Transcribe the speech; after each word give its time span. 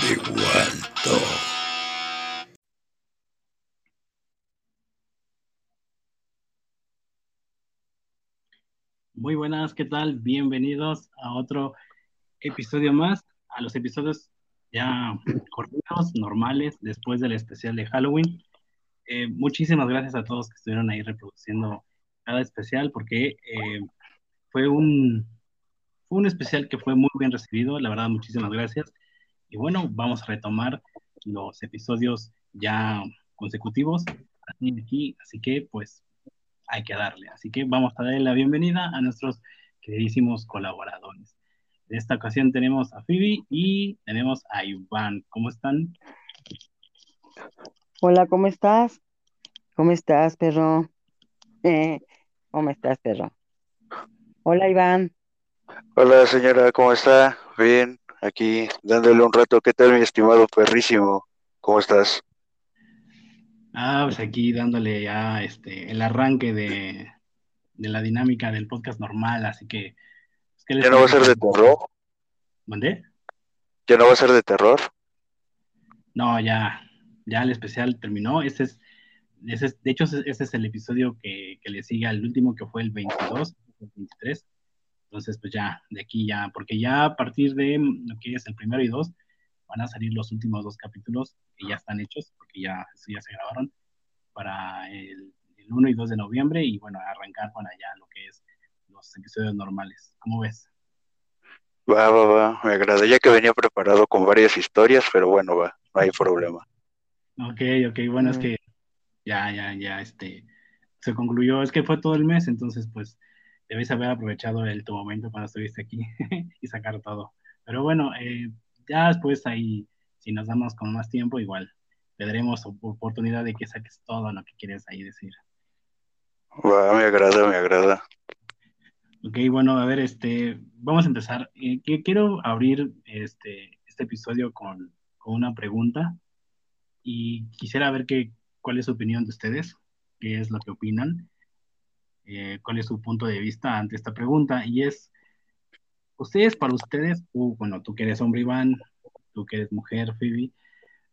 de. 0.00 0.16
Muy 9.14 9.34
buenas, 9.34 9.74
¿qué 9.74 9.84
tal? 9.84 10.20
Bienvenidos 10.20 11.10
a 11.20 11.34
otro 11.34 11.74
episodio 12.40 12.92
más, 12.92 13.24
a 13.48 13.60
los 13.60 13.74
episodios 13.74 14.30
ya 14.72 15.18
cortitos, 15.50 16.14
normales, 16.14 16.76
después 16.80 17.20
del 17.20 17.32
especial 17.32 17.74
de 17.74 17.86
Halloween. 17.86 18.42
Eh, 19.06 19.26
muchísimas 19.26 19.88
gracias 19.88 20.14
a 20.14 20.24
todos 20.24 20.48
que 20.48 20.56
estuvieron 20.56 20.90
ahí 20.90 21.02
reproduciendo 21.02 21.84
cada 22.22 22.40
especial, 22.40 22.92
porque 22.92 23.28
eh, 23.28 23.80
fue 24.50 24.68
un, 24.68 25.26
fue 26.08 26.18
un 26.18 26.26
especial 26.26 26.68
que 26.68 26.78
fue 26.78 26.94
muy 26.94 27.10
bien 27.18 27.32
recibido, 27.32 27.80
la 27.80 27.88
verdad, 27.88 28.08
muchísimas 28.08 28.50
gracias. 28.50 28.92
Y 29.50 29.56
bueno, 29.56 29.88
vamos 29.90 30.22
a 30.22 30.26
retomar 30.26 30.82
los 31.24 31.62
episodios 31.62 32.32
ya 32.52 33.02
consecutivos 33.34 34.04
aquí, 34.46 35.16
así 35.22 35.40
que 35.40 35.66
pues 35.70 36.02
hay 36.66 36.82
que 36.84 36.94
darle. 36.94 37.28
Así 37.28 37.50
que 37.50 37.64
vamos 37.64 37.94
a 37.96 38.02
darle 38.02 38.20
la 38.20 38.34
bienvenida 38.34 38.90
a 38.92 39.00
nuestros 39.00 39.40
queridísimos 39.80 40.44
colaboradores. 40.46 41.34
En 41.88 41.96
esta 41.96 42.16
ocasión 42.16 42.52
tenemos 42.52 42.92
a 42.92 43.02
Phoebe 43.04 43.38
y 43.48 43.96
tenemos 44.04 44.44
a 44.50 44.64
Iván. 44.64 45.24
¿Cómo 45.30 45.48
están? 45.48 45.94
Hola, 48.02 48.26
¿cómo 48.26 48.46
estás? 48.48 49.00
¿Cómo 49.74 49.92
estás, 49.92 50.36
perro? 50.36 50.90
Eh, 51.62 52.00
¿Cómo 52.50 52.68
estás, 52.68 52.98
perro? 52.98 53.32
Hola, 54.42 54.68
Iván. 54.68 55.14
Hola, 55.94 56.26
señora, 56.26 56.70
¿cómo 56.70 56.92
está? 56.92 57.38
Bien, 57.56 57.98
aquí 58.20 58.68
dándole 58.82 59.22
un 59.22 59.32
rato. 59.32 59.60
¿Qué 59.60 59.72
tal, 59.72 59.92
mi 59.94 60.00
estimado 60.00 60.46
perrísimo? 60.46 61.26
¿Cómo 61.60 61.78
estás? 61.80 62.22
Ah, 63.74 64.02
pues 64.06 64.18
aquí 64.18 64.52
dándole 64.52 65.02
ya 65.02 65.42
este, 65.42 65.90
el 65.90 66.02
arranque 66.02 66.52
de, 66.52 67.12
de 67.74 67.88
la 67.88 68.02
dinámica 68.02 68.50
del 68.50 68.66
podcast 68.66 68.98
normal, 68.98 69.44
así 69.46 69.66
que... 69.66 69.94
pues, 70.54 70.64
¿qué 70.66 70.74
les 70.74 70.84
¿Ya 70.84 70.90
no 70.90 70.98
va 70.98 71.04
a 71.04 71.08
ser 71.08 71.22
de 71.22 71.36
terror? 71.36 71.78
¿Mandé? 72.66 73.04
¿Ya 73.86 73.96
no 73.96 74.06
va 74.06 74.12
a 74.12 74.16
ser 74.16 74.32
de 74.32 74.42
terror? 74.42 74.80
No, 76.14 76.40
ya, 76.40 76.82
ya 77.26 77.42
el 77.42 77.50
especial 77.52 77.98
terminó. 78.00 78.42
Ese 78.42 78.64
es, 78.64 78.80
ese 79.46 79.66
es- 79.66 79.82
de 79.82 79.90
hecho, 79.92 80.04
ese 80.04 80.44
es 80.44 80.54
el 80.54 80.64
episodio 80.64 81.16
que, 81.22 81.58
que 81.62 81.70
le 81.70 81.82
sigue 81.82 82.06
al 82.06 82.22
último, 82.22 82.54
que 82.54 82.66
fue 82.66 82.82
el 82.82 82.90
22, 82.90 83.54
el 83.80 83.90
23. 83.94 84.44
Entonces, 85.10 85.38
pues 85.40 85.52
ya, 85.52 85.82
de 85.90 86.00
aquí 86.02 86.26
ya, 86.26 86.50
porque 86.52 86.78
ya 86.78 87.04
a 87.06 87.16
partir 87.16 87.54
de 87.54 87.78
mm, 87.78 88.06
lo 88.08 88.16
que 88.20 88.34
es 88.34 88.46
el 88.46 88.54
primero 88.54 88.82
y 88.82 88.88
dos, 88.88 89.10
van 89.66 89.80
a 89.80 89.86
salir 89.88 90.12
los 90.12 90.32
últimos 90.32 90.64
dos 90.64 90.76
capítulos 90.76 91.36
que 91.56 91.68
ya 91.68 91.76
están 91.76 92.00
hechos, 92.00 92.32
porque 92.36 92.60
ya, 92.62 92.86
ya 93.06 93.20
se 93.20 93.32
grabaron 93.32 93.72
para 94.32 94.88
el, 94.90 95.32
el 95.56 95.72
1 95.72 95.88
y 95.88 95.94
2 95.94 96.10
de 96.10 96.16
noviembre 96.16 96.64
y 96.64 96.78
bueno, 96.78 96.98
arrancar 97.00 97.52
para 97.52 97.68
allá 97.68 97.96
lo 97.98 98.06
que 98.06 98.26
es 98.26 98.42
los 98.88 99.16
episodios 99.16 99.54
normales. 99.54 100.14
¿Cómo 100.18 100.40
ves? 100.40 100.70
Va, 101.90 102.10
va, 102.10 102.24
va, 102.26 102.60
me 102.64 102.72
agrada. 102.72 103.06
Ya 103.06 103.18
que 103.18 103.30
venía 103.30 103.54
preparado 103.54 104.06
con 104.06 104.26
varias 104.26 104.56
historias, 104.56 105.04
pero 105.12 105.28
bueno, 105.28 105.56
va, 105.56 105.78
no 105.94 106.00
hay 106.02 106.10
problema. 106.10 106.66
Ok, 107.38 107.60
ok, 107.90 107.98
bueno, 108.10 108.30
es 108.30 108.38
Mm. 108.38 108.40
que 108.40 108.56
ya, 109.24 109.50
ya, 109.52 109.74
ya, 109.74 110.00
este, 110.00 110.44
se 111.00 111.14
concluyó, 111.14 111.62
es 111.62 111.72
que 111.72 111.82
fue 111.82 111.98
todo 112.00 112.14
el 112.14 112.24
mes, 112.24 112.48
entonces, 112.48 112.88
pues, 112.92 113.18
debes 113.68 113.90
haber 113.90 114.10
aprovechado 114.10 114.64
el 114.64 114.84
tu 114.84 114.94
momento 114.94 115.30
cuando 115.30 115.46
estuviste 115.46 115.82
aquí 115.82 116.00
y 116.60 116.66
sacar 116.66 117.00
todo. 117.00 117.32
Pero 117.64 117.82
bueno, 117.82 118.12
eh, 118.18 118.50
ya 118.88 119.08
después 119.08 119.46
ahí, 119.46 119.86
si 120.18 120.32
nos 120.32 120.46
damos 120.46 120.74
con 120.74 120.92
más 120.92 121.10
tiempo, 121.10 121.38
igual, 121.38 121.70
tendremos 122.16 122.64
op- 122.66 122.82
oportunidad 122.82 123.44
de 123.44 123.54
que 123.54 123.66
saques 123.66 124.00
todo 124.06 124.32
lo 124.32 124.42
que 124.44 124.52
quieres 124.58 124.84
ahí 124.88 125.02
decir. 125.02 125.32
Va, 126.64 126.92
me 126.94 127.04
agrada, 127.04 127.48
me 127.48 127.56
agrada. 127.56 128.02
Ok, 129.24 129.36
bueno, 129.50 129.78
a 129.78 129.84
ver, 129.84 129.98
este, 129.98 130.58
vamos 130.74 131.04
a 131.04 131.08
empezar. 131.08 131.50
Eh, 131.54 131.80
que- 131.82 132.02
quiero 132.02 132.44
abrir 132.46 132.92
este, 133.04 133.78
este 133.86 134.04
episodio 134.04 134.52
con, 134.52 134.92
con 135.18 135.34
una 135.34 135.54
pregunta 135.54 136.16
y 137.02 137.46
quisiera 137.50 137.90
ver 137.90 138.06
qué, 138.06 138.32
cuál 138.60 138.78
es 138.78 138.86
su 138.86 138.92
opinión 138.92 139.24
de 139.24 139.30
ustedes, 139.30 139.76
qué 140.20 140.40
es 140.40 140.50
lo 140.50 140.58
que 140.60 140.70
opinan, 140.70 141.28
eh, 142.28 142.58
cuál 142.62 142.78
es 142.78 142.86
su 142.86 143.00
punto 143.00 143.26
de 143.26 143.38
vista 143.40 143.78
ante 143.78 143.96
esta 143.96 144.12
pregunta. 144.14 144.64
Y 144.66 144.82
es, 144.82 145.10
ustedes, 146.16 146.54
para 146.56 146.74
ustedes, 146.74 147.24
tú, 147.32 147.56
bueno, 147.58 147.82
tú 147.82 147.94
que 147.94 148.04
eres 148.04 148.20
hombre, 148.20 148.42
Iván, 148.42 148.76
tú 149.32 149.44
que 149.46 149.56
eres 149.56 149.72
mujer, 149.72 150.14
Phoebe, 150.18 150.50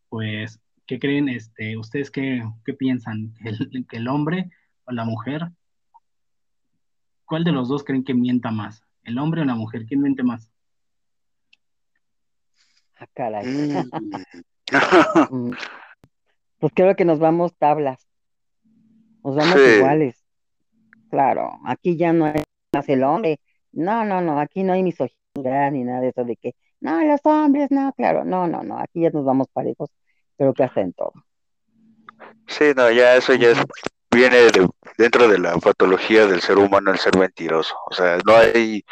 pues, 0.08 0.60
¿qué 0.86 0.98
creen, 0.98 1.28
este, 1.28 1.76
ustedes 1.76 2.10
qué, 2.10 2.42
qué 2.64 2.74
piensan? 2.74 3.32
¿Que 3.42 3.48
el, 3.50 3.86
que 3.88 3.96
el 3.96 4.08
hombre 4.08 4.50
o 4.84 4.92
la 4.92 5.04
mujer 5.04 5.50
¿Cuál 7.26 7.42
de 7.42 7.50
los 7.50 7.68
dos 7.68 7.82
creen 7.82 8.04
que 8.04 8.14
mienta 8.14 8.52
más? 8.52 8.84
¿El 9.02 9.18
hombre 9.18 9.42
o 9.42 9.44
la 9.44 9.56
mujer? 9.56 9.84
¿Quién 9.84 10.00
miente 10.00 10.22
más? 10.22 10.48
Ah, 12.98 13.06
caray. 13.12 13.44
Mm. 13.44 13.90
Mm, 15.30 15.52
Pues 16.58 16.72
creo 16.74 16.96
que 16.96 17.04
nos 17.04 17.18
vamos 17.20 17.54
tablas. 17.56 18.06
Nos 19.22 19.36
vamos 19.36 19.54
Sí. 19.54 19.76
iguales. 19.76 20.15
Claro, 21.10 21.52
aquí 21.64 21.96
ya 21.96 22.12
no 22.12 22.26
es 22.26 22.42
más 22.74 22.88
el 22.88 23.02
hombre. 23.04 23.40
No, 23.72 24.04
no, 24.04 24.20
no, 24.20 24.40
aquí 24.40 24.62
no 24.62 24.72
hay 24.72 24.82
misoginia 24.82 25.70
ni 25.70 25.84
nada 25.84 26.00
de 26.00 26.08
eso 26.08 26.24
de 26.24 26.36
que, 26.36 26.54
no, 26.80 27.02
los 27.04 27.20
hombres, 27.24 27.70
no, 27.70 27.92
claro, 27.92 28.24
no, 28.24 28.46
no, 28.46 28.62
no, 28.62 28.78
aquí 28.78 29.02
ya 29.02 29.10
nos 29.10 29.24
vamos 29.24 29.48
parejos, 29.52 29.90
creo 30.36 30.54
que 30.54 30.64
hasta 30.64 30.80
en 30.80 30.92
todo. 30.92 31.12
Sí, 32.46 32.64
no, 32.76 32.90
ya 32.90 33.16
eso 33.16 33.34
ya 33.34 33.50
es- 33.50 33.64
viene 34.10 34.36
de- 34.36 34.68
dentro 34.96 35.28
de 35.28 35.38
la 35.38 35.56
patología 35.58 36.26
del 36.26 36.40
ser 36.40 36.58
humano 36.58 36.90
el 36.90 36.98
ser 36.98 37.16
mentiroso. 37.18 37.74
O 37.90 37.94
sea, 37.94 38.18
no 38.24 38.34
hay 38.34 38.82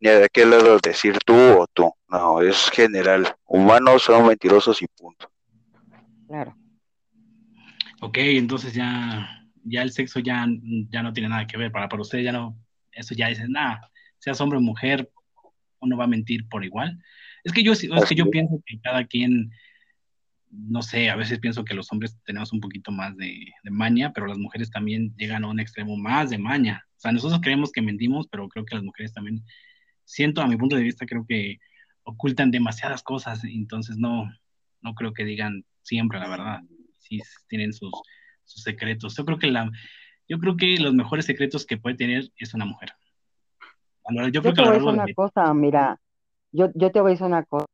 ni 0.00 0.08
de 0.10 0.28
qué 0.32 0.46
lado 0.46 0.78
decir 0.82 1.18
tú 1.26 1.34
o 1.34 1.66
tú. 1.66 1.92
No, 2.08 2.40
es 2.40 2.70
general. 2.70 3.34
Humanos 3.44 4.02
son 4.04 4.26
mentirosos 4.26 4.80
y 4.80 4.86
punto. 4.86 5.30
Claro. 6.26 6.56
Ok, 8.00 8.16
entonces 8.18 8.72
ya, 8.72 9.39
ya 9.70 9.82
el 9.82 9.92
sexo 9.92 10.20
ya, 10.20 10.46
ya 10.90 11.02
no 11.02 11.12
tiene 11.12 11.28
nada 11.28 11.46
que 11.46 11.56
ver. 11.56 11.72
Para, 11.72 11.88
para 11.88 12.02
ustedes 12.02 12.24
ya 12.24 12.32
no, 12.32 12.58
eso 12.92 13.14
ya 13.14 13.28
dicen, 13.28 13.52
nada, 13.52 13.90
seas 14.18 14.40
hombre 14.40 14.58
o 14.58 14.62
mujer, 14.62 15.10
uno 15.80 15.96
va 15.96 16.04
a 16.04 16.08
mentir 16.08 16.48
por 16.48 16.64
igual. 16.64 16.98
Es 17.44 17.52
que 17.52 17.62
yo, 17.62 17.74
sí- 17.74 17.88
es 17.94 18.04
que 18.04 18.14
yo 18.14 18.30
pienso 18.30 18.62
que 18.66 18.78
cada 18.80 19.06
quien, 19.06 19.50
no 20.50 20.82
sé, 20.82 21.08
a 21.10 21.16
veces 21.16 21.38
pienso 21.38 21.64
que 21.64 21.74
los 21.74 21.90
hombres 21.92 22.18
tenemos 22.24 22.52
un 22.52 22.60
poquito 22.60 22.90
más 22.90 23.16
de, 23.16 23.46
de 23.62 23.70
maña, 23.70 24.12
pero 24.12 24.26
las 24.26 24.38
mujeres 24.38 24.70
también 24.70 25.14
llegan 25.16 25.44
a 25.44 25.48
un 25.48 25.60
extremo 25.60 25.96
más 25.96 26.30
de 26.30 26.38
maña. 26.38 26.84
O 26.96 27.00
sea, 27.00 27.12
nosotros 27.12 27.40
creemos 27.40 27.72
que 27.72 27.80
mentimos, 27.82 28.26
pero 28.28 28.48
creo 28.48 28.64
que 28.64 28.74
las 28.74 28.84
mujeres 28.84 29.12
también, 29.12 29.42
siento 30.04 30.42
a 30.42 30.48
mi 30.48 30.56
punto 30.56 30.76
de 30.76 30.82
vista, 30.82 31.06
creo 31.06 31.24
que 31.26 31.58
ocultan 32.02 32.50
demasiadas 32.50 33.02
cosas, 33.02 33.44
entonces 33.44 33.96
no, 33.96 34.28
no 34.82 34.94
creo 34.94 35.12
que 35.12 35.24
digan 35.24 35.64
siempre 35.82 36.18
la 36.18 36.28
verdad. 36.28 36.60
Sí 36.98 37.20
tienen 37.48 37.72
sus, 37.72 37.92
sus 38.50 38.62
secretos. 38.62 39.16
Yo 39.16 39.24
creo 39.24 39.38
que 39.38 39.46
la, 39.48 39.70
yo 40.28 40.38
creo 40.38 40.56
que 40.56 40.76
los 40.78 40.94
mejores 40.94 41.24
secretos 41.24 41.66
que 41.66 41.76
puede 41.76 41.96
tener 41.96 42.30
es 42.36 42.54
una 42.54 42.64
mujer. 42.64 42.92
Yo 44.08 44.28
Yo 44.28 44.42
creo 44.42 44.54
que 44.54 44.62
te 44.62 44.62
lo 44.62 44.66
voy 44.66 44.76
a 44.76 44.78
decir 44.78 44.92
una 44.94 45.04
de, 45.04 45.14
cosa, 45.14 45.54
mira, 45.54 46.00
yo, 46.52 46.70
yo 46.74 46.90
te 46.90 47.00
voy 47.00 47.10
a 47.10 47.12
decir 47.12 47.26
una 47.26 47.44
cosa. 47.44 47.66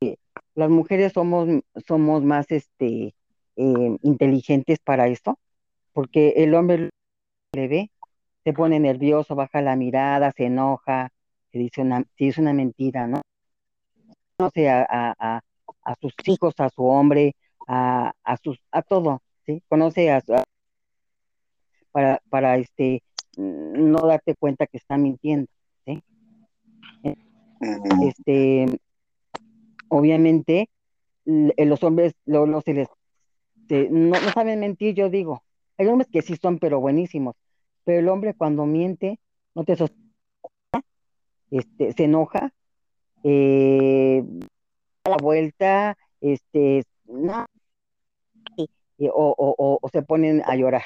que 0.00 0.18
Las 0.54 0.70
mujeres 0.70 1.12
somos, 1.12 1.48
somos 1.86 2.22
más 2.22 2.50
este, 2.50 3.14
eh, 3.56 3.96
inteligentes 4.02 4.78
para 4.80 5.06
esto, 5.08 5.38
porque 5.92 6.34
el 6.36 6.54
hombre 6.54 6.90
le 7.52 7.68
ve, 7.68 7.90
se 8.44 8.52
pone 8.52 8.80
nervioso, 8.80 9.34
baja 9.34 9.60
la 9.60 9.76
mirada, 9.76 10.32
se 10.32 10.46
enoja, 10.46 11.10
se 11.52 11.58
dice 11.58 11.82
una, 11.82 12.00
se 12.00 12.24
dice 12.24 12.40
una 12.40 12.52
mentira, 12.52 13.06
¿no? 13.06 13.22
Conoce 14.36 14.68
a, 14.68 14.82
a, 14.88 15.14
a, 15.18 15.40
a 15.82 15.94
sus 16.00 16.14
hijos, 16.26 16.54
a 16.58 16.70
su 16.70 16.84
hombre, 16.84 17.34
a, 17.66 18.12
a 18.22 18.36
sus, 18.36 18.58
a 18.70 18.82
todo, 18.82 19.22
¿sí? 19.46 19.62
Conoce 19.68 20.10
a, 20.10 20.22
para, 21.92 22.20
para 22.28 22.56
este, 22.58 23.02
mm, 23.36 23.90
no 23.90 24.06
darte 24.06 24.34
cuenta 24.34 24.66
que 24.66 24.76
está 24.78 24.96
mintiendo, 24.98 25.48
¿sí? 25.84 26.02
Este, 28.02 28.66
obviamente, 29.88 30.68
eh, 31.26 31.64
los 31.66 31.82
hombres 31.82 32.14
no 32.26 32.60
se 32.60 32.74
les, 32.74 32.88
se- 33.68 33.88
no, 33.90 34.10
no 34.20 34.30
saben 34.32 34.60
mentir, 34.60 34.94
yo 34.94 35.08
digo. 35.08 35.42
Hay 35.78 35.86
hombres 35.86 36.08
que 36.10 36.22
sí 36.22 36.36
son, 36.36 36.58
pero 36.58 36.80
buenísimos. 36.80 37.34
Pero 37.84 38.00
el 38.00 38.08
hombre 38.08 38.34
cuando 38.34 38.66
miente, 38.66 39.18
no 39.54 39.64
te 39.64 39.76
sos- 39.76 39.92
este, 41.50 41.92
se 41.92 42.04
enoja, 42.04 42.52
eh, 43.22 44.22
da 45.04 45.10
la 45.12 45.16
vuelta, 45.18 45.96
este, 46.20 46.82
no, 47.06 47.46
y- 48.98 49.08
o, 49.08 49.12
o, 49.14 49.54
o- 49.58 49.78
o 49.80 49.88
se 49.88 50.02
ponen 50.02 50.42
a 50.46 50.56
llorar. 50.56 50.82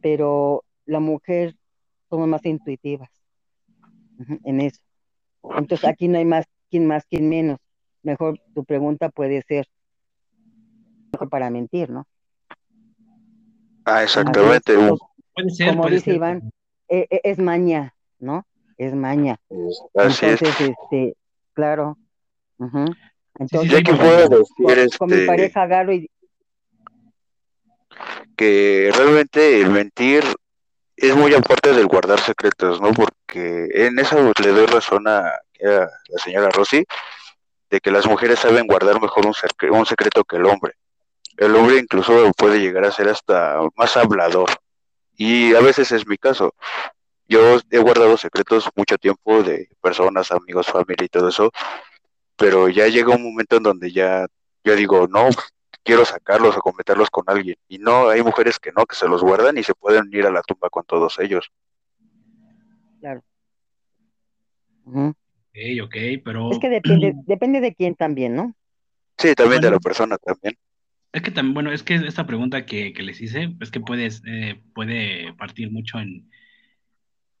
Pero 0.00 0.64
la 0.86 1.00
mujer 1.00 1.54
somos 2.08 2.28
más 2.28 2.44
intuitivas 2.44 3.10
en 4.44 4.60
eso. 4.60 4.80
Entonces 5.56 5.88
aquí 5.88 6.08
no 6.08 6.18
hay 6.18 6.24
más, 6.24 6.46
quien 6.70 6.86
más, 6.86 7.04
quien 7.06 7.28
menos. 7.28 7.58
mejor 8.02 8.38
tu 8.54 8.64
pregunta 8.64 9.10
puede 9.10 9.42
ser 9.42 9.66
mejor 11.12 11.28
para 11.28 11.50
mentir, 11.50 11.90
¿no? 11.90 12.06
Ah, 13.84 14.02
exactamente. 14.02 14.72
Así 14.72 14.82
es, 14.88 14.98
Puede 15.34 15.50
ser, 15.50 15.68
como 15.68 15.82
puede 15.82 15.94
dice 15.96 16.04
ser. 16.06 16.14
Iván, 16.16 16.50
e- 16.88 17.06
e- 17.10 17.20
es 17.24 17.38
maña, 17.38 17.94
¿no? 18.18 18.44
Es 18.78 18.94
maña. 18.94 19.38
Así 19.96 20.26
es. 20.26 20.40
Entonces, 20.42 20.74
este, 20.82 21.16
claro. 21.52 21.98
Entonces, 23.38 23.70
Ya 23.70 23.82
que 23.82 23.92
sí, 23.92 23.98
puedo 23.98 24.28
con, 24.28 24.38
decir 24.38 24.98
con 24.98 25.08
mi 25.10 25.14
este, 25.16 25.26
pareja 25.26 25.62
agarro 25.62 25.92
y 25.92 26.10
que 28.36 28.90
realmente 28.94 29.60
el 29.60 29.70
mentir 29.70 30.24
es 30.96 31.16
muy 31.16 31.34
aparte 31.34 31.72
del 31.72 31.86
guardar 31.86 32.20
secretos, 32.20 32.80
¿no? 32.80 32.92
Porque 32.92 33.68
en 33.72 33.98
eso 33.98 34.32
le 34.42 34.48
doy 34.48 34.66
razón 34.66 35.08
a, 35.08 35.32
la 35.60 35.88
señora 36.22 36.50
Rosy, 36.50 36.84
de 37.70 37.80
que 37.80 37.90
las 37.90 38.06
mujeres 38.06 38.38
saben 38.38 38.66
guardar 38.66 39.00
mejor 39.00 39.26
un, 39.26 39.34
un 39.70 39.86
secreto 39.86 40.24
que 40.24 40.36
el 40.36 40.46
hombre. 40.46 40.74
El 41.36 41.54
hombre 41.56 41.78
incluso 41.78 42.30
puede 42.36 42.60
llegar 42.60 42.84
a 42.84 42.92
ser 42.92 43.08
hasta 43.08 43.60
más 43.76 43.96
hablador. 43.96 44.50
Y 45.16 45.54
a 45.54 45.60
veces 45.60 45.92
es 45.92 46.06
mi 46.06 46.18
caso. 46.18 46.54
Yo 47.28 47.60
he 47.70 47.78
guardado 47.78 48.16
secretos 48.16 48.68
mucho 48.74 48.98
tiempo 48.98 49.42
de 49.42 49.68
personas, 49.80 50.32
amigos, 50.32 50.66
familia 50.66 51.04
y 51.04 51.08
todo 51.08 51.28
eso, 51.28 51.50
pero 52.36 52.68
ya 52.68 52.88
llega 52.88 53.14
un 53.14 53.22
momento 53.22 53.56
en 53.56 53.62
donde 53.62 53.92
ya 53.92 54.26
yo 54.64 54.76
digo, 54.76 55.06
no, 55.08 55.28
quiero 55.82 56.04
sacarlos 56.04 56.56
o 56.56 56.60
comentarlos 56.60 57.10
con 57.10 57.24
alguien. 57.26 57.56
Y 57.68 57.78
no, 57.78 58.08
hay 58.08 58.22
mujeres 58.22 58.58
que 58.58 58.72
no, 58.72 58.86
que 58.86 58.96
se 58.96 59.08
los 59.08 59.22
guardan 59.22 59.58
y 59.58 59.62
se 59.62 59.74
pueden 59.74 60.08
ir 60.12 60.26
a 60.26 60.30
la 60.30 60.42
tumba 60.42 60.70
con 60.70 60.84
todos 60.84 61.18
ellos. 61.18 61.50
claro. 63.00 63.22
Ujú. 64.84 65.08
Ok, 65.08 65.84
ok, 65.84 65.96
pero 66.24 66.50
Es 66.50 66.58
que 66.58 66.68
depende, 66.68 67.14
depende 67.26 67.60
de 67.60 67.74
quién 67.74 67.94
también, 67.94 68.34
¿no? 68.34 68.54
Sí, 69.18 69.34
también 69.34 69.60
de 69.60 69.70
la 69.70 69.78
persona 69.78 70.16
también. 70.16 70.56
es 71.12 71.22
que 71.22 71.30
también, 71.30 71.54
bueno, 71.54 71.72
es 71.72 71.82
que 71.82 71.94
esta 71.94 72.26
pregunta 72.26 72.64
que, 72.64 72.92
que 72.92 73.02
les 73.02 73.20
hice, 73.20 73.54
es 73.60 73.70
que 73.70 73.80
puedes, 73.80 74.22
eh, 74.26 74.62
puede 74.74 75.34
partir 75.34 75.70
mucho 75.70 75.98
en, 75.98 76.30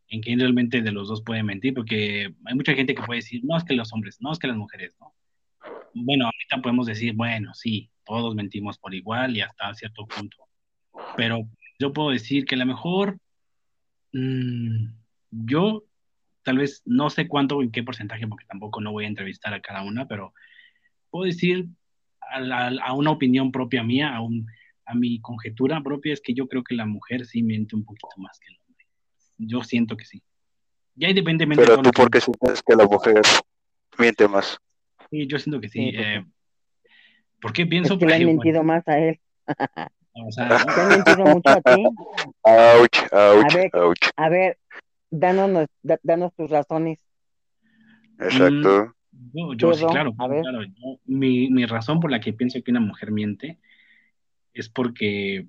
en 0.08 0.20
quién 0.20 0.40
realmente 0.40 0.82
de 0.82 0.92
los 0.92 1.08
dos 1.08 1.22
puede 1.22 1.42
mentir, 1.42 1.72
porque 1.72 2.34
hay 2.44 2.54
mucha 2.54 2.74
gente 2.74 2.94
que 2.94 3.02
puede 3.02 3.20
decir, 3.20 3.42
no 3.44 3.56
es 3.56 3.64
que 3.64 3.74
los 3.74 3.92
hombres, 3.92 4.18
no 4.20 4.32
es 4.32 4.38
que 4.38 4.48
las 4.48 4.56
mujeres, 4.56 4.94
¿no? 5.00 5.14
Bueno, 5.94 6.26
ahorita 6.26 6.62
podemos 6.62 6.86
decir, 6.86 7.14
bueno, 7.14 7.54
sí, 7.54 7.90
todos 8.10 8.34
mentimos 8.34 8.76
por 8.76 8.92
igual 8.92 9.36
y 9.36 9.40
hasta 9.40 9.72
cierto 9.74 10.04
punto, 10.04 10.36
pero 11.16 11.48
yo 11.78 11.92
puedo 11.92 12.10
decir 12.10 12.44
que 12.44 12.56
a 12.56 12.58
lo 12.58 12.66
mejor 12.66 13.18
mm, 14.12 14.86
yo 15.30 15.84
tal 16.42 16.58
vez 16.58 16.82
no 16.84 17.08
sé 17.08 17.28
cuánto 17.28 17.62
en 17.62 17.70
qué 17.70 17.84
porcentaje, 17.84 18.26
porque 18.26 18.46
tampoco 18.46 18.80
no 18.80 18.90
voy 18.90 19.04
a 19.04 19.08
entrevistar 19.08 19.54
a 19.54 19.60
cada 19.60 19.82
una, 19.82 20.08
pero 20.08 20.34
puedo 21.10 21.24
decir 21.26 21.66
a, 22.20 22.40
la- 22.40 22.82
a 22.82 22.92
una 22.94 23.12
opinión 23.12 23.52
propia 23.52 23.84
mía, 23.84 24.12
a, 24.12 24.20
un, 24.20 24.44
a 24.86 24.94
mi 24.96 25.20
conjetura 25.20 25.80
propia, 25.80 26.12
es 26.12 26.20
que 26.20 26.34
yo 26.34 26.48
creo 26.48 26.64
que 26.64 26.74
la 26.74 26.86
mujer 26.86 27.26
sí 27.26 27.44
miente 27.44 27.76
un 27.76 27.84
poquito 27.84 28.08
más 28.16 28.40
que 28.40 28.48
el 28.52 28.58
hombre. 28.66 28.86
Yo 29.38 29.62
siento 29.62 29.96
que 29.96 30.04
sí. 30.04 30.20
Ya 30.96 31.08
independientemente 31.08 31.62
de 31.62 31.68
Pero 31.68 31.82
tú, 31.82 31.90
¿por 31.92 32.10
qué 32.10 32.20
sientes 32.20 32.60
que 32.60 32.74
la 32.74 32.86
mujer 32.86 33.22
miente 33.98 34.26
más? 34.26 34.58
Sí, 35.10 35.28
yo 35.28 35.38
siento 35.38 35.60
que 35.60 35.68
sí. 35.68 35.78
Sí, 35.78 35.92
eh, 35.94 36.24
¿por 37.40 37.52
qué 37.52 37.62
Es 37.62 37.68
pienso? 37.68 37.98
que 37.98 38.06
le 38.06 38.14
han 38.14 38.20
Porque, 38.22 38.34
mentido 38.34 38.62
más 38.62 38.86
a 38.88 38.98
él. 38.98 39.20
o 40.12 40.30
sea, 40.32 40.48
Te 40.74 40.80
han 40.80 40.88
mentido 40.88 41.24
mucho 41.26 41.50
a 41.50 41.60
ti. 41.60 41.84
Ouch, 42.42 43.12
ouch, 43.12 43.44
A 43.44 43.56
ver. 43.56 43.70
ouch. 43.74 43.98
A 44.16 44.28
ver, 44.28 44.58
danos, 45.10 45.50
nos- 45.50 45.68
da- 45.82 46.00
danos 46.02 46.34
tus 46.34 46.50
razones. 46.50 47.04
Exacto. 48.18 48.94
Yo, 49.32 49.54
yo 49.54 49.74
sí, 49.74 49.84
claro, 49.90 50.12
a 50.18 50.28
ver. 50.28 50.42
claro. 50.42 50.62
Yo- 50.64 51.00
mi, 51.06 51.50
mi 51.50 51.66
razón 51.66 52.00
por 52.00 52.10
la 52.10 52.20
que 52.20 52.32
pienso 52.32 52.62
que 52.62 52.70
una 52.70 52.80
mujer 52.80 53.10
miente 53.10 53.58
es 54.54 54.68
porque 54.68 55.46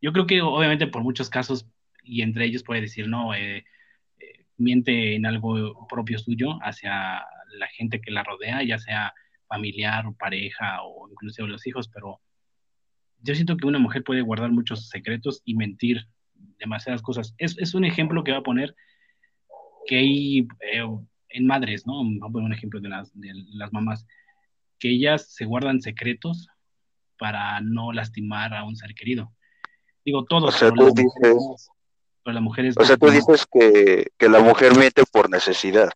yo 0.00 0.12
creo 0.12 0.26
que 0.26 0.40
obviamente 0.42 0.86
por 0.86 1.02
muchos 1.02 1.28
casos, 1.30 1.66
y 2.04 2.22
entre 2.22 2.44
ellos 2.44 2.62
puede 2.62 2.80
decir, 2.82 3.08
no, 3.08 3.34
eh, 3.34 3.64
eh, 4.18 4.44
miente 4.56 5.14
en 5.14 5.26
algo 5.26 5.86
propio 5.88 6.18
suyo 6.18 6.58
hacia 6.62 7.24
la 7.58 7.66
gente 7.68 8.00
que 8.00 8.10
la 8.10 8.22
rodea, 8.22 8.62
ya 8.62 8.78
sea 8.78 9.12
familiar 9.48 10.06
o 10.06 10.12
pareja 10.12 10.82
o 10.82 11.08
inclusive 11.10 11.48
los 11.48 11.66
hijos, 11.66 11.88
pero 11.88 12.20
yo 13.20 13.34
siento 13.34 13.56
que 13.56 13.66
una 13.66 13.78
mujer 13.78 14.04
puede 14.04 14.20
guardar 14.20 14.50
muchos 14.50 14.88
secretos 14.88 15.42
y 15.44 15.54
mentir 15.54 16.06
demasiadas 16.58 17.02
cosas. 17.02 17.34
Es, 17.38 17.56
es 17.58 17.74
un 17.74 17.84
ejemplo 17.84 18.22
que 18.22 18.32
va 18.32 18.38
a 18.38 18.42
poner 18.42 18.74
que 19.86 19.96
hay 19.96 20.48
eh, 20.60 20.86
en 21.30 21.46
madres, 21.46 21.86
¿no? 21.86 21.94
Vamos 21.96 22.18
a 22.22 22.32
poner 22.32 22.46
un 22.46 22.52
ejemplo 22.52 22.80
de 22.80 22.88
las, 22.88 23.10
de 23.14 23.32
las 23.52 23.72
mamás, 23.72 24.06
que 24.78 24.90
ellas 24.90 25.32
se 25.34 25.44
guardan 25.44 25.80
secretos 25.80 26.48
para 27.18 27.60
no 27.60 27.92
lastimar 27.92 28.54
a 28.54 28.64
un 28.64 28.76
ser 28.76 28.94
querido. 28.94 29.32
Digo, 30.04 30.24
todos, 30.24 30.54
O 30.54 30.58
sea, 30.58 30.70
pero, 30.70 30.88
tú 30.88 30.94
dices, 30.94 31.34
mujeres, 31.34 31.70
pero 32.22 32.40
mujeres 32.40 32.74
o 32.78 32.84
sea, 32.84 32.96
tú 32.96 33.10
dices 33.10 33.46
que, 33.50 34.06
que 34.16 34.28
la 34.28 34.40
mujer 34.40 34.76
miente 34.76 35.02
por 35.10 35.28
necesidad, 35.28 35.90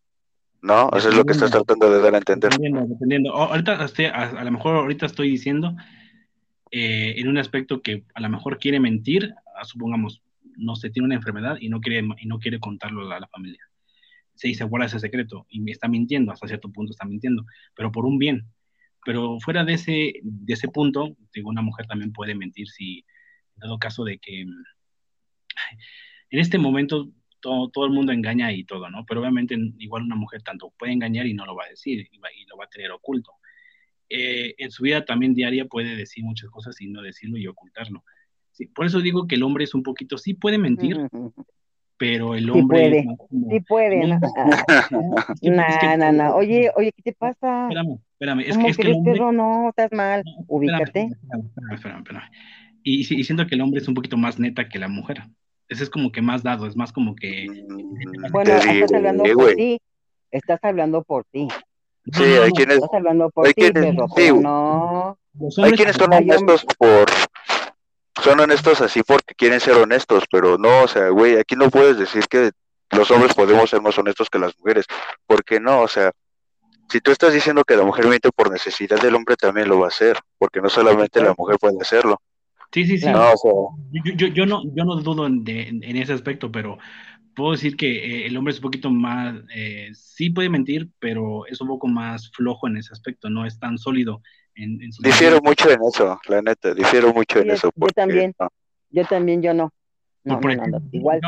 ¿no? 0.63 0.89
Eso 0.97 1.09
es 1.11 1.17
lo 1.17 1.25
que 1.25 1.33
estás 1.33 1.51
tratando 1.51 1.91
de 1.91 2.01
dar 2.01 2.15
a 2.15 2.19
entender. 2.19 2.51
Dependiendo, 2.51 2.87
dependiendo. 2.87 3.35
Ahorita, 3.35 3.85
estoy- 3.85 4.07
a, 4.07 4.31
a 4.31 4.45
lo 4.45 4.51
mejor 4.51 4.77
ahorita 4.77 5.07
estoy 5.07 5.31
diciendo 5.31 5.77
eh, 6.71 7.15
en 7.19 7.29
un 7.29 7.37
aspecto 7.39 7.83
que 7.83 8.05
a 8.15 8.21
lo 8.21 8.29
mejor 8.31 8.59
quiere 8.59 8.81
mentir, 8.81 9.35
ah, 9.61 9.65
supongamos, 9.65 10.23
no 10.57 10.75
sé, 10.77 10.91
tiene 10.91 11.07
una 11.07 11.17
enfermedad 11.17 11.59
y 11.61 11.69
no 11.69 11.81
quiere, 11.81 12.07
y 12.19 12.27
no 12.27 12.39
quiere 12.39 12.59
contarlo 12.61 13.11
a 13.13 13.21
la 13.21 13.29
familia. 13.29 13.61
Se 14.35 14.65
guarda 14.65 14.87
ese 14.87 14.99
secreto 14.99 15.47
y 15.51 15.61
me 15.61 15.71
está 15.73 15.89
mintiendo, 15.89 16.33
hasta 16.33 16.49
cierto 16.49 16.73
punto 16.73 16.93
está 16.93 17.05
mintiendo, 17.05 17.45
pero 17.77 17.93
por 17.93 18.07
un 18.07 18.19
bien. 18.19 18.47
Pero 19.05 19.39
fuera 19.41 19.65
de 19.65 19.75
ese, 19.75 20.15
de 20.23 20.53
ese 20.53 20.69
punto, 20.69 21.17
digo, 21.35 21.51
una 21.51 21.63
mujer 21.63 21.87
también 21.87 22.13
puede 22.13 22.35
mentir 22.35 22.69
si, 22.69 23.05
dado 23.57 23.79
caso 23.79 24.05
de 24.05 24.19
que 24.19 24.41
en 24.43 24.65
este 26.31 26.59
momento 26.59 27.11
todo, 27.43 27.69
todo 27.69 27.85
el 27.85 27.91
mundo 27.91 28.13
engaña 28.13 28.51
y 28.53 28.65
todo, 28.65 28.89
¿no? 28.89 29.05
Pero 29.07 29.21
obviamente 29.21 29.55
igual 29.79 30.05
una 30.05 30.17
mujer 30.17 30.43
tanto 30.43 30.73
puede 30.79 30.93
engañar 30.95 31.27
y 31.27 31.35
no 31.35 31.45
lo 31.45 31.55
va 31.55 31.65
a 31.65 31.69
decir 31.69 32.09
y, 32.11 32.17
va- 32.19 32.33
y 32.35 32.47
lo 32.47 32.57
va 32.57 32.65
a 32.65 32.69
tener 32.69 32.91
oculto. 32.93 33.33
Eh, 34.09 34.55
en 34.59 34.71
su 34.71 34.83
vida 34.85 35.05
también 35.05 35.35
diaria 35.35 35.67
puede 35.67 35.95
decir 35.97 36.25
muchas 36.25 36.49
cosas 36.51 36.81
y 36.81 36.87
no 36.89 37.03
decirlo 37.03 37.37
y 37.37 37.47
ocultarlo. 37.47 38.05
Sí, 38.53 38.67
por 38.67 38.87
eso 38.87 39.01
digo 39.01 39.27
que 39.27 39.35
el 39.35 39.43
hombre 39.43 39.65
es 39.65 39.75
un 39.75 39.83
poquito, 39.83 40.17
sí 40.19 40.35
puede 40.35 40.59
mentir, 40.59 40.97
pero 41.97 42.35
el 42.35 42.45
Sí 42.45 42.51
hombre 42.51 42.79
puede, 42.79 42.99
es 42.99 43.07
más 43.07 43.17
como- 43.19 43.51
Sí 43.51 43.61
puede, 43.61 44.07
¿no? 44.07 44.21
No, 45.97 46.13
No. 46.13 46.35
Oye, 46.37 46.71
oye, 46.77 46.93
¿qué 46.97 47.03
te 47.03 47.13
pasa? 47.13 47.65
Espérame, 47.69 47.99
espérame, 48.13 48.41
es 48.41 48.55
¿Cómo 48.55 48.65
que, 48.67 48.71
es 48.71 48.77
que 48.77 48.83
el 48.83 48.93
hombre... 48.95 49.13
Pedro? 49.13 49.33
No, 49.33 49.69
estás 49.71 49.93
mal. 49.93 50.23
Ubícate. 50.49 50.85
espérame, 50.85 51.47
espérame, 51.47 51.75
espérame, 51.75 51.99
espérame. 51.99 52.31
Y, 52.83 53.01
y 53.21 53.25
siento 53.25 53.47
que 53.47 53.55
el 53.55 53.61
hombre 53.61 53.81
es 53.81 53.89
un 53.89 53.95
poquito 53.95 54.17
más 54.17 54.39
neta 54.39 54.69
que 54.69 54.79
la 54.79 54.89
mujer. 54.89 55.23
Ese 55.73 55.85
es 55.85 55.91
como 55.91 56.13
que 56.13 56.21
más 56.21 56.43
dado, 56.43 56.67
es 56.67 56.77
más 56.77 56.93
como 56.93 57.15
que... 57.15 57.47
Mm, 57.49 58.31
Bueno, 58.31 58.53
estás 58.53 58.93
hablando 58.93 59.25
por 59.25 59.35
güey. 59.35 59.57
ti. 59.57 59.81
Estás 60.31 60.61
hablando 60.63 61.03
por 61.03 61.25
ti. 61.25 61.49
Sí, 62.13 62.23
no, 62.37 62.43
hay 62.43 62.49
no, 62.51 62.55
quienes, 62.55 62.77
Estás 62.77 62.95
hablando 62.95 63.31
por 63.31 63.47
hay 63.47 63.55
ti, 63.55 63.63
quienes, 63.63 63.95
sí, 64.17 64.31
güey. 64.31 64.43
no. 64.43 65.19
hay 65.63 65.73
quienes 65.73 65.97
son 65.97 66.13
honestos 66.13 66.67
por, 66.77 67.07
son 68.23 68.41
honestos 68.41 68.81
así 68.83 69.03
porque 69.03 69.35
quieren 69.35 69.61
ser 69.61 69.77
honestos, 69.77 70.25
pero 70.31 70.59
no, 70.59 70.83
o 70.83 70.89
sea, 70.89 71.09
güey, 71.09 71.39
aquí 71.39 71.57
no 71.57 71.71
puedes 71.71 71.97
decir 71.97 72.27
que 72.29 72.51
los 72.91 73.11
hombres 73.11 73.35
podemos 73.35 73.71
ser 73.71 73.81
más 73.81 73.97
honestos 73.99 74.29
que 74.29 74.39
las 74.39 74.53
mujeres, 74.59 74.85
porque 75.27 75.59
no, 75.61 75.81
o 75.81 75.89
sea, 75.89 76.11
si 76.91 77.01
tú 77.01 77.11
estás 77.11 77.33
diciendo 77.33 77.65
que 77.65 77.77
la 77.77 77.85
mujer 77.85 78.07
miente 78.07 78.31
por 78.31 78.51
necesidad, 78.51 79.03
el 79.05 79.15
hombre 79.15 79.37
también 79.37 79.69
lo 79.69 79.79
va 79.79 79.87
a 79.87 79.89
hacer, 79.89 80.19
porque 80.39 80.61
no 80.61 80.69
solamente 80.69 81.23
la 81.23 81.35
mujer 81.39 81.57
puede 81.59 81.79
hacerlo. 81.81 82.21
Sí, 82.73 82.85
sí, 82.87 82.99
sí. 82.99 83.03
Claro. 83.05 83.19
No, 83.19 83.33
o 83.33 83.37
sea, 83.37 83.53
Yo, 84.05 84.15
yo, 84.15 84.27
yo 84.29 84.47
no, 84.47 84.63
yo 84.75 84.85
no 84.85 84.97
dudo 84.97 85.27
en, 85.27 85.45
de- 85.45 85.69
en 85.69 85.97
ese 85.97 86.13
aspecto, 86.13 86.51
pero 86.51 86.79
puedo 87.35 87.53
decir 87.53 87.77
que 87.77 87.87
eh, 88.23 88.27
el 88.27 88.37
hombre 88.37 88.53
es 88.53 88.59
un 88.59 88.63
poquito 88.63 88.91
más, 88.91 89.35
eh, 89.55 89.91
sí 89.95 90.31
puede 90.31 90.49
mentir, 90.49 90.89
pero 90.99 91.47
es 91.47 91.61
un 91.61 91.69
poco 91.69 91.89
más 91.89 92.31
flojo 92.33 92.69
en 92.69 92.77
ese 92.79 92.93
aspecto, 92.93 93.29
no 93.31 93.45
es 93.47 93.59
tan 93.59 93.79
sólido 93.79 94.23
en, 94.55 94.83
en 94.83 94.93
sus 94.93 95.05
difiero 95.05 95.41
mucho 95.43 95.71
en 95.71 95.81
eso, 95.83 96.19
la 96.29 96.43
neta, 96.43 96.75
difiero 96.75 97.13
mucho 97.13 97.41
en 97.41 97.51
eso, 97.51 97.71
yo 97.75 97.87
también. 97.89 98.35
no. 98.39 98.49
Yo 98.91 99.05
también, 99.07 99.43
yo 99.43 99.55
no. 99.55 99.73
No, 100.25 100.35
no, 100.35 100.41
no, 100.41 100.47
no, 100.47 100.53
ejemplo, 100.53 100.81
Igual. 100.93 101.21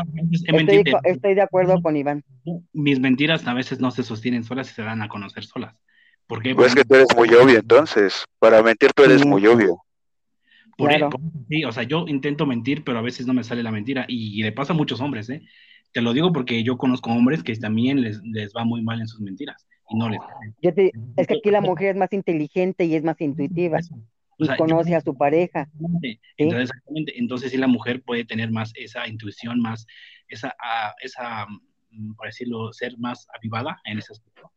Estoy, 1.03 1.35
de 1.35 1.41
acuerdo 1.41 1.81
con 1.81 1.97
Iván. 1.97 2.23
mis 2.71 2.99
mentiras 2.99 3.45
a 3.45 3.53
veces 3.53 3.79
no 3.79 3.91
se 3.91 4.03
sostienen 4.03 4.43
solas 4.43 4.71
y 4.71 4.73
se 4.73 4.83
dan 4.83 5.01
a 5.01 5.09
conocer 5.09 5.43
solas. 5.43 5.75
¿Por 6.27 6.41
qué? 6.41 6.55
Pues 6.55 6.67
es 6.69 6.75
que 6.75 6.85
tú 6.85 6.95
eres 6.95 7.07
muy 7.15 7.27
obvio, 7.33 7.59
entonces, 7.59 8.23
para 8.39 8.63
mentir 8.63 8.91
tú 8.93 9.03
eres 9.03 9.21
Sí. 9.21 9.27
muy 9.27 9.45
obvio. 9.47 9.84
Por 10.77 10.89
Claro. 10.89 11.09
sí, 11.49 11.63
o 11.63 11.71
sea, 11.71 11.83
yo 11.83 12.05
intento 12.07 12.45
mentir, 12.45 12.83
pero 12.83 12.99
a 12.99 13.01
veces 13.01 13.25
no 13.25 13.33
me 13.33 13.43
sale 13.43 13.63
la 13.63 13.71
mentira. 13.71 14.05
Y 14.07 14.41
le 14.43 14.51
pasa 14.51 14.73
a 14.73 14.75
muchos 14.75 14.99
hombres, 14.99 15.29
¿eh? 15.29 15.41
Te 15.93 16.01
lo 16.01 16.13
digo 16.13 16.33
porque 16.33 16.63
yo 16.63 16.77
conozco 16.77 17.11
hombres 17.11 17.43
que 17.43 17.55
también 17.55 18.01
les, 18.01 18.21
les 18.23 18.51
va 18.53 18.65
muy 18.65 18.81
mal 18.81 18.99
en 18.99 19.07
sus 19.07 19.21
mentiras 19.21 19.65
y 19.89 19.95
no 19.95 20.09
les 20.09 20.19
Yo 20.61 20.73
te- 20.73 20.91
es 21.15 21.27
que 21.27 21.35
aquí 21.35 21.51
la 21.51 21.61
mujer 21.61 21.91
es 21.91 21.95
más 21.95 22.11
inteligente 22.11 22.83
y 22.83 22.95
es 22.95 23.03
más 23.03 23.19
intuitiva 23.21 23.79
O 24.37 24.43
y 24.43 24.47
conoce 24.57 24.91
yo- 24.91 24.97
a 24.97 25.01
su 25.01 25.15
pareja. 25.15 25.69
Entonces, 26.37 26.69
exactamente. 26.69 27.17
Entonces, 27.17 27.51
sí, 27.51 27.57
la 27.57 27.67
mujer 27.67 28.01
puede 28.03 28.25
tener 28.25 28.51
más 28.51 28.73
esa 28.75 29.07
intuición, 29.07 29.61
más 29.61 29.85
esa, 30.27 30.53
ah, 30.61 30.93
esa, 31.01 31.45
mm, 31.91 32.15
por 32.15 32.27
decirlo, 32.27 32.73
ser 32.73 32.97
más 32.97 33.25
avivada 33.33 33.79
en 33.85 33.99
ese 33.99 34.11
aspecto 34.11 34.51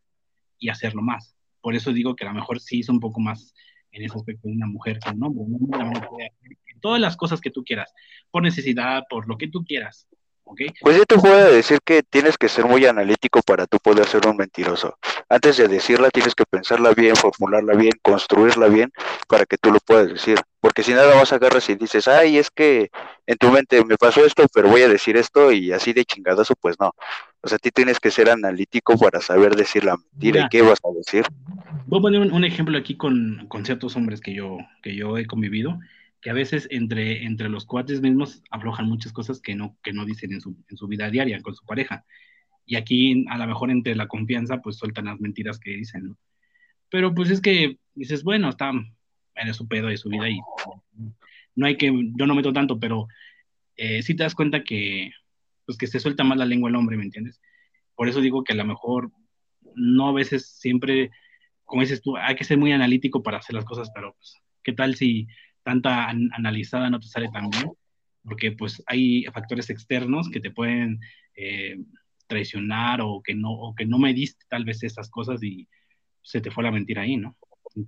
y 0.59 0.69
hacerlo 0.71 1.03
más. 1.03 1.37
Por 1.61 1.77
eso 1.77 1.93
digo 1.93 2.17
que 2.17 2.25
a 2.25 2.29
lo 2.29 2.35
mejor 2.35 2.59
sí 2.59 2.81
es 2.81 2.89
un 2.89 2.99
poco 2.99 3.21
más 3.21 3.55
en 3.93 4.05
ese 4.05 4.17
aspecto 4.17 4.49
de 4.49 4.55
una 4.55 4.67
mujer 4.67 4.99
que 4.99 5.11
un 5.11 5.23
hombre. 5.23 6.33
todas 6.81 7.01
las 7.01 7.17
cosas 7.17 7.41
que 7.41 7.51
tú 7.51 7.65
quieras, 7.65 7.93
por 8.31 8.43
necesidad, 8.43 9.05
por 9.09 9.27
lo 9.29 9.37
que 9.37 9.49
tú 9.49 9.65
quieras. 9.65 10.09
Pues 10.81 10.97
yo 10.97 11.05
te 11.05 11.17
puedo 11.17 11.53
decir 11.53 11.79
que 11.85 12.03
tienes 12.03 12.37
que 12.37 12.49
ser 12.49 12.65
muy 12.65 12.85
analítico 12.87 13.41
para 13.43 13.67
tú 13.67 13.79
poder 13.79 14.07
ser 14.07 14.27
un 14.27 14.37
mentiroso. 14.37 14.99
Antes 15.29 15.57
de 15.57 15.69
decirla 15.69 16.11
tienes 16.11 16.35
que 16.35 16.45
pensarla 16.45 16.93
bien, 16.93 17.17
formularla 17.17 17.75
bien, 17.75 17.93
construirla 18.03 18.69
bien 18.69 18.93
para 19.29 19.47
que 19.47 19.57
tú 19.59 19.71
lo 19.73 19.79
puedas 19.81 20.09
decir. 20.09 20.39
Porque 20.61 20.83
si 20.83 20.93
nada 20.93 21.15
más 21.15 21.33
agarras 21.33 21.69
y 21.69 21.77
dices, 21.77 22.09
ay, 22.09 22.39
es 22.39 22.51
que 22.51 22.91
en 23.27 23.37
tu 23.37 23.51
mente 23.51 23.85
me 23.85 23.97
pasó 23.97 24.25
esto, 24.25 24.47
pero 24.53 24.69
voy 24.69 24.83
a 24.83 24.89
decir 24.89 25.17
esto 25.17 25.53
y 25.53 25.73
así 25.73 25.93
de 25.93 26.05
chingadazo, 26.05 26.55
pues 26.61 26.77
no. 26.81 26.93
O 27.41 27.49
sea, 27.49 27.59
ti 27.59 27.71
tienes 27.71 28.01
que 28.01 28.11
ser 28.11 28.29
analítico 28.29 28.99
para 28.99 29.21
saber 29.21 29.55
decir 29.55 29.85
la 29.85 29.97
mentira 29.97 30.47
y 30.47 30.49
qué 30.49 30.63
vas 30.63 30.81
a 30.83 30.97
decir. 30.97 31.25
Voy 31.87 32.01
a 32.01 32.03
poner 32.03 32.21
un, 32.21 32.45
ejemplo 32.45 32.77
aquí 32.77 32.97
con, 32.97 33.47
con, 33.49 33.65
ciertos 33.65 33.95
hombres 33.95 34.21
que 34.21 34.35
yo, 34.35 34.59
que 34.83 34.97
yo 34.97 35.17
he 35.17 35.27
convivido 35.27 35.79
que 36.21 36.31
a 36.31 36.35
veces 36.35 36.67
entre, 36.71 37.25
entre 37.25 37.49
los 37.49 37.65
cuates 37.65 38.01
mismos 38.01 38.43
aflojan 38.51 38.89
muchas 38.89 39.13
cosas 39.13 39.41
que 39.41 39.55
no, 39.55 39.77
que 39.83 39.93
no 39.93 40.05
dicen 40.05 40.33
en 40.33 40.41
su, 40.41 40.57
en 40.69 40.77
su 40.77 40.89
vida 40.89 41.11
diaria 41.11 41.41
con 41.43 41.55
su 41.55 41.65
pareja. 41.65 42.05
Y 42.67 42.77
aquí, 42.77 43.25
a 43.29 43.39
lo 43.39 43.47
mejor 43.47 43.71
entre 43.71 43.95
la 43.95 44.09
confianza, 44.09 44.61
pues 44.61 44.77
sueltan 44.77 45.07
las 45.07 45.21
mentiras 45.21 45.59
que 45.59 45.71
dicen, 45.71 46.05
¿no? 46.09 46.19
Pero 46.91 47.15
pues 47.15 47.31
es 47.31 47.41
que 47.41 47.79
dices, 47.95 48.25
bueno, 48.25 48.49
está 48.49 48.73
en 49.35 49.55
su 49.55 49.69
pedo 49.69 49.89
de 49.89 49.97
su 49.97 50.09
vida 50.09 50.29
y 50.29 50.41
no 51.55 51.67
hay 51.67 51.77
que, 51.77 51.93
yo 52.17 52.27
no 52.27 52.35
meto 52.35 52.53
tanto, 52.53 52.79
pero 52.79 53.09
eh, 53.77 54.03
sí 54.03 54.15
te 54.15 54.23
das 54.23 54.35
cuenta 54.35 54.65
que, 54.65 55.13
pues 55.67 55.79
que 55.79 55.87
se 55.87 56.01
suelta 56.01 56.25
más 56.25 56.39
la 56.39 56.47
lengua 56.47 56.71
el 56.71 56.77
hombre, 56.77 56.97
¿me 56.97 57.05
entiendes? 57.05 57.41
Por 57.95 58.09
eso 58.09 58.21
digo 58.21 58.43
que 58.43 58.53
a 58.53 58.57
lo 58.57 58.65
mejor 58.65 59.13
no 59.75 60.09
a 60.09 60.13
veces 60.13 60.47
siempre, 60.47 61.11
como 61.65 61.83
dices 61.83 62.03
tú, 62.03 62.17
hay 62.17 62.37
que 62.37 62.45
ser 62.45 62.59
muy 62.59 62.73
analítico 62.73 63.23
para 63.23 63.39
hacer 63.39 63.55
las 63.55 63.65
cosas, 63.65 63.91
pero 63.95 64.15
pues, 64.15 64.37
¿qué 64.63 64.73
tal 64.73 64.95
si 64.97 65.29
tanta 65.69 66.09
analizada 66.09 66.89
no 66.89 66.99
te 66.99 67.09
sale 67.09 67.29
tan 67.29 67.51
bien, 67.51 67.71
porque 68.25 68.53
pues 68.53 68.83
hay 68.87 69.25
factores 69.25 69.69
externos 69.69 70.31
que 70.31 70.41
te 70.41 70.51
pueden 70.51 70.99
eh, 71.35 71.77
traicionar 72.27 73.01
o 73.03 73.21
que 73.23 73.35
no 73.35 73.53
o 73.53 73.75
que 73.75 73.85
no 73.85 73.99
mediste 73.99 74.45
tal 74.49 74.65
vez 74.65 74.83
esas 74.83 75.11
cosas 75.11 75.43
y 75.43 75.69
se 76.23 76.41
te 76.41 76.51
fue 76.51 76.65
la 76.65 76.71
mentira 76.71 77.03
ahí, 77.03 77.17
¿no? 77.19 77.37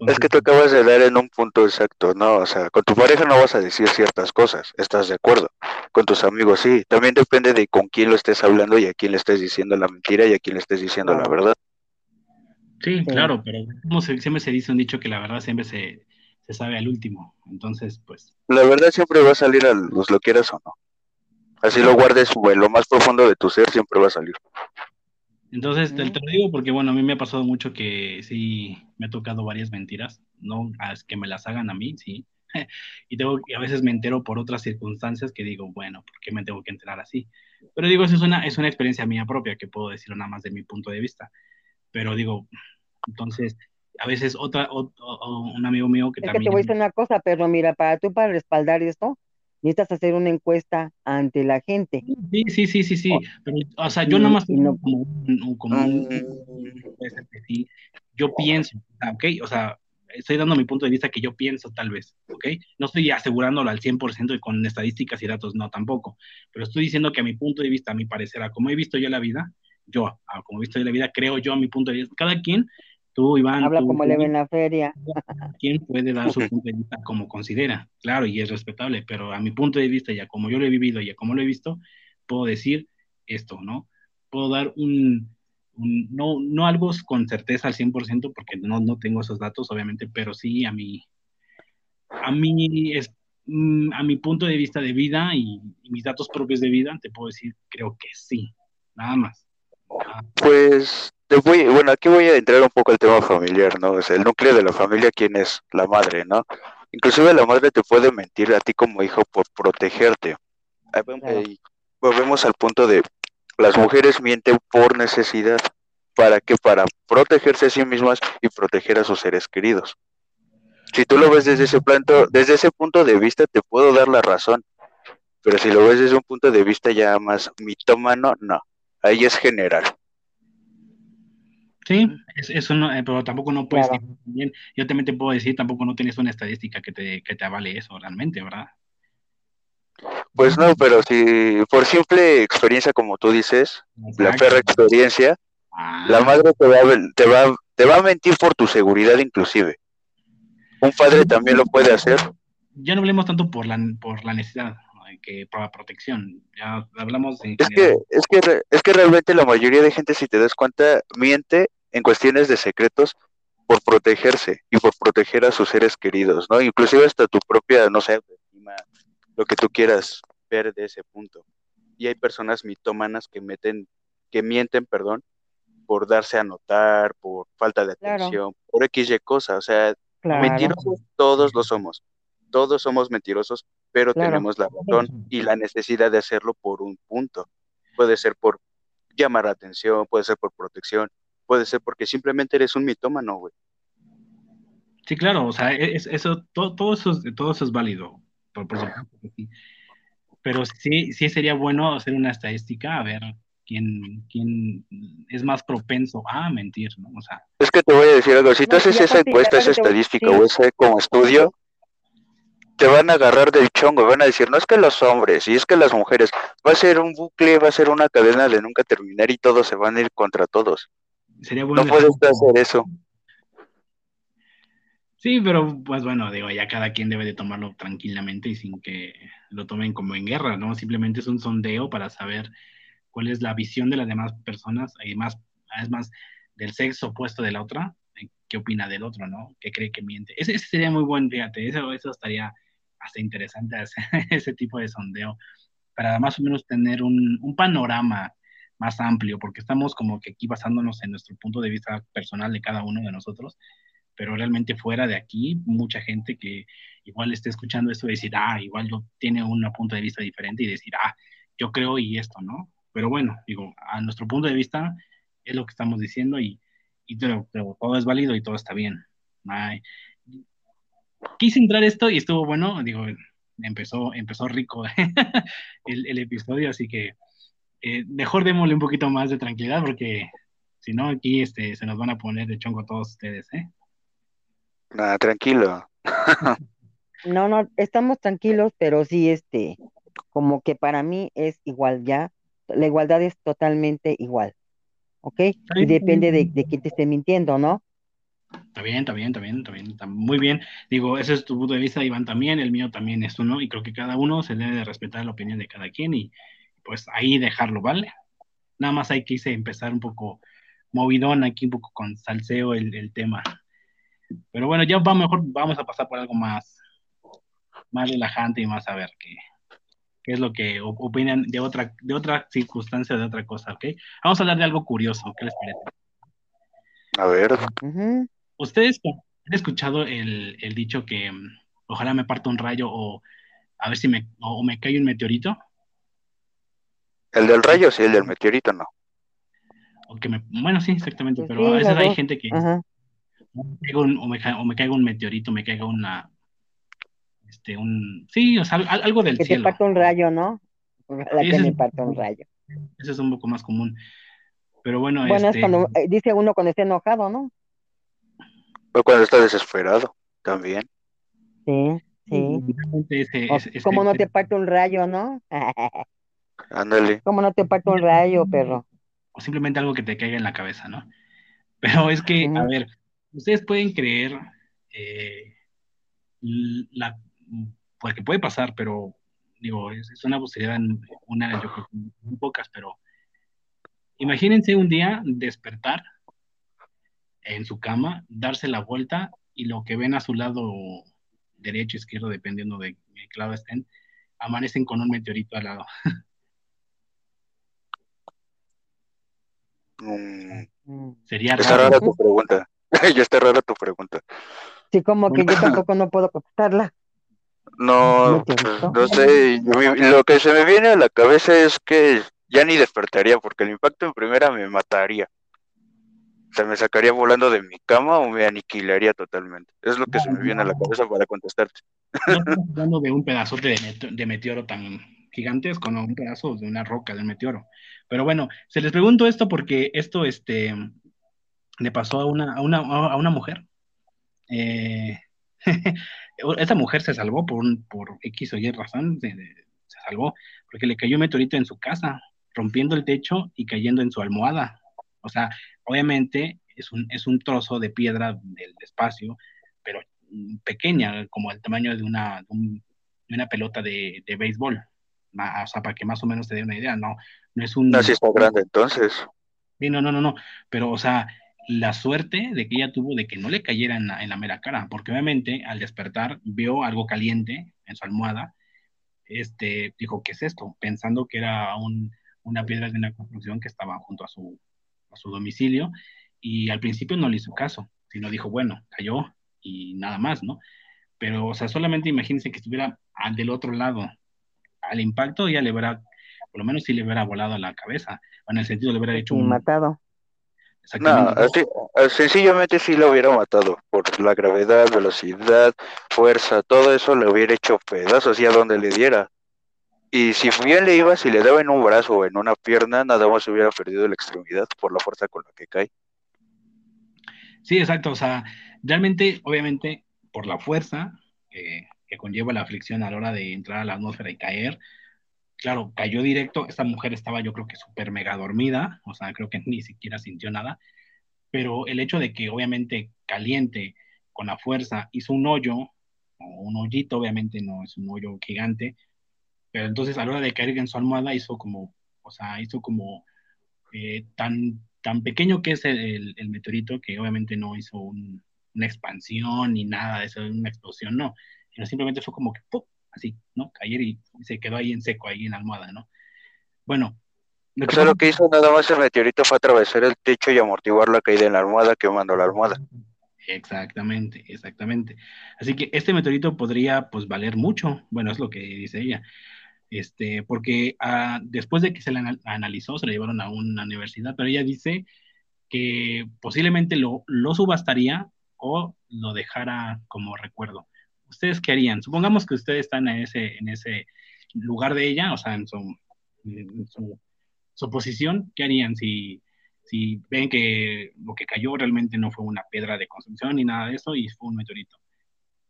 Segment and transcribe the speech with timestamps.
[0.06, 2.36] es que tú acabas de dar en un punto exacto, ¿no?
[2.36, 5.50] O sea, con tu pareja no vas a decir ciertas cosas, ¿estás de acuerdo?
[5.90, 9.12] Con tus amigos sí, también depende de con quién lo estés hablando y a quién
[9.12, 11.54] le estés diciendo la mentira y a quién le estés diciendo la verdad.
[12.82, 16.06] Sí, claro, pero como siempre se dice un dicho que la verdad siempre se,
[16.54, 17.34] sabe al último.
[17.50, 18.34] Entonces, pues.
[18.48, 20.72] La verdad siempre va a salir a los lo quieras o no.
[21.62, 24.34] Así lo guardes en lo más profundo de tu ser, siempre va a salir.
[25.52, 29.06] Entonces, te, lo digo porque, bueno, a mí me ha pasado mucho que sí, me
[29.06, 30.70] ha tocado varias mentiras, no
[31.06, 32.24] que me las hagan a mí, sí.
[33.08, 36.44] y tengo, a veces me entero por otras circunstancias que digo, bueno, ¿por qué me
[36.44, 37.28] tengo que enterar así?
[37.74, 40.42] Pero digo, eso es una, es una experiencia mía propia que puedo decir nada más
[40.42, 41.30] de mi punto de vista.
[41.90, 42.48] Pero digo,
[43.06, 43.56] entonces,
[44.00, 46.42] a veces otra, un amigo mío que es también...
[46.42, 49.18] Que te voy a decir una cosa, pero mira, para tú para respaldar esto,
[49.60, 52.02] necesitas hacer una encuesta ante la gente.
[52.30, 53.12] Sí, sí, sí, sí, sí.
[53.76, 54.78] o sea, yo nada más como,
[55.58, 55.86] como ah,
[58.16, 58.78] yo pienso,
[59.12, 59.24] ¿ok?
[59.42, 59.78] O sea,
[60.14, 62.46] estoy dando mi punto de vista que yo pienso tal vez, ¿ok?
[62.78, 66.16] No estoy asegurándolo al 100% y con estadísticas y datos, no, tampoco.
[66.52, 68.74] Pero estoy diciendo que a mi punto de vista, a mi parecer, a como he
[68.74, 69.52] visto yo la vida,
[69.84, 72.40] yo, como he visto yo la vida, creo yo a mi punto de vista, cada
[72.40, 72.66] quien
[73.12, 73.64] Tú, Iván.
[73.64, 74.94] Habla como le ve en la feria.
[75.58, 77.88] ¿Quién puede dar su punto de vista como considera?
[78.02, 80.70] Claro, y es respetable, pero a mi punto de vista, ya como yo lo he
[80.70, 81.78] vivido y como lo he visto,
[82.26, 82.88] puedo decir
[83.26, 83.88] esto, ¿no?
[84.30, 85.28] Puedo dar un,
[85.76, 90.32] no, no algo con certeza al 100%, porque no, no tengo esos datos, obviamente, pero
[90.32, 91.02] sí a mi,
[92.08, 93.12] a mí es,
[93.46, 96.96] mm, a mi punto de vista de vida y, y mis datos propios de vida,
[97.02, 98.54] te puedo decir, creo que sí,
[98.94, 99.46] nada más.
[100.34, 103.92] Pues bueno, aquí voy a entrar un poco al tema familiar, ¿no?
[103.92, 105.60] O sea, el núcleo de la familia, ¿quién es?
[105.72, 106.44] La madre, ¿no?
[106.90, 110.36] Inclusive la madre te puede mentir a ti como hijo por protegerte.
[112.00, 113.02] volvemos al punto de
[113.58, 115.60] las mujeres mienten por necesidad.
[116.16, 116.56] ¿Para qué?
[116.56, 119.94] Para protegerse a sí mismas y proteger a sus seres queridos.
[120.92, 124.08] Si tú lo ves desde ese, planto, desde ese punto de vista, te puedo dar
[124.08, 124.64] la razón.
[125.42, 128.60] Pero si lo ves desde un punto de vista ya más mitómano, no.
[129.00, 129.84] Ahí es general.
[131.86, 133.88] Sí, eso no, eh, pero tampoco no puedes
[134.24, 134.52] bien.
[134.76, 137.76] Yo también te puedo decir, tampoco no tienes una estadística que te, que te avale
[137.76, 138.66] eso realmente, ¿verdad?
[140.34, 143.82] Pues no, pero si por simple experiencia, como tú dices,
[144.18, 145.36] la perra experiencia,
[146.08, 146.24] la ah.
[146.24, 146.78] madre te va,
[147.14, 149.76] te, va, te va a mentir por tu seguridad inclusive.
[150.80, 152.18] Un padre también lo puede hacer.
[152.74, 154.76] Ya no hablemos tanto por la, por la necesidad
[155.18, 156.42] que para protección.
[156.56, 157.56] Ya hablamos de...
[157.58, 161.02] Es que, es, que, es que realmente la mayoría de gente, si te das cuenta,
[161.16, 163.16] miente en cuestiones de secretos
[163.66, 166.60] por protegerse y por proteger a sus seres queridos, ¿no?
[166.60, 168.20] Inclusive hasta tu propia, no sé,
[169.36, 171.44] lo que tú quieras ver de ese punto.
[171.96, 173.86] Y hay personas mitómanas que meten,
[174.30, 175.22] que mienten, perdón,
[175.86, 181.00] por darse a notar, por falta de atención, por X y cosa, o sea, mentirosos
[181.16, 182.02] todos lo somos,
[182.50, 187.48] todos somos mentirosos, pero tenemos la razón y la necesidad de hacerlo por un punto.
[187.96, 188.60] Puede ser por
[189.16, 191.08] llamar la atención, puede ser por protección,
[191.46, 193.52] puede ser porque simplemente eres un mitómano, güey.
[195.06, 198.20] Sí, claro, o sea, e-, eso, todo, eso, todo eso es válido,
[198.52, 198.66] por,
[200.42, 203.20] Pero sí, sí sería bueno hacer una estadística, a ver
[203.66, 204.86] quién, quién
[205.28, 207.08] es más propenso a mentir, ¿no?
[207.16, 209.70] O sea, es que te voy a decir algo, si tú haces esa encuesta, esa
[209.70, 211.52] estadística o ese como estudio,
[212.80, 215.54] te van a agarrar del chongo, van a decir, no es que los hombres, y
[215.54, 216.30] es que las mujeres,
[216.66, 219.66] va a ser un bucle, va a ser una cadena de nunca terminar y todos
[219.66, 220.88] se van a ir contra todos.
[221.42, 222.86] Sería bueno no puedes hacer eso.
[225.16, 229.12] Sí, pero pues bueno, digo, ya cada quien debe de tomarlo tranquilamente y sin que
[229.50, 230.74] lo tomen como en guerra, ¿no?
[230.74, 232.50] Simplemente es un sondeo para saber
[233.10, 235.38] cuál es la visión de las demás personas y más,
[235.82, 236.10] es más
[236.54, 239.54] del sexo opuesto de la otra, eh, qué opina del otro, ¿no?
[239.60, 240.32] ¿Qué cree que miente?
[240.38, 242.54] Ese, sería muy buen, fíjate, eso, eso estaría
[243.00, 245.36] hasta interesante hacer ese tipo de sondeo
[245.94, 248.32] para más o menos tener un, un panorama
[248.78, 252.60] más amplio, porque estamos como que aquí basándonos en nuestro punto de vista personal de
[252.60, 253.58] cada uno de nosotros
[254.20, 256.66] pero realmente fuera de aquí, mucha gente que
[257.04, 260.62] igual esté escuchando esto y decir, ah, igual yo tiene un punto de vista diferente
[260.62, 261.14] y decir, ah,
[261.58, 262.70] yo creo y esto, ¿no?
[262.92, 264.94] Pero bueno, digo, a nuestro punto de vista
[265.42, 266.60] es lo que estamos diciendo y,
[267.06, 267.48] y todo,
[267.80, 269.02] todo es válido y todo está bien.
[271.38, 273.04] Quise entrar esto y estuvo bueno, digo,
[273.62, 274.84] empezó, empezó rico
[275.86, 277.14] el, el, episodio, así que
[277.82, 280.28] eh, mejor démosle un poquito más de tranquilidad porque
[280.80, 283.68] si no aquí este, se nos van a poner de chongo todos ustedes, ¿eh?
[284.90, 285.88] Nada, tranquilo.
[287.26, 289.76] No, no, estamos tranquilos, pero sí, este,
[290.30, 292.32] como que para mí es igual ya,
[292.66, 294.54] la igualdad es totalmente igual,
[295.20, 295.40] ¿ok?
[295.74, 297.82] Y depende de, de quién te esté mintiendo, ¿no?
[298.52, 300.60] Está bien, está bien, está bien, está bien, está muy bien.
[300.88, 303.68] Digo, ese es tu punto de vista, Iván, también, el mío también es uno, y
[303.68, 306.32] creo que cada uno se debe de respetar la opinión de cada quien y
[306.84, 308.12] pues ahí dejarlo, ¿vale?
[308.78, 310.40] Nada más hay que empezar un poco
[310.92, 313.42] movidón aquí, un poco con salseo el, el tema.
[314.50, 316.78] Pero bueno, ya va mejor, vamos a pasar por algo más,
[317.90, 319.36] más relajante y más a ver qué,
[320.22, 323.84] qué es lo que opinan de otra, de otra circunstancia, de otra cosa, ¿ok?
[324.24, 326.00] Vamos a hablar de algo curioso, ¿qué les parece?
[327.18, 327.58] A ver.
[328.60, 331.48] ¿Ustedes han escuchado el, el dicho que mm,
[331.86, 333.22] ojalá me parta un rayo o
[333.78, 335.56] a ver si me, o me cae un meteorito?
[337.32, 338.84] El del rayo sí, el del meteorito no.
[340.08, 342.82] O que me, bueno, sí, exactamente, pero a veces hay gente que, o,
[343.54, 346.30] me o, me caiga un meteorito, me caiga una,
[347.48, 349.64] este, un, sí, o sea, algo del que cielo.
[349.70, 350.60] Que te un rayo, ¿no?
[351.08, 352.44] La que me parta un rayo.
[352.98, 353.96] Eso es un poco más común.
[354.82, 355.60] Pero bueno, bueno este...
[355.60, 357.50] es cuando, eh, dice uno cuando está enojado, ¿no?
[358.92, 360.88] O cuando está desesperado, también.
[361.64, 362.66] Sí, sí.
[363.08, 365.42] Ese, ¿Cómo no te parte un rayo, no?
[366.70, 367.20] Ándale.
[367.24, 368.86] ¿Cómo no te parte un rayo, perro?
[369.32, 371.08] O simplemente algo que te caiga en la cabeza, ¿no?
[371.80, 372.86] Pero es que, a ver,
[373.32, 374.38] ustedes pueden creer
[374.90, 375.54] eh,
[376.40, 377.18] la,
[377.98, 379.14] porque puede pasar, pero
[379.60, 380.78] digo, es, una posibilidad,
[381.26, 382.98] una, yo creo muy pocas, pero
[384.18, 386.02] imagínense un día despertar
[387.42, 390.72] en su cama, darse la vuelta y lo que ven a su lado
[391.56, 393.86] derecho, izquierdo, dependiendo de qué lado estén,
[394.38, 395.86] amanecen con un meteorito al lado.
[400.02, 401.12] Mm.
[401.26, 402.00] Sería raro.
[402.00, 402.68] tu pregunta.
[403.14, 404.20] ya está rara tu pregunta.
[404.90, 406.92] Sí, como que yo tampoco no puedo contestarla.
[407.78, 408.56] No, pues,
[408.92, 413.38] no sé, lo que se me viene a la cabeza es que ya ni despertaría
[413.38, 415.28] porque el impacto en primera me mataría.
[416.50, 419.72] O sea, me sacaría volando de mi cama o me aniquilaría totalmente.
[419.82, 421.80] Es lo que se me viene a la cabeza para contestarte.
[422.26, 424.98] No estamos hablando de un pedazote de, de meteoro tan
[425.32, 427.66] gigantes como un pedazo de una roca del meteoro.
[428.08, 430.74] Pero bueno, se les pregunto esto porque esto, este,
[431.78, 433.64] le pasó a una, a una, a una mujer.
[434.48, 435.18] Eh,
[436.58, 439.34] esa mujer se salvó por, un, por X o Y razón, se,
[440.06, 440.34] salvó
[440.70, 442.20] porque le cayó un meteorito en su casa,
[442.54, 444.80] rompiendo el techo y cayendo en su almohada.
[445.22, 445.50] O sea,
[445.90, 449.36] obviamente es un, es un trozo de piedra del espacio,
[449.82, 450.00] pero
[450.62, 454.80] pequeña, como el tamaño de una, de, una pelota de, de, béisbol.
[455.32, 457.16] O sea, para que más o menos te dé una idea, no,
[457.54, 457.90] no es un...
[457.90, 459.26] No, si está grande entonces.
[459.80, 460.34] Sí, no, no, no, no,
[460.68, 461.26] pero o sea,
[461.66, 464.86] la suerte de que ella tuvo de que no le cayera en la, mera cara,
[464.88, 468.54] porque obviamente al despertar vio algo caliente en su almohada,
[469.24, 470.76] este, dijo, ¿qué es esto?
[470.78, 471.74] Pensando que era
[472.44, 474.58] una piedra de una construcción que estaba junto a su,
[475.10, 475.90] a su domicilio,
[476.40, 480.58] y al principio no le hizo caso, sino dijo, bueno, cayó y nada más, ¿no?
[481.18, 482.98] Pero, o sea, solamente imagínense que estuviera
[483.36, 484.08] del otro lado,
[484.82, 486.02] al impacto ya le hubiera,
[486.50, 488.98] por lo menos si le hubiera volado a la cabeza, o en el sentido le
[488.98, 489.48] hubiera hecho un...
[489.48, 490.00] matado
[490.98, 491.34] no,
[492.08, 495.72] sencillamente sí lo hubiera matado por la gravedad, velocidad,
[496.10, 499.30] fuerza, todo eso le hubiera hecho pedazos y a donde le diera.
[500.10, 503.04] Y si bien le iba, si le daba en un brazo o en una pierna,
[503.04, 505.90] nada más hubiera perdido la extremidad por la fuerza con la que cae.
[507.62, 508.10] Sí, exacto.
[508.10, 508.44] O sea,
[508.82, 511.12] realmente, obviamente, por la fuerza
[511.48, 514.78] que conlleva la fricción a la hora de entrar a la atmósfera y caer,
[515.56, 519.48] claro, cayó directo, esta mujer estaba yo creo que súper mega dormida, o sea, creo
[519.48, 520.78] que ni siquiera sintió nada,
[521.50, 523.94] pero el hecho de que obviamente caliente
[524.32, 528.96] con la fuerza hizo un hoyo, o un hoyito, obviamente no es un hoyo gigante,
[529.70, 532.80] pero entonces a la hora de caer en su almohada hizo como, o sea, hizo
[532.80, 533.24] como
[533.92, 538.42] eh, tan, tan pequeño que es el, el, meteorito que obviamente no hizo un,
[538.74, 541.34] una expansión ni nada de eso, una explosión, no,
[541.74, 542.82] sino simplemente fue como que, ¡pum!
[543.12, 543.70] así, ¿no?
[543.72, 546.08] Caer y, se quedó ahí en seco, ahí en la almohada, ¿no?
[546.84, 547.18] Bueno.
[547.76, 550.50] Lo que, o sea, lo que hizo nada más el meteorito fue atravesar el techo
[550.50, 552.80] y amortiguar la caída en la almohada, quemando la almohada.
[553.46, 555.16] Exactamente, exactamente.
[555.58, 558.06] Así que este meteorito podría, pues, valer mucho.
[558.10, 559.22] Bueno, es lo que dice ella.
[559.90, 564.34] Este, porque ah, después de que se la analizó, se la llevaron a una universidad,
[564.36, 565.04] pero ella dice
[565.68, 570.86] que posiblemente lo, lo subastaría o lo dejara como recuerdo.
[571.28, 572.02] ¿Ustedes qué harían?
[572.02, 574.06] Supongamos que ustedes están en ese, en ese
[574.54, 575.96] lugar de ella, o sea, en su,
[577.74, 579.42] su, posición, ¿qué harían si,
[579.84, 583.88] si ven que lo que cayó realmente no fue una piedra de construcción ni nada
[583.88, 584.96] de eso y fue un meteorito?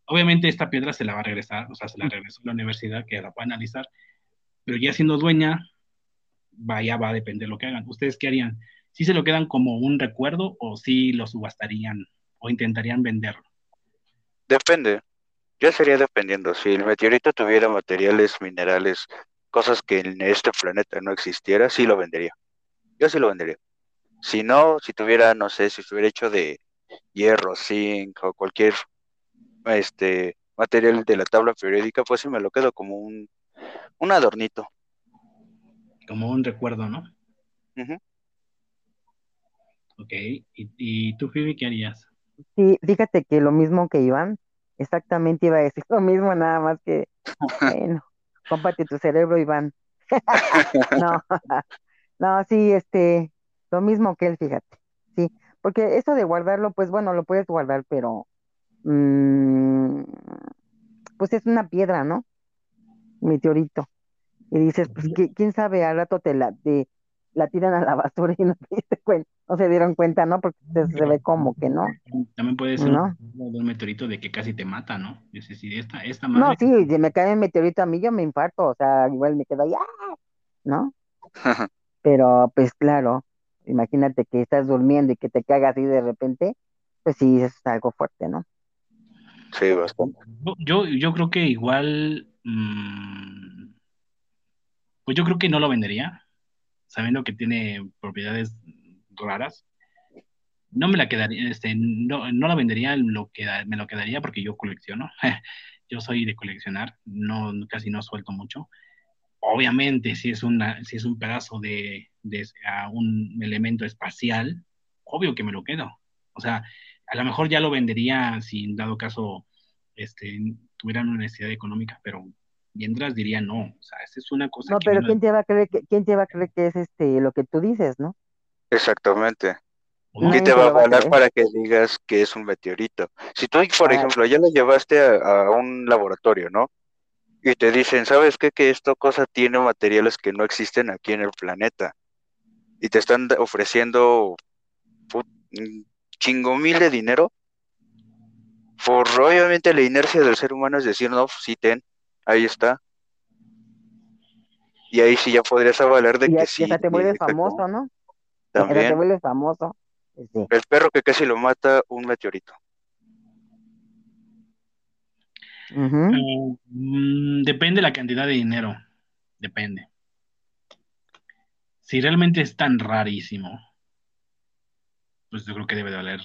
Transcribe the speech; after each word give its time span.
Obviamente 0.06 0.48
esta 0.48 0.70
piedra 0.70 0.92
se 0.92 1.04
la 1.04 1.14
va 1.14 1.20
a 1.20 1.24
regresar, 1.24 1.70
o 1.70 1.74
sea, 1.74 1.88
se 1.88 1.98
la 1.98 2.08
regresó 2.08 2.40
a 2.40 2.46
la 2.46 2.52
universidad 2.52 3.04
que 3.06 3.20
la 3.20 3.28
va 3.28 3.34
a 3.38 3.44
analizar, 3.44 3.88
pero 4.70 4.80
ya 4.80 4.92
siendo 4.92 5.18
dueña, 5.18 5.68
vaya, 6.52 6.96
va 6.96 7.08
a 7.08 7.12
depender 7.12 7.48
lo 7.48 7.58
que 7.58 7.66
hagan. 7.66 7.82
¿Ustedes 7.88 8.16
qué 8.16 8.28
harían? 8.28 8.60
¿Si 8.92 9.04
se 9.04 9.12
lo 9.12 9.24
quedan 9.24 9.46
como 9.46 9.76
un 9.78 9.98
recuerdo 9.98 10.56
o 10.60 10.76
si 10.76 11.12
lo 11.12 11.26
subastarían 11.26 12.06
o 12.38 12.50
intentarían 12.50 13.02
venderlo? 13.02 13.42
Depende. 14.46 15.00
Ya 15.58 15.72
sería 15.72 15.98
dependiendo. 15.98 16.54
Si 16.54 16.72
el 16.72 16.84
meteorito 16.84 17.32
tuviera 17.32 17.68
materiales, 17.68 18.36
minerales, 18.40 19.08
cosas 19.50 19.82
que 19.82 19.98
en 19.98 20.22
este 20.22 20.52
planeta 20.52 21.00
no 21.02 21.10
existiera, 21.10 21.68
sí 21.68 21.84
lo 21.84 21.96
vendería. 21.96 22.32
Yo 22.96 23.08
sí 23.08 23.18
lo 23.18 23.26
vendería. 23.26 23.56
Si 24.22 24.44
no, 24.44 24.78
si 24.78 24.92
tuviera, 24.92 25.34
no 25.34 25.50
sé, 25.50 25.68
si 25.68 25.80
estuviera 25.80 26.06
hecho 26.06 26.30
de 26.30 26.60
hierro, 27.12 27.56
zinc 27.56 28.22
o 28.22 28.34
cualquier 28.34 28.74
este 29.64 30.36
material 30.56 31.02
de 31.02 31.16
la 31.16 31.24
tabla 31.24 31.54
periódica, 31.54 32.04
pues 32.04 32.20
sí 32.20 32.28
me 32.28 32.38
lo 32.38 32.52
quedo 32.52 32.70
como 32.70 32.98
un, 32.98 33.28
un 33.98 34.12
adornito. 34.12 34.66
Como 36.06 36.30
un 36.30 36.42
recuerdo, 36.42 36.88
¿no? 36.88 37.04
Ok, 39.98 40.12
¿Y, 40.12 40.44
¿Y, 40.54 41.16
tú, 41.18 41.28
Phoebe, 41.28 41.54
qué 41.56 41.66
harías? 41.66 42.06
Sí, 42.56 42.78
fíjate 42.82 43.24
que 43.24 43.40
lo 43.40 43.52
mismo 43.52 43.88
que 43.88 44.00
Iván, 44.00 44.38
exactamente 44.78 45.46
iba 45.46 45.58
a 45.58 45.62
decir 45.62 45.84
lo 45.88 46.00
mismo, 46.00 46.34
nada 46.34 46.58
más 46.58 46.80
que, 46.84 47.06
bueno, 47.60 48.02
cómpate 48.48 48.84
tu 48.86 48.98
cerebro, 48.98 49.38
Iván. 49.38 49.72
no, 51.04 51.22
no, 52.18 52.44
sí, 52.48 52.72
este, 52.72 53.30
lo 53.70 53.80
mismo 53.82 54.16
que 54.16 54.26
él, 54.26 54.36
fíjate, 54.38 54.78
sí, 55.16 55.30
porque 55.60 55.98
eso 55.98 56.14
de 56.14 56.24
guardarlo, 56.24 56.72
pues 56.72 56.90
bueno, 56.90 57.12
lo 57.12 57.24
puedes 57.24 57.46
guardar, 57.46 57.84
pero, 57.88 58.26
mmm, 58.84 60.02
pues 61.18 61.34
es 61.34 61.44
una 61.44 61.68
piedra, 61.68 62.04
¿no? 62.04 62.24
Meteorito. 63.20 63.88
Y 64.50 64.58
dices, 64.58 64.88
pues, 64.88 65.08
¿quién 65.34 65.52
sabe? 65.52 65.84
Al 65.84 65.96
rato 65.96 66.18
te 66.18 66.34
la, 66.34 66.52
te, 66.52 66.88
la 67.34 67.48
tiran 67.48 67.74
a 67.74 67.84
la 67.84 67.94
basura 67.94 68.34
y 68.36 68.44
no 68.44 68.54
te 68.54 68.76
diste 68.76 68.96
cuenta 68.98 69.28
no 69.50 69.56
se 69.56 69.68
dieron 69.68 69.96
cuenta, 69.96 70.26
¿no? 70.26 70.40
Porque 70.40 70.58
se, 70.72 71.04
ve 71.04 71.18
como 71.20 71.54
que 71.54 71.68
no. 71.68 71.84
También 72.36 72.56
puede 72.56 72.78
ser 72.78 72.96
un, 73.36 73.64
meteorito 73.64 74.06
de 74.06 74.20
que 74.20 74.30
casi 74.30 74.54
te 74.54 74.64
mata, 74.64 74.96
¿no? 74.96 75.20
esta, 75.32 76.04
esta 76.04 76.28
No, 76.28 76.54
sí, 76.56 76.86
si 76.88 76.98
me 76.98 77.10
cae 77.10 77.32
un 77.32 77.40
meteorito 77.40 77.82
a 77.82 77.86
mí 77.86 78.00
yo 78.00 78.12
me 78.12 78.22
infarto, 78.22 78.68
o 78.68 78.74
sea, 78.76 79.08
igual 79.08 79.34
me 79.34 79.44
quedo 79.44 79.64
ahí, 79.64 79.72
¡ah! 79.74 80.14
¿no? 80.62 80.94
Pero, 82.02 82.52
pues 82.54 82.72
claro, 82.74 83.24
imagínate 83.66 84.24
que 84.24 84.40
estás 84.40 84.68
durmiendo 84.68 85.12
y 85.12 85.16
que 85.16 85.28
te 85.28 85.42
caiga 85.42 85.70
así 85.70 85.82
de 85.82 86.00
repente, 86.00 86.54
pues 87.02 87.16
sí, 87.16 87.42
es 87.42 87.54
algo 87.64 87.90
fuerte, 87.90 88.28
¿no? 88.28 88.44
Sí, 89.58 89.72
bastante. 89.72 90.20
Yo, 90.64 90.86
yo 90.86 91.12
creo 91.12 91.28
que 91.28 91.44
igual, 91.46 92.28
mmm, 92.44 93.74
pues 95.04 95.16
yo 95.16 95.24
creo 95.24 95.38
que 95.38 95.48
no 95.48 95.58
lo 95.58 95.68
vendería, 95.68 96.26
sabiendo 96.86 97.24
que 97.24 97.32
tiene 97.32 97.90
propiedades 98.00 98.56
raras. 99.16 99.66
No 100.70 100.88
me 100.88 100.96
la 100.96 101.08
quedaría, 101.08 101.50
este, 101.50 101.74
no, 101.76 102.30
no 102.32 102.48
la 102.48 102.54
vendería, 102.54 102.96
me 102.96 103.76
lo 103.76 103.86
quedaría 103.86 104.20
porque 104.20 104.42
yo 104.42 104.56
colecciono. 104.56 105.10
yo 105.90 106.00
soy 106.00 106.24
de 106.24 106.36
coleccionar, 106.36 106.96
no, 107.04 107.52
casi 107.68 107.90
no 107.90 108.02
suelto 108.02 108.32
mucho. 108.32 108.68
Obviamente, 109.40 110.14
si 110.14 110.30
es, 110.30 110.42
una, 110.42 110.82
si 110.84 110.96
es 110.96 111.04
un 111.04 111.18
pedazo 111.18 111.58
de, 111.58 112.10
de 112.22 112.46
un 112.92 113.38
elemento 113.42 113.84
espacial, 113.84 114.64
obvio 115.04 115.34
que 115.34 115.42
me 115.42 115.52
lo 115.52 115.64
quedo. 115.64 115.90
O 116.34 116.40
sea, 116.40 116.62
a 117.06 117.16
lo 117.16 117.24
mejor 117.24 117.48
ya 117.48 117.58
lo 117.58 117.70
vendería 117.70 118.40
si 118.40 118.64
en 118.64 118.76
dado 118.76 118.96
caso 118.96 119.46
este, 119.96 120.38
tuvieran 120.80 121.08
una 121.08 121.18
necesidad 121.18 121.50
económica, 121.50 122.00
pero 122.02 122.24
mientras 122.74 123.14
diría 123.14 123.40
no. 123.40 123.60
O 123.60 123.82
sea, 123.82 123.98
esa 124.04 124.20
es 124.20 124.32
una 124.32 124.48
cosa. 124.48 124.74
No, 124.74 124.78
pero 124.84 125.00
¿quién, 125.02 125.20
te 125.20 125.30
va 125.30 125.40
a 125.40 125.44
creer 125.44 125.68
que, 125.68 125.82
¿quién 125.88 126.04
te 126.04 126.16
va 126.16 126.22
a 126.22 126.26
creer 126.26 126.50
que 126.54 126.66
es 126.66 126.76
este, 126.76 127.20
lo 127.20 127.32
que 127.32 127.44
tú 127.44 127.60
dices, 127.60 127.98
no? 127.98 128.16
Exactamente. 128.70 129.56
¿Qué 130.32 130.40
te 130.40 130.52
va 130.52 130.66
a 130.66 130.72
valer 130.72 131.08
para 131.08 131.30
que 131.30 131.44
digas 131.52 131.98
que 132.04 132.22
es 132.22 132.34
un 132.34 132.44
meteorito? 132.44 133.08
Si 133.34 133.46
tú, 133.46 133.60
por 133.78 133.92
ejemplo, 133.92 134.26
ya 134.26 134.38
lo 134.38 134.48
llevaste 134.48 134.98
a, 135.00 135.50
un 135.50 135.86
laboratorio, 135.86 136.50
¿no? 136.50 136.68
Y 137.42 137.54
te 137.54 137.70
dicen, 137.70 138.06
¿sabes 138.06 138.36
qué? 138.36 138.50
Que 138.50 138.70
esto 138.70 138.96
cosa 138.96 139.24
tiene 139.26 139.60
materiales 139.60 140.18
que 140.18 140.32
no 140.32 140.44
existen 140.44 140.90
aquí 140.90 141.12
en 141.12 141.20
el 141.20 141.30
planeta. 141.30 141.94
Y 142.80 142.88
te 142.88 142.98
están 142.98 143.28
ofreciendo 143.38 144.36
un 145.14 145.86
chingo 146.18 146.56
mil 146.56 146.78
de 146.78 146.90
dinero. 146.90 147.32
Por 148.84 149.08
obviamente 149.20 149.74
la 149.74 149.82
inercia 149.82 150.20
del 150.20 150.36
ser 150.36 150.52
humano 150.52 150.78
es 150.78 150.84
decir, 150.84 151.10
no, 151.10 151.26
sí, 151.28 151.56
ten, 151.56 151.82
ahí 152.24 152.44
está. 152.44 152.80
Y 154.90 155.00
ahí 155.00 155.16
sí 155.16 155.32
ya 155.32 155.42
podrías 155.42 155.80
avalar 155.80 156.18
de 156.18 156.28
que 156.28 156.46
sí. 156.46 156.66
Ya 156.66 156.78
te 156.78 156.88
vuelves 156.88 157.16
famoso, 157.18 157.68
¿no? 157.68 157.88
También. 158.50 159.20
famoso. 159.20 159.76
El 160.16 160.62
perro 160.68 160.90
que 160.90 161.02
casi 161.02 161.24
lo 161.24 161.36
mata 161.36 161.82
un 161.88 162.06
meteorito. 162.06 162.52
Eh, 165.70 166.56
mm, 166.66 167.42
depende 167.42 167.80
la 167.80 167.92
cantidad 167.92 168.26
de 168.26 168.32
dinero. 168.32 168.76
Depende. 169.38 169.88
Si 171.80 172.00
realmente 172.00 172.40
es 172.40 172.56
tan 172.56 172.78
rarísimo, 172.78 173.60
pues 175.30 175.46
yo 175.46 175.54
creo 175.54 175.66
que 175.66 175.76
debe 175.76 175.90
de 175.90 175.96
valer 175.96 176.20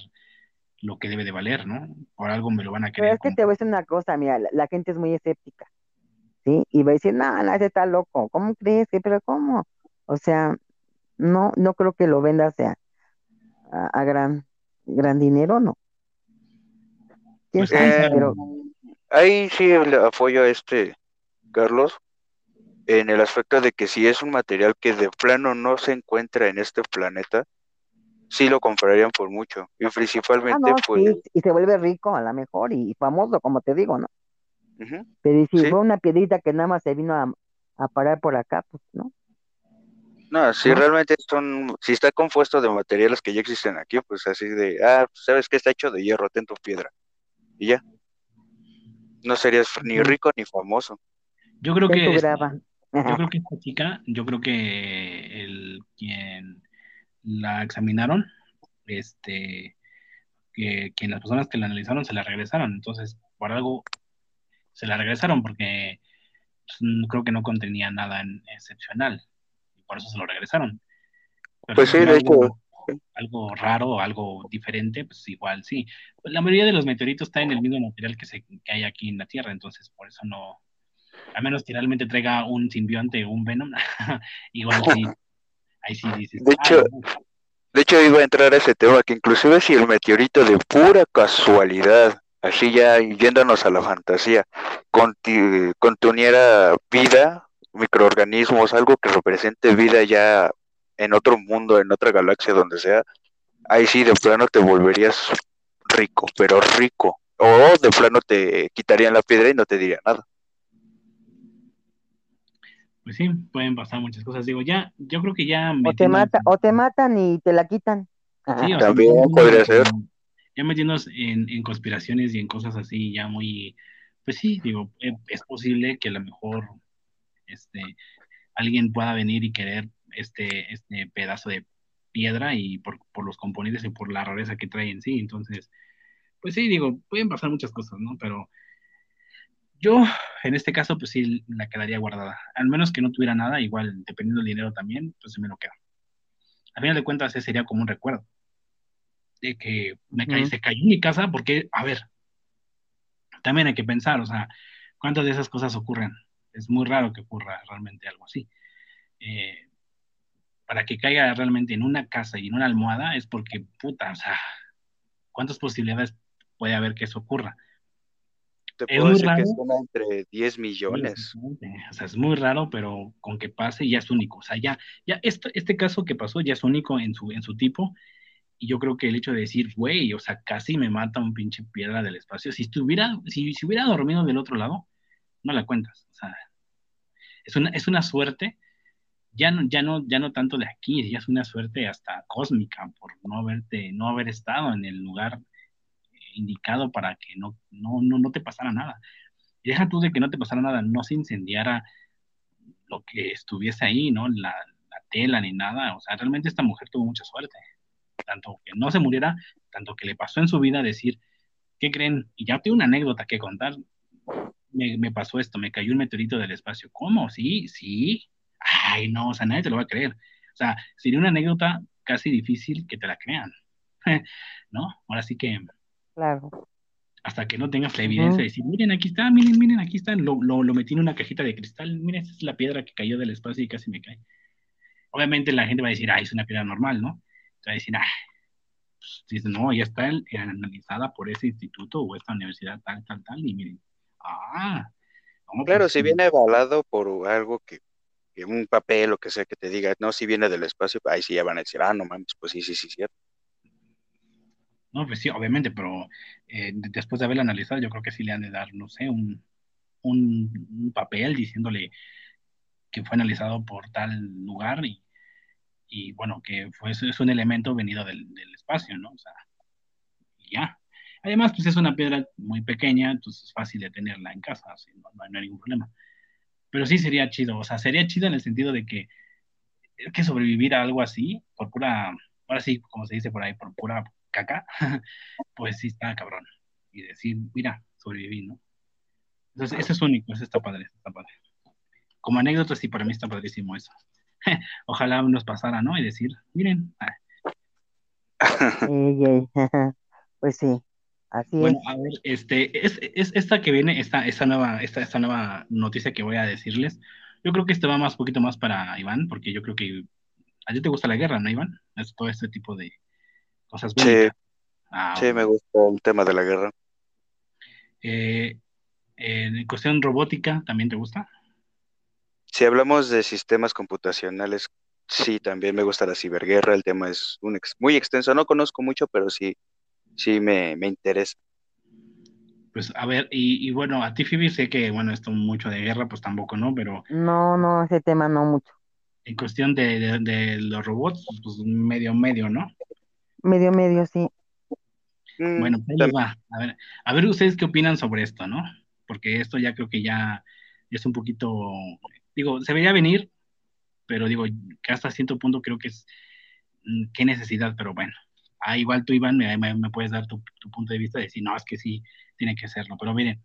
lo 0.82 0.98
que 0.98 1.08
debe 1.08 1.24
de 1.24 1.32
valer, 1.32 1.66
¿no? 1.66 1.88
Por 2.14 2.30
algo 2.30 2.50
me 2.50 2.64
lo 2.64 2.72
van 2.72 2.84
a 2.84 2.92
querer. 2.92 3.10
Pero 3.10 3.14
es 3.14 3.20
que 3.20 3.36
te 3.36 3.44
voy 3.44 3.52
a 3.52 3.54
decir 3.54 3.66
una 3.66 3.84
cosa, 3.84 4.16
mira, 4.16 4.38
la, 4.38 4.66
gente 4.66 4.90
es 4.90 4.98
muy 4.98 5.14
escéptica, 5.14 5.66
¿sí? 6.44 6.64
Y 6.70 6.82
va 6.82 6.92
a 6.92 6.94
decir, 6.94 7.14
no, 7.14 7.42
no, 7.42 7.54
ese 7.54 7.66
está 7.66 7.86
loco, 7.86 8.28
¿cómo 8.28 8.54
crees? 8.54 8.86
Pero 8.90 9.20
¿cómo? 9.22 9.64
O 10.06 10.16
sea, 10.16 10.56
no, 11.16 11.52
no 11.56 11.74
creo 11.74 11.92
que 11.92 12.06
lo 12.06 12.20
vendas 12.20 12.54
a, 12.60 12.76
a, 13.72 14.04
gran, 14.04 14.44
gran 14.84 15.18
dinero, 15.18 15.60
no. 15.60 15.76
Pues, 17.50 17.72
eh, 17.72 18.10
ahí 19.10 19.48
sí 19.50 19.68
le 19.68 19.96
apoyo 19.96 20.42
a 20.42 20.48
este 20.48 20.94
Carlos 21.52 21.98
en 22.86 23.08
el 23.10 23.20
aspecto 23.20 23.60
de 23.60 23.72
que 23.72 23.86
si 23.86 24.06
es 24.06 24.22
un 24.22 24.30
material 24.30 24.74
que 24.78 24.92
de 24.92 25.08
plano 25.08 25.54
no 25.54 25.78
se 25.78 25.92
encuentra 25.92 26.48
en 26.48 26.58
este 26.58 26.82
planeta, 26.82 27.44
sí 28.28 28.48
lo 28.48 28.60
comprarían 28.60 29.10
por 29.10 29.30
mucho. 29.30 29.68
Y 29.78 29.86
principalmente, 29.88 30.70
ah, 30.70 30.76
pues. 30.86 31.16
y 31.32 31.40
se 31.40 31.50
vuelve 31.50 31.76
rico 31.78 32.14
a 32.14 32.20
lo 32.20 32.32
mejor 32.32 32.72
y 32.72 32.94
famoso, 32.98 33.40
como 33.40 33.60
te 33.60 33.74
digo, 33.74 33.98
¿no? 33.98 34.08
Pero 35.22 35.46
si 35.50 35.58
fue 35.70 35.80
una 35.80 35.96
piedrita 35.96 36.38
que 36.40 36.52
nada 36.52 36.66
más 36.66 36.82
se 36.82 36.94
vino 36.94 37.14
a, 37.14 37.32
a 37.78 37.88
parar 37.88 38.20
por 38.20 38.36
acá, 38.36 38.64
pues, 38.70 38.82
¿no? 38.92 39.12
No, 40.30 40.52
si 40.52 40.74
realmente 40.74 41.14
son, 41.28 41.74
si 41.80 41.92
está 41.92 42.10
compuesto 42.10 42.60
de 42.60 42.68
materiales 42.68 43.22
que 43.22 43.32
ya 43.32 43.40
existen 43.40 43.78
aquí, 43.78 43.98
pues 44.06 44.26
así 44.26 44.46
de, 44.48 44.84
ah, 44.84 45.06
pues, 45.06 45.24
sabes 45.24 45.48
que 45.48 45.56
está 45.56 45.70
hecho 45.70 45.90
de 45.90 46.02
hierro, 46.02 46.28
ten 46.28 46.44
tu 46.44 46.54
piedra. 46.54 46.90
Y 47.58 47.68
ya. 47.68 47.82
No 49.22 49.36
serías 49.36 49.68
ni 49.82 50.02
rico 50.02 50.30
ni 50.36 50.44
famoso. 50.44 51.00
Yo 51.60 51.74
creo 51.74 51.88
que 51.88 52.14
esta, 52.14 52.36
yo 52.92 53.14
creo 53.16 53.28
que 53.28 53.38
esta 53.38 53.58
chica, 53.58 54.02
yo 54.06 54.26
creo 54.26 54.40
que 54.40 55.42
el 55.42 55.80
quien 55.96 56.62
la 57.26 57.62
examinaron, 57.62 58.26
este, 58.86 59.76
que, 60.52 60.92
que 60.96 61.08
las 61.08 61.20
personas 61.20 61.48
que 61.48 61.58
la 61.58 61.66
analizaron 61.66 62.04
se 62.04 62.14
la 62.14 62.22
regresaron. 62.22 62.72
Entonces, 62.72 63.18
por 63.36 63.52
algo 63.52 63.84
se 64.72 64.86
la 64.86 64.96
regresaron 64.96 65.42
porque 65.42 66.00
pues, 66.66 66.78
creo 67.08 67.24
que 67.24 67.32
no 67.32 67.42
contenía 67.42 67.90
nada 67.90 68.22
excepcional. 68.54 69.22
Y 69.76 69.82
por 69.82 69.98
eso 69.98 70.08
se 70.08 70.18
lo 70.18 70.26
regresaron. 70.26 70.80
pues 71.74 71.90
sí, 71.90 71.98
de 71.98 72.18
hecho. 72.18 72.60
Algo 73.14 73.52
raro, 73.56 73.98
algo 73.98 74.46
diferente, 74.48 75.04
pues 75.04 75.28
igual 75.28 75.64
sí. 75.64 75.86
La 76.22 76.40
mayoría 76.40 76.66
de 76.66 76.72
los 76.72 76.86
meteoritos 76.86 77.28
está 77.28 77.42
en 77.42 77.50
el 77.50 77.60
mismo 77.60 77.80
material 77.80 78.16
que, 78.16 78.26
se, 78.26 78.42
que 78.42 78.72
hay 78.72 78.84
aquí 78.84 79.08
en 79.08 79.18
la 79.18 79.26
Tierra, 79.26 79.50
entonces 79.50 79.90
por 79.90 80.06
eso 80.06 80.20
no, 80.22 80.60
a 81.34 81.40
menos 81.40 81.64
que 81.64 81.72
realmente 81.72 82.06
traiga 82.06 82.44
un 82.44 82.70
simbionte 82.70 83.24
o 83.24 83.30
un 83.30 83.44
Venom, 83.44 83.72
igual 84.52 84.82
sí, 84.94 85.02
ahí 85.86 85.94
sí 85.94 86.08
dices. 86.16 86.44
De 86.44 86.52
hecho, 86.52 86.84
de 87.72 87.80
hecho 87.80 88.00
iba 88.02 88.20
a 88.20 88.24
entrar 88.24 88.52
a 88.52 88.56
ese 88.56 88.74
tema, 88.74 89.02
que 89.02 89.14
inclusive 89.14 89.60
si 89.60 89.74
el 89.74 89.86
meteorito 89.86 90.44
de 90.44 90.58
pura 90.68 91.04
casualidad, 91.10 92.20
así 92.42 92.72
ya 92.72 92.98
yéndonos 92.98 93.64
a 93.64 93.70
la 93.70 93.82
fantasía, 93.82 94.44
contuniera 95.78 96.74
vida, 96.90 97.48
microorganismos, 97.72 98.72
algo 98.72 98.96
que 98.96 99.10
represente 99.10 99.74
vida 99.74 100.02
ya 100.02 100.50
en 100.96 101.12
otro 101.12 101.38
mundo, 101.38 101.78
en 101.78 101.92
otra 101.92 102.12
galaxia, 102.12 102.54
donde 102.54 102.78
sea, 102.78 103.02
ahí 103.68 103.86
sí 103.86 104.04
de 104.04 104.14
plano 104.14 104.46
te 104.48 104.58
volverías 104.58 105.30
rico, 105.88 106.26
pero 106.36 106.60
rico. 106.78 107.20
O 107.38 107.74
de 107.80 107.90
plano 107.90 108.20
te 108.26 108.70
quitarían 108.72 109.12
la 109.12 109.20
piedra 109.20 109.50
y 109.50 109.54
no 109.54 109.66
te 109.66 109.76
diría 109.76 110.00
nada 110.06 110.26
pues 113.06 113.18
sí, 113.18 113.28
pueden 113.52 113.76
pasar 113.76 114.00
muchas 114.00 114.24
cosas. 114.24 114.46
Digo, 114.46 114.62
ya, 114.62 114.92
yo 114.98 115.22
creo 115.22 115.32
que 115.32 115.46
ya... 115.46 115.72
O 115.84 115.92
te, 115.92 116.08
mata, 116.08 116.40
o 116.44 116.58
te 116.58 116.72
matan 116.72 117.16
y 117.16 117.38
te 117.38 117.52
la 117.52 117.68
quitan. 117.68 118.08
Sí, 118.58 118.76
También 118.80 119.14
podría 119.30 119.64
ser. 119.64 119.86
Ya 120.56 120.64
metiéndonos 120.64 121.06
en, 121.06 121.48
en, 121.48 121.62
conspiraciones 121.62 122.34
y 122.34 122.40
en 122.40 122.48
cosas 122.48 122.74
así, 122.74 123.12
ya 123.14 123.28
muy... 123.28 123.76
Pues 124.24 124.38
sí, 124.38 124.60
digo, 124.60 124.90
eh, 124.98 125.12
es 125.28 125.40
posible 125.44 125.98
que 125.98 126.08
a 126.08 126.12
lo 126.12 126.20
mejor 126.20 126.68
este, 127.46 127.80
alguien 128.56 128.92
pueda 128.92 129.14
venir 129.14 129.44
y 129.44 129.52
querer 129.52 129.88
este, 130.16 130.74
este 130.74 131.08
pedazo 131.14 131.48
de 131.48 131.64
piedra 132.10 132.56
y 132.56 132.78
por, 132.78 132.98
por 133.12 133.24
los 133.24 133.36
componentes 133.36 133.84
y 133.84 133.90
por 133.90 134.10
la 134.10 134.24
rareza 134.24 134.56
que 134.56 134.66
trae 134.66 134.90
en 134.90 135.00
sí. 135.00 135.20
Entonces, 135.20 135.70
pues 136.40 136.54
sí, 136.54 136.66
digo, 136.66 136.98
pueden 137.08 137.28
pasar 137.28 137.50
muchas 137.50 137.70
cosas, 137.70 138.00
¿no? 138.00 138.16
Pero 138.18 138.50
yo, 139.86 140.04
en 140.42 140.54
este 140.54 140.72
caso, 140.72 140.98
pues 140.98 141.12
sí, 141.12 141.44
la 141.46 141.68
quedaría 141.68 141.98
guardada. 141.98 142.38
Al 142.54 142.66
menos 142.66 142.92
que 142.92 143.00
no 143.00 143.12
tuviera 143.12 143.34
nada, 143.36 143.60
igual, 143.60 144.04
dependiendo 144.04 144.40
del 144.40 144.48
dinero 144.48 144.72
también, 144.72 145.14
pues 145.20 145.34
se 145.34 145.40
me 145.40 145.46
lo 145.46 145.56
queda. 145.56 145.72
A 146.74 146.80
final 146.80 146.96
de 146.96 147.04
cuentas, 147.04 147.30
ese 147.36 147.44
sería 147.44 147.64
como 147.64 147.82
un 147.82 147.88
recuerdo. 147.88 148.26
De 149.40 149.56
que 149.56 149.98
me 150.10 150.26
se 150.46 150.60
cayó 150.60 150.82
en 150.82 150.88
mi 150.88 150.98
casa, 150.98 151.30
porque, 151.30 151.68
a 151.70 151.84
ver, 151.84 152.00
también 153.42 153.68
hay 153.68 153.74
que 153.74 153.84
pensar, 153.84 154.20
o 154.20 154.26
sea, 154.26 154.48
¿cuántas 154.98 155.24
de 155.24 155.30
esas 155.30 155.48
cosas 155.48 155.76
ocurren? 155.76 156.12
Es 156.52 156.68
muy 156.68 156.84
raro 156.84 157.12
que 157.12 157.20
ocurra 157.20 157.62
realmente 157.68 158.08
algo 158.08 158.24
así. 158.24 158.48
Eh, 159.20 159.68
para 160.66 160.84
que 160.84 160.98
caiga 160.98 161.32
realmente 161.34 161.74
en 161.74 161.82
una 161.82 162.08
casa 162.08 162.40
y 162.40 162.48
en 162.48 162.54
una 162.54 162.66
almohada 162.66 163.14
es 163.14 163.26
porque, 163.28 163.64
puta, 163.78 164.10
o 164.10 164.16
sea, 164.16 164.36
¿cuántas 165.30 165.58
posibilidades 165.58 166.16
puede 166.58 166.74
haber 166.74 166.94
que 166.94 167.04
eso 167.04 167.20
ocurra? 167.20 167.56
Te 168.76 168.86
puedo 168.86 169.10
decir 169.10 169.28
que 169.36 169.42
es 169.42 169.54
una 169.56 169.74
entre 169.78 170.26
10 170.30 170.58
millones. 170.58 171.34
O 171.34 171.92
sea, 171.92 172.06
es 172.06 172.16
muy 172.16 172.36
raro, 172.36 172.70
pero 172.70 173.14
con 173.20 173.38
que 173.38 173.48
pase 173.48 173.88
ya 173.88 173.98
es 173.98 174.10
único. 174.10 174.38
O 174.38 174.42
sea, 174.42 174.56
ya, 174.56 174.78
ya 175.06 175.18
este, 175.22 175.50
este 175.54 175.76
caso 175.76 176.04
que 176.04 176.14
pasó 176.14 176.40
ya 176.40 176.52
es 176.52 176.64
único 176.64 176.98
en 176.98 177.14
su, 177.14 177.32
en 177.32 177.42
su 177.42 177.56
tipo. 177.56 177.94
Y 178.58 178.68
yo 178.68 178.78
creo 178.78 178.96
que 178.96 179.08
el 179.08 179.16
hecho 179.16 179.32
de 179.32 179.40
decir, 179.40 179.72
güey, 179.76 180.12
o 180.12 180.18
sea, 180.18 180.40
casi 180.42 180.78
me 180.78 180.88
mata 180.88 181.20
un 181.20 181.34
pinche 181.34 181.64
piedra 181.72 182.02
del 182.02 182.16
espacio. 182.16 182.52
Si 182.52 182.62
estuviera, 182.62 183.18
si, 183.26 183.52
si 183.52 183.66
hubiera 183.66 183.84
dormido 183.84 184.24
del 184.24 184.38
otro 184.38 184.56
lado, 184.56 184.86
no 185.42 185.52
la 185.52 185.66
cuentas. 185.66 186.06
O 186.12 186.14
sea, 186.14 186.36
es 187.44 187.56
una, 187.56 187.70
es 187.70 187.88
una 187.88 188.02
suerte, 188.02 188.58
ya 189.32 189.50
no, 189.50 189.62
ya 189.68 189.82
no, 189.82 190.04
ya 190.06 190.18
no 190.18 190.32
tanto 190.32 190.58
de 190.58 190.66
aquí, 190.66 191.08
ya 191.10 191.18
es 191.18 191.28
una 191.28 191.44
suerte 191.44 191.86
hasta 191.86 192.24
cósmica 192.26 192.90
por 192.98 193.12
no 193.22 193.38
haberte, 193.38 193.92
no 193.92 194.08
haber 194.08 194.28
estado 194.28 194.72
en 194.72 194.84
el 194.84 194.96
lugar 194.96 195.40
indicado 196.36 196.90
para 196.90 197.16
que 197.16 197.34
no, 197.36 197.56
no, 197.70 198.00
no, 198.02 198.18
no 198.18 198.30
te 198.30 198.40
pasara 198.40 198.72
nada. 198.72 199.00
Deja 199.64 199.88
tú 199.88 200.00
de 200.00 200.12
que 200.12 200.20
no 200.20 200.30
te 200.30 200.38
pasara 200.38 200.62
nada, 200.62 200.82
no 200.82 201.02
se 201.02 201.14
incendiara 201.14 201.84
lo 202.86 203.02
que 203.04 203.32
estuviese 203.32 203.84
ahí, 203.84 204.10
¿no? 204.10 204.28
La, 204.28 204.50
la 204.50 204.98
tela 205.10 205.40
ni 205.40 205.52
nada. 205.52 205.96
O 205.96 206.00
sea, 206.00 206.16
realmente 206.16 206.48
esta 206.48 206.62
mujer 206.62 206.88
tuvo 206.90 207.06
mucha 207.06 207.24
suerte. 207.24 207.56
Tanto 208.24 208.60
que 208.64 208.72
no 208.76 208.90
se 208.90 208.98
muriera, 208.98 209.36
tanto 209.70 209.94
que 209.94 210.06
le 210.06 210.16
pasó 210.16 210.40
en 210.40 210.48
su 210.48 210.58
vida 210.60 210.82
decir, 210.82 211.18
¿qué 211.78 211.90
creen? 211.90 212.30
Y 212.36 212.46
ya 212.46 212.60
tengo 212.60 212.74
una 212.74 212.84
anécdota 212.84 213.24
que 213.26 213.38
contar. 213.38 213.74
Me, 214.72 214.98
me, 214.98 215.10
pasó 215.10 215.38
esto, 215.38 215.58
me 215.58 215.70
cayó 215.70 215.92
un 215.92 215.98
meteorito 215.98 216.38
del 216.38 216.52
espacio. 216.52 216.90
¿Cómo? 216.92 217.28
Sí, 217.30 217.68
sí. 217.68 218.28
Ay, 218.58 219.10
no, 219.10 219.30
o 219.30 219.34
sea, 219.34 219.46
nadie 219.46 219.62
te 219.62 219.70
lo 219.70 219.76
va 219.76 219.82
a 219.82 219.86
creer. 219.86 220.12
O 220.12 220.56
sea, 220.56 220.76
sería 220.96 221.18
una 221.18 221.28
anécdota 221.28 221.82
casi 222.04 222.30
difícil 222.30 222.86
que 222.86 222.96
te 222.96 223.06
la 223.06 223.16
crean. 223.16 223.52
¿No? 224.70 224.94
Ahora 225.08 225.22
sí 225.22 225.36
que 225.36 225.58
Claro. 226.16 226.50
Hasta 227.22 227.46
que 227.46 227.58
no 227.58 227.68
tengas 227.68 227.98
la 227.98 228.04
evidencia 228.04 228.38
de 228.38 228.44
decir, 228.44 228.64
miren, 228.64 228.90
aquí 228.90 229.08
está, 229.08 229.30
miren, 229.30 229.58
miren, 229.58 229.80
aquí 229.80 229.98
está, 229.98 230.16
lo, 230.16 230.38
lo, 230.40 230.62
lo, 230.62 230.72
metí 230.72 230.94
en 230.94 231.00
una 231.00 231.14
cajita 231.14 231.42
de 231.42 231.54
cristal, 231.54 232.00
miren, 232.00 232.22
esta 232.22 232.36
es 232.36 232.42
la 232.42 232.56
piedra 232.56 232.84
que 232.84 232.94
cayó 232.94 233.18
del 233.18 233.30
espacio 233.30 233.62
y 233.62 233.68
casi 233.68 233.90
me 233.90 234.00
cae. 234.00 234.18
Obviamente 235.10 235.52
la 235.52 235.66
gente 235.66 235.82
va 235.82 235.88
a 235.88 235.90
decir, 235.90 236.10
ah, 236.10 236.20
es 236.20 236.32
una 236.32 236.46
piedra 236.46 236.64
normal, 236.64 237.02
¿no? 237.02 237.22
Va 237.68 237.72
a 237.72 237.74
decir, 237.74 237.94
ah, 237.96 238.06
pues, 238.98 239.24
dice, 239.28 239.48
no, 239.50 239.74
ya 239.74 239.82
está 239.82 240.08
analizada 240.38 241.12
por 241.12 241.28
ese 241.28 241.48
instituto 241.48 242.00
o 242.00 242.16
esta 242.16 242.32
universidad 242.32 242.80
tal, 242.82 243.04
tal, 243.04 243.22
tal, 243.22 243.38
y 243.38 243.52
miren, 243.52 243.80
ah. 244.20 244.88
claro, 245.66 245.84
pues 245.84 245.92
si 245.92 246.00
viene 246.00 246.24
avalado 246.24 246.82
por 246.82 247.28
algo 247.28 247.58
que, 247.58 247.80
que, 248.34 248.46
un 248.46 248.66
papel 248.66 249.12
o 249.12 249.18
que 249.18 249.28
sea 249.28 249.44
que 249.44 249.56
te 249.56 249.68
diga, 249.68 249.92
no, 249.98 250.12
si 250.12 250.24
viene 250.24 250.48
del 250.48 250.62
espacio, 250.62 250.98
ahí 251.04 251.20
sí 251.20 251.34
ya 251.34 251.44
van 251.44 251.58
a 251.58 251.60
decir, 251.60 251.82
ah, 251.82 251.92
no 251.92 252.06
mames, 252.06 252.28
pues 252.40 252.52
sí, 252.52 252.62
sí, 252.62 252.74
sí, 252.74 252.88
cierto. 252.88 253.25
No, 254.96 255.06
pues 255.06 255.18
sí, 255.20 255.28
obviamente, 255.28 255.70
pero 255.70 256.08
eh, 256.48 256.72
después 256.74 257.18
de 257.18 257.26
haberla 257.26 257.42
analizado, 257.42 257.78
yo 257.82 257.90
creo 257.90 258.02
que 258.02 258.10
sí 258.10 258.24
le 258.24 258.32
han 258.32 258.40
de 258.40 258.50
dar, 258.50 258.72
no 258.72 258.88
sé, 258.88 259.10
un, 259.10 259.44
un, 260.00 260.90
papel 260.94 261.36
diciéndole 261.36 261.90
que 262.90 263.04
fue 263.04 263.16
analizado 263.16 263.62
por 263.66 263.90
tal 263.90 264.18
lugar 264.46 264.86
y, 264.86 265.02
y 265.86 266.12
bueno, 266.12 266.40
que 266.42 266.70
fue, 266.72 266.92
es 266.92 267.20
un 267.20 267.28
elemento 267.28 267.74
venido 267.74 268.06
del, 268.06 268.32
del 268.32 268.54
espacio, 268.54 268.96
¿no? 268.96 269.10
O 269.10 269.18
sea, 269.18 269.32
ya. 270.50 270.78
Además, 271.22 271.52
pues 271.54 271.66
es 271.66 271.76
una 271.76 271.94
piedra 271.94 272.26
muy 272.38 272.62
pequeña, 272.62 273.10
entonces 273.10 273.44
es 273.44 273.52
fácil 273.52 273.82
de 273.82 273.90
tenerla 273.90 274.32
en 274.32 274.40
casa, 274.40 274.72
así, 274.72 274.90
no, 274.96 275.10
hay 275.22 275.30
ningún 275.42 275.60
problema. 275.60 275.90
Pero 276.70 276.86
sí 276.86 276.96
sería 276.96 277.28
chido, 277.28 277.58
o 277.58 277.64
sea, 277.64 277.76
sería 277.76 278.06
chido 278.06 278.28
en 278.28 278.34
el 278.34 278.40
sentido 278.40 278.72
de 278.72 278.86
que, 278.86 279.08
que 280.14 280.24
sobrevivir 280.24 280.74
a 280.74 280.80
algo 280.80 281.02
así, 281.02 281.42
por 281.54 281.70
pura, 281.70 282.16
ahora 282.48 282.60
sí, 282.62 282.80
como 282.80 283.04
se 283.04 283.16
dice 283.16 283.30
por 283.30 283.42
ahí, 283.42 283.52
por 283.52 283.74
pura 283.74 284.02
caca, 284.36 284.66
pues 285.54 285.78
sí 285.78 285.88
está 285.88 286.14
cabrón. 286.14 286.44
Y 286.92 287.02
decir, 287.02 287.36
mira, 287.54 287.82
sobreviví, 287.96 288.46
¿no? 288.46 288.60
Entonces, 289.54 289.78
eso 289.78 289.92
es 289.94 290.02
único, 290.02 290.32
eso 290.32 290.44
está 290.44 290.60
padre, 290.60 290.88
está 290.94 291.10
padre. 291.10 291.32
Como 292.20 292.38
anécdota, 292.38 292.76
sí, 292.76 292.88
para 292.88 293.04
mí 293.04 293.12
está 293.12 293.26
padrísimo 293.28 293.74
eso. 293.74 293.90
Ojalá 294.86 295.22
nos 295.22 295.44
pasara, 295.44 295.82
¿no? 295.82 295.96
Y 295.98 296.04
decir, 296.04 296.30
miren. 296.52 296.94
pues 300.40 300.56
sí, 300.58 300.82
así 301.30 301.56
bueno, 301.56 301.80
a 301.86 301.96
ver, 301.96 302.12
este, 302.22 302.84
es, 302.86 302.98
es, 303.14 303.32
esta 303.34 303.62
que 303.62 303.70
viene, 303.70 303.98
esta, 303.98 304.26
esta, 304.26 304.44
nueva, 304.44 304.82
esta, 304.82 305.00
esta 305.00 305.18
nueva 305.18 305.66
noticia 305.70 306.12
que 306.12 306.22
voy 306.22 306.36
a 306.36 306.42
decirles, 306.42 307.00
yo 307.42 307.52
creo 307.52 307.64
que 307.64 307.72
este 307.72 307.86
va 307.86 307.96
más, 307.96 308.16
poquito 308.16 308.40
más 308.40 308.58
para 308.58 308.98
Iván, 309.00 309.28
porque 309.28 309.54
yo 309.54 309.62
creo 309.62 309.74
que 309.74 310.04
a 310.66 310.72
ti 310.74 310.82
te 310.82 310.90
gusta 310.90 311.08
la 311.08 311.16
guerra, 311.16 311.38
¿no, 311.38 311.48
Iván? 311.48 311.80
Es 311.94 312.14
todo 312.14 312.28
este 312.28 312.48
tipo 312.48 312.76
de, 312.76 312.92
cosas 313.68 313.92
Sí, 313.96 314.28
ah, 314.90 315.14
sí 315.18 315.32
me 315.32 315.44
gusta 315.44 315.78
el 315.92 316.00
tema 316.02 316.24
de 316.24 316.34
la 316.34 316.42
guerra. 316.42 316.70
Eh, 318.02 318.58
en 319.16 319.66
cuestión 319.66 320.02
robótica, 320.02 320.62
¿también 320.66 320.88
te 320.88 320.96
gusta? 320.96 321.28
Si 322.44 322.64
hablamos 322.64 323.10
de 323.10 323.22
sistemas 323.22 323.74
computacionales, 323.74 324.68
sí, 325.08 325.40
también 325.40 325.74
me 325.74 325.82
gusta 325.82 326.06
la 326.06 326.14
ciberguerra. 326.14 326.74
El 326.74 326.82
tema 326.82 327.10
es 327.10 327.38
un 327.40 327.58
muy 327.78 327.96
extenso. 327.96 328.34
No 328.34 328.46
conozco 328.46 328.82
mucho, 328.82 329.06
pero 329.06 329.28
sí, 329.30 329.56
sí 330.14 330.40
me, 330.40 330.76
me 330.76 330.86
interesa. 330.86 331.34
Pues 332.72 332.92
a 332.94 333.06
ver, 333.06 333.28
y, 333.30 333.66
y, 333.66 333.72
bueno, 333.72 334.02
a 334.02 334.12
ti, 334.12 334.24
Phoebe, 334.24 334.50
sé 334.50 334.68
que, 334.68 334.90
bueno, 334.90 335.12
esto 335.12 335.30
mucho 335.30 335.70
de 335.70 335.80
guerra, 335.80 336.08
pues 336.08 336.20
tampoco, 336.20 336.56
¿no? 336.56 336.74
Pero. 336.74 337.04
No, 337.08 337.56
no, 337.56 337.84
ese 337.84 338.02
tema 338.02 338.28
no 338.28 338.44
mucho. 338.44 338.72
En 339.24 339.34
cuestión 339.34 339.74
de, 339.74 339.98
de, 339.98 340.18
de 340.20 340.60
los 340.60 340.84
robots, 340.84 341.26
pues 341.42 341.56
medio, 341.64 342.14
medio, 342.14 342.48
¿no? 342.48 342.68
Medio, 343.46 343.72
medio, 343.72 344.06
sí. 344.06 344.28
Mm, 345.38 345.60
bueno, 345.60 345.78
pues 345.86 346.10
va. 346.14 346.36
A 346.50 346.58
ver, 346.58 346.76
a 347.04 347.12
ver 347.14 347.26
ustedes 347.26 347.56
qué 347.56 347.64
opinan 347.64 347.96
sobre 347.96 348.22
esto, 348.22 348.46
¿no? 348.46 348.62
Porque 349.06 349.40
esto 349.40 349.58
ya 349.58 349.74
creo 349.74 349.88
que 349.88 350.02
ya 350.02 350.44
es 350.90 351.06
un 351.06 351.12
poquito, 351.12 351.72
digo, 352.34 352.60
se 352.60 352.72
veía 352.72 352.92
venir, 352.92 353.30
pero 354.06 354.28
digo, 354.28 354.44
que 354.82 354.92
hasta 354.92 355.10
cierto 355.10 355.38
punto 355.38 355.62
creo 355.62 355.78
que 355.78 355.88
es, 355.88 356.06
mm, 356.84 357.12
qué 357.12 357.24
necesidad, 357.24 357.74
pero 357.76 357.94
bueno, 357.94 358.12
Ah, 358.60 358.76
igual 358.76 359.04
tú, 359.04 359.12
Iván, 359.12 359.36
me, 359.36 359.56
me, 359.56 359.90
puedes 359.90 360.10
dar 360.10 360.26
tu, 360.26 360.42
punto 360.72 360.92
de 360.92 360.98
vista 360.98 361.18
de 361.18 361.26
decir, 361.26 361.42
no, 361.42 361.56
es 361.56 361.64
que 361.64 361.76
sí, 361.76 362.02
tiene 362.36 362.56
que 362.56 362.68
serlo. 362.68 362.96
Pero 362.98 363.14
miren, 363.14 363.40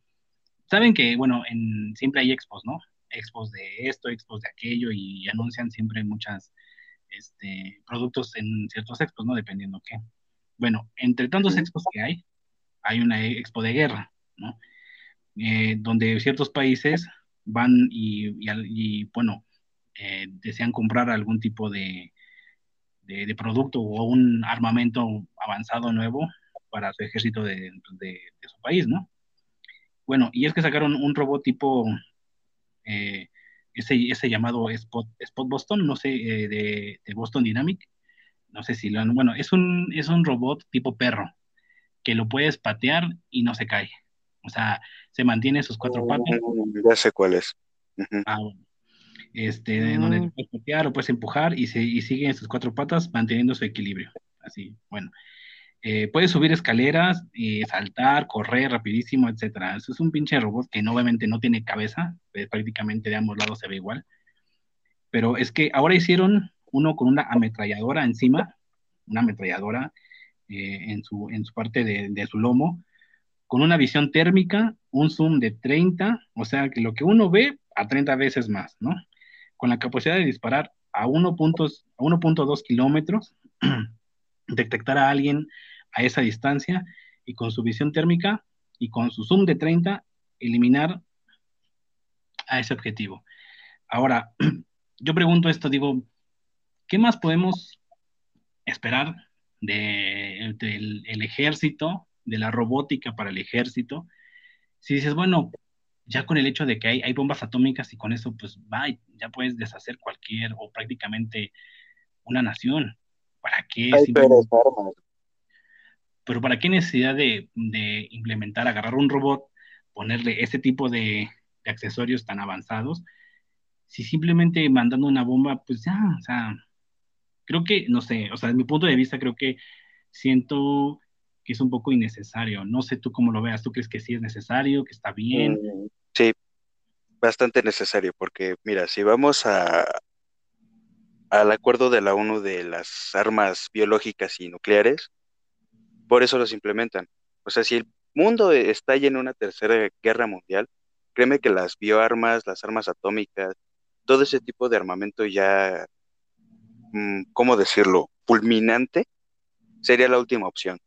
saben 0.66 0.94
que, 0.94 1.16
bueno, 1.16 1.44
en, 1.50 1.96
siempre 1.96 2.22
hay 2.22 2.32
expos, 2.32 2.64
¿no? 2.66 2.80
Expos 3.10 3.52
de 3.52 3.88
esto, 3.88 4.10
expos 4.10 4.42
de 4.42 4.50
aquello, 4.50 4.90
y 4.92 5.28
anuncian 5.30 5.70
siempre 5.70 6.04
muchas 6.04 6.52
este, 7.12 7.82
productos 7.86 8.36
en 8.36 8.68
ciertos 8.70 9.00
expos, 9.02 9.26
¿no? 9.26 9.36
Dependiendo 9.36 9.82
qué. 9.86 9.98
Bueno, 10.58 10.90
entre 10.96 11.30
tantos 11.30 11.58
expos 11.58 11.84
que 11.92 12.02
hay, 12.02 12.26
hay 12.84 13.00
una 13.00 13.26
expo 13.26 13.62
de 13.62 13.74
guerra, 13.74 14.12
¿no? 14.38 14.60
Eh, 15.38 15.76
donde 15.80 16.20
ciertos 16.20 16.50
países 16.50 17.08
van 17.46 17.88
y, 17.90 19.06
bueno, 19.06 19.46
eh, 19.96 20.28
desean 20.30 20.72
comprar 20.72 21.10
algún 21.10 21.40
tipo 21.40 21.70
de, 21.70 22.14
de, 23.04 23.36
producto 23.36 23.82
o 23.82 24.04
un 24.04 24.44
armamento 24.46 25.26
avanzado 25.38 25.92
nuevo 25.92 26.28
para 26.70 26.94
su 26.94 27.04
ejército 27.04 27.44
de, 27.44 27.72
su 28.44 28.62
país, 28.62 28.88
¿no? 28.88 29.10
Bueno, 30.06 30.30
y 30.34 30.46
es 30.46 30.54
que 30.54 30.62
sacaron 30.62 30.96
un 30.96 31.16
robot 31.16 31.44
tipo, 31.44 31.86
eh, 32.86 33.30
ese, 33.74 34.30
llamado 34.30 34.70
Spot, 34.70 35.08
Spot 35.20 35.48
Boston, 35.48 35.86
no 35.86 35.96
sé, 35.96 36.10
de, 36.10 37.00
Boston 37.14 37.44
Dynamic, 37.44 37.88
no 38.50 38.64
sé 38.64 38.76
si 38.76 38.90
lo 38.90 39.00
han, 39.00 39.14
bueno, 39.14 39.34
es 39.36 39.54
un, 39.54 39.92
es 39.96 40.10
un 40.10 40.26
robot 40.26 40.64
tipo 40.70 40.98
perro, 40.98 41.34
que 42.04 42.16
lo 42.16 42.28
puedes 42.28 42.58
patear 42.58 43.08
y 43.30 43.44
no 43.44 43.56
se 43.56 43.68
cae. 43.68 43.90
O 44.44 44.50
sea, 44.50 44.82
se 45.12 45.24
mantiene 45.24 45.64
sus 45.64 45.78
cuatro 45.78 46.06
patas. 46.08 46.40
Mm, 46.42 46.90
ya 46.90 46.96
sé 46.96 47.12
cuál 47.12 47.36
es. 47.36 47.56
Ah, 48.26 48.40
este, 49.34 49.98
donde 49.98 50.22
mm. 50.22 50.32
puedes 50.32 50.52
patear 50.52 50.88
o 50.88 50.94
puedes 50.94 51.10
empujar 51.10 51.58
y, 51.58 51.68
se, 51.68 51.82
y 51.82 52.02
sigue 52.02 52.28
en 52.28 52.34
sus 52.34 52.48
cuatro 52.48 52.74
patas 52.74 53.12
manteniendo 53.14 53.54
su 53.56 53.66
equilibrio. 53.66 54.12
Así, 54.40 54.76
bueno. 54.90 55.12
Eh, 55.84 56.10
puedes 56.10 56.30
subir 56.32 56.52
escaleras, 56.52 57.24
y 57.34 57.64
saltar, 57.64 58.28
correr 58.28 58.72
rapidísimo, 58.72 59.30
etcétera. 59.30 59.76
Eso 59.76 59.92
es 59.92 60.00
un 60.00 60.12
pinche 60.12 60.40
robot 60.40 60.68
que 60.70 60.84
no, 60.84 60.94
obviamente 60.94 61.28
no 61.28 61.40
tiene 61.40 61.64
cabeza, 61.64 62.16
eh, 62.34 62.48
prácticamente 62.48 63.10
de 63.10 63.16
ambos 63.16 63.38
lados 63.38 63.60
se 63.60 63.68
ve 63.68 63.78
igual. 63.78 64.06
Pero 65.10 65.38
es 65.38 65.52
que 65.52 65.72
ahora 65.74 65.96
hicieron 65.96 66.52
uno 66.72 66.96
con 66.96 67.08
una 67.08 67.24
ametralladora 67.24 68.04
encima, 68.04 68.56
una 69.08 69.22
ametralladora 69.22 69.92
eh, 70.48 70.92
en, 70.92 71.04
su, 71.04 71.30
en 71.32 71.44
su 71.46 71.54
parte 71.54 71.84
de, 71.84 72.10
de, 72.12 72.28
su 72.28 72.38
lomo, 72.38 72.84
con 73.48 73.62
una 73.62 73.76
visión 73.76 74.12
térmica, 74.12 74.76
un 74.92 75.10
zoom 75.10 75.40
de 75.40 75.52
30, 75.52 76.20
o 76.34 76.46
sea 76.46 76.70
que 76.70 76.82
lo 76.82 76.94
que 76.94 77.04
uno 77.04 77.30
ve 77.30 77.58
a 77.76 77.88
30 77.88 78.16
veces 78.16 78.50
más, 78.50 78.78
¿no? 78.80 78.96
Con 79.58 79.70
la 79.70 79.80
capacidad 79.80 80.16
de 80.16 80.26
disparar 80.26 80.72
a 80.94 81.08
1.2 81.08 82.64
kilómetros, 82.64 83.36
detectar 84.48 84.98
a 84.98 85.10
alguien 85.10 85.48
a 85.94 86.04
esa 86.04 86.22
distancia 86.22 86.84
y 87.26 87.34
con 87.34 87.52
su 87.52 87.64
visión 87.64 87.92
térmica 87.92 88.44
y 88.80 88.90
con 88.90 89.12
su 89.12 89.24
zoom 89.24 89.46
de 89.46 89.56
30, 89.56 90.04
eliminar 90.40 91.02
a 92.48 92.60
ese 92.60 92.74
objetivo. 92.74 93.24
Ahora, 93.88 94.32
yo 95.00 95.14
pregunto 95.14 95.50
esto, 95.50 95.70
digo, 95.70 96.04
¿qué 96.88 96.98
más 96.98 97.18
podemos 97.18 97.80
esperar 98.66 99.16
del 99.60 101.22
ejército, 101.22 102.08
de 102.26 102.38
la 102.38 102.52
robótica 102.52 103.16
para 103.16 103.30
el 103.30 103.38
ejército? 103.38 104.08
Si 104.80 104.96
dices, 104.96 105.14
bueno, 105.14 105.52
ya 106.06 106.26
con 106.26 106.38
el 106.38 106.48
hecho 106.48 106.66
de 106.66 106.80
que 106.80 106.88
hay, 106.88 107.02
hay 107.02 107.14
bombas 107.14 107.44
atómicas 107.44 107.94
y 107.94 107.98
con 107.98 108.14
eso, 108.14 108.36
pues 108.36 108.58
va, 108.62 108.86
ya 109.16 109.30
puedes 109.30 109.58
deshacer 109.58 109.98
cualquier 110.00 110.54
o 110.58 110.72
prácticamente 110.72 111.54
una 112.24 112.42
nación. 112.42 112.98
¿Para 113.42 113.66
qué? 113.70 113.92
Pero 116.24 116.42
¿para 116.42 116.60
qué 116.60 116.70
necesidad 116.70 117.16
de, 117.16 117.50
implementar, 118.12 118.68
agarrar 118.68 118.96
un 118.96 119.10
robot, 119.10 119.46
ponerle 119.94 120.42
ese 120.44 120.60
tipo 120.60 120.90
de, 120.90 121.30
accesorios 121.66 122.26
tan 122.26 122.40
avanzados? 122.40 123.04
Si 123.88 124.04
simplemente 124.04 124.70
mandando 124.70 125.08
una 125.08 125.24
bomba, 125.24 125.64
pues 125.66 125.84
ya, 125.84 126.00
o 126.18 126.22
sea, 126.22 126.56
creo 127.46 127.64
que, 127.64 127.88
no 127.90 128.02
sé, 128.02 128.30
o 128.32 128.38
sea, 128.38 128.48
desde 128.48 128.58
mi 128.58 128.64
punto 128.64 128.86
de 128.86 128.96
vista, 128.96 129.20
creo 129.20 129.36
que 129.36 129.58
siento 130.12 131.00
que 131.44 131.54
es 131.54 131.62
un 131.62 131.70
poco 131.70 131.92
innecesario. 131.92 132.66
No 132.66 132.82
sé 132.82 132.98
tú 132.98 133.12
cómo 133.12 133.32
lo 133.32 133.42
veas, 133.42 133.64
¿tú 133.64 133.72
crees 133.72 133.90
que 133.90 134.00
sí 134.00 134.14
es 134.14 134.22
necesario, 134.22 134.84
que 134.84 134.92
está 134.92 135.12
bien? 135.12 135.54
Mm, 135.54 135.88
sí, 136.14 136.32
bastante 137.20 137.64
necesario, 137.64 138.14
porque 138.18 138.56
mira, 138.64 138.88
si 138.88 139.04
vamos 139.04 139.46
a, 139.46 139.86
al 141.30 141.52
acuerdo 141.52 141.90
de 141.90 142.02
la 142.02 142.14
ONU 142.14 142.42
de 142.42 142.64
las 142.64 143.12
armas 143.14 143.70
biológicas 143.74 144.40
y 144.40 144.50
nucleares, 144.50 145.12
por 146.08 146.24
eso 146.24 146.38
los 146.38 146.54
implementan. 146.54 147.08
O 147.44 147.50
sea, 147.50 147.64
si 147.64 147.76
el 147.76 147.88
mundo 148.14 148.52
está 148.52 148.96
en 148.96 149.18
una 149.18 149.34
tercera 149.34 149.90
guerra 150.02 150.28
mundial, 150.28 150.68
créeme 151.14 151.40
que 151.40 151.50
las 151.50 151.78
bioarmas, 151.78 152.44
las 152.46 152.64
armas 152.64 152.88
atómicas, 152.88 153.54
todo 154.06 154.24
ese 154.24 154.40
tipo 154.40 154.70
de 154.70 154.78
armamento 154.78 155.26
ya, 155.26 155.86
mm, 156.94 157.24
¿cómo 157.34 157.58
decirlo?, 157.58 158.10
fulminante, 158.26 159.06
sería 159.82 160.08
la 160.08 160.20
última 160.20 160.48
opción. 160.48 160.80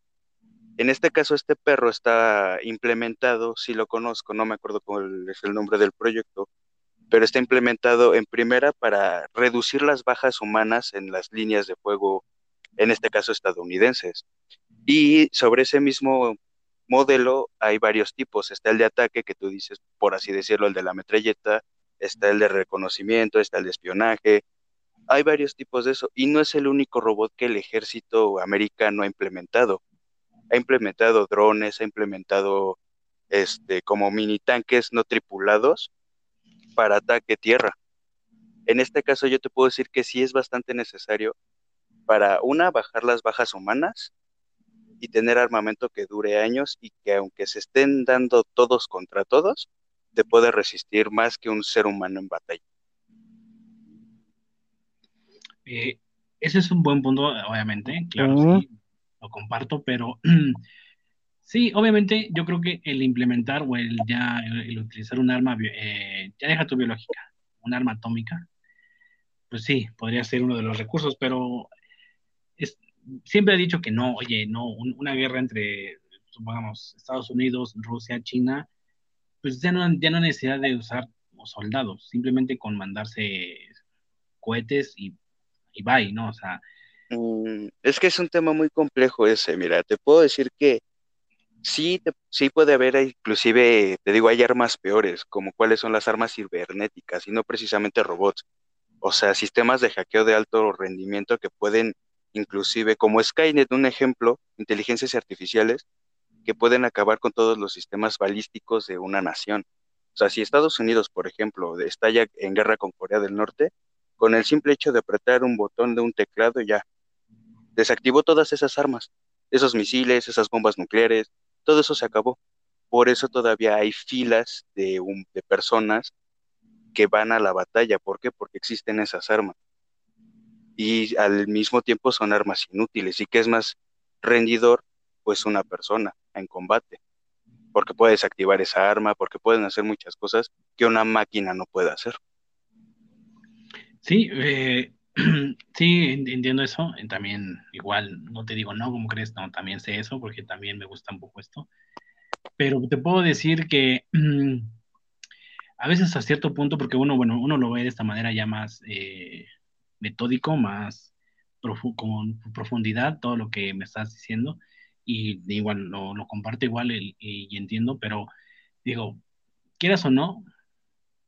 En 0.77 0.91
este 0.91 1.11
caso, 1.11 1.35
este 1.35 1.55
perro 1.57 1.89
está 1.89 2.59
implementado, 2.63 3.55
si 3.57 3.75
lo 3.75 3.87
conozco, 3.87 4.35
no 4.35 4.45
me 4.45 4.55
acuerdo 4.55 4.81
cuál 4.81 5.29
es 5.29 5.39
el 5.45 5.55
nombre 5.55 5.79
del 5.79 5.93
proyecto, 5.93 6.49
pero 7.11 7.25
está 7.25 7.39
implementado 7.39 8.15
en 8.15 8.25
primera 8.25 8.73
para 8.73 9.29
reducir 9.35 9.83
las 9.83 10.03
bajas 10.03 10.41
humanas 10.41 10.93
en 10.95 11.13
las 11.13 11.29
líneas 11.33 11.67
de 11.67 11.77
fuego, 11.77 12.25
en 12.77 12.91
este 12.91 13.11
caso 13.11 13.31
estadounidenses. 13.31 14.25
Y 14.87 15.29
sobre 15.33 15.63
ese 15.63 15.81
mismo 15.81 16.37
modelo 16.89 17.51
hay 17.59 17.79
varios 17.79 18.15
tipos. 18.15 18.51
Está 18.51 18.71
el 18.71 18.79
de 18.79 18.85
ataque, 18.85 19.23
que 19.23 19.35
tú 19.35 19.49
dices, 19.49 19.81
por 19.99 20.15
así 20.15 20.33
decirlo, 20.33 20.67
el 20.67 20.75
de 20.75 20.83
la 20.83 20.95
metralleta, 20.95 21.63
está 21.99 22.31
el 22.31 22.39
de 22.39 22.49
reconocimiento, 22.49 23.41
está 23.41 23.59
el 23.59 23.65
de 23.65 23.71
espionaje. 23.71 24.45
Hay 25.09 25.23
varios 25.23 25.55
tipos 25.55 25.85
de 25.85 25.93
eso. 25.93 26.11
Y 26.15 26.27
no 26.27 26.41
es 26.41 26.55
el 26.55 26.67
único 26.67 27.01
robot 27.01 27.33
que 27.37 27.47
el 27.47 27.57
ejército 27.57 28.41
americano 28.41 29.03
ha 29.03 29.07
implementado. 29.07 29.83
Ha 30.51 30.57
implementado 30.57 31.27
drones, 31.27 31.81
ha 31.81 31.85
implementado 31.85 32.79
este, 33.29 33.83
como 33.83 34.11
mini 34.11 34.39
tanques 34.39 34.89
no 34.93 35.05
tripulados 35.05 35.91
para 36.75 36.97
ataque 36.97 37.37
tierra. 37.37 37.73
En 38.67 38.81
este 38.81 39.03
caso 39.03 39.27
yo 39.27 39.39
te 39.39 39.51
puedo 39.51 39.69
decir 39.69 39.89
que 39.91 40.05
sí 40.05 40.23
es 40.23 40.33
bastante 40.33 40.75
necesario 40.75 41.37
para, 42.07 42.41
una, 42.43 42.71
bajar 42.71 43.05
las 43.05 43.23
bajas 43.23 43.55
humanas 43.55 44.13
y 45.05 45.09
tener 45.09 45.37
armamento 45.37 45.91
que 45.91 46.07
dure 46.07 46.41
años 46.41 46.79
y 46.81 46.91
que 47.05 47.15
aunque 47.15 47.47
se 47.47 47.59
estén 47.59 48.07
dando 48.07 48.43
todos 48.55 48.89
contra 48.89 49.25
todos, 49.25 49.69
te 50.15 50.25
puede 50.25 50.51
resistir 50.51 51.11
más 51.11 51.37
que 51.37 51.51
un 51.51 51.63
ser 51.63 51.87
humano 51.87 52.21
en 52.21 52.29
batalla. 52.29 52.63
Eh, 55.67 55.99
ese 56.41 56.59
es 56.59 56.71
un 56.71 56.83
buen 56.83 57.03
punto, 57.03 57.23
obviamente, 57.27 58.07
claro, 58.11 58.61
sí, 58.61 58.71
lo 59.21 59.29
comparto, 59.29 59.83
pero 59.83 60.21
sí, 61.45 61.71
obviamente 61.75 62.31
yo 62.33 62.47
creo 62.47 62.63
que 62.63 62.81
el 62.85 63.03
implementar 63.03 63.63
o 63.69 63.77
el 63.77 63.99
ya 64.07 64.41
el, 64.41 64.79
utilizar 64.79 65.19
un 65.19 65.31
arma, 65.31 65.57
eh, 65.63 66.33
ya 66.39 66.49
deja 66.49 66.67
tu 66.67 66.77
biológica, 66.77 67.21
un 67.61 67.75
arma 67.75 67.93
atómica, 67.93 68.49
pues 69.51 69.65
sí, 69.65 69.87
podría 69.99 70.25
ser 70.25 70.43
uno 70.43 70.57
de 70.57 70.63
los 70.63 70.79
recursos, 70.79 71.17
pero 71.21 71.69
siempre 73.25 73.55
ha 73.55 73.59
dicho 73.59 73.81
que 73.81 73.91
no, 73.91 74.15
oye, 74.15 74.47
no, 74.47 74.69
una 74.69 75.15
guerra 75.15 75.39
entre, 75.39 75.99
supongamos, 76.31 76.95
Estados 76.97 77.31
Unidos, 77.31 77.75
Rusia, 77.77 78.23
China, 78.23 78.69
pues 79.41 79.61
ya 79.61 79.73
no, 79.73 79.81
ya 79.99 80.11
no 80.11 80.17
hay 80.19 80.23
necesidad 80.25 80.61
de 80.61 80.77
usar 80.77 81.09
soldados, 81.45 82.09
simplemente 82.09 82.57
con 82.59 82.77
mandarse 82.77 83.59
cohetes 84.41 84.95
y, 84.97 85.15
y 85.73 85.83
bye, 85.83 86.13
¿no? 86.13 86.31
O 86.31 86.33
sea... 86.33 86.61
Mm, 87.11 87.69
es 87.83 88.01
que 88.01 88.07
es 88.07 88.19
un 88.19 88.29
tema 88.29 88.53
muy 88.53 88.71
complejo 88.71 89.27
ese, 89.27 89.57
mira, 89.57 89.83
te 89.83 89.97
puedo 89.99 90.23
decir 90.23 90.49
que 90.59 90.81
sí, 91.63 92.03
sí 92.31 92.51
puede 92.51 92.75
haber, 92.75 92.95
inclusive, 92.97 93.97
te 94.03 94.13
digo, 94.13 94.29
hay 94.29 94.43
armas 94.43 94.79
peores, 94.79 95.25
como 95.25 95.53
cuáles 95.53 95.81
son 95.81 95.93
las 95.93 96.09
armas 96.09 96.35
cibernéticas 96.35 97.27
y 97.27 97.31
no 97.31 97.43
precisamente 97.45 98.03
robots. 98.03 98.45
O 99.01 99.13
sea, 99.13 99.35
sistemas 99.35 99.81
de 99.81 99.91
hackeo 99.91 100.25
de 100.25 100.35
alto 100.35 100.73
rendimiento 100.73 101.37
que 101.39 101.51
pueden 101.51 101.95
inclusive 102.35 102.97
como 102.97 103.23
Skynet, 103.23 103.73
un 103.73 103.87
ejemplo, 103.87 104.39
inteligencias 104.59 105.15
artificiales 105.15 105.87
que 106.45 106.55
pueden 106.55 106.85
acabar 106.85 107.19
con 107.19 107.33
todos 107.33 107.57
los 107.57 107.73
sistemas 107.73 108.19
balísticos 108.19 108.87
de 108.87 108.99
una 108.99 109.23
nación. 109.23 109.65
O 110.13 110.17
sea, 110.17 110.29
si 110.29 110.43
Estados 110.43 110.79
Unidos, 110.79 111.09
por 111.09 111.27
ejemplo, 111.27 111.79
estalla 111.81 112.27
en 112.37 112.55
guerra 112.55 112.77
con 112.77 112.93
Corea 112.93 113.21
del 113.21 113.35
Norte, 113.35 113.71
con 114.17 114.35
el 114.35 114.45
simple 114.45 114.75
hecho 114.75 114.93
de 114.93 114.99
apretar 114.99 115.43
un 115.43 115.57
botón 115.57 115.95
de 115.95 116.03
un 116.03 116.13
teclado 116.13 116.61
ya 116.61 116.85
desactivó 117.73 118.23
todas 118.23 118.53
esas 118.53 118.79
armas, 118.79 119.11
esos 119.51 119.75
misiles, 119.75 120.29
esas 120.29 120.49
bombas 120.49 120.79
nucleares, 120.79 121.33
todo 121.65 121.81
eso 121.81 121.95
se 121.95 122.05
acabó. 122.05 122.39
Por 122.89 123.09
eso 123.09 123.29
todavía 123.29 123.77
hay 123.77 123.93
filas 123.93 124.67
de, 124.75 125.01
de 125.33 125.43
personas 125.43 126.13
que 126.95 127.07
van 127.07 127.33
a 127.33 127.41
la 127.41 127.53
batalla. 127.53 127.99
¿Por 127.99 128.21
qué? 128.21 128.31
Porque 128.31 128.59
existen 128.59 129.01
esas 129.01 129.31
armas 129.31 129.57
y 130.77 131.17
al 131.17 131.47
mismo 131.49 131.83
tiempo 131.83 132.13
son 132.13 132.33
armas 132.33 132.67
inútiles 132.71 133.21
y 133.21 133.27
que 133.27 133.39
es 133.39 133.49
más 133.49 133.77
rendidor, 134.23 134.83
pues 135.23 135.47
una 135.47 135.63
persona 135.63 136.15
en 136.35 136.47
combate, 136.47 137.01
porque 137.73 137.95
puedes 137.95 138.25
activar 138.25 138.61
esa 138.61 138.91
arma, 138.91 139.15
porque 139.15 139.39
pueden 139.39 139.65
hacer 139.65 139.85
muchas 139.85 140.17
cosas 140.17 140.51
que 140.77 140.87
una 140.87 141.05
máquina 141.05 141.55
no 141.55 141.65
puede 141.67 141.91
hacer. 141.91 142.15
Sí, 144.01 144.29
eh, 144.33 144.93
sí, 145.75 146.25
entiendo 146.27 146.63
eso. 146.63 146.93
También, 147.09 147.59
igual, 147.73 148.25
no 148.25 148.45
te 148.45 148.55
digo 148.55 148.75
no, 148.75 148.91
como 148.91 149.09
crees? 149.09 149.35
No, 149.35 149.51
también 149.51 149.81
sé 149.81 149.99
eso, 149.99 150.21
porque 150.21 150.43
también 150.43 150.79
me 150.79 150.87
gusta 150.87 151.13
un 151.13 151.21
poco 151.21 151.41
esto. 151.41 151.69
Pero 152.57 152.81
te 152.89 152.99
puedo 152.99 153.23
decir 153.23 153.67
que 153.67 154.05
a 155.79 155.89
veces 155.89 156.15
a 156.17 156.23
cierto 156.23 156.53
punto, 156.55 156.77
porque 156.79 156.97
uno, 156.97 157.17
bueno, 157.17 157.41
uno 157.41 157.57
lo 157.57 157.71
ve 157.71 157.83
de 157.83 157.89
esta 157.89 158.05
manera 158.05 158.33
ya 158.33 158.47
más 158.47 158.83
eh, 158.87 159.47
metódico, 160.05 160.57
más 160.57 161.13
con 161.97 162.41
profundidad, 162.53 163.21
todo 163.21 163.37
lo 163.37 163.51
que 163.51 163.73
me 163.73 163.85
estás 163.85 164.13
diciendo, 164.13 164.59
y 165.05 165.41
igual 165.53 165.79
lo, 165.89 166.15
comparto 166.29 166.67
igual 166.67 166.91
y, 166.93 167.57
entiendo, 167.57 167.99
pero 167.99 168.27
digo, 168.85 169.19
quieras 169.79 170.05
o 170.05 170.11
no, 170.11 170.45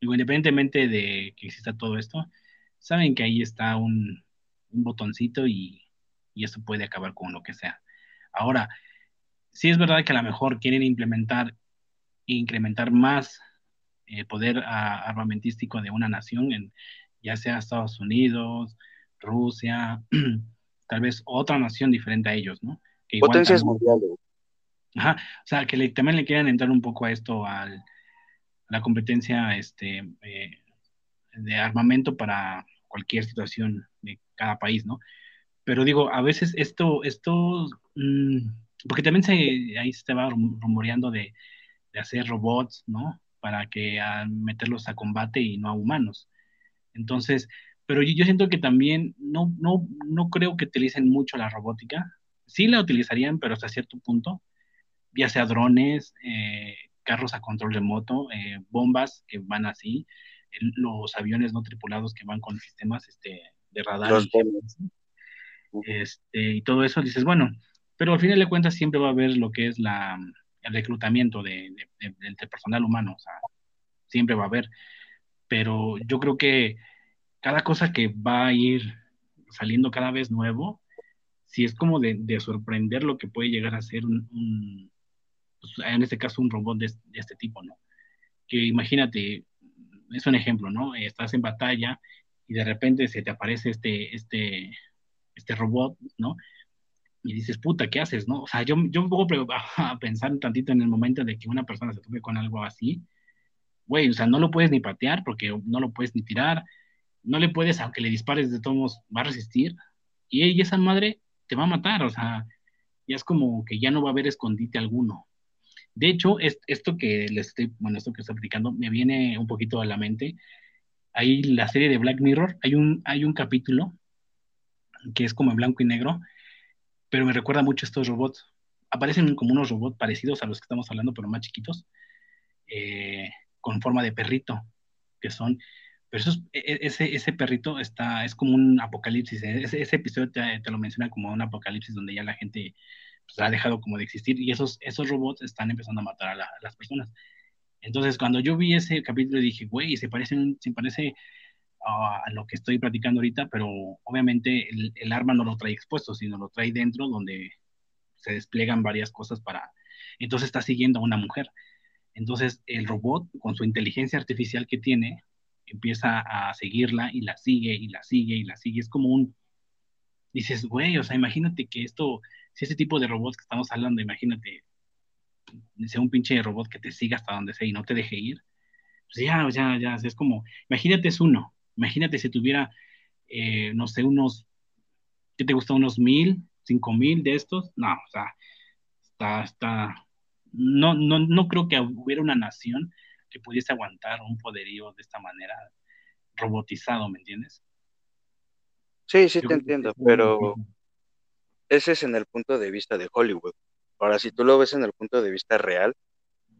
independientemente 0.00 0.88
de 0.88 1.34
que 1.36 1.46
exista 1.46 1.76
todo 1.76 1.96
esto, 1.96 2.30
saben 2.78 3.14
que 3.14 3.22
ahí 3.22 3.40
está 3.40 3.76
un, 3.76 4.24
botoncito 4.70 5.46
y, 5.46 5.80
y 6.34 6.44
eso 6.44 6.62
puede 6.62 6.84
acabar 6.84 7.14
con 7.14 7.32
lo 7.32 7.42
que 7.42 7.54
sea. 7.54 7.80
Ahora, 8.30 8.68
sí 9.52 9.70
es 9.70 9.78
verdad 9.78 10.04
que 10.04 10.12
a 10.12 10.16
lo 10.16 10.22
mejor 10.22 10.60
quieren 10.60 10.82
implementar 10.82 11.54
incrementar 12.26 12.90
más 12.90 13.40
el 14.06 14.26
poder 14.26 14.58
armamentístico 14.58 15.80
de 15.80 15.90
una 15.90 16.08
nación, 16.08 16.52
en, 16.52 16.72
ya 17.22 17.36
sea 17.36 17.58
Estados 17.58 18.00
Unidos, 18.00 18.76
Rusia, 19.20 20.02
tal 20.88 21.00
vez 21.00 21.22
otra 21.24 21.58
nación 21.58 21.90
diferente 21.90 22.28
a 22.28 22.34
ellos, 22.34 22.62
¿no? 22.62 22.80
Potencias 23.20 23.64
mundiales. 23.64 24.10
Ajá, 24.96 25.16
o 25.16 25.46
sea, 25.46 25.66
que 25.66 25.88
también 25.90 26.16
le 26.16 26.24
quieran 26.24 26.48
entrar 26.48 26.70
un 26.70 26.80
poco 26.80 27.04
a 27.04 27.12
esto, 27.12 27.44
a 27.44 27.68
la 28.68 28.80
competencia 28.80 29.56
este, 29.56 29.98
eh, 30.22 30.50
de 31.34 31.56
armamento 31.56 32.16
para 32.16 32.66
cualquier 32.88 33.24
situación 33.24 33.86
de 34.00 34.18
cada 34.34 34.58
país, 34.58 34.86
¿no? 34.86 34.98
Pero 35.64 35.84
digo, 35.84 36.12
a 36.12 36.22
veces 36.22 36.54
esto, 36.56 37.02
esto, 37.04 37.68
mm, 37.94 38.48
porque 38.88 39.02
también 39.02 39.22
se, 39.22 39.32
ahí 39.78 39.92
se 39.92 39.98
estaba 39.98 40.30
rumoreando 40.30 41.10
de, 41.10 41.34
de 41.92 42.00
hacer 42.00 42.26
robots, 42.26 42.84
¿no? 42.86 43.20
Para 43.40 43.66
que 43.66 44.00
a 44.00 44.24
meterlos 44.26 44.88
a 44.88 44.94
combate 44.94 45.40
y 45.40 45.58
no 45.58 45.68
a 45.68 45.72
humanos. 45.72 46.28
Entonces, 46.96 47.48
pero 47.86 48.02
yo, 48.02 48.24
siento 48.24 48.48
que 48.48 48.58
también 48.58 49.14
no, 49.18 49.52
no, 49.58 49.86
no 50.06 50.28
creo 50.28 50.56
que 50.56 50.64
utilicen 50.64 51.08
mucho 51.08 51.36
la 51.36 51.48
robótica. 51.48 52.04
Sí 52.46 52.66
la 52.66 52.80
utilizarían, 52.80 53.38
pero 53.38 53.54
hasta 53.54 53.68
cierto 53.68 53.98
punto, 53.98 54.42
ya 55.12 55.28
sea 55.28 55.46
drones, 55.46 56.14
eh, 56.24 56.76
carros 57.02 57.34
a 57.34 57.40
control 57.40 57.74
remoto, 57.74 58.28
eh, 58.32 58.58
bombas 58.70 59.24
que 59.28 59.38
van 59.38 59.66
así, 59.66 60.06
los 60.60 61.14
aviones 61.16 61.52
no 61.52 61.62
tripulados 61.62 62.14
que 62.14 62.24
van 62.24 62.40
con 62.40 62.58
sistemas 62.58 63.08
este, 63.08 63.42
de 63.70 63.82
radar. 63.82 64.22
y, 65.72 65.92
este, 65.92 66.54
y 66.54 66.62
todo 66.62 66.84
eso, 66.84 67.02
dices, 67.02 67.24
bueno, 67.24 67.50
pero 67.96 68.14
al 68.14 68.20
final 68.20 68.38
de 68.38 68.48
cuentas 68.48 68.74
siempre 68.74 69.00
va 69.00 69.08
a 69.08 69.12
haber 69.12 69.36
lo 69.36 69.50
que 69.50 69.68
es 69.68 69.78
la, 69.78 70.18
el 70.62 70.72
reclutamiento 70.72 71.42
de, 71.42 71.74
de, 72.00 72.48
personal 72.48 72.84
humano, 72.84 73.14
o 73.16 73.18
sea, 73.18 73.32
siempre 74.06 74.34
va 74.34 74.44
a 74.44 74.48
haber. 74.48 74.68
Pero 75.48 75.96
yo 75.98 76.18
creo 76.18 76.36
que 76.36 76.76
cada 77.40 77.62
cosa 77.62 77.92
que 77.92 78.08
va 78.08 78.46
a 78.46 78.52
ir 78.52 78.94
saliendo 79.50 79.90
cada 79.90 80.10
vez 80.10 80.30
nuevo, 80.30 80.80
si 81.46 81.64
es 81.64 81.74
como 81.74 82.00
de, 82.00 82.40
sorprender 82.40 83.04
lo 83.04 83.18
que 83.18 83.28
puede 83.28 83.50
llegar 83.50 83.74
a 83.74 83.82
ser 83.82 84.04
un, 84.04 84.90
pues, 85.60 85.72
en 85.86 86.02
este 86.02 86.18
caso 86.18 86.42
un 86.42 86.50
robot 86.50 86.78
de, 86.78 86.90
este 87.14 87.36
tipo, 87.36 87.62
¿no? 87.62 87.78
Que 88.46 88.64
imagínate, 88.64 89.44
es 90.12 90.26
un 90.26 90.34
ejemplo, 90.34 90.70
¿no? 90.70 90.94
Estás 90.94 91.34
en 91.34 91.42
batalla 91.42 92.00
y 92.46 92.54
de 92.54 92.64
repente 92.64 93.08
se 93.08 93.22
te 93.22 93.30
aparece 93.30 93.70
este, 93.70 94.14
este, 94.14 94.70
este 95.34 95.54
robot, 95.54 95.96
¿no? 96.18 96.36
Y 97.22 97.34
dices, 97.34 97.58
puta, 97.58 97.88
¿qué 97.88 98.00
haces, 98.00 98.28
no? 98.28 98.42
O 98.42 98.46
sea, 98.46 98.62
yo, 98.62 98.76
yo 98.88 99.02
me 99.02 99.08
pongo 99.08 99.26
a 99.52 99.98
pensar 100.00 100.32
un 100.32 100.40
tantito 100.40 100.72
en 100.72 100.82
el 100.82 100.88
momento 100.88 101.24
de 101.24 101.38
que 101.38 101.48
una 101.48 101.64
persona 101.64 101.92
se 101.92 102.00
tope 102.00 102.20
con 102.20 102.36
algo 102.36 102.62
así, 102.62 103.02
güey, 103.86 104.08
o 104.08 104.12
sea, 104.12 104.26
no 104.26 104.38
lo 104.38 104.50
puedes 104.50 104.70
ni 104.70 104.80
patear 104.80 105.22
porque 105.24 105.58
no 105.64 105.80
lo 105.80 105.90
puedes 105.90 106.14
ni 106.14 106.22
tirar, 106.22 106.64
no 107.22 107.38
le 107.38 107.48
puedes, 107.48 107.80
aunque 107.80 108.00
le 108.00 108.10
dispares 108.10 108.50
de 108.50 108.60
todos, 108.60 109.00
va 109.14 109.22
a 109.22 109.24
resistir, 109.24 109.76
y, 110.28 110.60
esa 110.60 110.76
madre 110.76 111.20
te 111.46 111.56
va 111.56 111.64
a 111.64 111.68
matar, 111.68 112.02
o 112.02 112.10
sea, 112.10 112.46
ya 113.06 113.16
es 113.16 113.24
como 113.24 113.64
que 113.64 113.78
ya 113.78 113.90
no 113.90 114.02
va 114.02 114.10
a 114.10 114.12
haber 114.12 114.26
escondite 114.26 114.78
alguno. 114.78 115.26
De 115.94 116.08
hecho, 116.08 116.38
es, 116.40 116.58
esto 116.66 116.96
que 116.96 117.26
les 117.30 117.48
estoy, 117.48 117.72
bueno, 117.78 117.98
esto 117.98 118.12
que 118.12 118.22
estoy 118.22 118.34
explicando, 118.34 118.72
me 118.72 118.90
viene 118.90 119.38
un 119.38 119.46
poquito 119.46 119.80
a 119.80 119.86
la 119.86 119.96
mente. 119.96 120.36
Hay 121.12 121.42
la 121.42 121.68
serie 121.68 121.88
de 121.88 121.98
Black 121.98 122.20
Mirror, 122.20 122.58
hay 122.62 122.74
un, 122.74 123.02
hay 123.04 123.24
un 123.24 123.32
capítulo 123.32 123.94
que 125.14 125.24
es 125.24 125.34
como 125.34 125.50
en 125.52 125.56
blanco 125.56 125.82
y 125.82 125.86
negro, 125.86 126.20
pero 127.08 127.24
me 127.24 127.32
recuerda 127.32 127.62
mucho 127.62 127.86
a 127.86 127.88
estos 127.88 128.08
robots. 128.08 128.46
Aparecen 128.90 129.34
como 129.36 129.52
unos 129.52 129.70
robots 129.70 129.96
parecidos 129.96 130.42
a 130.42 130.46
los 130.46 130.60
que 130.60 130.64
estamos 130.64 130.90
hablando, 130.90 131.14
pero 131.14 131.28
más 131.28 131.40
chiquitos, 131.40 131.86
eh, 132.66 133.30
con 133.66 133.80
forma 133.80 134.00
de 134.04 134.12
perrito, 134.12 134.62
que 135.20 135.28
son 135.28 135.58
pero 136.08 136.22
e, 136.52 136.58
e, 136.58 136.78
ese, 136.82 137.16
ese 137.16 137.32
perrito 137.32 137.80
está, 137.80 138.24
es 138.24 138.36
como 138.36 138.54
un 138.54 138.80
apocalipsis. 138.80 139.42
¿eh? 139.42 139.62
Ese, 139.64 139.82
ese 139.82 139.96
episodio 139.96 140.30
te, 140.30 140.60
te, 140.60 140.70
lo 140.70 140.78
menciona 140.78 141.10
como 141.10 141.32
un 141.32 141.42
apocalipsis 141.42 141.96
donde 141.96 142.14
ya 142.14 142.22
la 142.22 142.34
gente 142.34 142.76
pues, 143.26 143.40
ha 143.40 143.50
dejado 143.50 143.80
como 143.80 143.98
de 143.98 144.04
existir 144.04 144.38
y 144.38 144.52
esos, 144.52 144.78
esos 144.82 145.08
robots 145.08 145.42
están 145.42 145.68
empezando 145.72 146.00
a 146.00 146.04
matar 146.04 146.40
a, 146.40 146.48
las 146.62 146.76
personas. 146.76 147.08
Entonces, 147.80 148.18
cuando 148.18 148.38
yo 148.38 148.56
vi 148.56 148.74
ese 148.74 149.02
capítulo 149.02 149.40
dije, 149.40 149.64
güey, 149.66 149.96
se 149.96 150.08
parece, 150.08 150.36
se 150.60 150.70
parece 150.70 151.14
a 151.84 152.30
lo 152.32 152.46
que 152.46 152.54
estoy 152.54 152.78
platicando 152.78 153.18
ahorita, 153.18 153.48
pero 153.48 153.68
obviamente 154.04 154.68
el, 154.70 154.92
el, 154.94 155.12
arma 155.12 155.34
no 155.34 155.42
lo 155.42 155.56
trae 155.56 155.72
expuesto, 155.72 156.14
sino 156.14 156.38
lo 156.38 156.50
trae 156.50 156.70
dentro 156.70 157.08
donde 157.08 157.50
se 158.14 158.32
despliegan 158.32 158.84
varias 158.84 159.10
cosas 159.10 159.40
para... 159.40 159.72
Entonces 160.20 160.46
está 160.46 160.62
siguiendo 160.62 161.00
a 161.00 161.02
una 161.02 161.16
mujer. 161.16 161.50
Entonces 162.16 162.62
el 162.66 162.86
robot, 162.86 163.28
con 163.38 163.54
su 163.54 163.64
inteligencia 163.64 164.18
artificial 164.18 164.66
que 164.66 164.78
tiene, 164.78 165.22
empieza 165.66 166.20
a 166.20 166.54
seguirla 166.54 167.10
y 167.12 167.20
la 167.20 167.36
sigue 167.36 167.74
y 167.74 167.88
la 167.88 168.02
sigue 168.02 168.36
y 168.36 168.44
la 168.44 168.56
sigue. 168.56 168.80
Es 168.80 168.88
como 168.88 169.10
un, 169.10 169.34
dices, 170.32 170.64
güey, 170.64 170.96
o 170.96 171.04
sea, 171.04 171.14
imagínate 171.14 171.66
que 171.66 171.82
esto, 171.84 172.22
si 172.54 172.64
ese 172.64 172.74
tipo 172.74 172.98
de 172.98 173.06
robots 173.06 173.36
que 173.36 173.42
estamos 173.42 173.70
hablando, 173.70 174.00
imagínate, 174.00 174.64
sea 175.86 176.00
un 176.00 176.08
pinche 176.08 176.40
robot 176.42 176.68
que 176.68 176.78
te 176.78 176.90
siga 176.90 177.16
hasta 177.16 177.34
donde 177.34 177.52
sea 177.52 177.68
y 177.68 177.72
no 177.72 177.84
te 177.84 177.92
deje 177.92 178.16
ir, 178.16 178.42
pues 179.12 179.26
ya, 179.26 179.46
ya, 179.50 179.78
ya, 179.78 179.96
es 180.02 180.14
como, 180.14 180.42
imagínate 180.70 181.08
es 181.08 181.20
uno, 181.20 181.54
imagínate 181.76 182.18
si 182.18 182.30
tuviera, 182.30 182.70
eh, 183.28 183.74
no 183.74 183.86
sé, 183.88 184.04
unos, 184.04 184.46
¿qué 185.36 185.44
te 185.44 185.52
gusta? 185.52 185.74
Unos 185.74 185.98
mil, 185.98 186.42
cinco 186.62 186.94
mil 186.94 187.22
de 187.22 187.34
estos, 187.34 187.72
no, 187.76 187.92
o 187.92 188.08
sea, 188.10 188.34
está, 189.02 189.44
está, 189.44 190.05
no, 190.56 190.94
no, 190.94 191.18
no 191.20 191.48
creo 191.48 191.68
que 191.68 191.80
hubiera 191.80 192.22
una 192.22 192.34
nación 192.34 192.92
que 193.30 193.40
pudiese 193.40 193.72
aguantar 193.72 194.20
un 194.22 194.38
poderío 194.38 194.92
de 194.92 195.02
esta 195.02 195.18
manera 195.18 195.54
robotizado, 196.36 197.08
¿me 197.08 197.18
entiendes? 197.18 197.62
Sí, 199.06 199.28
sí 199.28 199.40
te 199.40 199.54
entiendo, 199.54 199.92
pero 200.04 200.56
ese 201.68 201.92
es 201.92 202.02
en 202.02 202.14
el 202.14 202.26
punto 202.26 202.58
de 202.58 202.70
vista 202.70 202.98
de 202.98 203.08
Hollywood. 203.12 203.52
Ahora, 203.98 204.18
si 204.18 204.30
tú 204.32 204.44
lo 204.44 204.58
ves 204.58 204.74
en 204.74 204.82
el 204.82 204.92
punto 204.92 205.22
de 205.22 205.30
vista 205.30 205.58
real. 205.58 205.94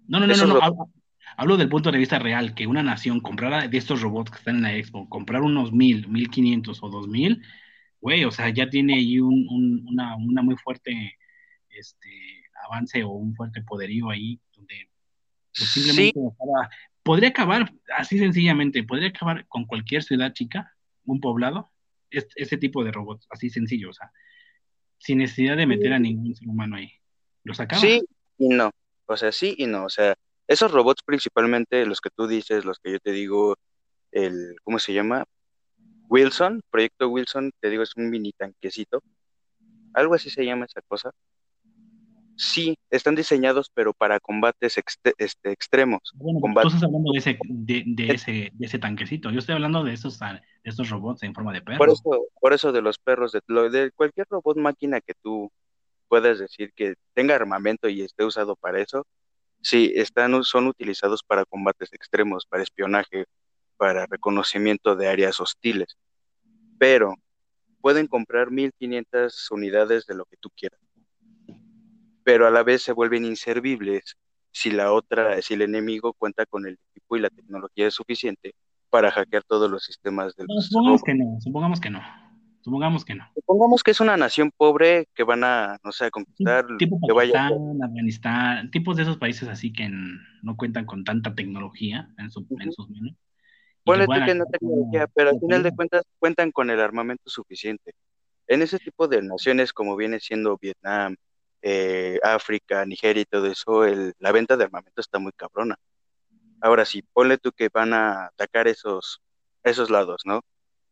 No, 0.06 0.20
no, 0.20 0.26
no, 0.26 0.36
no, 0.36 0.46
no. 0.46 0.90
Hablo, 1.36 1.56
del 1.56 1.68
punto 1.68 1.90
de 1.90 1.98
vista 1.98 2.18
real, 2.18 2.54
que 2.54 2.66
una 2.68 2.84
nación 2.84 3.20
comprara 3.20 3.66
de 3.66 3.76
estos 3.76 4.00
robots 4.00 4.30
que 4.30 4.38
están 4.38 4.56
en 4.56 4.62
la 4.62 4.76
expo, 4.76 5.08
comprar 5.08 5.42
unos 5.42 5.72
mil, 5.72 6.06
mil 6.08 6.30
quinientos 6.30 6.82
o 6.82 6.88
dos 6.88 7.08
mil, 7.08 7.42
güey, 8.00 8.24
o 8.24 8.30
sea, 8.30 8.48
ya 8.50 8.70
tiene 8.70 8.94
ahí 8.94 9.18
un, 9.18 9.84
una, 9.88 10.14
una 10.16 10.42
muy 10.42 10.56
fuerte 10.56 11.18
este, 11.68 12.35
avance 12.66 13.02
o 13.04 13.10
un 13.10 13.34
fuerte 13.34 13.62
poderío 13.62 14.10
ahí, 14.10 14.40
donde 14.54 14.88
pues, 15.56 15.70
simplemente 15.70 16.20
podría 17.02 17.28
acabar, 17.28 17.72
así 17.96 18.18
sencillamente, 18.18 18.82
podría 18.82 19.08
acabar 19.08 19.46
con 19.46 19.64
cualquier 19.64 20.02
ciudad 20.02 20.32
chica, 20.32 20.74
un 21.04 21.20
poblado, 21.20 21.70
ese 22.10 22.56
tipo 22.56 22.82
de 22.82 22.92
robots, 22.92 23.26
así 23.30 23.48
sencillo, 23.48 23.90
o 23.90 23.92
sea, 23.92 24.10
sin 24.98 25.18
necesidad 25.18 25.56
de 25.56 25.66
meter 25.66 25.92
a 25.92 25.98
ningún 25.98 26.34
ser 26.34 26.48
humano 26.48 26.76
ahí. 26.76 26.92
¿Los 27.44 27.60
acaba? 27.60 27.80
Sí 27.80 28.02
y 28.38 28.48
no, 28.48 28.70
o 29.06 29.16
sea, 29.16 29.30
sí 29.32 29.54
y 29.56 29.66
no, 29.66 29.84
o 29.84 29.88
sea, 29.88 30.16
esos 30.48 30.72
robots 30.72 31.02
principalmente, 31.04 31.86
los 31.86 32.00
que 32.00 32.10
tú 32.10 32.26
dices, 32.26 32.64
los 32.64 32.78
que 32.78 32.92
yo 32.92 32.98
te 32.98 33.12
digo, 33.12 33.56
el, 34.10 34.56
¿cómo 34.64 34.78
se 34.78 34.92
llama? 34.92 35.24
Wilson, 36.08 36.60
Proyecto 36.70 37.08
Wilson, 37.08 37.52
te 37.60 37.70
digo, 37.70 37.82
es 37.82 37.96
un 37.96 38.10
mini 38.10 38.32
tanquecito, 38.32 39.02
algo 39.94 40.14
así 40.14 40.30
se 40.30 40.44
llama 40.44 40.66
esa 40.66 40.82
cosa, 40.82 41.12
sí 42.36 42.78
están 42.90 43.14
diseñados, 43.14 43.70
pero 43.72 43.92
para 43.92 44.20
combates 44.20 44.78
este, 44.78 45.52
extremos. 45.52 46.00
Bueno, 46.14 46.40
tú 46.40 46.68
estás 46.68 46.82
hablando 46.82 47.12
de 47.12 47.18
ese, 47.18 47.38
de, 47.44 47.84
ese, 48.08 48.50
de 48.52 48.66
ese 48.66 48.78
tanquecito. 48.78 49.30
Yo 49.30 49.38
estoy 49.38 49.54
hablando 49.54 49.84
de 49.84 49.92
esos, 49.92 50.18
de 50.18 50.84
robots 50.88 51.22
en 51.22 51.34
forma 51.34 51.52
de 51.52 51.62
perros. 51.62 51.78
Por 51.78 51.88
eso, 51.88 52.26
por 52.40 52.52
eso 52.52 52.72
de 52.72 52.82
los 52.82 52.98
perros, 52.98 53.32
de, 53.32 53.40
de 53.70 53.90
cualquier 53.92 54.26
robot 54.28 54.56
máquina 54.58 55.00
que 55.00 55.14
tú 55.22 55.50
puedas 56.08 56.38
decir 56.38 56.72
que 56.74 56.94
tenga 57.14 57.34
armamento 57.34 57.88
y 57.88 58.02
esté 58.02 58.24
usado 58.24 58.56
para 58.56 58.80
eso, 58.80 59.06
sí, 59.60 59.92
están, 59.94 60.42
son 60.44 60.66
utilizados 60.66 61.22
para 61.22 61.44
combates 61.44 61.92
extremos, 61.92 62.46
para 62.46 62.62
espionaje, 62.62 63.24
para 63.76 64.06
reconocimiento 64.06 64.96
de 64.96 65.08
áreas 65.08 65.40
hostiles, 65.40 65.96
pero 66.78 67.14
pueden 67.80 68.06
comprar 68.06 68.50
1500 68.50 69.50
unidades 69.50 70.06
de 70.06 70.14
lo 70.14 70.24
que 70.24 70.36
tú 70.36 70.50
quieras, 70.56 70.80
pero 72.26 72.48
a 72.48 72.50
la 72.50 72.64
vez 72.64 72.82
se 72.82 72.90
vuelven 72.90 73.24
inservibles 73.24 74.16
si 74.50 74.72
la 74.72 74.92
otra, 74.92 75.40
si 75.42 75.54
el 75.54 75.62
enemigo 75.62 76.12
cuenta 76.12 76.44
con 76.44 76.66
el 76.66 76.76
equipo 76.90 77.16
y 77.16 77.20
la 77.20 77.30
tecnología 77.30 77.88
suficiente 77.92 78.52
para 78.90 79.12
hackear 79.12 79.44
todos 79.44 79.70
los 79.70 79.84
sistemas 79.84 80.34
del 80.34 80.48
no, 80.48 80.60
supongamos 80.60 81.02
que 81.04 81.14
no, 81.14 81.40
supongamos 81.40 81.80
que 81.80 81.90
no. 81.90 82.00
Supongamos 82.62 83.04
que 83.04 83.14
no. 83.14 83.24
Supongamos 83.32 83.82
que 83.84 83.90
es 83.92 84.00
una 84.00 84.16
nación 84.16 84.50
pobre 84.56 85.06
que 85.14 85.22
van 85.22 85.44
a, 85.44 85.78
no 85.84 85.92
sé, 85.92 86.06
a 86.06 86.10
conquistar. 86.10 86.66
Tipo 86.78 86.98
que 87.06 87.12
vaya... 87.12 87.46
Afganistán, 87.46 88.72
tipos 88.72 88.96
de 88.96 89.04
esos 89.04 89.18
países 89.18 89.48
así 89.48 89.72
que 89.72 89.88
no 89.88 90.56
cuentan 90.56 90.84
con 90.84 91.04
tanta 91.04 91.32
tecnología 91.36 92.08
en, 92.18 92.28
su, 92.32 92.44
en 92.58 92.72
sus 92.72 92.90
manos. 92.90 93.14
Ponle 93.84 94.06
que 94.26 94.34
no 94.34 94.46
tecnología, 94.46 95.06
pero 95.14 95.30
al 95.30 95.38
final 95.38 95.62
de 95.62 95.76
cuentas 95.76 96.02
cuentan 96.18 96.50
con 96.50 96.70
el 96.70 96.80
armamento 96.80 97.30
suficiente. 97.30 97.92
En 98.48 98.62
ese 98.62 98.80
tipo 98.80 99.06
de 99.06 99.22
naciones 99.22 99.72
como 99.72 99.94
viene 99.94 100.18
siendo 100.18 100.58
Vietnam, 100.60 101.14
eh, 101.68 102.20
África, 102.22 102.86
Nigeria 102.86 103.22
y 103.22 103.24
todo 103.24 103.46
eso, 103.46 103.84
el, 103.84 104.14
la 104.20 104.30
venta 104.30 104.56
de 104.56 104.62
armamento 104.62 105.00
está 105.00 105.18
muy 105.18 105.32
cabrona. 105.32 105.74
Ahora 106.60 106.84
sí, 106.84 107.02
ponle 107.12 107.38
tú 107.38 107.50
que 107.50 107.68
van 107.74 107.92
a 107.92 108.26
atacar 108.26 108.68
esos, 108.68 109.20
esos 109.64 109.90
lados, 109.90 110.22
¿no? 110.24 110.42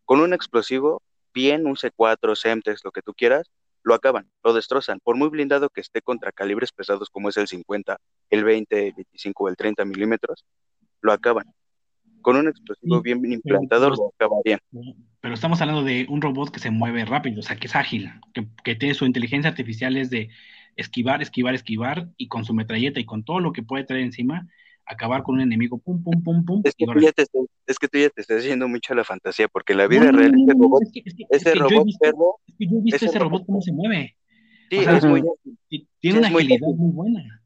Con 0.05 0.18
un 0.18 0.35
explosivo 0.35 1.01
bien 1.33 1.66
un 1.66 1.77
C4, 1.77 2.35
Semtex, 2.35 2.81
lo 2.85 2.91
que 2.91 3.03
tú 3.03 3.14
quieras, 3.14 3.53
lo 3.85 3.95
acaban, 3.95 4.29
lo 4.43 4.53
destrozan. 4.53 4.99
Por 4.99 5.16
muy 5.16 5.29
blindado 5.29 5.68
que 5.68 5.81
esté 5.81 6.03
contra 6.03 6.33
calibres 6.33 6.72
pesados 6.72 7.09
como 7.09 7.29
es 7.29 7.37
el 7.37 7.47
50, 7.47 7.97
el 8.31 8.43
20, 8.43 8.89
el 8.89 8.95
25 8.95 9.45
o 9.45 9.49
el 9.49 9.57
30 9.57 9.85
milímetros, 9.85 10.45
lo 11.03 11.12
acaban. 11.12 11.55
Con 12.20 12.35
un 12.35 12.49
explosivo 12.49 13.01
bien 13.01 13.25
implantado 13.31 13.91
lo 13.91 14.11
acabarían. 14.12 14.59
Pero 15.20 15.35
estamos 15.35 15.61
hablando 15.61 15.85
de 15.85 16.07
un 16.09 16.20
robot 16.20 16.51
que 16.51 16.59
se 16.59 16.72
mueve 16.72 17.05
rápido, 17.05 17.39
o 17.39 17.43
sea, 17.43 17.55
que 17.55 17.68
es 17.68 17.77
ágil, 17.77 18.11
que, 18.33 18.49
que 18.64 18.75
tiene 18.75 18.95
su 18.95 19.07
inteligencia 19.07 19.51
artificial 19.51 19.97
es 19.97 20.11
de 20.11 20.31
esquivar, 20.77 21.22
esquivar, 21.22 21.55
esquivar, 21.55 22.09
y 22.16 22.29
con 22.29 22.45
su 22.45 22.55
metralleta 22.55 23.01
y 23.01 23.05
con 23.05 23.25
todo 23.25 23.41
lo 23.41 23.53
que 23.53 23.62
puede 23.62 23.85
traer 23.85 24.03
encima, 24.03 24.49
acabar 24.87 25.22
con 25.22 25.37
un 25.37 25.41
enemigo, 25.41 25.79
pum, 25.79 26.03
pum, 26.03 26.22
pum, 26.22 26.45
pum. 26.45 26.62
Es 26.64 26.75
que, 26.75 26.87
tú 26.87 27.01
ya, 27.01 27.12
te, 27.12 27.25
es 27.66 27.79
que 27.79 27.89
tú 27.89 27.99
ya 27.99 28.11
te 28.11 28.20
estás 28.20 28.39
haciendo 28.39 28.68
mucho 28.68 28.95
la 28.95 29.05
fantasía, 29.05 29.49
porque 29.49 29.75
la 29.75 29.87
vida 29.87 30.11
real, 30.12 30.33
robot, 30.47 30.83
ese 31.31 31.55
robot 31.55 31.87
perro, 32.01 32.37
es 32.47 32.55
que 32.59 32.66
yo 32.66 32.79
he 32.79 32.83
visto 32.83 33.07
ese, 33.07 33.18
robot, 33.18 33.47
cómo 33.47 33.61
se 33.61 33.72
mueve. 33.72 34.16
Sí, 34.70 34.79
es 34.79 35.05
muy, 35.05 35.22
tiene 36.01 36.18
una 36.18 36.29
agilidad 36.29 36.68
muy, 36.68 36.93
buena. 36.93 37.43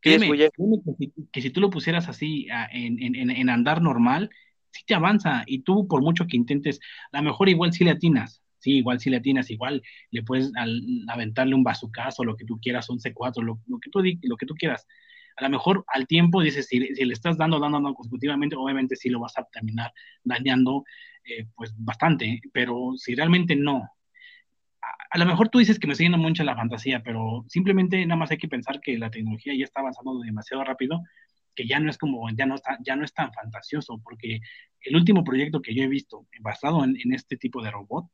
Créeme, 0.00 0.28
que, 0.36 0.50
si, 0.98 1.12
que, 1.32 1.42
si, 1.42 1.50
tú 1.50 1.60
lo 1.60 1.70
pusieras 1.70 2.08
así 2.08 2.46
en, 2.70 3.02
en, 3.02 3.30
en, 3.30 3.48
andar 3.50 3.82
normal, 3.82 4.30
sí 4.70 4.82
te 4.86 4.94
avanza. 4.94 5.42
Y 5.46 5.60
tú, 5.60 5.88
por 5.88 6.00
mucho 6.02 6.26
que 6.26 6.36
intentes, 6.36 6.78
a 7.12 7.18
lo 7.18 7.24
mejor 7.24 7.48
igual 7.48 7.72
sí 7.72 7.82
le 7.82 7.90
atinas. 7.90 8.42
Sí, 8.66 8.78
igual 8.78 8.98
sí 8.98 9.10
le 9.10 9.18
atinas, 9.18 9.48
igual 9.48 9.80
le 10.10 10.24
puedes 10.24 10.50
al, 10.56 10.82
aventarle 11.06 11.54
un 11.54 11.62
bazucazo, 11.62 12.24
lo 12.24 12.34
que 12.36 12.44
tú 12.44 12.58
quieras, 12.60 12.90
un 12.90 12.98
C4, 12.98 13.40
lo, 13.44 13.60
lo, 13.68 13.78
que 13.78 13.90
tú, 13.90 14.02
lo 14.22 14.36
que 14.36 14.44
tú 14.44 14.54
quieras. 14.56 14.88
A 15.36 15.44
lo 15.44 15.50
mejor 15.50 15.84
al 15.86 16.08
tiempo 16.08 16.42
dices, 16.42 16.66
si, 16.66 16.80
le 16.80 17.12
estás 17.12 17.38
dando, 17.38 17.60
dando, 17.60 17.76
dando 17.76 17.94
consecutivamente, 17.94 18.56
obviamente 18.56 18.96
sí 18.96 19.08
lo 19.08 19.20
vas 19.20 19.38
a 19.38 19.44
terminar 19.44 19.92
dañando 20.24 20.82
eh, 21.22 21.46
pues 21.54 21.72
bastante, 21.78 22.40
pero 22.52 22.94
si 22.96 23.14
realmente 23.14 23.54
no, 23.54 23.88
a, 25.10 25.18
lo 25.18 25.26
mejor 25.26 25.48
tú 25.48 25.60
dices 25.60 25.78
que 25.78 25.86
me 25.86 25.92
estoy 25.92 26.06
yendo 26.06 26.18
mucho 26.18 26.42
la 26.42 26.56
fantasía, 26.56 27.04
pero 27.04 27.44
simplemente 27.48 28.04
nada 28.04 28.18
más 28.18 28.32
hay 28.32 28.38
que 28.38 28.48
pensar 28.48 28.80
que 28.80 28.98
la 28.98 29.12
tecnología 29.12 29.54
ya 29.56 29.62
está 29.62 29.78
avanzando 29.78 30.18
demasiado 30.18 30.64
rápido, 30.64 31.04
que 31.54 31.68
ya 31.68 31.78
no 31.78 31.88
es 31.88 31.98
como, 31.98 32.28
ya 32.30 32.46
no, 32.46 32.56
está, 32.56 32.78
ya 32.84 32.96
no 32.96 33.04
es 33.04 33.14
tan 33.14 33.32
fantasioso, 33.32 34.00
porque 34.02 34.40
el 34.80 34.96
último 34.96 35.22
proyecto 35.22 35.62
que 35.62 35.72
yo 35.72 35.84
he 35.84 35.88
visto 35.88 36.26
basado 36.40 36.82
en, 36.82 36.96
en 37.00 37.14
este 37.14 37.36
tipo 37.36 37.62
de 37.62 37.70
robot, 37.70 38.06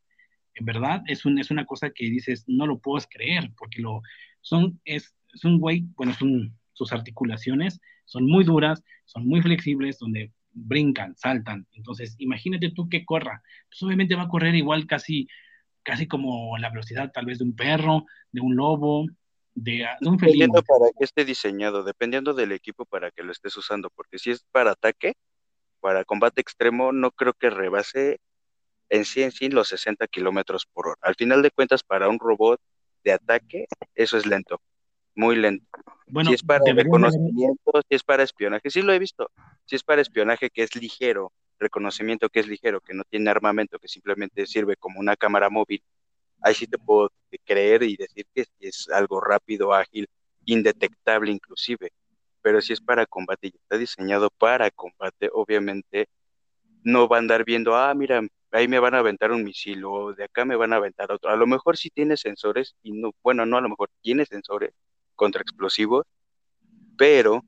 en 0.55 0.65
verdad 0.65 1.03
es, 1.07 1.25
un, 1.25 1.39
es 1.39 1.51
una 1.51 1.65
cosa 1.65 1.91
que 1.91 2.05
dices, 2.11 2.45
no 2.47 2.67
lo 2.67 2.79
puedes 2.79 3.07
creer, 3.11 3.51
porque 3.57 3.81
lo, 3.81 4.03
son, 4.41 4.81
es, 4.85 5.15
es 5.33 5.45
un 5.45 5.59
güey, 5.59 5.85
bueno, 5.97 6.13
es 6.13 6.23
un, 6.23 6.57
sus 6.73 6.93
articulaciones 6.93 7.81
son 8.13 8.27
muy 8.27 8.45
duras, 8.45 8.83
son 9.07 9.27
muy 9.27 9.41
flexibles, 9.41 9.99
donde 9.99 10.33
brincan, 10.53 11.17
saltan. 11.17 11.67
Entonces, 11.73 12.15
imagínate 12.19 12.71
tú 12.71 12.89
que 12.89 13.07
corra. 13.07 13.43
Pues 13.71 13.83
obviamente 13.83 14.15
va 14.15 14.25
a 14.25 14.29
correr 14.29 14.55
igual 14.55 14.87
casi, 14.87 15.29
casi 15.83 16.07
como 16.07 16.59
la 16.59 16.69
velocidad 16.69 17.11
tal 17.13 17.25
vez 17.25 17.39
de 17.39 17.45
un 17.45 17.57
perro, 17.57 18.05
de 18.31 18.43
un 18.43 18.55
lobo, 18.55 19.07
de, 19.55 19.87
un 20.03 20.19
felino. 20.19 20.47
Dependiendo 20.47 20.63
para 20.63 20.91
qué 20.99 21.05
esté 21.05 21.25
diseñado, 21.25 21.85
dependiendo 21.85 22.35
del 22.35 22.53
equipo 22.53 22.85
para 22.85 23.11
que 23.11 23.23
lo 23.23 23.33
estés 23.33 23.57
usando, 23.57 23.89
porque 23.89 24.19
si 24.19 24.31
es 24.31 24.45
para 24.53 24.73
ataque, 24.73 25.15
para 25.81 26.05
combate 26.05 26.43
extremo, 26.43 26.93
no 26.93 27.13
creo 27.13 27.33
que 27.33 27.49
rebase 27.49 28.21
en 28.93 29.05
sí 29.05 29.23
en 29.23 29.33
sí 29.33 29.49
los 29.49 29.69
60 29.69 30.07
kilómetros 30.09 30.67
por 30.67 30.89
hora. 30.89 30.99
Al 31.03 31.15
final 31.15 31.43
de 31.43 31.51
cuentas, 31.51 31.83
para 31.83 32.09
un 32.09 32.19
robot 32.19 32.61
de 33.03 33.13
ataque, 33.13 33.67
eso 33.95 34.17
es 34.17 34.27
lento 34.27 34.61
muy 35.15 35.37
lento. 35.37 35.67
Bueno, 36.07 36.29
si 36.29 36.35
es 36.35 36.43
para 36.43 36.65
reconocimiento, 36.73 37.73
si 37.89 37.95
es 37.95 38.03
para 38.03 38.23
espionaje, 38.23 38.71
sí 38.71 38.83
lo 38.83 38.93
he 38.93 38.99
visto. 38.99 39.31
Si 39.65 39.77
es 39.77 39.83
para 39.83 40.03
espionaje 40.03 40.51
que 40.51 40.63
es 40.63 40.75
ligero, 40.77 41.33
reconocimiento 41.59 42.29
que 42.29 42.41
es 42.41 42.47
ligero, 42.47 42.81
que 42.81 42.95
no 42.95 43.05
tiene 43.05 43.31
armamento, 43.31 43.79
que 43.79 43.89
simplemente 43.89 44.47
sirve 44.47 44.77
como 44.77 45.01
una 45.01 45.17
cámara 45.17 45.49
móvil, 45.49 45.83
ahí 46.43 46.55
sí 46.55 46.67
te 46.67 46.79
puedo 46.79 47.11
creer 47.45 47.83
y 47.83 47.97
decir 47.97 48.27
que 48.35 48.47
es 48.61 48.89
algo 48.91 49.21
rápido, 49.21 49.73
ágil, 49.73 50.09
indetectable 50.45 51.31
inclusive. 51.31 51.93
Pero 52.43 52.61
si 52.61 52.73
es 52.73 52.81
para 52.81 53.07
combate 53.07 53.49
y 53.49 53.57
está 53.57 53.79
diseñado 53.79 54.29
para 54.31 54.71
combate, 54.71 55.31
obviamente 55.33 56.09
no 56.83 57.07
va 57.07 57.17
a 57.17 57.21
andar 57.21 57.45
viendo, 57.45 57.77
ah, 57.77 57.95
mira, 57.95 58.21
ahí 58.53 58.69
me 58.69 58.79
van 58.79 58.95
a 58.95 58.99
aventar 58.99 59.33
un 59.33 59.45
misil 59.45 59.85
o 59.85 60.13
de 60.13 60.25
acá 60.25 60.45
me 60.45 60.57
van 60.57 60.73
a 60.73 60.77
aventar 60.77 61.11
otro. 61.11 61.31
A 61.31 61.37
lo 61.37 61.47
mejor 61.47 61.77
sí 61.77 61.91
tiene 61.91 62.17
sensores 62.17 62.77
y 62.83 62.93
no, 62.93 63.13
bueno, 63.23 63.47
no 63.47 63.57
a 63.57 63.61
lo 63.61 63.69
mejor 63.69 63.91
tiene 64.03 64.27
sensores, 64.27 64.73
contra 65.15 65.43
explosivos, 65.43 66.05
pero 66.97 67.43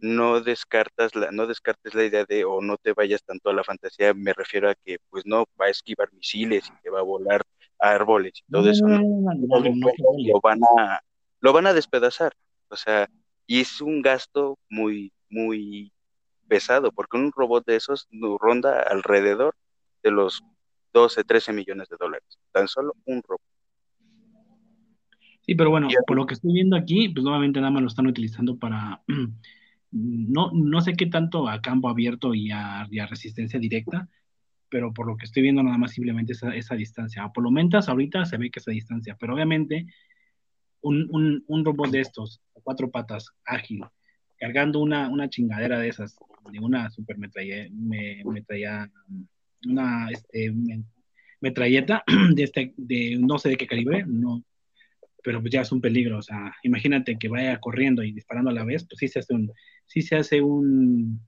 no 0.00 0.40
descartas 0.40 1.14
la, 1.14 1.30
no 1.30 1.46
descartes 1.46 1.94
la 1.94 2.04
idea 2.04 2.24
de 2.24 2.44
o 2.44 2.60
no 2.60 2.76
te 2.78 2.92
vayas 2.92 3.22
tanto 3.22 3.50
a 3.50 3.54
la 3.54 3.64
fantasía, 3.64 4.14
me 4.14 4.32
refiero 4.32 4.70
a 4.70 4.74
que 4.74 4.98
pues 5.10 5.26
no 5.26 5.44
va 5.60 5.66
a 5.66 5.70
esquivar 5.70 6.12
misiles 6.12 6.68
y 6.68 6.82
te 6.82 6.90
va 6.90 7.00
a 7.00 7.02
volar 7.02 7.42
árboles 7.78 8.32
y 8.36 8.52
todo 8.52 8.70
eso, 8.70 8.86
lo 8.86 10.40
van 10.42 10.60
a 10.78 11.00
lo 11.40 11.52
van 11.52 11.66
a 11.66 11.72
despedazar, 11.72 12.32
o 12.68 12.76
sea, 12.76 13.08
y 13.46 13.60
es 13.60 13.80
un 13.80 14.02
gasto 14.02 14.58
muy 14.68 15.12
muy 15.28 15.92
pesado, 16.48 16.92
porque 16.92 17.16
un 17.16 17.32
robot 17.32 17.64
de 17.66 17.76
esos 17.76 18.08
ronda 18.38 18.82
alrededor 18.82 19.54
de 20.02 20.10
los 20.10 20.42
12, 20.92 21.24
13 21.24 21.52
millones 21.52 21.88
de 21.88 21.96
dólares, 21.98 22.38
tan 22.52 22.68
solo 22.68 22.94
un 23.04 23.22
robot. 23.22 23.40
Sí, 25.42 25.54
pero 25.54 25.70
bueno, 25.70 25.88
por 26.06 26.16
lo 26.16 26.26
que 26.26 26.34
estoy 26.34 26.52
viendo 26.52 26.76
aquí, 26.76 27.08
pues 27.08 27.24
nuevamente 27.24 27.60
nada 27.60 27.70
más 27.70 27.82
lo 27.82 27.88
están 27.88 28.06
utilizando 28.06 28.58
para, 28.58 29.02
no, 29.90 30.50
no 30.52 30.80
sé 30.80 30.92
qué 30.94 31.06
tanto 31.06 31.48
a 31.48 31.60
campo 31.60 31.88
abierto 31.88 32.34
y 32.34 32.50
a, 32.50 32.86
resistencia 33.08 33.58
directa, 33.58 34.08
pero 34.68 34.92
por 34.92 35.06
lo 35.06 35.16
que 35.16 35.24
estoy 35.24 35.42
viendo 35.42 35.62
nada 35.62 35.78
más 35.78 35.92
simplemente 35.92 36.32
esa, 36.32 36.54
esa 36.54 36.74
distancia. 36.74 37.28
Por 37.34 37.42
lo 37.44 37.50
menos 37.50 37.88
ahorita 37.88 38.24
se 38.24 38.36
ve 38.36 38.50
que 38.50 38.60
esa 38.60 38.70
distancia, 38.70 39.16
pero 39.18 39.34
obviamente 39.34 39.86
un, 40.82 41.44
un, 41.46 41.64
robot 41.64 41.90
de 41.90 42.00
estos, 42.00 42.40
cuatro 42.62 42.90
patas, 42.90 43.30
ágil, 43.44 43.84
cargando 44.38 44.78
una, 44.78 45.08
una 45.08 45.28
chingadera 45.28 45.78
de 45.78 45.88
esas, 45.88 46.16
de 46.50 46.58
una 46.58 46.90
super 46.90 47.18
metralleta, 47.18 47.74
me, 47.74 48.22
una 49.66 50.08
este, 50.10 50.52
metralleta 51.40 52.04
de 52.34 52.42
este, 52.42 52.74
de 52.76 53.16
no 53.18 53.38
sé 53.38 53.50
de 53.50 53.56
qué 53.56 53.66
calibre, 53.66 54.04
no, 54.06 54.44
pero 55.22 55.40
pues 55.40 55.52
ya 55.52 55.62
es 55.62 55.72
un 55.72 55.80
peligro, 55.80 56.18
o 56.18 56.22
sea, 56.22 56.54
imagínate 56.62 57.18
que 57.18 57.28
vaya 57.28 57.58
corriendo 57.60 58.02
y 58.02 58.12
disparando 58.12 58.50
a 58.50 58.54
la 58.54 58.64
vez, 58.64 58.86
pues 58.88 58.98
sí 58.98 59.08
se 59.08 59.18
hace 59.20 59.34
un, 59.34 59.52
sí 59.86 60.02
se 60.02 60.16
hace 60.16 60.40
un, 60.40 61.20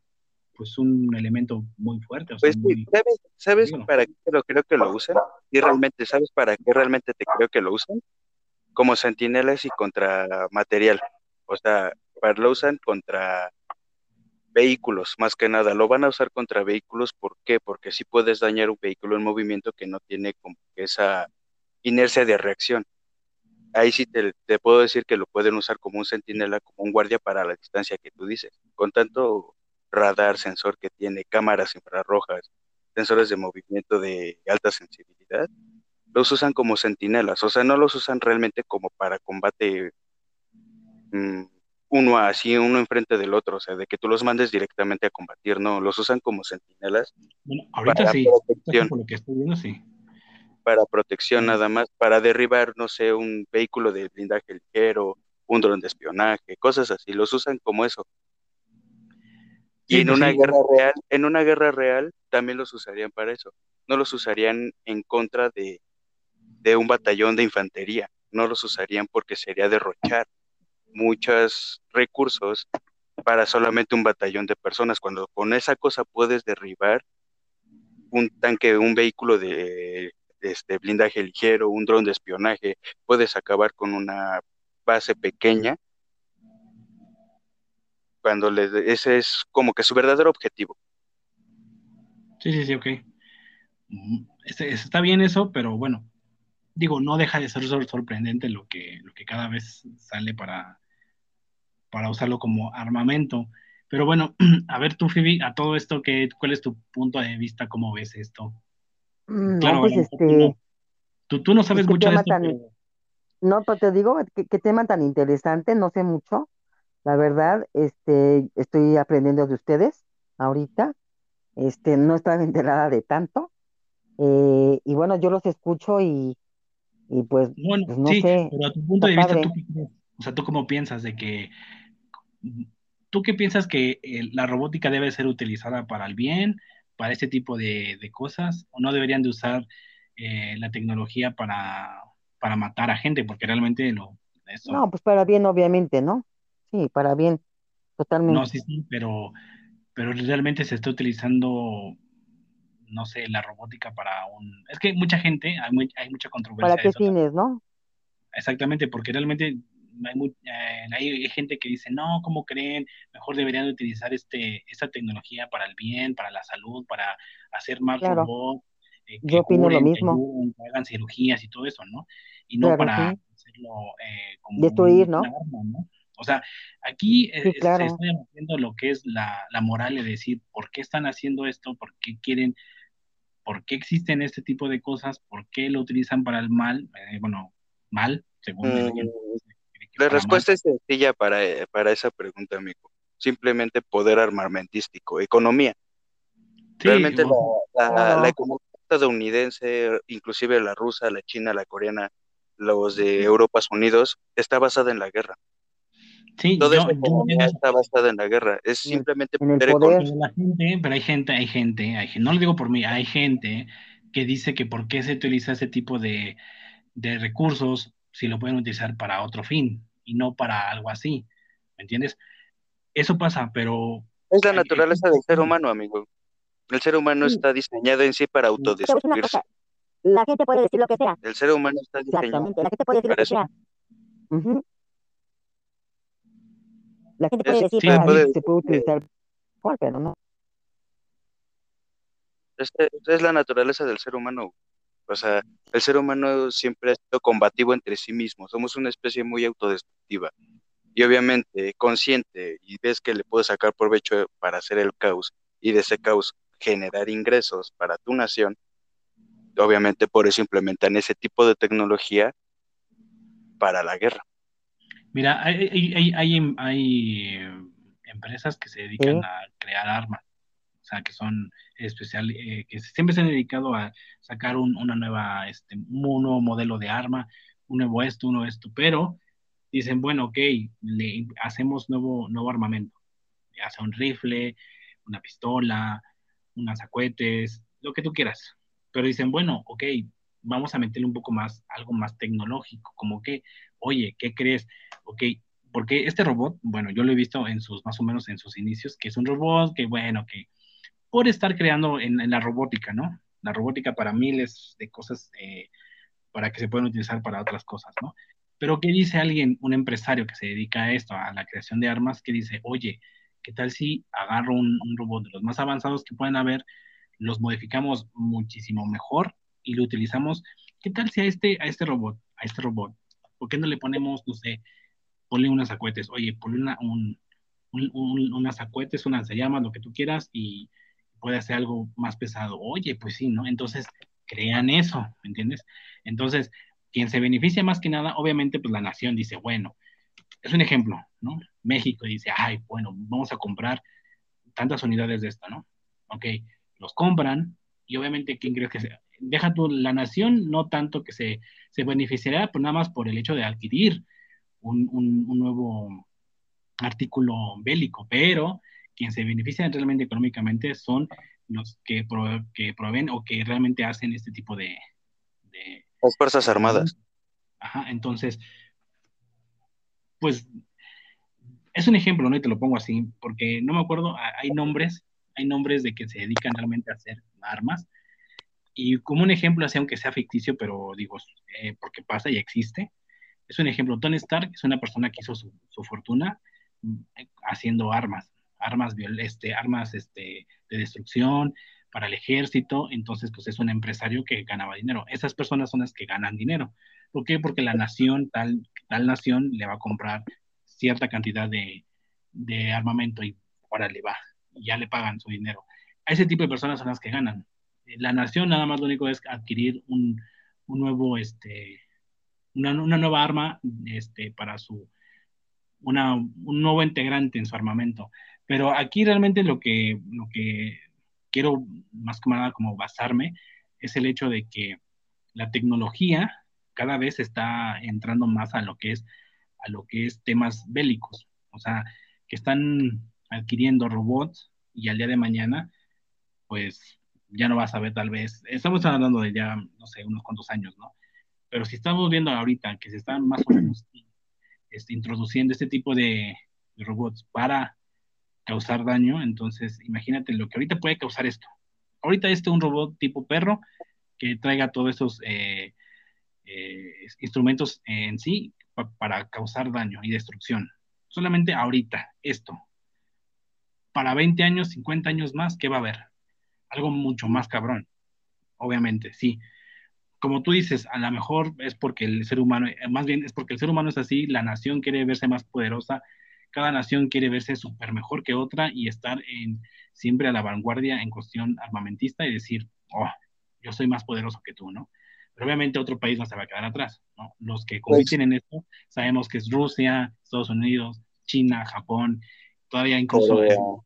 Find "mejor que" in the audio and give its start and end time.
477.92-478.34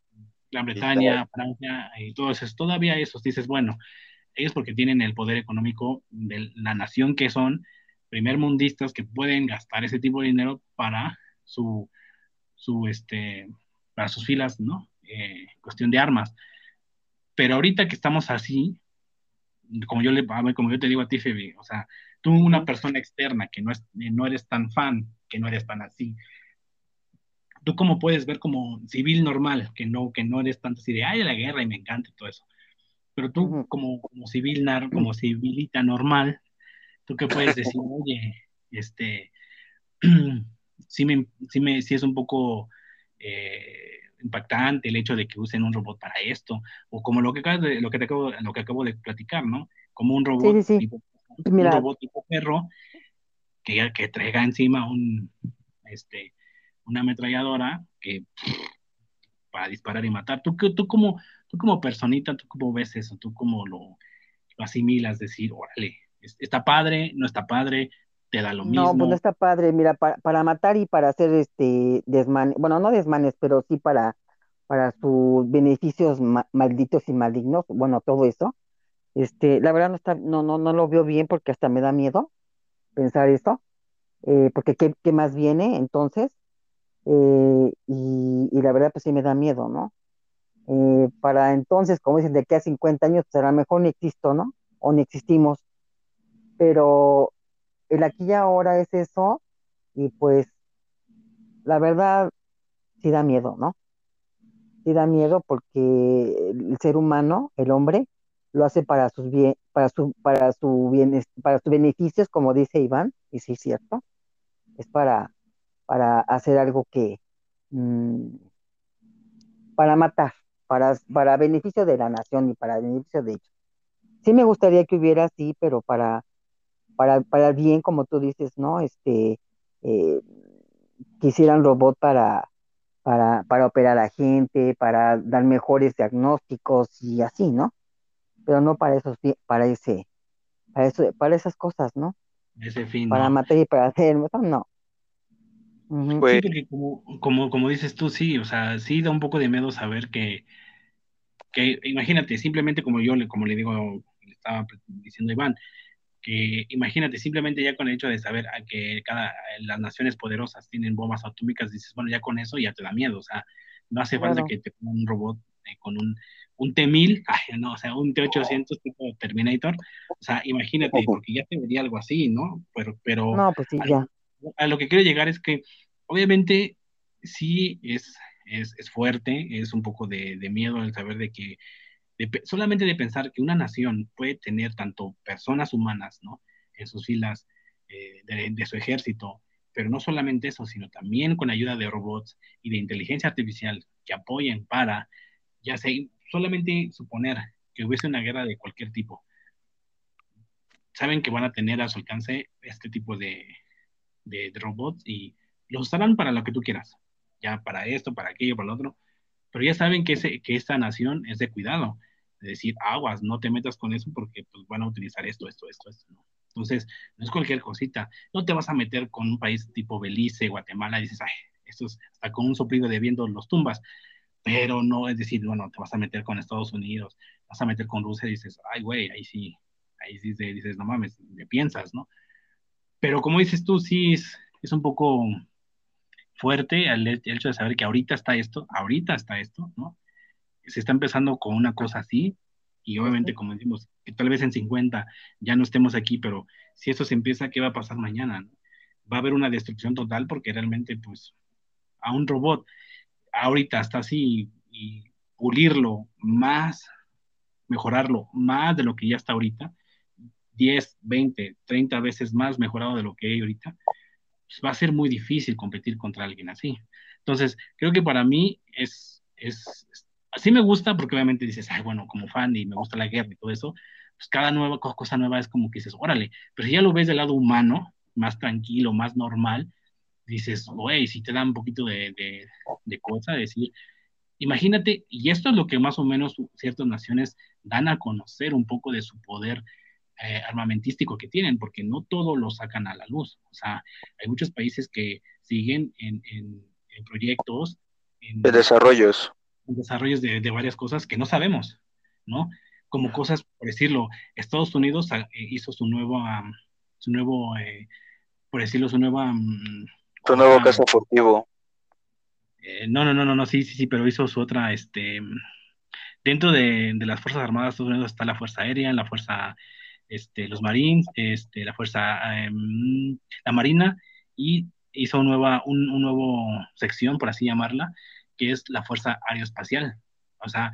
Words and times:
Gran 0.50 0.66
Bretaña, 0.66 1.26
Francia, 1.32 1.90
y 1.98 2.14
todo 2.14 2.30
eso, 2.30 2.46
todavía 2.56 2.98
esos, 2.98 3.22
dices, 3.22 3.46
bueno, 3.46 3.78
ellos 4.34 4.52
porque 4.52 4.74
tienen 4.74 5.02
el 5.02 5.14
poder 5.14 5.36
económico 5.36 6.02
de 6.10 6.50
la 6.56 6.74
nación 6.74 7.14
que 7.14 7.30
son, 7.30 7.64
primer 8.08 8.38
mundistas 8.38 8.92
que 8.92 9.04
pueden 9.04 9.46
gastar 9.46 9.84
ese 9.84 9.98
tipo 9.98 10.20
de 10.20 10.28
dinero 10.28 10.62
para 10.74 11.18
su 11.44 11.88
su, 12.56 12.88
este, 12.88 13.48
para 13.94 14.08
sus 14.08 14.26
filas, 14.26 14.58
¿no? 14.58 14.88
Eh, 15.08 15.46
cuestión 15.60 15.90
de 15.90 15.98
armas. 15.98 16.34
Pero 17.36 17.54
ahorita 17.54 17.86
que 17.86 17.94
estamos 17.94 18.30
así, 18.30 18.76
como 19.86 20.02
yo, 20.02 20.10
le, 20.10 20.26
como 20.54 20.70
yo 20.70 20.78
te 20.78 20.88
digo 20.88 21.02
a 21.02 21.08
ti, 21.08 21.18
Febe, 21.18 21.54
o 21.58 21.62
sea, 21.62 21.86
tú 22.20 22.32
una 22.32 22.64
persona 22.64 22.98
externa 22.98 23.48
que 23.48 23.62
no, 23.62 23.70
es, 23.70 23.84
no 23.94 24.26
eres 24.26 24.48
tan 24.48 24.70
fan, 24.70 25.06
que 25.28 25.38
no 25.38 25.48
eres 25.48 25.66
tan 25.66 25.82
así, 25.82 26.16
tú 27.64 27.74
cómo 27.74 27.98
puedes 27.98 28.26
ver 28.26 28.38
como 28.38 28.80
civil 28.88 29.24
normal, 29.24 29.70
que 29.74 29.86
no, 29.86 30.12
que 30.12 30.24
no 30.24 30.40
eres 30.40 30.60
tanto 30.60 30.80
así 30.80 30.92
de, 30.92 31.04
ay, 31.04 31.22
la 31.24 31.34
guerra 31.34 31.62
y 31.62 31.66
me 31.66 31.74
encanta 31.74 32.10
y 32.10 32.12
todo 32.14 32.28
eso. 32.28 32.44
Pero 33.14 33.32
tú 33.32 33.66
como, 33.68 34.00
como 34.00 34.26
civil, 34.28 34.64
como 34.92 35.12
civilita 35.14 35.82
normal, 35.82 36.40
tú 37.04 37.16
qué 37.16 37.26
puedes 37.26 37.56
decir, 37.56 37.74
oye, 37.90 38.44
este, 38.70 39.32
sí, 40.86 41.04
me, 41.04 41.26
sí, 41.48 41.60
me, 41.60 41.82
sí 41.82 41.94
es 41.94 42.02
un 42.02 42.14
poco 42.14 42.68
eh, 43.18 44.00
impactante 44.22 44.88
el 44.88 44.96
hecho 44.96 45.16
de 45.16 45.26
que 45.26 45.40
usen 45.40 45.62
un 45.62 45.72
robot 45.72 45.98
para 45.98 46.14
esto, 46.20 46.62
o 46.90 47.02
como 47.02 47.20
lo 47.20 47.32
que, 47.32 47.42
de, 47.42 47.80
lo 47.80 47.90
que, 47.90 47.98
te 47.98 48.04
acabo, 48.04 48.30
lo 48.30 48.52
que 48.52 48.60
acabo 48.60 48.84
de 48.84 48.94
platicar, 48.94 49.44
¿no? 49.44 49.68
Como 49.92 50.14
un 50.14 50.24
robot, 50.24 50.66
Tipo, 50.66 51.02
un 51.44 51.72
robot 51.72 51.98
tipo 51.98 52.24
perro 52.28 52.68
que, 53.62 53.92
que 53.92 54.08
traiga 54.08 54.42
encima 54.42 54.88
un, 54.88 55.30
este, 55.84 56.32
una 56.86 57.00
ametralladora 57.00 57.84
que 58.00 58.24
para 59.50 59.68
disparar 59.68 60.04
y 60.04 60.10
matar. 60.10 60.42
¿Tú, 60.42 60.54
tú, 60.56 60.86
como, 60.86 61.20
tú 61.48 61.56
como 61.56 61.80
personita, 61.80 62.36
tú 62.36 62.46
cómo 62.46 62.72
ves 62.72 62.94
eso? 62.96 63.16
¿Tú 63.18 63.32
cómo 63.32 63.66
lo, 63.66 63.96
lo 64.58 64.64
asimilas? 64.64 65.18
Decir, 65.18 65.50
órale, 65.52 65.96
está 66.20 66.64
padre, 66.64 67.12
no 67.14 67.26
está 67.26 67.46
padre, 67.46 67.90
te 68.36 68.42
da 68.42 68.52
lo 68.52 68.64
mismo. 68.64 68.84
No, 68.84 68.96
pues 68.96 69.08
no 69.08 69.14
está 69.14 69.32
padre, 69.32 69.72
mira, 69.72 69.94
para, 69.94 70.16
para 70.18 70.44
matar 70.44 70.76
y 70.76 70.86
para 70.86 71.08
hacer 71.08 71.32
este 71.32 72.02
desmanes, 72.06 72.54
bueno, 72.58 72.78
no 72.80 72.90
desmanes, 72.90 73.34
pero 73.40 73.64
sí 73.68 73.78
para, 73.78 74.16
para 74.66 74.92
sus 75.00 75.50
beneficios 75.50 76.20
malditos 76.52 77.08
y 77.08 77.12
malignos, 77.12 77.64
bueno, 77.68 78.00
todo 78.00 78.26
eso. 78.26 78.54
Este, 79.14 79.60
la 79.60 79.72
verdad 79.72 79.88
no 79.88 79.96
está, 79.96 80.14
no, 80.14 80.42
no, 80.42 80.58
no 80.58 80.74
lo 80.74 80.88
veo 80.88 81.04
bien 81.04 81.26
porque 81.26 81.50
hasta 81.50 81.70
me 81.70 81.80
da 81.80 81.92
miedo 81.92 82.30
pensar 82.92 83.30
esto, 83.30 83.62
eh, 84.22 84.50
porque 84.54 84.74
¿qué, 84.74 84.94
¿qué, 85.02 85.12
más 85.12 85.34
viene 85.34 85.76
entonces? 85.76 86.30
Eh, 87.06 87.72
y, 87.86 88.48
y, 88.52 88.62
la 88.62 88.72
verdad 88.72 88.90
pues 88.92 89.04
sí 89.04 89.12
me 89.12 89.22
da 89.22 89.34
miedo, 89.34 89.68
¿no? 89.68 89.92
Eh, 90.68 91.08
para 91.20 91.54
entonces, 91.54 92.00
como 92.00 92.18
dicen, 92.18 92.32
de 92.34 92.40
aquí 92.40 92.54
a 92.54 92.60
50 92.60 93.06
años, 93.06 93.24
pues 93.30 93.42
a 93.42 93.46
lo 93.46 93.56
mejor 93.56 93.80
ni 93.80 93.88
existo, 93.88 94.34
¿no? 94.34 94.52
O 94.78 94.92
ni 94.92 95.02
existimos. 95.02 95.60
Pero 96.58 97.32
el 97.88 98.02
aquí 98.02 98.24
y 98.24 98.32
ahora 98.32 98.78
es 98.80 98.88
eso, 98.92 99.40
y 99.94 100.08
pues 100.10 100.46
la 101.64 101.78
verdad 101.78 102.30
sí 103.02 103.10
da 103.10 103.22
miedo, 103.22 103.56
¿no? 103.58 103.74
Sí 104.84 104.92
da 104.92 105.06
miedo 105.06 105.42
porque 105.46 106.50
el 106.50 106.76
ser 106.80 106.96
humano, 106.96 107.52
el 107.56 107.70
hombre, 107.70 108.06
lo 108.52 108.64
hace 108.64 108.82
para 108.82 109.10
sus 109.10 109.30
bien, 109.30 109.54
para 109.72 109.88
su, 109.88 110.12
para 110.22 110.52
para 111.42 111.58
sus 111.60 111.70
beneficios, 111.70 112.28
como 112.28 112.54
dice 112.54 112.80
Iván, 112.80 113.12
y 113.30 113.40
sí 113.40 113.52
es 113.52 113.60
cierto, 113.60 114.02
es 114.78 114.86
para, 114.86 115.32
para 115.86 116.20
hacer 116.20 116.58
algo 116.58 116.86
que 116.90 117.18
mmm, 117.70 118.28
para 119.74 119.94
matar, 119.94 120.32
para, 120.66 120.96
para 121.12 121.36
beneficio 121.36 121.84
de 121.84 121.98
la 121.98 122.08
nación 122.08 122.48
y 122.50 122.54
para 122.54 122.80
beneficio 122.80 123.22
de 123.22 123.32
ellos. 123.32 123.52
Sí 124.24 124.32
me 124.32 124.44
gustaría 124.44 124.84
que 124.84 124.96
hubiera 124.96 125.24
así, 125.24 125.54
pero 125.60 125.82
para 125.82 126.24
para, 126.96 127.20
para 127.22 127.52
bien, 127.52 127.82
como 127.82 128.04
tú 128.06 128.20
dices, 128.20 128.52
¿no? 128.58 128.80
Este, 128.80 129.38
eh, 129.82 130.20
quisieran 131.20 131.64
robot 131.64 131.96
para, 131.98 132.50
para, 133.02 133.44
para 133.48 133.66
operar 133.66 133.98
a 133.98 134.10
gente, 134.10 134.74
para 134.78 135.18
dar 135.18 135.44
mejores 135.44 135.94
diagnósticos 135.96 137.02
y 137.02 137.22
así, 137.22 137.50
¿no? 137.52 137.72
Pero 138.46 138.60
no 138.62 138.76
para 138.76 138.96
eso, 138.96 139.14
para 139.46 139.66
ese, 139.66 140.06
para, 140.74 140.86
eso, 140.88 141.12
para 141.18 141.36
esas 141.36 141.56
cosas, 141.56 141.92
¿no? 141.96 142.16
Ese 142.60 142.84
fin. 142.86 143.08
Para 143.08 143.30
¿no? 143.30 143.30
matar 143.30 143.58
y 143.58 143.66
para 143.66 143.86
hacer, 143.88 144.16
no. 144.16 144.68
Sí, 146.20 146.20
Pues, 146.20 146.42
porque 146.42 146.66
como, 146.68 147.02
como, 147.20 147.50
como 147.50 147.68
dices 147.68 147.94
tú, 147.94 148.10
sí, 148.10 148.38
o 148.38 148.44
sea, 148.44 148.78
sí 148.78 149.02
da 149.02 149.10
un 149.10 149.20
poco 149.20 149.38
de 149.38 149.48
miedo 149.48 149.70
saber 149.70 150.10
que, 150.10 150.44
que 151.52 151.78
imagínate, 151.84 152.38
simplemente 152.38 152.82
como 152.82 153.00
yo, 153.00 153.16
le- 153.16 153.28
como 153.28 153.46
le 153.46 153.56
digo, 153.56 153.72
le 154.22 154.32
estaba 154.32 154.66
diciendo 154.86 155.30
a 155.32 155.34
Iván, 155.34 155.54
que 156.26 156.66
imagínate, 156.70 157.18
simplemente 157.18 157.62
ya 157.62 157.76
con 157.76 157.86
el 157.86 157.94
hecho 157.94 158.08
de 158.08 158.18
saber 158.18 158.48
a 158.48 158.64
que 158.66 159.00
cada, 159.04 159.32
las 159.60 159.78
naciones 159.78 160.16
poderosas 160.16 160.68
tienen 160.68 160.96
bombas 160.96 161.24
atómicas, 161.24 161.70
dices, 161.70 161.92
bueno, 161.94 162.10
ya 162.10 162.18
con 162.18 162.40
eso 162.40 162.58
ya 162.58 162.72
te 162.72 162.82
da 162.82 162.90
miedo, 162.90 163.18
o 163.18 163.22
sea, 163.22 163.44
no 163.90 164.00
hace 164.00 164.18
falta 164.18 164.34
Claro. 164.42 164.48
que 164.48 164.58
te 164.58 164.72
pongan 164.72 164.96
un 165.02 165.06
robot 165.06 165.38
eh, 165.66 165.76
con 165.78 165.96
un, 165.96 166.16
un 166.56 166.74
T-1000, 166.74 167.22
ay, 167.28 167.58
no, 167.60 167.74
o 167.74 167.76
sea, 167.76 167.94
un 167.94 168.12
T-800 168.12 168.80
tipo 168.82 169.16
Terminator, 169.20 169.76
o 170.08 170.16
sea, 170.20 170.42
imagínate, 170.44 171.00
porque 171.06 171.32
ya 171.32 171.44
te 171.44 171.60
vería 171.60 171.80
algo 171.82 171.96
así, 171.96 172.28
¿no? 172.28 172.64
Pero, 172.74 172.98
pero 173.04 173.36
No, 173.36 173.52
pues 173.54 173.68
sí, 173.70 173.78
a 173.80 173.86
ya. 173.86 174.06
lo, 174.40 174.52
a 174.56 174.66
lo 174.66 174.78
que 174.78 174.88
quiero 174.88 175.04
llegar 175.04 175.28
es 175.28 175.38
que, 175.38 175.62
obviamente, 176.06 176.76
sí 177.22 177.78
es, 177.84 178.16
es, 178.46 178.74
es 178.78 178.90
fuerte, 178.90 179.46
es 179.60 179.72
un 179.72 179.82
poco 179.82 180.08
de, 180.08 180.38
de 180.38 180.50
miedo 180.50 180.82
el 180.82 180.92
saber 180.92 181.18
de 181.18 181.30
que 181.30 181.56
solamente 182.44 182.84
de 182.84 182.94
pensar 182.94 183.32
que 183.32 183.42
una 183.42 183.54
nación 183.54 184.10
puede 184.16 184.36
tener 184.36 184.74
tanto 184.74 185.16
personas 185.24 185.72
humanas, 185.72 186.20
¿no? 186.22 186.42
En 186.74 186.86
sus 186.86 187.06
filas 187.06 187.46
eh, 187.88 188.22
de, 188.24 188.66
su 188.66 188.76
ejército, 188.76 189.42
pero 189.72 189.90
no 189.90 190.00
solamente 190.00 190.48
eso, 190.48 190.66
sino 190.66 190.88
también 190.88 191.36
con 191.36 191.50
ayuda 191.50 191.76
de 191.76 191.90
robots 191.90 192.38
y 192.62 192.70
de 192.70 192.78
inteligencia 192.78 193.28
artificial 193.28 193.84
que 194.04 194.14
apoyen 194.14 194.66
para, 194.66 195.08
ya 195.62 195.76
sea, 195.76 195.92
solamente 196.30 196.90
suponer 196.92 197.38
que 197.74 197.84
hubiese 197.84 198.06
una 198.06 198.20
guerra 198.20 198.44
de 198.44 198.56
cualquier 198.56 198.90
tipo, 198.92 199.22
saben 200.94 201.22
que 201.22 201.30
van 201.30 201.44
a 201.44 201.52
tener 201.52 201.80
a 201.82 201.88
su 201.88 201.98
alcance 201.98 202.48
este 202.62 202.88
tipo 202.88 203.16
de, 203.16 203.46
de 204.24 204.50
robots 204.54 205.02
y 205.06 205.36
los 205.68 205.82
usarán 205.82 206.16
para 206.16 206.32
lo 206.32 206.42
que 206.42 206.52
tú 206.52 206.60
quieras, 206.60 206.96
ya 207.40 207.62
para 207.62 207.86
esto, 207.86 208.14
para 208.14 208.30
aquello, 208.30 208.56
para 208.56 208.66
lo 208.68 208.74
otro, 208.74 208.96
pero 209.56 209.64
ya 209.64 209.72
saben 209.72 210.04
que, 210.04 210.12
ese, 210.12 210.42
que 210.42 210.54
esta 210.54 210.76
nación 210.76 211.24
es 211.24 211.38
de 211.38 211.48
cuidado, 211.48 211.98
de 212.42 212.50
decir, 212.50 212.74
aguas, 212.78 213.22
no 213.22 213.40
te 213.40 213.48
metas 213.48 213.78
con 213.78 213.94
eso 213.94 214.10
porque 214.12 214.44
pues, 214.52 214.66
van 214.66 214.82
a 214.82 214.86
utilizar 214.86 215.26
esto, 215.26 215.48
esto, 215.48 215.66
esto, 215.70 215.88
esto. 215.88 216.14
Entonces, 216.48 216.86
no 217.16 217.24
es 217.24 217.30
cualquier 217.30 217.62
cosita. 217.62 218.10
No 218.34 218.44
te 218.44 218.52
vas 218.52 218.68
a 218.68 218.74
meter 218.74 219.08
con 219.08 219.26
un 219.26 219.38
país 219.38 219.66
tipo 219.72 219.98
Belice, 219.98 220.48
Guatemala, 220.48 220.98
y 220.98 221.04
dices, 221.04 221.22
ay, 221.22 221.30
estos 221.64 221.98
hasta 222.12 222.30
con 222.32 222.44
un 222.44 222.54
soplido 222.54 222.86
de 222.86 223.00
viento 223.00 223.26
los 223.26 223.48
tumbas. 223.48 223.80
Pero 224.42 224.82
no 224.82 225.08
es 225.08 225.16
decir, 225.16 225.42
bueno, 225.42 225.70
te 225.70 225.80
vas 225.80 225.94
a 225.94 225.96
meter 225.96 226.22
con 226.22 226.38
Estados 226.38 226.74
Unidos, 226.74 227.16
vas 227.48 227.62
a 227.62 227.64
meter 227.64 227.86
con 227.86 228.04
Rusia 228.04 228.28
y 228.28 228.32
dices, 228.32 228.60
ay, 228.74 228.82
güey, 228.82 229.08
ahí 229.08 229.24
sí, 229.24 229.56
ahí 230.06 230.18
sí 230.18 230.34
dices, 230.34 230.76
no 230.76 230.84
mames, 230.84 231.18
le 231.34 231.46
piensas, 231.46 231.94
¿no? 231.94 232.10
Pero 233.00 233.22
como 233.22 233.38
dices 233.38 233.64
tú, 233.64 233.78
sí 233.78 234.12
es, 234.12 234.38
es 234.60 234.72
un 234.72 234.82
poco 234.82 235.24
fuerte 236.36 236.88
el, 236.88 237.06
el 237.06 237.22
hecho 237.24 237.48
de 237.48 237.54
saber 237.54 237.76
que 237.76 237.84
ahorita 237.84 238.14
está 238.14 238.36
esto, 238.36 238.66
ahorita 238.70 239.14
está 239.14 239.38
esto, 239.40 239.72
¿no? 239.76 239.98
Se 240.64 240.80
está 240.80 240.92
empezando 240.92 241.38
con 241.38 241.54
una 241.54 241.74
cosa 241.74 242.00
así, 242.00 242.36
y 242.86 242.98
obviamente, 242.98 243.34
como 243.34 243.52
decimos, 243.52 243.88
que 244.04 244.12
tal 244.12 244.28
vez 244.28 244.42
en 244.42 244.52
50 244.52 245.06
ya 245.40 245.56
no 245.56 245.64
estemos 245.64 245.96
aquí, 245.96 246.18
pero 246.18 246.46
si 246.74 246.90
esto 246.90 247.04
se 247.04 247.14
empieza, 247.14 247.50
¿qué 247.50 247.60
va 247.60 247.68
a 247.68 247.72
pasar 247.72 247.96
mañana? 247.96 248.40
no? 248.40 248.48
Va 249.12 249.16
a 249.16 249.20
haber 249.20 249.34
una 249.34 249.50
destrucción 249.50 249.94
total 249.94 250.28
porque 250.28 250.52
realmente, 250.52 250.96
pues, 250.96 251.34
a 252.00 252.12
un 252.12 252.28
robot, 252.28 252.64
ahorita 253.32 253.80
está 253.80 253.98
así, 253.98 254.50
y 254.70 255.04
pulirlo 255.36 256.08
más, 256.18 256.88
mejorarlo 257.66 258.28
más 258.32 258.76
de 258.76 258.84
lo 258.84 258.94
que 258.94 259.08
ya 259.08 259.16
está 259.16 259.32
ahorita, 259.32 259.74
10, 260.52 260.98
20, 261.00 261.56
30 261.64 262.00
veces 262.00 262.32
más 262.32 262.58
mejorado 262.58 262.96
de 262.96 263.02
lo 263.02 263.14
que 263.14 263.26
hay 263.26 263.40
ahorita, 263.40 263.76
pues 264.46 264.60
va 264.64 264.70
a 264.70 264.74
ser 264.74 264.92
muy 264.92 265.08
difícil 265.08 265.56
competir 265.56 265.96
contra 265.96 266.24
alguien 266.24 266.48
así. 266.48 266.78
Entonces, 267.18 267.56
creo 267.76 267.92
que 267.92 268.02
para 268.02 268.24
mí 268.24 268.60
es, 268.72 269.22
es, 269.36 269.86
así 270.30 270.50
me 270.50 270.60
gusta 270.60 270.96
porque 270.96 271.16
obviamente 271.16 271.46
dices, 271.46 271.68
ay, 271.70 271.82
bueno, 271.82 272.06
como 272.06 272.28
fan 272.28 272.54
y 272.56 272.66
me 272.66 272.76
gusta 272.76 272.96
la 272.96 273.08
guerra 273.08 273.32
y 273.32 273.36
todo 273.36 273.50
eso, 273.50 273.74
pues 274.16 274.28
cada 274.28 274.50
nueva 274.50 274.78
cosa 274.78 275.16
nueva 275.16 275.38
es 275.38 275.48
como 275.48 275.70
que 275.70 275.80
dices, 275.80 275.94
órale, 275.98 276.30
pero 276.54 276.66
si 276.66 276.72
ya 276.72 276.82
lo 276.82 276.92
ves 276.92 277.06
del 277.06 277.18
lado 277.18 277.34
humano, 277.34 277.94
más 278.14 278.38
tranquilo, 278.38 278.92
más 278.92 279.16
normal, 279.16 279.72
dices, 280.26 280.66
güey, 280.66 281.06
si 281.06 281.22
te 281.22 281.32
da 281.32 281.42
un 281.42 281.54
poquito 281.54 281.84
de, 281.84 282.12
de, 282.16 282.46
de 282.84 283.00
cosa, 283.00 283.32
decir, 283.32 283.72
imagínate, 284.38 285.04
y 285.08 285.30
esto 285.30 285.50
es 285.50 285.54
lo 285.56 285.66
que 285.66 285.78
más 285.78 285.98
o 285.98 286.04
menos 286.04 286.36
ciertas 286.54 286.86
naciones 286.86 287.36
dan 287.62 287.88
a 287.88 287.98
conocer 287.98 288.54
un 288.54 288.66
poco 288.66 288.92
de 288.92 289.02
su 289.02 289.20
poder 289.22 289.62
eh, 290.22 290.40
armamentístico 290.48 291.18
que 291.18 291.28
tienen, 291.28 291.58
porque 291.58 291.84
no 291.84 292.06
todo 292.08 292.36
lo 292.36 292.50
sacan 292.50 292.86
a 292.86 292.94
la 292.94 293.04
luz. 293.08 293.38
O 293.50 293.54
sea, 293.54 293.82
hay 294.18 294.28
muchos 294.28 294.50
países 294.50 294.88
que 294.88 295.22
siguen 295.42 295.92
en, 295.98 296.22
en, 296.32 296.64
en 296.96 297.04
proyectos, 297.04 297.78
en, 298.20 298.42
de 298.42 298.52
desarrollos. 298.52 299.32
en 299.66 299.76
desarrollos 299.76 300.20
de, 300.22 300.40
de, 300.40 300.50
varias 300.50 300.76
cosas 300.76 301.06
que 301.06 301.18
no 301.18 301.26
sabemos, 301.26 301.80
¿no? 302.24 302.48
Como 302.88 303.12
cosas, 303.12 303.42
por 303.42 303.66
decirlo, 303.66 304.08
Estados 304.34 304.74
Unidos 304.74 305.10
eh, 305.12 305.26
hizo 305.32 305.72
su 305.72 305.86
nuevo, 305.86 306.16
um, 306.16 306.52
su 306.98 307.10
nuevo, 307.10 307.56
eh, 307.58 307.88
por 308.50 308.60
decirlo, 308.60 308.88
su 308.88 308.98
nueva... 308.98 309.30
Um, 309.30 309.86
su 310.24 310.36
nuevo 310.36 310.60
caso 310.62 310.84
furtivo. 310.86 311.48
Eh, 312.58 312.86
no, 312.88 313.04
no, 313.04 313.12
no, 313.12 313.24
no, 313.24 313.36
no, 313.36 313.46
sí, 313.46 313.62
sí, 313.62 313.74
sí, 313.74 313.86
pero 313.86 314.08
hizo 314.08 314.26
su 314.26 314.40
otra, 314.40 314.72
este, 314.72 315.20
dentro 316.24 316.50
de, 316.50 316.92
de 316.94 317.06
las 317.06 317.20
Fuerzas 317.20 317.42
Armadas 317.42 317.66
de 317.66 317.70
Estados 317.74 317.90
Unidos 317.90 318.12
está 318.12 318.24
la 318.24 318.34
Fuerza 318.34 318.62
Aérea, 318.62 318.92
la 318.92 319.04
Fuerza 319.04 319.54
este, 320.08 320.48
los 320.48 320.62
Marines, 320.62 321.06
este, 321.14 321.64
la 321.64 321.74
Fuerza, 321.74 322.20
um, 322.50 323.18
la 323.44 323.52
Marina, 323.52 323.96
y 324.34 324.66
hizo 324.92 325.22
nueva, 325.22 325.62
un, 325.66 325.88
un, 325.90 326.02
nuevo 326.02 326.46
sección, 326.74 327.18
por 327.18 327.28
así 327.28 327.46
llamarla, 327.46 327.92
que 328.36 328.50
es 328.50 328.64
la 328.68 328.82
Fuerza 328.82 329.18
Aeroespacial. 329.28 329.96
O 330.38 330.48
sea, 330.48 330.72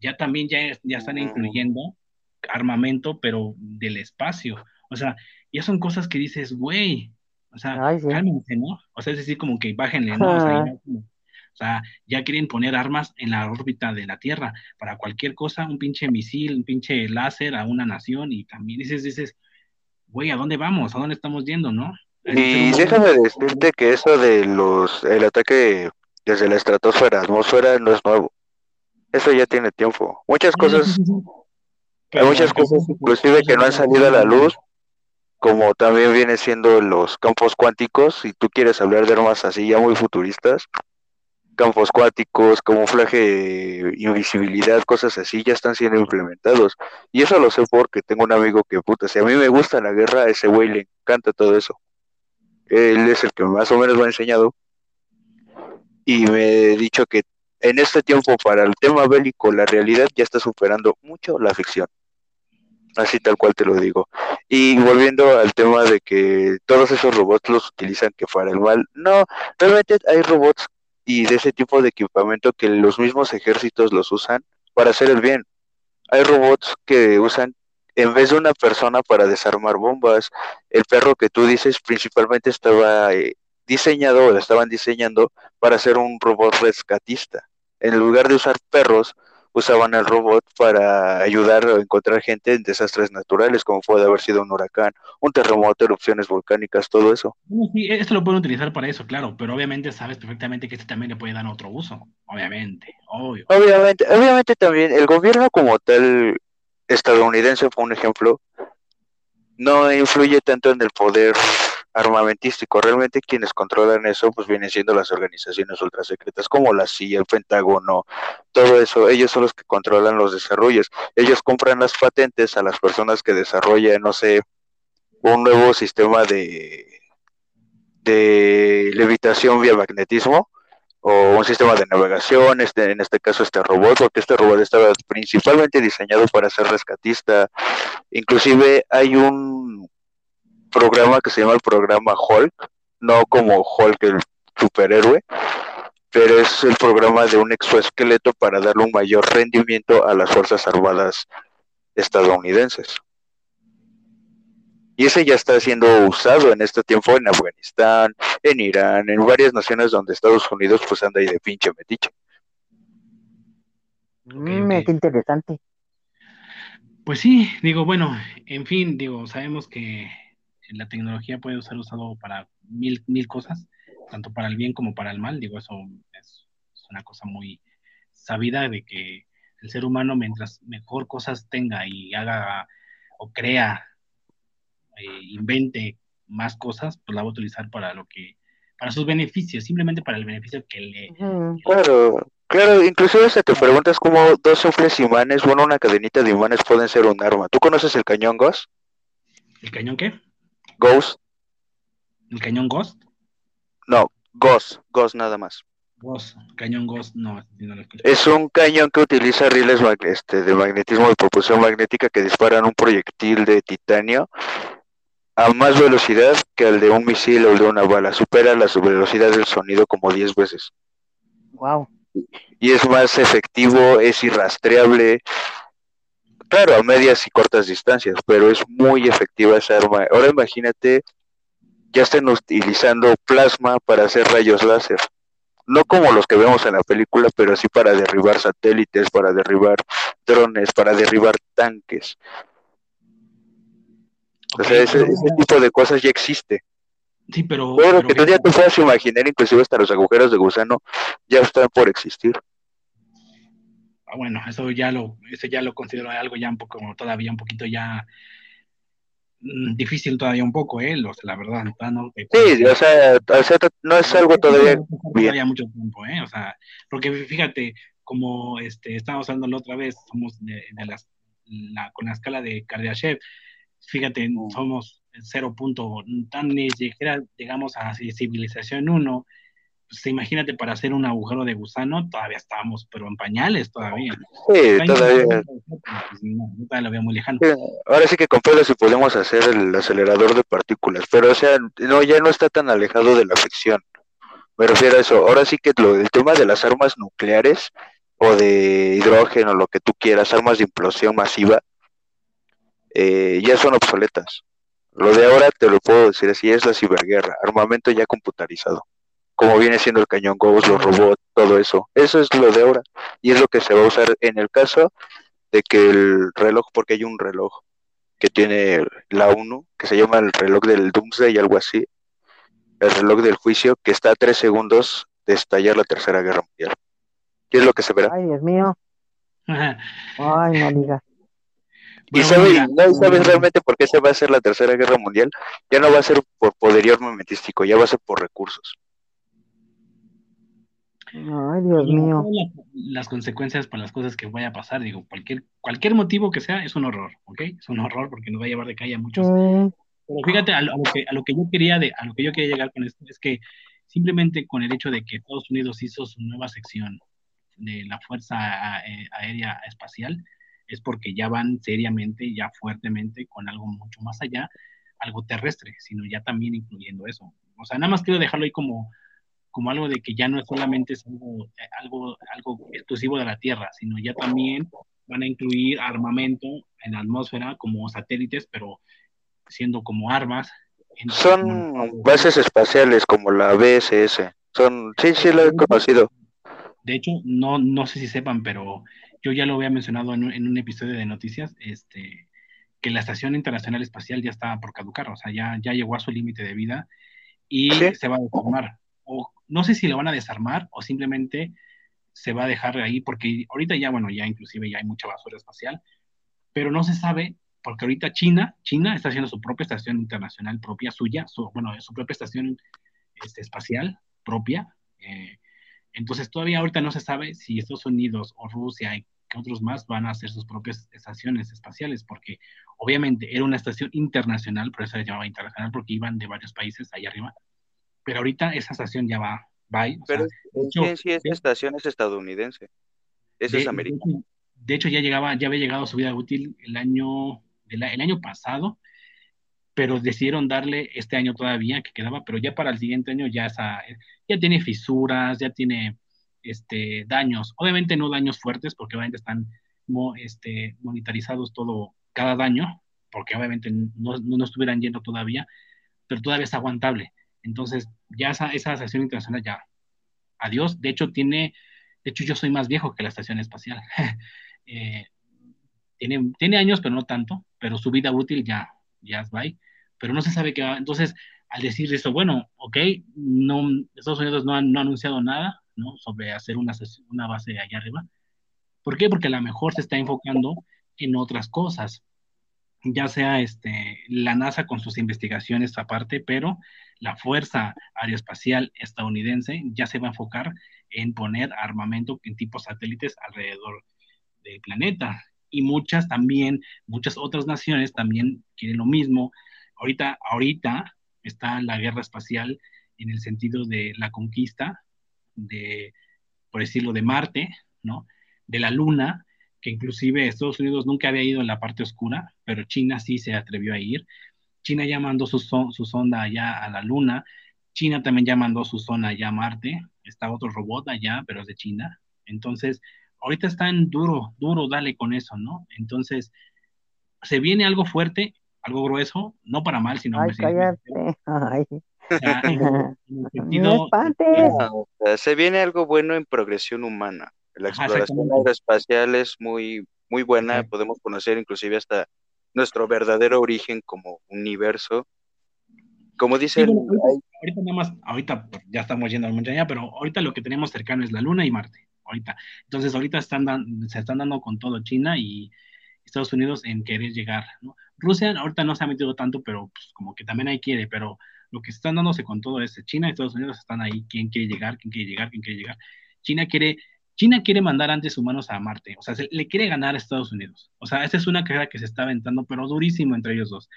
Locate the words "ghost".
198.36-198.66, 200.78-201.18, 202.68-203.02, 204.32-204.78, 204.90-205.14, 205.96-206.36, 206.86-207.14, 310.38-310.68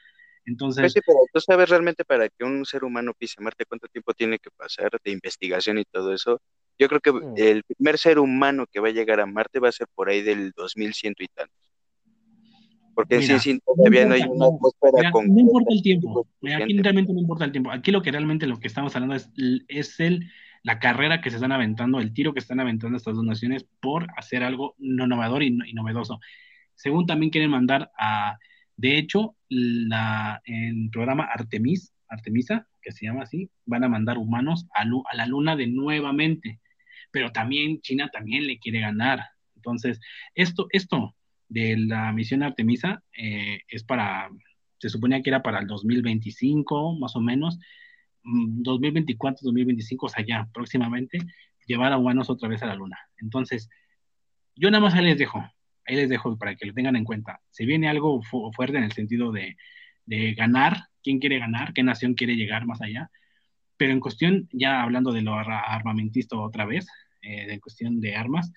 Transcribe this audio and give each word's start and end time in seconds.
Entonces, 0.45 0.81
pues 0.81 0.93
sí, 0.93 1.01
pero 1.05 1.19
tú 1.31 1.41
sabes 1.41 1.69
realmente 1.69 2.05
para 2.05 2.29
que 2.29 2.45
un 2.45 2.65
ser 2.65 2.85
humano 2.85 3.13
pise 3.17 3.41
Marte, 3.41 3.65
cuánto 3.65 3.87
tiempo 3.87 4.13
tiene 4.13 4.39
que 4.39 4.49
pasar 4.49 4.89
de 5.03 5.11
investigación 5.11 5.77
y 5.77 5.83
todo 5.83 6.13
eso. 6.13 6.41
Yo 6.79 6.87
creo 6.87 7.01
que 7.01 7.11
mm. 7.11 7.33
el 7.35 7.63
primer 7.63 7.97
ser 7.97 8.17
humano 8.17 8.65
que 8.71 8.79
va 8.79 8.87
a 8.87 8.91
llegar 8.91 9.19
a 9.19 9.25
Marte 9.25 9.59
va 9.59 9.69
a 9.69 9.73
ser 9.73 9.87
por 9.93 10.09
ahí 10.09 10.21
del 10.21 10.51
2100 10.55 11.15
y 11.19 11.27
tantos. 11.27 11.67
Porque 12.95 13.21
sí, 13.21 13.37
sí, 13.39 13.59
todavía 13.59 14.05
no, 14.05 14.15
hay 14.15 14.21
una 14.21 14.47
atmósfera 14.47 15.11
con... 15.11 15.27
No 15.27 15.39
importa 15.39 15.71
el 15.71 15.83
tiempo, 15.83 16.27
aquí 16.41 16.79
realmente 16.79 17.13
no 17.13 17.19
importa 17.19 17.45
el 17.45 17.51
tiempo. 17.51 17.69
Aquí 17.69 17.91
lo 17.91 18.01
que 18.01 18.11
realmente 18.11 18.47
lo 18.47 18.57
que 18.57 18.67
estamos 18.67 18.95
hablando 18.95 19.15
es, 19.15 19.29
es 19.67 19.99
el, 19.99 20.31
la 20.67 20.79
carrera 20.79 21.21
que 21.21 21.29
se 21.29 21.37
están 21.37 21.53
aventando, 21.53 22.01
el 22.01 22.13
tiro 22.13 22.33
que 22.33 22.41
están 22.41 22.59
aventando 22.59 22.97
estas 22.97 23.15
dos 23.15 23.23
naciones 23.23 23.65
por 23.79 24.05
hacer 24.17 24.43
algo 24.43 24.75
no 24.79 25.05
innovador 25.05 25.41
y, 25.41 25.51
novedoso. 25.51 26.19
Según 26.75 27.05
también 27.05 27.29
quieren 27.29 27.51
mandar 27.51 27.89
a, 27.97 28.37
de 28.75 28.97
hecho, 28.97 29.37
la, 29.47 30.41
el 30.43 30.89
programa 30.91 31.23
Artemis, 31.23 31.93
Artemisa, 32.09 32.67
que 32.81 32.91
se 32.91 33.05
llama 33.05 33.23
así, 33.23 33.49
van 33.65 33.85
a 33.85 33.87
mandar 33.87 34.17
humanos 34.17 34.67
a, 34.75 34.81
a 34.81 35.15
la 35.15 35.25
luna 35.25 35.55
de 35.55 35.67
nuevamente. 35.67 36.59
Pero 37.11 37.31
también 37.31 37.79
China 37.79 38.09
también 38.11 38.45
le 38.45 38.59
quiere 38.59 38.81
ganar. 38.81 39.21
Entonces, 39.55 40.01
esto, 40.35 40.67
esto, 40.71 41.15
de 41.47 41.77
la 41.77 42.11
misión 42.11 42.43
Artemisa 42.43 43.01
eh, 43.17 43.61
es 43.69 43.85
para, 43.85 44.29
se 44.79 44.89
suponía 44.89 45.21
que 45.21 45.29
era 45.29 45.41
para 45.41 45.59
el 45.59 45.67
2025, 45.67 46.99
más 46.99 47.15
o 47.15 47.21
menos, 47.21 47.57
2024, 48.27 49.41
mm, 49.41 49.45
2025, 49.45 50.05
o 50.05 50.09
sea, 50.09 50.25
ya 50.25 50.47
próximamente, 50.53 51.19
llevar 51.65 51.91
a 51.93 51.97
humanos 51.97 52.29
otra 52.29 52.49
vez 52.49 52.63
a 52.63 52.67
la 52.67 52.75
Luna. 52.75 52.97
Entonces, 53.17 53.69
yo 54.55 54.71
nada 54.71 54.81
más 54.81 54.93
ahí 54.93 55.05
les 55.05 55.17
dejo, 55.17 55.39
ahí 55.85 55.95
les 55.95 56.09
dejo 56.09 56.37
para 56.37 56.55
que 56.55 56.65
lo 56.65 56.73
tengan 56.73 56.95
en 56.95 57.03
cuenta. 57.03 57.41
Se 57.49 57.65
viene 57.65 57.89
algo 57.89 58.21
fuerte 58.23 58.77
en 58.77 58.83
el 58.83 58.91
sentido 58.91 59.31
de, 59.31 59.57
de 60.05 60.33
ganar, 60.33 60.85
quién 61.03 61.19
quiere 61.19 61.39
ganar, 61.39 61.73
qué 61.73 61.83
nación 61.83 62.13
quiere 62.13 62.35
llegar 62.35 62.65
más 62.65 62.81
allá, 62.81 63.09
pero 63.77 63.93
en 63.93 63.99
cuestión, 63.99 64.49
ya 64.51 64.81
hablando 64.81 65.11
de 65.11 65.21
lo 65.21 65.35
armamentista 65.35 66.37
otra 66.37 66.65
vez, 66.65 66.87
eh, 67.21 67.59
cuestión 67.59 67.99
de 67.99 68.15
armas, 68.15 68.51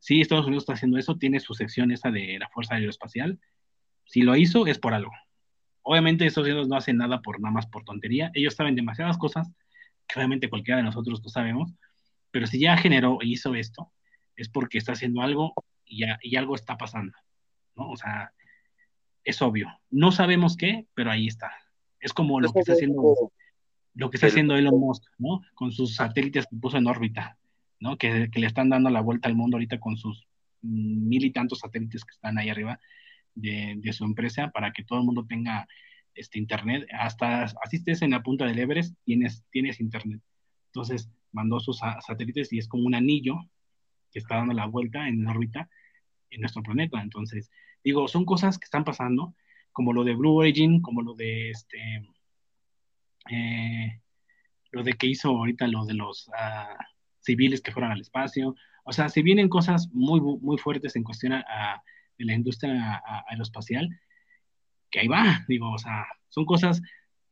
Sí, 0.00 0.20
Estados 0.20 0.46
Unidos 0.46 0.62
está 0.62 0.72
haciendo 0.72 0.98
eso, 0.98 1.16
tiene 1.16 1.40
su 1.40 1.54
sección 1.54 1.92
esa 1.92 2.10
de 2.10 2.38
la 2.38 2.48
Fuerza 2.48 2.74
Aeroespacial. 2.74 3.38
Si 4.06 4.22
lo 4.22 4.34
hizo, 4.34 4.66
es 4.66 4.78
por 4.78 4.94
algo. 4.94 5.12
Obviamente 5.82 6.26
Estados 6.26 6.48
Unidos 6.48 6.68
no 6.68 6.76
hace 6.76 6.92
nada 6.92 7.20
por 7.22 7.40
nada 7.40 7.52
más 7.52 7.66
por 7.66 7.84
tontería. 7.84 8.30
Ellos 8.34 8.54
saben 8.54 8.74
demasiadas 8.74 9.18
cosas 9.18 9.50
que 10.06 10.18
obviamente 10.18 10.50
cualquiera 10.50 10.78
de 10.78 10.84
nosotros 10.84 11.22
no 11.22 11.28
sabemos. 11.28 11.72
Pero 12.30 12.46
si 12.46 12.60
ya 12.60 12.76
generó 12.76 13.18
e 13.22 13.26
hizo 13.26 13.54
esto, 13.54 13.92
es 14.36 14.48
porque 14.48 14.78
está 14.78 14.92
haciendo 14.92 15.22
algo 15.22 15.54
y, 15.84 16.04
y 16.22 16.36
algo 16.36 16.54
está 16.54 16.76
pasando. 16.76 17.16
¿no? 17.76 17.90
O 17.90 17.96
sea, 17.96 18.32
es 19.24 19.42
obvio. 19.42 19.68
No 19.90 20.12
sabemos 20.12 20.56
qué, 20.56 20.86
pero 20.94 21.10
ahí 21.10 21.26
está. 21.26 21.52
Es 21.98 22.12
como 22.12 22.40
lo 22.40 22.52
que 22.52 22.60
está 22.60 22.72
haciendo 22.72 23.32
lo 23.94 24.08
que 24.08 24.18
está 24.18 24.28
haciendo 24.28 24.56
Elon 24.56 24.78
Musk, 24.78 25.02
¿no? 25.18 25.42
Con 25.54 25.72
sus 25.72 25.96
satélites 25.96 26.46
que 26.46 26.56
puso 26.56 26.76
en 26.76 26.86
órbita. 26.86 27.36
¿no? 27.80 27.96
Que, 27.96 28.30
le 28.32 28.46
están 28.46 28.68
dando 28.68 28.90
la 28.90 29.00
vuelta 29.00 29.28
al 29.28 29.34
mundo 29.34 29.56
ahorita 29.56 29.80
con 29.80 29.96
sus 29.96 30.26
mil 30.62 31.24
y 31.24 31.32
tantos 31.32 31.60
satélites 31.60 32.04
que 32.04 32.12
están 32.12 32.38
ahí 32.38 32.50
arriba 32.50 32.78
de, 33.40 33.92
su 33.92 34.04
empresa 34.04 34.50
para 34.50 34.72
que 34.72 34.84
todo 34.84 35.00
el 35.00 35.06
mundo 35.06 35.26
tenga 35.26 35.66
este 36.14 36.38
internet. 36.38 36.86
Hasta 36.92 37.44
así 37.44 37.76
estés 37.76 38.02
en 38.02 38.10
la 38.10 38.22
punta 38.22 38.46
del 38.46 38.58
Everest, 38.58 38.96
tienes, 39.04 39.44
tienes 39.50 39.80
internet. 39.80 40.20
Entonces 40.66 41.10
mandó 41.32 41.60
sus 41.60 41.78
satélites 42.06 42.52
y 42.52 42.58
es 42.58 42.68
como 42.68 42.84
un 42.84 42.94
anillo 42.94 43.36
que 44.12 44.18
está 44.18 44.36
dando 44.36 44.54
la 44.54 44.66
vuelta 44.66 45.08
en 45.08 45.26
órbita 45.26 45.68
en 46.30 46.40
nuestro 46.40 46.62
planeta. 46.62 47.00
Entonces, 47.00 47.50
digo, 47.84 48.08
son 48.08 48.24
cosas 48.24 48.58
que 48.58 48.64
están 48.64 48.84
pasando, 48.84 49.34
como 49.72 49.92
lo 49.92 50.04
de 50.04 50.14
Blue 50.14 50.36
Origin, 50.36 50.80
como 50.82 51.02
lo 51.02 51.14
de 51.14 51.50
este, 51.50 52.02
eh, 53.30 54.00
lo 54.72 54.82
de 54.82 54.92
que 54.94 55.06
hizo 55.06 55.28
ahorita 55.28 55.66
lo 55.66 55.84
de 55.84 55.94
los 55.94 56.30
ah, 56.36 56.76
civiles 57.20 57.60
que 57.60 57.72
fueran 57.72 57.92
al 57.92 58.00
espacio. 58.00 58.54
O 58.84 58.92
sea, 58.92 59.08
si 59.08 59.22
vienen 59.22 59.48
cosas 59.48 59.88
muy, 59.92 60.20
muy 60.20 60.58
fuertes 60.58 60.96
en 60.96 61.04
cuestión 61.04 61.32
a, 61.34 61.82
de 62.20 62.26
la 62.26 62.34
industria 62.34 63.02
aeroespacial 63.28 63.88
que 64.90 65.00
ahí 65.00 65.08
va, 65.08 65.44
digo, 65.48 65.70
o 65.70 65.78
sea, 65.78 66.06
son 66.28 66.44
cosas 66.44 66.82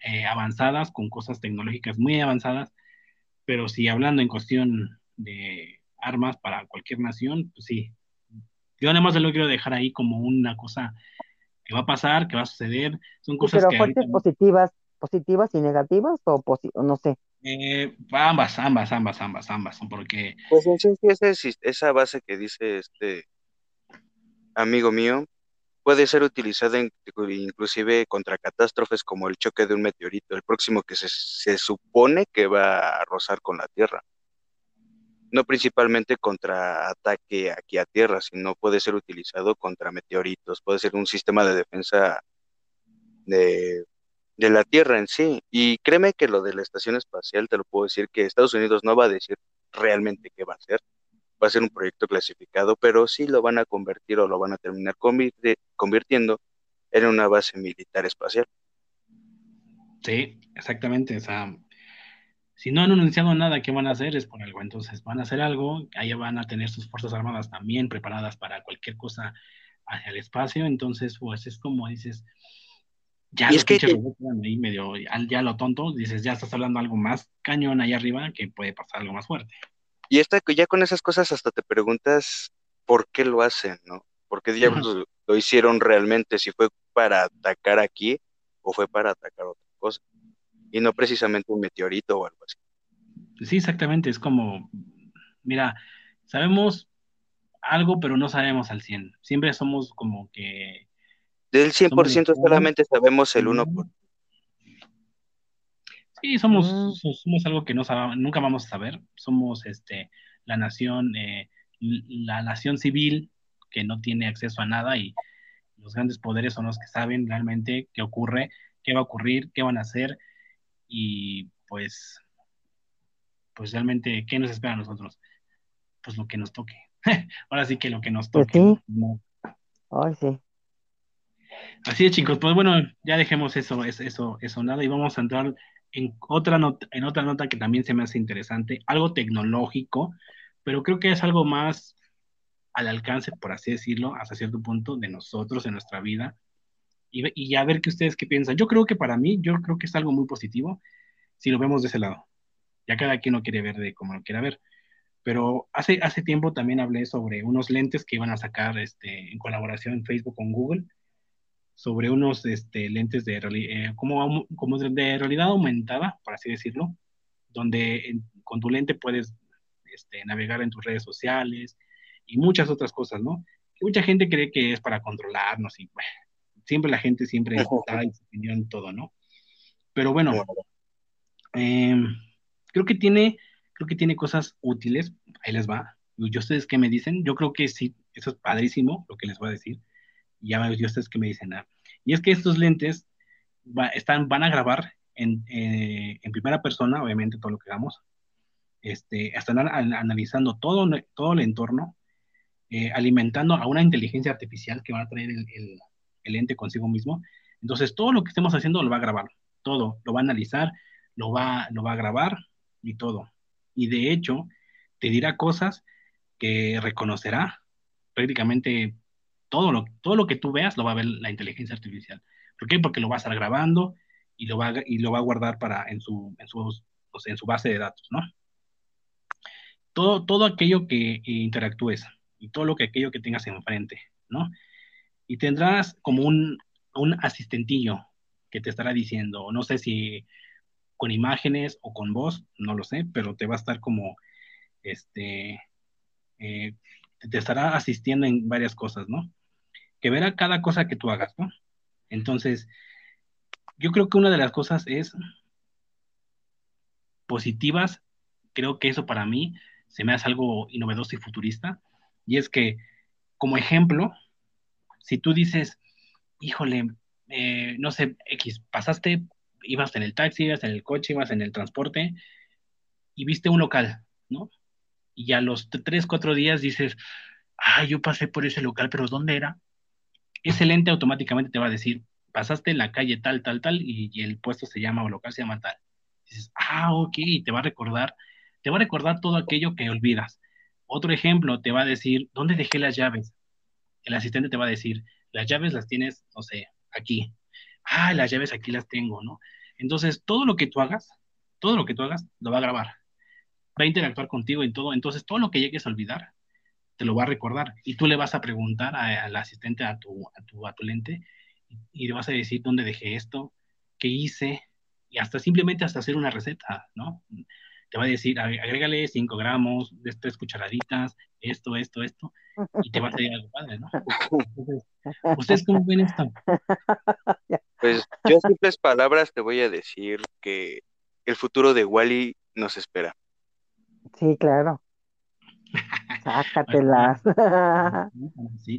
eh, 0.00 0.24
avanzadas, 0.24 0.90
con 0.90 1.10
cosas 1.10 1.40
tecnológicas 1.40 1.98
muy 1.98 2.20
avanzadas, 2.20 2.72
pero 3.44 3.68
si 3.68 3.88
hablando 3.88 4.22
en 4.22 4.28
cuestión 4.28 5.00
de 5.16 5.80
armas 5.98 6.36
para 6.38 6.66
cualquier 6.66 7.00
nación, 7.00 7.50
pues 7.54 7.66
sí. 7.66 7.92
Yo 8.80 8.90
además 8.90 9.16
lo 9.16 9.30
quiero 9.32 9.48
dejar 9.48 9.74
ahí 9.74 9.92
como 9.92 10.20
una 10.20 10.56
cosa 10.56 10.94
que 11.64 11.74
va 11.74 11.80
a 11.80 11.86
pasar, 11.86 12.28
que 12.28 12.36
va 12.36 12.42
a 12.42 12.46
suceder. 12.46 12.98
Son 13.20 13.36
cosas 13.36 13.60
pero 13.60 13.70
que 13.70 13.76
fuertes 13.76 14.06
positivas, 14.10 14.70
positivas 15.00 15.50
y 15.54 15.60
negativas 15.60 16.20
o 16.24 16.42
no 16.82 16.96
sé. 16.96 17.16
Eh, 17.42 17.96
ambas, 18.12 18.58
ambas, 18.58 18.92
ambas, 18.92 19.20
ambas, 19.20 19.50
ambas, 19.50 19.80
porque... 19.90 20.36
Pues 20.48 20.66
en 20.66 20.78
sí, 20.78 20.90
esa, 21.02 21.32
esa 21.62 21.92
base 21.92 22.20
que 22.20 22.36
dice 22.36 22.78
este 22.78 23.26
amigo 24.62 24.92
mío 24.92 25.24
puede 25.82 26.06
ser 26.06 26.22
utilizada 26.22 26.78
inclusive 26.78 28.06
contra 28.06 28.38
catástrofes 28.38 29.02
como 29.04 29.28
el 29.28 29.36
choque 29.36 29.66
de 29.66 29.74
un 29.74 29.82
meteorito, 29.82 30.34
el 30.34 30.42
próximo 30.42 30.82
que 30.82 30.96
se, 30.96 31.08
se 31.08 31.56
supone 31.58 32.26
que 32.32 32.46
va 32.46 33.00
a 33.00 33.04
rozar 33.06 33.40
con 33.40 33.58
la 33.58 33.68
Tierra. 33.68 34.02
No 35.30 35.44
principalmente 35.44 36.16
contra 36.16 36.88
ataque 36.90 37.52
aquí 37.52 37.78
a 37.78 37.84
Tierra, 37.84 38.20
sino 38.20 38.54
puede 38.54 38.80
ser 38.80 38.94
utilizado 38.94 39.54
contra 39.56 39.92
meteoritos, 39.92 40.60
puede 40.62 40.78
ser 40.78 40.94
un 40.96 41.06
sistema 41.06 41.44
de 41.44 41.54
defensa 41.54 42.20
de 43.26 43.84
de 44.38 44.50
la 44.50 44.64
Tierra 44.64 44.98
en 44.98 45.08
sí. 45.08 45.42
Y 45.50 45.78
créeme 45.78 46.14
que 46.14 46.28
lo 46.28 46.42
de 46.42 46.54
la 46.54 46.62
estación 46.62 46.96
espacial, 46.96 47.48
te 47.48 47.58
lo 47.58 47.64
puedo 47.64 47.84
decir, 47.84 48.08
que 48.08 48.24
Estados 48.24 48.54
Unidos 48.54 48.82
no 48.84 48.96
va 48.96 49.06
a 49.06 49.08
decir 49.08 49.36
realmente 49.72 50.30
qué 50.34 50.44
va 50.44 50.54
a 50.54 50.56
hacer. 50.56 50.80
Va 51.42 51.46
a 51.46 51.50
ser 51.50 51.62
un 51.62 51.68
proyecto 51.68 52.06
clasificado, 52.08 52.76
pero 52.76 53.06
sí 53.06 53.26
lo 53.26 53.42
van 53.42 53.58
a 53.58 53.64
convertir 53.64 54.18
o 54.18 54.26
lo 54.26 54.38
van 54.38 54.52
a 54.52 54.58
terminar 54.58 54.96
convirtiendo 54.96 56.40
en 56.90 57.06
una 57.06 57.28
base 57.28 57.58
militar 57.58 58.06
espacial. 58.06 58.46
Sí, 60.02 60.40
exactamente. 60.54 61.16
O 61.16 61.20
sea, 61.20 61.56
si 62.54 62.72
no 62.72 62.80
han 62.80 62.90
anunciado 62.90 63.34
nada 63.34 63.62
que 63.62 63.70
van 63.70 63.86
a 63.86 63.92
hacer 63.92 64.16
es 64.16 64.26
por 64.26 64.42
algo. 64.42 64.60
Entonces 64.62 65.02
van 65.04 65.20
a 65.20 65.22
hacer 65.22 65.40
algo, 65.40 65.88
ahí 65.94 66.12
van 66.12 66.38
a 66.38 66.44
tener 66.44 66.68
sus 66.68 66.90
Fuerzas 66.90 67.12
Armadas 67.12 67.50
también 67.50 67.88
preparadas 67.88 68.36
para 68.36 68.62
cualquier 68.64 68.96
cosa 68.96 69.32
hacia 69.86 70.10
el 70.10 70.16
espacio. 70.16 70.66
Entonces, 70.66 71.18
pues 71.20 71.46
es 71.46 71.58
como 71.58 71.86
dices, 71.88 72.24
ya 73.30 73.52
y 73.52 73.56
es 73.56 73.64
que 73.64 73.78
ahí 74.42 74.56
medio, 74.56 74.94
ya 75.28 75.42
lo 75.42 75.56
tonto, 75.56 75.92
dices, 75.92 76.22
ya 76.24 76.32
estás 76.32 76.52
hablando 76.52 76.78
algo 76.78 76.96
más 76.96 77.30
cañón 77.42 77.80
ahí 77.80 77.92
arriba 77.92 78.32
que 78.32 78.48
puede 78.48 78.72
pasar 78.72 79.02
algo 79.02 79.12
más 79.12 79.26
fuerte. 79.26 79.54
Y 80.08 80.18
esta, 80.20 80.40
ya 80.54 80.66
con 80.66 80.82
esas 80.82 81.02
cosas 81.02 81.32
hasta 81.32 81.50
te 81.50 81.62
preguntas 81.62 82.50
por 82.86 83.08
qué 83.10 83.24
lo 83.24 83.42
hacen, 83.42 83.78
¿no? 83.84 84.04
¿Por 84.28 84.42
qué 84.42 84.52
diablos 84.52 85.06
lo, 85.26 85.36
hicieron 85.36 85.80
realmente? 85.80 86.38
Si 86.38 86.50
fue 86.52 86.68
para 86.92 87.24
atacar 87.24 87.78
aquí 87.78 88.18
o 88.62 88.72
fue 88.72 88.88
para 88.88 89.10
atacar 89.10 89.46
otra 89.46 89.64
cosa. 89.78 90.00
Y 90.70 90.80
no 90.80 90.92
precisamente 90.92 91.52
un 91.52 91.60
meteorito 91.60 92.18
o 92.18 92.26
algo 92.26 92.38
así. 92.44 93.44
Sí, 93.44 93.56
exactamente. 93.56 94.10
Es 94.10 94.18
como, 94.18 94.70
mira, 95.42 95.76
sabemos 96.26 96.88
algo, 97.62 98.00
pero 98.00 98.16
no 98.16 98.28
sabemos 98.28 98.70
al 98.70 98.82
100. 98.82 99.12
Siempre 99.22 99.52
somos 99.52 99.92
como 99.94 100.30
que 100.32 100.88
del 101.50 101.72
100% 101.72 102.34
solamente 102.34 102.84
sabemos 102.84 103.34
el 103.36 103.46
1%. 103.46 103.90
Sí, 106.22 106.38
somos, 106.38 106.72
mm. 106.72 107.12
somos 107.12 107.46
algo 107.46 107.64
que 107.64 107.74
no 107.74 107.82
nunca 108.16 108.40
vamos 108.40 108.66
a 108.66 108.68
saber. 108.68 109.00
Somos 109.14 109.66
este, 109.66 110.10
la 110.44 110.56
nación, 110.56 111.14
eh, 111.16 111.50
la 111.80 112.42
nación 112.42 112.78
civil 112.78 113.30
que 113.70 113.84
no 113.84 114.00
tiene 114.00 114.26
acceso 114.26 114.62
a 114.62 114.66
nada 114.66 114.96
y 114.96 115.14
los 115.76 115.94
grandes 115.94 116.18
poderes 116.18 116.54
son 116.54 116.66
los 116.66 116.78
que 116.78 116.86
saben 116.86 117.28
realmente 117.28 117.88
qué 117.92 118.02
ocurre, 118.02 118.50
qué 118.82 118.94
va 118.94 119.00
a 119.00 119.04
ocurrir, 119.04 119.50
qué 119.52 119.62
van 119.62 119.78
a 119.78 119.82
hacer 119.82 120.18
y 120.88 121.50
pues, 121.68 122.20
pues 123.54 123.72
realmente, 123.72 124.24
¿qué 124.26 124.38
nos 124.38 124.50
espera 124.50 124.72
a 124.72 124.76
nosotros? 124.76 125.18
Pues 126.02 126.16
lo 126.16 126.26
que 126.26 126.38
nos 126.38 126.52
toque. 126.52 126.74
Ahora 127.50 127.64
sí 127.64 127.76
que 127.76 127.90
lo 127.90 128.00
que 128.00 128.10
nos 128.10 128.30
toque. 128.30 128.76
Ay, 129.90 130.14
sí. 130.14 130.38
Así 131.84 132.06
es, 132.06 132.12
chicos. 132.12 132.38
Pues 132.38 132.54
bueno, 132.54 132.72
ya 133.02 133.16
dejemos 133.16 133.56
eso, 133.56 133.84
eso, 133.84 134.38
eso 134.40 134.62
nada 134.62 134.82
y 134.82 134.88
vamos 134.88 135.16
a 135.18 135.20
entrar 135.20 135.54
en 135.92 136.14
otra 136.28 136.58
nota, 136.58 136.86
en 136.90 137.04
otra 137.04 137.22
nota 137.22 137.48
que 137.48 137.56
también 137.56 137.84
se 137.84 137.94
me 137.94 138.02
hace 138.02 138.18
interesante, 138.18 138.80
algo 138.86 139.12
tecnológico, 139.12 140.14
pero 140.62 140.82
creo 140.82 141.00
que 141.00 141.12
es 141.12 141.22
algo 141.22 141.44
más 141.44 141.96
al 142.72 142.88
alcance, 142.88 143.32
por 143.40 143.52
así 143.52 143.72
decirlo, 143.72 144.14
hasta 144.14 144.34
cierto 144.34 144.60
punto 144.60 144.96
de 144.96 145.08
nosotros, 145.08 145.66
en 145.66 145.72
nuestra 145.72 146.00
vida, 146.00 146.36
y, 147.10 147.24
y 147.34 147.54
a 147.56 147.64
ver 147.64 147.80
qué 147.80 147.90
ustedes 147.90 148.16
qué 148.16 148.26
piensan. 148.26 148.56
Yo 148.56 148.66
creo 148.66 148.84
que 148.84 148.96
para 148.96 149.16
mí, 149.16 149.38
yo 149.40 149.54
creo 149.62 149.78
que 149.78 149.86
es 149.86 149.94
algo 149.94 150.12
muy 150.12 150.26
positivo 150.26 150.82
si 151.38 151.50
lo 151.50 151.58
vemos 151.58 151.82
de 151.82 151.88
ese 151.88 151.98
lado. 151.98 152.26
Ya 152.86 152.96
cada 152.96 153.18
quien 153.20 153.34
lo 153.34 153.42
quiere 153.42 153.62
ver 153.62 153.76
de 153.76 153.94
como 153.94 154.14
lo 154.14 154.22
quiera 154.22 154.40
ver. 154.40 154.60
Pero 155.22 155.68
hace, 155.72 155.98
hace 156.02 156.22
tiempo 156.22 156.52
también 156.52 156.80
hablé 156.80 157.04
sobre 157.06 157.42
unos 157.42 157.70
lentes 157.70 158.04
que 158.04 158.16
iban 158.16 158.30
a 158.30 158.36
sacar 158.36 158.78
este, 158.78 159.32
en 159.32 159.38
colaboración 159.38 159.94
en 159.94 160.04
Facebook 160.04 160.36
con 160.36 160.52
Google, 160.52 160.84
sobre 161.78 162.10
unos 162.10 162.44
este, 162.44 162.90
lentes 162.90 163.24
de, 163.24 163.36
eh, 163.36 163.92
como, 163.94 164.48
como 164.56 164.78
de, 164.78 165.16
realidad 165.16 165.46
aumentada, 165.46 166.18
por 166.24 166.34
así 166.34 166.50
decirlo, 166.50 166.96
donde 167.50 168.20
con 168.42 168.58
tu 168.58 168.68
lente 168.68 168.96
puedes 168.96 169.32
este, 169.84 170.24
navegar 170.24 170.60
en 170.60 170.70
tus 170.70 170.84
redes 170.84 171.04
sociales 171.04 171.78
y 172.26 172.36
muchas 172.36 172.68
otras 172.68 172.90
cosas, 172.90 173.22
¿no? 173.22 173.44
mucha 173.80 174.02
gente 174.02 174.28
cree 174.28 174.50
que 174.50 174.72
es 174.72 174.80
para 174.80 175.00
controlarnos 175.00 175.78
y 175.78 175.88
siempre 176.64 176.90
la 176.90 176.98
gente 176.98 177.26
siempre 177.26 177.54
está 177.54 178.02
en 178.02 178.12
su 178.12 178.24
opinión 178.24 178.68
todo, 178.68 178.90
¿no? 178.90 179.12
Pero 179.92 180.12
bueno, 180.12 180.32
em, 181.52 182.12
creo 182.72 182.86
que 182.86 182.96
tiene, 182.96 183.38
creo 183.74 183.86
que 183.86 183.94
tiene 183.94 184.16
cosas 184.16 184.56
útiles, 184.60 185.12
ahí 185.44 185.52
les 185.52 185.70
va. 185.70 185.96
¿Y 186.16 186.36
ustedes 186.36 186.66
qué 186.66 186.76
me 186.76 186.88
dicen? 186.88 187.22
Yo 187.24 187.36
creo 187.36 187.52
que 187.52 187.68
sí, 187.68 187.94
eso 188.14 188.30
es 188.30 188.36
padrísimo 188.36 189.06
lo 189.08 189.16
que 189.16 189.28
les 189.28 189.38
voy 189.38 189.50
a 189.50 189.52
decir 189.52 189.80
ya 190.40 190.60
me 190.60 190.70
ustedes 190.70 191.08
que 191.08 191.18
me 191.18 191.28
dicen. 191.28 191.50
nada. 191.50 191.68
y 192.04 192.12
es 192.12 192.20
que 192.20 192.30
estos 192.30 192.58
lentes 192.58 193.06
están, 193.94 194.28
van 194.28 194.42
a 194.42 194.50
grabar 194.50 194.92
en, 195.14 195.44
eh, 195.48 196.18
en, 196.22 196.32
primera 196.32 196.62
persona, 196.62 197.02
obviamente, 197.02 197.38
todo 197.38 197.52
lo 197.52 197.58
que 197.58 197.70
hagamos. 197.70 198.00
Este, 198.80 199.36
están 199.36 199.58
analizando 199.58 200.56
todo, 200.58 200.88
todo 201.14 201.32
el 201.32 201.40
entorno, 201.40 201.96
eh, 202.70 202.92
alimentando 202.92 203.54
a 203.54 203.66
una 203.66 203.82
inteligencia 203.82 204.30
artificial 204.30 204.82
que 204.84 204.92
va 204.92 205.02
a 205.02 205.08
traer 205.08 205.30
el, 205.30 205.46
el, 205.54 205.78
el, 206.24 206.32
lente 206.32 206.54
consigo 206.54 206.88
mismo. 206.88 207.22
Entonces, 207.60 207.94
todo 207.94 208.12
lo 208.12 208.22
que 208.22 208.28
estemos 208.28 208.54
haciendo 208.54 208.82
lo 208.82 208.90
va 208.90 208.96
a 208.96 209.00
grabar, 209.00 209.26
todo, 209.62 210.00
lo 210.04 210.12
va 210.12 210.20
a 210.20 210.22
analizar, 210.22 210.70
lo 211.16 211.32
va, 211.32 211.66
lo 211.72 211.82
va 211.82 211.92
a 211.92 211.96
grabar 211.96 212.38
y 212.82 212.94
todo. 212.94 213.28
Y 213.74 213.88
de 213.88 214.12
hecho, 214.12 214.48
te 215.00 215.08
dirá 215.08 215.36
cosas 215.36 215.84
que 216.38 216.78
reconocerá 216.80 217.62
prácticamente 218.14 218.94
todo 219.48 219.72
lo, 219.72 219.84
todo 220.00 220.16
lo 220.16 220.26
que 220.26 220.36
tú 220.36 220.52
veas 220.52 220.76
lo 220.76 220.84
va 220.84 220.92
a 220.92 220.96
ver 220.96 221.06
la 221.06 221.30
inteligencia 221.30 221.74
artificial. 221.74 222.22
¿Por 222.58 222.68
qué? 222.68 222.78
Porque 222.78 223.00
lo 223.00 223.08
va 223.08 223.16
a 223.16 223.18
estar 223.18 223.34
grabando 223.34 223.94
y 224.36 224.46
lo 224.46 224.56
va, 224.58 224.72
y 224.86 224.98
lo 224.98 225.12
va 225.12 225.18
a 225.18 225.22
guardar 225.22 225.58
para, 225.58 225.84
en, 225.88 226.00
su, 226.00 226.34
en, 226.38 226.48
su, 226.48 226.82
en 227.26 227.36
su 227.36 227.46
base 227.46 227.68
de 227.68 227.78
datos, 227.78 228.06
¿no? 228.10 228.20
Todo, 229.92 230.24
todo 230.24 230.44
aquello 230.44 230.86
que 230.86 231.22
interactúes 231.24 232.04
y 232.38 232.50
todo 232.50 232.64
lo 232.64 232.76
que 232.76 232.84
aquello 232.84 233.10
que 233.10 233.20
tengas 233.20 233.46
enfrente, 233.46 234.00
¿no? 234.28 234.50
Y 235.26 235.38
tendrás 235.38 235.98
como 236.02 236.22
un, 236.22 236.58
un 236.94 237.16
asistentillo 237.24 238.06
que 238.50 238.60
te 238.60 238.70
estará 238.70 238.92
diciendo, 238.92 239.50
no 239.52 239.62
sé 239.62 239.78
si 239.78 240.26
con 240.96 241.10
imágenes 241.10 241.78
o 241.82 241.92
con 241.92 242.12
voz, 242.12 242.44
no 242.58 242.74
lo 242.74 242.84
sé, 242.84 243.06
pero 243.12 243.36
te 243.36 243.46
va 243.46 243.54
a 243.54 243.58
estar 243.58 243.80
como, 243.80 244.16
este, 244.82 245.60
eh, 246.38 246.74
te 247.30 247.38
estará 247.38 247.76
asistiendo 247.76 248.26
en 248.26 248.48
varias 248.48 248.74
cosas, 248.74 249.08
¿no? 249.08 249.30
Que 250.00 250.10
verá 250.10 250.36
cada 250.36 250.62
cosa 250.62 250.86
que 250.86 250.96
tú 250.96 251.10
hagas, 251.10 251.34
¿no? 251.38 251.50
Entonces, 252.10 252.68
yo 253.76 253.90
creo 253.92 254.08
que 254.08 254.18
una 254.18 254.30
de 254.30 254.38
las 254.38 254.52
cosas 254.52 254.84
es 254.86 255.14
positivas, 257.26 258.02
creo 258.52 258.78
que 258.78 258.88
eso 258.88 259.06
para 259.06 259.26
mí 259.26 259.54
se 259.88 260.04
me 260.04 260.12
hace 260.12 260.26
algo 260.26 260.66
innovador 260.70 261.06
y 261.12 261.16
futurista, 261.16 261.80
y 262.26 262.36
es 262.36 262.48
que, 262.48 262.78
como 263.36 263.56
ejemplo, 263.56 264.12
si 264.98 265.18
tú 265.18 265.32
dices, 265.32 265.78
híjole, 266.40 266.88
eh, 267.28 267.76
no 267.78 267.90
sé, 267.90 268.16
X, 268.26 268.60
pasaste, 268.70 269.22
ibas 269.62 269.94
en 269.96 270.02
el 270.02 270.14
taxi, 270.14 270.44
ibas 270.44 270.64
en 270.64 270.70
el 270.70 270.82
coche, 270.82 271.12
ibas 271.12 271.30
en 271.30 271.42
el 271.42 271.52
transporte, 271.52 272.14
y 273.14 273.24
viste 273.24 273.48
un 273.48 273.60
local, 273.60 274.04
¿no? 274.28 274.50
Y 275.14 275.32
a 275.32 275.40
los 275.40 275.68
tres, 275.70 276.06
cuatro 276.06 276.34
días 276.34 276.60
dices, 276.60 276.96
ah, 277.56 277.84
yo 277.84 278.00
pasé 278.00 278.28
por 278.28 278.46
ese 278.46 278.62
local, 278.62 278.88
pero 278.88 279.08
¿dónde 279.08 279.36
era? 279.36 279.58
Ese 280.48 280.66
lente 280.66 280.90
automáticamente 280.90 281.50
te 281.50 281.58
va 281.58 281.66
a 281.66 281.70
decir, 281.70 282.04
pasaste 282.32 282.70
en 282.70 282.78
la 282.78 282.92
calle 282.92 283.18
tal, 283.18 283.42
tal, 283.42 283.60
tal, 283.60 283.80
y, 283.82 284.22
el 284.22 284.38
puesto 284.38 284.66
se 284.66 284.80
llama 284.80 285.04
o 285.04 285.08
local 285.08 285.32
se 285.32 285.42
llama 285.42 285.60
tal. 285.60 285.76
dices, 286.28 286.52
ah, 286.54 286.94
ok, 286.94 287.14
y 287.18 287.42
te 287.44 287.52
va 287.52 287.60
a 287.60 287.62
recordar, 287.62 288.14
te 288.62 288.70
va 288.70 288.76
a 288.76 288.80
recordar 288.80 289.20
todo 289.20 289.36
aquello 289.36 289.74
que 289.76 289.90
olvidas. 289.90 290.40
Otro 290.86 291.12
ejemplo, 291.12 291.60
te 291.60 291.72
va 291.72 291.82
a 291.82 291.84
decir, 291.84 292.30
¿dónde 292.34 292.54
dejé 292.54 292.78
las 292.78 292.96
llaves? 292.96 293.34
El 294.04 294.14
asistente 294.14 294.48
te 294.48 294.56
va 294.56 294.66
a 294.66 294.68
decir, 294.70 295.04
las 295.32 295.46
llaves 295.46 295.72
las 295.72 295.86
tienes, 295.86 296.24
no 296.34 296.42
sé, 296.42 296.68
aquí. 296.92 297.32
ah, 297.84 298.14
las 298.14 298.30
llaves 298.30 298.52
aquí 298.52 298.72
las 298.72 298.88
tengo, 298.88 299.22
¿no? 299.22 299.40
Entonces, 299.78 300.22
todo 300.24 300.44
lo 300.44 300.56
que 300.56 300.66
tú 300.66 300.80
hagas, 300.80 301.10
todo 301.58 301.76
lo 301.76 301.84
que 301.84 301.94
tú 301.94 302.02
hagas, 302.02 302.26
lo 302.40 302.50
va 302.50 302.58
a 302.58 302.60
grabar. 302.60 302.86
Va 303.80 303.84
a 303.84 303.86
interactuar 303.86 304.28
contigo 304.28 304.64
y 304.64 304.72
todo. 304.72 304.92
Entonces, 304.92 305.24
todo 305.24 305.38
lo 305.38 305.50
que 305.50 305.60
llegues 305.60 305.86
a 305.86 305.90
olvidar, 305.90 306.32
te 306.98 307.04
lo 307.04 307.14
va 307.14 307.22
a 307.22 307.26
recordar. 307.26 307.74
Y 307.84 307.96
tú 307.96 308.06
le 308.06 308.16
vas 308.16 308.34
a 308.34 308.40
preguntar 308.40 308.94
al 308.94 309.34
asistente, 309.36 309.84
a 309.84 309.98
tu, 309.98 310.28
a 310.36 310.42
tu, 310.42 310.66
a 310.66 310.74
tu 310.74 310.84
lente, 310.84 311.24
y, 311.92 312.08
le 312.08 312.12
vas 312.12 312.28
a 312.28 312.32
decir 312.32 312.60
dónde 312.62 312.82
dejé 312.82 313.14
esto, 313.14 313.52
qué 313.98 314.08
hice, 314.08 314.62
y 315.08 315.18
hasta 315.18 315.38
simplemente 315.38 315.84
hasta 315.84 316.00
hacer 316.00 316.16
una 316.16 316.30
receta, 316.30 316.88
¿no? 316.94 317.22
Te 317.90 317.98
va 317.98 318.04
a 318.04 318.08
decir, 318.08 318.38
agrégale 318.38 319.08
5 319.08 319.36
gramos 319.36 319.90
de 320.02 320.12
tres 320.12 320.36
cucharaditas, 320.36 321.16
esto, 321.40 321.76
esto, 321.76 322.02
esto, 322.02 322.32
y 322.82 322.90
te 322.90 323.00
va 323.00 323.08
a 323.08 323.12
salir 323.12 323.32
algo 323.32 323.48
padre, 323.50 323.78
¿no? 323.78 323.88
¿Ustedes 325.38 325.64
cómo 325.64 325.84
ven 325.86 326.00
esto? 326.00 326.30
Pues 327.80 328.04
yo 328.28 328.34
en 328.34 328.40
simples 328.40 328.76
palabras 328.76 329.32
te 329.32 329.40
voy 329.40 329.60
a 329.60 329.70
decir 329.70 330.20
que 330.40 330.80
el 331.26 331.36
futuro 331.36 331.74
de 331.74 331.84
Wally 331.84 332.36
nos 332.54 332.76
espera. 332.76 333.16
Sí, 334.18 334.36
claro. 334.38 334.82
Sácatelas. 336.32 337.22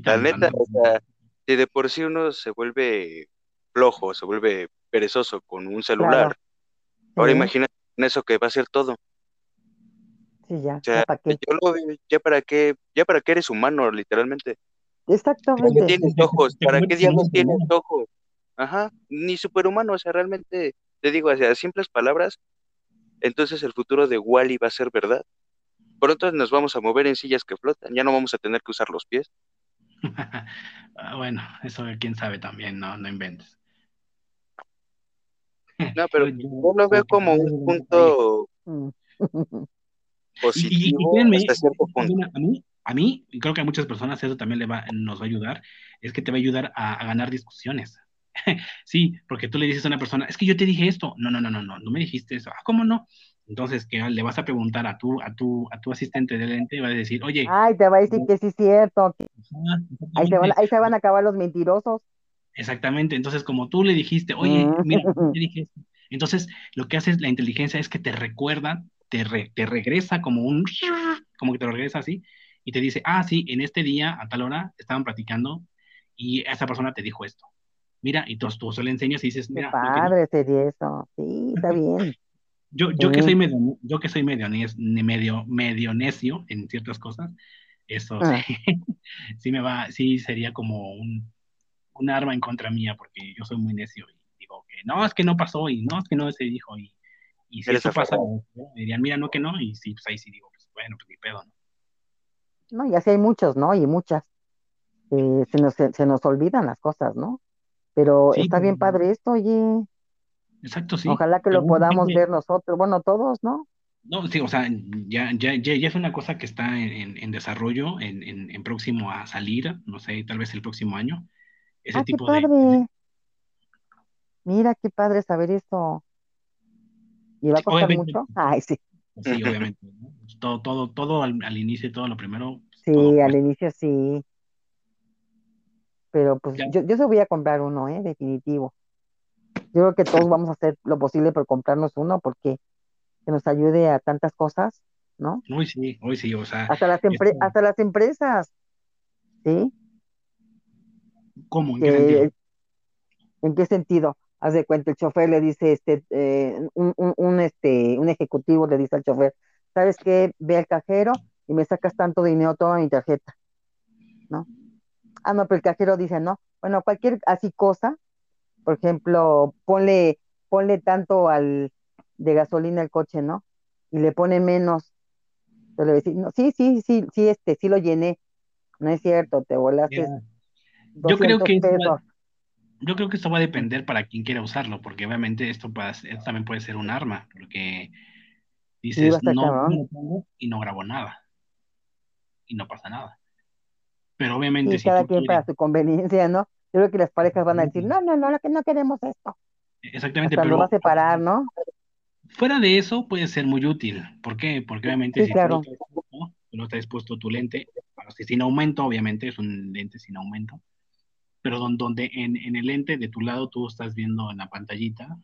La 0.06 0.18
neta, 0.18 0.52
o 0.54 0.66
sea, 0.66 1.02
si 1.48 1.56
de 1.56 1.68
por 1.68 1.90
sí 1.90 2.04
uno 2.04 2.32
se 2.32 2.52
vuelve 2.52 3.30
flojo, 3.74 4.14
se 4.14 4.26
vuelve 4.26 4.68
perezoso 4.90 5.42
con 5.42 5.68
un 5.68 5.84
celular, 5.84 6.36
ahora 7.16 7.32
imagínate 7.32 7.74
eso 7.98 8.24
que 8.24 8.38
va 8.38 8.48
a 8.48 8.52
ser 8.52 8.68
todo. 8.68 8.96
Sí, 10.48 10.62
ya, 10.62 10.80
ya 10.84 11.04
para 11.04 11.20
qué. 11.20 11.38
ya 12.10 12.20
para 12.20 12.42
qué, 12.42 12.76
ya 12.96 13.06
para 13.06 13.22
qué 13.22 13.34
eres 13.34 13.50
humano, 13.50 13.92
literalmente. 13.92 14.58
Exactamente. 15.08 15.80
¿Para 15.80 15.88
qué 15.88 15.98
tienes 15.98 16.16
ojos? 16.20 16.58
¿Para 16.58 16.82
qué 16.82 16.96
diablos 16.96 17.30
tienes 17.32 17.58
ojos? 17.70 18.06
Ajá, 18.56 18.92
ni 19.10 19.38
superhumano, 19.38 19.94
o 19.94 19.98
sea, 19.98 20.12
realmente, 20.12 20.76
te 21.02 21.12
digo, 21.12 21.30
a 21.30 21.56
simples 21.56 21.88
palabras, 21.88 22.40
entonces 23.22 23.64
el 23.64 23.74
futuro 23.74 24.08
de 24.08 24.18
Wally 24.18 24.58
va 24.58 24.68
a 24.68 24.72
ser 24.72 24.90
verdad. 24.92 25.24
Pronto 26.00 26.32
nos 26.32 26.52
vamos 26.52 26.76
a 26.76 26.82
mover 26.82 27.08
en 27.08 27.16
sillas 27.16 27.44
que 27.44 27.58
flotan, 27.58 27.94
ya 27.94 28.04
no 28.04 28.14
vamos 28.14 28.34
a 28.34 28.38
tener 28.38 28.62
que 28.62 28.72
usar 28.72 28.90
los 28.90 29.06
pies. 29.06 29.32
Ah, 31.02 31.16
bueno, 31.16 31.42
eso 31.64 31.86
quién 31.98 32.14
sabe 32.14 32.40
también, 32.40 32.78
no, 32.78 32.98
no 32.98 33.08
inventes. 33.08 33.58
No, 35.96 36.08
pero 36.12 36.28
yo 36.28 36.74
lo 36.76 36.90
veo 36.90 37.06
como 37.06 37.36
un 37.36 37.64
punto 37.64 38.50
positivo 40.42 41.16
hasta 41.38 41.56
cierto 41.56 41.86
punto. 41.94 42.30
A 42.34 42.40
mí, 42.40 42.62
a 42.84 42.94
mí, 42.94 43.26
y 43.30 43.40
creo 43.40 43.54
que 43.54 43.62
a 43.62 43.64
muchas 43.64 43.86
personas 43.86 44.22
eso 44.22 44.36
también 44.36 44.60
le 44.60 44.66
va, 44.66 44.84
nos 44.92 45.22
va 45.22 45.24
a 45.24 45.28
ayudar, 45.28 45.62
es 46.02 46.12
que 46.12 46.22
te 46.22 46.32
va 46.32 46.38
a 46.38 46.40
ayudar 46.40 46.74
a 46.76 47.06
ganar 47.06 47.30
discusiones. 47.30 47.98
sí, 48.86 49.14
porque 49.28 49.48
tú 49.48 49.58
le 49.58 49.68
dices 49.68 49.86
a 49.86 49.90
una 49.90 49.98
persona, 49.98 50.26
es 50.26 50.38
que 50.38 50.46
yo 50.46 50.58
te 50.58 50.66
dije 50.66 50.88
esto. 50.88 51.14
No, 51.18 51.32
no, 51.32 51.42
no, 51.42 51.50
no, 51.50 51.62
no, 51.62 51.80
no 51.80 51.92
me 51.92 52.00
dijiste 52.00 52.36
eso. 52.36 52.50
Ah, 52.50 52.62
¿cómo 52.64 52.84
no? 52.84 53.08
Entonces, 53.50 53.88
que 53.88 53.98
le 53.98 54.22
vas 54.22 54.38
a 54.38 54.46
preguntar 54.46 54.86
a 54.86 55.00
tu, 55.00 55.20
a 55.22 55.34
tu, 55.34 55.68
a 55.72 55.82
tu 55.82 55.92
asistente 55.92 56.38
de 56.38 56.46
lente 56.46 56.76
y 56.76 56.80
va 56.80 56.88
a 56.88 56.92
decir, 56.92 57.24
oye. 57.24 57.48
Ay, 57.50 57.76
te 57.76 57.90
va 57.90 57.98
a 57.98 58.02
decir 58.02 58.22
que 58.28 58.38
sí 58.38 58.48
es 58.48 58.56
cierto. 58.56 59.16
ahí, 60.16 60.28
se 60.28 60.38
van, 60.38 60.52
ahí 60.56 60.68
se 60.68 60.80
van 60.80 60.94
a 60.94 60.98
acabar 60.98 61.24
los 61.24 61.36
mentirosos. 61.36 62.02
Exactamente. 62.54 63.16
Entonces, 63.16 63.44
como 63.44 63.68
tú 63.68 63.84
le 63.84 63.94
dijiste, 63.94 64.36
oye, 64.36 64.72
mira, 64.84 65.02
te 65.34 65.40
dije 65.40 65.62
esto. 65.62 65.82
Entonces, 66.12 66.48
lo 66.76 66.88
que 66.88 66.98
hace 66.98 67.18
la 67.18 67.28
inteligencia 67.28 67.80
es 67.80 67.90
que 67.90 67.98
te 67.98 68.12
recuerda, 68.12 68.84
te, 69.10 69.26
te 69.56 69.66
regresa 69.66 70.22
como 70.22 70.44
un, 70.44 70.64
como 71.40 71.54
que 71.54 71.60
te 71.60 71.66
regresa 71.66 72.00
así, 72.00 72.22
y 72.64 72.72
te 72.72 72.82
dice, 72.82 73.02
ah, 73.04 73.24
sí, 73.24 73.46
en 73.48 73.62
este 73.62 73.82
día, 73.82 74.16
a 74.22 74.30
tal 74.30 74.44
hora, 74.44 74.74
estaban 74.78 75.04
platicando 75.04 75.64
y 76.16 76.42
esa 76.48 76.68
persona 76.68 76.94
te 76.94 77.02
dijo 77.02 77.26
esto 77.26 77.48
mira, 78.02 78.26
y 78.28 78.38
tú, 78.38 78.48
tú 78.60 78.72
se 78.72 78.84
le 78.84 78.92
enseñas 78.92 79.24
y 79.24 79.28
dices, 79.28 79.50
mira. 79.50 79.70
Qué 79.72 79.78
padre 79.78 80.28
sería 80.28 80.64
eso, 80.64 81.10
sí, 81.16 81.54
está 81.56 81.72
bien. 81.72 82.14
Yo, 82.72 82.92
yo 82.92 83.12
que 83.12 83.24
soy 83.24 83.36
medio, 83.36 83.58
yo 83.82 84.00
que 84.00 84.10
soy 84.10 84.24
medio, 84.24 84.48
medio, 84.78 85.44
medio 85.46 85.94
necio 85.94 86.46
en 86.48 86.68
ciertas 86.70 87.00
cosas, 87.00 87.32
eso 87.88 88.20
ah. 88.22 88.42
sí, 89.40 89.52
me 89.52 89.60
va, 89.60 89.92
sí 89.92 90.20
sería 90.20 90.54
como 90.54 90.94
un, 90.94 91.32
un, 91.94 92.10
arma 92.10 92.34
en 92.34 92.40
contra 92.40 92.70
mía, 92.70 92.96
porque 92.96 93.34
yo 93.38 93.44
soy 93.44 93.58
muy 93.58 93.74
necio 93.74 94.06
y 94.08 94.40
digo 94.40 94.66
que 94.68 94.78
no, 94.86 95.04
es 95.04 95.14
que 95.14 95.24
no 95.24 95.36
pasó, 95.36 95.68
y 95.70 95.84
no, 95.84 95.98
es 95.98 96.08
que 96.08 96.16
no 96.16 96.32
se 96.32 96.44
dijo, 96.44 96.78
y, 96.78 96.94
y 97.50 97.64
si 97.64 97.72
eso 97.72 97.92
pasa, 97.92 98.18
me 98.18 98.82
dirían, 98.82 99.02
mira, 99.02 99.18
no 99.18 99.32
que 99.32 99.40
no, 99.40 99.60
y 99.60 99.74
sí, 99.74 99.94
pues 99.94 100.04
ahí 100.08 100.18
sí 100.20 100.30
digo, 100.30 100.50
pues 100.54 100.70
bueno, 100.74 100.96
pues 100.98 101.10
mi 101.10 101.18
pedo, 101.18 101.44
¿no? 101.44 101.52
No, 102.72 102.86
y 102.86 102.96
así 102.96 103.10
hay 103.10 103.18
muchos, 103.18 103.58
¿no? 103.58 103.74
Y 103.74 103.88
muchas. 103.88 104.24
Eh, 105.12 105.46
se, 105.52 105.58
nos, 105.58 105.74
se 105.74 106.06
nos 106.06 106.24
olvidan 106.24 106.68
las 106.68 106.78
cosas, 106.78 107.16
¿no? 107.16 107.42
Pero 107.96 108.34
está 108.36 108.60
bien 108.60 108.78
padre 108.78 109.10
esto, 109.10 109.32
oye. 109.32 109.84
Exacto, 110.62 110.98
sí. 110.98 111.10
Ojalá 111.10 111.40
que 111.40 111.50
lo 111.50 111.66
podamos 111.66 112.08
ver 112.16 112.30
nosotros, 112.30 112.78
bueno, 112.78 113.02
todos, 113.02 113.40
¿no? 113.42 113.68
No, 114.04 114.26
sí, 114.28 114.40
o 114.40 114.48
sea, 114.48 114.68
ya, 115.08 115.32
ya, 115.34 115.56
ya, 115.56 115.88
es 115.88 115.96
una 115.96 116.14
cosa 116.14 116.38
que 116.38 116.46
está 116.46 116.80
en, 116.80 117.32
desarrollo, 117.32 118.00
en, 118.00 118.24
en, 118.24 118.64
próximo 118.64 119.12
a 119.12 119.28
salir, 119.28 119.78
no 119.86 120.00
sé, 120.00 120.24
tal 120.24 120.40
vez 120.40 120.54
el 120.54 120.62
próximo 120.62 120.96
año. 120.96 121.28
Ese 121.84 122.00
ah, 122.00 122.04
tipo 122.04 122.26
qué 122.26 122.42
padre. 122.42 122.88
Mira, 124.46 124.74
qué 124.76 124.90
padre 124.90 125.22
saber 125.22 125.52
esto. 125.52 126.04
¿Y 127.42 127.50
va 127.50 127.60
a 127.60 127.62
costar 127.62 127.96
mucho? 127.96 128.26
Ay, 128.36 128.62
sí. 128.62 128.80
Sí, 129.22 129.44
obviamente. 129.44 129.80
Todo, 130.40 130.62
todo, 130.62 130.90
todo 130.90 131.22
al, 131.22 131.38
al, 131.44 131.58
inicio, 131.58 131.92
todo 131.92 132.08
lo 132.08 132.18
primero. 132.18 132.62
Pues, 132.72 132.98
sí, 132.98 133.20
al 133.20 133.36
inicio 133.36 133.70
sí. 133.72 134.24
Pero 136.12 136.40
pues 136.40 136.58
yo, 136.74 136.82
yo 136.84 136.98
se 136.98 137.06
voy 137.06 137.20
a 137.20 137.26
comprar 137.26 137.62
uno, 137.62 137.90
¿eh? 137.90 138.02
Definitivo. 138.02 138.74
Yo 139.74 139.82
creo 139.82 139.96
que 139.96 140.04
todos 140.04 140.28
vamos 140.30 140.50
a 140.50 140.54
hacer 140.54 140.76
lo 140.84 140.98
posible 140.98 141.32
por 141.32 141.46
comprarnos 141.46 141.94
uno 141.96 142.20
porque 142.20 142.58
que 143.26 143.32
nos 143.32 143.46
ayude 143.48 143.90
a 143.90 144.00
tantas 144.00 144.34
cosas, 144.34 144.82
¿no? 145.18 145.44
Hoy 145.52 145.66
sí, 145.66 146.00
hoy 146.02 146.16
sí, 146.16 146.34
o 146.34 146.46
sea. 146.46 146.66
Hasta 146.66 146.88
las, 146.88 147.02
hasta 147.40 147.62
las 147.62 147.80
empresas, 147.80 148.52
¿sí? 149.44 149.74
¿Cómo? 151.50 151.78
¿En 151.78 151.84
qué 151.84 151.92
sentido? 151.92 152.32
¿En 153.42 153.56
qué 153.56 153.66
sentido? 153.66 154.18
Haz 154.40 154.54
de 154.54 154.66
cuenta, 154.66 154.92
el 154.92 154.98
chofer 154.98 155.30
le 155.30 155.42
dice, 155.42 155.74
este, 155.74 156.04
eh, 156.10 156.60
un, 156.74 156.94
un, 156.96 157.14
un, 157.18 157.40
este, 157.42 158.00
un 158.00 158.08
ejecutivo 158.08 158.68
le 158.68 158.78
dice 158.78 158.96
al 158.96 159.04
chofer, 159.04 159.36
¿sabes 159.74 159.98
qué? 159.98 160.32
Ve 160.40 160.58
al 160.58 160.68
cajero 160.68 161.12
y 161.48 161.54
me 161.54 161.66
sacas 161.66 161.96
tanto 161.96 162.24
dinero, 162.24 162.56
toda 162.56 162.78
mi 162.78 162.88
tarjeta, 162.88 163.36
¿no? 164.30 164.48
Ah, 165.24 165.34
no, 165.34 165.46
pero 165.48 165.58
el 165.58 165.62
cajero 165.62 165.98
dice, 165.98 166.20
no. 166.20 166.40
Bueno, 166.62 166.82
cualquier 166.84 167.20
así 167.26 167.52
cosa, 167.52 167.98
por 168.70 168.78
ejemplo, 168.78 169.56
ponle, 169.66 170.20
ponle 170.48 170.78
tanto 170.78 171.28
al 171.28 171.72
de 172.20 172.34
gasolina 172.36 172.82
al 172.82 172.92
coche, 172.92 173.24
¿no? 173.24 173.44
Y 173.90 173.98
le 173.98 174.12
pone 174.12 174.40
menos. 174.40 174.94
Le 175.76 176.04
no, 176.14 176.30
sí, 176.30 176.52
sí, 176.56 176.84
sí, 176.86 177.04
sí, 177.12 177.30
este, 177.30 177.58
sí 177.60 177.68
lo 177.68 177.80
llené. 177.80 178.20
No 178.78 178.92
es 178.92 179.02
cierto, 179.02 179.42
te 179.42 179.58
volaste. 179.58 180.08
Yo 180.94 181.18
creo 181.18 181.40
que 181.40 181.60
yo 182.82 182.96
creo 182.96 183.10
que 183.10 183.16
esto 183.16 183.32
va 183.32 183.40
a 183.40 183.42
depender 183.42 183.88
para 183.88 184.06
quien 184.06 184.24
quiera 184.24 184.44
usarlo, 184.44 184.84
porque 184.84 185.08
obviamente 185.08 185.50
esto, 185.50 185.72
también 186.24 186.46
puede 186.46 186.62
ser 186.62 186.76
un 186.76 186.92
arma, 186.92 187.28
porque 187.34 187.90
dices, 188.84 189.18
no, 189.24 189.68
no, 189.68 190.26
y 190.38 190.48
no 190.48 190.60
grabo 190.60 190.84
nada. 190.84 191.24
Y 192.46 192.54
no 192.54 192.68
pasa 192.68 192.88
nada. 192.90 193.18
Pero 194.16 194.38
obviamente. 194.38 194.78
si 194.78 194.86
cada 194.86 195.08
quien 195.08 195.26
para 195.26 195.44
su 195.44 195.56
conveniencia, 195.56 196.28
¿no? 196.28 196.48
Yo 196.72 196.80
creo 196.80 196.92
que 196.92 196.98
las 196.98 197.12
parejas 197.12 197.46
van 197.46 197.60
a 197.60 197.66
decir, 197.66 197.84
no, 197.84 198.02
no, 198.02 198.16
no, 198.16 198.30
no 198.32 198.64
queremos 198.64 199.00
esto. 199.02 199.38
Exactamente. 199.82 200.36
pero 200.36 200.50
lo 200.50 200.58
va 200.58 200.66
a 200.66 200.70
separar, 200.70 201.20
¿no? 201.20 201.46
Fuera 202.28 202.60
de 202.60 202.78
eso 202.78 203.08
puede 203.08 203.28
ser 203.28 203.48
muy 203.48 203.66
útil. 203.66 204.04
¿Por 204.22 204.38
qué? 204.38 204.64
Porque 204.66 204.88
obviamente 204.88 205.26
si 205.26 205.34
tú, 205.34 205.64
no 206.52 206.64
estás 206.64 206.80
expuesto 206.80 207.18
tu 207.18 207.30
lente, 207.30 207.68
sin 208.18 208.42
aumento, 208.42 208.86
obviamente, 208.86 209.28
es 209.28 209.40
un 209.40 209.72
lente 209.74 210.00
sin 210.00 210.18
aumento, 210.18 210.62
pero 211.42 211.60
donde 211.60 212.10
en, 212.14 212.38
en, 212.38 212.56
el 212.56 212.66
lente 212.66 212.98
de 212.98 213.08
tu 213.08 213.22
lado 213.22 213.50
tú 213.50 213.68
estás 213.68 213.96
viendo 213.96 214.32
en 214.32 214.38
la 214.38 214.50
pantallita, 214.50 215.18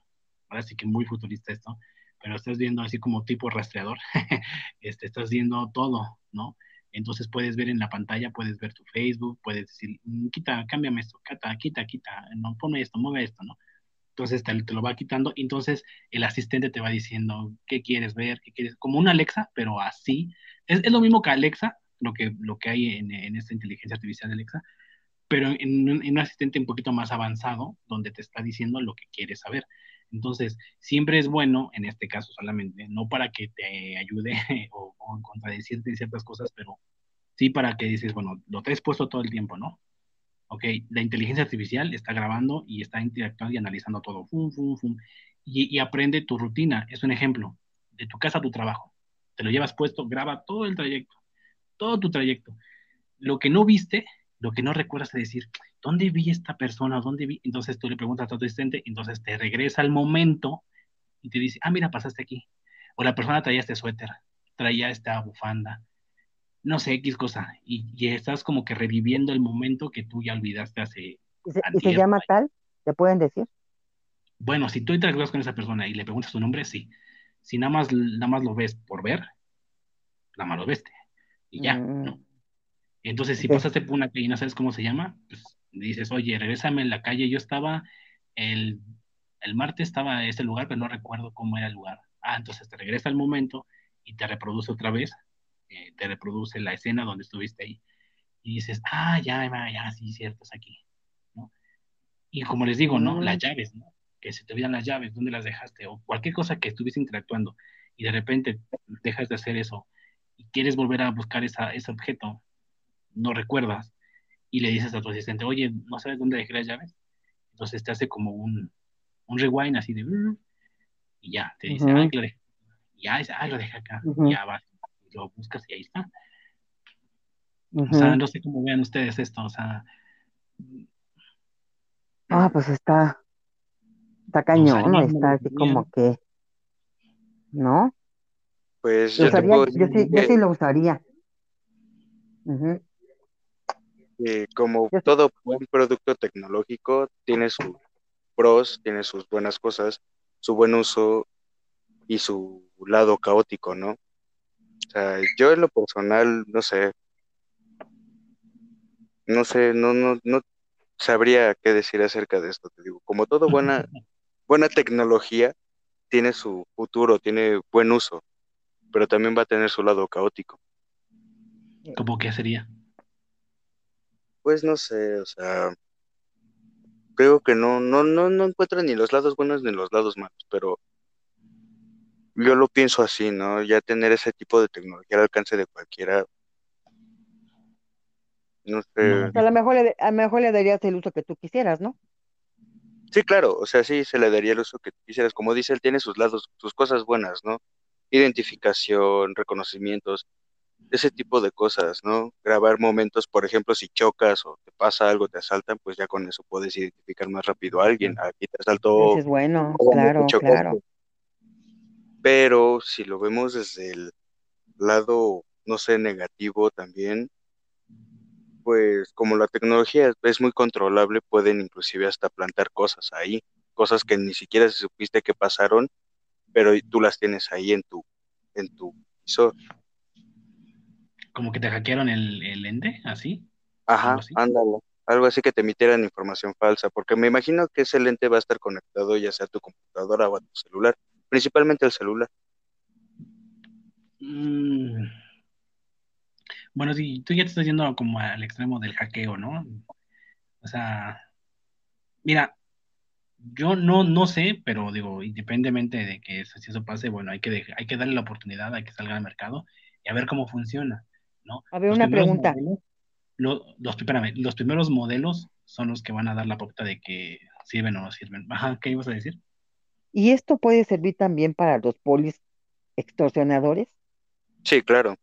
ahora 0.50 0.64
sí 0.64 0.76
que 0.76 0.86
muy 0.86 1.06
futurista 1.06 1.52
esto, 1.52 1.78
pero 2.22 2.36
estás 2.36 2.58
viendo 2.58 2.82
así 2.82 2.98
como 2.98 3.24
tipo 3.24 3.50
rastreador, 3.50 3.98
este, 4.80 5.08
estás 5.08 5.30
viendo 5.30 5.70
todo, 5.74 6.18
¿no? 6.32 6.58
Entonces 6.96 7.28
puedes 7.28 7.56
ver 7.56 7.70
en 7.70 7.80
la 7.80 7.90
pantalla, 7.90 8.32
puedes 8.32 8.58
ver 8.58 8.74
tu 8.74 8.84
Facebook, 8.94 9.40
puedes 9.44 9.68
decir, 9.68 10.00
mm, 10.04 10.30
quita, 10.30 10.66
cámbiame 10.68 11.02
esto, 11.02 11.20
quita, 11.28 11.56
quita, 11.58 11.86
quita, 11.86 12.26
no, 12.38 12.56
pone 12.58 12.82
esto, 12.82 12.98
mueve 13.00 13.26
esto, 13.26 13.44
¿no? 13.44 13.58
Entonces 14.12 14.44
te, 14.44 14.74
lo 14.74 14.82
va 14.82 14.96
quitando, 14.96 15.34
entonces 15.36 15.84
el 16.10 16.24
asistente 16.24 16.70
te 16.70 16.80
va 16.80 16.90
diciendo 16.90 17.54
qué 17.68 17.82
quieres 17.82 18.14
ver, 18.14 18.40
qué 18.42 18.54
quieres, 18.54 18.76
como 18.78 18.98
una 18.98 19.12
Alexa, 19.12 19.52
pero 19.54 19.82
así. 19.82 20.34
Es, 20.68 20.90
lo 20.90 21.02
mismo 21.02 21.22
que 21.22 21.32
Alexa, 21.32 21.78
lo 22.00 22.14
que, 22.14 22.34
lo 22.40 22.58
que 22.58 22.70
hay 22.70 22.96
en, 22.96 23.36
esta 23.36 23.54
inteligencia 23.54 23.96
artificial 23.96 24.30
de 24.30 24.36
Alexa, 24.36 24.62
pero 25.28 25.50
en, 25.50 25.90
en, 25.90 26.12
un 26.12 26.20
asistente 26.20 26.60
un 26.60 26.66
poquito 26.66 26.94
más 26.94 27.12
avanzado, 27.12 27.78
donde 27.88 28.12
te 28.12 28.22
está 28.22 28.42
diciendo 28.42 28.80
lo 28.80 28.96
que 28.96 29.06
quieres 29.12 29.42
saber. 29.42 29.66
Entonces, 30.11 30.57
siempre 30.80 31.19
es 31.19 31.27
bueno, 31.27 31.69
en 31.73 31.86
este 31.86 32.07
caso 32.07 32.32
solamente, 32.34 32.88
no 32.90 33.07
para 33.10 33.32
que 33.32 33.49
te 33.49 33.98
ayude 33.98 34.34
o, 34.72 34.95
o 34.98 35.22
contradecirte 35.22 35.90
en 35.90 35.98
ciertas 35.98 36.23
cosas, 36.23 36.52
pero 36.56 36.77
sí 37.36 37.49
para 37.49 37.76
que 37.77 37.86
dices, 37.86 38.14
bueno, 38.14 38.41
lo 38.48 38.61
te 38.61 38.72
has 38.72 38.82
puesto 38.82 39.07
todo 39.07 39.22
el 39.22 39.30
tiempo, 39.30 39.57
¿no? 39.57 39.80
Ok, 40.48 40.64
la 40.90 41.02
inteligencia 41.02 41.44
artificial 41.44 41.94
está 41.94 42.14
grabando 42.14 42.64
y 42.68 42.82
está 42.82 43.02
interactuando 43.02 43.53
y 43.53 43.57
analizando 43.57 44.02
todo. 44.02 44.26
Fum, 44.26 44.52
fum, 44.52 44.77
fum, 44.77 44.98
y, 45.44 45.76
y 45.76 45.80
aprende 45.80 46.22
tu 46.22 46.38
rutina. 46.38 46.86
Es 46.90 47.03
un 47.03 47.11
ejemplo. 47.11 47.57
De 47.91 48.07
tu 48.07 48.18
casa 48.18 48.40
a 48.40 48.41
tu 48.41 48.52
trabajo. 48.52 48.94
Te 49.36 49.44
lo 49.44 49.49
llevas 49.49 49.73
puesto, 49.73 50.07
graba 50.07 50.44
todo 50.45 50.65
el 50.65 50.76
trayecto. 50.76 51.15
Todo 51.77 51.99
tu 51.99 52.11
trayecto. 52.11 52.57
Lo 53.19 53.40
que 53.40 53.49
no 53.49 53.65
viste, 53.65 54.06
lo 54.46 54.52
que 54.52 54.62
no 54.62 54.74
recuerdas 54.74 55.10
es 55.16 55.22
decir, 55.22 55.50
¿dónde 55.82 56.12
vi 56.12 56.30
esta 56.30 56.56
persona? 56.56 57.02
¿Dónde 57.02 57.26
vi? 57.26 57.42
Entonces 57.44 57.80
tú 57.80 57.90
le 57.90 57.98
preguntas 57.98 58.26
a 58.26 58.28
tu 58.28 58.36
asistente, 58.36 58.84
entonces 58.86 59.24
te 59.24 59.40
regresa 59.40 59.82
al 59.82 59.90
momento 59.90 60.62
y 61.24 61.32
te 61.32 61.40
dice, 61.40 61.58
ah, 61.64 61.72
mira, 61.72 61.90
pasaste 61.90 62.22
aquí. 62.22 62.48
O 62.96 63.04
la 63.04 63.16
persona 63.16 63.42
traía 63.42 63.60
este 63.60 63.76
suéter, 63.76 64.08
traía 64.56 64.92
esta 64.92 65.20
bufanda, 65.22 65.82
no 66.62 66.78
sé, 66.78 66.94
X 66.94 67.18
cosa. 67.18 67.56
Y, 67.64 67.92
y 67.96 68.10
estás 68.10 68.44
como 68.44 68.64
que 68.64 68.76
reviviendo 68.76 69.34
el 69.34 69.40
momento 69.40 69.90
que 69.90 70.04
tú 70.04 70.22
ya 70.22 70.34
olvidaste 70.34 70.80
hace... 70.80 71.02
¿Y 71.02 71.52
se, 71.52 71.60
y 71.60 71.62
se 71.62 71.68
antier. 71.68 71.98
llama 71.98 72.20
tal? 72.28 72.52
¿Te 72.84 72.94
pueden 72.94 73.18
decir? 73.18 73.46
Bueno, 74.38 74.70
si 74.70 74.82
tú 74.82 74.94
interactúas 74.94 75.32
con 75.32 75.42
esa 75.42 75.56
persona 75.56 75.88
y 75.88 75.96
le 75.96 76.06
preguntas 76.06 76.30
su 76.32 76.40
nombre, 76.40 76.66
sí. 76.66 76.92
Si 77.42 77.58
nada 77.58 77.72
más, 77.72 77.92
nada 77.92 78.28
más 78.28 78.44
lo 78.44 78.54
ves 78.54 78.76
por 78.76 79.02
ver, 79.02 79.22
nada 80.38 80.48
más 80.48 80.60
lo 80.60 80.68
veste. 80.68 80.92
Y 81.50 81.64
ya, 81.64 81.80
Mm, 81.80 82.04
¿no? 82.04 82.20
Entonces, 83.10 83.38
si 83.38 83.48
pasaste 83.48 83.82
por 83.82 83.94
una 83.94 84.10
calle 84.10 84.26
y 84.26 84.27
no 84.27 84.36
sabes 84.36 84.56
cómo 84.56 84.72
se 84.72 84.82
llama, 84.82 85.15
pues 85.30 85.44
dices, 85.72 86.11
oye, 86.11 86.40
regrésame 86.40 86.82
en 86.82 86.90
la 86.90 87.03
calle. 87.03 87.30
Yo 87.30 87.38
estaba 87.38 87.84
el, 88.36 88.80
el 89.41 89.56
martes, 89.56 89.90
estaba 89.90 90.23
en 90.23 90.30
este 90.30 90.44
lugar, 90.44 90.68
pero 90.68 90.80
no 90.80 90.88
recuerdo 90.88 91.32
cómo 91.32 91.56
era 91.57 91.68
el 91.68 91.73
lugar. 91.73 91.99
Ah, 92.22 92.36
entonces 92.38 92.68
te 92.68 92.77
regresa 92.77 93.07
al 93.10 93.15
momento 93.15 93.68
y 94.03 94.15
te 94.15 94.26
reproduce 94.26 94.72
otra 94.72 94.90
vez, 94.90 95.11
eh, 95.69 95.94
te 95.98 96.07
reproduce 96.07 96.60
la 96.60 96.73
escena 96.73 97.06
donde 97.06 97.22
estuviste 97.22 97.64
ahí. 97.64 97.82
Y 98.41 98.56
dices, 98.56 98.82
ah, 98.91 99.19
ya, 99.22 99.48
ya, 99.48 99.72
ya, 99.72 99.91
sí, 99.91 100.11
cierto, 100.11 100.40
es 100.44 100.53
aquí. 100.56 100.80
¿no? 101.36 101.52
Y 102.32 102.41
como 102.41 102.65
les 102.65 102.80
digo, 102.80 102.99
¿no? 102.99 103.22
Las 103.22 103.36
Mm, 103.36 103.40
llaves, 103.40 103.76
¿no? 103.76 103.94
Que 104.19 104.34
se 104.34 104.45
te 104.45 104.53
olvidan 104.53 104.72
las 104.72 104.84
llaves, 104.84 105.14
¿dónde 105.14 105.30
las 105.30 105.44
dejaste? 105.44 105.86
O 105.86 106.02
cualquier 106.07 106.34
cosa 106.34 106.56
que 106.57 106.69
estuviste 106.69 106.99
interactuando 106.99 107.56
y 107.98 108.03
de 108.06 108.11
repente 108.11 108.60
dejas 109.03 109.30
de 109.30 109.36
hacer 109.36 109.57
eso 109.57 109.86
y 110.38 110.45
quieres 110.45 110.76
volver 110.76 111.03
a 111.03 111.11
buscar 111.11 111.44
esa, 111.44 111.72
ese 111.73 111.91
objeto, 111.91 112.41
no 113.16 113.34
recuerdas 113.34 113.94
y 114.52 114.60
le 114.60 114.70
dices 114.70 114.94
a 114.94 115.02
tu 115.02 115.10
asistente, 115.10 115.46
oye, 115.46 115.72
¿no 115.86 116.00
sabes 116.00 116.20
dónde 116.20 116.38
dejé 116.38 116.54
las 116.54 116.68
llaves? 116.68 116.96
Entonces 117.52 117.84
te 117.84 117.92
hace 117.92 118.08
como 118.08 118.32
un, 118.32 118.72
un 119.28 119.40
rewind 119.40 119.78
así 119.78 119.94
de... 119.94 120.06
Y 121.22 121.32
ya, 121.32 121.56
te 121.60 121.68
dice, 121.68 121.92
ay, 121.92 122.08
ujú, 122.08 122.16
lo 122.18 122.22
dejé. 122.22 122.40
Y 122.96 123.04
ya, 123.04 123.18
dice, 123.18 123.34
ay, 123.38 123.50
lo 123.50 123.58
dejé 123.58 123.78
acá. 123.78 124.02
Ya 124.30 124.46
vas, 124.46 124.64
lo 125.14 125.30
buscas 125.30 125.64
y 125.70 125.74
ahí 125.74 125.82
está. 125.82 126.10
O 127.78 127.94
sea, 127.94 128.16
no 128.16 128.28
sé 128.28 128.42
cómo 128.42 128.64
vean 128.64 128.80
ustedes 128.80 129.20
esto, 129.20 129.44
o 129.44 129.50
sea, 129.50 129.84
Ah, 132.30 132.50
pues 132.52 132.70
está, 132.70 133.22
está 134.28 134.40
¿lo 134.40 134.46
cañón, 134.46 134.96
Está 135.04 135.32
así 135.34 135.50
como 135.54 135.90
que, 135.92 136.18
¿no? 137.52 137.94
Pues 138.82 139.18
yo 139.18 139.24
te 139.24 139.30
usaría, 139.30 139.50
puedo 139.50 139.66
yo 139.66 139.88
decir 139.88 140.04
sí, 140.04 140.10
yo 140.12 140.24
sí 140.24 140.38
lo 140.38 140.50
usaría. 140.50 141.02
Ujú. 142.46 142.82
Que 144.18 144.48
como 144.56 144.90
todo 145.04 145.30
buen 145.44 145.60
producto 145.70 146.16
tecnológico, 146.16 147.08
tiene 147.24 147.50
sus 147.50 147.76
pros, 148.36 148.80
tiene 148.84 149.04
sus 149.04 149.28
buenas 149.30 149.60
cosas, 149.60 150.02
su 150.40 150.56
buen 150.56 150.74
uso 150.74 151.28
y 152.08 152.20
su 152.20 152.70
lado 152.86 153.18
caótico, 153.18 153.76
¿no? 153.76 153.92
O 153.92 154.90
sea, 154.92 155.20
yo 155.38 155.52
en 155.52 155.62
lo 155.62 155.68
personal, 155.70 156.44
no 156.48 156.62
sé, 156.62 156.92
no 159.26 159.44
sé, 159.44 159.74
no, 159.74 159.94
no, 159.94 160.20
no 160.24 160.42
sabría 160.98 161.56
qué 161.56 161.74
decir 161.74 162.02
acerca 162.02 162.40
de 162.40 162.50
esto, 162.50 162.70
te 162.70 162.84
digo, 162.84 163.02
como 163.06 163.26
todo 163.26 163.50
buena, 163.50 163.86
buena 164.48 164.70
tecnología, 164.70 165.54
tiene 166.10 166.34
su 166.34 166.66
futuro, 166.76 167.20
tiene 167.20 167.60
buen 167.72 167.92
uso, 167.92 168.24
pero 168.92 169.08
también 169.08 169.36
va 169.38 169.42
a 169.42 169.46
tener 169.46 169.70
su 169.70 169.84
lado 169.84 170.08
caótico. 170.08 170.60
¿Cómo 171.96 172.18
que 172.18 172.32
sería? 172.32 172.68
Pues 174.46 174.64
no 174.64 174.78
sé, 174.78 175.20
o 175.20 175.26
sea, 175.26 175.74
creo 177.16 177.40
que 177.40 177.56
no, 177.56 177.80
no, 177.80 178.04
no, 178.04 178.30
no 178.30 178.46
encuentro 178.46 178.84
ni 178.84 178.94
los 178.94 179.12
lados 179.12 179.36
buenos 179.36 179.64
ni 179.64 179.72
los 179.72 179.92
lados 179.92 180.18
malos, 180.18 180.46
pero 180.52 180.80
yo 182.36 182.54
lo 182.54 182.68
pienso 182.68 183.02
así, 183.02 183.32
¿no? 183.32 183.64
Ya 183.64 183.82
tener 183.82 184.12
ese 184.12 184.32
tipo 184.34 184.62
de 184.62 184.68
tecnología 184.68 185.18
al 185.18 185.24
alcance 185.24 185.58
de 185.58 185.66
cualquiera, 185.66 186.26
no 188.66 188.84
sé. 188.94 189.32
a 189.34 189.42
lo 189.42 189.52
mejor 189.52 189.74
le, 189.78 189.96
a 189.98 190.12
lo 190.12 190.18
mejor 190.18 190.42
le 190.42 190.52
darías 190.52 190.80
el 190.84 190.94
uso 190.94 191.12
que 191.12 191.24
tú 191.24 191.36
quisieras, 191.38 191.82
¿no? 191.82 191.98
Sí, 193.12 193.24
claro, 193.24 193.58
o 193.58 193.66
sea, 193.66 193.84
sí 193.84 194.06
se 194.06 194.20
le 194.20 194.30
daría 194.30 194.52
el 194.52 194.60
uso 194.60 194.78
que 194.78 194.92
quisieras. 195.08 195.34
Como 195.34 195.56
dice 195.56 195.74
él, 195.74 195.82
tiene 195.82 196.00
sus 196.00 196.20
lados, 196.20 196.52
sus 196.58 196.76
cosas 196.76 197.04
buenas, 197.04 197.40
¿no? 197.44 197.58
Identificación, 198.12 199.34
reconocimientos, 199.34 200.28
ese 200.91 201.12
tipo 201.12 201.41
de 201.41 201.52
cosas, 201.52 202.02
¿no? 202.03 202.34
Grabar 202.44 202.80
momentos, 202.80 203.28
por 203.28 203.45
ejemplo, 203.45 203.76
si 203.76 203.88
chocas 203.90 204.45
o 204.45 204.57
te 204.64 204.72
pasa 204.72 205.10
algo, 205.10 205.28
te 205.28 205.40
asaltan, 205.40 205.78
pues 205.82 205.98
ya 205.98 206.07
con 206.07 206.28
eso 206.28 206.44
puedes 206.48 206.76
identificar 206.78 207.30
más 207.30 207.45
rápido 207.45 207.82
a 207.82 207.86
alguien. 207.86 208.16
Aquí 208.20 208.45
te 208.48 208.57
asaltó, 208.60 209.18
es 209.18 209.26
bueno, 209.26 209.76
obviamente 209.78 210.26
claro, 210.28 210.40
claro. 210.40 210.70
chocaste. 210.72 210.84
Pero 212.22 212.80
si 212.82 213.03
lo 213.03 213.20
vemos 213.20 213.53
desde 213.53 213.91
el 213.91 214.12
lado, 214.78 215.44
no 215.66 215.78
sé, 215.78 215.98
negativo 215.98 216.72
también, 216.72 217.30
pues 218.64 219.14
como 219.14 219.38
la 219.38 219.48
tecnología 219.48 220.12
es, 220.24 220.41
muy 220.41 220.52
controlable, 220.52 221.22
pueden 221.22 221.62
inclusive 221.62 222.07
hasta 222.07 222.30
plantar 222.30 222.72
cosas 222.72 223.12
ahí, 223.14 223.44
cosas 223.76 224.03
que 224.03 224.18
ni 224.18 224.34
siquiera 224.34 224.68
supiste 224.70 225.22
que 225.22 225.36
pasaron, 225.36 225.88
pero 226.52 226.72
tú 226.90 226.99
las 226.99 227.20
tienes 227.20 227.52
ahí 227.52 227.74
en 227.74 227.84
tu, 227.84 228.03
en 228.56 228.76
tu 228.76 228.95
visor. 229.24 229.53
Como 231.36 231.52
que 231.52 231.60
te 231.60 231.70
hackearon 231.70 232.10
el, 232.10 232.44
el 232.44 232.66
ente, 232.66 233.02
así, 233.03 233.44
algo 233.86 234.02
Ajá, 234.02 234.14
así. 234.16 234.34
ándale. 234.36 234.80
Algo 235.06 235.28
así 235.28 235.41
que 235.41 235.52
te 235.52 235.62
emitieran 235.62 236.03
información 236.03 236.56
falsa, 236.57 236.90
porque 236.90 237.16
me 237.16 237.28
imagino 237.28 237.68
que 237.68 237.84
ese 237.84 237.99
lente 237.99 238.28
va 238.28 238.38
a 238.38 238.40
estar 238.40 238.57
conectado 238.57 239.16
ya 239.18 239.32
sea 239.32 239.45
a 239.45 239.49
tu 239.49 239.60
computadora 239.60 240.28
o 240.28 240.38
a 240.38 240.40
tu 240.40 240.49
celular, 240.53 240.95
principalmente 241.30 241.86
al 241.86 241.91
celular. 241.91 242.28
Mm, 244.20 245.06
bueno, 246.74 246.94
sí, 246.95 247.22
tú 247.24 247.36
ya 247.36 247.44
te 247.44 247.49
estás 247.49 247.66
yendo 247.66 247.95
como 247.95 248.18
al 248.20 248.41
extremo 248.44 248.80
del 248.80 248.95
hackeo, 248.95 249.38
¿no? 249.38 249.64
O 250.62 250.68
sea, 250.68 251.22
mira, 252.24 252.56
yo 253.38 253.76
no, 253.76 254.03
no 254.03 254.26
sé, 254.26 254.62
pero 254.66 254.91
digo, 254.91 255.22
independientemente 255.22 255.98
de 255.98 256.20
que 256.20 256.41
eso, 256.41 256.57
si 256.57 256.72
eso 256.72 256.84
pase, 256.84 257.10
bueno, 257.10 257.32
hay 257.32 257.40
que, 257.40 257.64
hay 257.78 257.86
que 257.86 257.98
darle 257.98 258.16
la 258.16 258.22
oportunidad 258.22 258.74
a 258.74 258.84
que 258.84 258.91
salga 258.91 259.16
al 259.16 259.24
mercado 259.24 259.66
y 260.03 260.10
a 260.10 260.14
ver 260.14 260.26
cómo 260.26 260.48
funciona, 260.48 261.06
¿no? 261.46 261.64
A 261.72 261.78
ver, 261.80 261.92
Los 261.92 261.98
una 261.98 262.10
pregunta. 262.10 262.56
modelos, 262.56 262.80
lo- 263.38 263.66
los, 263.80 263.98
espérame, 263.98 264.34
los 264.38 264.56
primeros 264.56 264.90
modelos 264.92 265.50
son 265.66 265.90
los 265.90 266.04
que 266.04 266.14
van 266.14 266.28
a 266.30 266.36
dar 266.36 266.48
la 266.48 266.58
pauta 266.60 266.84
de 266.84 267.00
que 267.02 267.40
sirven 267.66 267.98
o 267.98 268.02
no 268.04 268.12
sirven. 268.12 268.48
Ajá, 268.52 268.80
¿qué 268.82 268.92
ibas 268.92 269.08
a 269.08 269.12
decir? 269.14 269.40
¿Y 270.12 270.32
esto 270.32 270.58
puede 270.58 270.84
servir 270.84 271.16
también 271.16 271.54
para 271.54 271.78
los 271.78 271.94
polis 272.00 272.42
extorsionadores? 272.98 273.88
Sí, 274.66 274.82
claro. 274.82 275.16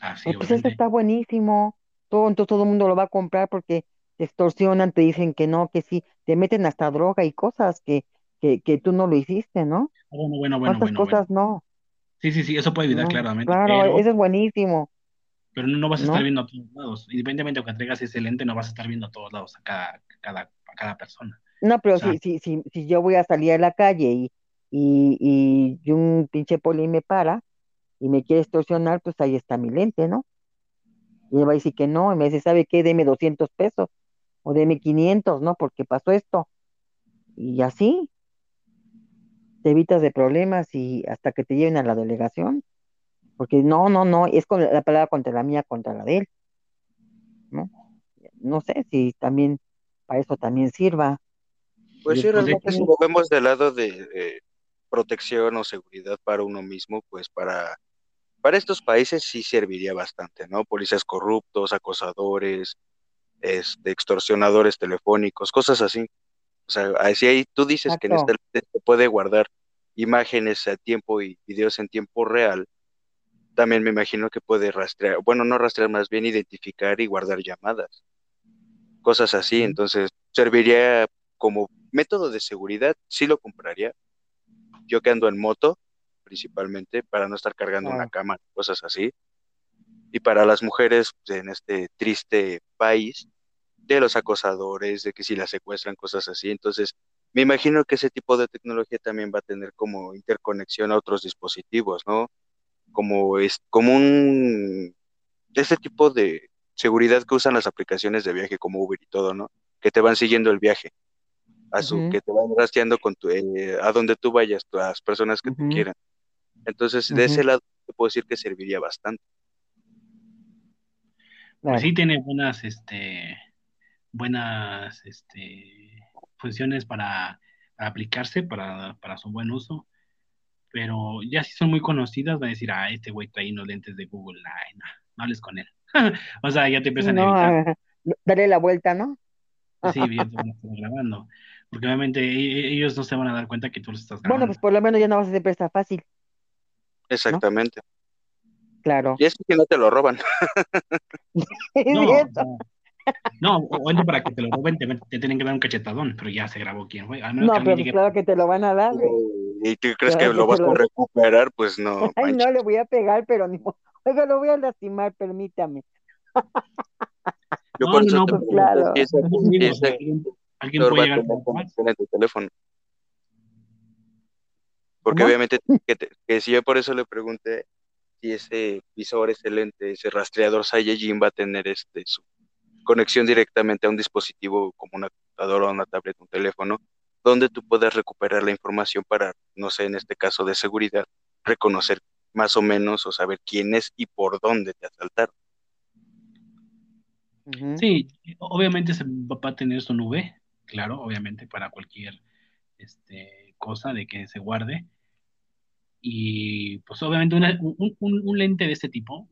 Ah, 0.00 0.16
sí, 0.16 0.34
pues 0.34 0.50
esto 0.50 0.68
obviamente. 0.68 0.68
está 0.68 0.86
buenísimo. 0.88 1.76
Todo, 2.08 2.28
entonces 2.28 2.48
todo 2.48 2.62
el 2.62 2.68
mundo 2.68 2.88
lo 2.88 2.96
va 2.96 3.04
a 3.04 3.08
comprar 3.08 3.48
porque 3.48 3.84
te 4.16 4.24
extorsionan, 4.24 4.92
te 4.92 5.02
dicen 5.02 5.34
que 5.34 5.46
no, 5.46 5.68
que 5.72 5.82
sí, 5.82 6.04
te 6.24 6.36
meten 6.36 6.66
hasta 6.66 6.90
droga 6.90 7.24
y 7.24 7.32
cosas 7.32 7.80
que, 7.80 8.04
que, 8.40 8.60
que 8.60 8.78
tú 8.78 8.92
no 8.92 9.06
lo 9.06 9.16
hiciste, 9.16 9.64
¿no? 9.64 9.92
Bueno, 10.10 10.36
bueno, 10.38 10.58
bueno, 10.58 10.78
¿Cuántas 10.78 10.80
bueno, 10.80 11.02
bueno. 11.02 11.20
cosas 11.20 11.30
no? 11.30 11.64
Sí, 12.20 12.32
sí, 12.32 12.42
sí, 12.44 12.56
eso 12.56 12.74
puede 12.74 12.86
evitar 12.88 13.06
No, 13.06 13.08
claramente, 13.08 13.58
claro, 13.58 13.86
pero 13.86 13.86
eso 13.86 14.10
es 14.10 14.16
buenísimo, 14.16 14.90
pero 15.54 15.68
no, 15.68 15.88
vas 15.88 16.00
a 16.02 16.04
estar 16.04 16.22
viendo 16.22 16.42
a 16.42 16.46
todos 16.46 16.66
lados. 16.74 17.06
Independientemente 17.10 17.60
de 17.60 17.66
que 17.66 17.74
traigas 17.74 18.02
ese 18.02 18.20
lente, 18.20 18.44
no 18.44 18.54
vas 18.54 18.66
a 18.66 18.70
estar 18.70 18.88
viendo 18.88 19.06
a 19.06 19.10
todos 19.10 19.32
lados, 19.32 19.56
a 19.56 19.62
cada, 19.62 19.90
a 19.90 20.02
cada, 20.20 20.40
a 20.42 20.74
cada 20.76 20.96
persona. 20.96 21.40
No, 21.60 21.76
O 21.76 21.80
pero 21.80 21.98
sea, 21.98 22.12
si, 22.12 22.18
si, 22.18 22.38
si, 22.38 22.62
si 22.72 22.86
yo 22.86 23.00
voy 23.00 23.14
a 23.14 23.24
salir 23.24 23.52
a 23.52 23.58
la 23.58 23.72
calle 23.72 24.10
y, 24.12 24.32
y, 24.70 25.16
y, 25.20 25.80
y 25.82 25.92
un 25.92 26.28
pinche 26.30 26.58
poli 26.58 26.88
me 26.88 27.02
para 27.02 27.40
y 28.00 28.08
me 28.08 28.24
quiere 28.24 28.42
extorsionar, 28.42 29.00
pues 29.00 29.16
ahí 29.20 29.36
está 29.36 29.56
mi 29.56 29.70
lente, 29.70 30.08
¿no? 30.08 30.24
Y 31.30 31.38
él 31.38 31.48
va 31.48 31.52
a 31.52 31.54
decir 31.54 31.74
que 31.74 31.86
no, 31.86 32.12
y 32.12 32.16
me 32.16 32.26
dice, 32.26 32.40
¿sabe 32.40 32.66
qué? 32.66 32.82
Deme 32.82 33.04
200 33.04 33.48
pesos 33.56 33.88
o 34.42 34.52
deme 34.54 34.78
500, 34.80 35.40
¿no? 35.42 35.54
Porque 35.54 35.84
pasó 35.84 36.12
esto. 36.12 36.48
Y 37.36 37.62
así 37.62 38.10
te 39.62 39.70
evitas 39.70 40.02
de 40.02 40.12
problemas 40.12 40.74
y 40.74 41.04
hasta 41.08 41.32
que 41.32 41.44
te 41.44 41.56
lleven 41.56 41.76
a 41.76 41.82
la 41.82 41.94
delegación. 41.94 42.62
Porque 43.36 43.62
no, 43.62 43.88
no, 43.88 44.04
no, 44.04 44.26
es 44.26 44.46
con 44.46 44.60
la 44.62 44.82
palabra 44.82 45.08
contra 45.08 45.32
la 45.32 45.42
mía, 45.42 45.62
contra 45.62 45.92
la 45.92 46.04
de 46.04 46.18
él, 46.18 46.28
¿no? 47.50 47.70
No 48.40 48.60
sé 48.60 48.86
si 48.90 49.12
también 49.18 49.58
para 50.06 50.20
eso 50.20 50.36
también 50.36 50.70
sirva. 50.70 51.18
Pues 52.02 52.20
sí, 52.20 52.30
realmente 52.30 52.70
si 52.70 52.78
lo 52.80 52.96
vemos 53.00 53.28
del 53.28 53.44
lado 53.44 53.72
de 53.72 54.40
protección 54.94 55.56
o 55.56 55.64
seguridad 55.64 56.18
para 56.22 56.44
uno 56.44 56.62
mismo, 56.62 57.02
pues 57.08 57.28
para, 57.28 57.76
para 58.40 58.56
estos 58.56 58.80
países 58.80 59.24
sí 59.24 59.42
serviría 59.42 59.92
bastante, 59.92 60.46
¿no? 60.46 60.64
Policías 60.64 61.04
corruptos, 61.04 61.72
acosadores, 61.72 62.76
este, 63.40 63.90
extorsionadores 63.90 64.78
telefónicos, 64.78 65.50
cosas 65.50 65.80
así. 65.80 66.06
O 66.68 66.70
sea, 66.70 66.92
si 67.14 67.26
ahí 67.26 67.44
tú 67.52 67.64
dices 67.64 67.96
que 68.00 68.06
en 68.06 68.12
este 68.14 68.34
se 68.52 68.80
puede 68.80 69.06
guardar 69.06 69.48
imágenes 69.96 70.68
a 70.68 70.76
tiempo 70.76 71.22
y 71.22 71.38
videos 71.46 71.78
en 71.78 71.88
tiempo 71.88 72.24
real, 72.24 72.66
también 73.54 73.82
me 73.82 73.90
imagino 73.90 74.30
que 74.30 74.40
puede 74.40 74.70
rastrear, 74.70 75.18
bueno, 75.24 75.44
no 75.44 75.58
rastrear, 75.58 75.90
más 75.90 76.08
bien 76.08 76.26
identificar 76.26 77.00
y 77.00 77.06
guardar 77.06 77.40
llamadas, 77.42 78.04
cosas 79.02 79.34
así. 79.34 79.62
Entonces, 79.62 80.10
serviría 80.32 81.06
como 81.38 81.68
método 81.92 82.30
de 82.30 82.40
seguridad, 82.40 82.94
sí 83.08 83.26
lo 83.26 83.38
compraría. 83.38 83.92
Yo 84.86 85.00
que 85.00 85.10
ando 85.10 85.28
en 85.28 85.38
moto, 85.38 85.78
principalmente, 86.24 87.02
para 87.02 87.28
no 87.28 87.36
estar 87.36 87.54
cargando 87.54 87.90
una 87.90 88.08
cámara, 88.08 88.40
cosas 88.52 88.82
así. 88.82 89.12
Y 90.12 90.20
para 90.20 90.44
las 90.44 90.62
mujeres 90.62 91.10
pues, 91.24 91.38
en 91.38 91.48
este 91.48 91.88
triste 91.96 92.60
país, 92.76 93.28
de 93.76 94.00
los 94.00 94.16
acosadores, 94.16 95.02
de 95.02 95.12
que 95.12 95.24
si 95.24 95.36
las 95.36 95.50
secuestran, 95.50 95.94
cosas 95.94 96.28
así. 96.28 96.50
Entonces, 96.50 96.94
me 97.32 97.42
imagino 97.42 97.84
que 97.84 97.96
ese 97.96 98.10
tipo 98.10 98.36
de 98.36 98.48
tecnología 98.48 98.98
también 98.98 99.30
va 99.34 99.40
a 99.40 99.42
tener 99.42 99.72
como 99.74 100.14
interconexión 100.14 100.92
a 100.92 100.96
otros 100.96 101.22
dispositivos, 101.22 102.02
¿no? 102.06 102.28
Como 102.94 103.38
es 103.38 103.58
como 103.68 103.94
un 103.94 104.94
ese 105.52 105.76
tipo 105.76 106.08
de 106.08 106.48
seguridad 106.74 107.22
que 107.24 107.34
usan 107.34 107.54
las 107.54 107.66
aplicaciones 107.66 108.24
de 108.24 108.32
viaje 108.32 108.56
como 108.56 108.82
Uber 108.82 108.98
y 109.02 109.06
todo, 109.06 109.34
¿no? 109.34 109.50
Que 109.80 109.90
te 109.90 110.00
van 110.00 110.16
siguiendo 110.16 110.50
el 110.50 110.58
viaje, 110.58 110.92
a 111.70 111.82
su, 111.82 112.08
que 112.10 112.22
te 112.22 112.32
van 112.32 112.46
rastreando 112.56 112.96
con 112.96 113.14
tu, 113.14 113.28
eh, 113.28 113.76
a 113.82 113.92
donde 113.92 114.16
tú 114.16 114.32
vayas, 114.32 114.66
a 114.72 114.76
las 114.78 115.02
personas 115.02 115.42
que 115.42 115.50
te 115.50 115.68
quieran. 115.68 115.94
Entonces, 116.64 117.08
de 117.08 117.24
ese 117.26 117.44
lado 117.44 117.60
te 117.86 117.92
puedo 117.92 118.06
decir 118.06 118.24
que 118.24 118.38
serviría 118.38 118.80
bastante. 118.80 119.22
Pues 121.60 121.82
sí 121.82 121.92
tiene 121.92 122.20
buenas, 122.22 122.64
este, 122.64 123.36
buenas 124.12 125.04
este, 125.04 126.00
funciones 126.38 126.86
para, 126.86 127.40
aplicarse, 127.78 128.42
para, 128.42 129.16
su 129.16 129.30
buen 129.30 129.50
uso, 129.50 129.86
pero 130.74 131.20
ya 131.22 131.44
si 131.44 131.52
son 131.52 131.70
muy 131.70 131.80
conocidas, 131.80 132.42
va 132.42 132.46
a 132.46 132.48
decir, 132.48 132.68
ah, 132.72 132.90
este 132.90 133.12
güey 133.12 133.28
trae 133.28 133.52
unos 133.52 133.68
lentes 133.68 133.94
de 133.94 134.06
Google, 134.06 134.42
Ay, 134.44 134.76
no, 134.76 134.84
no 135.16 135.22
hables 135.22 135.40
con 135.40 135.56
él. 135.56 135.68
o 136.42 136.50
sea, 136.50 136.68
ya 136.68 136.82
te 136.82 136.88
empiezan 136.88 137.16
a 137.16 137.22
evitar. 137.22 137.78
Daré 138.24 138.48
la 138.48 138.58
vuelta, 138.58 138.92
¿no? 138.92 139.16
sí, 139.92 140.00
bien, 140.08 140.28
te 140.28 140.36
van 140.36 140.48
a 140.48 140.50
estar 140.50 140.70
grabando. 140.76 141.28
Porque 141.70 141.86
obviamente 141.86 142.20
e, 142.20 142.24
e, 142.24 142.74
ellos 142.74 142.96
no 142.96 143.04
se 143.04 143.14
van 143.14 143.28
a 143.28 143.34
dar 143.34 143.46
cuenta 143.46 143.70
que 143.70 143.78
tú 143.78 143.92
los 143.92 144.00
estás 144.00 144.20
grabando. 144.20 144.34
Bueno, 144.34 144.46
pues 144.48 144.58
por 144.58 144.72
lo 144.72 144.80
menos 144.80 145.00
ya 145.00 145.06
no 145.06 145.16
vas 145.16 145.28
a 145.28 145.30
hacer 145.30 145.44
presta 145.44 145.70
fácil. 145.70 146.02
Exactamente. 147.08 147.80
Claro. 148.82 149.14
Y 149.20 149.26
es 149.26 149.34
que 149.46 149.54
no 149.54 149.66
te 149.66 149.78
lo 149.78 149.90
roban. 149.90 150.18
no, 151.86 152.24
no, 152.34 152.58
o 153.48 154.04
para 154.06 154.22
que 154.22 154.34
te 154.34 154.42
lo 154.42 154.50
roben, 154.50 154.78
te, 154.78 155.18
tienen 155.18 155.38
que 155.38 155.44
dar 155.44 155.54
un 155.54 155.60
cachetadón, 155.60 156.14
pero 156.16 156.30
ya 156.30 156.48
se 156.48 156.58
grabó 156.58 156.88
quién 156.88 157.06
fue. 157.06 157.20
no, 157.32 157.52
pero 157.64 157.76
claro 157.76 158.12
que 158.12 158.22
te 158.22 158.36
lo 158.36 158.46
van 158.46 158.64
a 158.64 158.74
dar. 158.74 158.94
¿Y 159.62 159.76
tú 159.76 159.88
crees 159.98 160.16
que 160.16 160.28
lo 160.28 160.46
vas 160.46 160.60
a 160.60 160.74
recuperar? 160.74 161.50
Pues 161.54 161.78
no. 161.78 162.10
Ay, 162.16 162.32
no, 162.32 162.50
le 162.50 162.62
voy 162.62 162.76
a 162.76 162.84
pegar, 162.84 163.24
pero 163.26 163.48
ni 163.48 163.60
Oiga, 164.04 164.26
lo 164.26 164.38
voy 164.38 164.50
a 164.50 164.56
lastimar, 164.58 165.14
permítame. 165.14 165.82
Yo 167.80 167.86
no, 167.86 167.92
por 167.92 168.04
eso 168.04 168.16
no, 168.16 168.26
pues 168.26 168.42
claro. 168.50 168.92
alguien 170.60 170.88
puede 170.88 171.08
llegar 171.08 171.20
a 171.88 171.94
tu 171.94 172.06
teléfono. 172.06 172.48
Porque 175.02 175.24
obviamente, 175.24 175.58
que, 175.86 175.96
que, 176.26 176.40
si 176.40 176.52
yo 176.52 176.62
por 176.62 176.78
eso 176.78 176.94
le 176.94 177.04
pregunté 177.04 177.66
si 178.20 178.32
ese 178.32 178.80
visor, 178.94 179.28
ese 179.28 179.50
lente, 179.50 179.90
ese 179.90 180.08
rastreador 180.08 180.64
Saiyajin 180.64 181.20
va 181.20 181.26
a 181.26 181.30
tener 181.30 181.68
este 181.68 182.04
su 182.06 182.22
conexión 182.84 183.26
directamente 183.26 183.86
a 183.86 183.90
un 183.90 183.96
dispositivo 183.96 184.72
como 184.76 184.92
una 184.94 185.08
computadora, 185.08 185.72
una 185.72 185.86
tablet, 185.86 186.16
un 186.20 186.28
teléfono, 186.28 186.78
donde 187.24 187.48
tú 187.48 187.62
puedas 187.62 187.94
recuperar 187.94 188.42
la 188.42 188.50
información 188.50 189.02
para, 189.08 189.32
no 189.56 189.70
sé, 189.70 189.84
en 189.86 189.96
este 189.96 190.14
caso 190.14 190.44
de 190.44 190.54
seguridad, 190.54 191.04
reconocer 191.42 191.98
más 192.34 192.56
o 192.56 192.62
menos 192.62 193.06
o 193.06 193.12
saber 193.12 193.38
quién 193.44 193.74
es 193.74 193.92
y 193.96 194.06
por 194.06 194.40
dónde 194.40 194.74
te 194.74 194.86
asaltaron. 194.86 195.34
Sí, 197.76 198.08
obviamente 198.38 198.94
se 198.94 199.04
va 199.04 199.38
a 199.42 199.56
tener 199.56 199.82
su 199.82 199.92
nube, 199.92 200.34
claro, 200.64 201.00
obviamente 201.00 201.46
para 201.46 201.70
cualquier 201.70 202.22
este, 202.78 203.54
cosa 203.58 203.92
de 203.92 204.06
que 204.06 204.26
se 204.26 204.38
guarde. 204.38 204.86
Y 206.00 206.78
pues 206.80 207.02
obviamente 207.02 207.36
un, 207.36 207.96
un, 207.98 208.38
lente 208.38 208.66
de 208.66 208.72
este 208.72 208.88
tipo, 208.88 209.28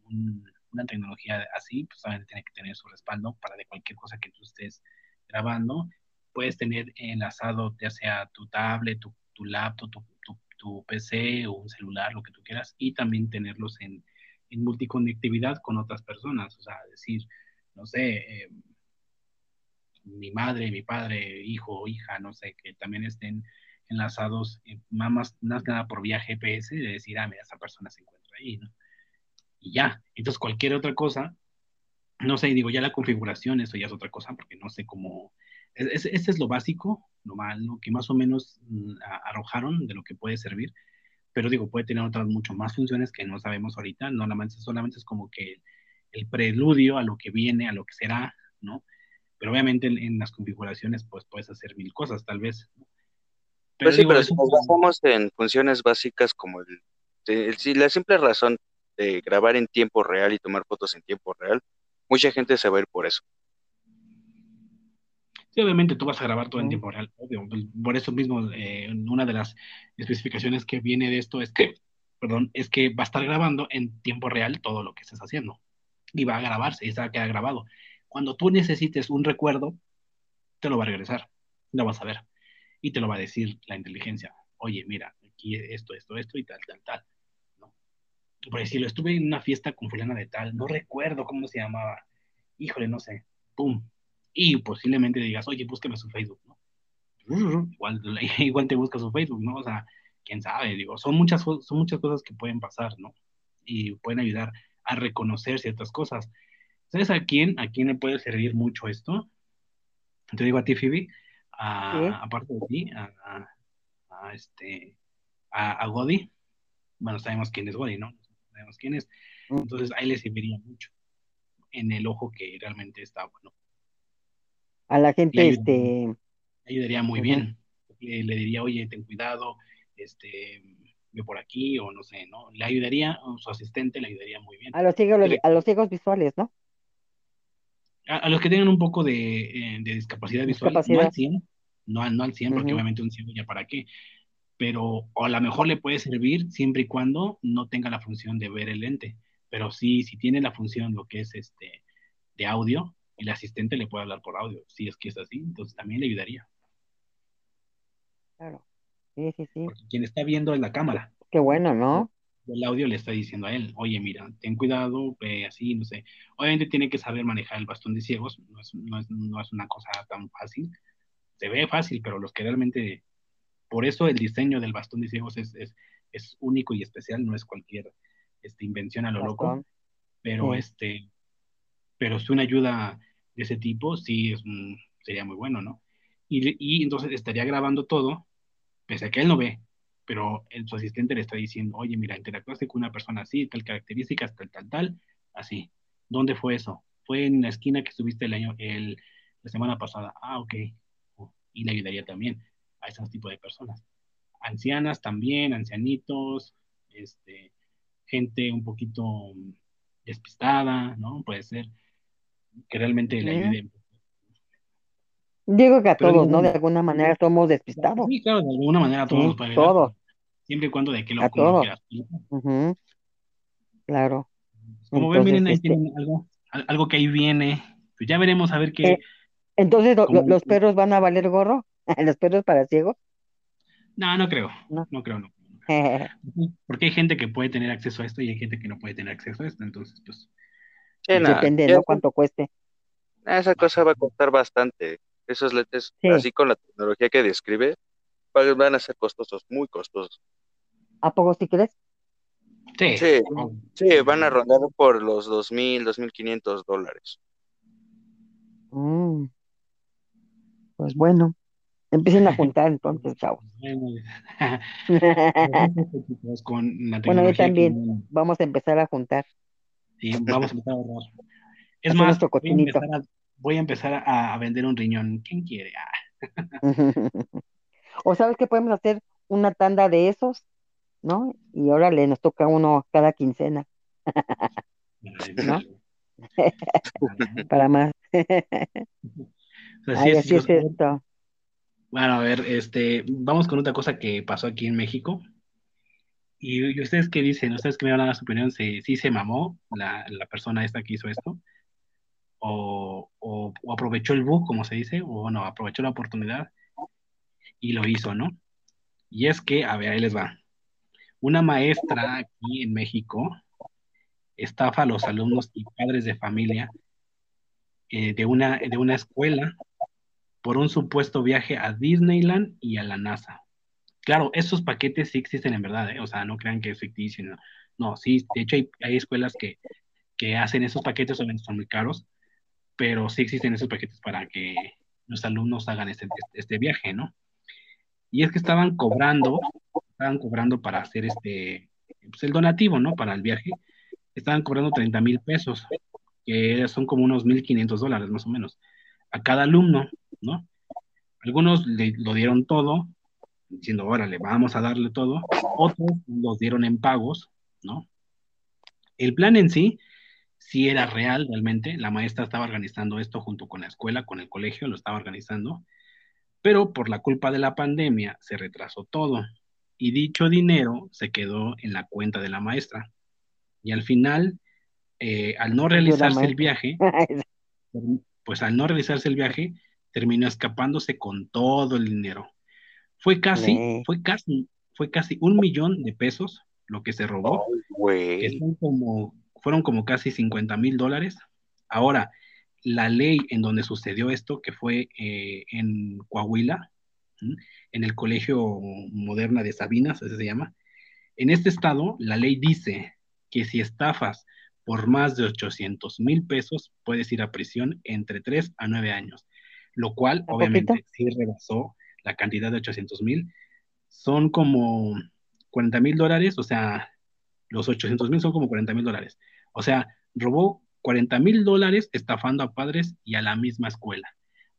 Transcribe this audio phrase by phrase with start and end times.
[0.73, 4.31] una tecnología así, pues obviamente tiene que tener su respaldo para de cualquier cosa que
[4.31, 4.83] tú estés
[5.29, 5.89] grabando.
[6.33, 10.05] Puedes tener enlazado ya sea tu tablet, tu, tu laptop, tu,
[10.59, 14.05] tu, PC o un celular, lo que tú quieras, y también tenerlos en,
[14.51, 16.57] en multiconectividad con otras personas.
[16.57, 17.23] O sea, decir,
[17.75, 18.49] no sé, eh,
[20.05, 23.45] mi madre, mi padre, hijo o hija, no sé, que también estén
[23.89, 28.03] enlazados, eh, más, más nada por vía GPS, de decir, ah, mira, esa persona se
[28.03, 28.71] encuentra ahí, ¿no?
[29.63, 30.03] Y ya.
[30.15, 31.35] Entonces, cualquier otra cosa,
[32.19, 35.33] no sé, digo, ya la configuración, eso ya es otra cosa, porque no sé cómo.
[35.75, 40.37] Ese es, lo básico, lo que más o menos mm, arrojaron de lo que puede
[40.37, 40.75] servir,
[41.33, 44.99] pero digo, puede tener otras mucho más funciones que no sabemos ahorita, no solamente, solamente
[44.99, 45.63] es como que
[46.11, 48.85] el preludio a lo que viene, a lo que será, ¿no?
[49.39, 52.69] Pero obviamente en, las configuraciones, pues puedes hacer mil cosas, tal vez.
[53.79, 56.83] Pero pues sí, pero si nos basamos en funciones básicas como el,
[57.27, 58.59] el, la simple razón
[58.97, 61.61] de grabar en tiempo real y tomar fotos en tiempo real,
[62.09, 63.23] mucha gente se va a ir por eso.
[65.51, 67.47] Sí, obviamente tú vas a grabar todo en tiempo real, obvio.
[67.83, 69.55] Por eso mismo, eh, una de las
[69.99, 71.75] especificaciones que viene de esto es que,
[72.19, 75.61] perdón, es que va a estar grabando en tiempo real todo lo que estés haciendo.
[76.15, 77.65] Y va a grabarse, y se va a quedar grabado.
[78.09, 79.75] Cuando tú necesites un recuerdo,
[80.61, 81.29] te lo va a regresar,
[81.73, 82.21] lo vas a ver.
[82.81, 84.35] Y te lo va a decir la inteligencia.
[84.57, 87.05] Oye, mira, aquí esto, esto, esto y tal, tal, tal
[88.51, 92.05] por decirlo, estuve en una fiesta con fulana de tal, no recuerdo cómo se llamaba,
[92.59, 93.25] híjole, no sé,
[93.55, 93.83] pum,
[94.33, 96.59] y posiblemente digas, oye, búscame su Facebook, ¿no?
[97.73, 98.03] Igual,
[98.39, 99.57] igual te busca su Facebook, ¿no?
[99.57, 99.87] O sea,
[100.25, 103.15] quién sabe, digo, son muchas, son muchas cosas que pueden pasar, ¿no?
[103.65, 104.53] Y pueden ayudar
[104.85, 106.31] a reconocer ciertas cosas.
[106.89, 109.31] ¿Sabes a quién, a quién le puede servir mucho esto?
[110.37, 111.09] Te digo a ti, Phoebe,
[111.53, 113.13] a, aparte de ti, a,
[114.11, 114.97] a, este,
[115.51, 116.31] a, a Godi,
[116.99, 118.13] bueno, sabemos quién es Godi, ¿no?
[118.63, 119.09] Sabemos quién es.
[119.51, 120.91] Entonces ahí le serviría mucho
[121.73, 123.53] en el ojo que realmente está bueno.
[124.89, 126.15] A la gente, este.
[126.65, 127.57] Le ayudaría muy bien.
[127.99, 129.57] Le, diría, oye, ten cuidado,
[129.97, 130.63] este,
[131.13, 132.51] ve por aquí, o no sé, ¿no?
[132.53, 134.75] Le ayudaría, su asistente le ayudaría muy bien.
[134.75, 136.53] A los ciegos, a los ciegos visuales, ¿no?
[138.09, 141.49] A, los que tengan un poco de, eh, discapacidad visual, no al 100,
[141.87, 143.87] no, al 100, porque obviamente un ciego ya para qué,
[144.63, 148.49] pero a lo mejor le puede servir siempre y cuando no tenga la función de
[148.49, 149.17] ver el lente.
[149.51, 151.83] Pero sí, si tiene la función, lo que es este
[152.37, 154.63] de audio, el asistente le puede hablar por audio.
[154.69, 156.47] Si es que es así, entonces también le ayudaría.
[158.37, 158.65] Claro.
[159.17, 159.65] Sí, sí, sí.
[159.65, 161.13] Porque quien está viendo es la cámara.
[161.29, 162.13] Qué bueno, ¿no?
[162.47, 166.05] El audio le está diciendo a él, oye, mira, ten cuidado, ve así, no sé.
[166.37, 169.53] Obviamente tiene que saber manejar el bastón de ciegos, no es, no es, no es
[169.53, 170.71] una cosa tan fácil.
[171.39, 173.03] Se ve fácil, pero los que realmente,
[173.73, 175.75] por eso el diseño del bastón de ciegos es, es,
[176.13, 177.91] es único y especial, no es cualquier
[178.43, 179.65] este, invención a lo loco.
[180.21, 180.59] Pero Sí.
[180.59, 181.11] este,
[181.97, 182.99] pero si una ayuda
[183.35, 184.43] de ese tipo, sí es,
[185.03, 185.81] sería muy bueno, ¿no?
[186.29, 188.27] Y, y entonces estaría grabando todo,
[188.85, 189.61] pese a que él no ve,
[190.05, 193.65] pero el, su asistente le está diciendo, oye, mira, interactuaste con una persona así, tal
[193.65, 195.01] características, tal, tal, tal,
[195.33, 195.71] así.
[196.11, 196.85] ¿Dónde fue eso?
[197.05, 198.99] Fue en la esquina que estuviste el año, el,
[199.43, 200.13] la semana pasada.
[200.21, 200.55] Ah, ok.
[201.17, 202.43] Oh, Y le ayudaría también
[202.83, 203.83] a ese tipo de personas.
[204.41, 206.55] Ancianas también, ancianitos,
[206.91, 207.53] este,
[208.07, 209.53] gente un poquito mm,
[210.05, 211.23] despistada, ¿no?
[211.25, 211.67] Puede ser
[212.69, 213.45] que realmente le Ujú.
[213.47, 213.71] ayude.
[215.47, 216.43] Digo que a Pero todos, ¿no?
[216.43, 218.07] De alguna manera somos despistados.
[218.09, 219.93] Sí, claro, de alguna manera a todos Sí, todos,
[220.45, 221.67] siempre y cuando de que lo, a todos.
[223.87, 224.29] Claro.
[224.91, 227.63] Como ven, miren, ahí este, tienen algo, al- algo que ahí viene.
[227.97, 228.99] Pues ya veremos a ver qué, eh,
[229.57, 231.67] entonces lo- los perros van a valer gorro,
[232.07, 232.97] los perros para ciegos,
[233.97, 234.89] no, no creo, ¿no?
[234.91, 235.29] no creo, no.
[236.67, 238.95] Porque hay gente que puede tener acceso a esto y hay gente que no puede
[238.95, 240.29] tener acceso a esto, entonces, pues,
[241.03, 241.83] Sí, no, Depende, ¿no?
[241.83, 242.51] Cuánto cueste.
[243.27, 245.01] esa cosa va a costar bastante.
[245.27, 245.53] Esos
[246.01, 246.09] Sí.
[246.09, 247.75] así con la tecnología que describe,
[248.37, 250.21] va- van a ser costosos, muy costosos.
[251.01, 251.77] ¿A poco si crees?
[252.79, 257.19] sí, Sí, oh, sí, van a rondar por los 2.000, 2.500 dólares.
[258.73, 259.29] Mm,
[260.77, 261.35] Pues bueno,
[261.93, 263.45] empiecen a juntar entonces, chavos.
[266.45, 268.05] con la Bueno, yo que también.
[268.11, 269.25] Vamos a empezar a juntar.
[269.99, 271.11] sí, vamos a empezar a ahorrar.
[271.83, 273.03] Es más, voy a empezar a,
[273.37, 275.23] voy a, empezar a, a vender un riñón.
[275.25, 275.73] ¿Quién quiere?
[275.77, 275.91] Ah,
[278.05, 280.45] O sabes que podemos hacer una tanda de esos,
[281.03, 281.35] ¿no?
[281.53, 283.65] Y órale, nos toca uno cada quincena,
[285.45, 285.61] ¿no?
[287.49, 287.93] Para más.
[289.85, 291.03] Pues así Ay, es, así es esto.
[291.93, 295.21] Bueno, a ver, este, vamos con otra cosa que pasó aquí en México.
[296.39, 299.11] Y, ustedes qué dicen, ustedes que me van a dar su opinión, si, si se
[299.11, 301.39] mamó la, la persona esta que hizo esto,
[302.39, 306.51] o, o, o aprovechó el bug, como se dice, o no, aprovechó la oportunidad
[307.61, 308.31] y lo hizo, ¿no?
[309.11, 310.39] Y es que, a ver, ahí les va.
[311.21, 313.37] Una maestra aquí en México
[314.37, 316.71] estafa a los alumnos y padres de familia
[317.91, 319.57] eh, de, una, de una escuela
[320.43, 323.43] por un supuesto viaje a Disneyland y a la NASA.
[324.01, 326.01] Claro, esos paquetes sí existen en verdad, ¿eh?
[326.01, 327.37] O sea, no crean que es ficticio.
[327.79, 329.59] No, sí, de hecho hay, hay escuelas que,
[330.17, 332.07] que hacen esos paquetes, obviamente son muy caros,
[332.77, 334.55] pero sí existen esos paquetes para que
[335.07, 337.15] los alumnos hagan este, este, este viaje, ¿no?
[338.11, 339.41] Y es que estaban cobrando,
[339.91, 341.71] estaban cobrando para hacer este,
[342.11, 342.95] pues el donativo, ¿no?
[342.95, 343.51] Para el viaje,
[344.15, 345.67] estaban cobrando 30 mil pesos,
[346.27, 348.59] que son como unos 1.500 dólares más o menos,
[349.13, 349.89] a cada alumno,
[350.21, 350.47] ¿no?
[351.21, 352.89] Algunos le, lo dieron todo,
[353.49, 355.21] diciendo, órale, vamos a darle todo,
[355.57, 357.31] otros los dieron en pagos,
[357.63, 357.89] ¿no?
[358.97, 359.79] El plan en sí,
[360.39, 364.29] sí era real realmente, la maestra estaba organizando esto junto con la escuela, con el
[364.29, 365.65] colegio, lo estaba organizando,
[366.41, 369.25] pero por la culpa de la pandemia se retrasó todo
[369.79, 372.91] y dicho dinero se quedó en la cuenta de la maestra.
[373.63, 374.39] Y al final,
[374.99, 376.77] eh, al no realizarse el viaje,
[378.25, 379.55] pues al no realizarse el viaje,
[379.93, 382.31] terminó escapándose con todo el dinero.
[382.99, 387.45] Fue casi, fue casi, fue casi un millón de pesos lo que se robó,
[387.87, 391.17] que son como, fueron como casi 50 mil dólares.
[391.69, 392.11] Ahora,
[392.63, 396.71] la ley en donde sucedió esto, que fue eh, en Coahuila,
[397.73, 398.59] en el Colegio
[398.91, 400.55] Moderna de Sabinas, así se llama,
[401.17, 402.95] en este estado, la ley dice
[403.31, 404.27] que si estafas
[404.65, 409.27] por más de 800 mil pesos, puedes ir a prisión entre 3 a 9 años,
[409.75, 410.89] lo cual ¿A obviamente poquito?
[410.93, 413.33] sí rebasó la cantidad de 800 mil.
[413.89, 414.95] Son como
[415.51, 416.91] 40 mil dólares, o sea,
[417.49, 419.19] los 800 mil son como 40 mil dólares.
[419.53, 424.09] O sea, robó 40 mil dólares estafando a padres y a la misma escuela.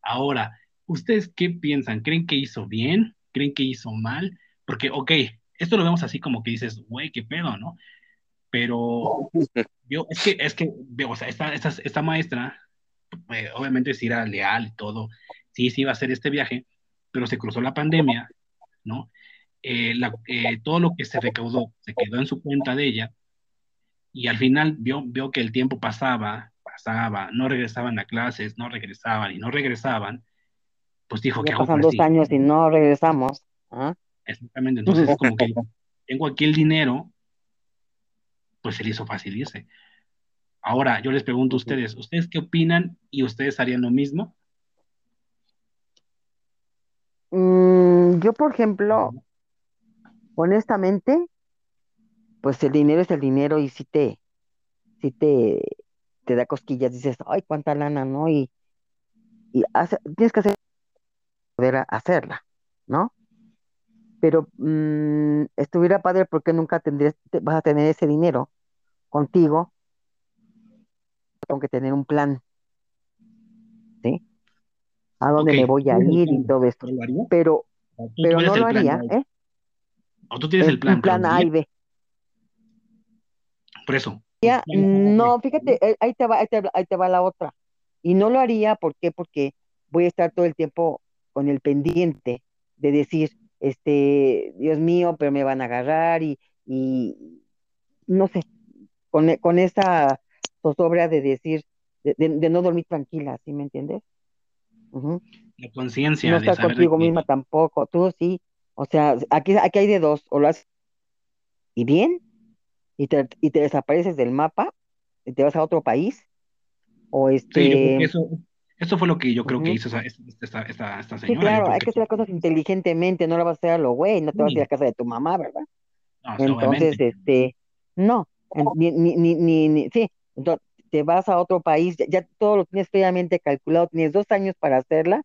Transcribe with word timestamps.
Ahora, 0.02 0.58
¿ustedes 0.86 1.32
qué 1.36 1.50
piensan? 1.50 2.02
¿Creen 2.02 2.28
que 2.28 2.36
hizo 2.36 2.68
bien? 2.68 3.16
¿Creen 3.32 3.54
que 3.54 3.64
hizo 3.64 3.92
mal? 3.92 4.38
Porque, 4.66 4.90
ok, 4.92 5.12
esto 5.58 5.78
lo 5.78 5.84
vemos 5.84 6.04
así 6.04 6.20
como 6.20 6.44
que 6.44 6.52
dices, 6.52 6.84
güey, 6.88 7.12
qué 7.12 7.24
pedo, 7.24 7.58
¿no? 7.58 7.78
Pero 8.50 9.30
yo, 9.89 10.07
es 10.10 10.23
que, 10.23 10.38
es 10.39 10.53
que, 10.53 10.69
o 11.07 11.15
sea, 11.15 11.27
esta, 11.27 11.53
esta, 11.53 11.69
esta 11.84 12.01
maestra, 12.01 12.60
eh, 13.30 13.49
obviamente 13.55 13.93
sí 13.93 14.07
era 14.07 14.26
leal 14.26 14.68
y 14.68 14.76
todo, 14.76 15.10
sí, 15.51 15.69
sí 15.69 15.81
iba 15.81 15.91
a 15.91 15.93
hacer 15.93 16.11
este 16.11 16.30
viaje, 16.30 16.65
pero 17.11 17.27
se 17.27 17.38
cruzó 17.38 17.61
la 17.61 17.73
pandemia, 17.73 18.30
¿no? 18.84 19.11
Eh, 19.61 19.93
la, 19.95 20.14
eh, 20.27 20.60
todo 20.61 20.80
lo 20.80 20.93
que 20.97 21.05
se 21.05 21.22
recaudó 21.22 21.72
se 21.80 21.93
quedó 21.93 22.19
en 22.19 22.26
su 22.26 22.41
cuenta 22.41 22.76
de 22.76 22.85
ella 22.85 23.14
y 24.11 24.27
al 24.27 24.38
final 24.38 24.76
vio, 24.77 25.03
vio 25.05 25.31
que 25.31 25.39
el 25.39 25.53
tiempo 25.53 25.80
pasaba, 25.80 26.51
pasaba, 26.64 27.30
no 27.31 27.47
regresaban 27.47 27.97
a 27.97 28.05
clases, 28.05 28.57
no 28.57 28.68
regresaban 28.68 29.31
y 29.31 29.38
no 29.38 29.51
regresaban, 29.51 30.23
pues 31.07 31.22
dijo 31.22 31.43
que 31.43 31.53
pasan 31.53 31.80
dos 31.80 31.97
años 31.99 32.30
y 32.31 32.39
no 32.39 32.69
regresamos. 32.69 33.43
¿ah? 33.72 33.93
Exactamente, 34.26 34.80
entonces 34.80 35.07
es 35.07 35.18
como 35.18 35.35
que 35.38 35.53
tengo 36.07 36.27
aquí 36.27 36.43
el 36.43 36.53
dinero, 36.53 37.12
pues 38.64 38.77
se 38.77 38.84
le 38.84 38.90
hizo 38.90 39.06
fácil 39.06 39.38
irse. 39.38 39.68
Ahora, 40.61 41.02
yo 41.02 41.11
les 41.11 41.23
pregunto 41.23 41.56
a 41.56 41.57
ustedes, 41.57 41.95
¿ustedes 41.95 42.27
qué 42.30 42.40
opinan 42.40 42.98
y 43.11 43.23
ustedes 43.23 43.60
harían 43.60 43.81
lo 43.81 43.91
mismo? 43.91 44.35
Mm, 47.30 48.19
yo, 48.19 48.34
por 48.34 48.53
ejemplo, 48.53 49.11
honestamente, 50.35 51.27
pues 52.41 52.64
el 52.64 52.72
dinero 52.72 53.02
es 53.02 53.11
el 53.11 53.19
dinero 53.19 53.60
y 53.60 53.69
si 53.69 53.84
te, 53.84 54.19
si 55.02 55.11
te, 55.11 55.61
te 56.26 56.35
da 56.35 56.45
cosquillas, 56.45 56.94
dices, 56.94 57.18
ay, 57.26 57.41
cuánta 57.41 57.76
lana, 57.76 58.06
¿no? 58.06 58.30
Y, 58.30 58.49
y 59.52 59.64
tienes 60.15 60.31
que 60.31 60.40
hacer, 60.40 60.56
poder 61.56 61.84
hacerla, 61.88 62.45
¿no? 62.88 63.12
Pero 64.24 64.48
mm, 64.56 65.48
estuviera 65.58 66.02
padre 66.02 66.24
porque 66.24 66.54
nunca 66.54 66.80
tendrías, 66.80 67.14
vas 67.41 67.58
a 67.58 67.62
tener 67.62 67.88
ese 67.88 68.08
dinero 68.08 68.50
contigo. 69.10 69.74
Tengo 71.45 71.60
que 71.60 71.68
tener 71.68 71.91
un 71.91 72.06
plan, 72.06 72.41
¿sí? 74.02 74.26
A 75.20 75.30
dónde 75.30 75.52
me 75.52 75.66
voy 75.66 75.90
a 75.90 76.00
ir 76.00 76.32
y 76.32 76.48
todo 76.48 76.64
esto. 76.64 76.88
Pero, 77.30 77.66
pero 78.16 78.40
no 78.40 78.56
lo 78.56 78.66
haría, 78.66 79.02
¿eh? 79.12 79.24
¿O 80.30 80.40
tú 80.40 80.48
tienes 80.48 80.70
el, 80.70 80.80
plan? 80.80 80.95
Un 80.95 81.02
plan 81.02 81.26
A 81.26 81.41
y 81.41 81.50
B. 81.50 81.68
Por 83.86 83.95
eso. 83.95 84.24
no, 84.68 85.40
fíjate, 85.41 85.86
eh, 85.86 85.98
ahí 86.00 86.14
te, 86.14 86.28
va, 86.28 86.38
ahí, 86.40 86.86
te, 86.86 86.95
va 86.95 87.10
la 87.10 87.24
otra. 87.24 87.54
Y 88.02 88.14
no 88.14 88.30
lo 88.30 88.40
haría, 88.40 88.76
¿por 88.76 88.95
qué? 88.95 89.12
Porque 89.12 89.54
voy 89.90 90.06
a 90.06 90.08
estar 90.08 90.32
todo 90.32 90.45
el 90.45 90.56
tiempo 90.56 91.02
con 91.34 91.50
el 91.50 91.60
pendiente 91.60 92.41
de 92.78 92.91
decir, 92.94 93.43
este, 93.64 94.53
Dios 94.57 94.77
mío, 94.77 95.15
pero 95.18 95.31
me 95.31 95.45
van 95.45 95.61
a 95.61 95.65
agarrar 95.65 96.22
y, 96.22 96.38
y 96.65 97.15
no 98.06 98.27
sé, 98.27 98.41
con, 99.10 99.34
con 99.38 99.57
esa 99.57 100.19
zozobra 100.61 101.07
de 101.07 101.22
decir, 101.22 101.64
de, 102.03 102.49
no 102.49 102.61
dormir 102.61 102.85
tranquila, 102.90 103.40
¿sí 103.45 103.53
me 103.53 103.64
entiendes? 103.64 104.02
La 105.57 105.72
conciencia. 105.73 106.30
No 106.30 106.38
estar 106.38 106.61
contigo 106.61 106.98
misma 106.98 107.23
tampoco, 107.23 107.88
tú 107.88 108.11
sí. 108.19 108.41
O 108.76 108.85
sea, 108.85 109.18
aquí, 109.30 109.56
aquí 109.56 109.80
hay 109.80 109.88
de 109.88 109.99
dos, 110.02 110.26
o 110.30 110.40
lo 110.40 110.49
haces 110.49 110.68
y 111.73 111.85
bien, 111.85 112.19
y 112.98 113.07
te, 113.07 113.30
y 113.40 113.52
te 113.52 113.61
desapareces 113.61 114.18
del 114.18 114.31
mapa, 114.31 114.73
y 115.23 115.31
te 115.31 115.44
vas 115.44 115.56
a 115.56 115.64
otro 115.64 115.81
país, 115.81 116.27
o 117.11 117.30
este... 117.30 117.98
Sí, 117.98 118.03
eso, 118.03 118.27
eso 118.84 118.97
fue 118.97 119.07
lo 119.07 119.18
que 119.18 119.34
yo 119.34 119.45
creo 119.45 119.61
que 119.61 119.72
hizo 119.72 119.89
esta, 119.89 120.61
esta, 120.61 120.99
esta, 120.99 121.18
señora. 121.18 121.27
Sí, 121.27 121.35
claro, 121.35 121.72
hay 121.72 121.80
que, 121.80 121.89
hacer 121.89 122.01
las 122.01 122.07
cosas 122.07 122.30
inteligentemente, 122.30 123.27
no 123.27 123.38
la 123.38 123.43
vas 123.43 123.57
a 123.57 123.60
hacer 123.60 123.69
a 123.72 123.77
lo 123.77 123.91
güey, 123.91 124.22
no 124.22 124.31
te 124.31 124.41
vas 124.41 124.49
a 124.49 124.53
ir 124.53 124.61
a 124.61 124.68
casa 124.68 124.85
de 124.85 124.93
tu 124.93 125.05
mamá, 125.05 125.38
¿verdad? 125.38 125.64
Entonces, 126.38 126.95
este, 126.99 127.55
no, 127.95 128.27
ni, 128.76 128.91
ni, 128.91 129.15
ni, 129.15 129.68
ni, 129.69 129.89
sí, 129.91 130.10
entonces, 130.35 130.65
te 130.89 131.03
vas 131.03 131.27
a 131.27 131.39
otro 131.39 131.60
país, 131.60 131.97
ya, 131.97 132.05
ya, 132.07 132.27
todo 132.38 132.57
lo 132.57 132.65
tienes 132.65 132.89
previamente 132.89 133.39
calculado, 133.39 133.88
tienes 133.88 134.11
dos 134.11 134.26
años 134.30 134.55
para 134.60 134.77
hacerla, 134.77 135.23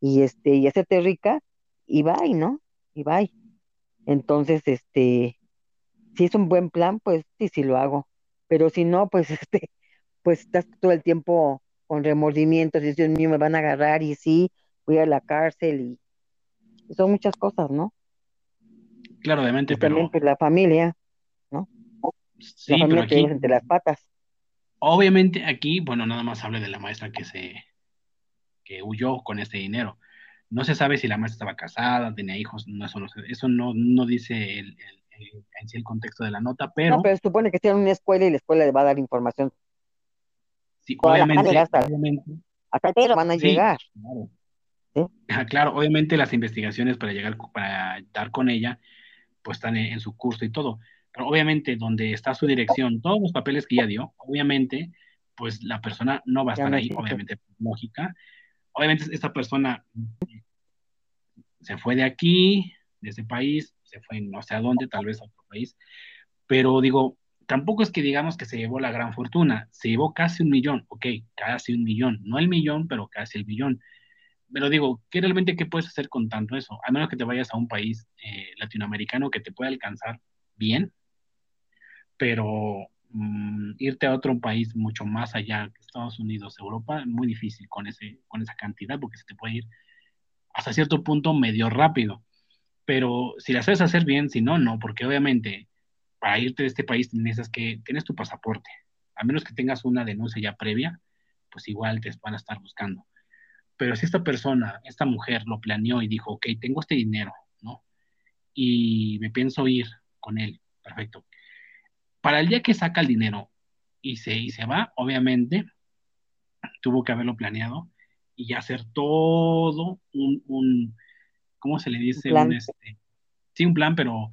y 0.00 0.22
este, 0.22 0.54
y 0.54 0.66
hacerte 0.66 1.00
rica, 1.00 1.40
y 1.86 2.02
bye, 2.02 2.34
¿no? 2.34 2.60
Y 2.94 3.04
bye. 3.04 3.32
Entonces, 4.06 4.62
este, 4.64 5.38
si 6.16 6.24
es 6.24 6.34
un 6.34 6.48
buen 6.48 6.70
plan, 6.70 7.00
pues 7.00 7.24
sí, 7.38 7.48
sí 7.48 7.62
lo 7.62 7.76
hago. 7.76 8.08
Pero 8.48 8.70
si 8.70 8.84
no, 8.84 9.08
pues 9.08 9.30
este, 9.30 9.70
pues 10.22 10.40
estás 10.40 10.66
todo 10.80 10.92
el 10.92 11.02
tiempo 11.02 11.62
con 11.90 12.04
remordimientos, 12.04 12.84
y 12.84 12.92
Dios 12.92 13.08
mío, 13.08 13.28
me 13.28 13.36
van 13.36 13.56
a 13.56 13.58
agarrar, 13.58 14.00
y 14.04 14.14
sí, 14.14 14.52
voy 14.86 14.98
a 14.98 15.06
la 15.06 15.20
cárcel, 15.20 15.98
y 16.88 16.94
son 16.94 17.10
muchas 17.10 17.34
cosas, 17.34 17.68
¿no? 17.68 17.92
Claro, 19.22 19.42
obviamente, 19.42 19.76
pero... 19.76 19.96
También 19.96 20.10
pues, 20.12 20.22
la 20.22 20.36
familia, 20.36 20.94
¿no? 21.50 21.68
Sí, 22.38 22.74
la 22.74 22.78
familia 22.78 23.06
pero 23.08 23.22
aquí... 23.22 23.32
entre 23.32 23.50
las 23.50 23.66
patas. 23.66 24.08
Obviamente 24.78 25.44
aquí, 25.44 25.80
bueno, 25.80 26.06
nada 26.06 26.22
más 26.22 26.44
hable 26.44 26.60
de 26.60 26.68
la 26.68 26.78
maestra 26.78 27.10
que 27.10 27.24
se, 27.24 27.56
que 28.62 28.84
huyó 28.84 29.24
con 29.24 29.40
este 29.40 29.58
dinero. 29.58 29.98
No 30.48 30.62
se 30.62 30.76
sabe 30.76 30.96
si 30.96 31.08
la 31.08 31.18
maestra 31.18 31.44
estaba 31.44 31.56
casada, 31.56 32.14
tenía 32.14 32.36
hijos, 32.36 32.68
no, 32.68 32.86
eso, 32.86 33.00
no, 33.00 33.06
eso 33.28 33.48
no, 33.48 33.72
no 33.74 34.06
dice 34.06 34.60
el, 34.60 34.76
el, 35.18 35.44
en 35.60 35.68
sí 35.68 35.76
el 35.76 35.82
contexto 35.82 36.22
de 36.22 36.30
la 36.30 36.40
nota, 36.40 36.70
pero... 36.72 36.98
No, 36.98 37.02
pero 37.02 37.16
supone 37.16 37.50
que 37.50 37.58
tiene 37.58 37.80
una 37.80 37.90
escuela 37.90 38.26
y 38.26 38.30
la 38.30 38.36
escuela 38.36 38.64
le 38.64 38.70
va 38.70 38.82
a 38.82 38.84
dar 38.84 39.00
información. 39.00 39.52
Sí, 40.90 40.98
obviamente, 41.02 41.56
hasta, 41.56 41.80
obviamente. 41.86 42.24
Hasta 42.70 42.92
pero 42.92 43.14
van 43.14 43.30
a 43.30 43.34
sí, 43.34 43.46
llegar. 43.46 43.78
Claro. 43.92 44.30
¿Sí? 44.92 45.46
claro, 45.48 45.76
obviamente 45.76 46.16
las 46.16 46.32
investigaciones 46.32 46.96
para 46.96 47.12
llegar, 47.12 47.36
para 47.52 48.02
dar 48.12 48.32
con 48.32 48.50
ella, 48.50 48.80
pues 49.42 49.58
están 49.58 49.76
en, 49.76 49.92
en, 49.92 50.00
su 50.00 50.16
curso 50.16 50.44
y 50.44 50.50
todo. 50.50 50.80
Pero 51.12 51.28
obviamente 51.28 51.76
donde 51.76 52.12
está 52.12 52.34
su 52.34 52.46
dirección, 52.48 53.00
todos 53.00 53.20
los 53.20 53.30
papeles 53.30 53.68
que 53.68 53.76
ella 53.76 53.86
dio, 53.86 54.14
obviamente, 54.16 54.90
pues 55.36 55.62
la 55.62 55.80
persona 55.80 56.22
no 56.24 56.44
va 56.44 56.52
a 56.52 56.54
estar 56.54 56.74
ahí, 56.74 56.90
obviamente, 56.96 57.38
lógica, 57.60 58.12
obviamente 58.72 59.04
esta 59.12 59.32
persona 59.32 59.84
se 61.60 61.78
fue 61.78 61.94
de 61.94 62.02
aquí, 62.02 62.74
de 63.00 63.10
ese 63.10 63.22
país, 63.22 63.76
se 63.84 64.00
fue 64.00 64.20
no 64.20 64.42
sé 64.42 64.56
a 64.56 64.60
dónde, 64.60 64.88
tal 64.88 65.04
vez 65.04 65.20
a 65.20 65.24
otro 65.24 65.44
país, 65.48 65.76
pero 66.48 66.80
digo, 66.80 67.16
tampoco 67.50 67.82
es 67.82 67.90
que 67.90 68.02
digamos 68.02 68.36
que 68.36 68.46
se 68.46 68.56
llevó 68.56 68.80
la 68.80 68.92
gran 68.92 69.12
fortuna, 69.12 69.68
se 69.70 69.88
llevó 69.88 70.14
casi 70.14 70.42
un 70.42 70.50
millón, 70.50 70.86
ok, 70.88 71.06
casi 71.34 71.74
un 71.74 71.84
millón, 71.84 72.20
no 72.22 72.38
el 72.38 72.48
millón, 72.48 72.88
pero 72.88 73.08
casi 73.08 73.38
el 73.38 73.46
millón. 73.46 73.80
Pero 74.52 74.70
digo, 74.70 75.02
¿qué 75.10 75.20
realmente 75.20 75.56
qué 75.56 75.66
puedes 75.66 75.88
hacer 75.88 76.08
con 76.08 76.28
tanto 76.28 76.56
eso? 76.56 76.78
A 76.86 76.92
menos 76.92 77.08
que 77.08 77.16
te 77.16 77.24
vayas 77.24 77.52
a 77.52 77.56
un 77.58 77.68
país 77.68 78.06
eh, 78.24 78.50
latinoamericano 78.58 79.30
que 79.30 79.40
te 79.40 79.52
pueda 79.52 79.70
alcanzar 79.70 80.20
bien, 80.56 80.92
pero 82.16 82.88
Mm, 83.12 83.72
irte 83.78 84.06
a 84.06 84.14
otro 84.14 84.38
país 84.38 84.76
mucho 84.76 85.04
más 85.04 85.34
allá 85.34 85.72
Estados 85.80 86.20
Unidos, 86.20 86.56
Europa, 86.60 87.02
muy 87.06 87.26
difícil 87.26 87.68
con, 87.68 87.88
ese, 87.88 88.20
con 88.28 88.40
esa 88.40 88.54
cantidad 88.54 89.00
porque 89.00 89.16
se 89.18 89.24
te 89.24 89.34
puede 89.34 89.54
ir 89.56 89.64
hasta 90.54 90.72
cierto 90.72 91.02
punto 91.02 91.34
medio 91.34 91.70
rápido. 91.70 92.22
Pero 92.84 93.34
si 93.38 93.52
la 93.52 93.62
sabes 93.62 93.80
hacer 93.80 94.04
bien, 94.04 94.30
si 94.30 94.40
no, 94.42 94.58
no, 94.58 94.78
porque 94.78 95.06
obviamente 95.06 95.68
para 96.20 96.38
irte 96.38 96.62
de 96.62 96.68
este 96.68 96.84
país 96.84 97.12
necesitas 97.12 97.50
que 97.50 97.80
tienes 97.84 98.04
tu 98.04 98.14
pasaporte. 98.14 98.70
A 99.16 99.24
menos 99.24 99.42
que 99.42 99.54
tengas 99.54 99.84
una 99.84 100.04
denuncia 100.04 100.40
ya 100.40 100.56
previa, 100.56 101.00
pues 101.50 101.66
igual 101.66 102.00
te 102.00 102.10
van 102.22 102.34
a 102.34 102.36
estar 102.36 102.60
buscando. 102.60 103.04
Pero 103.76 103.96
si 103.96 104.06
esta 104.06 104.22
persona, 104.22 104.80
esta 104.84 105.06
mujer 105.06 105.42
lo 105.46 105.60
planeó 105.60 106.02
y 106.02 106.08
dijo, 106.08 106.32
ok, 106.32 106.46
tengo 106.60 106.80
este 106.80 106.94
dinero, 106.94 107.32
¿no? 107.62 107.82
Y 108.54 109.18
me 109.20 109.30
pienso 109.30 109.66
ir 109.66 109.86
con 110.20 110.38
él, 110.38 110.60
perfecto 110.82 111.24
para 112.20 112.40
el 112.40 112.48
día 112.48 112.62
que 112.62 112.74
saca 112.74 113.00
el 113.00 113.06
dinero 113.06 113.50
y 114.02 114.16
se, 114.16 114.36
y 114.36 114.50
se 114.50 114.66
va, 114.66 114.92
obviamente, 114.96 115.66
tuvo 116.82 117.02
que 117.02 117.12
haberlo 117.12 117.36
planeado 117.36 117.88
y 118.36 118.54
hacer 118.54 118.84
todo 118.92 120.00
un, 120.12 120.42
un 120.46 120.96
¿cómo 121.58 121.78
se 121.78 121.90
le 121.90 121.98
dice? 121.98 122.32
Un, 122.32 122.52
este, 122.52 122.98
sí, 123.54 123.66
un 123.66 123.74
plan, 123.74 123.94
pero 123.94 124.30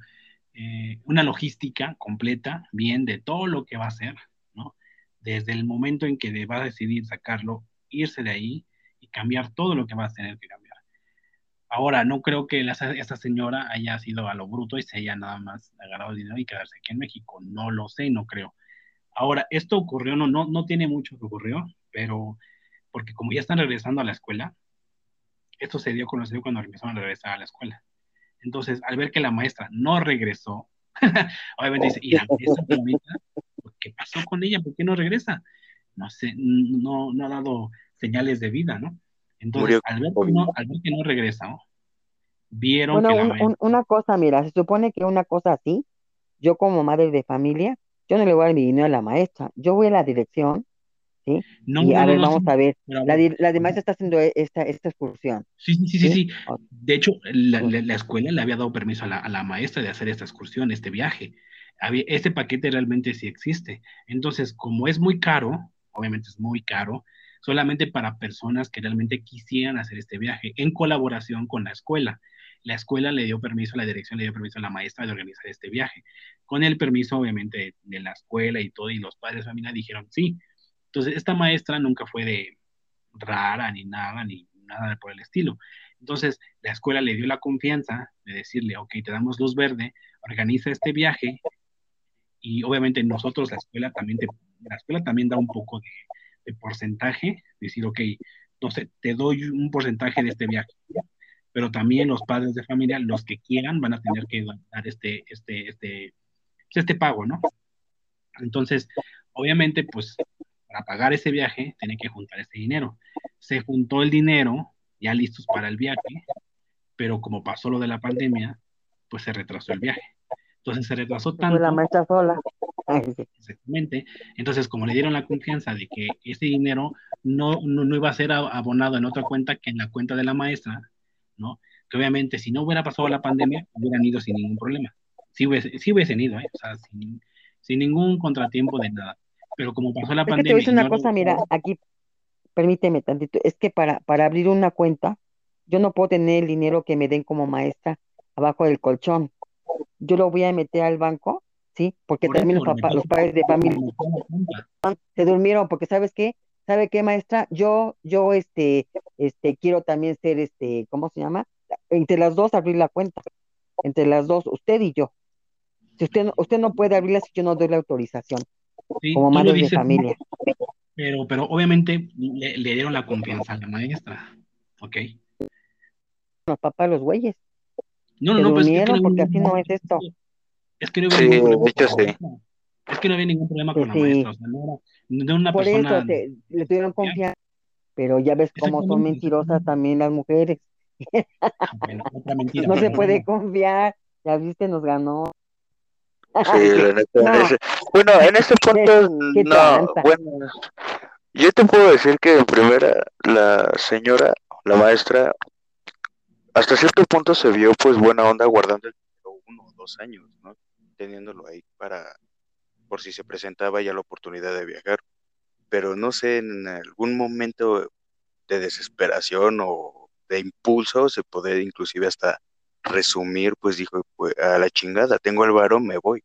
eh, 0.60 0.98
una 1.04 1.22
logística 1.22 1.94
completa, 1.98 2.68
bien, 2.72 3.04
de 3.04 3.18
todo 3.18 3.46
lo 3.46 3.64
que 3.64 3.76
va 3.76 3.84
a 3.84 3.94
hacer, 3.94 4.16
¿no? 4.54 4.74
Desde 5.20 5.52
el 5.52 5.64
momento 5.64 6.04
en 6.04 6.18
que 6.18 6.46
va 6.46 6.56
a 6.56 6.64
decidir 6.64 7.06
sacarlo, 7.06 7.64
irse 7.88 8.24
de 8.24 8.30
ahí 8.30 8.66
y 8.98 9.06
cambiar 9.06 9.50
todo 9.54 9.76
lo 9.76 9.86
que 9.86 9.94
va 9.94 10.06
a 10.06 10.12
tener 10.12 10.36
que 10.36 10.48
cambiar. 10.48 10.74
Ahora, 11.68 12.04
no 12.04 12.22
creo 12.22 12.48
que 12.48 12.64
la, 12.64 12.72
esta 12.72 13.14
señora 13.14 13.68
haya 13.70 14.00
sido 14.00 14.26
a 14.26 14.34
lo 14.34 14.48
bruto 14.48 14.78
y 14.78 14.82
se 14.82 14.98
haya 14.98 15.14
nada 15.14 15.38
más 15.38 15.72
agarrado 15.78 16.10
el 16.10 16.16
dinero 16.16 16.38
y 16.38 16.44
quedarse 16.44 16.74
aquí 16.78 16.92
en 16.92 16.98
México. 16.98 17.38
No 17.40 17.70
lo 17.70 17.88
sé, 17.88 18.10
no 18.10 18.26
creo. 18.26 18.52
Ahora, 19.14 19.46
esto 19.50 19.76
ocurrió, 19.76 20.16
no, 20.16 20.26
no, 20.26 20.48
no 20.48 20.64
tiene 20.64 20.88
mucho 20.88 21.16
que 21.16 21.24
ocurrió, 21.24 21.68
pero 21.92 22.36
porque 22.90 23.12
como 23.12 23.30
ya 23.30 23.38
están 23.40 23.58
regresando 23.58 24.00
a 24.00 24.04
la 24.04 24.12
escuela, 24.12 24.56
esto 25.60 25.78
se 25.78 25.92
dio 25.92 26.06
conocido 26.06 26.42
cuando 26.42 26.60
empezaron 26.60 26.98
a 26.98 27.00
regresar 27.00 27.34
a 27.34 27.38
la 27.38 27.44
escuela. 27.44 27.84
Entonces, 28.42 28.80
al 28.84 28.96
ver 28.96 29.10
que 29.10 29.20
la 29.20 29.30
maestra 29.30 29.68
no 29.70 30.00
regresó, 30.00 30.68
obviamente 31.58 31.88
dice, 31.88 32.00
¿y 32.02 32.12
la 32.12 32.26
maestra 32.28 33.16
¿Qué 33.80 33.94
pasó 33.96 34.20
con 34.24 34.42
ella? 34.42 34.60
¿Por 34.60 34.74
qué 34.74 34.84
no 34.84 34.96
regresa? 34.96 35.42
No 35.94 36.10
sé, 36.10 36.34
no, 36.36 37.12
no 37.12 37.26
ha 37.26 37.28
dado 37.28 37.70
señales 37.96 38.40
de 38.40 38.50
vida, 38.50 38.78
¿no? 38.78 38.98
Entonces, 39.40 39.80
al 39.84 40.00
ver, 40.00 40.12
que 40.12 40.32
no, 40.32 40.50
al 40.54 40.66
ver 40.66 40.78
que 40.82 40.90
no 40.90 41.02
regresa, 41.04 41.56
vieron 42.50 43.02
bueno, 43.02 43.08
que 43.10 43.38
la 43.38 43.46
un, 43.46 43.56
una 43.60 43.84
cosa, 43.84 44.16
mira, 44.16 44.42
se 44.42 44.50
supone 44.50 44.92
que 44.92 45.04
una 45.04 45.24
cosa 45.24 45.52
así, 45.52 45.84
yo 46.38 46.56
como 46.56 46.82
madre 46.82 47.10
de 47.10 47.22
familia, 47.22 47.76
yo 48.08 48.18
no 48.18 48.24
le 48.24 48.34
voy 48.34 48.42
a 48.42 48.46
dar 48.46 48.54
mi 48.54 48.66
dinero 48.66 48.86
a 48.86 48.90
la 48.90 49.02
maestra, 49.02 49.50
yo 49.54 49.74
voy 49.74 49.88
a 49.88 49.90
la 49.90 50.02
dirección, 50.02 50.66
¿sí? 51.28 51.44
No, 51.66 51.82
y 51.82 51.94
no, 51.94 52.00
a 52.00 52.06
ver, 52.06 52.18
no, 52.18 52.20
vamos 52.20 52.42
sí, 52.42 52.44
a 52.46 52.56
ver, 52.56 52.76
la, 52.86 53.16
la 53.38 53.52
de 53.52 53.60
maestra 53.60 53.80
está 53.80 53.92
haciendo 53.92 54.20
e- 54.20 54.32
esta, 54.34 54.62
esta 54.62 54.88
excursión, 54.88 55.44
sí, 55.56 55.74
sí, 55.74 55.88
sí, 55.88 55.98
sí, 55.98 56.08
¿sí? 56.10 56.28
De 56.70 56.94
hecho, 56.94 57.12
la, 57.32 57.62
la- 57.62 57.82
la 57.82 57.94
escuela 57.94 58.30
le 58.32 58.40
había 58.42 58.56
dado 58.56 58.72
permiso 58.72 59.04
a 59.04 59.08
la, 59.08 59.18
a 59.18 59.28
la 59.28 59.42
maestra 59.44 59.82
de 59.82 59.88
hacer 59.88 60.08
esta 60.08 60.24
excursión, 60.24 60.70
este 60.70 60.90
viaje. 60.90 61.34
Había, 61.80 62.04
este 62.06 62.30
paquete 62.30 62.70
realmente 62.70 63.14
sí 63.14 63.26
existe. 63.26 63.82
Entonces, 64.06 64.52
como 64.54 64.88
es 64.88 64.98
muy 64.98 65.20
caro, 65.20 65.70
obviamente 65.92 66.28
es 66.28 66.40
muy 66.40 66.62
caro, 66.62 67.04
solamente 67.40 67.86
para 67.86 68.18
personas 68.18 68.70
que 68.70 68.80
realmente 68.80 69.22
quisieran 69.22 69.78
hacer 69.78 69.98
este 69.98 70.18
viaje 70.18 70.52
en 70.56 70.72
colaboración 70.72 71.46
con 71.46 71.64
la 71.64 71.72
escuela. 71.72 72.20
La 72.64 72.74
escuela 72.74 73.12
le 73.12 73.24
dio 73.24 73.40
permiso, 73.40 73.76
la 73.76 73.86
dirección 73.86 74.18
le 74.18 74.24
dio 74.24 74.32
permiso 74.32 74.58
a 74.58 74.62
la 74.62 74.70
maestra 74.70 75.06
de 75.06 75.12
organizar 75.12 75.46
este 75.46 75.70
viaje. 75.70 76.02
Con 76.44 76.64
el 76.64 76.76
permiso, 76.76 77.16
obviamente, 77.18 77.74
de 77.82 78.00
la 78.00 78.12
escuela 78.12 78.60
y 78.60 78.70
todo, 78.70 78.90
y 78.90 78.98
los 78.98 79.16
padres 79.16 79.44
de 79.44 79.50
familia 79.50 79.72
dijeron 79.72 80.06
sí. 80.10 80.38
Entonces, 80.88 81.16
esta 81.16 81.34
maestra 81.34 81.78
nunca 81.78 82.06
fue 82.06 82.24
de 82.24 82.58
rara 83.12 83.70
ni 83.70 83.84
nada, 83.84 84.24
ni 84.24 84.48
nada 84.64 84.96
por 84.96 85.12
el 85.12 85.20
estilo. 85.20 85.58
Entonces, 86.00 86.38
la 86.62 86.72
escuela 86.72 87.00
le 87.00 87.14
dio 87.14 87.26
la 87.26 87.38
confianza 87.38 88.10
de 88.24 88.34
decirle, 88.34 88.76
ok, 88.76 88.94
te 89.04 89.12
damos 89.12 89.38
luz 89.40 89.54
verde, 89.54 89.94
organiza 90.22 90.70
este 90.70 90.92
viaje, 90.92 91.40
y 92.40 92.62
obviamente 92.62 93.02
nosotros, 93.02 93.50
la 93.50 93.56
escuela 93.56 93.90
también, 93.90 94.18
la 94.60 94.76
escuela 94.76 95.02
también 95.02 95.28
da 95.28 95.36
un 95.36 95.46
poco 95.46 95.80
de, 95.80 95.88
de 96.46 96.54
porcentaje, 96.54 97.42
decir, 97.60 97.84
ok, 97.84 98.00
no 98.60 98.68
te 99.00 99.14
doy 99.14 99.44
un 99.44 99.70
porcentaje 99.70 100.22
de 100.22 100.30
este 100.30 100.46
viaje, 100.46 100.72
pero 101.52 101.70
también 101.70 102.08
los 102.08 102.22
padres 102.22 102.54
de 102.54 102.64
familia, 102.64 102.98
los 102.98 103.24
que 103.24 103.38
quieran, 103.38 103.80
van 103.80 103.94
a 103.94 104.00
tener 104.00 104.26
que 104.26 104.44
dar 104.70 104.86
este, 104.86 105.24
este, 105.28 105.68
este, 105.68 106.14
este 106.70 106.94
pago, 106.94 107.26
¿no? 107.26 107.40
Entonces, 108.38 108.88
obviamente, 109.32 109.84
pues, 109.84 110.16
para 110.68 110.84
pagar 110.84 111.12
ese 111.12 111.30
viaje, 111.30 111.74
tiene 111.78 111.96
que 111.96 112.08
juntar 112.08 112.40
ese 112.40 112.58
dinero. 112.58 112.98
Se 113.38 113.60
juntó 113.60 114.02
el 114.02 114.10
dinero, 114.10 114.72
ya 115.00 115.14
listos 115.14 115.46
para 115.46 115.68
el 115.68 115.76
viaje, 115.76 116.24
pero 116.96 117.20
como 117.20 117.42
pasó 117.42 117.70
lo 117.70 117.78
de 117.78 117.88
la 117.88 117.98
pandemia, 117.98 118.58
pues 119.08 119.22
se 119.22 119.32
retrasó 119.32 119.72
el 119.72 119.80
viaje. 119.80 120.02
Entonces 120.58 120.86
se 120.86 120.94
retrasó 120.96 121.34
tanto. 121.34 121.58
la 121.58 121.72
maestra 121.72 122.04
sola. 122.04 122.38
Exactamente. 122.86 124.04
Entonces, 124.36 124.68
como 124.68 124.86
le 124.86 124.92
dieron 124.92 125.12
la 125.12 125.26
confianza 125.26 125.74
de 125.74 125.88
que 125.88 126.08
ese 126.24 126.46
dinero 126.46 126.92
no, 127.22 127.60
no, 127.62 127.96
iba 127.96 128.10
a 128.10 128.14
ser 128.14 128.32
abonado 128.32 128.96
en 128.96 129.04
otra 129.04 129.22
cuenta 129.22 129.56
que 129.56 129.70
en 129.70 129.78
la 129.78 129.90
cuenta 129.90 130.16
de 130.16 130.24
la 130.24 130.34
maestra, 130.34 130.80
¿no? 131.36 131.60
Que 131.88 131.96
obviamente 131.96 132.38
si 132.38 132.50
no 132.50 132.62
hubiera 132.62 132.82
pasado 132.82 133.08
la 133.08 133.22
pandemia, 133.22 133.66
hubieran 133.72 134.04
ido 134.04 134.20
sin 134.20 134.36
ningún 134.36 134.58
problema. 134.58 134.94
Sí, 135.32 135.46
hubiese, 135.46 135.78
sí 135.78 135.92
hubiesen 135.92 136.20
ido, 136.20 136.38
¿eh? 136.38 136.46
O 136.52 136.58
sea, 136.58 136.76
sin, 136.76 137.20
sin, 137.60 137.78
ningún 137.78 138.18
contratiempo 138.18 138.78
de 138.78 138.90
nada. 138.90 139.16
Pero 139.58 139.74
como 139.74 139.92
pasó 139.92 140.14
la 140.14 140.24
pandemia. 140.24 140.54
Que 140.54 140.62
te 140.62 140.70
voy 140.70 140.72
una 140.72 140.88
cosa, 140.88 141.12
mira, 141.12 141.36
aquí, 141.50 141.78
permíteme 142.54 143.02
tantito, 143.02 143.38
es 143.44 143.56
que 143.56 143.68
para, 143.68 144.00
para 144.00 144.24
abrir 144.24 144.48
una 144.48 144.70
cuenta, 144.70 145.18
yo 145.66 145.78
no 145.80 145.92
puedo 145.92 146.08
tener 146.08 146.44
el 146.44 146.48
dinero 146.48 146.82
que 146.84 146.96
me 146.96 147.08
den 147.08 147.22
como 147.24 147.46
maestra 147.46 147.98
abajo 148.34 148.64
del 148.64 148.80
colchón 148.80 149.30
yo 149.98 150.16
lo 150.16 150.30
voy 150.30 150.44
a 150.44 150.52
meter 150.52 150.82
al 150.82 150.98
banco, 150.98 151.42
¿sí? 151.76 151.94
Porque 152.06 152.28
también 152.28 152.56
los, 152.56 152.64
papás, 152.64 152.94
los 152.94 153.06
padres 153.06 153.34
de 153.34 153.42
familia 153.46 153.78
se 155.14 155.24
durmieron, 155.24 155.68
porque 155.68 155.86
¿sabes 155.86 156.12
qué? 156.12 156.36
¿Sabe 156.66 156.88
qué, 156.88 157.02
maestra? 157.02 157.46
Yo, 157.50 157.96
yo, 158.02 158.32
este, 158.32 158.88
este, 159.16 159.56
quiero 159.56 159.82
también 159.82 160.16
ser, 160.20 160.38
este, 160.38 160.86
¿cómo 160.90 161.10
se 161.10 161.20
llama? 161.20 161.44
Entre 161.90 162.18
las 162.18 162.34
dos 162.34 162.54
abrir 162.54 162.76
la 162.76 162.88
cuenta, 162.88 163.22
entre 163.82 164.06
las 164.06 164.26
dos, 164.26 164.46
usted 164.46 164.80
y 164.80 164.92
yo. 164.92 165.12
Si 165.98 166.04
usted 166.04 166.26
no, 166.26 166.34
usted 166.36 166.58
no 166.58 166.74
puede 166.74 166.96
abrirla 166.96 167.20
si 167.20 167.32
yo 167.34 167.42
no 167.42 167.56
doy 167.56 167.68
la 167.68 167.78
autorización, 167.78 168.40
como 169.14 169.30
madre 169.30 169.52
de 169.52 169.68
familia. 169.68 170.16
Pero, 170.94 171.26
pero 171.28 171.44
obviamente 171.44 172.08
le, 172.16 172.58
le, 172.58 172.74
dieron 172.74 172.92
la 172.92 173.06
confianza 173.06 173.52
a 173.52 173.58
la 173.58 173.68
maestra, 173.68 174.36
¿ok? 174.80 174.96
Los 176.46 176.58
papás, 176.58 176.90
los 176.90 177.00
güeyes. 177.00 177.36
No, 178.20 178.34
no, 178.34 178.40
no, 178.40 178.54
pues 178.54 178.66
es 178.66 178.84
que 178.84 179.00
porque 179.00 179.22
así 179.22 179.38
no 179.38 179.56
es 179.56 179.68
esto. 179.68 180.00
Es 180.80 180.90
que 180.90 181.00
no 181.00 181.14
había 181.14 181.28
ningún 181.28 181.72
problema. 181.72 182.38
Es 182.86 182.98
que 182.98 183.08
no 183.08 183.14
había 183.14 183.26
ningún 183.26 183.48
problema 183.48 183.74
con 183.74 183.88
la 183.88 183.94
maestra, 183.94 184.30
o 184.30 184.34
sea, 184.34 184.46
no 184.48 184.58
era 184.64 185.24
de 185.24 185.32
una 185.32 185.52
Por 185.52 185.64
persona. 185.64 185.98
eso 185.98 186.34
le 186.48 186.66
tuvieron 186.66 186.92
confianza, 186.92 187.38
pero 187.94 188.18
ya 188.18 188.34
ves 188.34 188.50
cómo 188.58 188.82
son 188.82 189.02
mentirosas 189.02 189.64
también 189.64 189.98
las 189.98 190.10
mujeres. 190.10 190.58
Bueno, 191.78 192.04
otra 192.12 192.34
mentira, 192.34 192.66
no 192.68 192.76
se 192.76 192.90
puede 192.90 193.24
confiar, 193.24 193.94
ya 194.24 194.36
viste, 194.36 194.68
nos 194.68 194.82
ganó. 194.82 195.30
Sí, 196.34 196.68
la 196.76 196.92
neta, 196.94 197.22
no. 197.22 197.56
bueno, 197.92 198.12
en 198.20 198.36
este 198.36 198.54
punto, 198.62 199.08
no, 199.44 199.94
bueno, 200.02 200.48
yo 201.32 201.52
te 201.52 201.64
puedo 201.64 201.92
decir 201.92 202.18
que 202.18 202.38
en 202.38 202.44
primera, 202.44 203.02
la 203.24 203.70
señora, 203.76 204.32
la 204.64 204.76
maestra, 204.76 205.34
hasta 206.54 206.76
cierto 206.76 207.04
punto 207.04 207.34
se 207.34 207.50
vio 207.50 207.72
pues 207.74 207.96
buena 207.96 208.24
onda 208.24 208.44
guardando 208.46 208.88
el 208.88 208.94
uno 209.46 209.64
o 209.64 209.72
dos 209.72 209.98
años, 210.00 210.28
¿no? 210.42 210.56
Teniéndolo 210.96 211.46
ahí 211.46 211.62
para, 211.76 212.04
por 212.88 213.00
si 213.00 213.12
se 213.12 213.24
presentaba 213.24 213.80
ya 213.82 213.94
la 213.94 214.00
oportunidad 214.00 214.54
de 214.54 214.64
viajar. 214.64 214.98
Pero 215.68 215.94
no 215.94 216.12
sé, 216.12 216.38
en 216.38 216.66
algún 216.66 217.16
momento 217.16 217.92
de 218.48 218.58
desesperación 218.58 219.60
o 219.62 220.10
de 220.28 220.40
impulso, 220.40 221.08
se 221.08 221.22
puede 221.22 221.62
inclusive 221.62 222.06
hasta 222.06 222.40
resumir, 222.88 223.54
pues 223.60 223.76
dijo, 223.76 224.02
pues, 224.16 224.36
a 224.38 224.58
la 224.58 224.70
chingada, 224.70 225.18
tengo 225.18 225.44
el 225.44 225.52
varón, 225.52 225.86
me 225.86 225.98
voy. 225.98 226.22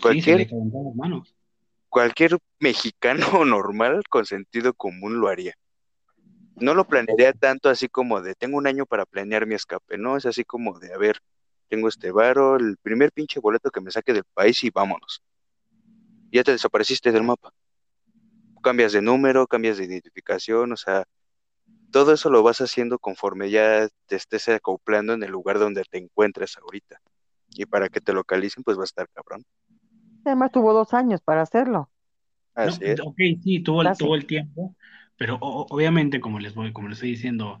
Cualquier, 0.00 0.48
cualquier 1.88 2.38
mexicano 2.58 3.18
normal 3.44 4.02
con 4.08 4.26
sentido 4.26 4.74
común 4.74 5.20
lo 5.20 5.28
haría 5.28 5.54
no 6.56 6.74
lo 6.74 6.86
planearía 6.86 7.32
tanto 7.32 7.68
así 7.68 7.88
como 7.88 8.20
de 8.20 8.34
tengo 8.34 8.56
un 8.56 8.66
año 8.66 8.86
para 8.86 9.06
planear 9.06 9.46
mi 9.46 9.54
escape, 9.54 9.98
no, 9.98 10.16
es 10.16 10.26
así 10.26 10.44
como 10.44 10.78
de 10.78 10.92
a 10.92 10.98
ver, 10.98 11.18
tengo 11.68 11.88
este 11.88 12.10
varo, 12.10 12.56
el 12.56 12.76
primer 12.78 13.12
pinche 13.12 13.40
boleto 13.40 13.70
que 13.70 13.80
me 13.80 13.90
saque 13.90 14.12
del 14.12 14.24
país 14.24 14.62
y 14.64 14.70
vámonos. 14.70 15.22
Ya 16.30 16.42
te 16.42 16.52
desapareciste 16.52 17.12
del 17.12 17.22
mapa. 17.22 17.52
Cambias 18.62 18.92
de 18.92 19.02
número, 19.02 19.46
cambias 19.46 19.78
de 19.78 19.84
identificación, 19.84 20.72
o 20.72 20.76
sea, 20.76 21.04
todo 21.94 22.12
eso 22.12 22.28
lo 22.28 22.42
vas 22.42 22.60
haciendo 22.60 22.98
conforme 22.98 23.50
ya 23.50 23.86
te 24.06 24.16
estés 24.16 24.48
acoplando 24.48 25.12
en 25.12 25.22
el 25.22 25.30
lugar 25.30 25.60
donde 25.60 25.84
te 25.88 25.98
encuentres 25.98 26.56
ahorita. 26.58 27.00
Y 27.50 27.66
para 27.66 27.88
que 27.88 28.00
te 28.00 28.12
localicen, 28.12 28.64
pues 28.64 28.76
va 28.76 28.82
a 28.82 28.90
estar 28.90 29.08
cabrón. 29.10 29.44
Además 30.24 30.50
tuvo 30.50 30.72
dos 30.72 30.92
años 30.92 31.20
para 31.20 31.42
hacerlo. 31.42 31.88
Así 32.52 32.80
es. 32.82 32.98
Ok, 32.98 33.14
sí, 33.44 33.60
tuvo 33.60 33.84
tuvo 33.94 34.16
el 34.16 34.26
tiempo, 34.26 34.74
pero 35.16 35.38
obviamente, 35.40 36.18
como 36.18 36.40
les 36.40 36.56
voy, 36.56 36.72
como 36.72 36.88
les 36.88 36.96
estoy 36.96 37.10
diciendo, 37.10 37.60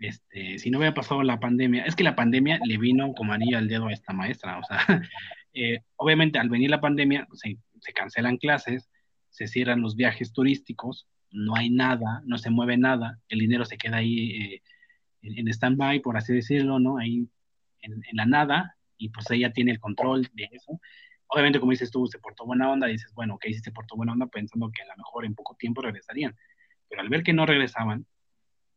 este, 0.00 0.58
si 0.58 0.70
no 0.70 0.78
hubiera 0.78 0.94
pasado 0.94 1.22
la 1.22 1.38
pandemia, 1.38 1.84
es 1.84 1.94
que 1.94 2.02
la 2.02 2.16
pandemia 2.16 2.58
le 2.64 2.78
vino 2.78 3.14
como 3.14 3.32
anillo 3.32 3.58
al 3.58 3.68
dedo 3.68 3.86
a 3.86 3.92
esta 3.92 4.12
maestra, 4.12 4.58
o 4.58 4.64
sea, 4.64 4.78
eh, 5.54 5.82
obviamente 5.94 6.40
al 6.40 6.48
venir 6.48 6.68
la 6.68 6.80
pandemia 6.80 7.28
se, 7.32 7.58
se, 7.78 7.92
cancelan 7.92 8.38
clases, 8.38 8.90
se 9.30 9.46
cierran 9.46 9.82
los 9.82 9.94
viajes 9.94 10.32
turísticos, 10.32 11.06
no 11.30 11.56
hay 11.56 11.70
nada, 11.70 12.22
no 12.24 12.38
se 12.38 12.50
mueve 12.50 12.76
nada, 12.76 13.18
el 13.28 13.40
dinero 13.40 13.64
se 13.64 13.78
queda 13.78 13.98
ahí 13.98 14.30
eh, 14.30 14.62
en, 15.22 15.38
en 15.38 15.48
stand-by, 15.48 16.00
por 16.00 16.16
así 16.16 16.34
decirlo, 16.34 16.78
¿no? 16.78 16.98
Ahí 16.98 17.28
en, 17.80 18.02
la 18.12 18.26
nada, 18.26 18.76
y 18.96 19.10
pues 19.10 19.30
ella 19.30 19.52
tiene 19.52 19.72
el 19.72 19.80
control 19.80 20.28
de 20.34 20.48
eso. 20.52 20.80
Obviamente, 21.28 21.60
como 21.60 21.72
dices 21.72 21.90
tú, 21.90 22.06
se 22.06 22.18
portó 22.18 22.46
buena 22.46 22.70
onda, 22.70 22.86
dices, 22.86 23.12
bueno, 23.14 23.34
ok, 23.34 23.44
sí 23.48 23.60
se 23.60 23.72
portó 23.72 23.96
buena 23.96 24.12
onda, 24.12 24.26
pensando 24.26 24.70
que 24.74 24.82
a 24.82 24.86
lo 24.86 24.96
mejor 24.96 25.24
en 25.26 25.34
poco 25.34 25.54
tiempo 25.56 25.82
regresarían 25.82 26.34
pero 26.88 27.02
al 27.02 27.08
ver 27.08 27.22
que 27.22 27.32
no 27.32 27.46
regresaban, 27.46 28.06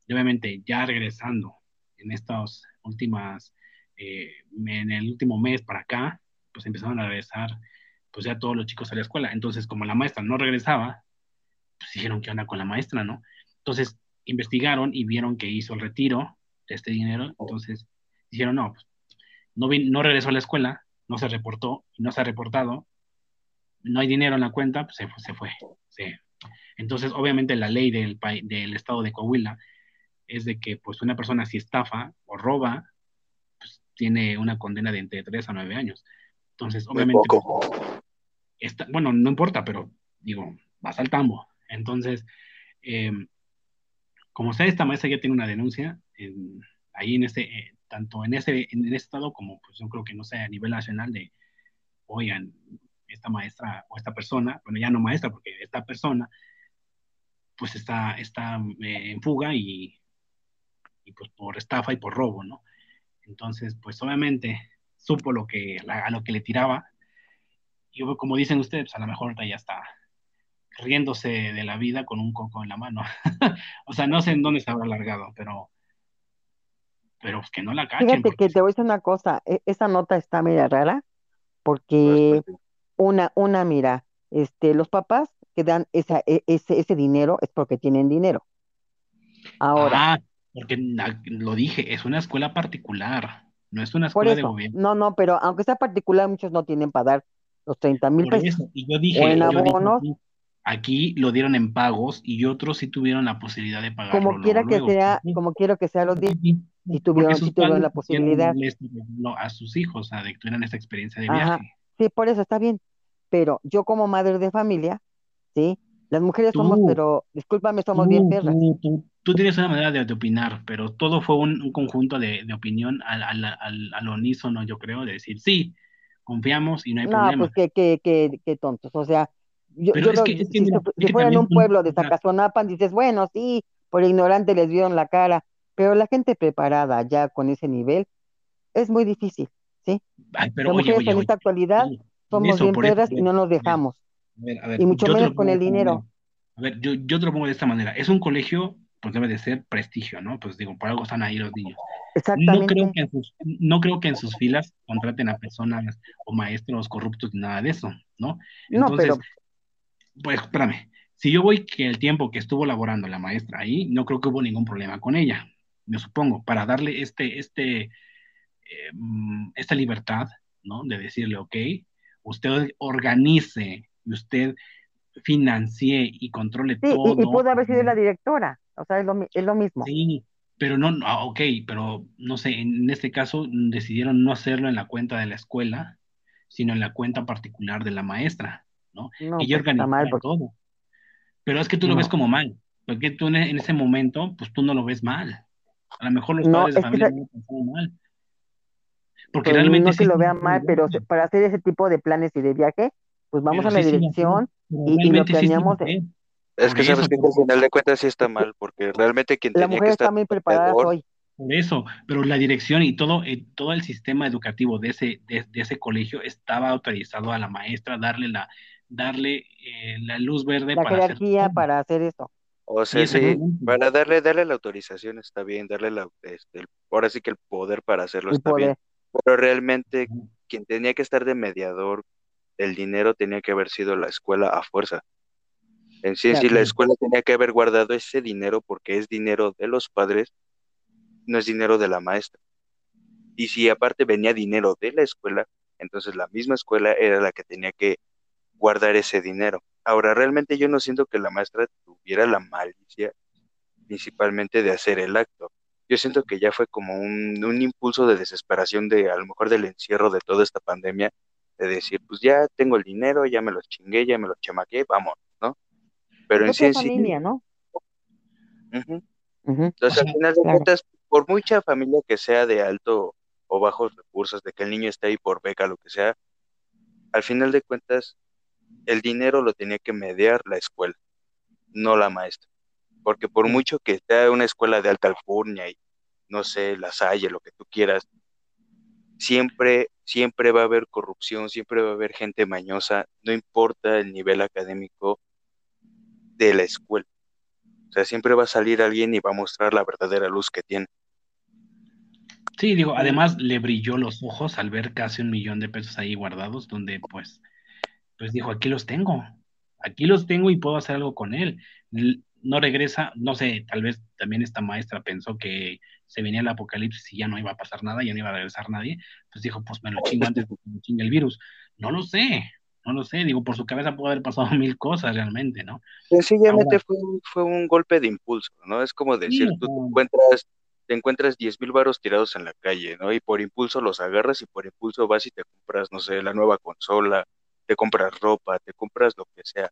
obviamente 0.10 0.62
ya 0.66 0.86
regresando 0.86 1.56
en 1.98 2.12
estas 2.12 2.64
últimas, 2.84 3.56
eh, 3.96 4.32
en 4.66 4.92
el 4.92 5.08
último 5.08 5.40
mes 5.40 5.62
para 5.62 5.82
acá, 5.82 6.22
pues 6.54 6.66
empezaron 6.66 7.00
a 7.00 7.08
regresar, 7.08 7.58
pues 8.12 8.26
ya 8.26 8.38
todos 8.38 8.56
los 8.56 8.66
chicos 8.66 8.92
a 8.92 8.96
la 8.96 9.02
escuela. 9.02 9.32
Entonces, 9.32 9.68
como 9.68 9.86
la 9.86 9.96
maestra 9.96 10.24
no 10.24 10.38
regresaba, 10.38 11.04
pues 11.82 11.92
dijeron, 11.94 12.22
¿qué 12.22 12.32
onda 12.32 12.46
con 12.46 12.58
la 12.58 12.66
maestra, 12.66 13.04
no? 13.04 13.22
Entonces, 13.58 13.98
investigaron 14.26 14.92
y 14.94 15.04
vieron 15.06 15.38
que 15.38 15.48
hizo 15.48 15.74
el 15.74 15.80
retiro 15.80 16.38
de 16.68 16.76
este 16.76 16.92
dinero. 16.92 17.34
Entonces, 17.40 17.88
dijeron, 18.30 18.56
no, 18.56 18.74
pues, 18.74 18.86
no, 19.56 19.68
no 19.68 20.04
regresó 20.04 20.30
a 20.30 20.34
la 20.34 20.40
escuela, 20.40 20.82
no 21.08 21.18
se 21.18 21.28
reportó 21.28 21.84
no 21.98 22.12
se 22.12 22.22
ha 22.22 22.24
reportado, 22.24 22.88
no 23.84 24.00
hay 24.00 24.08
dinero 24.08 24.36
en 24.36 24.42
la 24.42 24.52
cuenta, 24.52 24.86
pues 24.86 24.96
se 24.96 25.08
fue, 25.08 25.20
se 25.20 25.34
fue, 25.34 25.50
se, 25.90 26.20
entonces, 26.78 27.12
obviamente 27.14 27.56
la 27.56 27.70
ley 27.70 27.92
del, 27.92 28.20
del 28.44 28.76
estado 28.76 29.02
de 29.02 29.12
Coahuila 29.12 29.58
es 30.28 30.46
de 30.46 30.60
que 30.60 30.78
pues 30.78 31.02
una 31.02 31.16
persona 31.16 31.46
si 31.46 31.58
estafa 31.58 32.14
o 32.26 32.38
roba, 32.38 32.86
pues 33.60 33.84
tiene 33.96 34.38
una 34.38 34.58
condena 34.58 34.92
de 34.92 35.00
entre 35.00 35.24
3 35.24 35.50
a 35.50 35.54
9 35.54 35.76
años. 35.76 36.04
Entonces, 36.52 36.88
obviamente, 36.88 37.22
está, 38.60 38.88
bueno, 38.90 39.14
no 39.14 39.30
importa, 39.30 39.64
pero 39.64 39.92
digo, 40.20 40.56
va 40.84 40.92
al 40.92 41.10
tambo. 41.10 41.48
Entonces, 41.72 42.26
em, 42.82 43.28
como 44.34 44.54
sea, 44.54 44.66
esta 44.66 44.86
maestra 44.86 45.10
ya 45.10 45.20
tiene 45.20 45.34
una 45.34 45.48
denuncia 45.48 46.00
ahí 46.94 47.16
en 47.16 47.24
este, 47.24 47.42
eh, 47.44 47.76
tanto 47.88 48.24
en 48.26 48.34
ese, 48.34 48.68
en 48.72 48.86
ese 48.86 48.96
estado 48.96 49.34
como 49.34 49.60
pues 49.62 49.78
yo 49.80 49.88
creo 49.90 50.04
que 50.04 50.14
no 50.14 50.24
sé, 50.24 50.38
a 50.38 50.48
nivel 50.48 50.72
nacional 50.72 51.12
de, 51.12 51.32
oigan, 52.06 52.54
esta 53.08 53.30
maestra 53.30 53.86
o 53.90 53.98
esta 53.98 54.14
persona, 54.14 54.62
bueno, 54.64 54.80
ya 54.80 54.90
no 54.90 55.00
maestra, 55.00 55.30
porque 55.30 55.52
esta 55.62 55.84
persona 55.86 56.30
pues 57.58 57.76
está, 57.76 58.14
está 58.14 58.58
eh, 58.82 59.12
en 59.12 59.22
fuga 59.22 59.54
y, 59.54 60.00
y, 61.06 61.12
pues 61.12 61.30
por 61.32 61.58
estafa 61.58 61.94
y 61.94 61.98
por 61.98 62.14
robo, 62.14 62.44
¿no? 62.44 62.64
Entonces, 63.24 63.76
pues 63.82 64.02
obviamente 64.02 64.72
supo 64.98 65.32
lo 65.32 65.46
que, 65.46 65.78
a 65.88 66.10
lo 66.10 66.24
que 66.24 66.32
le 66.32 66.42
tiraba 66.42 66.86
y 67.92 68.04
como 68.16 68.38
dicen 68.38 68.60
ustedes, 68.60 68.86
pues 68.86 68.96
a 68.96 69.00
lo 69.00 69.08
mejor 69.08 69.36
ya 69.46 69.56
está, 69.56 69.84
riéndose 70.78 71.30
de 71.30 71.64
la 71.64 71.78
vida 71.78 72.06
con 72.06 72.20
un 72.20 72.34
coco 72.34 72.64
en 72.64 72.70
la 72.70 72.78
mano. 72.78 73.02
o 73.86 73.94
sea, 73.94 74.08
no 74.08 74.22
sé 74.22 74.32
en 74.32 74.42
dónde 74.42 74.62
se 74.62 74.72
habrá 74.72 74.86
alargado, 74.86 75.34
pero 75.36 75.70
pero 77.22 77.40
pues 77.40 77.52
que 77.52 77.62
no 77.62 77.74
la 77.74 77.88
cachen. 77.88 78.10
Fíjate 78.10 78.32
que 78.32 78.50
te 78.50 78.62
voy 78.62 78.70
a 78.70 78.72
decir 78.72 78.84
una 78.84 79.00
cosa, 79.00 79.42
e, 79.46 79.62
esa 79.66 79.88
nota 79.88 80.18
está 80.18 80.42
media 80.42 80.68
rara, 80.68 81.04
porque 81.64 82.42
una, 82.98 83.32
una, 83.36 83.64
mira, 83.64 84.06
este, 84.32 84.74
los 84.74 84.90
papás 84.90 85.30
que 85.56 85.64
dan 85.64 85.86
esa, 85.94 86.24
e, 86.26 86.44
ese, 86.48 86.80
ese 86.80 86.96
dinero 86.96 87.38
es 87.42 87.50
porque 87.50 87.78
tienen 87.78 88.10
dinero. 88.10 88.46
Ahora. 89.60 90.14
Ah, 90.14 90.20
porque 90.54 90.78
lo 91.26 91.56
dije, 91.56 91.94
es 91.94 92.04
una 92.04 92.20
escuela 92.20 92.54
particular, 92.54 93.46
no 93.70 93.82
es 93.82 93.96
una 93.96 94.08
escuela 94.08 94.36
de 94.36 94.42
gobierno. 94.42 94.82
No, 94.82 94.96
no, 94.96 95.16
pero 95.16 95.42
aunque 95.42 95.64
sea 95.64 95.76
particular, 95.76 96.28
muchos 96.28 96.52
no 96.52 96.66
tienen 96.66 96.92
para 96.92 97.04
dar 97.06 97.26
los 97.66 97.80
30 97.80 98.10
mil 98.10 98.28
pesos. 98.28 98.68
Y 98.74 98.92
yo 98.92 99.00
dije, 99.00 99.32
en 99.32 99.42
abonos, 99.42 100.02
aquí, 100.64 101.14
lo 101.18 101.32
dieron 101.32 101.56
en 101.56 101.74
pagos 101.74 102.22
y 102.24 102.46
otros 102.46 102.78
sí 102.78 102.88
tuvieron 102.88 103.26
la 103.26 103.40
posibilidad 103.40 103.82
de 103.82 103.92
pagarlo. 103.92 104.30
Como 104.30 104.42
quiera 104.42 104.64
que 104.64 104.80
sea, 104.82 105.22
como 105.34 105.54
quiero 105.54 105.78
que 105.78 105.88
sea 105.88 106.06
los 106.06 106.20
días, 106.20 106.36
y 106.86 107.00
tuvieron, 107.00 107.36
sí 107.36 107.52
tuvieron 107.52 107.82
la 107.82 107.92
posibilidad. 107.92 108.54
A 109.38 109.50
sus 109.50 109.76
hijos, 109.78 110.12
a 110.14 110.24
que 110.24 110.38
tuvieran 110.38 110.64
esa 110.64 110.76
experiencia 110.76 111.22
de 111.22 111.30
viaje. 111.30 111.74
Sí, 111.98 112.10
por 112.10 112.30
eso 112.30 112.42
está 112.42 112.60
bien. 112.60 112.80
Pero 113.30 113.62
yo 113.64 113.84
como 113.84 114.08
madre 114.08 114.40
de 114.40 114.52
familia, 114.52 115.02
¿sí? 115.56 115.78
Las 116.10 116.22
mujeres 116.22 116.52
somos, 116.54 116.80
pero 116.86 117.24
discúlpame, 117.34 117.84
somos 117.84 118.08
bien 118.08 118.28
perras. 118.28 118.54
Tú, 119.24 119.34
tienes 119.34 119.58
una 119.58 119.70
manera 119.70 119.92
de, 119.92 120.14
opinar, 120.14 120.64
pero 120.66 120.92
todo 120.92 121.22
fue 121.22 121.38
un, 121.38 121.72
conjunto 121.72 122.20
de, 122.20 122.46
opinión 122.54 123.02
al, 123.06 123.24
al, 123.24 123.46
al, 123.46 123.92
al, 123.94 124.08
unísono, 124.10 124.64
yo 124.64 124.78
creo, 124.78 125.06
de 125.06 125.14
decir, 125.14 125.40
sí, 125.40 125.74
confiamos 126.24 126.86
y 126.86 126.94
no 126.94 127.02
hay 127.02 127.08
no, 127.08 127.12
problema. 127.12 127.48
pues 127.48 127.52
qué, 127.72 128.00
qué, 128.04 128.42
qué, 128.44 128.58
tontos. 128.58 128.92
O 128.94 129.06
sea, 129.06 129.30
yo, 129.76 129.94
yo 129.96 130.26
si, 130.26 130.46
si 130.46 131.08
fuera 131.12 131.30
en 131.30 131.38
un 131.38 131.48
pueblo 131.48 131.84
de 131.84 131.94
Zacazonapan, 131.94 132.68
dices, 132.68 132.92
bueno, 132.92 133.30
sí, 133.34 133.64
por 133.90 134.04
ignorante 134.04 134.56
les 134.56 134.68
vieron 134.68 134.96
la 134.96 135.08
cara, 135.08 135.44
pero 135.76 135.96
la 135.96 136.08
gente 136.08 136.36
preparada 136.36 137.02
ya 137.08 137.30
con 137.30 137.50
ese 137.50 137.68
nivel 137.68 138.06
es 138.74 138.90
muy 138.90 139.06
difícil, 139.06 139.50
¿sí? 139.86 140.02
pero 140.56 140.74
oye, 140.74 140.94
oye, 140.94 141.12
en 141.12 141.20
esta 141.20 141.34
actualidad 141.34 141.88
somos 142.30 142.60
bien 142.60 142.74
perras 142.74 143.12
y 143.12 143.22
no 143.22 143.34
nos 143.34 143.50
dejamos. 143.50 143.96
y 144.38 144.86
mucho 144.86 145.12
menos 145.12 145.34
con 145.34 145.50
el 145.50 145.60
dinero. 145.60 146.06
A 146.56 146.62
ver, 146.62 146.80
yo, 146.80 146.94
yo 146.94 147.20
te 147.20 147.26
lo 147.26 147.34
pongo 147.34 147.46
de 147.46 147.52
esta 147.52 147.66
manera. 147.66 147.92
Es 147.92 148.10
un 148.10 148.20
colegio, 148.20 148.76
pues 149.02 149.14
debe 149.14 149.28
de 149.28 149.38
ser 149.38 149.66
prestigio, 149.66 150.22
¿no? 150.22 150.40
Pues 150.40 150.58
digo, 150.58 150.78
por 150.78 150.90
algo 150.90 151.04
están 151.04 151.24
ahí 151.24 151.38
los 151.38 151.52
niños. 151.56 151.78
Exactamente. 152.16 152.60
No 152.60 152.68
creo 152.68 152.92
que 152.94 153.02
en 153.02 153.12
sus, 153.12 153.36
no 153.40 153.80
creo 153.80 154.00
que 154.00 154.08
en 154.10 154.16
sus 154.16 154.36
filas 154.38 154.74
contraten 154.86 155.30
a 155.30 155.38
personas 155.38 156.00
o 156.26 156.34
maestros 156.34 156.88
corruptos 156.90 157.34
ni 157.34 157.42
nada 157.42 157.62
de 157.62 157.70
eso, 157.70 157.90
¿no? 158.18 158.38
Entonces, 158.70 159.08
no, 159.08 159.16
pero... 159.16 159.18
pues 160.22 160.42
espérame. 160.42 160.90
Si 161.16 161.32
yo 161.32 161.44
voy 161.44 161.66
que 161.66 161.86
el 161.86 162.00
tiempo 162.00 162.32
que 162.32 162.40
estuvo 162.40 162.66
laborando 162.66 163.08
la 163.08 163.20
maestra 163.20 163.60
ahí, 163.60 163.86
no 163.86 164.06
creo 164.06 164.20
que 164.20 164.30
hubo 164.30 164.42
ningún 164.42 164.66
problema 164.66 165.00
con 165.00 165.16
ella, 165.16 165.48
me 165.86 166.00
supongo, 166.00 166.44
para 166.44 166.66
darle 166.66 167.02
este, 167.02 167.38
este, 167.38 167.82
eh, 167.82 167.90
mm, 168.94 169.52
esta 169.56 169.76
libertad, 169.76 170.28
¿no? 170.64 170.84
De 170.84 170.98
decirle, 170.98 171.38
ok, 171.38 171.56
usted 172.24 172.72
organice, 172.78 173.90
usted 174.06 174.56
financie 175.24 176.10
y 176.12 176.32
controle 176.32 176.78
todo. 176.78 177.16
Y, 177.16 177.22
y 177.22 177.26
pudo 177.26 177.50
haber 177.50 177.68
sido 177.68 177.84
la 177.84 177.96
directora, 177.96 178.60
o 178.76 178.86
sea, 178.86 179.00
es 179.00 179.06
lo, 179.06 179.28
es 179.32 179.44
lo 179.44 179.56
mismo. 179.56 179.86
Sí, 179.86 180.24
pero 180.58 180.78
no, 180.78 180.90
ah, 181.06 181.24
ok, 181.26 181.40
pero 181.66 182.06
no 182.18 182.38
sé, 182.38 182.60
en 182.60 182.90
este 182.90 183.12
caso 183.12 183.48
decidieron 183.50 184.24
no 184.24 184.32
hacerlo 184.32 184.70
en 184.70 184.76
la 184.76 184.86
cuenta 184.86 185.20
de 185.20 185.26
la 185.26 185.36
escuela, 185.36 185.98
sino 186.48 186.74
en 186.74 186.80
la 186.80 186.94
cuenta 186.94 187.26
particular 187.26 187.84
de 187.84 187.92
la 187.92 188.04
maestra, 188.04 188.66
¿no? 188.94 189.10
no 189.20 189.38
Ella 189.40 189.62
pues 189.64 189.78
organizó 189.78 190.20
todo. 190.20 190.54
Pero 191.44 191.60
es 191.60 191.68
que 191.68 191.78
tú 191.78 191.88
lo 191.88 191.96
ves 191.96 192.08
como 192.08 192.28
mal, 192.28 192.56
porque 192.86 193.12
tú 193.12 193.28
en, 193.28 193.36
ese 193.36 193.74
momento, 193.74 194.36
pues 194.38 194.52
tú 194.54 194.62
no 194.62 194.74
lo 194.74 194.84
ves 194.84 195.04
mal. 195.04 195.46
A 196.00 196.06
lo 196.06 196.12
mejor 196.12 196.38
los 196.38 196.48
padres 196.48 196.76
de 196.76 196.82
familia 196.82 197.10
no 197.10 197.28
lo 197.50 197.64
mal. 197.72 197.92
Porque 199.34 199.50
pues, 199.52 199.62
realmente. 199.62 199.90
No 199.90 199.98
que 199.98 200.06
lo 200.06 200.18
vean 200.18 200.42
mal, 200.42 200.62
pero 200.66 200.88
para 201.08 201.24
hacer 201.24 201.44
ese 201.44 201.60
tipo 201.60 201.90
de 201.90 202.00
planes 202.00 202.32
y 202.36 202.42
de 202.42 202.54
viaje, 202.54 202.92
pues 203.30 203.44
vamos 203.44 203.66
a 203.66 203.72
la 203.72 203.80
dirección 203.80 204.50
y, 204.70 205.10
lo 205.10 205.26
planeamos. 205.26 205.78
es 206.58 206.74
que 206.74 206.84
sabes 206.84 207.08
que 207.08 207.16
al 207.16 207.34
final 207.34 207.62
de 207.62 207.70
cuentas 207.70 208.00
sí 208.00 208.08
está 208.08 208.28
mal, 208.28 208.54
porque 208.58 208.92
realmente 208.94 209.38
quien 209.38 209.54
la 209.56 209.62
tenía 209.62 209.78
mujer 209.78 209.88
que 209.88 209.92
estar 209.92 210.06
está 210.06 210.12
muy 210.12 210.26
preparada 210.26 210.74
hoy. 210.74 211.04
Por 211.38 211.54
eso, 211.54 211.86
pero 212.08 212.24
la 212.24 212.36
dirección 212.36 212.84
y 212.84 212.96
todo, 212.96 213.24
eh, 213.24 213.46
todo 213.56 213.74
el 213.74 213.82
sistema 213.82 214.28
educativo 214.28 214.78
de 214.78 214.90
ese, 214.90 215.22
de, 215.28 215.46
ese 215.54 215.80
colegio 215.80 216.22
estaba 216.22 216.70
autorizado 216.70 217.32
a 217.32 217.40
la 217.40 217.48
maestra 217.48 217.98
darle 217.98 218.28
la, 218.28 218.48
darle 218.92 219.38
eh, 219.38 219.98
la 220.02 220.20
luz 220.20 220.46
verde 220.46 220.76
la 220.76 220.84
para 220.84 221.06
hacer 221.06 221.18
para 221.54 221.80
hacer 221.80 222.02
esto. 222.02 222.30
O 222.66 222.86
sea, 222.86 223.06
sí, 223.08 223.38
para 223.66 223.92
darle, 223.92 224.22
darle 224.22 224.46
la 224.46 224.54
autorización 224.54 225.20
está 225.20 225.44
bien, 225.44 225.68
darle 225.68 225.92
la, 225.92 226.08
este, 226.22 226.66
ahora 226.90 227.10
sí 227.10 227.20
que 227.20 227.32
el 227.32 227.38
poder 227.50 227.82
para 227.82 228.04
hacerlo 228.04 228.32
está 228.32 228.54
bien, 228.54 228.76
pero 229.12 229.36
realmente 229.36 230.08
quien 230.48 230.66
tenía 230.66 230.94
que 230.94 231.02
estar 231.02 231.26
de 231.26 231.36
mediador 231.36 232.04
el 232.58 232.76
dinero 232.76 233.14
tenía 233.14 233.42
que 233.42 233.52
haber 233.52 233.70
sido 233.70 233.96
la 233.96 234.08
escuela 234.08 234.48
a 234.50 234.62
fuerza. 234.64 235.04
En 236.04 236.16
sí, 236.16 236.36
sí, 236.36 236.50
la 236.50 236.62
escuela 236.62 236.94
tenía 237.00 237.22
que 237.22 237.34
haber 237.34 237.52
guardado 237.52 237.94
ese 237.94 238.22
dinero 238.22 238.62
porque 238.62 238.98
es 238.98 239.08
dinero 239.08 239.56
de 239.58 239.68
los 239.68 239.90
padres, 239.90 240.32
no 241.26 241.38
es 241.40 241.46
dinero 241.46 241.78
de 241.78 241.88
la 241.88 242.00
maestra. 242.00 242.40
Y 243.36 243.48
si 243.48 243.70
aparte 243.70 244.06
venía 244.06 244.34
dinero 244.34 244.78
de 244.80 244.92
la 244.92 245.02
escuela, 245.02 245.48
entonces 245.78 246.16
la 246.16 246.28
misma 246.28 246.56
escuela 246.56 246.94
era 246.94 247.20
la 247.20 247.32
que 247.32 247.44
tenía 247.44 247.72
que 247.72 247.98
guardar 248.62 248.96
ese 248.96 249.22
dinero. 249.22 249.64
Ahora, 249.84 250.14
realmente 250.14 250.58
yo 250.60 250.68
no 250.68 250.80
siento 250.80 251.08
que 251.08 251.18
la 251.18 251.32
maestra 251.32 251.66
tuviera 251.84 252.28
la 252.28 252.40
malicia 252.40 253.12
principalmente 253.88 254.62
de 254.62 254.72
hacer 254.72 255.00
el 255.00 255.18
acto. 255.18 255.52
Yo 255.90 255.98
siento 255.98 256.24
que 256.24 256.40
ya 256.40 256.52
fue 256.52 256.68
como 256.68 256.94
un, 256.94 257.44
un 257.44 257.62
impulso 257.62 258.06
de 258.06 258.16
desesperación 258.16 258.88
de 258.88 259.10
a 259.10 259.18
lo 259.18 259.26
mejor 259.26 259.50
del 259.50 259.66
encierro 259.66 260.12
de 260.12 260.20
toda 260.20 260.44
esta 260.44 260.60
pandemia, 260.60 261.10
de 261.58 261.68
decir, 261.68 262.02
pues 262.08 262.22
ya 262.22 262.48
tengo 262.56 262.78
el 262.78 262.84
dinero, 262.84 263.26
ya 263.26 263.42
me 263.42 263.52
lo 263.52 263.62
chingué, 263.64 264.06
ya 264.06 264.20
me 264.20 264.28
lo 264.28 264.36
chamaqué, 264.40 264.86
vamos, 264.88 265.16
¿no? 265.42 265.58
Pero 266.30 266.46
en 266.46 266.54
sí 266.54 266.66
en 266.66 266.74
sí... 266.76 266.98
¿no? 267.20 267.44
Entonces, 269.44 270.02
al 270.04 270.14
final 270.14 270.34
de 270.36 270.42
cuentas, 270.42 270.86
por 271.10 271.28
mucha 271.28 271.62
familia 271.64 272.00
que 272.08 272.18
sea 272.18 272.46
de 272.46 272.62
alto 272.62 273.16
o 273.48 273.60
bajos 273.60 273.94
recursos, 273.96 274.44
de 274.44 274.54
que 274.54 274.64
el 274.64 274.70
niño 274.70 274.88
esté 274.88 275.08
ahí 275.08 275.18
por 275.18 275.42
beca, 275.42 275.68
lo 275.68 275.78
que 275.78 275.90
sea, 275.90 276.16
al 277.12 277.24
final 277.24 277.52
de 277.52 277.62
cuentas, 277.62 278.18
el 278.86 279.02
dinero 279.02 279.42
lo 279.42 279.54
tenía 279.54 279.80
que 279.80 279.94
mediar 279.94 280.42
la 280.46 280.58
escuela, 280.58 280.96
no 281.68 281.96
la 281.96 282.10
maestra. 282.10 282.50
Porque 283.04 283.28
por 283.28 283.48
mucho 283.48 283.80
que 283.80 283.94
esté 283.94 284.30
una 284.30 284.46
escuela 284.46 284.82
de 284.82 284.90
alta 284.90 285.08
alcurnia 285.08 285.70
y 285.70 285.78
no 286.30 286.44
sé, 286.44 286.78
la 286.78 286.92
Salle, 286.92 287.30
lo 287.30 287.40
que 287.40 287.52
tú 287.52 287.66
quieras, 287.70 288.08
siempre, 289.18 289.90
siempre 290.04 290.52
va 290.52 290.62
a 290.62 290.66
haber 290.66 290.88
corrupción, 290.88 291.50
siempre 291.50 291.82
va 291.82 291.90
a 291.90 291.94
haber 291.94 292.14
gente 292.14 292.46
mañosa, 292.46 293.06
no 293.22 293.34
importa 293.34 294.00
el 294.00 294.14
nivel 294.14 294.42
académico 294.42 295.20
de 295.82 296.54
la 296.54 296.64
escuela. 296.64 297.06
O 297.90 297.92
sea, 297.92 298.06
siempre 298.06 298.34
va 298.34 298.44
a 298.44 298.48
salir 298.48 298.82
alguien 298.82 299.14
y 299.14 299.20
va 299.20 299.32
a 299.32 299.36
mostrar 299.36 299.74
la 299.74 299.84
verdadera 299.84 300.30
luz 300.30 300.50
que 300.50 300.64
tiene. 300.64 300.86
Sí, 302.58 302.76
digo, 302.76 302.96
además 302.98 303.38
le 303.38 303.60
brilló 303.60 303.98
los 303.98 304.24
ojos 304.24 304.58
al 304.58 304.70
ver 304.70 304.94
casi 304.94 305.22
un 305.22 305.30
millón 305.30 305.60
de 305.60 305.70
pesos 305.70 305.98
ahí 305.98 306.16
guardados, 306.16 306.68
donde 306.68 307.00
pues 307.00 307.42
pues 308.22 308.34
dijo, 308.34 308.52
aquí 308.52 308.70
los 308.70 308.86
tengo, 308.86 309.26
aquí 309.80 310.06
los 310.06 310.28
tengo 310.28 310.52
y 310.52 310.58
puedo 310.58 310.78
hacer 310.78 310.98
algo 310.98 311.16
con 311.16 311.34
él. 311.34 311.58
No 311.90 312.60
regresa, 312.60 313.12
no 313.16 313.34
sé, 313.34 313.66
tal 313.68 313.82
vez 313.82 314.00
también 314.16 314.44
esta 314.44 314.62
maestra 314.62 315.02
pensó 315.02 315.40
que 315.40 315.80
se 316.06 316.22
venía 316.22 316.42
el 316.42 316.48
apocalipsis 316.48 317.14
y 317.14 317.18
ya 317.18 317.28
no 317.28 317.40
iba 317.40 317.50
a 317.50 317.58
pasar 317.58 317.84
nada, 317.84 318.04
ya 318.04 318.14
no 318.14 318.20
iba 318.20 318.30
a 318.30 318.34
regresar 318.34 318.70
nadie, 318.70 319.00
pues 319.34 319.42
dijo, 319.42 319.64
pues 319.64 319.82
me 319.82 319.90
lo 319.90 320.02
chingo 320.04 320.28
antes 320.28 320.48
de 320.48 320.56
que 320.56 320.70
me 320.70 320.82
chingue 320.82 321.04
el 321.04 321.10
virus. 321.10 321.40
No 321.80 321.90
lo 321.90 322.04
sé, 322.04 322.44
no 322.86 322.94
lo 322.94 323.04
sé, 323.04 323.24
digo, 323.24 323.44
por 323.44 323.56
su 323.56 323.66
cabeza 323.66 323.96
puede 323.96 324.12
haber 324.12 324.22
pasado 324.22 324.50
mil 324.56 324.78
cosas 324.78 325.16
realmente, 325.16 325.64
¿no? 325.64 325.82
Sencillamente 326.08 326.78
fue, 326.78 326.98
fue 327.24 327.44
un 327.44 327.68
golpe 327.68 328.00
de 328.00 328.06
impulso, 328.06 328.52
¿no? 328.68 328.84
Es 328.84 328.94
como 328.94 329.18
decir, 329.18 329.50
tú 329.60 329.66
te 329.66 329.88
encuentras, 329.88 330.48
te 330.86 330.94
encuentras 330.94 331.38
10 331.40 331.60
mil 331.60 331.72
varos 331.72 332.00
tirados 332.00 332.36
en 332.36 332.46
la 332.46 332.54
calle, 332.60 332.98
¿no? 333.00 333.12
Y 333.12 333.20
por 333.20 333.42
impulso 333.42 333.82
los 333.82 334.00
agarras 334.00 334.44
y 334.44 334.46
por 334.46 334.68
impulso 334.68 335.08
vas 335.08 335.26
y 335.26 335.32
te 335.32 335.42
compras, 335.44 335.88
no 335.92 336.00
sé, 336.00 336.22
la 336.22 336.36
nueva 336.36 336.60
consola, 336.60 337.26
te 337.72 337.76
compras 337.78 338.20
ropa, 338.20 338.60
te 338.60 338.74
compras 338.74 339.14
lo 339.16 339.24
que 339.34 339.44
sea. 339.46 339.72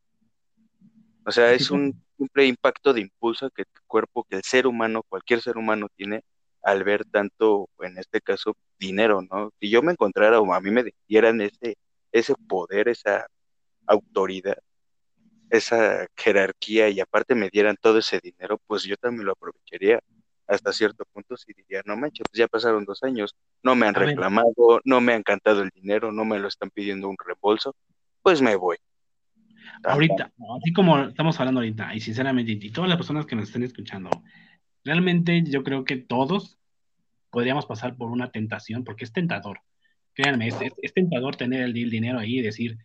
O 1.25 1.31
sea, 1.31 1.51
es 1.51 1.69
un 1.69 2.01
simple 2.17 2.45
impacto 2.45 2.93
de 2.93 3.01
impulso 3.01 3.49
que 3.49 3.63
el 3.63 3.67
cuerpo, 3.87 4.23
que 4.23 4.37
el 4.37 4.43
ser 4.43 4.67
humano, 4.67 5.03
cualquier 5.03 5.41
ser 5.41 5.57
humano 5.57 5.89
tiene 5.97 6.21
al 6.63 6.85
ver 6.85 7.03
tanto, 7.03 7.67
en 7.79 7.97
este 7.97 8.21
caso, 8.21 8.55
dinero, 8.79 9.21
¿no? 9.29 9.51
Si 9.59 9.69
yo 9.69 9.81
me 9.81 9.91
encontrara 9.91 10.39
o 10.39 10.53
a 10.53 10.61
mí 10.61 10.71
me 10.71 10.93
dieran 11.09 11.41
ese, 11.41 11.75
ese 12.13 12.35
poder, 12.47 12.87
esa 12.87 13.27
autoridad, 13.85 14.59
esa 15.49 16.07
jerarquía 16.15 16.87
y 16.87 17.01
aparte 17.01 17.35
me 17.35 17.49
dieran 17.49 17.75
todo 17.81 17.97
ese 17.97 18.21
dinero, 18.23 18.61
pues 18.65 18.83
yo 18.83 18.95
también 18.95 19.25
lo 19.25 19.33
aprovecharía 19.33 19.99
hasta 20.49 20.73
cierto 20.73 21.05
punto 21.13 21.37
si 21.37 21.53
diría, 21.53 21.81
no 21.85 21.95
manches, 21.95 22.25
pues 22.29 22.39
ya 22.39 22.47
pasaron 22.47 22.83
dos 22.83 23.03
años, 23.03 23.35
no 23.63 23.75
me 23.75 23.87
han 23.87 23.93
reclamado, 23.93 24.81
no 24.83 24.99
me 24.99 25.13
han 25.13 25.23
cantado 25.23 25.61
el 25.61 25.69
dinero, 25.69 26.11
no 26.11 26.25
me 26.25 26.39
lo 26.39 26.47
están 26.47 26.71
pidiendo 26.71 27.07
un 27.07 27.17
reembolso, 27.23 27.75
pues 28.23 28.41
me 28.41 28.55
voy. 28.55 28.77
ahorita, 29.83 30.31
así 30.59 30.73
como 30.73 30.99
estamos 31.03 31.39
hablando 31.39 31.59
ahorita, 31.59 31.93
y 31.93 31.99
sinceramente, 31.99 32.53
y 32.53 32.71
todas 32.71 32.89
las 32.89 32.97
personas 32.97 33.27
que 33.27 33.35
nos 33.35 33.45
estén 33.45 33.63
escuchando, 33.63 34.09
realmente 34.83 35.43
yo 35.43 35.63
creo 35.63 35.85
que 35.85 35.97
todos 35.97 36.57
podríamos 37.29 37.67
pasar 37.67 37.95
por 37.95 38.09
una 38.09 38.31
tentación, 38.31 38.83
porque 38.83 39.05
es 39.05 39.13
tentador. 39.13 39.61
Créanme, 40.13 40.47
es, 40.47 40.93
tentador 40.93 41.35
tener 41.35 41.61
el, 41.61 41.73
dinero 41.73 42.17
ahí 42.17 42.39
y 42.39 42.41
decir, 42.41 42.77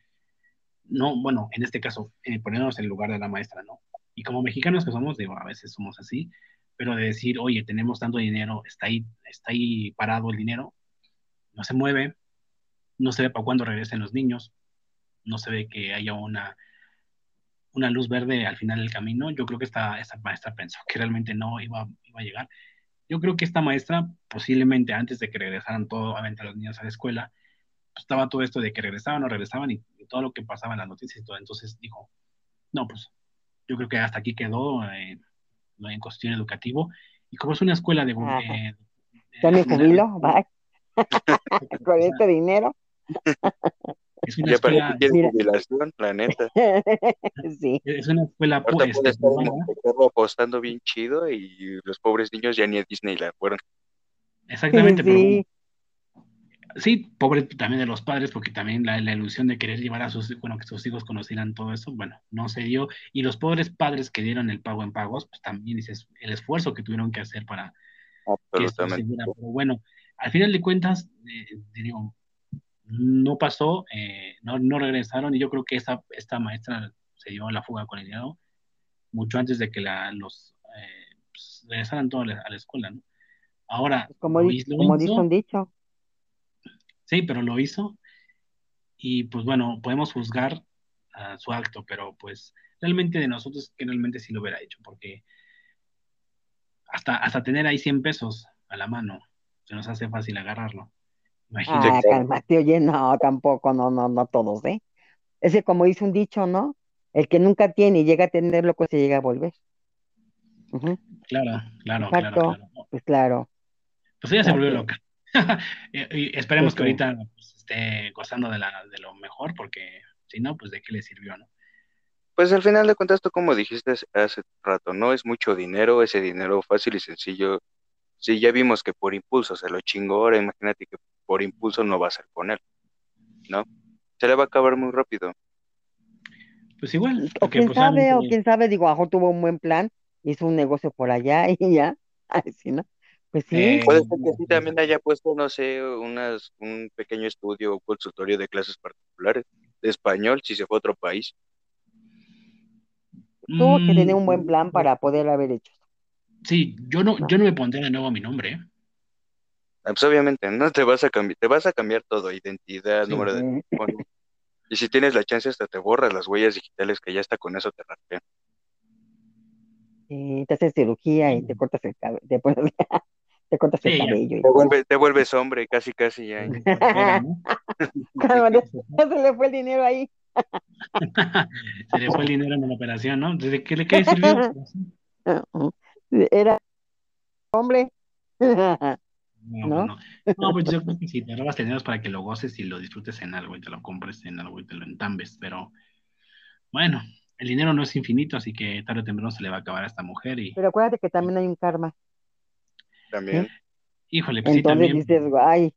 no, 0.85 1.21
bueno, 1.21 1.49
en 1.53 1.63
este 1.63 1.81
caso, 1.81 2.13
eh, 2.23 2.39
ponernos 2.41 2.79
en 2.79 2.85
el 2.85 2.91
lugar 2.91 3.11
de 3.11 3.19
la 3.19 3.29
maestra, 3.29 3.63
¿no? 3.63 3.81
Y 4.15 4.23
como 4.23 4.43
mexicanos 4.43 4.85
que 4.85 4.93
somos, 4.93 5.17
digo, 5.17 5.37
a 5.37 5.45
veces 5.45 5.73
somos 5.73 5.99
así, 5.99 6.31
pero 6.77 6.97
de 6.97 7.05
decir, 7.05 7.39
oye, 7.39 7.65
tenemos 7.65 8.01
tanto 8.01 8.19
dinero, 8.19 8.63
está 8.67 8.87
ahí, 8.87 9.05
está 9.25 9.53
ahí 9.53 9.93
parado 9.93 10.31
el 10.31 10.37
dinero, 10.37 10.75
no 11.53 11.65
se 11.65 11.75
mueve, 11.75 12.17
no 12.99 13.13
se 13.13 13.23
ve 13.23 13.31
para 13.31 13.45
cuándo 13.45 13.65
regresen 13.65 14.01
los 14.01 14.13
niños, 14.13 14.53
no 15.25 15.39
se 15.39 15.51
ve 15.51 15.69
que 15.69 15.95
haya 15.95 16.15
una, 16.15 16.57
una 17.73 17.91
luz 17.91 18.09
verde 18.09 18.47
al 18.47 18.57
final 18.57 18.79
del 18.79 18.91
camino. 18.93 19.31
Yo 19.31 19.47
creo 19.47 19.59
que 19.59 19.65
esta, 19.65 20.01
esta 20.01 20.19
maestra 20.19 20.55
pensó 20.55 20.79
que 20.87 20.99
realmente 20.99 21.35
no 21.35 21.61
iba, 21.61 21.89
iba 22.05 22.21
a 22.21 22.25
llegar. 22.25 22.49
Yo 23.09 23.21
creo 23.21 23.37
que 23.37 23.45
esta 23.45 23.61
maestra, 23.61 24.09
posiblemente 24.29 24.93
antes 24.93 25.19
de 25.19 25.31
que 25.31 25.39
regresaran 25.39 25.89
todo, 25.89 26.17
a 26.17 26.29
los 26.29 26.57
niños 26.57 26.79
a 26.79 26.85
la 26.85 26.89
escuela, 26.89 27.33
pues, 27.93 28.05
estaba 28.05 28.29
todo 28.29 28.43
esto 28.43 28.61
de 28.61 28.73
que 28.73 28.83
regresaban 28.83 29.23
o 29.23 29.29
regresaban 29.29 29.71
y, 29.71 29.83
todo 30.09 30.21
lo 30.21 30.33
que 30.33 30.43
pasaba 30.43 30.75
en 30.75 30.81
las 30.81 30.89
noticias 30.89 31.23
y 31.23 31.25
todo. 31.25 31.39
Entonces 31.39 31.79
dijo, 31.81 32.11
no, 32.73 32.87
pues 32.87 33.11
yo 33.67 33.77
creo 33.77 33.89
que 33.89 33.97
hasta 33.97 34.19
aquí 34.19 34.35
quedó 34.35 34.85
eh, 34.85 35.19
en 35.79 36.01
cuestión 36.01 36.33
educativo. 36.33 36.91
Y 37.31 37.37
como 37.37 37.53
es 37.53 37.63
una 37.63 37.73
escuela 37.73 38.05
de... 38.05 38.13
Eh, 38.13 38.75
¿Ya 39.43 39.51
me 39.51 39.65
jubilo? 39.65 40.21
Con 41.85 42.01
este 42.01 42.27
dinero. 42.27 42.75
Es 44.27 44.39
una 44.39 44.53
escuela. 44.53 44.97
jubilación, 44.99 45.93
la 45.99 46.13
neta. 46.13 46.49
sí. 47.61 47.81
Es 47.85 48.09
una 48.09 48.25
escuela 48.25 48.65
pues. 48.65 49.09
apostando 50.07 50.61
bien 50.61 50.81
chido 50.85 51.29
y 51.29 51.81
los 51.85 51.99
pobres 51.99 52.33
niños 52.33 52.57
ya 52.57 52.67
ni 52.67 52.79
a 52.79 52.85
Disney 52.89 53.17
la 53.17 53.33
fueron. 53.33 53.59
Exactamente, 54.49 55.03
sí. 55.03 55.11
sí, 55.11 55.47
pobre 57.19 57.43
también 57.43 57.81
de 57.81 57.87
los 57.87 58.03
padres, 58.03 58.31
porque 58.31 58.51
también 58.51 58.85
la, 58.85 58.99
ilusión 58.99 59.47
de 59.47 59.59
querer 59.59 59.81
llevar 59.81 60.03
a 60.03 60.11
sus, 60.11 60.39
bueno, 60.41 60.59
que 60.59 60.67
sus 60.67 60.85
hijos 60.87 61.05
conocieran 61.05 61.55
todo 61.55 61.73
eso, 61.73 61.93
bueno, 61.93 62.21
no 62.31 62.49
se 62.49 62.63
dio. 62.63 62.89
Y 63.13 63.23
los 63.23 63.37
pobres 63.37 63.71
padres 63.71 64.11
que 64.11 64.23
dieron 64.23 64.51
el 64.51 64.61
pago 64.61 64.83
en 64.83 64.93
pagos, 64.93 65.27
pues 65.27 65.41
también 65.41 65.77
dices, 65.77 66.09
el 66.21 66.33
esfuerzo 66.33 66.75
que 66.75 66.83
tuvieron 66.83 67.13
que 67.13 67.21
hacer 67.21 67.47
para 67.47 67.73
que 68.53 68.65
esto 68.65 68.89
se 68.89 69.03
diera. 69.03 69.25
Pero 69.35 69.49
bueno, 69.49 69.83
al 70.19 70.31
final 70.31 70.53
de 70.53 70.61
cuentas, 70.61 71.09
eh, 71.29 71.47
digo, 71.75 72.15
no 72.85 73.39
pasó, 73.39 73.85
eh, 73.95 74.37
no, 74.43 74.59
no, 74.59 74.79
regresaron 74.79 75.35
y 75.35 75.39
yo 75.39 75.51
creo 75.51 75.65
que 75.65 75.77
esta, 75.77 76.03
esta 76.11 76.39
maestra 76.39 76.93
se 77.15 77.31
dio 77.31 77.51
la 77.51 77.63
fuga 77.63 77.87
con 77.87 77.99
el 77.99 78.07
dinero 78.07 78.39
mucho 79.15 79.39
antes 79.39 79.59
de 79.59 79.71
que 79.71 79.81
la, 79.81 80.13
los 80.13 80.55
eh, 80.77 81.17
pues, 81.33 81.67
regresaran 81.69 82.09
todos 82.09 82.29
a 82.29 82.51
la 82.51 82.57
escuela, 82.57 82.91
¿no? 82.91 83.01
Ahora, 83.67 84.09
como, 84.19 84.41
como 84.41 84.99
dice 84.99 85.13
un 85.13 85.29
dicho. 85.29 85.73
Sí, 87.05 87.23
pero 87.23 87.43
lo 87.43 87.59
hizo 87.59 87.99
y 88.97 89.25
pues 89.25 89.45
bueno, 89.45 89.81
podemos 89.83 90.13
juzgar 90.13 90.63
su 91.39 91.53
acto, 91.53 91.85
pero 91.85 92.17
pues 92.17 92.55
realmente 92.81 93.19
de 93.19 93.29
nosotros 93.29 93.73
que 93.77 93.85
realmente 93.85 94.19
sí 94.19 94.33
lo 94.33 94.41
hubiera 94.41 94.61
hecho, 94.61 94.79
porque 94.83 95.25
hasta, 96.89 97.17
hasta 97.17 97.43
tener 97.43 97.67
ahí 97.67 97.79
100 97.79 98.03
pesos 98.03 98.47
a 98.69 98.77
la 98.77 98.87
mano, 98.87 99.21
se 99.65 99.75
nos 99.75 99.89
hace 99.89 100.09
fácil 100.09 100.37
agarrarlo. 100.37 100.91
Imagínate. 101.51 101.89
Ah, 101.89 102.01
cálmate, 102.03 102.59
oye, 102.59 102.81
no, 102.81 103.17
tampoco, 103.19 103.73
no, 103.73 103.91
no, 103.91 104.09
no 104.09 104.27
todos, 104.27 104.65
¿eh? 104.65 104.81
Ese 105.41 105.63
como 105.63 105.85
dice 105.85 106.05
un 106.05 106.13
dicho, 106.13 106.47
¿no? 106.47 106.77
El 107.13 107.29
que 107.29 107.39
nunca 107.39 107.73
tiene 107.73 108.01
y 108.01 108.05
llega 108.05 108.25
a 108.25 108.29
tener 108.29 108.65
lo 108.65 108.75
que 108.75 108.87
se 108.91 108.99
llega 108.99 109.19
a 109.19 109.21
volver. 109.21 109.53
Claro, 111.29 111.63
claro, 111.85 112.11
claro, 112.11 112.57
Pues 112.91 113.03
claro. 113.05 113.49
Pues 114.21 114.33
ella 114.33 114.43
se 114.43 114.53
volvió 114.53 114.71
loca. 114.71 115.01
y, 115.93 116.37
esperemos 116.39 116.75
que 116.75 116.83
ahorita 116.83 117.17
pues, 117.35 117.55
esté 117.57 118.11
gozando 118.13 118.51
de, 118.51 118.59
la, 118.59 118.85
de 118.91 118.99
lo 118.99 119.15
mejor, 119.15 119.55
porque 119.55 120.01
si 120.27 120.41
no, 120.41 120.57
pues 120.57 120.71
de 120.71 120.83
qué 120.83 120.93
le 120.93 121.03
sirvió, 121.03 121.37
¿no? 121.37 121.49
Pues 122.35 122.53
al 122.53 122.63
final 122.63 122.87
de 122.87 122.97
cuentas, 122.97 123.21
tú 123.21 123.31
como 123.31 123.55
dijiste 123.55 123.93
hace 124.13 124.43
rato, 124.63 124.93
no 124.93 125.13
es 125.13 125.25
mucho 125.25 125.55
dinero, 125.55 126.03
ese 126.03 126.21
dinero 126.21 126.63
fácil 126.63 126.97
y 126.97 127.01
sencillo 127.01 127.61
si 128.25 128.41
ya 128.41 128.53
vimos 128.53 128.83
que 128.83 128.95
por 128.95 129.15
impulso 129.15 129.55
se 129.55 129.69
lo 129.69 129.83
chingó, 129.83 130.15
ahora 130.15 130.39
imagínate 130.39 130.87
que 130.87 130.97
por 131.27 131.43
impulso 131.43 131.85
no 131.85 131.99
va 131.99 132.09
a 132.09 132.11
ser 132.11 132.25
con 132.33 132.51
él, 132.51 132.59
¿no? 133.51 133.65
Se 134.19 134.27
le 134.27 134.35
va 134.35 134.45
a 134.45 134.47
acabar 134.47 134.77
muy 134.77 134.91
rápido. 134.93 135.31
Pues 136.81 136.95
igual. 136.95 137.31
O 137.43 137.51
quién 137.51 137.67
pues, 137.67 137.77
sabe, 137.77 138.15
o 138.15 138.21
quién 138.21 138.43
sabe, 138.43 138.69
digo, 138.69 138.89
Ajo 138.89 139.11
tuvo 139.11 139.29
un 139.29 139.43
buen 139.43 139.59
plan, 139.59 139.91
hizo 140.23 140.47
un 140.47 140.57
negocio 140.57 140.91
por 140.91 141.11
allá 141.11 141.47
y 141.59 141.75
ya, 141.75 141.97
así, 142.29 142.73
¿no? 142.73 142.87
Pues 143.35 143.47
sí. 143.49 143.57
Eh, 143.57 143.83
Puede 143.85 144.05
ser 144.05 144.19
que 144.23 144.33
sí 144.35 144.47
también 144.47 144.79
haya 144.79 145.01
puesto, 145.01 145.35
no 145.35 145.49
sé, 145.49 145.83
unas, 145.83 146.53
un 146.61 146.89
pequeño 146.95 147.27
estudio 147.27 147.75
o 147.75 147.81
consultorio 147.81 148.39
de 148.39 148.47
clases 148.47 148.79
particulares 148.79 149.45
de 149.83 149.91
español 149.91 150.41
si 150.45 150.55
se 150.55 150.65
fue 150.67 150.77
a 150.77 150.79
otro 150.79 150.95
país. 150.95 151.35
Tuvo 153.49 153.79
que 153.79 153.93
tener 153.93 154.15
un 154.15 154.25
buen 154.25 154.43
mm, 154.43 154.47
plan 154.47 154.71
para 154.71 154.95
poder 154.95 155.29
haber 155.29 155.51
hecho. 155.51 155.73
Sí, 156.45 156.77
yo 156.89 157.03
no, 157.03 157.17
yo 157.27 157.37
no 157.37 157.43
me 157.43 157.53
pondré 157.53 157.81
de 157.81 157.91
nuevo 157.91 158.09
mi 158.13 158.21
nombre. 158.21 158.53
¿eh? 158.53 158.59
Ah, 159.83 159.91
pues 159.91 160.05
obviamente, 160.05 160.49
no 160.53 160.71
te 160.71 160.85
vas 160.85 161.03
a 161.03 161.11
cambiar, 161.11 161.37
te 161.37 161.49
vas 161.49 161.67
a 161.67 161.73
cambiar 161.73 162.05
todo, 162.07 162.31
identidad, 162.31 163.09
número 163.09 163.35
de 163.35 163.63
teléfono. 163.69 163.99
Y 164.71 164.77
si 164.77 164.89
tienes 164.89 165.17
la 165.17 165.25
chance 165.25 165.49
hasta 165.49 165.67
te 165.67 165.79
borras 165.79 166.13
las 166.13 166.29
huellas 166.29 166.55
digitales 166.55 167.01
que 167.01 167.13
ya 167.13 167.21
está 167.21 167.37
con 167.37 167.57
eso 167.57 167.73
te 167.73 167.83
rastrean. 167.83 168.23
Y 170.09 170.47
te 170.47 170.55
haces 170.55 170.73
cirugía 170.73 171.35
y 171.35 171.43
te 171.45 171.57
cortas 171.57 171.85
el 171.85 171.97
cabello, 171.97 172.21
te, 172.29 172.41
te 173.49 173.59
cortas 173.59 173.81
el 173.85 173.99
cabello. 173.99 174.41
Te, 174.89 174.97
vuelves 174.97 175.35
hombre, 175.35 175.67
casi 175.67 175.93
casi 175.93 176.29
ya. 176.29 176.49
se 176.49 176.63
le 179.23 179.35
fue 179.35 179.47
el 179.47 179.53
dinero 179.53 179.85
ahí. 179.85 180.09
se 181.91 181.99
le 181.99 182.11
fue 182.11 182.23
el 182.23 182.29
dinero 182.29 182.55
en 182.55 182.69
la 182.69 182.75
operación, 182.75 183.21
¿no? 183.21 183.37
¿Desde 183.37 183.63
qué 183.63 183.77
le 183.77 183.87
qué 183.87 184.05
sirvió? 184.05 184.53
Era 186.11 186.59
hombre. 187.53 187.91
No, 189.47 189.69
¿No? 189.69 189.99
no, 190.39 190.53
pues 190.53 190.65
yo 190.65 190.83
creo 190.83 190.99
que 190.99 191.07
sí, 191.07 191.23
te 191.23 191.37
robas 191.37 191.57
dinero 191.57 191.79
para 191.81 192.01
que 192.01 192.09
lo 192.09 192.23
goces 192.23 192.59
y 192.59 192.65
lo 192.65 192.79
disfrutes 192.79 193.21
en 193.21 193.35
algo 193.35 193.55
y 193.57 193.61
te 193.61 193.69
lo 193.69 193.83
compres 193.83 194.25
en 194.25 194.41
algo 194.41 194.59
y 194.59 194.67
te 194.67 194.75
lo 194.75 194.87
entambes, 194.87 195.37
pero 195.39 195.71
bueno, 196.73 197.03
el 197.39 197.49
dinero 197.49 197.75
no 197.75 197.83
es 197.83 197.95
infinito, 197.95 198.37
así 198.37 198.53
que 198.53 198.83
tarde 198.85 199.03
o 199.03 199.05
temprano 199.05 199.31
se 199.31 199.43
le 199.43 199.51
va 199.51 199.57
a 199.57 199.61
acabar 199.61 199.85
a 199.85 199.87
esta 199.87 200.03
mujer. 200.03 200.39
Y... 200.39 200.55
Pero 200.55 200.69
acuérdate 200.69 200.99
que 200.99 201.11
también 201.11 201.39
hay 201.39 201.47
un 201.47 201.57
karma. 201.57 201.95
También. 203.15 203.49
Híjole, 204.09 204.43
pues 204.43 204.57
Entonces 204.57 204.89
sí, 204.89 204.89
también. 204.91 205.23
dices, 205.23 205.33
ay, 205.41 205.73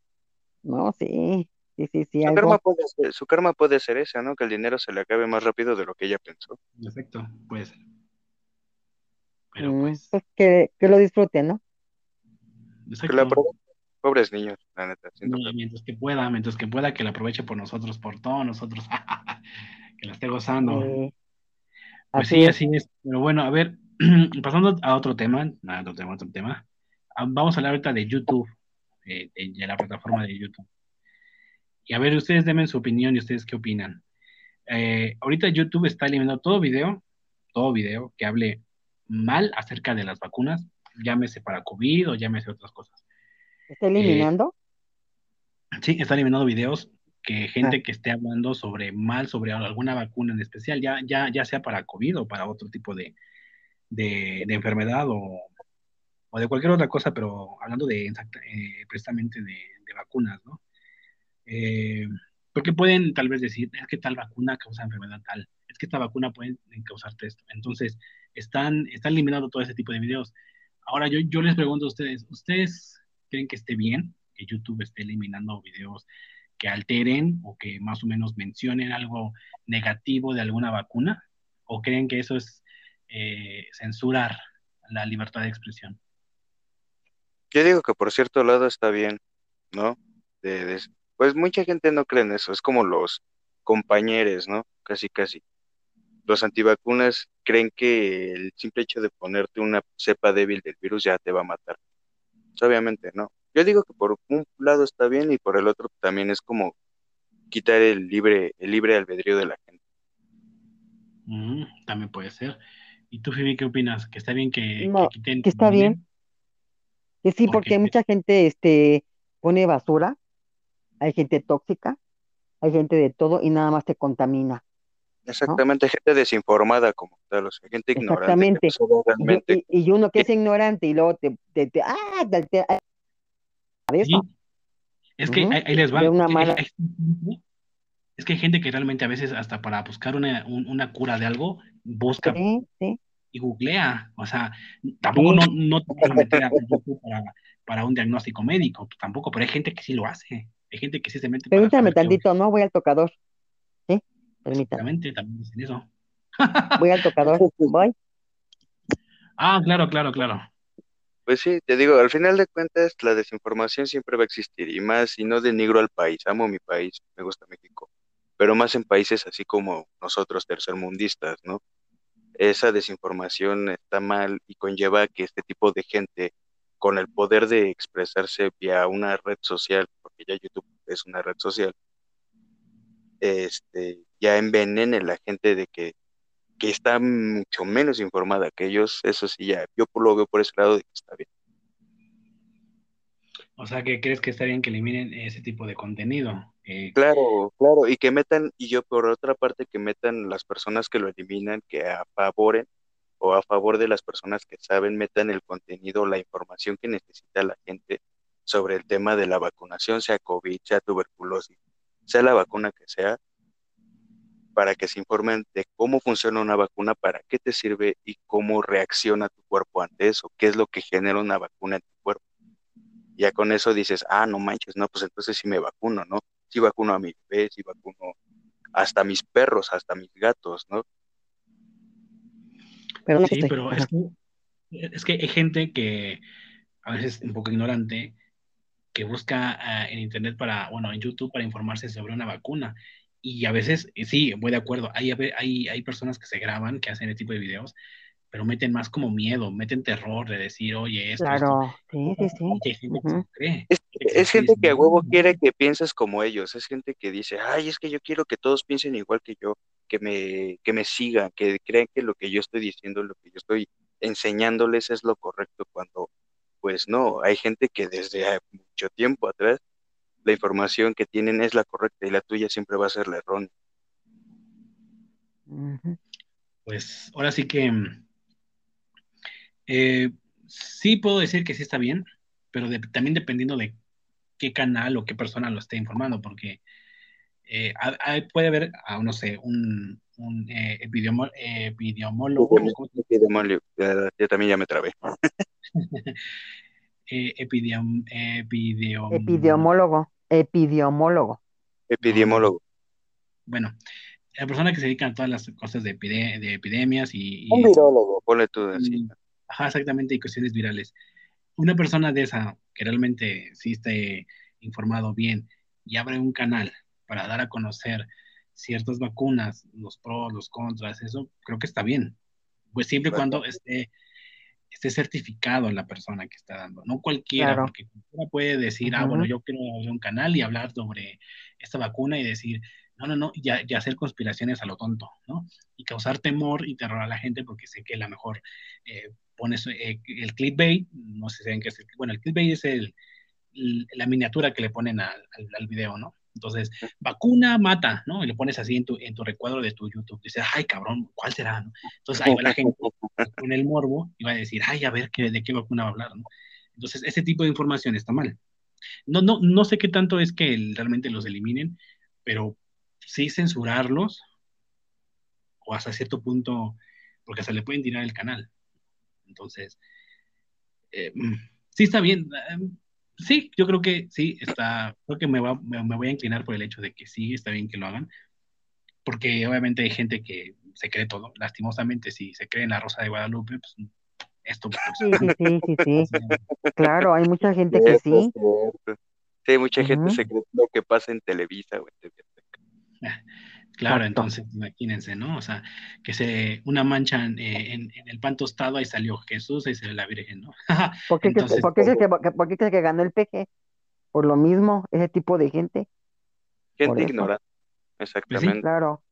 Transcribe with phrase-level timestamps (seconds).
[0.63, 2.23] no, sí, sí, sí, sí.
[2.23, 4.35] Su, karma puede ser, su karma puede ser esa, ¿no?
[4.35, 6.59] Que el dinero se le acabe más rápido de lo que ella pensó.
[6.81, 7.77] Perfecto, puede ser.
[9.53, 10.07] Pero mm, pues.
[10.09, 11.61] pues que, que, lo disfruten, ¿no?
[14.01, 15.09] pobres niños, la neta.
[15.53, 18.87] mientras que pueda, mientras que pueda, que la aproveche por nosotros, por todos nosotros,
[19.99, 21.11] que la esté gozando.
[22.09, 22.89] pues sí, así es.
[23.03, 23.77] Pero bueno, a ver,
[24.41, 26.65] pasando a otro tema, a otro tema, otro tema.
[27.19, 28.47] Ah, vamos a hablar ahorita de YouTube,
[29.03, 30.67] de, la plataforma de YouTube.
[31.83, 34.03] Y a ver, ustedes denme su opinión y ustedes qué opinan.
[34.67, 37.03] Eh, ahorita YouTube está eliminando todo video,
[37.53, 38.61] todo video que hable
[39.07, 40.67] mal acerca de las vacunas,
[41.03, 43.03] llámese para COVID o llámese otras cosas.
[43.67, 44.53] ¿Está eliminando?
[45.71, 46.91] Eh, sí, está eliminando videos
[47.23, 47.81] que gente ah.
[47.83, 51.83] que esté hablando sobre mal sobre alguna vacuna en especial, ya, ya, ya sea para
[51.83, 53.15] COVID o para otro tipo de,
[53.89, 55.46] de, enfermedad o,
[56.29, 59.57] o, de cualquier otra cosa, pero hablando de eh, precisamente de,
[59.95, 60.61] vacunas, ¿no?
[61.45, 62.07] Eh,
[62.53, 65.97] porque pueden tal vez decir, es que tal vacuna causa enfermedad tal, es que esta
[65.97, 67.43] vacuna puede causarte esto.
[67.49, 67.97] Entonces,
[68.33, 70.33] están, están eliminando todo ese tipo de videos.
[70.85, 75.01] Ahora yo, yo les pregunto a ustedes, ¿ustedes creen que esté bien que YouTube esté
[75.03, 76.05] eliminando videos
[76.57, 79.33] que alteren o que más o menos mencionen algo
[79.65, 81.23] negativo de alguna vacuna?
[81.65, 82.63] ¿O creen que eso es
[83.09, 84.37] eh, censurar
[84.89, 85.99] la libertad de expresión?
[87.51, 89.19] Yo digo que por cierto lado está bien,
[89.71, 89.97] ¿no?
[91.17, 93.21] pues mucha gente no cree en eso, es como los
[93.63, 94.65] compañeros, ¿no?
[94.83, 95.43] Casi, casi.
[96.23, 101.17] Los antivacunas creen que el simple hecho de ponerte una cepa débil del virus ya
[101.17, 101.77] te va a matar.
[102.51, 103.31] Pues, obviamente, ¿no?
[103.53, 106.75] Yo digo que por un lado está bien y por el otro también es como
[107.49, 109.83] quitar el libre, el libre albedrío de la gente.
[111.25, 112.57] Mm, también puede ser.
[113.09, 114.07] ¿Y tú, Fibi, qué opinas?
[114.07, 115.41] ¿Que está bien que, quiten?
[115.41, 116.06] Que está bien.
[117.23, 119.03] Que sí, porque mucha gente este,
[119.39, 120.17] pone basura,
[120.99, 121.97] hay gente tóxica,
[122.61, 124.63] hay gente de todo y nada más te contamina.
[125.25, 128.67] Exactamente, gente desinformada como tal, o sea, gente ignorante.
[128.67, 129.65] Exactamente.
[129.67, 132.65] y, uno que es ignorante y luego te, te, te, ah, te,
[135.17, 136.01] Es que ahí les va.
[138.15, 141.25] Es que hay gente que realmente a veces hasta para buscar una, una cura de
[141.25, 142.33] algo, busca
[143.37, 144.11] y googlea.
[144.15, 144.51] O sea,
[145.01, 147.23] tampoco no, no te puedes meter a para,
[147.65, 150.49] para un diagnóstico médico, tampoco, pero hay gente que sí lo hace.
[150.71, 151.49] Hay gente que sí se mete.
[151.49, 152.51] Permítame tantito, ¿no?
[152.51, 153.11] Voy al tocador.
[153.87, 154.01] ¿Sí?
[154.43, 154.97] Permítame.
[155.13, 155.85] también dicen eso.
[156.79, 157.91] Voy al tocador, voy.
[159.37, 160.39] Ah, claro, claro, claro.
[161.25, 164.79] Pues sí, te digo, al final de cuentas la desinformación siempre va a existir y
[164.79, 167.89] más si no denigro al país, amo mi país, me gusta México,
[168.37, 171.59] pero más en países así como nosotros tercermundistas, ¿no?
[172.37, 176.33] Esa desinformación está mal y conlleva que este tipo de gente
[176.77, 181.35] con el poder de expresarse vía una red social, porque ya YouTube es una red
[181.37, 181.73] social,
[183.19, 185.93] este, ya envenene la gente de que
[186.57, 190.51] que está mucho menos informada que ellos, eso sí, ya, yo lo veo por ese
[190.57, 191.29] lado de está bien.
[193.59, 196.53] O sea, que crees que está bien que eliminen ese tipo de contenido.
[196.93, 200.99] claro, claro, y que metan, y yo por otra parte, que metan las personas que
[200.99, 202.67] lo eliminan, que a favoren
[203.17, 207.41] o a favor de las personas que saben, metan el contenido, la información que necesita
[207.41, 207.99] la gente
[208.43, 211.57] sobre el tema de la vacunación, sea COVID, sea tuberculosis,
[212.05, 213.17] sea la vacuna que sea,
[214.53, 218.61] para que se informen de cómo funciona una vacuna, para qué te sirve y cómo
[218.61, 221.96] reacciona tu cuerpo ante eso, qué es lo que genera una vacuna en tu.
[223.17, 226.19] Ya con eso dices, ah, no manches, no, pues entonces sí me vacuno, ¿no?
[226.47, 228.13] Sí vacuno a mi bebé, sí vacuno
[228.73, 230.85] hasta mis perros, hasta mis gatos, ¿no?
[233.05, 234.09] Pero sí, pero es que,
[234.71, 236.21] es que hay gente que
[236.83, 238.13] a veces un poco ignorante
[238.93, 242.75] que busca ah, en internet para, bueno, en YouTube para informarse sobre una vacuna
[243.21, 246.91] y a veces, sí, voy de acuerdo, hay, hay, hay personas que se graban, que
[246.91, 247.73] hacen ese tipo de videos,
[248.29, 251.25] pero meten más como miedo, meten terror de decir, oye, esto.
[251.25, 252.15] Claro, sí,
[252.73, 252.89] sí,
[253.39, 253.65] sí.
[253.99, 257.69] Es, gente que a huevo quiere que pienses como ellos, es gente que dice, ay,
[257.69, 259.55] es que yo quiero que todos piensen igual que yo,
[259.87, 263.29] que me, que me sigan, que crean que lo que yo estoy diciendo, lo que
[263.29, 263.67] yo estoy
[264.01, 266.09] enseñándoles es lo correcto, cuando,
[266.59, 269.59] pues no, hay gente que desde mucho tiempo atrás
[270.23, 273.17] la información que tienen es la correcta y la tuya siempre va a ser la
[273.17, 273.49] errónea.
[276.65, 277.71] Pues ahora sí que
[279.67, 280.11] eh,
[280.47, 282.05] sí puedo decir que sí está bien,
[282.51, 283.75] pero también dependiendo de
[284.37, 286.61] qué canal o qué persona lo esté informando, porque
[287.49, 287.73] eh,
[288.33, 292.55] puede haber, ah, no sé, un, un eh, epidemiólogo.
[294.17, 294.91] yo también ya me trabé.
[299.11, 300.11] epidemiólogo.
[300.29, 301.41] Epidemiólogo.
[301.89, 302.61] Epidemiólogo.
[303.45, 303.73] Bueno,
[304.37, 308.21] la persona que se dedica a todas las cosas de, de epidemias y, Un virólogo,
[308.25, 309.07] ponle tú así.
[309.47, 310.93] Ajá, exactamente, y cuestiones virales.
[311.55, 314.27] Una persona de esa que realmente sí esté
[314.59, 315.47] informado bien
[315.85, 316.71] y abre un canal
[317.07, 318.07] para dar a conocer
[318.53, 322.17] ciertas vacunas, los pros, los contras, eso creo que está bien.
[322.73, 323.89] Pues siempre y cuando esté
[324.69, 329.25] esté certificado la persona que está dando, no cualquiera, porque cualquiera puede decir, ah, bueno,
[329.25, 331.19] yo quiero abrir un canal y hablar sobre
[331.59, 332.61] esta vacuna y decir,
[332.97, 335.47] no, no, no, y, hacer conspiraciones a lo tonto, ¿no?
[335.75, 338.41] Y causar temor y terror a la gente porque sé que a lo mejor
[338.85, 342.53] eh, pones eh, el clickbait, no sé si saben qué es el, bueno, el clickbait
[342.53, 342.95] es el,
[343.53, 345.23] la miniatura que le ponen al,
[345.57, 346.15] al video, ¿no?
[346.37, 346.69] Entonces,
[346.99, 348.23] vacuna mata, ¿no?
[348.23, 350.21] Y lo pones así en tu, en tu recuadro de tu YouTube.
[350.21, 351.61] Dices, ay, cabrón, ¿cuál será?
[351.61, 351.71] ¿no?
[351.97, 352.77] Entonces, ahí va la gente
[353.35, 355.89] con el morbo y va a decir, ay, a ver ¿qué, de qué vacuna va
[355.89, 356.23] a hablar, ¿no?
[356.75, 358.37] Entonces, ese tipo de información está mal.
[359.07, 361.79] No, no, no sé qué tanto es que realmente los eliminen,
[362.23, 362.55] pero
[363.07, 364.21] sí censurarlos
[365.65, 366.75] o hasta cierto punto,
[367.23, 368.49] porque hasta le pueden tirar el canal.
[369.25, 369.79] Entonces,
[370.91, 371.35] eh, mm,
[371.69, 372.29] sí está bien.
[372.49, 372.69] Eh,
[373.17, 376.55] sí, yo creo que sí, está, creo que me, va, me, voy a inclinar por
[376.55, 378.09] el hecho de que sí, está bien que lo hagan,
[379.03, 383.03] porque obviamente hay gente que se cree todo, lastimosamente, si se cree en la Rosa
[383.03, 383.89] de Guadalupe, pues
[384.43, 384.69] esto...
[384.69, 386.11] Pues, sí, sí, sí, sí,
[386.75, 388.31] claro, hay mucha gente que sí.
[389.45, 391.93] Sí, mucha gente se cree lo que pasa en Televisa, güey.
[393.77, 395.37] Claro, entonces imagínense, ¿no?
[395.37, 395.61] O sea,
[396.03, 400.07] que se una mancha en, en, el pan tostado, ahí salió Jesús, ahí salió la
[400.07, 400.51] Virgen, ¿no?
[401.07, 403.47] ¿Por qué, entonces, ¿por, qué es que, ¿Por qué que ganó el peje?
[404.11, 405.87] Por lo mismo, ese tipo de gente.
[406.75, 407.45] Gente ignorante,
[407.97, 408.61] pues exactamente.
[408.61, 409.03] claro.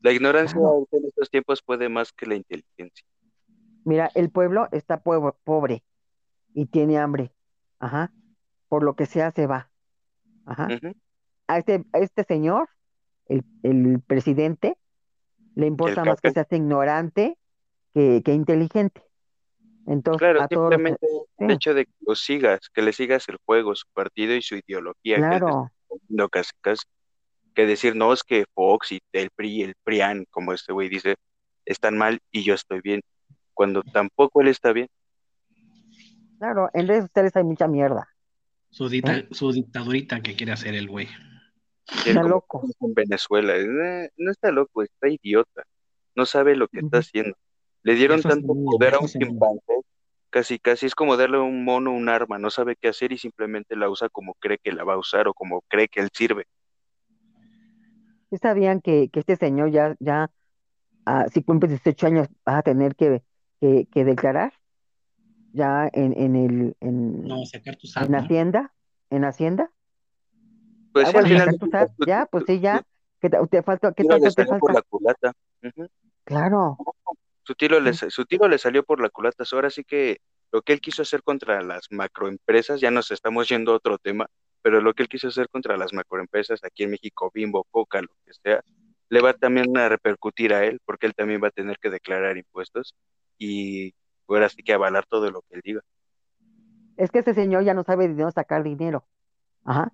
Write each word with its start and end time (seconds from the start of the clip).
La 0.00 0.12
ignorancia 0.12 0.58
en 0.90 1.04
estos 1.04 1.28
tiempos 1.28 1.60
puede 1.62 1.90
más 1.90 2.10
que 2.10 2.24
la 2.24 2.36
inteligencia. 2.36 3.06
Mira, 3.84 4.10
el 4.14 4.30
pueblo 4.30 4.68
está 4.72 5.02
pobre 5.02 5.82
y 6.54 6.66
tiene 6.66 6.96
hambre. 6.96 7.32
Ajá. 7.78 8.10
Por 8.68 8.84
lo 8.84 8.96
que 8.96 9.04
sea, 9.04 9.32
se 9.32 9.46
va. 9.46 9.70
Ajá. 10.46 10.68
a, 11.46 11.58
este, 11.58 11.84
a 11.92 11.98
este 11.98 12.24
señor 12.24 12.70
el, 13.28 14.00
presidente, 14.06 14.76
le 15.54 15.66
importa 15.66 16.04
más 16.04 16.20
que 16.20 16.30
seas 16.30 16.50
ignorante 16.52 17.36
que, 17.94 18.22
que 18.24 18.32
inteligente. 18.32 19.02
Entonces, 19.86 20.20
claro, 20.20 20.46
simplemente 20.50 21.06
el 21.38 21.50
hecho 21.50 21.72
de 21.72 21.86
que 21.86 21.92
lo 22.00 22.14
sigas, 22.14 22.60
que 22.72 22.82
le 22.82 22.92
sigas 22.92 23.26
el 23.30 23.38
juego, 23.46 23.74
su 23.74 23.86
partido 23.94 24.34
y 24.34 24.42
su 24.42 24.56
ideología, 24.56 25.16
claro. 25.16 25.70
que, 26.08 26.42
casi, 26.60 26.82
que 27.54 27.66
decir, 27.66 27.96
no, 27.96 28.12
es 28.12 28.22
que 28.22 28.44
Fox 28.52 28.92
y 28.92 29.00
el 29.12 29.30
PRI, 29.34 29.62
el 29.62 29.74
PRIAN, 29.82 30.26
como 30.30 30.52
este 30.52 30.74
güey 30.74 30.90
dice, 30.90 31.16
están 31.64 31.96
mal 31.96 32.18
y 32.30 32.42
yo 32.42 32.52
estoy 32.52 32.82
bien, 32.82 33.00
cuando 33.54 33.82
tampoco 33.82 34.42
él 34.42 34.48
está 34.48 34.74
bien. 34.74 34.88
Claro, 36.38 36.68
en 36.74 36.86
redes 36.86 37.04
sociales 37.04 37.34
hay 37.34 37.44
mucha 37.44 37.66
mierda. 37.66 38.08
Su, 38.70 38.88
¿Eh? 38.92 39.26
su 39.30 39.52
dictadurita 39.52 40.20
que 40.20 40.36
quiere 40.36 40.52
hacer 40.52 40.74
el 40.74 40.88
güey. 40.88 41.08
Está 42.06 42.22
loco. 42.22 42.62
En 42.80 42.94
Venezuela. 42.94 43.56
Eh, 43.56 44.10
no 44.16 44.30
está 44.30 44.50
loco, 44.50 44.82
está 44.82 45.08
idiota. 45.08 45.64
No 46.14 46.26
sabe 46.26 46.56
lo 46.56 46.68
que 46.68 46.80
está 46.80 46.98
haciendo. 46.98 47.36
Le 47.82 47.94
dieron 47.94 48.20
tanto 48.22 48.54
poder 48.54 48.94
a 48.94 48.98
un 48.98 49.06
chimpancé, 49.06 49.80
casi 50.30 50.58
casi 50.58 50.86
es 50.86 50.94
como 50.94 51.16
darle 51.16 51.38
a 51.38 51.42
un 51.42 51.64
mono 51.64 51.92
un 51.92 52.08
arma, 52.08 52.38
no 52.38 52.50
sabe 52.50 52.76
qué 52.76 52.88
hacer 52.88 53.12
y 53.12 53.18
simplemente 53.18 53.76
la 53.76 53.88
usa 53.88 54.08
como 54.08 54.34
cree 54.34 54.58
que 54.58 54.72
la 54.72 54.84
va 54.84 54.94
a 54.94 54.98
usar 54.98 55.28
o 55.28 55.34
como 55.34 55.62
cree 55.68 55.88
que 55.88 56.00
él 56.00 56.10
sirve. 56.12 56.46
sabían 58.40 58.80
que, 58.80 59.08
que 59.10 59.20
este 59.20 59.36
señor 59.36 59.70
ya, 59.70 59.96
ya 60.00 60.30
ah, 61.06 61.26
si 61.32 61.42
cumple 61.42 61.68
18 61.68 62.06
años, 62.06 62.28
va 62.46 62.58
a 62.58 62.62
tener 62.62 62.94
que, 62.96 63.22
que, 63.60 64.04
declarar? 64.04 64.52
Ya 65.52 65.88
en, 65.92 66.12
en 66.18 66.36
el 66.36 66.76
en, 66.80 67.22
no, 67.26 67.44
sacar 67.46 67.76
tu 67.76 67.88
en 67.96 68.14
Hacienda, 68.14 68.74
en 69.10 69.24
Hacienda. 69.24 69.70
Pues 70.92 71.08
ah, 71.14 71.22
ya, 72.06 72.26
pues 72.26 72.44
sí, 72.46 72.60
ya. 72.60 72.82
¿Qué 73.20 73.28
te, 73.28 73.62
falta? 73.62 73.92
¿Qué 73.92 74.04
tanto 74.04 74.30
te 74.30 74.44
falta? 74.44 74.58
por 74.58 74.74
la 74.74 74.82
culata. 74.82 75.32
Claro. 76.24 76.76
Su 77.42 77.54
tiro, 77.54 77.80
le, 77.80 77.92
su 77.92 78.24
tiro 78.26 78.48
le 78.48 78.58
salió 78.58 78.84
por 78.84 79.00
la 79.00 79.08
culata. 79.08 79.44
Ahora 79.52 79.70
sí 79.70 79.84
que 79.84 80.18
lo 80.52 80.62
que 80.62 80.72
él 80.72 80.80
quiso 80.80 81.02
hacer 81.02 81.22
contra 81.22 81.62
las 81.62 81.86
macroempresas, 81.90 82.80
ya 82.80 82.90
nos 82.90 83.10
estamos 83.10 83.48
yendo 83.48 83.72
a 83.72 83.76
otro 83.76 83.98
tema, 83.98 84.26
pero 84.62 84.80
lo 84.80 84.94
que 84.94 85.02
él 85.02 85.08
quiso 85.08 85.28
hacer 85.28 85.48
contra 85.48 85.76
las 85.76 85.92
macroempresas 85.92 86.62
aquí 86.64 86.84
en 86.84 86.90
México, 86.90 87.30
Bimbo, 87.32 87.64
Coca, 87.70 88.00
lo 88.00 88.08
que 88.24 88.32
sea, 88.42 88.62
le 89.08 89.20
va 89.20 89.32
también 89.32 89.76
a 89.76 89.88
repercutir 89.88 90.52
a 90.52 90.64
él, 90.64 90.80
porque 90.84 91.06
él 91.06 91.14
también 91.14 91.42
va 91.42 91.48
a 91.48 91.52
tener 91.52 91.78
que 91.78 91.90
declarar 91.90 92.36
impuestos 92.36 92.94
y 93.38 93.94
ahora 94.28 94.48
sí 94.48 94.62
que 94.62 94.72
avalar 94.72 95.06
todo 95.06 95.30
lo 95.30 95.42
que 95.42 95.56
él 95.56 95.60
diga. 95.64 95.80
Es 96.96 97.10
que 97.10 97.20
ese 97.20 97.34
señor 97.34 97.64
ya 97.64 97.74
no 97.74 97.84
sabe 97.84 98.08
de 98.08 98.14
dónde 98.14 98.32
sacar 98.32 98.62
dinero. 98.62 99.04
Ajá. 99.64 99.92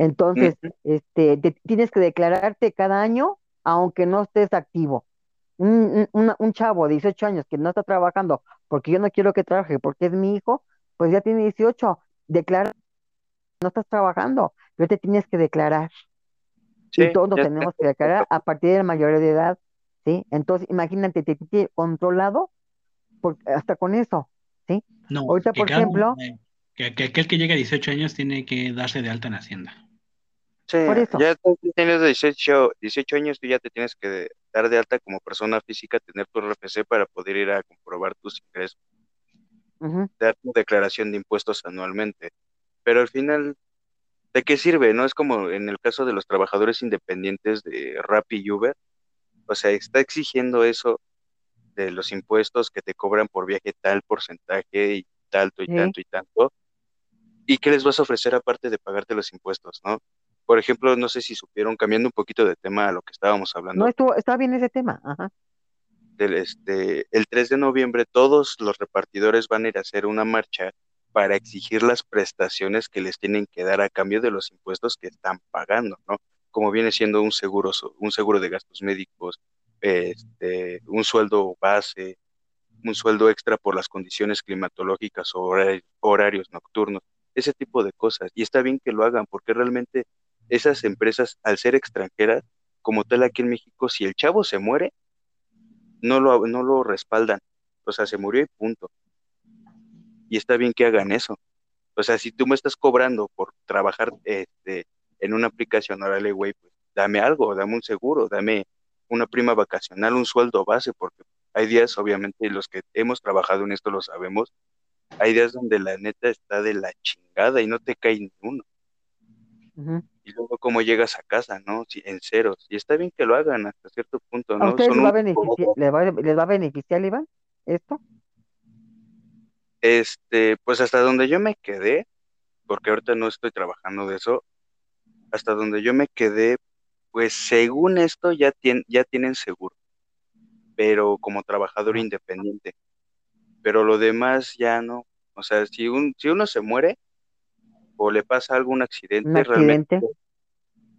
Entonces, 0.00 0.54
este, 0.82 1.36
tienes 1.66 1.90
que 1.90 2.00
declararte 2.00 2.72
cada 2.72 3.02
año, 3.02 3.36
aunque 3.64 4.06
no 4.06 4.22
estés 4.22 4.50
activo. 4.54 5.04
Un, 5.58 6.08
un, 6.12 6.52
chavo 6.54 6.88
de 6.88 6.94
18 6.94 7.26
años 7.26 7.44
que 7.46 7.58
no 7.58 7.68
está 7.68 7.82
trabajando, 7.82 8.42
porque 8.66 8.92
yo 8.92 8.98
no 8.98 9.10
quiero 9.10 9.34
que 9.34 9.44
trabaje, 9.44 9.78
porque 9.78 10.06
es 10.06 10.12
mi 10.12 10.36
hijo, 10.36 10.64
pues 10.96 11.12
ya 11.12 11.20
tiene 11.20 11.42
18, 11.42 11.98
declara, 12.28 12.72
no 13.60 13.68
estás 13.68 13.86
trabajando, 13.90 14.54
pero 14.74 14.88
te 14.88 14.96
tienes 14.96 15.26
que 15.26 15.36
declarar. 15.36 15.90
y 16.96 17.12
todos 17.12 17.34
tenemos 17.34 17.74
que 17.78 17.88
declarar 17.88 18.26
a 18.30 18.40
partir 18.40 18.70
de 18.70 18.76
la 18.78 18.84
mayoría 18.84 19.18
de 19.18 19.28
edad, 19.28 19.58
¿sí? 20.06 20.24
Entonces, 20.30 20.66
imagínate, 20.70 21.22
te 21.22 21.36
tiene 21.36 21.68
controlado 21.74 22.48
hasta 23.44 23.76
con 23.76 23.94
eso, 23.94 24.30
¿sí? 24.66 24.82
No, 25.10 25.26
Ahorita, 25.28 25.52
por 25.52 25.70
ejemplo... 25.70 26.16
que, 26.74 26.86
aquel 26.86 27.28
que 27.28 27.36
llega 27.36 27.52
a 27.52 27.58
18 27.58 27.90
años 27.90 28.14
tiene 28.14 28.46
que 28.46 28.72
darse 28.72 29.02
de 29.02 29.10
alta 29.10 29.28
en 29.28 29.34
Hacienda. 29.34 29.89
Sí, 30.70 30.78
ya 31.18 31.34
tienes 31.74 32.00
18, 32.00 32.70
18 32.80 33.16
años, 33.16 33.40
tú 33.40 33.48
ya 33.48 33.58
te 33.58 33.70
tienes 33.70 33.96
que 33.96 34.28
dar 34.52 34.68
de 34.68 34.78
alta 34.78 35.00
como 35.00 35.18
persona 35.18 35.60
física, 35.66 35.98
tener 35.98 36.28
tu 36.28 36.38
RFC 36.38 36.84
para 36.84 37.06
poder 37.06 37.38
ir 37.38 37.50
a 37.50 37.64
comprobar 37.64 38.14
tus 38.14 38.40
ingresos, 38.40 38.78
dar 40.20 40.36
tu 40.40 40.52
declaración 40.54 41.10
de 41.10 41.16
impuestos 41.16 41.62
anualmente. 41.64 42.30
Pero 42.84 43.00
al 43.00 43.08
final, 43.08 43.56
¿de 44.32 44.42
qué 44.44 44.56
sirve? 44.56 44.94
No 44.94 45.04
es 45.04 45.12
como 45.12 45.50
en 45.50 45.68
el 45.68 45.80
caso 45.80 46.04
de 46.04 46.12
los 46.12 46.24
trabajadores 46.28 46.82
independientes 46.82 47.64
de 47.64 48.00
Rappi 48.00 48.36
y 48.36 48.52
Uber. 48.52 48.76
O 49.46 49.56
sea, 49.56 49.72
está 49.72 49.98
exigiendo 49.98 50.62
eso 50.62 51.00
de 51.74 51.90
los 51.90 52.12
impuestos 52.12 52.70
que 52.70 52.80
te 52.80 52.94
cobran 52.94 53.26
por 53.26 53.44
viaje 53.44 53.72
tal 53.80 54.02
porcentaje 54.02 54.94
y 54.94 55.06
tanto 55.30 55.64
y 55.64 55.66
tanto 55.66 56.00
y 56.00 56.04
tanto. 56.04 56.52
¿Y 57.44 57.58
qué 57.58 57.72
les 57.72 57.82
vas 57.82 57.98
a 57.98 58.02
ofrecer 58.02 58.36
aparte 58.36 58.70
de 58.70 58.78
pagarte 58.78 59.16
los 59.16 59.32
impuestos, 59.32 59.80
no? 59.84 59.98
Por 60.50 60.58
ejemplo, 60.58 60.96
no 60.96 61.08
sé 61.08 61.22
si 61.22 61.36
supieron, 61.36 61.76
cambiando 61.76 62.08
un 62.08 62.12
poquito 62.12 62.44
de 62.44 62.56
tema 62.56 62.88
a 62.88 62.90
lo 62.90 63.02
que 63.02 63.12
estábamos 63.12 63.54
hablando. 63.54 63.84
No, 63.84 63.88
estuvo, 63.88 64.16
está 64.16 64.36
bien 64.36 64.52
ese 64.52 64.68
tema. 64.68 65.00
Ajá. 65.04 65.30
Del, 66.16 66.34
este, 66.34 67.06
el 67.12 67.28
3 67.28 67.50
de 67.50 67.56
noviembre 67.56 68.04
todos 68.04 68.56
los 68.58 68.76
repartidores 68.76 69.46
van 69.46 69.64
a 69.64 69.68
ir 69.68 69.78
a 69.78 69.82
hacer 69.82 70.06
una 70.06 70.24
marcha 70.24 70.72
para 71.12 71.36
exigir 71.36 71.84
las 71.84 72.02
prestaciones 72.02 72.88
que 72.88 73.00
les 73.00 73.16
tienen 73.20 73.46
que 73.46 73.62
dar 73.62 73.80
a 73.80 73.88
cambio 73.88 74.20
de 74.20 74.32
los 74.32 74.50
impuestos 74.50 74.96
que 74.96 75.06
están 75.06 75.38
pagando, 75.52 75.96
¿no? 76.08 76.16
Como 76.50 76.72
viene 76.72 76.90
siendo 76.90 77.22
un 77.22 77.30
seguro, 77.30 77.70
un 78.00 78.10
seguro 78.10 78.40
de 78.40 78.48
gastos 78.48 78.82
médicos, 78.82 79.38
este, 79.80 80.82
un 80.88 81.04
sueldo 81.04 81.56
base, 81.60 82.18
un 82.84 82.96
sueldo 82.96 83.30
extra 83.30 83.56
por 83.56 83.76
las 83.76 83.88
condiciones 83.88 84.42
climatológicas 84.42 85.30
o 85.32 85.54
horarios 86.00 86.50
nocturnos, 86.50 87.02
ese 87.36 87.52
tipo 87.52 87.84
de 87.84 87.92
cosas. 87.92 88.32
Y 88.34 88.42
está 88.42 88.62
bien 88.62 88.80
que 88.84 88.90
lo 88.90 89.04
hagan 89.04 89.26
porque 89.30 89.54
realmente 89.54 90.06
esas 90.50 90.84
empresas, 90.84 91.38
al 91.42 91.56
ser 91.56 91.74
extranjeras, 91.74 92.44
como 92.82 93.04
tal 93.04 93.22
aquí 93.22 93.42
en 93.42 93.48
México, 93.48 93.88
si 93.88 94.04
el 94.04 94.14
chavo 94.14 94.44
se 94.44 94.58
muere, 94.58 94.92
no 96.02 96.20
lo, 96.20 96.46
no 96.46 96.62
lo 96.62 96.82
respaldan. 96.82 97.38
O 97.84 97.92
sea, 97.92 98.06
se 98.06 98.18
murió 98.18 98.42
y 98.42 98.46
punto. 98.58 98.90
Y 100.28 100.36
está 100.36 100.56
bien 100.56 100.72
que 100.74 100.86
hagan 100.86 101.12
eso. 101.12 101.38
O 101.94 102.02
sea, 102.02 102.18
si 102.18 102.32
tú 102.32 102.46
me 102.46 102.54
estás 102.54 102.76
cobrando 102.76 103.28
por 103.34 103.52
trabajar 103.64 104.12
este, 104.24 104.86
en 105.18 105.34
una 105.34 105.46
aplicación, 105.46 106.02
órale, 106.02 106.32
güey, 106.32 106.52
pues 106.60 106.72
dame 106.94 107.20
algo, 107.20 107.54
dame 107.54 107.74
un 107.74 107.82
seguro, 107.82 108.28
dame 108.28 108.64
una 109.08 109.26
prima 109.26 109.54
vacacional, 109.54 110.14
un 110.14 110.24
sueldo 110.24 110.64
base, 110.64 110.92
porque 110.92 111.22
hay 111.52 111.66
días, 111.66 111.96
obviamente, 111.98 112.48
los 112.50 112.68
que 112.68 112.82
hemos 112.94 113.20
trabajado 113.20 113.64
en 113.64 113.72
esto 113.72 113.90
lo 113.90 114.00
sabemos, 114.00 114.52
hay 115.18 115.32
días 115.32 115.52
donde 115.52 115.78
la 115.78 115.96
neta 115.98 116.28
está 116.28 116.62
de 116.62 116.74
la 116.74 116.92
chingada 117.02 117.60
y 117.60 117.66
no 117.66 117.78
te 117.80 117.96
cae 117.96 118.18
ni 118.18 118.32
uno 118.40 118.64
y 120.30 120.32
luego 120.34 120.58
cómo 120.58 120.80
llegas 120.80 121.18
a 121.18 121.22
casa, 121.22 121.60
¿no? 121.66 121.84
en 121.92 122.20
ceros. 122.20 122.66
Y 122.68 122.76
está 122.76 122.96
bien 122.96 123.12
que 123.16 123.26
lo 123.26 123.34
hagan 123.34 123.66
hasta 123.66 123.88
cierto 123.88 124.20
punto, 124.30 124.56
¿no? 124.56 124.66
¿A 124.66 124.68
ustedes 124.70 124.94
les, 124.94 125.04
va 125.04 125.08
a 125.08 125.12
beneficiar, 125.12 125.68
¿les, 125.76 125.92
va, 126.38 126.42
a 126.42 126.46
beneficiar, 126.46 127.04
Iván, 127.04 127.26
esto? 127.66 128.00
Este, 129.80 130.56
pues 130.64 130.80
hasta 130.80 131.00
donde 131.00 131.28
yo 131.28 131.40
me 131.40 131.56
quedé, 131.56 132.06
porque 132.66 132.90
ahorita 132.90 133.14
no 133.14 133.28
estoy 133.28 133.50
trabajando 133.50 134.06
de 134.06 134.16
eso, 134.16 134.44
hasta 135.32 135.54
donde 135.54 135.82
yo 135.82 135.94
me 135.94 136.06
quedé, 136.06 136.56
pues 137.10 137.32
según 137.32 137.98
esto 137.98 138.32
ya, 138.32 138.52
ya 138.86 139.04
tienen 139.04 139.34
seguro, 139.34 139.74
pero 140.76 141.18
como 141.18 141.42
trabajador 141.42 141.96
independiente. 141.96 142.74
Pero 143.62 143.84
lo 143.84 143.98
demás 143.98 144.54
ya 144.56 144.80
no. 144.80 145.06
O 145.34 145.42
sea, 145.42 145.66
si, 145.66 145.88
un, 145.88 146.14
si 146.16 146.28
uno 146.28 146.46
se 146.46 146.60
muere, 146.60 146.98
o 148.02 148.10
le 148.10 148.22
pasa 148.22 148.56
algún 148.56 148.80
accidente, 148.80 149.44
realmente 149.44 150.00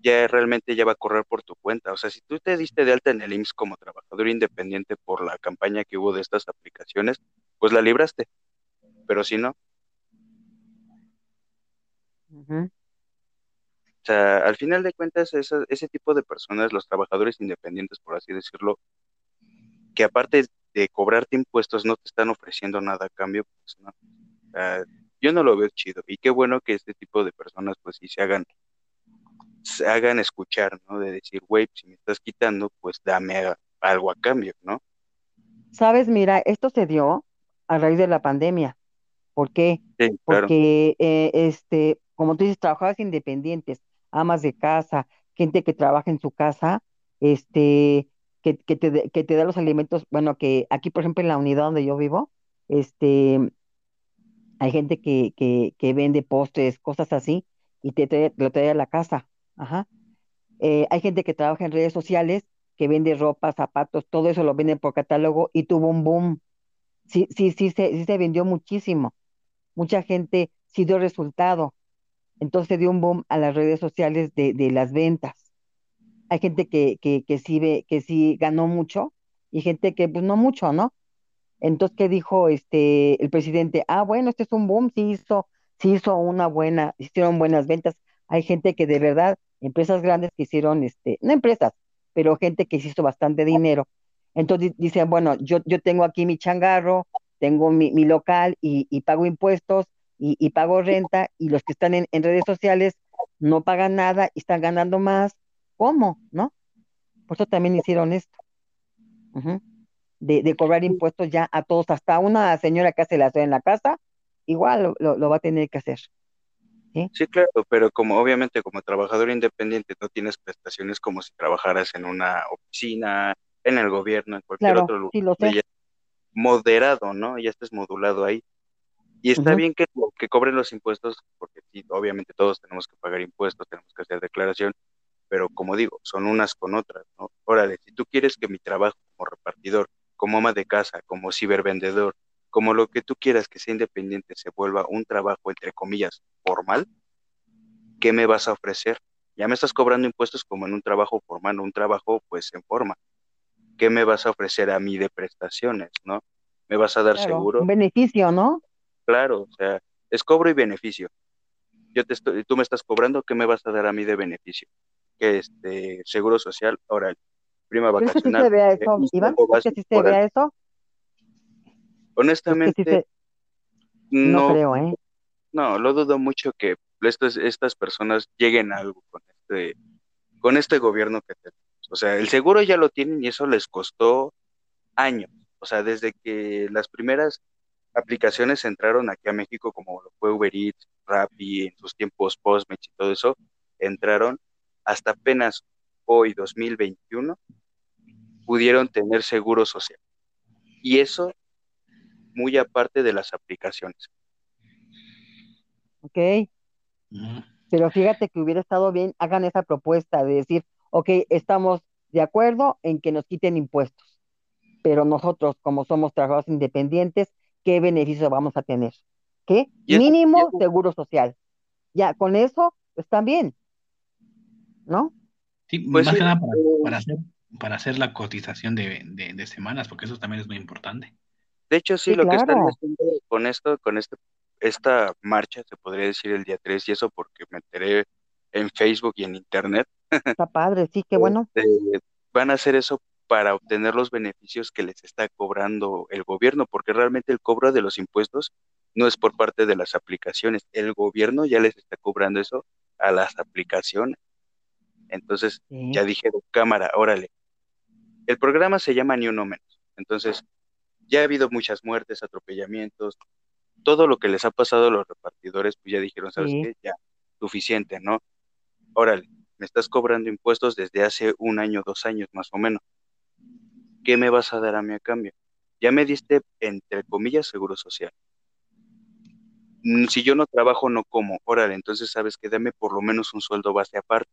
ya 0.04 0.28
realmente 0.28 0.76
ya 0.76 0.86
va 0.86 0.92
a 0.92 0.96
correr 0.96 1.26
por 1.26 1.42
tu 1.42 1.56
cuenta. 1.56 1.92
O 1.94 1.98
sea, 1.98 2.12
si 2.12 2.22
tú 2.22 2.38
te 2.40 2.58
diste 2.58 2.86
de 2.86 2.94
alta 2.94 3.10
en 3.10 3.22
el 3.22 3.34
IMSS 3.34 3.54
como 3.54 3.76
trabajador 3.76 4.28
independiente 4.28 4.96
por 4.98 5.26
la 5.26 5.40
campaña 5.40 5.84
que 5.84 5.98
hubo 5.98 6.14
de 6.14 6.22
estas 6.22 6.48
aplicaciones, 6.48 7.20
pues 7.58 7.74
la 7.74 7.82
libraste. 7.82 8.28
Pero 9.08 9.24
si 9.24 9.38
no. 9.38 9.56
O 12.30 12.70
sea, 14.04 14.38
al 14.38 14.56
final 14.56 14.84
de 14.84 14.94
cuentas, 14.94 15.34
ese 15.34 15.88
tipo 15.88 16.14
de 16.14 16.22
personas, 16.22 16.72
los 16.72 16.88
trabajadores 16.88 17.42
independientes, 17.42 18.00
por 18.00 18.16
así 18.16 18.32
decirlo, 18.32 18.78
que 19.96 20.04
aparte 20.04 20.46
de 20.76 20.88
cobrarte 20.90 21.36
impuestos 21.36 21.84
no 21.84 21.96
te 21.96 22.04
están 22.06 22.30
ofreciendo 22.30 22.80
nada 22.80 23.08
a 23.08 23.10
cambio, 23.10 23.44
pues 23.44 23.78
no. 23.80 23.92
Yo 25.22 25.32
no 25.32 25.44
lo 25.44 25.56
veo 25.56 25.70
chido. 25.70 26.04
Y 26.08 26.18
qué 26.18 26.30
bueno 26.30 26.60
que 26.62 26.74
este 26.74 26.94
tipo 26.94 27.24
de 27.24 27.32
personas, 27.32 27.76
pues 27.82 27.98
sí 27.98 28.08
se 28.08 28.22
hagan, 28.22 28.44
se 29.64 29.88
hagan 29.88 30.20
escuchar, 30.20 30.80
¿no? 30.90 31.00
De 31.00 31.12
decir, 31.12 31.42
güey, 31.48 31.68
si 31.74 31.88
me 31.88 31.94
estás 31.94 32.20
quitando, 32.20 32.72
pues 32.82 33.00
dame 33.06 33.36
algo 33.80 34.12
a 34.12 34.16
cambio, 34.16 34.54
¿no? 34.62 34.82
Sabes, 35.72 36.08
mira, 36.08 36.40
esto 36.40 36.70
se 36.70 36.86
dio 36.86 37.26
a 37.68 37.78
raíz 37.78 37.98
de 37.98 38.08
la 38.08 38.22
pandemia. 38.22 38.78
¿Por 39.34 39.52
qué? 39.52 39.82
Porque, 40.26 40.96
eh, 41.00 41.32
este, 41.34 42.00
como 42.16 42.36
tú 42.36 42.44
dices, 42.44 42.60
trabajadores 42.60 43.00
independientes, 43.00 43.82
amas 44.12 44.42
de 44.42 44.54
casa, 44.54 45.08
gente 45.36 45.64
que 45.64 45.74
trabaja 45.74 46.12
en 46.12 46.20
su 46.20 46.32
casa, 46.32 46.84
este, 47.20 48.10
que, 48.42 48.58
que, 48.58 48.76
te, 48.76 49.10
que 49.10 49.24
te 49.24 49.36
da 49.36 49.46
los 49.46 49.58
alimentos, 49.58 50.06
bueno, 50.10 50.36
que 50.36 50.68
aquí, 50.70 50.90
por 50.90 51.04
ejemplo, 51.04 51.22
en 51.22 51.30
la 51.30 51.38
unidad 51.38 51.64
donde 51.64 51.86
yo 51.86 51.96
vivo, 51.96 52.30
este, 52.68 53.52
hay 54.62 54.72
gente 54.72 55.02
que, 55.02 55.34
que, 55.36 55.76
que 55.78 55.94
vende 55.94 56.24
postres, 56.24 56.80
cosas 56.80 57.12
así, 57.14 57.46
y 57.82 57.94
te, 57.94 58.34
lo 58.38 58.52
trae 58.52 58.70
a 58.70 58.74
la 58.76 58.86
casa. 58.86 59.28
Ajá. 59.58 59.88
Eh, 60.60 60.88
hay 60.90 61.02
gente 61.02 61.24
que 61.24 61.34
trabaja 61.34 61.66
en 61.66 61.72
redes 61.72 61.94
sociales, 61.94 62.44
que 62.78 62.88
vende 62.88 63.16
ropa, 63.16 63.52
zapatos, 63.54 64.06
todo 64.10 64.30
eso 64.30 64.44
lo 64.44 64.56
vende 64.56 64.78
por 64.78 64.94
catálogo 64.94 65.50
y 65.54 65.64
tuvo 65.64 65.88
un 65.88 66.04
boom. 66.04 66.40
Sí, 67.06 67.28
sí, 67.36 67.52
sí, 67.52 67.72
se, 67.72 67.92
sí 67.92 68.06
se 68.06 68.18
vendió 68.18 68.46
muchísimo. 68.46 69.14
Mucha 69.76 70.04
gente 70.04 70.52
sí 70.68 70.86
dio 70.86 71.00
resultado. 71.00 71.74
Entonces 72.40 72.80
dio 72.80 72.90
un 72.90 73.02
boom 73.02 73.24
a 73.30 73.38
las 73.38 73.56
redes 73.56 73.80
sociales 73.80 74.34
de, 74.36 74.54
de 74.54 74.72
las 74.72 74.94
ventas 74.94 75.52
hay 76.32 76.40
gente 76.40 76.70
que, 76.70 76.98
que, 77.02 77.26
que, 77.26 77.38
sí 77.40 77.60
ve, 77.60 77.86
que 77.90 78.00
sí 78.00 78.38
ganó 78.40 78.66
mucho 78.66 79.14
y 79.52 79.60
gente 79.60 79.94
que 79.94 80.08
pues 80.08 80.24
no 80.24 80.38
mucho, 80.38 80.72
¿no? 80.72 80.94
Entonces, 81.62 81.96
¿qué 81.98 82.10
dijo 82.10 82.50
este 82.50 83.24
el 83.24 83.30
presidente? 83.30 83.86
Ah, 83.88 84.04
bueno, 84.04 84.30
este 84.30 84.44
es 84.44 84.52
un 84.52 84.68
boom, 84.68 84.92
sí 84.94 85.12
hizo, 85.12 85.48
sí 85.80 85.94
hizo 85.94 86.18
una 86.18 86.48
buena, 86.48 86.94
hicieron 86.98 87.40
buenas 87.40 87.68
ventas. 87.68 87.96
Hay 88.28 88.44
gente 88.44 88.76
que 88.76 88.88
de 88.88 89.00
verdad, 89.00 89.38
empresas 89.62 90.02
grandes 90.02 90.32
que 90.36 90.44
hicieron, 90.44 90.84
este, 90.84 91.18
no 91.22 91.34
empresas, 91.34 91.72
pero 92.14 92.36
gente 92.38 92.66
que 92.66 92.78
hizo 92.78 93.04
bastante 93.04 93.46
dinero. 93.46 93.88
Entonces 94.36 94.74
dicen, 94.78 95.10
bueno, 95.10 95.36
yo, 95.36 95.60
yo 95.66 95.80
tengo 95.80 96.04
aquí 96.04 96.26
mi 96.26 96.38
changarro, 96.38 97.08
tengo 97.40 97.72
mi, 97.72 97.92
mi 97.92 98.06
local 98.06 98.58
y, 98.62 98.88
y, 98.90 99.02
pago 99.02 99.26
impuestos 99.26 99.86
y, 100.18 100.36
y, 100.40 100.52
pago 100.52 100.82
renta 100.82 101.30
y 101.38 101.50
los 101.50 101.64
que 101.64 101.74
están 101.74 101.94
en, 101.94 102.06
en 102.12 102.24
redes 102.24 102.44
sociales 102.46 102.94
no 103.40 103.62
pagan 103.64 103.96
nada 103.96 104.30
y 104.34 104.40
están 104.40 104.62
ganando 104.62 105.00
más 105.00 105.36
¿Cómo? 105.82 106.20
¿No? 106.30 106.54
Por 107.26 107.38
eso 107.38 107.48
también 107.48 107.76
hicieron 107.76 108.14
esto. 108.14 108.38
De, 110.22 110.56
cobrar 110.56 110.84
impuestos 110.84 111.30
ya 111.30 111.50
a 111.52 111.64
todos, 111.64 111.90
hasta 111.90 112.20
una 112.20 112.56
señora 112.58 112.92
que 112.92 113.02
hace 113.02 113.18
la 113.18 113.32
en 113.34 113.50
la 113.50 113.62
casa, 113.62 113.98
igual 114.46 114.94
lo, 115.00 115.30
va 115.30 115.36
a 115.38 115.40
tener 115.40 115.70
que 115.70 115.80
hacer. 115.80 116.00
¿sí? 116.94 117.28
claro, 117.28 117.50
pero 117.70 117.90
como 117.90 118.20
obviamente 118.20 118.62
como 118.62 118.82
trabajador 118.82 119.30
independiente 119.30 119.96
no 120.00 120.10
tienes 120.10 120.38
prestaciones 120.38 121.00
como 121.00 121.22
si 121.22 121.32
trabajaras 121.36 121.96
en 121.96 122.06
una 122.06 122.44
oficina, 122.52 123.34
en 123.64 123.78
el 123.78 123.90
gobierno, 123.90 124.36
en 124.36 124.42
cualquier 124.46 124.78
otro 124.78 124.98
lugar. 124.98 125.12
Sí, 125.14 125.22
lo 125.22 125.36
sé. 125.36 125.62
Moderado, 126.34 127.14
¿no? 127.14 127.38
Ya 127.40 127.50
estás 127.50 127.74
modulado 127.74 128.24
ahí. 128.24 128.44
Y 129.24 129.32
está 129.32 129.54
bien 129.54 129.74
que, 129.74 129.86
que 130.18 130.28
cobren 130.28 130.56
los 130.56 130.72
impuestos, 130.72 131.18
porque 131.38 131.60
sí, 131.72 131.86
obviamente 131.90 132.34
todos 132.36 132.60
tenemos 132.60 132.88
que 132.88 132.96
pagar 133.00 133.22
impuestos, 133.22 133.68
tenemos 133.68 133.94
que 133.94 134.02
hacer 134.02 134.20
declaración, 134.20 134.74
pero 135.28 135.48
como 135.50 135.76
digo, 135.76 136.00
son 136.02 136.26
unas 136.26 136.56
con 136.56 136.74
otras, 136.74 137.06
¿no? 137.20 137.32
Órale, 137.44 137.78
si 137.86 137.92
tú 137.94 138.06
quieres 138.06 138.36
que 138.36 138.48
mi 138.48 138.58
trabajo 138.58 138.98
como 139.16 139.30
repartidor, 139.30 139.88
como 140.22 140.38
ama 140.38 140.54
de 140.54 140.66
casa, 140.66 141.02
como 141.08 141.32
cibervendedor, 141.32 142.16
como 142.52 142.76
lo 142.76 142.86
que 142.88 143.02
tú 143.02 143.16
quieras 143.16 143.48
que 143.48 143.58
sea 143.58 143.72
independiente 143.72 144.36
se 144.38 144.52
vuelva 144.56 144.86
un 144.88 145.04
trabajo, 145.04 145.50
entre 145.50 145.72
comillas, 145.72 146.22
formal, 146.46 146.88
¿qué 148.00 148.14
me 148.14 148.28
vas 148.28 148.48
a 148.48 148.52
ofrecer? 148.52 149.00
Ya 149.36 149.48
me 149.48 149.56
estás 149.56 149.74
cobrando 149.74 150.06
impuestos 150.06 150.44
como 150.44 150.68
en 150.68 150.76
un 150.76 150.82
trabajo 150.84 151.24
formal, 151.26 151.60
un 151.60 151.72
trabajo 151.72 152.24
pues 152.30 152.54
en 152.54 152.62
forma. 152.62 152.94
¿Qué 153.80 153.90
me 153.90 154.04
vas 154.04 154.28
a 154.28 154.30
ofrecer 154.30 154.70
a 154.70 154.80
mí 154.80 154.96
de 155.00 155.10
prestaciones, 155.10 155.90
no? 156.04 156.20
¿Me 156.70 156.78
vas 156.78 156.96
a 156.98 157.02
dar 157.02 157.18
seguro? 157.18 157.62
Un 157.62 157.68
beneficio, 157.68 158.32
¿no? 158.32 158.62
Claro, 159.06 159.48
o 159.50 159.50
sea, 159.58 159.80
es 160.12 160.24
cobro 160.24 160.52
y 160.52 160.54
beneficio. 160.54 161.10
Yo 161.96 162.06
te 162.06 162.14
estoy, 162.14 162.44
tú 162.44 162.56
me 162.56 162.62
estás 162.62 162.84
cobrando, 162.84 163.24
¿qué 163.24 163.34
me 163.34 163.48
vas 163.48 163.66
a 163.66 163.72
dar 163.72 163.88
a 163.88 163.92
mí 163.92 164.06
de 164.06 164.16
beneficio? 164.16 164.68
este 165.18 166.02
seguro 166.06 166.40
social, 166.40 166.80
ahora 166.88 167.14
prima 167.72 167.90
vacacional. 167.90 168.22
¿Crees 168.22 168.24
que 168.24 168.30
sí 168.30 168.44
se 168.44 168.50
vea 168.50 168.72
eso, 168.74 169.00
Iván? 169.14 169.36
¿Crees 169.36 169.64
que 169.64 169.72
sí 169.72 169.84
se 169.90 170.02
vea 170.02 170.24
eso? 170.26 170.54
Honestamente, 172.16 173.08
no, 174.10 174.50
creo, 174.50 174.76
¿eh? 174.76 174.94
No, 175.54 175.80
lo 175.80 175.94
dudo 175.94 176.20
mucho 176.20 176.52
que 176.58 176.76
estas, 177.02 177.38
estas 177.38 177.76
personas 177.76 178.30
lleguen 178.38 178.74
a 178.74 178.78
algo 178.78 179.02
con 179.10 179.22
este, 179.30 179.78
con 180.40 180.58
este 180.58 180.80
gobierno 180.80 181.22
que 181.22 181.34
tenemos. 181.36 181.90
O 181.90 181.96
sea, 181.96 182.18
el 182.18 182.28
seguro 182.28 182.62
ya 182.62 182.76
lo 182.76 182.90
tienen 182.90 183.24
y 183.24 183.30
eso 183.30 183.48
les 183.48 183.68
costó 183.68 184.34
años. 184.96 185.32
O 185.60 185.66
sea, 185.66 185.82
desde 185.82 186.12
que 186.12 186.68
las 186.72 186.90
primeras 186.90 187.42
aplicaciones 187.94 188.66
entraron 188.66 189.10
aquí 189.10 189.30
a 189.30 189.34
México, 189.34 189.72
como 189.72 190.02
lo 190.02 190.12
fue 190.20 190.32
Uber 190.32 190.54
Eats, 190.54 190.90
Rappi, 191.06 191.68
en 191.68 191.78
sus 191.78 191.96
tiempos 191.96 192.36
Postmates 192.38 192.88
y 192.88 192.98
todo 192.98 193.12
eso, 193.14 193.38
entraron 193.80 194.40
hasta 194.84 195.12
apenas 195.12 195.64
hoy, 196.06 196.34
2021, 196.34 197.40
pudieron 198.46 198.88
tener 198.88 199.24
seguro 199.24 199.66
social. 199.66 200.00
Y 200.82 201.00
eso 201.00 201.32
muy 202.34 202.58
aparte 202.58 203.04
de 203.04 203.14
las 203.14 203.34
aplicaciones. 203.34 204.10
Ok. 206.02 206.50
Pero 207.70 207.92
fíjate 207.92 208.30
que 208.30 208.40
hubiera 208.40 208.62
estado 208.62 208.92
bien, 208.92 209.14
hagan 209.20 209.44
esa 209.46 209.64
propuesta 209.64 210.24
de 210.24 210.36
decir, 210.36 210.64
ok, 210.90 211.10
estamos 211.30 211.82
de 212.12 212.22
acuerdo 212.22 212.80
en 212.84 213.00
que 213.00 213.12
nos 213.12 213.26
quiten 213.26 213.58
impuestos, 213.58 214.20
pero 214.82 215.06
nosotros, 215.06 215.56
como 215.62 215.86
somos 215.86 216.14
trabajadores 216.14 216.48
independientes, 216.48 217.32
¿qué 217.64 217.80
beneficio 217.80 218.30
vamos 218.30 218.58
a 218.58 218.62
tener? 218.62 218.94
¿Qué? 219.46 219.68
Mínimo 219.88 220.52
seguro 220.58 220.92
social. 220.94 221.36
Ya, 221.94 222.14
con 222.14 222.36
eso 222.36 222.74
están 222.96 223.26
bien. 223.26 223.56
¿no? 224.86 225.14
Sí, 225.68 225.80
pues 225.80 226.06
más 226.06 226.16
que 226.16 226.22
nada 226.22 226.40
para, 226.84 226.98
hacer, 226.98 227.18
para 227.60 227.76
hacer 227.76 227.98
la 227.98 228.14
cotización 228.14 228.76
de, 228.76 229.02
de, 229.06 229.48
semanas, 229.48 229.88
porque 229.88 230.06
eso 230.06 230.18
también 230.18 230.42
es 230.42 230.48
muy 230.48 230.58
importante. 230.58 231.14
De 231.70 231.78
hecho, 231.78 231.98
sí, 231.98 232.16
lo 232.16 232.28
que 232.28 232.36
están 232.36 232.60
haciendo 232.60 233.04
con 233.28 233.48
esto, 233.48 233.78
con 233.80 233.98
este, 233.98 234.16
esta 234.60 235.14
marcha, 235.22 235.64
se 235.68 235.78
podría 235.78 236.06
decir 236.06 236.32
el 236.32 236.44
día 236.44 236.58
3, 236.62 236.90
y 236.90 236.92
eso 236.92 237.10
porque 237.10 237.46
me 237.50 237.58
enteré 237.58 238.06
en 238.52 238.70
Facebook 238.70 239.14
y 239.16 239.24
en 239.24 239.36
Internet. 239.36 239.88
Está 240.10 240.46
padre, 240.46 240.88
sí, 240.92 241.04
qué 241.10 241.18
bueno. 241.18 241.48
Este, 241.54 242.00
van 242.34 242.52
a 242.52 242.54
hacer 242.54 242.76
eso 242.76 243.02
para 243.28 243.56
obtener 243.56 243.96
los 243.96 244.12
beneficios 244.12 244.72
que 244.72 244.84
les 244.84 245.04
está 245.04 245.30
cobrando 245.30 246.08
el 246.10 246.24
gobierno, 246.24 246.66
porque 246.70 246.92
realmente 246.92 247.32
el 247.32 247.40
cobro 247.40 247.72
de 247.72 247.82
los 247.82 247.98
impuestos 247.98 248.52
no 248.94 249.08
es 249.08 249.16
por 249.16 249.38
parte 249.38 249.66
de 249.66 249.76
las 249.76 249.96
aplicaciones, 249.96 250.68
el 250.74 250.92
gobierno 250.94 251.46
ya 251.46 251.60
les 251.60 251.78
está 251.78 251.96
cobrando 251.98 252.42
eso 252.42 252.66
a 252.98 253.12
las 253.12 253.40
aplicaciones. 253.40 254.18
Entonces 255.08 255.62
ya 255.70 256.04
dije, 256.04 256.30
cámara, 256.52 256.92
órale. 256.96 257.30
El 258.28 258.38
programa 258.38 258.80
se 258.80 258.94
llama 258.94 259.18
Ni 259.18 259.28
Uno 259.28 259.46
Menos. 259.46 259.80
Entonces 259.98 260.44
ya 261.08 261.22
ha 261.22 261.24
habido 261.24 261.50
muchas 261.50 261.84
muertes, 261.84 262.24
atropellamientos, 262.24 263.18
todo 263.84 264.08
lo 264.08 264.18
que 264.18 264.28
les 264.28 264.46
ha 264.46 264.52
pasado 264.52 264.88
a 264.88 264.92
los 264.92 265.08
repartidores, 265.08 265.76
pues 265.78 265.94
ya 265.94 266.00
dijeron, 266.00 266.32
¿sabes 266.32 266.52
qué? 266.52 266.74
Ya, 266.84 266.94
suficiente, 267.40 268.00
¿no? 268.00 268.20
Órale, 268.94 269.28
me 269.58 269.66
estás 269.66 269.90
cobrando 269.90 270.30
impuestos 270.30 270.76
desde 270.76 271.04
hace 271.04 271.34
un 271.38 271.60
año, 271.60 271.82
dos 271.86 272.06
años 272.06 272.30
más 272.32 272.50
o 272.52 272.58
menos. 272.58 272.82
¿Qué 274.04 274.18
me 274.18 274.30
vas 274.30 274.54
a 274.54 274.60
dar 274.60 274.76
a 274.76 274.82
mí 274.82 274.94
a 274.94 275.00
cambio? 275.00 275.32
Ya 275.80 275.92
me 275.92 276.06
diste, 276.06 276.42
entre 276.60 277.04
comillas, 277.04 277.48
seguro 277.48 277.76
social. 277.76 278.12
Mm, 279.84 280.06
si 280.06 280.24
yo 280.24 280.36
no 280.36 280.46
trabajo, 280.46 280.90
no 280.90 281.04
como. 281.04 281.40
Órale, 281.44 281.74
entonces 281.74 282.12
sabes 282.12 282.38
que 282.38 282.50
dame 282.50 282.72
por 282.72 282.94
lo 282.94 283.02
menos 283.02 283.34
un 283.34 283.42
sueldo 283.42 283.74
base 283.74 283.98
aparte 283.98 284.32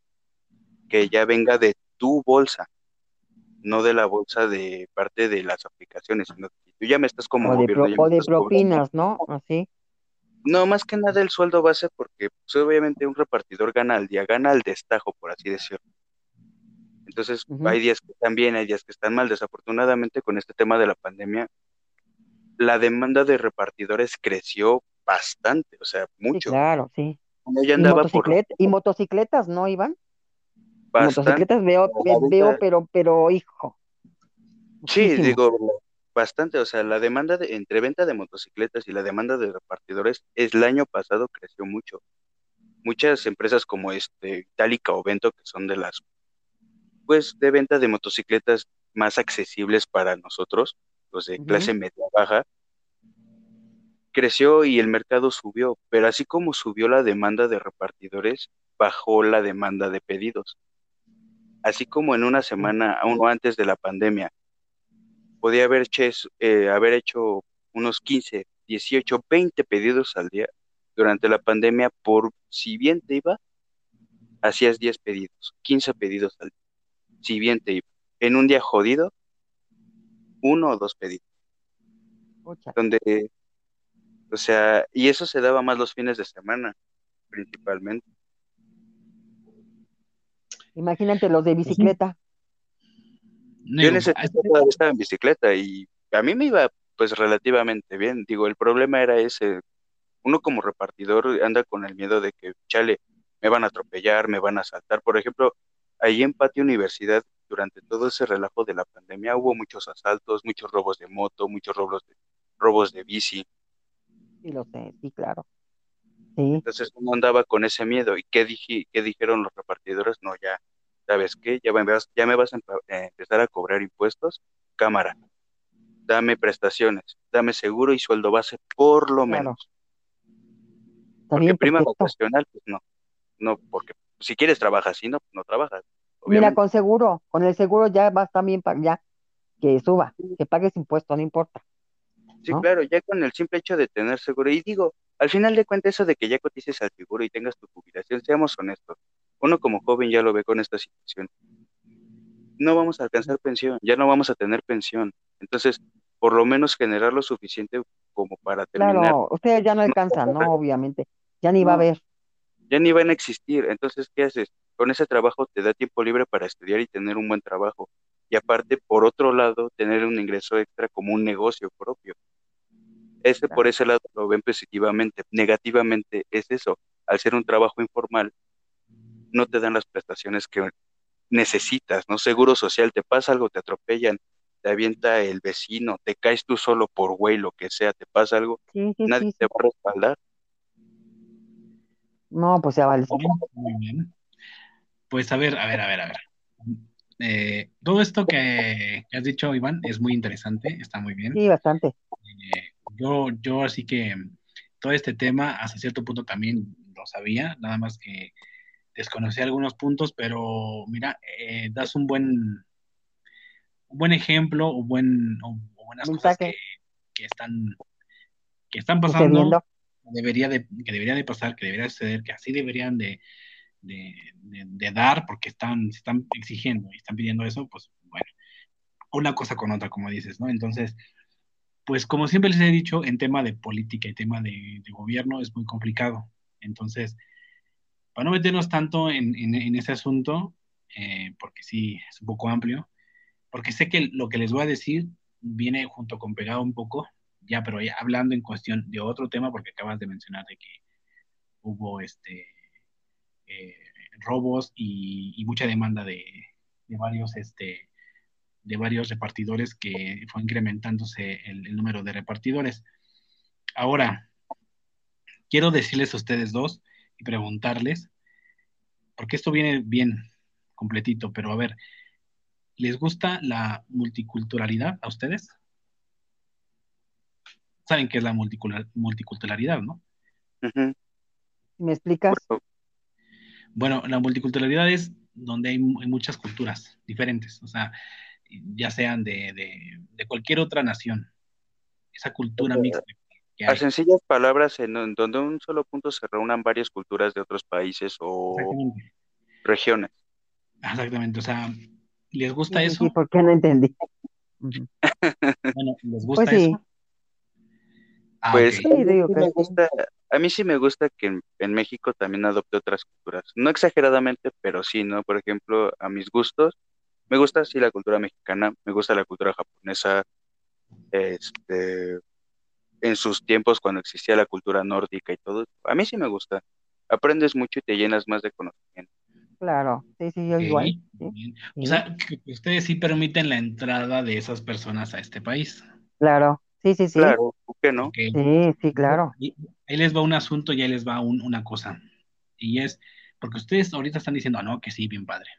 que 0.89 1.09
ya 1.09 1.25
venga 1.25 1.59
de 1.59 1.75
tu 1.97 2.23
bolsa, 2.25 2.69
no 3.63 3.83
de 3.83 3.95
la 3.95 4.07
bolsa 4.07 4.47
de 4.47 4.89
parte 4.95 5.29
de 5.29 5.43
las 5.43 5.65
aplicaciones, 5.67 6.29
sino 6.35 6.49
que 6.49 6.73
tú 6.79 6.87
ya 6.87 6.99
me 6.99 7.07
estás 7.07 7.29
como 7.29 7.51
o 7.51 7.57
de, 7.57 7.67
de 7.67 8.21
propinas, 8.25 8.93
¿no? 8.93 9.19
Así. 9.29 9.69
No, 10.45 10.67
más 10.67 10.85
que 10.85 10.97
nada 10.97 11.21
el 11.21 11.31
sueldo 11.31 11.63
base, 11.63 11.89
porque 11.95 12.29
pues, 12.31 12.57
obviamente 12.65 13.07
un 13.07 13.15
repartidor 13.15 13.73
gana 13.73 13.97
al 13.97 14.07
día, 14.07 14.25
gana 14.27 14.51
al 14.51 14.61
destajo, 14.61 15.13
por 15.19 15.31
así 15.33 15.51
decirlo. 15.51 15.93
Entonces, 17.07 17.45
hay 17.65 17.81
días 17.81 18.01
que 18.01 18.13
están 18.13 18.35
bien, 18.35 18.55
hay 18.55 18.67
días 18.67 18.85
que 18.85 18.93
están 18.93 19.15
mal. 19.15 19.29
Desafortunadamente, 19.29 20.23
con 20.23 20.39
este 20.39 20.53
tema 20.53 20.79
de 20.79 20.87
la 20.87 20.95
pandemia, 20.95 21.49
la 22.59 22.79
demanda 22.79 23.25
de 23.25 23.39
repartidores 23.39 24.15
creció 24.21 24.83
bastante, 25.05 25.79
o 25.81 25.85
sea, 25.85 26.07
mucho. 26.19 26.51
claro, 26.51 26.91
sí 26.95 27.19
¿Y, 27.63 27.73
y 28.59 28.69
motocicletas 28.69 29.49
no 29.49 29.69
iban? 30.89 31.07
Motocicletas 31.07 31.65
veo, 31.65 31.91
veo, 32.31 32.57
pero, 32.59 32.89
pero 32.93 33.31
hijo. 33.31 33.77
Sí, 34.87 35.17
digo, 35.17 35.81
bastante, 36.15 36.59
o 36.59 36.67
sea, 36.67 36.83
la 36.83 37.01
demanda 37.01 37.37
de, 37.37 37.55
entre 37.57 37.81
venta 37.81 38.07
de 38.07 38.15
motocicletas 38.15 38.89
y 38.89 38.93
la 38.93 39.03
demanda 39.03 39.37
de 39.37 39.53
repartidores 39.53 40.25
es, 40.35 40.55
el 40.55 40.65
año 40.65 40.87
pasado 40.87 41.29
creció 41.29 41.65
mucho. 41.65 42.03
Muchas 42.85 43.27
empresas 43.27 43.67
como 43.67 43.93
este, 43.93 44.47
Itálica 44.53 44.93
o 44.93 45.03
Vento, 45.03 45.33
que 45.33 45.43
son 45.45 45.67
de 45.67 45.77
las, 45.77 46.01
pues, 47.07 47.39
de 47.39 47.51
venta 47.51 47.79
de 47.79 47.89
motocicletas 47.89 48.67
más 48.95 49.19
accesibles 49.19 49.87
para 49.87 50.17
nosotros, 50.17 50.77
los 51.13 51.27
de 51.27 51.39
clase 51.45 51.75
media 51.75 52.05
baja, 52.13 52.45
creció 54.13 54.65
y 54.65 54.81
el 54.81 54.89
mercado 54.89 55.31
subió, 55.31 55.79
pero 55.89 56.09
así 56.09 56.25
como 56.25 56.53
subió 56.53 56.89
la 56.89 57.03
demanda 57.03 57.47
de 57.47 57.59
repartidores, 57.59 58.51
bajó 58.77 59.23
la 59.23 59.43
demanda 59.43 59.91
de 59.91 60.01
pedidos. 60.01 60.57
Así 61.69 61.85
como 61.85 62.15
en 62.15 62.25
una 62.25 62.41
semana, 62.41 62.95
aún 62.95 63.19
antes 63.29 63.55
de 63.57 63.67
la 63.67 63.77
pandemia, 63.77 64.33
podía 65.39 65.65
haber, 65.65 65.87
eh, 66.39 66.71
haber 66.71 66.95
hecho 66.95 67.45
unos 67.75 68.01
15, 68.01 68.47
18, 68.67 69.25
20 69.29 69.65
pedidos 69.65 70.17
al 70.17 70.29
día. 70.29 70.47
Durante 70.97 71.29
la 71.29 71.39
pandemia, 71.39 71.91
por 72.03 72.31
si 72.49 72.79
bien 72.79 73.03
te 73.03 73.17
iba, 73.17 73.39
hacías 74.41 74.79
10 74.79 74.97
pedidos, 74.97 75.55
15 75.61 75.93
pedidos 75.93 76.37
al 76.41 76.49
día. 76.49 77.21
Si 77.21 77.39
bien 77.39 77.61
te 77.61 77.73
iba. 77.73 77.87
En 78.19 78.37
un 78.37 78.47
día 78.47 78.61
jodido, 78.61 79.13
uno 80.41 80.71
o 80.71 80.79
dos 80.79 80.95
pedidos. 80.95 81.27
Donde, 82.75 83.31
o 84.33 84.39
sea, 84.39 84.87
y 84.95 85.09
eso 85.09 85.27
se 85.27 85.43
daba 85.43 85.61
más 85.61 85.77
los 85.77 85.93
fines 85.93 86.17
de 86.17 86.25
semana, 86.25 86.75
principalmente. 87.29 88.09
Imagínate 90.79 91.29
los 91.29 91.45
de 91.45 91.57
bicicleta. 91.57 92.17
Yo 93.65 93.89
en 93.89 93.97
ese 93.97 94.15
tiempo 94.15 94.69
estaba 94.69 94.93
en 94.93 94.97
bicicleta 94.97 95.53
y 95.53 95.89
a 96.13 96.23
mí 96.23 96.37
me 96.37 96.45
iba 96.45 96.71
pues 96.97 97.11
relativamente 97.19 97.97
bien. 97.97 98.25
Digo, 98.29 98.47
el 98.47 98.55
problema 98.55 99.03
era 99.03 99.19
ese. 99.19 99.61
Uno 100.23 100.39
como 100.39 100.61
repartidor 100.61 101.43
anda 101.43 101.65
con 101.65 101.85
el 101.85 101.97
miedo 101.97 102.21
de 102.21 102.31
que, 102.33 102.53
chale, 102.69 103.01
me 103.41 103.49
van 103.49 103.65
a 103.65 103.67
atropellar, 103.67 104.29
me 104.29 104.39
van 104.39 104.57
a 104.57 104.61
asaltar. 104.61 105.03
Por 105.03 105.19
ejemplo, 105.19 105.57
ahí 105.99 106.23
en 106.23 106.33
Patio 106.33 106.63
Universidad, 106.63 107.25
durante 107.49 107.81
todo 107.83 108.07
ese 108.07 108.25
relajo 108.25 108.65
de 108.65 108.75
la 108.75 108.85
pandemia, 108.85 109.37
hubo 109.37 109.57
muchos 109.57 109.89
asaltos, 109.89 110.43
muchos 110.45 110.71
robos 110.71 110.99
de 110.99 111.09
moto, 111.09 111.49
muchos 111.49 111.77
robos 111.77 112.07
de, 112.07 112.15
robos 112.57 112.93
de 112.93 113.03
bici. 113.03 113.45
Sí, 114.43 114.53
lo 114.53 114.65
sé, 114.67 114.95
sí, 115.01 115.11
claro. 115.11 115.45
Entonces 116.39 116.93
uno 116.95 117.13
andaba 117.15 117.45
con 117.45 117.65
ese 117.65 117.85
miedo. 117.85 118.17
¿Y 118.17 118.25
qué, 118.31 118.45
dije, 118.45 118.87
qué 118.93 119.03
dijeron 119.03 119.43
los 119.43 119.53
repartidores? 119.55 120.17
No, 120.23 120.35
ya, 120.41 120.61
¿sabes 121.07 121.35
qué? 121.37 121.59
Ya 121.65 121.73
me 121.73 121.83
vas, 121.83 122.09
ya 122.15 122.27
me 122.27 122.37
vas 122.37 122.53
a 122.55 122.59
eh, 122.89 123.09
empezar 123.11 123.41
a 123.41 123.49
cobrar 123.49 123.83
impuestos. 123.83 124.41
Cámara, 124.77 125.17
dame 126.05 126.37
prestaciones, 126.37 127.19
dame 127.33 127.53
seguro 127.53 127.93
y 127.93 127.99
sueldo 127.99 128.31
base 128.31 128.59
por 128.77 129.11
lo 129.11 129.27
menos. 129.27 129.69
porque 131.29 131.55
prima 131.57 131.81
vocacional, 131.81 132.47
pues 132.53 132.63
no. 132.67 132.81
No, 133.39 133.59
porque 133.71 133.95
si 134.21 134.37
quieres 134.37 134.59
trabajar 134.59 134.95
si 134.95 135.09
no, 135.09 135.19
no 135.33 135.43
trabajas. 135.45 135.83
Mira, 136.27 136.55
con 136.55 136.69
seguro, 136.69 137.23
con 137.31 137.43
el 137.43 137.55
seguro 137.55 137.87
ya 137.89 138.11
vas 138.11 138.31
también 138.31 138.63
para 138.63 138.81
ya 138.81 139.03
que 139.61 139.81
suba, 139.81 140.15
que 140.37 140.47
pagues 140.47 140.77
impuestos, 140.77 141.17
no 141.17 141.23
importa. 141.23 141.63
Sí, 142.43 142.53
claro, 142.61 142.83
ya 142.83 143.01
con 143.01 143.23
el 143.23 143.33
simple 143.33 143.59
hecho 143.59 143.77
de 143.77 143.89
tener 143.89 144.19
seguro. 144.21 144.51
Y 144.51 144.63
digo, 144.63 144.95
al 145.19 145.31
final 145.31 145.57
de 145.57 145.65
cuentas, 145.65 145.95
eso 145.95 146.05
de 146.05 146.15
que 146.15 146.29
ya 146.29 146.39
cotices 146.39 146.81
al 146.83 146.91
seguro 146.97 147.25
y 147.25 147.31
tengas 147.31 147.57
tu 147.57 147.67
jubilación, 147.73 148.23
seamos 148.25 148.55
honestos, 148.59 148.97
uno 149.41 149.59
como 149.59 149.81
joven 149.81 150.11
ya 150.11 150.23
lo 150.23 150.33
ve 150.33 150.45
con 150.45 150.61
esta 150.61 150.79
situación. 150.79 151.29
No 152.59 152.75
vamos 152.77 153.01
a 153.01 153.05
alcanzar 153.05 153.39
pensión, 153.39 153.79
ya 153.83 153.97
no 153.97 154.07
vamos 154.07 154.31
a 154.31 154.35
tener 154.35 154.63
pensión. 154.63 155.13
Entonces, 155.41 155.81
por 156.19 156.33
lo 156.33 156.45
menos 156.45 156.77
generar 156.77 157.13
lo 157.13 157.23
suficiente 157.23 157.81
como 158.13 158.37
para 158.43 158.67
terminar. 158.67 159.03
Claro, 159.03 159.29
ustedes 159.31 159.63
ya 159.63 159.75
no 159.75 159.83
alcanzan, 159.83 160.33
¿no? 160.33 160.41
Obviamente. 160.53 161.07
Ya 161.41 161.53
ni 161.53 161.63
va 161.63 161.73
a 161.73 161.75
haber. 161.75 162.01
Ya 162.69 162.79
ni 162.81 162.93
van 162.93 163.11
a 163.11 163.13
existir. 163.13 163.67
Entonces, 163.69 164.11
¿qué 164.15 164.25
haces? 164.25 164.49
Con 164.75 164.91
ese 164.91 165.07
trabajo 165.07 165.47
te 165.53 165.63
da 165.63 165.73
tiempo 165.73 166.03
libre 166.03 166.27
para 166.27 166.47
estudiar 166.47 166.81
y 166.81 166.87
tener 166.87 167.17
un 167.17 167.29
buen 167.29 167.41
trabajo. 167.41 167.89
Y 168.29 168.37
aparte, 168.37 168.79
por 168.87 169.05
otro 169.05 169.33
lado, 169.33 169.71
tener 169.77 170.05
un 170.05 170.19
ingreso 170.19 170.59
extra 170.59 170.89
como 170.89 171.15
un 171.15 171.25
negocio 171.25 171.71
propio. 171.79 172.15
Ese 173.23 173.49
por 173.49 173.67
ese 173.67 173.85
lado 173.85 174.01
lo 174.15 174.29
ven 174.29 174.43
positivamente. 174.43 175.23
Negativamente 175.31 176.25
es 176.31 176.47
eso. 176.51 176.79
Al 177.07 177.19
ser 177.19 177.35
un 177.35 177.45
trabajo 177.45 177.81
informal, 177.83 178.33
no 179.33 179.47
te 179.47 179.61
dan 179.61 179.75
las 179.75 179.87
prestaciones 179.87 180.47
que 180.47 180.69
necesitas, 181.31 182.05
¿no? 182.09 182.19
Seguro 182.19 182.55
social, 182.55 182.93
te 182.93 183.03
pasa 183.03 183.33
algo, 183.33 183.51
te 183.51 183.59
atropellan, 183.59 184.19
te 184.63 184.71
avienta 184.71 185.21
el 185.21 185.41
vecino, 185.43 185.99
te 186.05 186.15
caes 186.15 186.45
tú 186.45 186.57
solo 186.57 186.89
por 186.89 187.17
güey, 187.17 187.37
lo 187.37 187.53
que 187.53 187.69
sea, 187.71 187.93
te 187.93 188.07
pasa 188.07 188.39
algo, 188.39 188.61
nadie 188.73 189.33
te 189.33 189.47
va 189.47 189.57
a 189.59 189.63
respaldar. 189.63 190.19
No, 192.31 192.61
pues 192.61 192.77
ya 192.77 192.87
vale. 192.87 193.07
Muy 193.53 193.75
bien. 193.79 194.13
Pues 195.09 195.33
a 195.33 195.37
ver, 195.37 195.59
a 195.59 195.67
ver, 195.67 195.81
a 195.81 195.87
ver, 195.87 196.01
a 196.01 196.07
ver. 196.07 196.17
Eh, 197.21 197.71
todo 197.83 198.01
esto 198.01 198.27
que, 198.27 199.05
has 199.13 199.25
dicho, 199.25 199.55
Iván, 199.55 199.81
es 199.83 200.01
muy 200.01 200.13
interesante, 200.13 200.79
está 200.81 201.01
muy 201.01 201.15
bien. 201.15 201.33
Sí, 201.33 201.49
bastante. 201.49 201.89
Eh, 201.89 202.75
yo, 202.97 203.29
yo 203.41 203.63
así 203.63 203.85
que 203.85 204.15
todo 204.81 204.93
este 204.93 205.15
tema 205.15 205.57
hasta 205.57 205.79
cierto 205.79 206.05
punto 206.05 206.25
también 206.25 206.77
lo 206.95 207.07
sabía, 207.07 207.57
nada 207.61 207.79
más 207.79 207.99
que 207.99 208.33
desconocí 208.95 209.41
algunos 209.41 209.75
puntos, 209.75 210.13
pero 210.13 210.85
mira, 210.89 211.19
eh, 211.39 211.69
das 211.71 211.95
un 211.95 212.07
buen, 212.07 212.25
un 213.89 213.99
buen 213.99 214.13
ejemplo 214.13 214.69
o, 214.69 214.83
buen, 214.83 215.39
buenas 215.87 216.09
cosas 216.09 216.37
que, 216.37 216.55
están, 217.25 217.77
que 218.71 218.81
están 218.81 219.01
pasando, 219.01 219.65
debería 220.11 220.49
de, 220.49 220.67
que 220.85 220.93
debería 220.93 221.15
de 221.15 221.25
pasar, 221.25 221.55
que 221.55 221.67
debería 221.67 221.89
suceder, 221.89 222.23
que 222.23 222.33
así 222.33 222.53
deberían 222.53 222.99
de, 222.99 223.21
de, 223.81 224.91
dar, 224.93 225.25
porque 225.27 225.49
están, 225.49 225.93
se 225.93 225.99
están 225.99 226.27
exigiendo 226.35 226.89
y 226.93 226.97
están 226.97 227.17
pidiendo 227.17 227.45
eso, 227.45 227.69
pues 227.69 227.91
bueno, 228.03 228.27
una 229.13 229.35
cosa 229.35 229.57
con 229.57 229.71
otra, 229.71 229.89
como 229.89 230.11
dices, 230.11 230.41
¿no? 230.41 230.49
Entonces, 230.49 230.97
pues 231.89 232.07
como 232.07 232.29
siempre 232.29 232.51
les 232.51 232.61
he 232.61 232.71
dicho, 232.71 233.03
en 233.03 233.17
tema 233.17 233.43
de 233.43 233.55
política 233.55 234.09
y 234.09 234.13
tema 234.13 234.43
de, 234.43 234.83
gobierno 234.91 235.41
es 235.41 235.57
muy 235.57 235.65
complicado. 235.65 236.31
Entonces, 236.61 237.17
para 238.13 238.27
no 238.27 238.31
meternos 238.31 238.69
tanto 238.69 239.11
en, 239.11 239.75
ese 239.75 239.93
asunto, 239.93 240.55
eh, 240.95 241.35
porque 241.41 241.63
sí, 241.63 241.99
es 242.11 242.21
un 242.21 242.27
poco 242.27 242.51
amplio, 242.51 242.91
porque 243.49 243.73
sé 243.73 243.89
que 243.89 244.11
lo 244.13 244.29
que 244.29 244.37
les 244.37 244.53
voy 244.53 244.65
a 244.65 244.67
decir 244.67 245.07
viene 245.41 245.87
junto 245.87 246.19
con 246.19 246.35
pegado 246.35 246.61
un 246.61 246.75
poco, 246.75 247.09
ya, 247.41 247.63
pero 247.63 247.81
ya 247.81 247.97
hablando 247.99 248.35
en 248.35 248.43
cuestión 248.43 248.85
de 248.91 249.01
otro 249.01 249.31
tema, 249.31 249.51
porque 249.51 249.71
acabas 249.71 249.99
de 249.99 250.09
mencionar 250.09 250.45
de 250.45 250.59
que 250.59 250.69
hubo 251.63 252.03
este 252.03 252.49
eh, 253.47 253.77
robos 254.27 254.75
y, 254.75 255.43
mucha 255.47 255.67
demanda 255.67 256.05
de, 256.05 256.23
varios 256.87 257.35
este 257.35 257.88
de 258.69 258.77
varios 258.77 259.09
repartidores 259.09 259.75
que 259.75 260.25
fue 260.31 260.43
incrementándose 260.43 261.41
el 261.47 261.75
número 261.75 262.03
de 262.03 262.13
repartidores. 262.13 262.85
Ahora, 263.75 264.29
quiero 265.49 265.71
decirles 265.71 266.13
a 266.13 266.19
ustedes 266.19 266.53
dos 266.53 266.83
y 267.19 267.25
preguntarles, 267.25 268.11
porque 269.17 269.37
esto 269.37 269.51
viene 269.51 269.83
bien 269.85 270.31
completito, 270.75 271.33
pero 271.33 271.51
a 271.51 271.57
ver, 271.57 271.77
¿les 272.77 272.99
gusta 272.99 273.41
la 273.43 273.85
multiculturalidad 273.89 274.99
a 275.01 275.09
ustedes? 275.09 275.49
Saben 277.87 278.09
qué 278.09 278.19
es 278.19 278.25
la 278.25 278.35
multiculturalidad, 278.35 279.81
¿no? 279.81 280.03
¿Me 281.79 281.93
explicas? 281.93 282.35
Bueno, 283.73 284.03
la 284.07 284.19
multiculturalidad 284.19 284.91
es 284.91 285.13
donde 285.35 285.71
hay, 285.71 285.79
muchas 285.79 286.37
culturas 286.37 286.99
diferentes, 287.07 287.63
o 287.63 287.67
sea, 287.67 287.93
ya 288.49 288.91
sean 288.91 289.25
de, 289.25 289.99
cualquier 290.27 290.61
otra 290.61 290.83
nación. 290.83 291.31
Esa 292.13 292.33
cultura 292.33 292.77
mixta 292.77 293.05
a 293.67 293.77
sencillas 293.77 294.21
palabras, 294.27 294.79
en 294.79 295.15
donde 295.15 295.39
un 295.39 295.61
solo 295.61 295.85
punto 295.85 296.11
se 296.11 296.27
reúnan 296.31 296.63
varias 296.63 296.91
culturas 296.91 297.35
de 297.35 297.41
otros 297.41 297.65
países 297.65 298.17
o 298.21 298.57
regiones. 299.65 300.11
Exactamente, 300.83 301.41
o 301.41 301.43
sea, 301.43 301.69
¿les 302.31 302.53
gusta 302.53 302.83
eso? 302.83 303.05
Sí, 303.05 303.11
¿por 303.11 303.29
qué 303.29 303.43
no 303.43 303.51
entendí? 303.51 303.95
bueno, 304.61 305.97
¿les 306.03 306.25
gusta 306.25 306.45
pues 306.45 306.63
eso? 306.63 306.85
Ah, 308.41 308.53
pues 308.53 308.81
a, 310.31 310.39
mí 310.39 310.49
sí 310.49 310.63
me 310.63 310.77
gusta 310.77 311.09
que 311.09 311.41
en, 311.59 311.75
México 311.75 312.13
también 312.13 312.45
adopte 312.45 312.77
otras 312.77 313.05
culturas. 313.05 313.43
No 313.57 313.69
exageradamente, 313.69 314.51
pero 314.61 314.85
sí, 314.85 315.03
¿no? 315.03 315.25
Por 315.25 315.39
ejemplo, 315.39 315.93
a 315.99 316.09
mis 316.09 316.31
gustos, 316.31 316.77
me 317.29 317.37
gusta 317.39 317.65
sí 317.65 317.79
la 317.79 317.91
cultura 317.91 318.19
mexicana, 318.19 318.73
me 318.85 318.93
gusta 318.93 319.15
la 319.15 319.25
cultura 319.25 319.53
japonesa, 319.53 320.23
este, 321.11 322.19
en 323.01 323.17
sus 323.17 323.45
tiempos 323.45 323.81
cuando 323.81 324.01
existía 324.01 324.37
la 324.37 324.47
cultura 324.47 324.85
nórdica 324.85 325.33
y 325.33 325.37
todo. 325.37 325.65
A 325.85 325.95
mí 325.95 326.05
sí 326.05 326.17
me 326.17 326.29
gusta. 326.29 326.63
aprendes 327.11 327.57
mucho 327.57 327.79
y 327.79 327.83
te 327.83 327.97
llenas 327.97 328.25
más 328.27 328.43
de 328.43 328.51
conocimiento. 328.51 329.13
Claro, 329.59 330.05
sí, 330.19 330.31
sí, 330.31 330.49
yo 330.49 330.61
igual. 330.61 331.01
O 331.19 331.87
sea, 331.87 332.17
que 332.17 332.41
ustedes 332.53 332.85
sí 332.85 332.95
permiten 332.95 333.49
la 333.49 333.57
entrada 333.57 334.23
de 334.23 334.37
esas 334.37 334.61
personas 334.61 335.15
a 335.15 335.19
este 335.19 335.41
país. 335.41 335.83
Claro, 336.19 336.63
sí, 336.83 336.95
sí, 336.95 337.09
sí. 337.09 337.19
Claro, 337.19 337.55
¿por 337.65 337.77
qué 337.81 337.93
no? 337.93 338.11
Sí, 338.15 338.31
sí, 338.81 338.93
claro. 338.93 339.33
ahí 339.41 339.97
les 339.97 340.15
va 340.15 340.21
un 340.21 340.35
asunto 340.35 340.73
y 340.73 340.83
ahí 340.83 340.89
les 340.89 341.07
va 341.07 341.21
una 341.21 341.65
cosa. 341.65 342.01
Y 342.57 342.81
es, 342.81 343.01
porque 343.41 343.57
ustedes 343.57 343.93
ahorita 343.93 344.19
están 344.19 344.35
diciendo, 344.35 344.59
ah, 344.59 344.63
no, 344.63 344.81
que 344.81 344.91
sí, 344.91 345.09
bien 345.09 345.27
padre. 345.27 345.51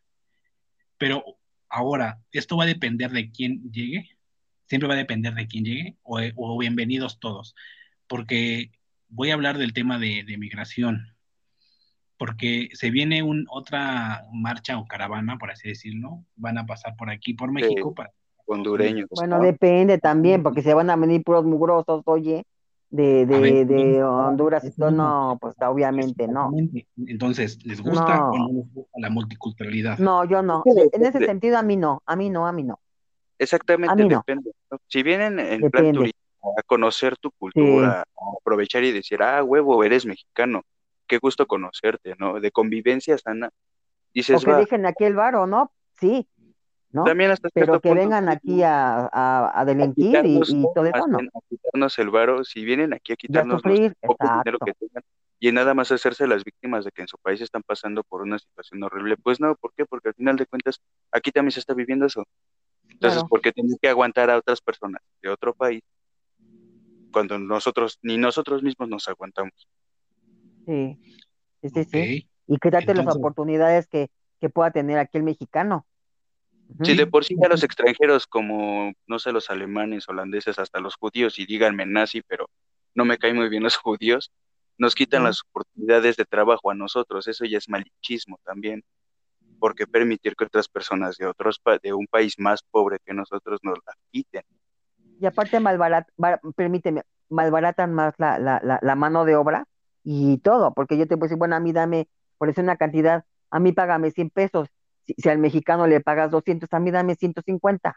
Pero 0.98 1.39
ahora, 1.70 2.20
¿esto 2.32 2.58
va 2.58 2.64
a 2.64 2.68
depender 2.68 3.12
de 3.12 3.32
quién 3.32 3.72
llegue? 3.72 4.10
¿Siempre 4.66 4.88
va 4.88 4.96
a 4.96 4.98
depender 4.98 5.34
de 5.34 5.48
quién 5.48 5.66
llegue? 5.66 5.98
¿O, 6.04 6.58
bienvenidos 6.58 7.20
todos? 7.20 7.56
Porque 8.08 8.72
voy 9.08 9.32
a 9.32 9.34
hablar 9.34 9.58
del 9.58 9.74
tema 9.74 9.98
de, 9.98 10.24
de 10.24 10.38
migración 10.38 11.16
porque 12.20 12.68
se 12.74 12.91
viene 12.91 13.24
un, 13.24 13.46
otra 13.50 14.26
marcha 14.34 14.78
o 14.78 14.86
caravana, 14.86 15.38
por 15.38 15.52
así 15.52 15.70
decirlo, 15.70 16.26
van 16.36 16.58
a 16.58 16.66
pasar 16.66 16.98
por 16.98 17.10
aquí, 17.10 17.34
por 17.34 17.50
México. 17.52 17.96
para... 17.96 18.12
Hondureños. 18.46 19.08
Bueno, 19.12 19.40
depende 19.40 20.00
también, 20.00 20.44
porque 20.44 20.62
se 20.62 20.74
van 20.74 20.90
a 20.90 20.96
venir 20.96 21.24
puros 21.24 21.46
mugrosos, 21.46 22.02
oye, 22.06 22.46
de, 22.90 23.26
de, 23.26 23.66
de 23.66 24.03
Honduras 24.03 24.64
y 24.64 24.72
todo, 24.72 24.91
no, 24.91 25.38
pues 25.40 25.56
obviamente 25.61 26.28
no. 26.28 26.52
Entonces, 27.07 27.64
¿les 27.66 27.82
gusta 27.82 28.30
o 28.30 28.38
no 28.38 28.48
les 28.48 28.74
gusta 28.74 28.99
la 28.99 29.10
multiculturalidad? 29.10 29.98
No, 29.99 30.26
yo 30.26 30.41
no. 30.41 30.64
En 30.66 31.06
ese 31.06 31.26
sentido, 31.26 31.57
a 31.57 31.61
mí 31.61 31.78
no, 31.78 32.02
a 32.06 32.16
mí 32.16 32.30
no, 32.30 32.48
a 32.48 32.52
mí 32.52 32.64
no. 32.64 32.80
Exactamente, 33.38 34.03
depende. 34.03 34.52
Si 34.88 35.03
vienen 35.03 35.40
en 35.40 35.70
plan 35.72 35.94
turismo 35.94 36.20
a 36.57 36.64
conocer 36.64 37.18
tu 37.18 37.32
cultura, 37.32 38.02
a 38.02 38.06
aprovechar 38.40 38.84
y 38.84 38.91
decir, 38.91 39.22
ah, 39.22 39.44
huevo, 39.44 39.84
eres 39.84 40.06
mexicano, 40.06 40.64
qué 41.07 41.18
gusto 41.20 41.45
conocerte, 41.45 42.16
¿no? 42.18 42.40
De 42.40 42.52
convivencia 42.52 43.18
sana. 43.18 43.49
Dices, 44.14 44.41
o 44.41 44.45
que 44.45 44.53
dejen 44.53 44.86
aquí 44.86 45.03
el 45.03 45.16
bar 45.16 45.36
o 45.36 45.45
no, 45.45 45.72
sí, 45.99 46.28
¿no? 46.91 47.03
También 47.03 47.32
hasta 47.32 47.49
Pero 47.53 47.80
que 47.80 47.94
vengan 47.94 48.30
aquí 48.30 48.64
a, 48.64 49.10
a, 49.11 49.66
delinquir 49.66 50.26
y, 50.26 50.40
todo 50.74 50.86
eso, 50.86 51.07
¿no? 51.07 51.20
A 51.20 51.40
quitarnos 51.49 51.99
el 51.99 52.10
varo, 52.10 52.44
si 52.44 52.66
vienen 52.66 52.94
aquí 52.94 53.14
a 53.14 53.16
quitarnos 53.16 53.64
el 53.66 53.74
dinero 53.74 54.60
que 54.66 54.74
tengan 54.74 55.03
y 55.40 55.52
nada 55.52 55.74
más 55.74 55.91
hacerse 55.91 56.28
las 56.28 56.44
víctimas 56.44 56.84
de 56.84 56.91
que 56.91 57.02
en 57.02 57.07
su 57.07 57.18
país 57.18 57.40
están 57.40 57.64
pasando 57.64 58.03
por 58.03 58.22
una 58.22 58.38
situación 58.38 58.84
horrible, 58.84 59.16
pues 59.16 59.40
no, 59.40 59.56
¿por 59.56 59.74
qué? 59.74 59.86
Porque 59.86 60.10
al 60.10 60.16
final 60.16 60.36
de 60.36 60.45
cuentas 60.45 60.82
aquí 61.11 61.32
también 61.32 61.52
se 61.52 61.61
está 61.61 61.74
viviendo 61.74 62.06
eso. 62.06 62.26
Entonces, 62.90 63.24
¿por 63.24 63.40
qué 63.40 63.53
tienen 63.53 63.78
que 63.82 63.88
aguantar 63.88 64.30
a 64.30 64.38
otras 64.38 64.60
personas 64.60 65.02
de 65.22 65.30
otro 65.30 65.53
país 65.53 65.82
cuando 67.14 67.40
nosotros, 67.40 67.99
ni 68.02 68.18
nosotros 68.18 68.61
mismos 68.61 68.90
nos 68.90 69.07
aguantamos? 69.07 69.70
Sí, 70.66 70.99
sí, 71.64 71.84
sí, 71.86 72.30
Y 72.45 72.57
quédate 72.57 72.94
las 72.94 73.16
oportunidades 73.16 73.88
que, 73.88 74.10
pueda 74.53 74.72
tener 74.72 74.98
aquí 74.98 75.18
el 75.18 75.24
mexicano. 75.24 75.86
Si 76.84 76.96
de 76.96 77.08
por 77.08 77.26
sí 77.26 77.36
a 77.44 77.48
los 77.48 77.64
extranjeros 77.64 78.28
como, 78.28 78.94
no 79.08 79.20
sé, 79.20 79.32
los 79.32 79.50
alemanes, 79.50 80.08
holandeses, 80.08 80.60
hasta 80.60 80.80
los 80.80 80.96
judíos, 80.96 81.40
y 81.40 81.46
díganme 81.46 81.86
nazi, 81.86 82.22
pero 82.22 82.48
no 82.94 83.06
me 83.06 83.18
caen 83.18 83.36
muy 83.36 83.50
bien 83.50 83.64
los 83.64 83.76
judíos, 83.78 84.32
nos 84.78 84.96
quitan 84.96 85.24
las 85.24 85.41
oportunidades 85.41 86.16
de 86.16 86.26
trabajo 86.26 86.72
a 86.72 86.76
nosotros, 86.76 87.28
eso 87.28 87.44
ya 87.46 87.58
es 87.58 87.68
malichismo 87.68 88.40
también, 88.46 88.84
porque 89.60 89.88
permitir 89.88 90.36
que 90.36 90.46
otras 90.46 90.70
personas 90.70 91.18
de 91.18 91.26
otros 91.26 91.60
de 91.84 91.94
un 91.94 92.08
país 92.08 92.36
más 92.38 92.62
pobre 92.64 93.00
que 93.04 93.14
nosotros 93.14 93.60
nos 93.62 93.78
la 93.86 93.94
quiten. 94.12 94.44
Y 95.20 95.26
aparte 95.26 95.60
malbarat, 95.60 96.08
permíteme, 96.56 97.02
malbaratan 97.28 97.94
más 97.94 98.14
la, 98.18 98.40
la, 98.40 98.80
la 98.82 98.96
mano 98.96 99.26
de 99.26 99.36
obra 99.36 99.66
y 100.03 100.38
todo, 100.38 100.74
porque 100.74 100.98
yo 100.98 101.08
te 101.08 101.18
puedo 101.18 101.27
decir, 101.27 101.38
bueno, 101.38 101.58
a 101.58 101.60
mí 101.60 101.74
dame, 101.74 102.08
por 102.38 102.48
eso 102.48 102.61
una 102.61 102.77
cantidad, 102.77 103.26
a 103.50 103.60
mí 103.60 103.74
págame 103.74 104.11
100 104.11 104.30
pesos, 104.30 104.69
si, 105.18 105.30
al 105.30 105.38
mexicano 105.38 105.88
le 105.88 106.02
pagas 106.02 106.32
200, 106.32 106.72
a 106.72 106.80
mí 106.80 106.92
dame 106.92 107.16
150. 107.16 107.96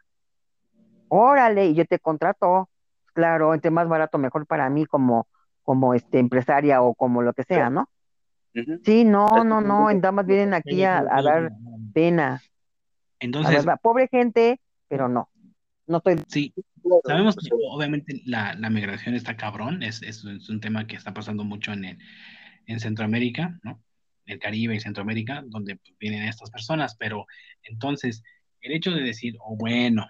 Órale, 1.09 1.67
y 1.67 1.75
yo 1.75 1.85
te 1.85 1.99
contrato, 1.99 2.69
claro, 3.13 3.55
entre 3.55 3.71
más 3.71 3.89
barato 3.89 4.19
mejor 4.19 4.47
para 4.47 4.69
mí 4.71 4.87
como, 4.87 5.29
como 5.63 5.95
este 5.95 6.19
empresaria 6.19 6.83
o 6.83 6.95
como 6.95 7.23
lo 7.23 7.33
que 7.33 7.45
sea, 7.45 7.71
¿no? 7.71 7.89
Sí, 8.85 9.05
no, 9.05 9.45
no, 9.45 9.61
no, 9.61 9.91
en 9.91 10.01
damas 10.01 10.27
vienen 10.27 10.53
aquí 10.53 10.85
a, 10.85 11.03
dar 11.03 11.53
pena. 11.95 12.43
Entonces, 13.19 13.65
pobre 13.83 14.09
gente, 14.09 14.61
pero 14.89 15.09
no, 15.09 15.31
no 15.87 15.99
estoy... 15.99 16.23
Sí, 16.29 16.53
Sabemos 17.05 17.37
que 17.37 17.49
obviamente 17.71 18.23
la, 18.27 18.55
migración 18.69 19.15
está 19.15 19.37
cabrón, 19.37 19.83
es, 19.83 20.03
es, 20.03 20.25
un 20.25 20.61
tema 20.61 20.87
que 20.87 20.97
está 20.97 21.15
pasando 21.15 21.45
mucho 21.45 21.73
en, 21.73 21.99
en 22.67 22.81
Centroamérica, 22.81 23.59
¿no? 23.63 23.81
El 24.27 24.39
Caribe 24.39 24.75
y 24.75 24.81
Centroamérica, 24.81 25.43
donde 25.47 25.77
pues, 25.77 25.95
vienen 25.99 26.23
estas 26.25 26.51
personas, 26.51 26.97
pero 26.97 27.27
entonces 27.63 28.23
el 28.61 28.73
hecho 28.73 28.93
de 28.93 29.03
decir, 29.03 29.37
oh, 29.41 29.57
bueno, 29.57 30.07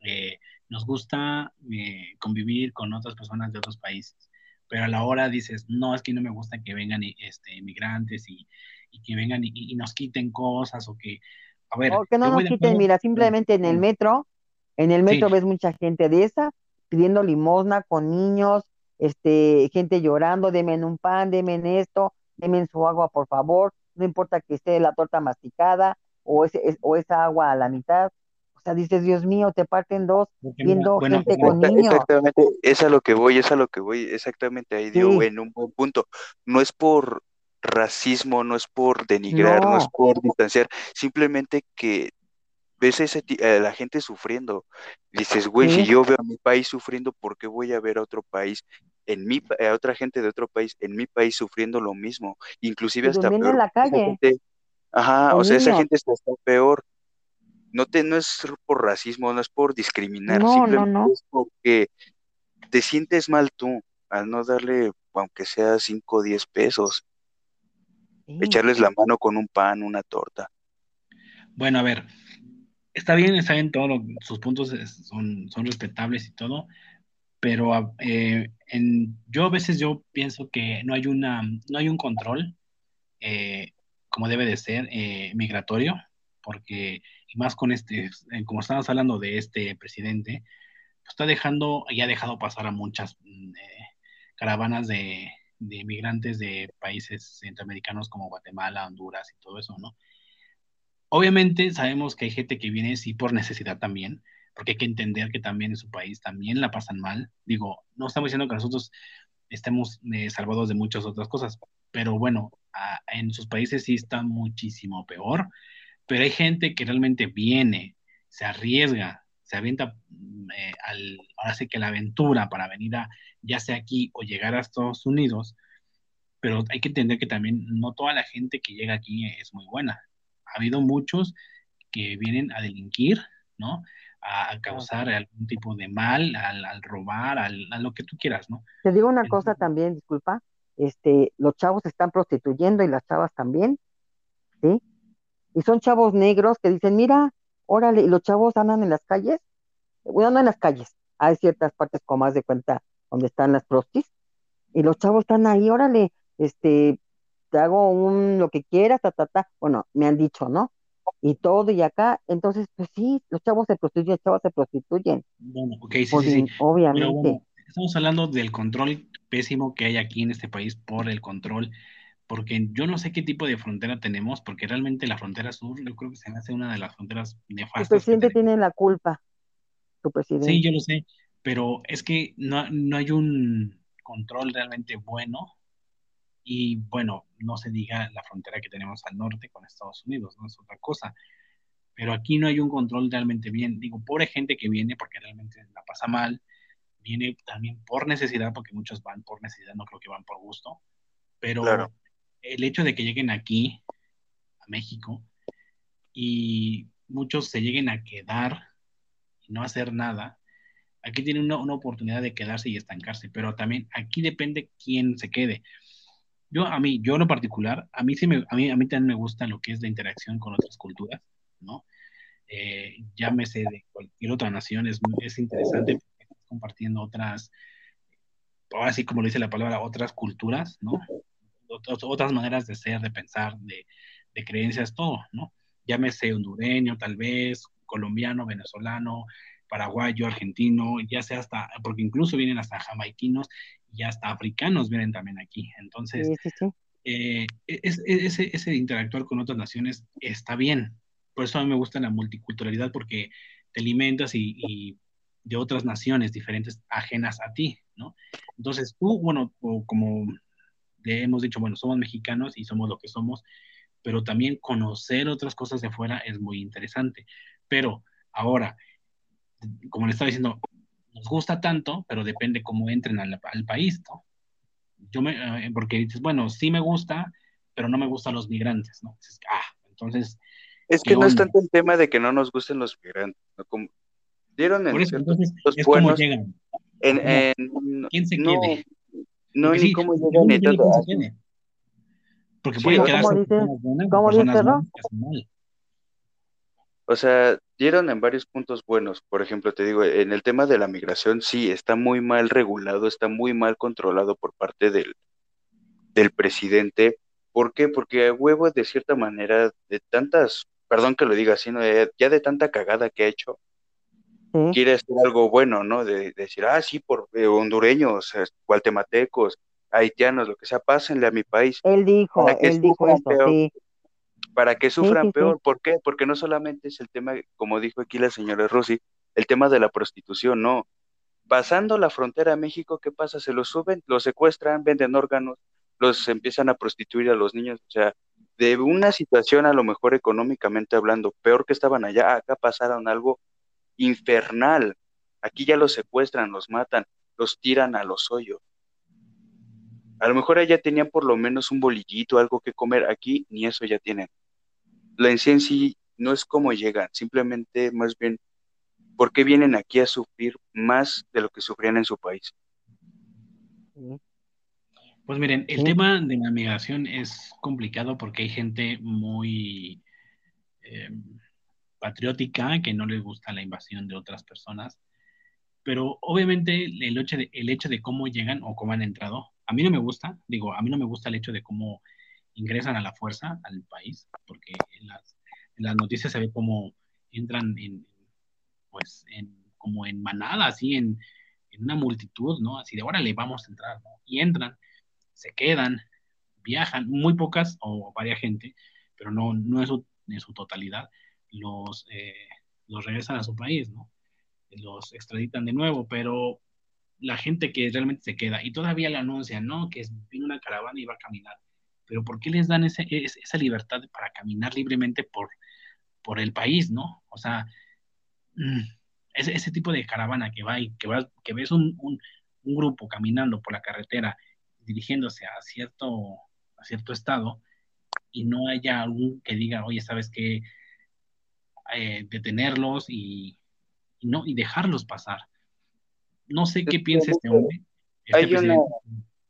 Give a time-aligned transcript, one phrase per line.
[0.00, 0.38] eh,
[0.68, 4.30] nos gusta eh, convivir con otras personas de otros países,
[4.68, 8.28] pero a la hora dices, no, es que no me gusta que vengan este, inmigrantes
[8.28, 8.46] y,
[9.04, 11.18] que vengan y, nos quiten cosas o que,
[11.70, 11.92] a ver.
[11.92, 14.28] O que no nos quiten, mira, simplemente en el metro
[14.76, 16.50] en el metro ves mucha gente de esa
[16.88, 18.62] pidiendo limosna con niños,
[18.98, 24.40] este, gente llorando, denme un pan, denme esto, denme su agua, por favor, no importa
[24.40, 28.10] que esté la torta masticada o, ese, o esa agua a la mitad.
[28.56, 31.92] O sea, dices, Dios mío, te parten dos viendo gente con niños.
[31.92, 35.38] Exactamente, es a lo que voy, es a lo que voy, exactamente ahí dio en
[35.38, 36.06] un buen punto.
[36.46, 37.22] No es por
[37.60, 42.10] racismo, no es por denigrar, no es por distanciar, simplemente que
[42.84, 44.64] ves a, la gente sufriendo.
[45.12, 48.02] Dices, güey, si yo veo a mi país sufriendo, ¿por qué voy a ver a
[48.02, 48.64] otro país,
[49.06, 52.36] en mi, a otra gente de otro país, en mi país sufriendo lo mismo?
[52.60, 53.46] Inclusive hasta peor.
[53.46, 54.18] en la calle.
[54.92, 56.12] ajá, o sea, esa gente está,
[56.44, 56.84] peor.
[57.72, 61.88] No, te, no es por racismo, no es por discriminar, simplemente es porque
[62.70, 63.80] te sientes mal tú
[64.10, 67.04] al no darle, aunque sea 5 o 10 pesos,
[68.40, 70.48] echarles la mano con un pan, una torta.
[71.56, 72.06] Bueno, a ver,
[72.94, 74.72] está bien, está bien, todos sus puntos
[75.04, 76.68] son, son respetables y todo,
[77.40, 81.88] pero ah, eh, en, yo a veces yo pienso que no hay, una, no hay
[81.88, 82.56] un control
[83.20, 83.72] eh,
[84.08, 85.94] como debe de ser eh, migratorio,
[86.42, 87.02] porque
[87.34, 88.10] más con este,
[88.46, 90.42] como estamos hablando de este presidente,
[91.02, 93.52] pues está dejando, y ha dejado pasar a muchas mm,
[94.36, 99.96] caravanas de, de migrantes de países centroamericanos como Guatemala, Honduras y todo eso, ¿no?
[101.16, 105.30] Obviamente sabemos que hay gente que viene sí por necesidad también, porque hay que entender
[105.30, 107.30] que también en su país también la pasan mal.
[107.44, 108.90] Digo, no estamos diciendo que nosotros
[109.48, 111.60] estemos eh, salvados de muchas otras cosas,
[111.92, 112.50] pero bueno,
[113.06, 115.46] en sus países sí está muchísimo peor,
[116.06, 117.94] pero hay gente que realmente viene,
[118.28, 123.08] se arriesga, se avienta mm, eh, al, ahora sí que la aventura para venir a,
[123.40, 125.54] ya sea aquí o llegar a Estados Unidos,
[126.40, 129.64] pero hay que entender que también no toda la gente que llega aquí es muy
[129.66, 130.00] buena
[130.54, 131.34] ha habido muchos
[131.90, 133.20] que vienen a delinquir,
[133.58, 133.82] ¿no?
[134.20, 138.64] A, causar algún tipo de mal, al, robar, al, a lo que tú quieras, ¿no?
[138.82, 140.40] Te digo una cosa también, disculpa.
[140.76, 143.78] este, los chavos se están prostituyendo y las chavas también,
[144.62, 144.80] ¿sí?
[145.54, 147.32] Y son chavos negros que dicen, mira,
[147.66, 149.38] órale, y los chavos andan en las calles,
[150.04, 153.64] bueno, no en las calles, hay ciertas partes como más de cuenta donde están las
[153.64, 154.10] prostis,
[154.72, 156.98] y los chavos están ahí, órale, este,
[157.54, 160.72] te hago un lo que quieras, ta, ta, ta, bueno, me han dicho, ¿no?
[161.22, 165.22] Y todo, y acá, entonces, pues sí, los chavos se prostituyen, los chavos se prostituyen.
[165.38, 166.46] Bueno, ok, sí, sí, Pues, sí.
[166.58, 167.06] Obviamente.
[167.06, 171.20] Pero bueno, estamos hablando del control pésimo que hay aquí en este país por el
[171.20, 171.70] control,
[172.26, 175.94] porque yo no sé qué tipo de frontera tenemos, porque realmente la frontera sur yo
[175.94, 179.22] creo que se me hace una de las fronteras nefastas que presidente tiene la culpa,
[180.02, 180.48] su presidente.
[180.48, 181.06] Sí, yo lo sé,
[181.42, 185.54] pero es que no, no hay un control realmente bueno
[186.44, 190.46] y bueno, no se diga la frontera que tenemos al norte con Estados Unidos, no
[190.46, 191.14] es otra cosa,
[191.94, 193.80] pero aquí no hay un control realmente bien.
[193.80, 196.42] Digo, pobre gente que viene porque realmente la pasa mal,
[197.00, 200.80] viene también por necesidad, porque muchos van por necesidad, no creo que van por gusto,
[201.40, 201.92] pero Claro.
[202.42, 203.82] el hecho de que lleguen aquí,
[204.60, 205.22] a México,
[206.12, 208.68] y muchos se lleguen a quedar
[209.46, 210.38] y no hacer nada,
[211.02, 215.30] aquí tienen una, una oportunidad de quedarse y estancarse, pero también aquí depende quién se
[215.30, 215.62] quede.
[216.54, 218.86] Yo, a mí, yo en lo particular, a mí sí me, a mí, a mí
[218.86, 221.20] también me gusta lo que es la interacción con otras culturas,
[221.58, 221.84] ¿no?
[222.46, 225.98] Eh, llámese de cualquier otra nación, es, es interesante
[226.46, 227.50] compartiendo otras,
[228.72, 230.92] ahora sí como lo dice la palabra, otras culturas, ¿no?
[231.66, 233.84] Otras, otras maneras de ser, de pensar, de,
[234.32, 235.52] de creencias, todo, ¿no?
[235.86, 239.24] Llámese hondureño, tal vez, colombiano, venezolano,
[239.68, 243.48] paraguayo, argentino, ya sea hasta, porque incluso vienen hasta jamaiquinos
[243.94, 245.70] y hasta africanos vienen también aquí.
[245.78, 246.66] Entonces, Sí, sí, sí.
[247.04, 250.94] eh, es- es- ese, ese interactuar con otras naciones está bien.
[251.34, 253.30] Por eso a mí me gusta la multiculturalidad porque
[253.72, 254.98] te alimentas y, y
[255.42, 258.14] de otras naciones diferentes ajenas a ti, ¿no?
[258.56, 259.52] Entonces tú, bueno,
[259.86, 260.26] como
[261.02, 263.42] le hemos dicho, bueno, somos mexicanos y somos lo que somos,
[264.02, 267.26] pero también conocer otras cosas de fuera es muy interesante.
[267.68, 268.76] Pero ahora,
[269.90, 270.58] como le estaba diciendo,
[271.14, 274.24] nos gusta tanto, pero depende cómo entren al, al país, ¿no?
[275.10, 277.32] Yo me, eh, porque dices, bueno, sí me gusta,
[277.74, 279.16] pero no me gustan los migrantes, ¿no?
[279.20, 280.38] Dices, ah, entonces,
[280.88, 283.40] Es ¿qué que no es tanto el tema de que no nos gusten los migrantes,
[283.56, 283.64] ¿no?
[283.66, 283.88] Como
[284.56, 286.54] dieron en eso, entonces, puntos es como buenos, llegan.
[287.00, 287.80] en, ¿Cómo?
[287.80, 288.84] en- ¿Quién se no, quede?
[289.54, 291.34] no Porque ni sí, cómo llegan ni quede.
[292.62, 293.58] Porque Sí, pueden quedarse ¿Cómo dice?
[294.10, 294.30] ¿Cómo
[295.32, 295.48] dice.
[297.06, 299.22] O sea, dieron en varios puntos buenos.
[299.28, 303.06] Por ejemplo, te digo, en el tema de la migración, sí, está muy mal regulado,
[303.06, 305.14] está muy mal controlado por parte del,
[306.12, 307.18] del presidente.
[307.52, 307.88] ¿Por qué?
[307.88, 311.82] Porque a huevo, de cierta manera, de tantas, perdón que lo diga así, ¿no?
[311.82, 313.58] Eh, ya de tanta cagada que ha hecho,
[314.72, 316.04] quiere hacer algo bueno, ¿no?
[316.04, 319.58] De, de decir, ah, sí, por eh, hondureños, eh, guatemaltecos,
[319.90, 323.72] haitianos, lo que sea, pásenle a mi país, Él dijo, él dijo eso, peor, sí.
[324.54, 325.32] Para que sufran sí, sí.
[325.32, 325.60] peor.
[325.60, 325.98] ¿Por qué?
[326.02, 329.00] Porque no solamente es el tema, como dijo aquí la señora Rossi,
[329.34, 330.86] el tema de la prostitución, no.
[331.48, 333.40] Pasando la frontera a México, ¿qué pasa?
[333.40, 335.58] Se los suben, los secuestran, venden órganos,
[335.98, 338.14] los empiezan a prostituir a los niños, o sea,
[338.56, 343.40] de una situación a lo mejor económicamente hablando, peor que estaban allá, acá pasaron algo
[343.96, 344.96] infernal.
[345.42, 347.04] Aquí ya los secuestran, los matan,
[347.36, 348.60] los tiran a los hoyos.
[350.20, 353.66] A lo mejor allá tenían por lo menos un bolillito, algo que comer, aquí ni
[353.66, 354.28] eso ya tienen.
[355.16, 358.38] La en sí en sí no es como llegan, simplemente más bien,
[359.16, 362.52] ¿por qué vienen aquí a sufrir más de lo que sufrían en su país?
[365.26, 365.84] Pues miren, el Sí.
[365.84, 370.02] tema de la migración es complicado porque hay gente muy
[370.82, 371.08] eh,
[371.98, 374.98] patriótica que no les gusta la invasión de otras personas,
[375.82, 379.72] pero obviamente el hecho de, el hecho de cómo llegan o cómo han entrado, a
[379.72, 382.02] mí no me gusta, digo, a mí no me gusta el hecho de cómo
[382.54, 385.36] ingresan a la fuerza al país, porque en las,
[385.76, 386.94] en noticias se ve cómo
[387.30, 388.06] entran en,
[388.90, 391.18] pues, en, como en manada, así, en,
[391.70, 392.78] en una multitud, ¿no?
[392.78, 394.10] Así de, órale, vamos a entrar, ¿no?
[394.24, 394.76] Y entran,
[395.32, 396.00] se quedan,
[396.62, 398.74] viajan, muy pocas o varias gente,
[399.16, 401.08] pero no, no es su, en su totalidad,
[401.50, 402.48] los, eh,
[402.88, 404.10] los regresan a su país, ¿no?
[404.70, 406.60] Los extraditan de nuevo, pero
[407.20, 409.88] la gente que realmente se queda y todavía le anuncian, ¿no?
[409.90, 411.56] Que viene una caravana y va a caminar.
[412.06, 415.48] Pero ¿por qué les dan ese, esa libertad para caminar libremente por,
[416.22, 417.22] por el país, ¿no?
[417.28, 417.66] O sea,
[418.54, 418.82] mm,
[419.34, 422.20] ese, ese, tipo de caravana que va y que, va, que ves un, un,
[422.64, 424.36] un, grupo caminando por la carretera
[424.80, 426.38] dirigiéndose a cierto,
[426.76, 427.62] a cierto estado
[428.32, 430.62] y no haya algún que diga, oye, ¿sabes qué?
[431.94, 433.58] Eh, detenerlos y,
[434.18, 435.40] y, no, y dejarlos pasar.
[436.46, 437.82] No sé qué piensa este hombre.
[438.24, 438.76] Este hay, una,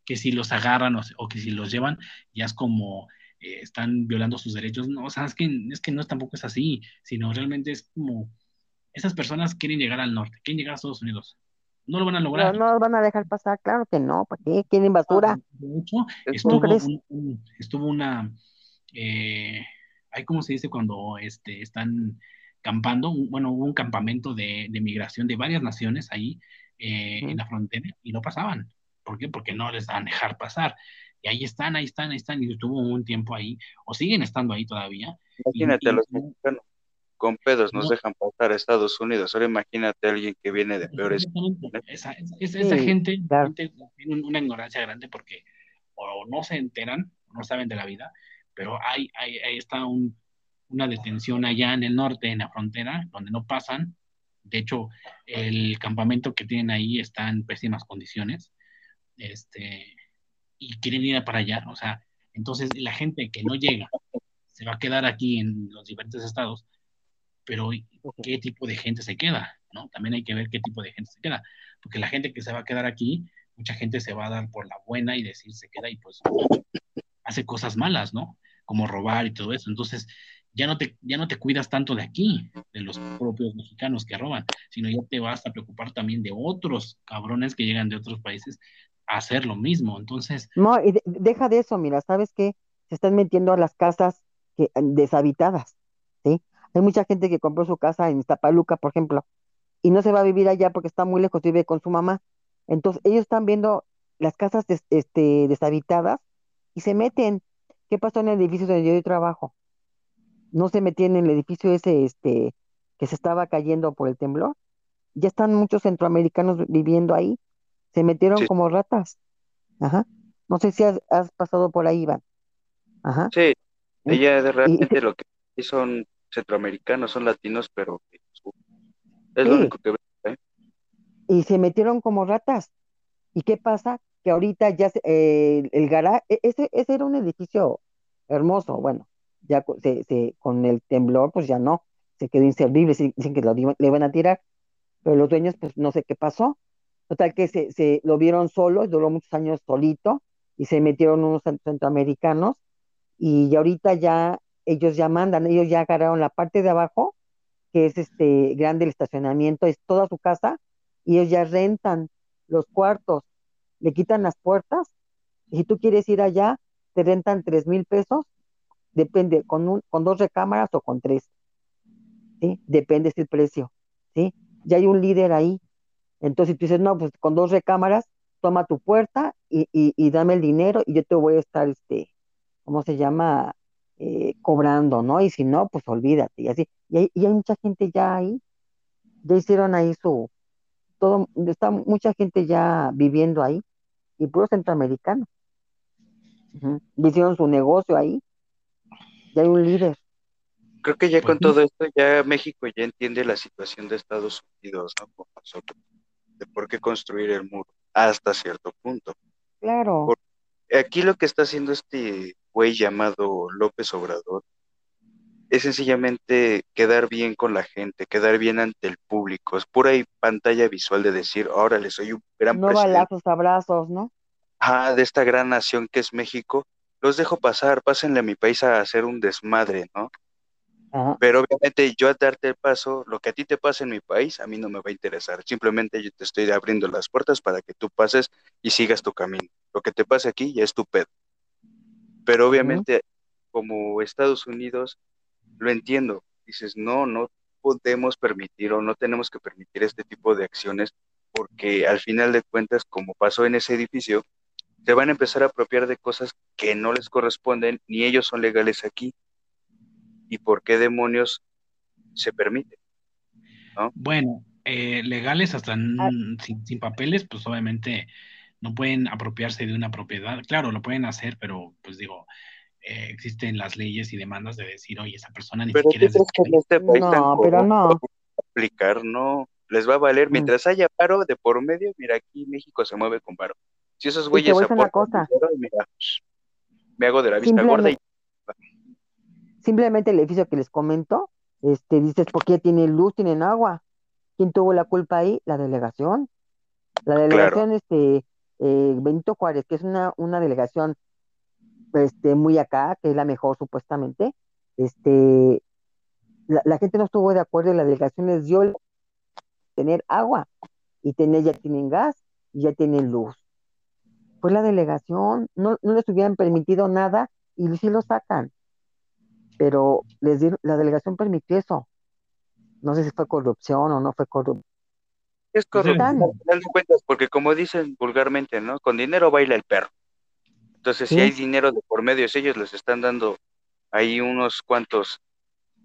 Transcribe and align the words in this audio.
que 0.05 0.17
si 0.17 0.33
los 0.33 0.53
agarran 0.53 0.97
o, 0.97 1.29
que 1.29 1.39
si 1.39 1.51
los 1.51 1.71
llevan, 1.71 1.99
ya 2.35 2.45
es 2.45 2.55
como 2.55 3.09
eh, 3.41 3.61
están 3.63 4.07
violando 4.07 4.39
sus 4.39 4.55
derechos. 4.55 4.89
No, 4.89 5.05
o 5.05 5.11
sea, 5.11 5.25
es 5.25 5.35
que, 5.35 5.49
es 5.71 5.81
que 5.81 5.93
no 5.93 6.05
tampoco 6.05 6.37
es 6.37 6.45
así, 6.45 6.83
sino 7.03 7.33
realmente 7.33 7.71
es 7.71 7.91
como 7.95 8.31
esas 8.93 9.15
personas 9.15 9.55
quieren 9.55 9.79
llegar 9.79 10.01
al 10.01 10.15
norte, 10.15 10.39
quieren 10.45 10.59
llegar 10.59 10.73
a 10.73 10.77
Estados 10.77 11.03
Unidos. 11.03 11.37
No 11.87 11.99
lo 11.99 12.07
van 12.07 12.17
a 12.17 12.21
lograr. 12.21 12.57
No, 12.57 12.73
no 12.73 12.79
van 12.79 12.95
a 12.95 13.03
dejar 13.03 13.27
pasar, 13.27 13.59
claro 13.63 13.85
que 13.91 14.01
no, 14.01 14.25
¿para 14.25 14.41
qué? 14.43 14.65
Quieren 14.71 14.93
basura. 14.93 15.39
De 15.51 15.81
hecho, 15.81 15.97
estuvo, 16.25 16.63
estuvo 17.59 17.87
una, 17.87 18.33
eh, 18.95 19.61
¿cómo 20.25 20.43
se 20.43 20.55
dice 20.55 20.71
cuando 20.71 21.19
este, 21.19 21.61
están 21.61 22.19
campando? 22.63 23.13
bueno, 23.29 23.51
hubo 23.51 23.65
un 23.65 23.75
campamento 23.75 24.35
de, 24.35 24.69
migración 24.71 25.27
de 25.27 25.37
varias 25.37 25.63
naciones 25.63 26.11
ahí 26.11 26.41
eh, 26.79 27.21
en 27.23 27.37
la 27.37 27.47
frontera 27.47 27.91
y 28.03 28.13
no 28.13 28.23
pasaban. 28.23 28.71
¿Por 29.05 29.19
qué? 29.19 29.29
Porque 29.29 29.53
no 29.53 29.71
les 29.71 29.87
van 29.87 30.03
a 30.03 30.11
dejar 30.11 30.37
pasar. 30.37 30.75
Y 31.23 31.29
ahí 31.29 31.45
están, 31.45 31.77
ahí 31.77 31.85
están, 31.85 32.11
ahí 32.11 32.17
están, 32.17 32.43
y 32.43 32.53
estuvo 32.53 32.79
un 32.79 33.05
tiempo 33.05 33.35
ahí, 33.35 33.57
o 33.87 33.95
siguen 33.95 34.23
estando 34.23 34.53
ahí 34.53 34.67
todavía. 34.67 35.17
Imagínate, 35.45 35.93
los 35.93 36.07
mexicanos 36.11 36.61
con 37.17 37.39
pedos 37.39 37.73
nos 37.73 37.89
dejan 37.89 38.13
pasar 38.13 38.53
a 38.53 38.57
Estados 38.57 39.01
Unidos. 39.01 39.35
Ahora 39.35 39.47
imagínate 39.47 40.07
a 40.07 40.11
alguien 40.11 40.37
que 40.43 40.51
viene 40.51 40.79
de 40.79 40.89
peores. 40.89 41.27
Esa, 41.87 42.15
esa, 42.41 42.77
gente, 42.77 43.19
tiene 43.97 44.23
una 44.23 44.39
ignorancia 44.41 44.83
grande 44.83 45.09
porque 45.09 45.45
o 45.95 46.27
no 46.27 46.43
se 46.43 46.57
enteran, 46.57 47.11
no 47.33 47.43
saben 47.43 47.69
de 47.69 47.77
la 47.77 47.87
vida, 47.87 48.13
pero 48.53 48.79
hay, 48.83 49.09
hay, 49.15 49.39
ahí 49.39 49.57
está 49.57 49.87
un, 49.87 50.15
una 50.69 50.87
detención 50.87 51.47
allá 51.47 51.73
en 51.73 51.85
el 51.85 51.95
norte, 51.95 52.29
en 52.29 52.39
la 52.39 52.51
frontera, 52.51 53.09
donde 53.11 53.31
no 53.31 53.47
pasan. 53.47 53.97
De 54.43 54.59
hecho, 54.59 54.89
el 55.25 55.79
campamento 55.79 56.35
que 56.35 56.45
tienen 56.45 56.71
ahí 56.71 57.01
está 57.01 57.31
en 57.31 57.47
pésimas 57.47 57.85
condiciones 57.85 58.53
este, 59.17 59.95
y 60.59 60.79
quieren 60.81 61.03
ir 61.03 61.25
para 61.25 61.39
allá, 61.39 61.65
o 61.69 61.77
sea, 61.77 62.01
entonces 62.33 62.71
la 62.77 62.93
gente 62.93 63.31
que 63.31 63.43
no 63.43 63.55
llega 63.55 63.89
se 64.47 64.65
va 64.65 64.75
a 64.75 64.79
quedar 64.79 65.05
aquí 65.05 65.39
en 65.39 65.69
los 65.73 65.87
diferentes 65.87 66.25
estados, 66.25 66.65
pero 67.45 67.71
¿qué 68.23 68.39
tipo 68.39 68.67
de 68.67 68.77
gente 68.77 69.03
se 69.03 69.17
queda? 69.17 69.59
¿no? 69.73 69.89
También 69.89 70.15
hay 70.15 70.25
que 70.25 70.35
ver 70.35 70.49
qué 70.49 70.61
tipo 70.61 70.83
de 70.83 70.93
gente 70.93 71.11
se 71.11 71.21
queda, 71.21 71.43
porque 71.83 71.99
la 71.99 72.09
gente 72.09 72.33
que 72.33 72.41
se 72.41 72.53
va 72.53 72.61
a 72.61 72.65
quedar 72.65 72.87
aquí, 72.87 73.25
mucha 73.57 73.75
gente 73.75 74.01
se 74.01 74.15
va 74.15 74.27
a 74.27 74.31
dar 74.31 74.51
por 74.51 74.67
la 74.67 74.77
buena 74.87 75.17
y 75.17 75.23
decir 75.23 75.53
se 75.53 75.69
queda 75.69 75.91
y 75.91 75.97
pues 75.97 76.21
hace 77.25 77.45
cosas 77.45 77.77
malas, 77.77 78.15
¿no? 78.15 78.39
Como 78.65 78.87
robar 78.87 79.27
y 79.27 79.35
todo 79.35 79.53
eso. 79.53 79.71
Entonces, 79.71 80.07
ya 80.53 80.67
no 80.67 80.79
te, 80.79 80.97
ya 81.03 81.17
no 81.17 81.29
te 81.29 81.37
cuidas 81.37 81.69
tanto 81.69 81.95
de 81.95 82.03
aquí, 82.03 82.51
de 82.73 82.81
los 82.81 82.99
propios 83.19 83.55
mexicanos 83.55 84.05
que 84.05 84.17
roban, 84.17 84.45
sino 84.71 84.89
ya 84.89 84.99
te 85.11 85.21
vas 85.21 85.45
a 85.47 85.53
preocupar 85.53 85.93
también 85.93 86.23
de 86.23 86.31
otros 86.33 86.99
cabrones 87.05 87.55
que 87.55 87.65
llegan 87.67 87.89
de 87.89 87.97
otros 87.97 88.21
países 88.21 88.59
hacer 89.07 89.47
lo 89.47 89.57
mismo. 89.57 89.99
Entonces. 89.99 90.49
No, 90.57 90.83
y 90.83 91.01
deja 91.05 91.49
de 91.49 91.59
eso, 91.59 91.79
mira, 91.79 92.01
¿sabes 92.01 92.33
qué? 92.33 92.55
Se 92.89 92.97
están 92.97 93.15
metiendo 93.15 93.53
a 93.53 93.57
las 93.57 93.75
casas 93.75 94.21
que, 94.57 94.71
deshabitadas, 94.75 95.77
¿sí? 96.25 96.43
Hay 96.75 96.83
mucha 96.83 97.05
gente 97.05 97.29
que 97.29 97.39
compró 97.39 97.65
su 97.65 97.77
casa 97.77 98.11
en 98.11 98.19
Iztapaluca, 98.19 98.77
por 98.77 98.91
ejemplo, 98.91 99.25
y 99.83 99.91
no 99.91 100.03
se 100.03 100.13
va 100.13 100.21
a 100.21 100.25
vivir 100.25 100.49
allá 100.49 100.71
porque 100.71 100.89
está 100.89 101.05
muy 101.05 101.21
lejos, 101.21 101.43
vive 101.43 101.65
con 101.65 101.81
su 101.81 101.91
mamá. 101.91 102.21
Entonces, 102.67 103.01
ellos 103.05 103.23
están 103.23 103.47
viendo 103.47 103.85
las 104.19 104.37
casas 104.37 104.65
este, 104.91 105.49
deshabitadas 105.49 106.21
y 106.75 106.81
se 106.81 106.95
meten. 106.95 107.43
¿Qué 107.91 107.99
pasó 107.99 108.21
en 108.21 108.29
el 108.29 108.41
edificio 108.41 108.67
donde 108.67 108.95
yo 108.95 109.03
trabajo? 109.03 109.55
No 110.51 110.69
se 110.69 110.81
metían 110.81 111.17
en 111.17 111.27
el 111.27 111.33
edificio 111.33 111.73
ese 111.73 112.05
este, 112.05 112.55
que 112.99 113.07
se 113.07 113.15
estaba 113.15 113.47
cayendo 113.47 113.93
por 113.93 114.09
el 114.09 114.17
temblor. 114.17 114.57
Ya 115.15 115.29
están 115.29 115.55
muchos 115.55 115.83
centroamericanos 115.83 116.65
viviendo 116.67 117.15
ahí 117.15 117.39
se 117.95 118.03
metieron 118.03 118.47
como 118.47 118.69
ratas. 118.69 119.19
Ajá. 119.81 120.07
No 120.49 120.59
sé 120.59 120.73
si 120.73 120.83
has, 120.83 121.01
pasado 121.37 121.71
por 121.71 121.87
ahí, 121.87 122.03
Iván. 122.03 122.23
Ajá. 123.03 123.29
Sí, 123.33 123.53
ella 124.05 124.43
de 124.43 124.53
repente 124.53 125.01
lo 125.01 125.15
que 125.15 125.63
son 125.63 126.07
centroamericanos, 126.31 127.13
son 127.13 127.25
latinos, 127.25 127.71
pero 127.73 128.03
es 129.35 129.47
lo 129.47 129.55
único 129.55 129.79
que 129.79 129.95
¿eh? 130.25 130.37
Y 131.29 131.43
se 131.45 131.59
metieron 131.59 132.01
como 132.01 132.25
ratas. 132.25 132.71
¿Y 133.33 133.43
qué 133.43 133.57
pasa? 133.57 134.01
Que 134.23 134.31
ahorita 134.31 134.71
ya 134.71 134.91
eh, 135.03 135.69
el 135.73 135.89
garaje, 135.89 136.25
e, 136.29 136.41
ese, 136.43 136.69
ese 136.73 136.95
era 136.95 137.05
un 137.05 137.15
edificio 137.15 137.81
hermoso, 138.29 138.77
bueno, 138.79 139.07
ya 139.43 139.65
se, 139.83 140.05
se, 140.05 140.35
con 140.39 140.65
el 140.65 140.83
temblor, 140.83 141.31
pues 141.33 141.47
ya 141.47 141.59
no, 141.59 141.85
se 142.19 142.29
quedó 142.29 142.45
inservible, 142.45 142.95
dicen 143.17 143.35
que 143.35 143.43
lo, 143.43 143.55
le 143.55 143.87
iban 143.87 144.03
a 144.03 144.13
tirar, 144.13 144.41
pero 145.03 145.17
los 145.17 145.29
dueños, 145.29 145.55
pues 145.61 145.77
no 145.77 145.93
sé 145.93 146.05
qué 146.05 146.15
pasó, 146.15 146.59
Total 147.09 147.35
que 147.35 147.49
se, 147.49 147.71
se 147.73 148.01
lo 148.05 148.19
vieron 148.19 148.49
solo, 148.49 148.87
duró 148.87 149.11
muchos 149.11 149.33
años 149.35 149.61
solito, 149.67 150.23
y 150.57 150.67
se 150.67 150.81
metieron 150.81 151.25
unos 151.25 151.43
centroamericanos, 151.65 152.57
y 153.19 153.55
ahorita 153.55 153.95
ya 153.95 154.39
ellos 154.65 154.97
ya 154.97 155.09
mandan, 155.09 155.47
ellos 155.47 155.69
ya 155.69 155.81
agarraron 155.81 156.21
la 156.21 156.31
parte 156.31 156.63
de 156.63 156.71
abajo, 156.71 157.15
que 157.73 157.87
es 157.87 157.99
este 157.99 158.55
grande 158.55 158.85
el 158.85 158.91
estacionamiento, 158.91 159.67
es 159.67 159.79
toda 159.87 160.07
su 160.09 160.19
casa, 160.19 160.59
y 161.05 161.19
ellos 161.19 161.31
ya 161.31 161.45
rentan 161.45 162.09
los 162.47 162.67
cuartos, 162.73 163.23
le 163.81 163.93
quitan 163.93 164.23
las 164.23 164.37
puertas, 164.37 164.87
y 165.51 165.59
si 165.59 165.65
tú 165.65 165.79
quieres 165.79 166.09
ir 166.09 166.23
allá, 166.23 166.59
te 166.95 167.03
rentan 167.03 167.43
tres 167.43 167.67
mil 167.67 167.85
pesos, 167.85 168.25
depende, 168.93 169.43
con, 169.45 169.69
un, 169.69 169.83
con 169.91 170.05
dos 170.05 170.19
recámaras 170.19 170.69
o 170.73 170.81
con 170.81 171.01
tres. 171.01 171.29
Depende 172.67 173.13
del 173.17 173.27
precio, 173.27 173.73
¿sí? 174.15 174.35
Ya 174.65 174.77
hay 174.77 174.87
un 174.87 175.01
líder 175.01 175.33
ahí, 175.33 175.61
entonces 176.25 176.57
tú 176.57 176.65
dices, 176.65 176.81
no, 176.81 176.97
pues 176.97 177.11
con 177.21 177.35
dos 177.35 177.51
recámaras, 177.51 178.07
toma 178.41 178.65
tu 178.65 178.79
puerta 178.79 179.35
y, 179.51 179.69
y, 179.73 180.11
dame 180.11 180.35
el 180.35 180.41
dinero 180.41 180.83
y 180.87 180.95
yo 180.95 181.05
te 181.05 181.15
voy 181.15 181.37
a 181.37 181.41
estar, 181.41 181.69
este, 181.69 182.09
¿cómo 182.65 182.83
se 182.83 182.97
llama? 182.97 183.53
Eh, 183.99 184.35
cobrando, 184.41 185.03
¿no? 185.03 185.21
Y 185.21 185.29
si 185.29 185.45
no, 185.45 185.69
pues 185.69 185.85
olvídate. 185.87 186.43
Y 186.43 186.49
así, 186.49 186.67
y 186.89 186.97
hay, 186.97 187.11
y 187.13 187.27
hay 187.27 187.33
mucha 187.33 187.57
gente 187.61 187.91
ya 187.93 188.17
ahí, 188.17 188.41
ya 189.23 189.37
hicieron 189.37 189.75
ahí 189.75 189.93
su, 190.01 190.31
todo, 190.99 191.29
está 191.47 191.71
mucha 191.71 192.15
gente 192.15 192.47
ya 192.47 192.91
viviendo 192.95 193.43
ahí, 193.43 193.61
y 194.17 194.27
puro 194.27 194.47
centroamericano. 194.47 195.27
Hicieron 196.97 197.37
su 197.37 197.47
negocio 197.47 197.99
ahí, 197.99 198.23
ya 199.35 199.43
hay 199.43 199.49
un 199.49 199.63
líder. 199.63 199.99
Creo 200.81 200.97
que 200.97 201.11
ya 201.11 201.21
con 201.21 201.39
todo 201.39 201.61
esto, 201.61 201.85
ya 201.95 202.23
México 202.25 202.67
ya 202.75 202.85
entiende 202.85 203.25
la 203.27 203.37
situación 203.37 203.89
de 203.89 203.97
Estados 203.97 204.43
Unidos, 204.63 204.95
¿no? 205.01 205.09
Con 205.15 205.27
nosotros 205.37 205.79
de 206.35 206.47
por 206.47 206.69
qué 206.69 206.79
construir 206.79 207.31
el 207.31 207.49
muro 207.49 207.69
hasta 207.93 208.35
cierto 208.35 208.73
punto. 208.83 209.13
Claro. 209.61 210.09
aquí 210.73 211.03
lo 211.03 211.15
que 211.15 211.27
está 211.27 211.43
haciendo 211.43 211.73
este 211.73 212.37
güey 212.53 212.75
llamado 212.75 213.51
López 213.51 213.95
Obrador 213.95 214.43
es 215.51 215.63
sencillamente 215.63 216.65
quedar 216.75 217.09
bien 217.09 217.35
con 217.35 217.55
la 217.55 217.63
gente, 217.63 218.07
quedar 218.07 218.39
bien 218.39 218.59
ante 218.59 218.89
el 218.89 218.97
público. 219.07 219.57
Es 219.57 219.67
pura 219.67 219.93
pantalla 220.19 220.69
visual 220.69 221.03
de 221.03 221.13
decir, 221.13 221.49
órale, 221.49 221.91
soy 221.91 222.13
un 222.13 222.23
gran 222.39 222.59
no 222.59 222.73
balazos, 222.73 223.23
abrazos, 223.25 223.89
¿no? 223.89 224.11
Ah, 224.59 224.95
de 224.95 225.03
esta 225.03 225.25
gran 225.25 225.49
nación 225.51 225.89
que 225.91 226.01
es 226.01 226.13
México. 226.13 226.65
Los 227.01 227.17
dejo 227.17 227.37
pasar, 227.37 227.83
pásenle 227.83 228.21
a 228.21 228.23
mi 228.25 228.35
país 228.35 228.63
a 228.63 228.81
hacer 228.81 229.05
un 229.05 229.21
desmadre, 229.21 229.87
¿no? 229.95 230.11
Pero 231.19 231.41
obviamente 231.41 231.93
yo 231.99 232.07
al 232.09 232.17
darte 232.21 232.49
el 232.49 232.55
paso, 232.55 233.05
lo 233.09 233.19
que 233.19 233.31
a 233.31 233.33
ti 233.33 233.45
te 233.45 233.59
pasa 233.59 233.83
en 233.83 233.91
mi 233.91 233.99
país, 233.99 234.39
a 234.39 234.47
mí 234.47 234.59
no 234.59 234.69
me 234.69 234.79
va 234.79 234.85
a 234.87 234.93
interesar. 234.93 235.43
Simplemente 235.45 236.01
yo 236.01 236.11
te 236.13 236.23
estoy 236.23 236.49
abriendo 236.53 236.87
las 236.87 237.09
puertas 237.09 237.41
para 237.41 237.63
que 237.63 237.75
tú 237.75 237.91
pases 237.91 238.31
y 238.63 238.71
sigas 238.71 239.03
tu 239.03 239.13
camino. 239.13 239.49
Lo 239.73 239.81
que 239.81 239.91
te 239.91 240.05
pase 240.05 240.29
aquí 240.29 240.53
ya 240.53 240.63
es 240.63 240.73
tu 240.73 240.85
pedo. 240.85 241.07
Pero 242.25 242.49
obviamente, 242.49 243.03
como 243.51 244.03
Estados 244.03 244.47
Unidos, 244.47 244.99
lo 245.59 245.71
entiendo. 245.71 246.23
Dices, 246.47 246.77
no, 246.77 247.07
no 247.07 247.29
podemos 247.61 248.17
permitir 248.17 248.73
o 248.73 248.81
no 248.81 248.95
tenemos 248.95 249.31
que 249.31 249.41
permitir 249.41 249.83
este 249.83 250.05
tipo 250.05 250.37
de 250.37 250.45
acciones 250.45 250.95
porque 251.33 251.89
al 251.89 251.99
final 251.99 252.33
de 252.33 252.43
cuentas, 252.43 252.85
como 252.85 253.15
pasó 253.15 253.47
en 253.47 253.57
ese 253.57 253.75
edificio, 253.75 254.23
se 254.87 254.95
van 254.95 255.09
a 255.09 255.13
empezar 255.13 255.43
a 255.43 255.47
apropiar 255.47 255.89
de 255.89 255.97
cosas 255.97 256.31
que 256.55 256.77
no 256.77 256.93
les 256.93 257.09
corresponden 257.09 257.81
ni 257.89 258.05
ellos 258.05 258.27
son 258.29 258.43
legales 258.43 258.85
aquí 258.85 259.13
y 260.35 260.39
por 260.39 260.63
qué 260.63 260.79
demonios 260.79 261.43
se 262.15 262.33
permite. 262.33 262.77
Bueno, 263.95 264.45
eh, 264.65 265.03
legales 265.05 265.55
hasta 265.55 265.75
ah. 265.75 266.11
sin, 266.43 266.81
papeles, 266.81 267.27
pues 267.29 267.47
obviamente 267.47 268.09
no 268.61 268.75
pueden 268.75 269.09
apropiarse 269.09 269.67
de 269.67 269.75
una 269.75 269.91
propiedad. 269.91 270.41
Claro, 270.47 270.73
lo 270.73 270.83
pueden 270.83 271.05
hacer, 271.05 271.37
pero 271.39 271.75
pues 271.83 271.99
digo, 271.99 272.27
eh, 272.81 273.09
existen 273.11 273.59
las 273.59 273.77
leyes 273.77 274.13
y 274.13 274.17
demandas 274.17 274.57
de 274.57 274.65
decir, 274.67 274.99
oye, 275.01 275.17
esa 275.17 275.31
persona 275.31 275.65
ni 275.65 275.73
siquiera 275.73 276.07
es... 276.07 276.17
este 276.17 276.81
país 276.81 277.01
no, 277.01 277.39
pero 277.43 277.63
no. 277.63 278.01
Aplicar, 278.51 279.05
no, 279.05 279.49
les 279.69 279.89
va 279.89 279.95
a 279.95 279.99
valer. 279.99 280.29
Mm. 280.29 280.33
Mientras 280.33 280.67
haya 280.67 280.89
paro 280.97 281.25
de 281.25 281.37
por 281.37 281.63
medio, 281.63 281.93
mira, 281.97 282.17
aquí 282.17 282.47
México 282.47 282.85
se 282.85 282.97
mueve 282.97 283.21
con 283.21 283.37
paro. 283.37 283.55
Si 283.99 284.09
esos 284.09 284.29
güeyes 284.29 284.61
aportan 284.61 285.27
mira, 285.57 285.89
me 286.97 287.07
hago 287.07 287.23
de 287.23 287.31
la 287.31 287.39
vista 287.39 287.63
gorda 287.63 287.91
y 287.91 287.97
Simplemente 289.65 290.11
el 290.11 290.19
edificio 290.19 290.47
que 290.47 290.57
les 290.57 290.69
comento, 290.69 291.31
este, 291.63 292.01
dices, 292.01 292.27
¿por 292.31 292.45
qué 292.45 292.59
tienen 292.59 292.97
luz, 292.97 293.15
tienen 293.15 293.43
agua? 293.43 293.83
¿Quién 294.37 294.53
tuvo 294.53 294.75
la 294.75 294.85
culpa 294.85 295.19
ahí? 295.19 295.41
La 295.47 295.57
delegación. 295.57 296.29
La 297.05 297.17
delegación, 297.17 297.73
este, 297.73 298.25
eh, 298.59 298.97
Benito 299.01 299.35
Juárez, 299.35 299.65
que 299.67 299.77
es 299.77 299.83
una, 299.83 300.13
una 300.17 300.39
delegación 300.39 300.97
este, 301.95 302.35
muy 302.35 302.59
acá, 302.59 302.99
que 303.03 303.11
es 303.11 303.17
la 303.17 303.25
mejor 303.25 303.57
supuestamente, 303.57 304.35
este, 304.77 305.63
la, 306.47 306.79
gente 306.79 306.99
no 306.99 307.05
estuvo 307.05 307.33
de 307.33 307.41
acuerdo 307.41 307.73
y 307.73 307.77
la 307.77 307.85
delegación 307.85 308.27
les 308.27 308.45
dio 308.45 308.79
tener 309.75 310.05
agua 310.09 310.47
y 311.03 311.15
tener, 311.15 311.43
ya 311.43 311.55
tienen 311.55 311.89
gas 311.89 312.17
y 312.53 312.63
ya 312.63 312.73
tienen 312.73 313.11
luz. 313.11 313.35
Pues 314.41 314.53
la 314.53 314.61
delegación, 314.61 315.49
no, 315.55 315.79
no 315.81 315.95
les 315.95 316.07
hubieran 316.09 316.37
permitido 316.37 316.87
nada 316.89 317.31
y 317.57 317.75
sí 317.79 317.89
lo 317.89 318.03
sacan. 318.03 318.53
Pero 319.57 320.03
les 320.21 320.43
la 320.63 320.77
delegación 320.77 321.17
permitió 321.17 321.57
eso. 321.57 321.89
No 322.83 322.95
sé 322.95 323.05
si 323.05 323.11
fue 323.11 323.27
corrupción 323.27 323.93
o 323.93 324.01
no 324.01 324.13
fue 324.13 324.27
corrupción. 324.27 324.65
Es 325.53 325.65
corrupción, 325.67 326.33
cuentas, 326.73 327.03
porque 327.07 327.29
como 327.29 327.55
dicen 327.55 327.97
vulgarmente, 327.99 328.61
¿no? 328.61 328.81
Con 328.81 328.97
dinero 328.97 329.31
baila 329.31 329.55
el 329.55 329.63
perro. 329.63 329.89
Entonces, 330.77 331.09
si 331.09 331.21
hay 331.21 331.31
dinero 331.31 331.71
de 331.71 331.81
por 331.87 332.03
medio, 332.03 332.29
si 332.29 332.41
ellos 332.41 332.57
les 332.57 332.75
están 332.75 333.01
dando 333.01 333.39
ahí 333.91 334.21
unos 334.21 334.61
cuantos 334.63 335.21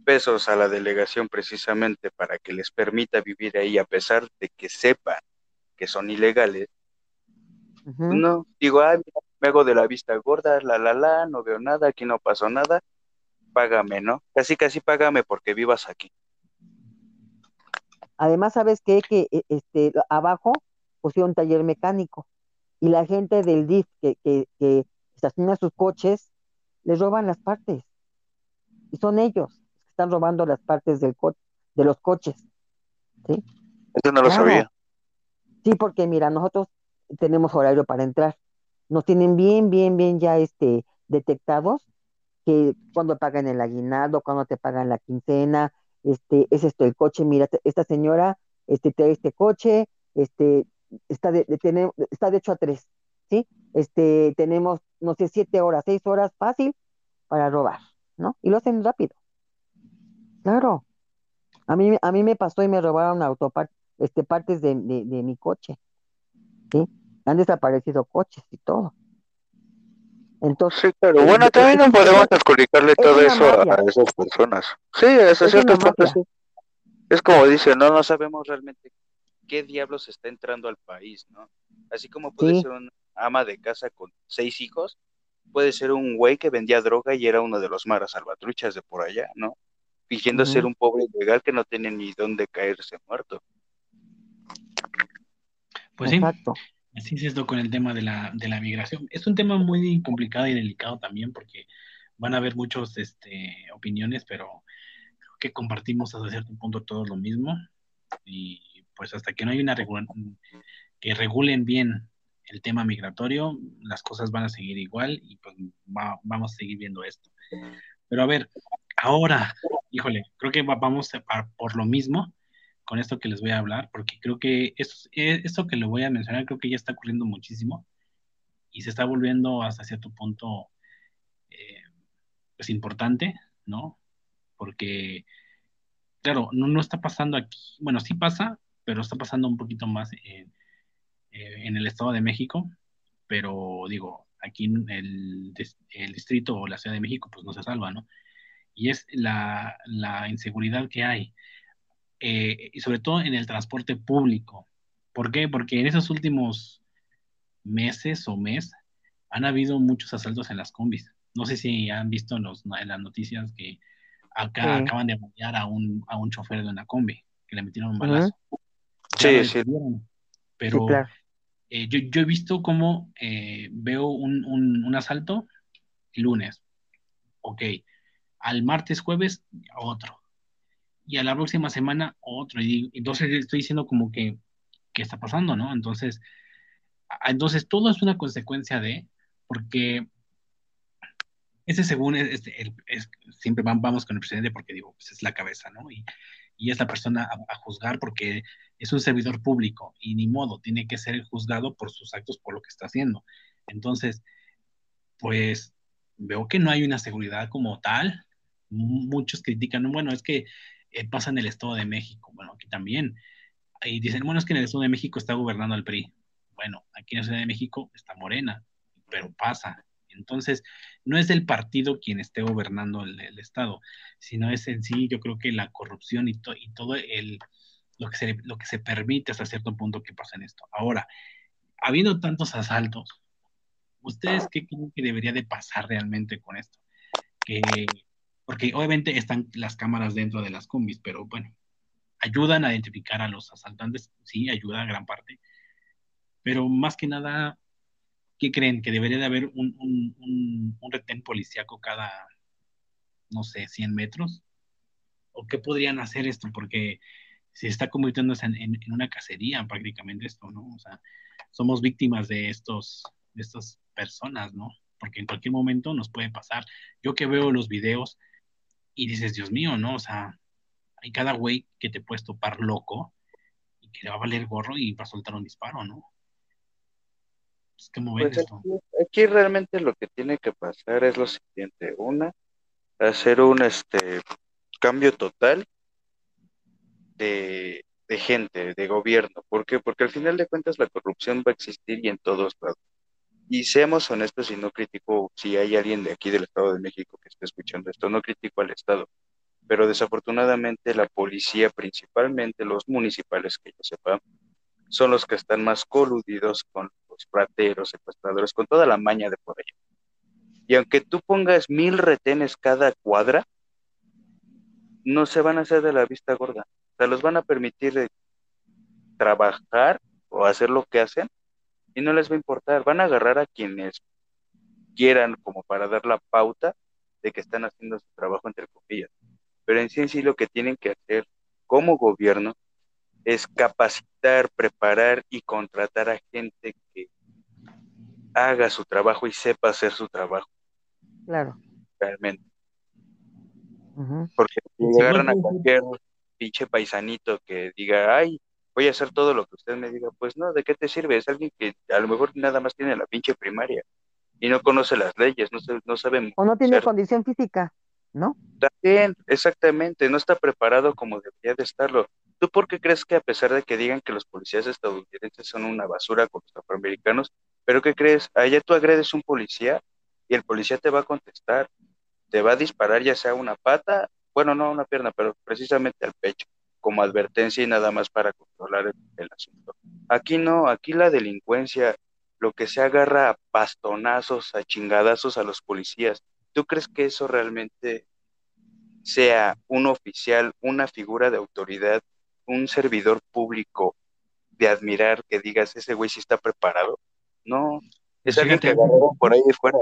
pesos 0.03 0.49
a 0.49 0.55
la 0.55 0.67
delegación 0.67 1.29
precisamente 1.29 2.09
para 2.09 2.39
que 2.39 2.51
les 2.51 2.71
permita 2.71 3.21
vivir 3.21 3.57
ahí 3.57 3.77
a 3.77 3.85
pesar 3.85 4.27
de 4.39 4.49
que 4.49 4.67
sepan 4.67 5.19
que 5.77 5.87
son 5.87 6.09
ilegales. 6.09 6.67
No, 7.95 8.45
digo, 8.59 8.81
ay, 8.81 8.99
me 9.39 9.47
hago 9.47 9.63
de 9.63 9.75
la 9.75 9.87
vista 9.87 10.15
gorda, 10.17 10.59
la 10.61 10.77
la 10.77 10.93
la, 10.93 11.25
no 11.27 11.43
veo 11.43 11.59
nada, 11.59 11.87
aquí 11.87 12.05
no 12.05 12.19
pasó 12.19 12.49
nada, 12.49 12.81
págame, 13.49 14.01
¿no? 14.01 14.23
Casi 14.33 14.55
casi 14.55 14.79
págame 14.79 15.23
porque 15.23 15.53
vivas 15.53 15.89
aquí. 15.89 16.11
Además, 18.17 18.53
¿sabes 18.53 18.81
qué? 18.81 19.01
Que 19.01 19.27
e, 19.31 19.43
este, 19.49 19.93
abajo 20.09 20.53
pusieron 21.01 21.31
un 21.31 21.35
taller 21.35 21.63
mecánico 21.63 22.27
y 22.79 22.89
la 22.89 23.05
gente 23.05 23.43
del 23.43 23.67
DIF 23.67 23.87
que, 24.01 24.15
que, 24.23 24.47
que 24.59 24.85
estaciona 25.15 25.55
sus 25.55 25.71
coches, 25.75 26.31
les 26.83 26.99
roban 26.99 27.27
las 27.27 27.37
partes. 27.37 27.83
Y 28.91 28.97
son 28.97 29.19
ellos 29.19 29.49
que 29.49 29.89
están 29.91 30.11
robando 30.11 30.45
las 30.45 30.59
partes 30.59 30.99
del 30.99 31.15
co 31.15 31.35
de 31.75 31.83
los 31.83 31.99
coches. 31.99 32.35
¿sí? 33.27 33.43
Eso 33.93 34.11
no 34.11 34.21
lo 34.21 34.31
sabía. 34.31 34.71
Sí, 35.63 35.75
porque 35.75 36.07
mira, 36.07 36.29
nosotros 36.29 36.67
tenemos 37.19 37.53
horario 37.53 37.83
para 37.83 38.03
entrar. 38.03 38.37
Nos 38.87 39.05
tienen 39.05 39.35
bien, 39.35 39.69
bien, 39.69 39.97
bien 39.97 40.19
ya 40.19 40.37
este, 40.37 40.85
detectados 41.07 41.85
que 42.49 42.75
cuando 42.95 43.15
pagan 43.19 43.45
el 43.45 43.61
aguinaldo, 43.61 44.21
cuando 44.21 44.43
te 44.45 44.57
pagan 44.57 44.89
la 44.89 44.97
quincena, 44.97 45.71
este, 46.03 46.47
es 46.49 46.63
esto 46.63 46.83
el 46.83 46.95
coche, 46.95 47.23
mira, 47.23 47.47
esta 47.63 47.83
señora 47.83 48.39
este, 48.65 48.91
trae 48.91 49.11
este 49.11 49.31
coche, 49.31 49.87
este, 50.15 50.65
está 51.09 51.31
de, 51.31 51.45
está 52.09 52.31
de 52.31 52.37
hecho 52.37 52.51
a 52.51 52.55
tres, 52.55 52.87
¿sí? 53.29 53.47
Este, 53.73 54.33
tenemos, 54.35 54.79
no 54.99 55.13
sé, 55.13 55.27
siete 55.27 55.61
horas, 55.61 55.83
seis 55.85 56.01
horas 56.05 56.31
fácil 56.39 56.73
para 57.27 57.51
robar, 57.51 57.81
¿no? 58.17 58.35
Y 58.41 58.49
lo 58.49 58.57
hacen 58.57 58.83
rápido. 58.83 59.15
Claro. 60.41 60.85
A 61.67 61.75
mí, 61.75 61.95
a 62.01 62.11
mí 62.11 62.23
me 62.23 62.35
pasó 62.35 62.63
y 62.63 62.67
me 62.67 62.81
robaron 62.81 63.21
autopart, 63.21 63.69
este, 63.99 64.23
partes 64.23 64.59
de, 64.61 64.73
de, 64.73 65.23
mi 65.23 65.37
coche, 65.37 65.77
¿sí? 66.71 66.87
Han 67.25 67.37
desaparecido 67.37 68.05
coches 68.05 68.43
y 68.49 68.57
todo. 68.57 68.95
Entonces, 70.41 70.79
sí, 70.81 70.91
claro. 70.99 71.23
Bueno, 71.23 71.49
también 71.49 71.77
no 71.79 71.91
podemos 71.91 72.25
adjudicarle 72.29 72.95
todo 72.95 73.21
eso 73.21 73.43
a, 73.45 73.75
esas 73.87 74.13
personas. 74.13 74.65
Sí, 74.93 75.05
es, 75.05 75.41
es 75.41 75.51
cierto 75.51 75.77
Es 77.09 77.21
como 77.21 77.45
dice, 77.45 77.75
no, 77.75 77.89
no 77.89 78.03
sabemos 78.03 78.47
realmente 78.47 78.91
qué 79.47 79.63
diablos 79.63 80.07
está 80.07 80.29
entrando 80.29 80.69
al 80.69 80.77
país, 80.77 81.25
¿no? 81.29 81.49
Así 81.91 82.07
como 82.07 82.33
puede 82.33 82.61
ser 82.61 82.71
una 82.71 82.89
ama 83.15 83.43
de 83.43 83.57
casa 83.57 83.89
con 83.89 84.13
seis 84.27 84.61
hijos, 84.61 84.97
puede 85.51 85.73
ser 85.73 85.91
un 85.91 86.15
güey 86.15 86.37
que 86.37 86.49
vendía 86.49 86.81
droga 86.81 87.15
y 87.15 87.27
era 87.27 87.41
uno 87.41 87.59
de 87.59 87.67
los 87.67 87.85
maras 87.85 88.11
salvatruchas 88.11 88.75
de 88.75 88.81
por 88.81 89.01
allá, 89.01 89.29
¿no? 89.35 89.57
Fingiendo 90.07 90.45
ser 90.45 90.65
un 90.65 90.73
pobre 90.73 91.05
ilegal 91.13 91.41
que 91.41 91.51
no 91.51 91.63
tiene 91.65 91.91
ni 91.91 92.13
dónde 92.13 92.47
caerse 92.47 92.97
muerto. 93.07 93.43
Pues 95.95 96.11
sí, 96.11 96.21
así 96.99 97.15
es 97.15 97.23
esto 97.23 97.47
con 97.47 97.59
el 97.59 97.69
tema 97.69 97.93
de 97.93 98.01
la, 98.01 98.31
de 98.33 98.47
la 98.47 98.61
migración. 98.61 99.07
Es 99.09 99.25
un 99.25 99.35
tema 99.35 99.57
muy 99.57 100.01
complicado 100.01 100.47
y 100.47 100.53
delicado 100.53 100.99
también 100.99 101.33
porque 101.33 101.65
van 102.17 102.33
a 102.33 102.37
haber 102.37 102.55
muchas 102.55 102.97
este, 102.97 103.55
opiniones, 103.73 104.25
pero 104.25 104.63
creo 105.19 105.33
que 105.39 105.53
compartimos 105.53 106.13
hasta 106.13 106.29
cierto 106.29 106.53
punto 106.55 106.83
todos 106.83 107.09
lo 107.09 107.15
mismo 107.15 107.57
y 108.25 108.61
pues 108.95 109.13
hasta 109.13 109.33
que 109.33 109.45
no 109.45 109.51
hay 109.51 109.61
una 109.61 109.75
que 110.99 111.13
regulen 111.13 111.63
bien 111.63 112.07
el 112.45 112.61
tema 112.61 112.83
migratorio, 112.83 113.57
las 113.81 114.01
cosas 114.01 114.31
van 114.31 114.43
a 114.43 114.49
seguir 114.49 114.77
igual 114.77 115.19
y 115.23 115.37
pues 115.37 115.55
vamos 115.85 116.53
a 116.53 116.55
seguir 116.55 116.77
viendo 116.77 117.03
esto. 117.03 117.29
Pero 118.09 118.23
a 118.23 118.25
ver, 118.25 118.49
ahora, 118.97 119.55
híjole, 119.91 120.23
creo 120.37 120.51
que 120.51 120.63
vamos 120.63 121.11
a, 121.13 121.47
por 121.57 121.77
lo 121.77 121.85
mismo 121.85 122.33
con 122.89 122.97
esto 122.97 123.19
que 123.19 123.29
les 123.29 123.39
voy 123.39 123.51
a 123.51 123.59
hablar, 123.59 123.91
porque 123.93 124.17
creo 124.19 124.39
que 124.39 124.73
esto, 124.75 125.09
eh, 125.11 125.41
esto 125.43 125.67
que 125.67 125.75
le 125.75 125.85
voy 125.85 126.03
a 126.05 126.09
mencionar, 126.09 126.45
creo 126.45 126.57
que 126.57 126.71
ya 126.71 126.75
está 126.75 126.93
ocurriendo 126.93 127.23
muchísimo 127.23 127.85
y 128.71 128.81
se 128.81 128.89
está 128.89 129.05
volviendo 129.05 129.61
hasta 129.61 129.83
cierto 129.83 130.09
punto 130.09 130.69
eh, 131.51 131.83
pues 132.57 132.71
importante, 132.71 133.35
¿no? 133.67 133.99
Porque, 134.57 135.27
claro, 136.23 136.49
no, 136.51 136.67
no 136.67 136.81
está 136.81 136.99
pasando 136.99 137.37
aquí, 137.37 137.59
bueno, 137.79 137.99
sí 137.99 138.15
pasa, 138.15 138.59
pero 138.85 139.01
está 139.01 139.15
pasando 139.15 139.47
un 139.47 139.57
poquito 139.57 139.85
más 139.85 140.11
en, 140.23 140.51
eh, 141.29 141.67
en 141.67 141.77
el 141.77 141.85
Estado 141.85 142.11
de 142.11 142.21
México, 142.21 142.71
pero 143.27 143.83
digo, 143.87 144.25
aquí 144.41 144.65
en 144.65 144.89
el, 144.89 145.53
el, 145.91 146.13
distrito 146.13 146.57
o 146.57 146.65
la 146.65 146.79
Ciudad 146.79 146.95
de 146.95 147.01
México, 147.01 147.29
pues 147.31 147.45
no 147.45 147.53
se 147.53 147.61
salva, 147.61 147.91
¿no? 147.91 148.07
Y 148.73 148.89
es 148.89 149.05
la, 149.11 149.77
la 149.85 150.27
inseguridad 150.27 150.89
que 150.89 151.03
hay, 151.03 151.35
eh, 152.19 152.69
y 152.73 152.79
sobre 152.81 152.99
todo 152.99 153.21
en 153.21 153.33
el 153.33 153.45
transporte 153.45 153.95
público. 153.95 154.67
¿Por 155.13 155.31
qué? 155.31 155.47
Porque 155.47 155.79
en 155.79 155.87
esos 155.87 156.09
últimos 156.09 156.81
meses 157.63 158.27
o 158.27 158.37
mes 158.37 158.71
han 159.29 159.45
habido 159.45 159.79
muchos 159.79 160.13
asaltos 160.13 160.49
en 160.49 160.57
las 160.57 160.71
combis. 160.71 161.13
No 161.35 161.45
sé 161.45 161.57
si 161.57 161.89
han 161.89 162.09
visto 162.09 162.37
en, 162.37 162.43
los, 162.43 162.63
en 162.79 162.87
las 162.87 162.99
noticias 162.99 163.51
que 163.55 163.79
acá 164.35 164.77
acaban 164.77 165.07
de 165.07 165.15
balear 165.15 165.55
a 165.55 165.65
un, 165.65 166.03
a 166.07 166.17
un 166.17 166.29
chofer 166.31 166.63
de 166.63 166.69
una 166.69 166.85
combi, 166.85 167.23
que 167.47 167.55
le 167.55 167.63
metieron 167.63 167.91
un 167.91 167.99
balazo. 167.99 168.35
Sí, 169.17 169.43
sí. 169.45 169.61
Pero 170.57 170.87
eh, 171.69 171.87
yo, 171.87 172.21
he 172.21 172.25
visto 172.25 172.61
cómo 172.61 173.11
eh, 173.19 173.69
veo 173.71 174.07
un, 174.07 174.45
un, 174.45 174.95
asalto 174.95 175.47
el 176.13 176.23
lunes. 176.23 176.61
Ok. 177.41 177.61
Al 178.39 178.63
martes, 178.63 179.01
jueves, 179.01 179.43
otro. 179.77 180.19
Y 181.09 181.17
a 181.17 181.23
la 181.23 181.33
próxima 181.33 181.71
semana, 181.71 182.15
otro. 182.19 182.61
Y 182.61 182.91
entonces 182.93 183.31
estoy 183.31 183.59
diciendo 183.59 183.87
como 183.87 184.11
que, 184.11 184.37
¿qué 184.93 185.01
está 185.01 185.19
pasando, 185.19 185.55
no? 185.55 185.73
Entonces, 185.73 186.21
entonces 187.25 187.67
todo 187.67 187.89
es 187.89 188.03
una 188.03 188.15
consecuencia 188.15 188.79
de, 188.79 189.07
porque 189.47 190.07
ese 191.65 191.83
según 191.83 192.15
siempre 193.39 193.63
vamos 193.65 194.05
con 194.05 194.17
el 194.17 194.19
presidente 194.19 194.51
porque 194.51 194.73
digo, 194.73 194.93
pues 194.93 195.11
es 195.11 195.23
la 195.23 195.33
cabeza, 195.33 195.71
¿no? 195.71 195.89
Y, 195.89 196.05
y 196.59 196.69
es 196.69 196.77
la 196.77 196.85
persona 196.85 197.27
a, 197.47 197.55
juzgar 197.55 197.97
porque 197.97 198.43
es 198.77 198.93
un 198.93 198.99
servidor 198.99 199.41
público 199.41 199.95
y 199.99 200.13
ni 200.13 200.27
modo, 200.27 200.59
tiene 200.59 200.87
que 200.87 200.97
ser 200.99 201.23
juzgado 201.23 201.73
por 201.73 201.89
sus 201.89 202.13
actos, 202.13 202.37
por 202.37 202.53
lo 202.53 202.61
que 202.61 202.67
está 202.67 202.85
haciendo. 202.85 203.23
Entonces, 203.65 204.21
pues 205.17 205.73
veo 206.17 206.47
que 206.47 206.59
no 206.59 206.69
hay 206.69 206.83
una 206.83 206.99
seguridad 206.99 207.49
como 207.49 207.79
tal. 207.79 208.25
Muchos 208.69 209.41
critican, 209.41 209.89
bueno, 209.91 210.11
es 210.11 210.21
que 210.21 210.45
eh, 210.91 211.07
pasa 211.07 211.29
en 211.29 211.37
el 211.37 211.45
Estado 211.45 211.75
de 211.75 211.85
México, 211.85 212.31
bueno, 212.33 212.53
aquí 212.53 212.67
también. 212.67 213.15
Y 213.83 213.99
dicen, 213.99 214.23
bueno, 214.23 214.39
es 214.39 214.45
que 214.45 214.53
en 214.53 214.57
el 214.57 214.65
Estado 214.65 214.83
de 214.83 214.89
México 214.89 215.19
está 215.19 215.33
gobernando 215.33 215.75
el 215.75 215.83
PRI. 215.83 216.11
Bueno, 216.55 216.85
aquí 216.93 217.15
en 217.15 217.19
el 217.19 217.23
Estado 217.23 217.39
de 217.39 217.45
México 217.45 217.91
está 217.93 218.15
Morena, 218.15 218.63
pero 219.09 219.31
pasa. 219.33 219.85
Entonces, 220.09 220.63
no 221.05 221.17
es 221.17 221.29
el 221.29 221.45
partido 221.45 221.99
quien 221.99 222.19
esté 222.19 222.41
gobernando 222.41 223.03
el, 223.03 223.39
Estado, 223.39 223.79
sino 224.19 224.49
es 224.51 224.67
en 224.67 224.83
sí, 224.83 225.07
yo 225.07 225.19
creo 225.19 225.37
que 225.37 225.51
la 225.51 225.69
corrupción 225.71 226.27
y, 226.27 226.31
y 226.31 226.69
todo 226.73 226.95
el, 226.95 227.39
lo, 227.99 228.09
que 228.09 228.17
se, 228.17 228.37
lo 228.43 228.57
que 228.57 228.65
se 228.65 228.79
permite 228.79 229.31
hasta 229.31 229.45
cierto 229.45 229.77
punto 229.77 230.03
que 230.03 230.13
pasa 230.13 230.35
en 230.35 230.43
esto. 230.43 230.65
Ahora, 230.71 231.07
habiendo 231.81 232.19
tantos 232.19 232.55
asaltos, 232.55 233.21
¿ustedes 234.01 234.47
qué 234.51 234.65
creen 234.65 234.91
que 234.95 235.03
debería 235.03 235.33
de 235.33 235.43
pasar 235.43 235.87
realmente 235.87 236.39
con 236.39 236.57
esto? 236.57 236.79
Que, 237.45 237.61
porque 238.49 238.71
obviamente 238.73 239.15
están 239.15 239.47
las 239.53 239.75
cámaras 239.75 240.15
dentro 240.15 240.41
de 240.41 240.49
las 240.49 240.65
combis, 240.65 240.97
pero 240.97 241.23
bueno, 241.27 241.55
ayudan 242.17 242.65
a 242.65 242.71
identificar 242.71 243.21
a 243.21 243.27
los 243.27 243.53
asaltantes, 243.53 244.11
sí, 244.23 244.49
ayuda 244.49 244.81
a 244.81 244.85
gran 244.85 245.05
parte, 245.05 245.39
pero 246.41 246.67
más 246.67 246.97
que 246.97 247.05
nada 247.05 247.59
¿qué 248.39 248.51
creen? 248.51 248.81
¿Que 248.81 248.89
debería 248.89 249.19
de 249.19 249.25
haber 249.25 249.45
un, 249.53 249.75
un, 249.77 250.75
un, 250.81 250.91
retén 250.91 251.21
policíaco 251.21 251.79
cada, 251.79 252.11
no 253.29 253.43
sé, 253.43 253.67
100 253.67 253.93
metros? 253.93 254.41
¿O 255.31 255.45
qué 255.45 255.59
podrían 255.59 255.99
hacer 255.99 256.25
esto? 256.25 256.47
Porque 256.51 256.99
se 257.53 257.67
está 257.67 257.91
convirtiendo 257.91 258.33
en, 258.41 258.55
en, 258.55 258.79
una 258.91 259.11
cacería 259.11 259.63
prácticamente 259.67 260.25
esto, 260.25 260.49
¿no? 260.49 260.73
O 260.73 260.79
sea, 260.79 260.99
somos 261.51 261.81
víctimas 261.81 262.27
de 262.27 262.49
estos, 262.49 263.03
de 263.35 263.43
estas 263.43 263.79
personas, 263.93 264.55
¿no? 264.55 264.71
Porque 264.99 265.19
en 265.19 265.27
cualquier 265.27 265.51
momento 265.51 265.93
nos 265.93 266.09
puede 266.09 266.31
pasar. 266.31 266.65
Yo 267.03 267.13
que 267.13 267.27
veo 267.27 267.51
los 267.51 267.67
videos 267.67 268.17
y 268.99 269.07
dices, 269.07 269.33
Dios 269.33 269.51
mío, 269.51 269.77
¿no? 269.77 269.95
O 269.95 269.99
sea, 269.99 270.37
hay 271.01 271.11
cada 271.11 271.31
güey 271.31 271.65
que 271.79 271.89
te 271.89 272.01
puedes 272.01 272.25
topar 272.25 272.59
loco 272.59 273.13
y 273.79 273.89
que 273.89 273.99
le 274.03 274.09
va 274.09 274.17
a 274.17 274.19
valer 274.19 274.45
gorro 274.45 274.77
y 274.77 274.93
va 274.93 275.03
a 275.03 275.07
soltar 275.07 275.35
un 275.35 275.43
disparo, 275.43 275.85
¿no? 275.85 276.03
Pues, 277.75 277.89
¿Cómo 277.93 278.15
ven 278.15 278.27
pues 278.27 278.39
esto? 278.39 278.61
Aquí, 279.01 279.25
realmente 279.25 279.79
lo 279.79 279.93
que 279.95 280.07
tiene 280.07 280.37
que 280.37 280.51
pasar 280.51 281.05
es 281.05 281.15
lo 281.15 281.27
siguiente. 281.27 281.93
Una, 281.97 282.33
hacer 282.99 283.39
un 283.39 283.61
este 283.61 284.19
cambio 284.81 285.13
total 285.13 285.65
de, 287.15 287.85
de 288.09 288.17
gente, 288.17 288.73
de 288.73 288.87
gobierno. 288.87 289.45
¿Por 289.47 289.65
qué? 289.65 289.79
Porque 289.79 290.03
al 290.03 290.09
final 290.09 290.35
de 290.35 290.47
cuentas 290.47 290.77
la 290.77 290.87
corrupción 290.87 291.39
va 291.39 291.51
a 291.51 291.53
existir 291.53 292.03
y 292.03 292.09
en 292.09 292.17
todos 292.17 292.53
lados. 292.59 292.77
Y 293.51 293.63
seamos 293.63 294.09
honestos 294.11 294.51
y 294.51 294.55
no 294.55 294.69
critico 294.69 295.31
si 295.35 295.57
hay 295.57 295.75
alguien 295.75 296.03
de 296.03 296.11
aquí 296.11 296.29
del 296.29 296.43
Estado 296.43 296.71
de 296.71 296.79
México 296.79 297.17
que 297.17 297.29
esté 297.29 297.45
escuchando 297.45 297.89
esto, 297.89 298.07
no 298.07 298.21
critico 298.21 298.61
al 298.61 298.69
Estado, 298.69 299.09
pero 299.67 299.87
desafortunadamente 299.87 300.93
la 300.93 301.07
policía, 301.07 301.71
principalmente 301.71 302.63
los 302.63 302.87
municipales 302.87 303.57
que 303.57 303.71
yo 303.71 303.79
sepa, 303.81 304.19
son 304.89 305.09
los 305.09 305.25
que 305.25 305.33
están 305.33 305.63
más 305.63 305.83
coludidos 305.83 306.63
con 306.71 306.89
los 307.09 307.27
rateros, 307.31 307.89
secuestradores, 307.89 308.53
con 308.53 308.67
toda 308.67 308.85
la 308.85 308.97
maña 308.97 309.31
de 309.31 309.37
por 309.37 309.55
allá. 309.59 309.75
Y 310.67 310.75
aunque 310.75 311.01
tú 311.01 311.19
pongas 311.25 311.71
mil 311.71 311.97
retenes 311.97 312.55
cada 312.55 312.93
cuadra, 313.01 313.43
no 315.03 315.25
se 315.25 315.41
van 315.41 315.57
a 315.57 315.61
hacer 315.61 315.81
de 315.81 315.93
la 315.93 316.05
vista 316.05 316.35
gorda. 316.35 316.67
O 316.67 316.95
sea, 316.97 317.07
los 317.07 317.23
van 317.23 317.37
a 317.37 317.41
permitir 317.41 318.09
trabajar 319.17 319.99
o 320.29 320.45
hacer 320.45 320.69
lo 320.69 320.83
que 320.83 320.99
hacen 320.99 321.27
y 321.99 322.01
no 322.01 322.13
les 322.13 322.29
va 322.29 322.35
a 322.35 322.37
importar. 322.37 322.83
Van 322.83 323.01
a 323.01 323.05
agarrar 323.05 323.37
a 323.39 323.45
quienes 323.45 324.01
quieran 324.95 325.35
como 325.43 325.63
para 325.63 325.87
dar 325.87 326.05
la 326.05 326.17
pauta 326.29 326.73
de 327.21 327.31
que 327.31 327.41
están 327.41 327.65
haciendo 327.65 327.99
su 327.99 328.07
trabajo 328.15 328.47
entre 328.47 328.67
comillas. 328.67 329.09
Pero 329.65 329.81
en 329.81 329.89
sí 329.89 330.01
en 330.01 330.09
sí 330.09 330.21
lo 330.21 330.33
que 330.35 330.47
tienen 330.47 330.77
que 330.77 330.91
hacer 330.91 331.25
como 331.67 331.97
gobierno 331.97 332.53
es 333.25 333.47
capacitar, 333.47 334.49
preparar 334.55 335.23
y 335.29 335.41
contratar 335.41 336.09
a 336.09 336.19
gente 336.31 336.73
que 336.93 337.07
haga 338.33 338.69
su 338.69 338.85
trabajo 338.85 339.27
y 339.27 339.33
sepa 339.33 339.69
hacer 339.69 339.91
su 339.91 340.07
trabajo. 340.07 340.49
Claro. 341.25 341.57
Realmente. 341.99 342.43
Porque 344.35 344.61
si 344.77 345.01
agarran 345.01 345.29
a 345.29 345.33
cualquier 345.33 345.81
pinche 346.37 346.65
paisanito 346.65 347.39
que 347.45 347.73
diga, 347.75 348.15
ay, 348.15 348.39
voy 348.75 348.87
a 348.87 348.91
hacer 348.91 349.11
todo 349.11 349.33
lo 349.33 349.45
que 349.45 349.55
usted 349.55 349.75
me 349.75 349.89
diga, 349.89 350.09
pues 350.17 350.37
no, 350.37 350.53
¿de 350.53 350.63
qué 350.63 350.75
te 350.75 350.87
sirve? 350.87 351.17
Es 351.17 351.27
alguien 351.27 351.51
que 351.57 351.75
a 351.89 351.99
lo 351.99 352.07
mejor 352.07 352.31
nada 352.35 352.59
más 352.59 352.75
tiene 352.75 352.95
la 352.95 353.05
pinche 353.05 353.33
primaria 353.35 353.83
y 354.39 354.49
no 354.49 354.61
conoce 354.61 354.95
las 354.97 355.13
leyes, 355.17 355.49
no, 355.51 355.59
no 355.85 355.97
sabe. 355.97 356.33
O 356.37 356.45
no 356.45 356.57
tiene 356.57 356.81
condición 356.81 357.23
física, 357.23 357.73
¿no? 358.13 358.37
También, 358.59 359.15
exactamente, 359.27 360.09
no 360.09 360.17
está 360.17 360.35
preparado 360.35 360.95
como 360.95 361.19
debería 361.19 361.55
de 361.55 361.63
estarlo. 361.63 362.07
¿Tú 362.39 362.47
por 362.49 362.67
qué 362.67 362.79
crees 362.79 363.03
que 363.03 363.15
a 363.15 363.21
pesar 363.21 363.53
de 363.53 363.63
que 363.63 363.75
digan 363.75 363.99
que 363.99 364.13
los 364.13 364.25
policías 364.25 364.65
estadounidenses 364.65 365.45
son 365.45 365.65
una 365.65 365.85
basura 365.85 366.27
con 366.27 366.41
los 366.45 366.55
afroamericanos, 366.55 367.33
pero 367.65 367.81
qué 367.81 367.93
crees? 367.93 368.29
Allá 368.33 368.61
tú 368.61 368.73
agredes 368.73 369.13
un 369.13 369.21
policía 369.21 369.81
y 370.29 370.35
el 370.35 370.43
policía 370.43 370.77
te 370.77 370.89
va 370.89 370.99
a 370.99 371.03
contestar, 371.03 371.67
te 372.29 372.41
va 372.41 372.53
a 372.53 372.55
disparar 372.55 373.03
ya 373.03 373.15
sea 373.15 373.33
una 373.33 373.55
pata, 373.55 374.09
bueno, 374.33 374.55
no 374.55 374.71
una 374.71 374.85
pierna, 374.85 375.11
pero 375.11 375.35
precisamente 375.43 376.05
al 376.05 376.13
pecho, 376.17 376.45
como 376.79 377.01
advertencia 377.01 377.63
y 377.63 377.67
nada 377.67 377.91
más 377.91 378.09
para 378.09 378.33
controlar 378.33 378.87
el, 378.87 378.93
el 379.17 379.29
asunto. 379.31 379.75
Aquí 380.07 380.37
no, 380.37 380.67
aquí 380.67 380.93
la 380.93 381.09
delincuencia, 381.09 381.95
lo 382.39 382.51
que 382.53 382.67
se 382.67 382.81
agarra 382.81 383.31
a 383.31 383.35
bastonazos, 383.51 384.55
a 384.55 384.63
chingadazos 384.63 385.37
a 385.37 385.43
los 385.43 385.61
policías. 385.61 386.23
¿Tú 386.53 386.65
crees 386.65 386.87
que 386.87 387.05
eso 387.05 387.27
realmente 387.27 388.05
sea 389.03 389.57
un 389.67 389.87
oficial, 389.87 390.53
una 390.61 390.87
figura 390.87 391.31
de 391.31 391.37
autoridad 391.37 392.01
un 392.49 392.67
servidor 392.67 393.21
público 393.31 393.95
de 394.51 394.67
admirar 394.67 395.23
que 395.29 395.39
digas, 395.39 395.75
ese 395.75 395.93
güey 395.93 396.09
sí 396.09 396.19
está 396.19 396.37
preparado. 396.37 396.99
No, 397.45 397.79
es 398.23 398.37
alguien 398.37 398.59
que 398.59 398.69
agarró 398.69 399.15
por 399.17 399.33
ahí 399.33 399.41
de 399.45 399.53
fuera. 399.53 399.79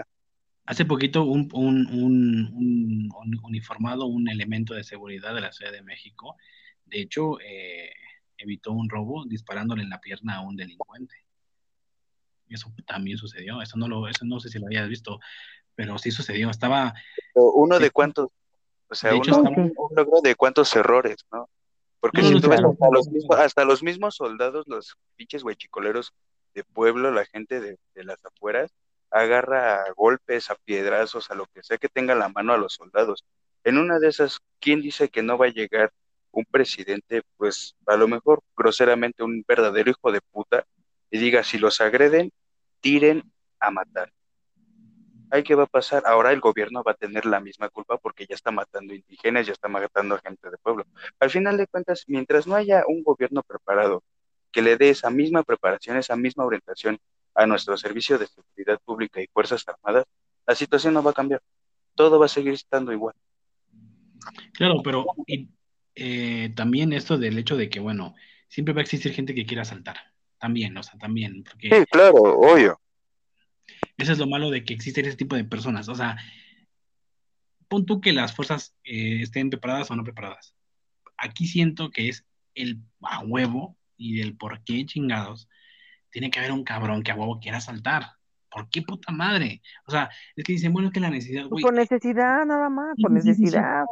Hace 0.65 0.85
poquito 0.85 1.23
un, 1.23 1.49
un, 1.53 1.87
un, 1.87 3.11
un, 3.15 3.39
uniformado, 3.43 4.05
un 4.05 4.29
elemento 4.29 4.73
de 4.73 4.83
seguridad 4.83 5.33
de 5.33 5.41
la 5.41 5.53
Ciudad 5.53 5.71
de 5.71 5.81
México, 5.81 6.35
de 6.87 7.01
hecho, 7.01 7.39
eh, 7.41 7.91
evitó 8.37 8.71
un 8.71 8.89
robo 8.89 9.25
disparándole 9.25 9.83
en 9.83 9.89
la 9.89 9.99
pierna 9.99 10.37
a 10.37 10.41
un 10.41 10.55
delincuente. 10.55 11.15
Eso 12.49 12.71
también 12.85 13.17
sucedió, 13.17 13.61
eso 13.61 13.77
no 13.77 13.87
lo, 13.87 14.07
eso 14.07 14.25
no 14.25 14.39
sé 14.39 14.49
si 14.49 14.59
lo 14.59 14.67
habías 14.67 14.87
visto, 14.87 15.19
pero 15.75 15.97
sí 15.97 16.11
sucedió. 16.11 16.49
Estaba. 16.49 16.93
uno 17.35 17.79
de 17.79 17.91
cuántos, 17.91 18.29
o 18.89 18.95
sea, 18.95 19.13
uno, 19.15 19.71
logro 19.95 20.21
de 20.21 20.35
cuántos 20.35 20.73
errores, 20.75 21.17
¿no? 21.31 21.49
Porque 21.99 22.21
si 22.21 22.39
tú 22.39 22.47
ves 22.47 22.61
hasta 22.63 22.89
los, 22.91 23.09
mismos, 23.09 23.39
hasta 23.39 23.65
los 23.65 23.83
mismos 23.83 24.15
soldados, 24.15 24.65
los 24.67 24.95
pinches 25.15 25.43
huechicoleros 25.43 26.13
de 26.53 26.63
pueblo, 26.63 27.11
la 27.11 27.25
gente 27.25 27.59
de, 27.59 27.77
las 27.95 28.23
afueras, 28.23 28.71
agarra 29.09 29.81
a 29.83 29.91
golpes, 29.93 30.49
a 30.49 30.55
piedrazos, 30.55 31.31
a 31.31 31.35
lo 31.35 31.47
que 31.47 31.63
sea 31.63 31.77
que 31.77 31.89
tenga 31.89 32.15
la 32.15 32.29
mano 32.29 32.53
a 32.53 32.57
los 32.57 32.73
soldados. 32.73 33.25
En 33.63 33.77
una 33.77 33.99
de 33.99 34.07
esas, 34.09 34.39
¿quién 34.59 34.81
dice 34.81 35.09
que 35.09 35.23
no 35.23 35.37
va 35.37 35.47
a 35.47 35.51
llegar 35.51 35.91
un 36.37 36.45
presidente, 36.45 37.23
pues 37.35 37.75
a 37.87 37.95
lo 37.95 38.07
mejor 38.07 38.41
groseramente 38.55 39.23
un 39.23 39.43
verdadero 39.47 39.89
hijo 39.89 40.11
de 40.11 40.21
puta, 40.21 40.65
y 41.09 41.17
diga, 41.17 41.43
si 41.43 41.57
los 41.57 41.81
agreden, 41.81 42.31
tiren 42.79 43.23
a 43.59 43.71
matar? 43.71 44.11
¿Ay, 45.31 45.43
qué 45.43 45.55
va 45.55 45.63
a 45.63 45.67
pasar? 45.67 46.03
Ahora 46.05 46.31
el 46.31 46.39
gobierno 46.39 46.83
va 46.83 46.91
a 46.91 46.95
tener 46.95 47.25
la 47.25 47.39
misma 47.39 47.69
culpa 47.69 47.97
porque 47.97 48.25
ya 48.27 48.35
está 48.35 48.51
matando 48.51 48.93
indígenas, 48.93 49.47
ya 49.47 49.53
está 49.53 49.67
matando 49.67 50.15
a 50.15 50.19
gente 50.19 50.49
de 50.49 50.57
pueblo. 50.57 50.85
Al 51.19 51.29
final 51.29 51.57
de 51.57 51.67
cuentas, 51.67 52.03
mientras 52.07 52.45
no 52.45 52.55
haya 52.55 52.83
un 52.87 53.03
gobierno 53.03 53.41
preparado 53.41 54.03
que 54.51 54.61
le 54.61 54.77
dé 54.77 54.89
esa 54.89 55.09
misma 55.09 55.43
preparación, 55.43 55.97
esa 55.97 56.15
misma 56.15 56.45
orientación 56.45 56.99
a 57.33 57.45
nuestro 57.47 57.75
servicio 57.77 58.17
de 58.17 58.27
seguridad 58.27 58.79
pública 58.85 59.21
y 59.21 59.27
Fuerzas 59.27 59.65
Armadas, 59.67 60.05
la 60.45 60.55
situación 60.55 60.93
no 60.93 61.03
va 61.03 61.11
a 61.11 61.15
cambiar. 61.15 61.41
Todo 61.95 62.19
va 62.19 62.27
a 62.27 62.29
seguir 62.29 62.53
estando 62.53 62.93
igual. 62.93 63.15
Claro, 64.53 64.81
pero 64.83 65.05
eh, 65.99 66.53
también 66.55 66.93
esto 66.93 67.17
del 67.17 67.37
hecho 67.39 67.57
de 67.57 67.69
que, 67.69 67.79
bueno, 67.79 68.15
siempre 68.47 68.73
va 68.73 68.81
a 68.81 68.83
existir 68.83 69.13
gente 69.13 69.33
que 69.33 69.45
quiera 69.45 69.65
saltar. 69.65 69.97
También, 70.37 70.77
o 70.77 70.83
sea, 70.83 70.97
también. 70.99 71.43
Porque... 71.43 71.69
Sí, 71.69 71.85
claro, 71.89 72.15
obvio. 72.15 72.79
Eso 73.97 74.11
es 74.11 74.19
lo 74.19 74.27
malo 74.27 74.51
de 74.51 74.63
que 74.63 74.75
existen 74.75 75.05
ese 75.05 75.17
tipo 75.17 75.35
de 75.35 75.43
personas. 75.43 75.89
O 75.89 75.95
sea, 75.95 76.17
pon 77.67 77.85
tú 77.85 77.99
que 77.99 78.13
las 78.13 78.35
fuerzas 78.35 78.75
eh, 78.83 79.21
estén 79.21 79.49
preparadas 79.49 79.89
o 79.89 79.95
no 79.95 80.03
preparadas. 80.03 80.53
Aquí 81.17 81.47
siento 81.47 81.89
que 81.89 82.09
es 82.09 82.25
el 82.53 82.79
a 83.01 83.21
huevo 83.21 83.75
y 83.97 84.17
del 84.17 84.37
por 84.37 84.63
qué 84.63 84.85
chingados 84.85 85.49
tiene 86.11 86.29
que 86.29 86.39
haber 86.39 86.51
un 86.51 86.63
cabrón 86.63 87.01
que 87.01 87.11
a 87.11 87.15
huevo 87.15 87.39
quiera 87.39 87.59
saltar. 87.59 88.16
¿Por 88.57 88.69
qué 88.69 88.81
puta 88.81 89.11
madre? 89.11 89.61
O 89.85 89.91
sea, 89.91 90.09
es 90.35 90.43
que 90.43 90.53
dicen, 90.53 90.73
bueno, 90.73 90.87
es 90.87 90.93
que 90.93 90.99
la 90.99 91.11
necesidad, 91.11 91.45
güey. 91.47 91.61
Por 91.61 91.73
necesidad, 91.75 92.43
nada 92.43 92.69
más, 92.69 92.95
por 92.99 93.11
necesidad. 93.11 93.85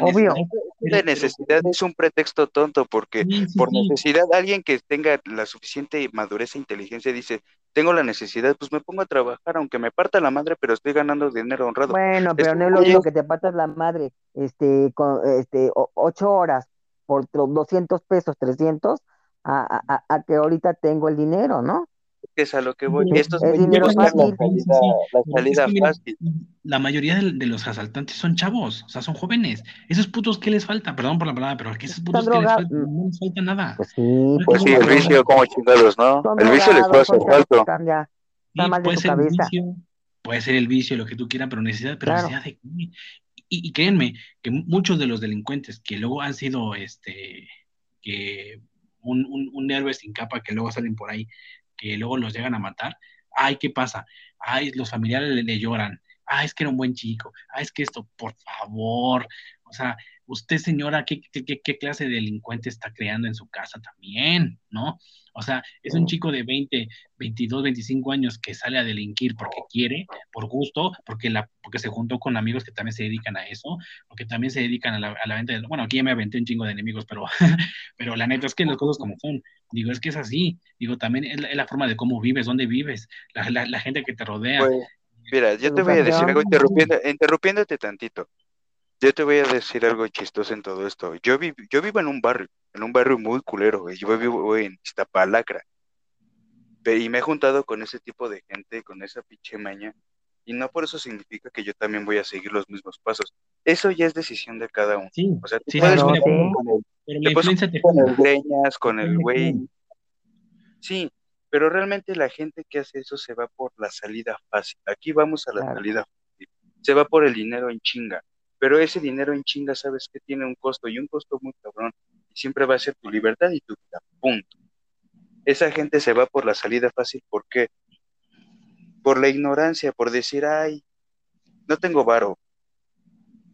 Obvio. 0.00 0.32
De 0.80 1.02
necesidad 1.02 1.60
es 1.70 1.82
un 1.82 1.92
pretexto 1.92 2.46
tonto, 2.46 2.86
porque 2.86 3.26
por 3.54 3.70
necesidad, 3.70 4.24
alguien 4.32 4.62
que 4.62 4.78
tenga 4.78 5.20
la 5.26 5.44
suficiente 5.44 6.08
madurez 6.14 6.54
e 6.54 6.58
inteligencia 6.58 7.12
dice, 7.12 7.42
tengo 7.74 7.92
la 7.92 8.02
necesidad, 8.02 8.56
pues 8.58 8.72
me 8.72 8.80
pongo 8.80 9.02
a 9.02 9.06
trabajar, 9.06 9.58
aunque 9.58 9.78
me 9.78 9.90
parta 9.90 10.20
la 10.20 10.30
madre, 10.30 10.56
pero 10.58 10.72
estoy 10.72 10.94
ganando 10.94 11.30
dinero 11.30 11.66
honrado. 11.66 11.92
Bueno, 11.92 12.34
pero 12.34 12.54
no 12.54 12.66
es 12.66 12.72
lo 12.72 12.80
mismo 12.80 13.02
que 13.02 13.12
te 13.12 13.24
partas 13.24 13.54
la 13.54 13.66
madre, 13.66 14.12
este, 14.32 14.90
con, 14.94 15.20
este, 15.38 15.70
ocho 15.74 16.30
horas 16.30 16.66
por 17.04 17.26
200 17.30 18.00
pesos, 18.04 18.36
300, 18.38 19.00
a, 19.44 19.82
a, 19.86 20.04
a 20.08 20.22
que 20.22 20.36
ahorita 20.36 20.72
tengo 20.74 21.10
el 21.10 21.16
dinero, 21.18 21.60
¿no? 21.60 21.88
Es 22.36 22.54
a 22.54 22.60
lo 22.60 22.74
que 22.74 22.86
voy. 22.86 23.06
Estos 23.14 23.42
es 23.42 23.58
dinero 23.58 23.86
la 23.86 24.10
salida, 25.34 25.66
fácil. 25.80 26.18
La 26.62 26.78
mayoría 26.78 27.16
de, 27.16 27.46
los 27.46 27.66
asaltantes 27.66 28.16
son 28.16 28.36
chavos, 28.36 28.84
o 28.84 28.88
sea, 28.88 29.02
son 29.02 29.14
jóvenes. 29.14 29.64
Esos 29.88 30.06
putos, 30.06 30.38
¿qué 30.38 30.50
les 30.50 30.64
falta? 30.64 30.94
Perdón 30.94 31.18
por 31.18 31.26
la 31.26 31.34
palabra, 31.34 31.56
pero 31.56 31.74
¿qué 31.78 31.86
esos 31.86 32.00
putos 32.00 32.28
qué 32.28 32.40
les 32.40 32.52
falta? 32.52 32.68
No 32.70 33.06
les 33.06 33.18
falta 33.18 33.42
nada. 33.42 33.74
Pues 33.76 33.90
sí, 33.90 34.36
pues 34.44 34.62
sí 34.62 34.72
el 34.72 34.86
vicio, 34.86 35.24
como 35.24 35.44
chingados, 35.46 35.98
¿no? 35.98 36.22
el 36.38 36.50
vicio 36.50 36.72
les 36.72 36.86
puede 36.88 37.02
hacer 37.02 37.18
falta. 37.20 38.08
puede 38.82 38.96
ser 38.96 39.12
el 39.12 39.28
vicio, 39.28 39.76
puede 40.22 40.40
ser 40.40 40.54
el 40.54 40.68
vicio, 40.68 40.96
lo 40.96 41.06
que 41.06 41.16
tú 41.16 41.28
quieras, 41.28 41.48
pero 41.50 41.62
necesidad, 41.62 41.98
pero 41.98 42.14
necesidad 42.14 42.44
de 42.44 42.58
y, 43.52 43.68
y 43.68 43.72
créanme 43.72 44.14
que 44.40 44.50
muchos 44.50 44.98
de 44.98 45.06
los 45.06 45.20
delincuentes 45.20 45.78
que 45.80 45.98
luego 45.98 46.22
han 46.22 46.32
sido 46.32 46.74
este 46.74 47.48
que 48.00 48.62
un, 49.02 49.26
un, 49.26 49.50
un 49.52 49.70
héroe 49.70 49.92
sin 49.92 50.14
capa 50.14 50.40
que 50.40 50.54
luego 50.54 50.72
salen 50.72 50.94
por 50.94 51.10
ahí 51.10 51.28
que 51.76 51.96
luego 51.96 52.16
los 52.16 52.32
llegan 52.32 52.54
a 52.54 52.58
matar, 52.58 52.96
ay, 53.34 53.56
¿qué 53.56 53.70
pasa? 53.70 54.06
Ay, 54.38 54.72
los 54.72 54.90
familiares 54.90 55.30
le, 55.30 55.58
lloran, 55.58 56.00
ay, 56.26 56.46
es 56.46 56.54
que 56.54 56.64
era 56.64 56.70
un 56.70 56.76
buen 56.76 56.94
chico, 56.94 57.32
ay, 57.54 57.62
es 57.64 57.72
que 57.72 57.82
esto, 57.82 58.08
por 58.16 58.34
favor, 58.36 59.26
o 59.64 59.72
sea, 59.72 59.96
usted 60.26 60.58
señora, 60.58 61.04
¿qué, 61.04 61.20
qué, 61.20 61.60
qué 61.62 61.78
clase 61.78 62.04
de 62.04 62.14
delincuente 62.14 62.68
está 62.68 62.92
creando 62.92 63.28
en 63.28 63.34
su 63.34 63.48
casa 63.48 63.80
también? 63.80 64.60
¿No? 64.70 64.98
O 65.34 65.42
sea, 65.42 65.62
es 65.82 65.94
un 65.94 66.06
chico 66.06 66.30
de 66.30 66.42
20, 66.42 66.88
22, 67.16 67.62
25 67.62 68.12
años 68.12 68.38
que 68.38 68.54
sale 68.54 68.78
a 68.78 68.84
delinquir 68.84 69.34
porque 69.34 69.62
quiere, 69.70 70.06
por 70.30 70.46
gusto, 70.46 70.92
porque, 71.06 71.30
la, 71.30 71.48
porque 71.62 71.78
se 71.78 71.88
juntó 71.88 72.18
con 72.18 72.36
amigos 72.36 72.64
que 72.64 72.72
también 72.72 72.92
se 72.92 73.04
dedican 73.04 73.36
a 73.36 73.46
eso, 73.46 73.78
porque 74.08 74.26
también 74.26 74.50
se 74.50 74.60
dedican 74.60 74.94
a 74.94 74.98
la, 74.98 75.12
a 75.12 75.28
la 75.28 75.36
venta 75.36 75.54
de... 75.54 75.66
Bueno, 75.66 75.84
aquí 75.84 75.96
ya 75.96 76.02
me 76.02 76.10
aventé 76.10 76.38
un 76.38 76.44
chingo 76.44 76.64
de 76.64 76.72
enemigos, 76.72 77.06
pero, 77.06 77.24
pero 77.96 78.16
la 78.16 78.26
neta 78.26 78.46
es 78.46 78.54
que 78.54 78.66
las 78.66 78.76
cosas 78.76 78.98
como 78.98 79.16
son. 79.18 79.42
Digo, 79.72 79.90
es 79.90 80.00
que 80.00 80.10
es 80.10 80.16
así. 80.16 80.58
Digo, 80.78 80.96
también 80.98 81.24
es 81.24 81.56
la, 81.56 81.66
forma 81.66 81.88
de 81.88 81.96
cómo 81.96 82.20
vives, 82.20 82.46
dónde 82.46 82.66
vives, 82.66 83.08
la, 83.34 83.48
la, 83.50 83.66
la 83.66 83.80
gente 83.80 84.04
que 84.04 84.14
te 84.14 84.24
rodea. 84.24 84.60
Pues, 84.60 84.86
mira, 85.32 85.54
yo 85.54 85.72
te 85.74 85.82
voy 85.82 85.94
a 85.94 86.02
decir 86.04 86.24
algo 86.24 86.42
interrumpiendo, 86.42 86.96
interrumpiéndote 87.04 87.78
tantito. 87.78 88.28
Yo 89.00 89.12
te 89.12 89.24
voy 89.24 89.38
a 89.38 89.44
decir 89.44 89.84
algo 89.84 90.06
chistoso 90.06 90.54
en 90.54 90.62
todo 90.62 90.86
esto. 90.86 91.16
Yo, 91.22 91.36
vi, 91.38 91.52
yo 91.70 91.82
vivo 91.82 91.98
en 91.98 92.06
un 92.06 92.20
barrio, 92.20 92.46
en 92.72 92.84
un 92.84 92.92
barrio 92.92 93.18
muy 93.18 93.40
culero, 93.40 93.90
Yo 93.90 94.16
vivo 94.16 94.56
en 94.56 94.78
Iztapalacra. 94.84 95.62
Y 96.84 97.08
me 97.08 97.18
he 97.18 97.22
juntado 97.22 97.64
con 97.64 97.82
ese 97.82 97.98
tipo 97.98 98.28
de 98.28 98.42
gente, 98.48 98.82
con 98.82 99.02
esa 99.02 99.22
pinche 99.22 99.58
maña. 99.58 99.92
Y 100.44 100.52
no 100.52 100.68
por 100.68 100.84
eso 100.84 100.98
significa 100.98 101.50
que 101.50 101.64
yo 101.64 101.74
también 101.74 102.04
voy 102.04 102.18
a 102.18 102.24
seguir 102.24 102.52
los 102.52 102.68
mismos 102.68 102.98
pasos. 102.98 103.34
Eso 103.64 103.90
ya 103.90 104.06
es 104.06 104.14
decisión 104.14 104.58
de 104.58 104.68
cada 104.68 104.98
uno. 104.98 105.08
Sí, 105.12 105.30
o 105.42 105.46
sea, 105.46 105.60
sí, 105.66 105.78
puedes 105.78 106.02
con 106.02 106.16
el, 106.16 106.22
con 107.82 107.98
el 107.98 108.16
greñas, 108.16 108.78
con 108.78 109.00
el 109.00 109.18
güey. 109.18 109.68
Sí, 110.80 111.10
pero 111.48 111.70
realmente 111.70 112.16
la 112.16 112.28
gente 112.28 112.64
que 112.68 112.80
hace 112.80 113.00
eso 113.00 113.16
se 113.16 113.34
va 113.34 113.46
por 113.48 113.72
la 113.76 113.90
salida 113.90 114.36
fácil. 114.48 114.80
Aquí 114.86 115.12
vamos 115.12 115.46
a 115.46 115.54
la 115.54 115.74
salida 115.74 116.04
fácil. 116.04 116.48
Se 116.80 116.94
va 116.94 117.04
por 117.04 117.24
el 117.24 117.34
dinero 117.34 117.70
en 117.70 117.78
chinga 117.80 118.22
pero 118.62 118.78
ese 118.78 119.00
dinero 119.00 119.34
en 119.34 119.42
chinga 119.42 119.74
sabes 119.74 120.08
que 120.08 120.20
tiene 120.20 120.46
un 120.46 120.54
costo 120.54 120.86
y 120.86 120.96
un 120.96 121.08
costo 121.08 121.36
muy 121.42 121.52
cabrón 121.60 121.90
y 122.30 122.36
siempre 122.36 122.64
va 122.64 122.76
a 122.76 122.78
ser 122.78 122.94
tu 122.94 123.10
libertad 123.10 123.50
y 123.50 123.60
tu 123.60 123.74
vida, 123.74 123.98
punto. 124.20 124.56
Esa 125.44 125.72
gente 125.72 125.98
se 125.98 126.12
va 126.12 126.26
por 126.26 126.46
la 126.46 126.54
salida 126.54 126.88
fácil, 126.94 127.24
¿por 127.28 127.44
qué? 127.50 127.70
Por 129.02 129.20
la 129.20 129.28
ignorancia, 129.28 129.90
por 129.90 130.12
decir, 130.12 130.44
ay, 130.44 130.84
no 131.66 131.76
tengo 131.76 132.04
varo, 132.04 132.38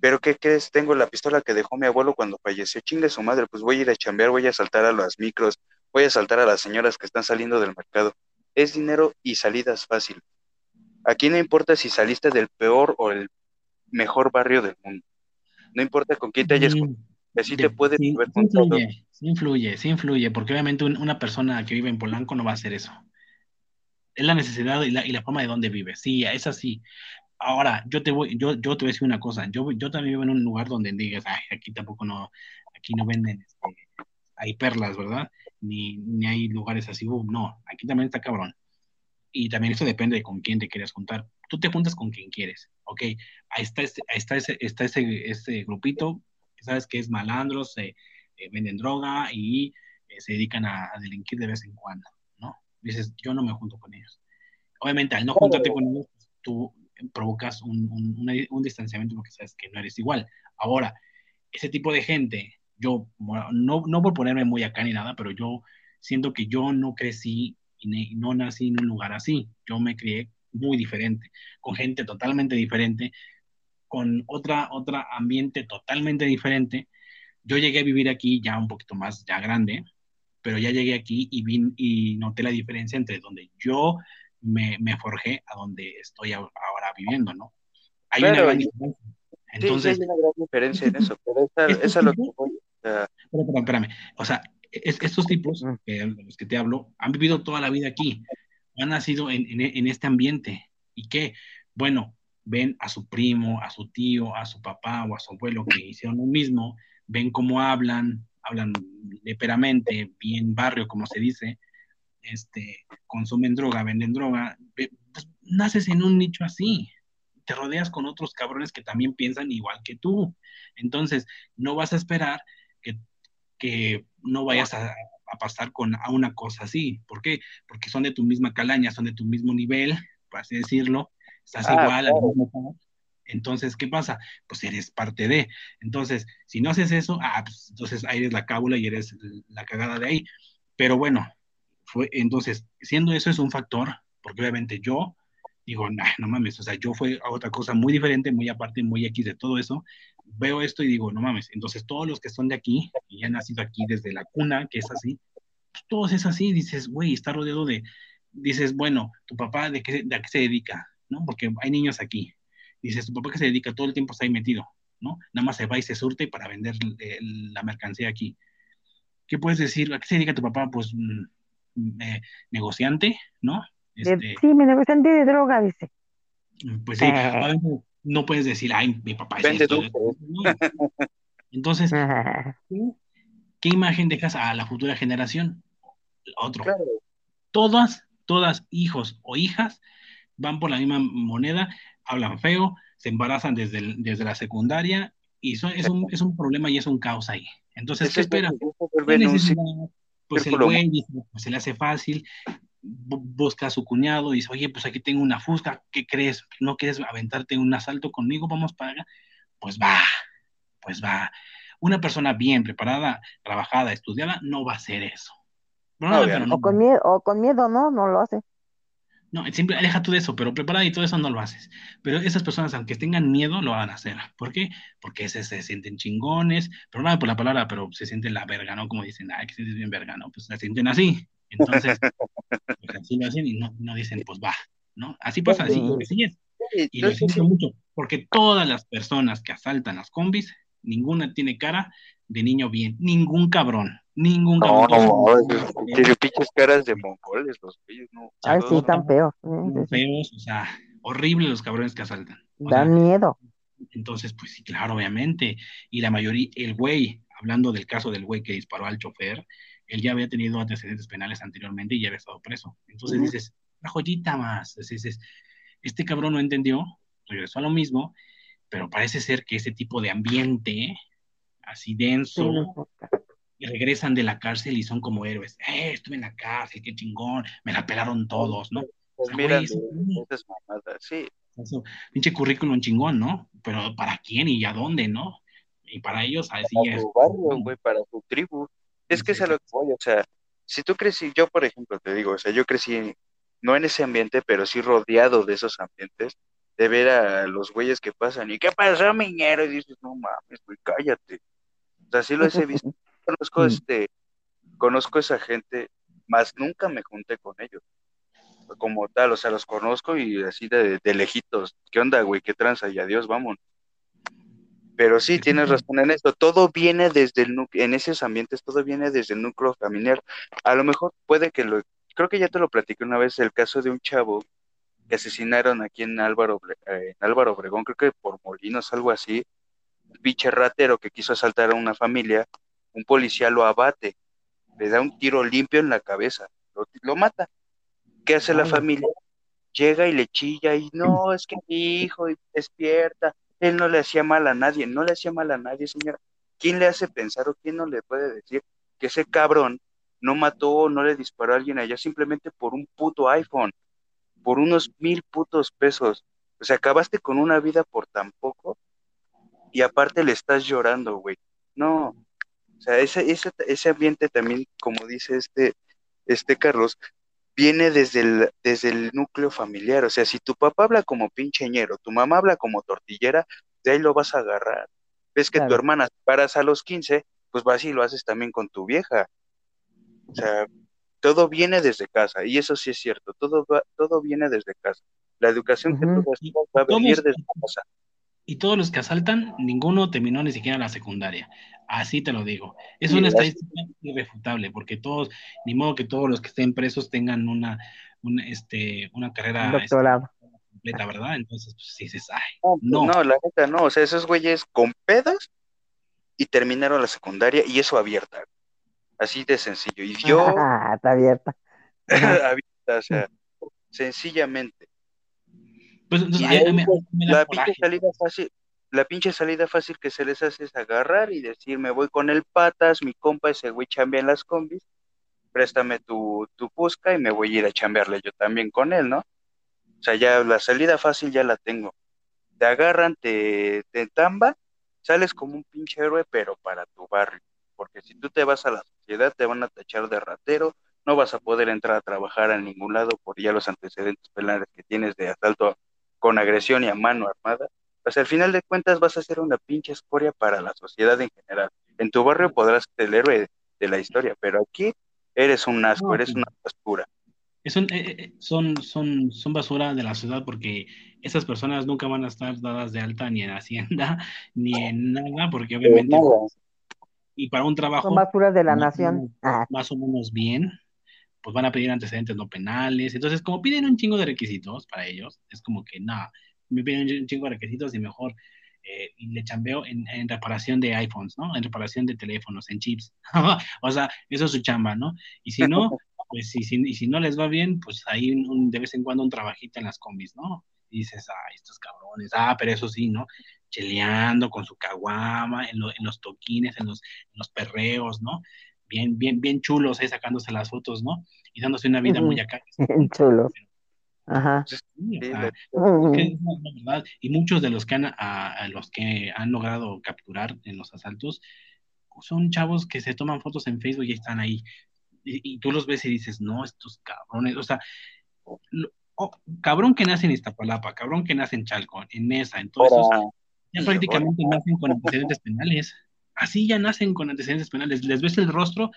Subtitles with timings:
[0.01, 0.71] pero ¿qué crees?
[0.71, 3.81] Tengo la pistola que dejó mi abuelo cuando falleció, chinga su madre, pues voy a
[3.81, 5.59] ir a chambear, voy a saltar a las micros,
[5.93, 8.15] voy a saltar a las señoras que están saliendo del mercado.
[8.55, 10.21] Es dinero y salidas fácil.
[11.05, 13.29] Aquí no importa si saliste del peor o el
[13.91, 15.05] mejor barrio del mundo.
[15.73, 16.75] No importa con quién te hayas
[17.37, 18.77] así te puedes sí, ver con todo.
[19.11, 22.55] Sí influye, sí influye, porque obviamente una persona que vive en Polanco no va a
[22.55, 22.93] hacer eso.
[24.15, 25.95] Es la necesidad y la, y la forma de dónde vive.
[25.95, 26.83] Sí, es así.
[27.39, 29.47] Ahora, yo te voy, yo, yo te voy a decir una cosa.
[29.51, 32.31] Yo, yo también vivo en un lugar donde digas, ay, aquí tampoco no,
[32.77, 33.89] aquí no venden, este,
[34.37, 35.31] hay perlas, ¿verdad?
[35.61, 38.55] Ni, ni hay lugares así, uh, no, aquí también está cabrón.
[39.33, 42.31] Y también eso depende de con quién te quieras juntar tú te juntas con quien
[42.31, 43.03] quieres, ¿ok?
[43.51, 46.23] Ahí está, este, ahí está, ese, está ese, ese grupito,
[46.61, 47.89] sabes que es malandros, se
[48.37, 49.75] eh, venden droga y
[50.09, 52.09] eh, se dedican a, delinquir de vez en cuando,
[52.39, 52.55] ¿no?
[52.83, 54.21] Dices, yo no me junto con ellos.
[54.81, 56.07] Obviamente, al no juntarte con ellos,
[56.43, 56.73] tú
[57.13, 60.27] provocas un, un, un, distanciamiento porque sabes que no eres igual.
[60.57, 60.95] Ahora,
[61.53, 65.63] ese tipo de gente, yo, no, no por ponerme muy acá ni nada, pero yo
[66.01, 69.49] siento que yo no crecí y no nací en un lugar así.
[69.67, 73.13] Yo me crié muy diferente, con gente totalmente diferente,
[73.87, 76.89] con otra, otra ambiente totalmente diferente.
[77.43, 79.85] Yo llegué a vivir aquí ya un poquito más, ya grande,
[80.43, 83.97] pero ya llegué aquí y, vi, y noté la diferencia entre donde yo
[84.41, 86.53] me, me forjé a donde estoy ahora
[86.97, 87.53] viviendo, ¿no?
[88.11, 89.15] Hay una gran diferencia.
[89.53, 92.59] Entonces, sí, hay una gran diferencia en eso, pero esa, esa es lo que voy
[92.85, 93.09] a...
[93.31, 93.89] Espérame, espérame.
[94.17, 98.23] O sea, estos tipos de los que te hablo han vivido toda la vida aquí
[98.81, 101.35] han nacido en, en, este ambiente y que,
[101.75, 105.65] bueno, ven a su primo, a su tío, a su papá o a su abuelo
[105.67, 106.77] que hicieron lo mismo,
[107.07, 108.73] ven cómo hablan, hablan
[109.23, 111.59] leperamente, bien barrio, como se dice,
[112.23, 114.57] este, consumen droga, venden droga,
[115.13, 116.91] pues, naces en un nicho así,
[117.45, 120.35] te rodeas con otros cabrones que también piensan igual que tú.
[120.77, 122.41] Entonces, no vas a esperar
[122.83, 122.99] que,
[123.59, 127.01] que no vayas a, a pasar con a una cosa así.
[127.07, 127.41] ¿Por qué?
[127.67, 129.97] Porque son de tu misma calaña, son de tu mismo nivel,
[130.31, 131.11] por así decirlo,
[131.45, 132.77] estás ah, igual al mismo
[133.29, 134.19] entonces, ¿qué pasa?
[134.47, 135.49] Pues eres parte de.
[135.81, 139.15] Entonces, si no haces eso, ah, pues entonces ahí eres la cábula y eres
[139.49, 140.25] la cagada de ahí.
[140.77, 141.31] Pero bueno,
[141.85, 145.17] fue, entonces, siendo eso es un factor, porque obviamente yo
[145.67, 148.83] digo, nah, no mames, o sea, yo fue a otra cosa muy diferente, muy aparte,
[148.83, 149.85] muy X de todo eso,
[150.25, 153.33] veo esto y digo, no mames, entonces todos los que son de aquí, y han
[153.33, 155.19] nacido aquí desde la cuna, que es así,
[155.89, 157.83] todos es así, dices, güey, está rodeado de,
[158.33, 160.89] dices, bueno, tu papá, ¿de qué, de qué se dedica?
[161.09, 161.25] ¿No?
[161.25, 162.35] Porque hay niños aquí.
[162.83, 164.67] Dices, tu papá que se dedica, todo el tiempo está ahí metido,
[165.01, 165.19] ¿no?
[165.33, 166.77] Nada más se va y se surte para vender
[167.53, 168.37] la mercancía aquí.
[169.27, 169.93] ¿Qué puedes decir?
[169.93, 170.71] ¿A qué se dedica tu papá?
[170.71, 173.63] Pues mm, eh, negociante, ¿no?
[173.99, 175.91] Este, sí, mi negociante de droga, dice.
[176.85, 177.61] Pues sí, eh.
[178.05, 179.83] no puedes decir, ay, mi papá es esto,
[181.51, 181.91] Entonces,
[183.61, 185.63] ¿qué imagen dejas a la futura generación?
[186.37, 186.65] Otro.
[187.51, 189.81] Todas, todas, hijos o hijas,
[190.37, 191.69] van por la misma moneda,
[192.05, 196.71] hablan feo, se embarazan desde, desde la secundaria y eso es, un, es un problema
[196.71, 197.47] y es un caos ahí.
[197.75, 198.53] Entonces, ¿qué esperas?
[200.29, 202.25] Pues el güey pues se le hace fácil,
[202.89, 206.47] busca a su cuñado y dice, oye, pues aquí tengo una fusca, ¿qué crees?
[206.61, 208.49] ¿No quieres aventarte un asalto conmigo?
[208.49, 209.07] Vamos para allá.
[209.59, 209.99] Pues va,
[210.81, 211.31] pues va.
[211.81, 215.33] Una persona bien preparada, trabajada, estudiada, no va a hacer eso.
[216.01, 217.91] o, con miedo, o con miedo, ¿no?
[217.91, 218.41] No lo hace.
[219.31, 221.71] No, siempre aleja tú de eso, pero preparada y todo eso no lo haces.
[222.03, 224.17] Pero esas personas, aunque tengan miedo, lo van a hacer.
[224.39, 224.71] ¿Por qué?
[225.01, 228.75] Porque se, se sienten chingones, pero no por la palabra, pero se sienten la verga,
[228.75, 228.89] ¿no?
[228.89, 230.31] Como dicen, ay, que sientes bien verga, ¿no?
[230.31, 231.29] Pues se sienten así.
[231.51, 231.99] Entonces,
[232.81, 234.55] pues así lo hacen y no, no dicen, pues va,
[234.95, 235.17] ¿no?
[235.21, 236.39] Así pasa, así, así es.
[236.93, 241.93] Y lo siento mucho, porque todas las personas que asaltan las combis, ninguna tiene cara
[242.27, 243.99] de niño bien, ningún cabrón.
[244.15, 245.07] Ningún No, cabrón.
[245.07, 248.33] no, tiene pinches caras de mongoles los güeyes, no.
[248.43, 249.33] Ay, sí, tan feos.
[249.89, 250.69] Feos, o sea,
[251.03, 252.37] horrible los cabrones que asaltan.
[252.59, 253.39] O Dan sea, miedo.
[253.93, 255.57] entonces, pues sí, claro, obviamente.
[255.91, 259.47] Y la mayoría, el güey, hablando del caso del güey que disparó al chofer,
[259.89, 262.77] él ya había tenido antecedentes penales anteriormente y ya había estado preso.
[262.87, 264.71] Entonces dices, una joyita más.
[264.77, 265.21] Entonces dices,
[265.83, 266.85] este cabrón no entendió,
[267.27, 268.15] regresó a lo mismo,
[268.69, 270.97] pero parece ser que ese tipo de ambiente
[271.63, 272.89] así Sí, denso,
[273.59, 275.57] y regresan de la cárcel y son como héroes.
[275.67, 278.81] Eh, estuve en la cárcel, qué chingón, me la pelaron todos, ¿no?
[278.81, 278.87] O
[279.17, 279.81] Pues sea, mira, eso-
[281.01, 281.27] sí.
[281.57, 283.51] eso, pinche currículum chingón, ¿no?
[283.63, 285.41] Pero ¿para quién y a dónde, no?
[285.83, 287.03] Y para ellos, así para es.
[287.15, 288.69] barrio, güey, para tu tribu.
[289.09, 290.25] Es que es a lo que voy, o sea,
[290.67, 293.15] si tú crecí, yo por ejemplo te digo, o sea, yo crecí
[293.63, 296.37] no en ese ambiente, pero sí rodeado de esos ambientes,
[296.77, 299.65] de ver a los güeyes que pasan, ¿y qué pasó, miñero?
[299.65, 301.41] Y dices, no mames, güey, cállate.
[302.07, 302.95] O sea, sí los he visto,
[303.27, 303.67] conozco Mm.
[303.67, 304.09] este,
[304.77, 305.89] conozco esa gente,
[306.27, 307.83] más nunca me junté con ellos.
[308.77, 311.75] Como tal, o sea, los conozco y así de, de lejitos.
[311.91, 312.43] ¿Qué onda, güey?
[312.43, 312.89] ¿Qué tranza?
[312.91, 313.57] Y adiós, vamos.
[314.99, 316.33] Pero sí, tienes razón en esto.
[316.33, 320.21] Todo viene desde el núcleo, en esos ambientes, todo viene desde el núcleo familiar.
[320.65, 321.81] A lo mejor puede que lo,
[322.17, 324.45] creo que ya te lo platiqué una vez, el caso de un chavo
[325.09, 329.45] que asesinaron aquí en Álvaro, eh, en Álvaro Obregón, creo que por Molinos, algo así.
[330.09, 332.45] Un pinche ratero que quiso asaltar a una familia,
[332.93, 334.17] un policía lo abate,
[334.81, 337.49] le da un tiro limpio en la cabeza, lo, lo mata.
[338.27, 339.07] ¿Qué hace la familia?
[339.73, 344.23] Llega y le chilla y no, es que mi hijo despierta, él no le hacía
[344.23, 346.19] mal a nadie, no le hacía mal a nadie, señora.
[346.59, 348.63] ¿Quién le hace pensar o quién no le puede decir
[348.99, 349.81] que ese cabrón
[350.21, 353.71] no mató o no le disparó a alguien allá simplemente por un puto iPhone,
[354.43, 356.25] por unos mil putos pesos?
[356.61, 358.77] O sea, acabaste con una vida por tan poco
[359.73, 361.37] y aparte le estás llorando, güey.
[361.75, 362.09] No,
[362.79, 365.75] o sea, ese, ese, ese ambiente también, como dice este,
[366.27, 366.99] este Carlos,
[367.59, 370.05] viene desde el, desde el núcleo familiar.
[370.07, 373.47] O sea, si tu papá habla como pincheñero, tu mamá habla como tortillera,
[373.85, 374.89] de ahí lo vas a agarrar.
[375.35, 378.69] Ves que tu hermana paras a los 15, pues vas y lo haces también con
[378.71, 379.29] tu vieja.
[380.33, 380.67] O sea,
[381.21, 385.03] todo viene desde casa, y eso sí es cierto, todo, va- todo viene desde casa.
[385.41, 386.23] La educación que tú
[386.77, 387.83] va a venir desde casa.
[388.49, 391.51] Y todos los que asaltan, ninguno terminó ni siquiera la secundaria.
[391.87, 392.77] Así te lo digo.
[392.99, 395.29] Es una estadística irrefutable, porque todos,
[395.67, 397.79] ni modo que todos los que estén presos tengan una,
[398.23, 400.31] una, este, una carrera Un doctorado.
[400.41, 401.37] este, completa, ¿verdad?
[401.37, 402.41] Entonces, pues dices, ay,
[402.81, 403.13] No, no.
[403.13, 405.51] no, la neta no, o sea, esos güeyes con pedos
[406.39, 408.45] y terminaron la secundaria y eso abierta.
[409.19, 410.05] Así de sencillo.
[410.05, 410.49] Y yo,
[410.95, 411.55] Está abierta.
[412.09, 413.29] Abierta, o sea,
[413.91, 414.88] sencillamente.
[416.09, 418.51] Pues entonces, ahí, me, pues, me la pinche salida fácil,
[418.91, 422.31] la pinche salida fácil que se les hace es agarrar y decir, me voy con
[422.31, 424.83] el patas, mi compa ese güey chambea en las combis,
[425.53, 429.09] préstame tu, tu busca y me voy a ir a chambearle yo también con él,
[429.09, 429.19] ¿no?
[429.19, 431.95] O sea, ya la salida fácil ya la tengo.
[432.57, 434.55] Te agarran, te, te tamban,
[435.03, 437.41] sales como un pinche héroe, pero para tu barrio.
[437.77, 441.17] Porque si tú te vas a la sociedad, te van a tachar de ratero, no
[441.17, 444.83] vas a poder entrar a trabajar a ningún lado por ya los antecedentes penales que
[444.83, 445.77] tienes de asalto
[446.19, 447.69] con agresión y a mano armada.
[448.03, 451.29] Pues al final de cuentas vas a ser una pinche escoria para la sociedad en
[451.35, 451.71] general.
[451.99, 453.49] En tu barrio podrás ser el héroe
[453.79, 454.93] de la historia, pero aquí
[455.35, 457.07] eres un asco, eres una basura.
[457.67, 460.87] Son, eh, eh, son, son, son basura de la ciudad porque
[461.23, 464.19] esas personas nunca van a estar dadas de alta ni en Hacienda
[464.55, 466.17] ni en nada, porque obviamente,
[467.37, 469.35] y para un trabajo Son basuras de la más nación.
[469.43, 470.73] Ah, más o menos bien,
[471.49, 473.15] pues van a pedir antecedentes no penales.
[473.15, 476.31] Entonces, como piden un chingo de requisitos para ellos, es como que nada,
[476.69, 478.35] me piden un chingo de requisitos y mejor
[478.83, 481.57] eh, le chambeo en, reparación de iPhones, ¿no?
[481.57, 483.15] En reparación de teléfonos, en chips.
[483.81, 485.15] o sea, eso es su chamba, ¿no?
[485.43, 485.97] Y si no,
[486.29, 488.05] pues si, si, y si no les va bien, pues
[488.47, 490.67] un- de vez en cuando un trabajito en las combis, ¿no?
[490.91, 493.27] Y dices, ah, estos cabrones, ah, pero eso sí, ¿no?
[493.71, 497.01] Cheleando con su caguama, en, lo- en los toquines, en los,
[497.33, 498.43] en los perreos, ¿no?
[498.89, 501.25] Bien, bien, bien chulos ahí sacándose las fotos, ¿no?
[501.53, 502.61] Y dándose una vida muy acá.
[502.89, 503.51] bien chulo.
[504.27, 504.65] Ajá.
[504.67, 506.15] Sí, o Sí, sea, la- es que Ujú.
[506.15, 507.05] es la verdad.
[507.21, 510.93] Y muchos de los que han, a, a los que han logrado capturar en los
[510.95, 511.41] asaltos
[512.21, 514.63] son chavos que se toman fotos en Facebook y están ahí.
[515.25, 517.79] Y, y tú los ves y dices, no, estos cabrones, o sea,
[518.71, 519.31] lo- oh,
[519.63, 523.33] cabrón que nace en Iztapalapa, cabrón que nace en Chalco, en Mesa, en todo eso,
[523.73, 525.95] ya prácticamente nacen con antecedentes penales.
[526.39, 528.05] Así ya nacen con antecedentes penales.
[528.05, 528.91] Les ves el rostro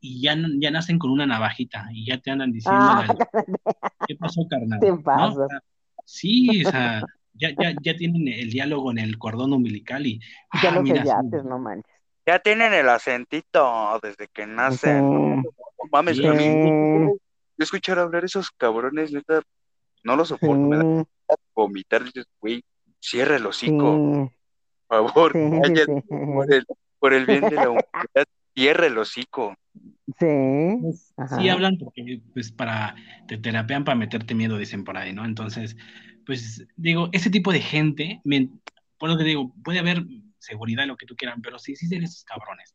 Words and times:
y 0.00 0.22
ya, 0.22 0.36
ya 0.58 0.70
nacen 0.70 0.98
con 0.98 1.10
una 1.10 1.26
navajita 1.26 1.88
y 1.92 2.06
ya 2.06 2.18
te 2.18 2.30
andan 2.30 2.52
diciendo, 2.52 2.80
Ah, 2.80 3.06
¿qué 4.08 4.16
pasó, 4.16 4.46
carnal? 4.48 4.80
¿No? 4.80 5.02
pasas. 5.02 5.36
O 5.38 5.48
sea, 5.48 5.60
Sí, 6.08 6.64
o 6.64 6.70
sea, 6.70 7.02
ya, 7.34 7.50
ya, 7.58 7.74
ya 7.82 7.96
tienen 7.96 8.28
el 8.28 8.50
diálogo 8.50 8.92
en 8.92 8.98
el 8.98 9.18
cordón 9.18 9.52
umbilical 9.52 10.06
y, 10.06 10.20
ya 10.62 10.70
ah, 10.70 10.74
lo 10.76 10.82
mira, 10.82 11.02
sellaste, 11.02 11.42
no 11.42 11.58
manches. 11.58 11.92
Ya 12.24 12.38
tienen 12.38 12.72
el 12.72 12.88
acentito 12.88 14.00
desde 14.02 14.28
que 14.28 14.46
nacen. 14.46 15.42
No 15.42 15.42
mames, 15.92 16.16
Sí. 16.16 16.22
sí, 16.22 16.28
yo 17.58 17.64
escuchar 17.64 17.98
hablar 17.98 18.24
esos 18.24 18.50
cabrones, 18.50 19.12
neta, 19.12 19.42
no 20.04 20.14
lo 20.16 20.24
soporto, 20.24 20.56
me 20.56 20.76
da 20.76 21.06
vomitar, 21.54 22.04
dices, 22.04 22.26
güey, 22.40 22.62
cierra 23.00 23.36
el 23.36 23.46
hocico, 23.46 23.96
sí, 23.96 24.36
por 24.86 25.12
favor, 25.12 25.32
cállate. 25.32 26.04
Por 27.06 27.14
el, 27.14 27.24
bien 27.26 27.44
de 27.48 27.56
la 27.56 27.70
humanidad, 27.70 28.26
cierra 28.52 28.86
el 28.86 28.98
hocico. 28.98 29.54
Sí, 30.18 30.78
Pues, 30.82 31.14
Ajá. 31.16 31.36
sí 31.38 31.48
hablan 31.48 31.78
porque 31.78 32.20
pues 32.32 32.50
para 32.50 32.96
te 33.28 33.38
terapean 33.38 33.84
para 33.84 33.94
meterte 33.96 34.34
miedo 34.34 34.58
dicen 34.58 34.82
por 34.82 34.96
ahí, 34.96 35.12
¿no? 35.12 35.24
Entonces, 35.24 35.76
pues 36.24 36.66
digo, 36.74 37.08
ese 37.12 37.30
tipo 37.30 37.52
de 37.52 37.60
gente, 37.60 38.20
me- 38.24 38.48
por 38.98 39.08
lo 39.08 39.16
que 39.16 39.22
digo, 39.22 39.54
puede 39.62 39.78
haber 39.78 40.02
seguridad 40.38 40.84
lo 40.86 40.96
que 40.96 41.06
tú 41.06 41.14
quieras, 41.14 41.38
pero 41.44 41.60
si 41.60 41.72
existen 41.72 42.02
esos 42.02 42.24
cabrones, 42.24 42.74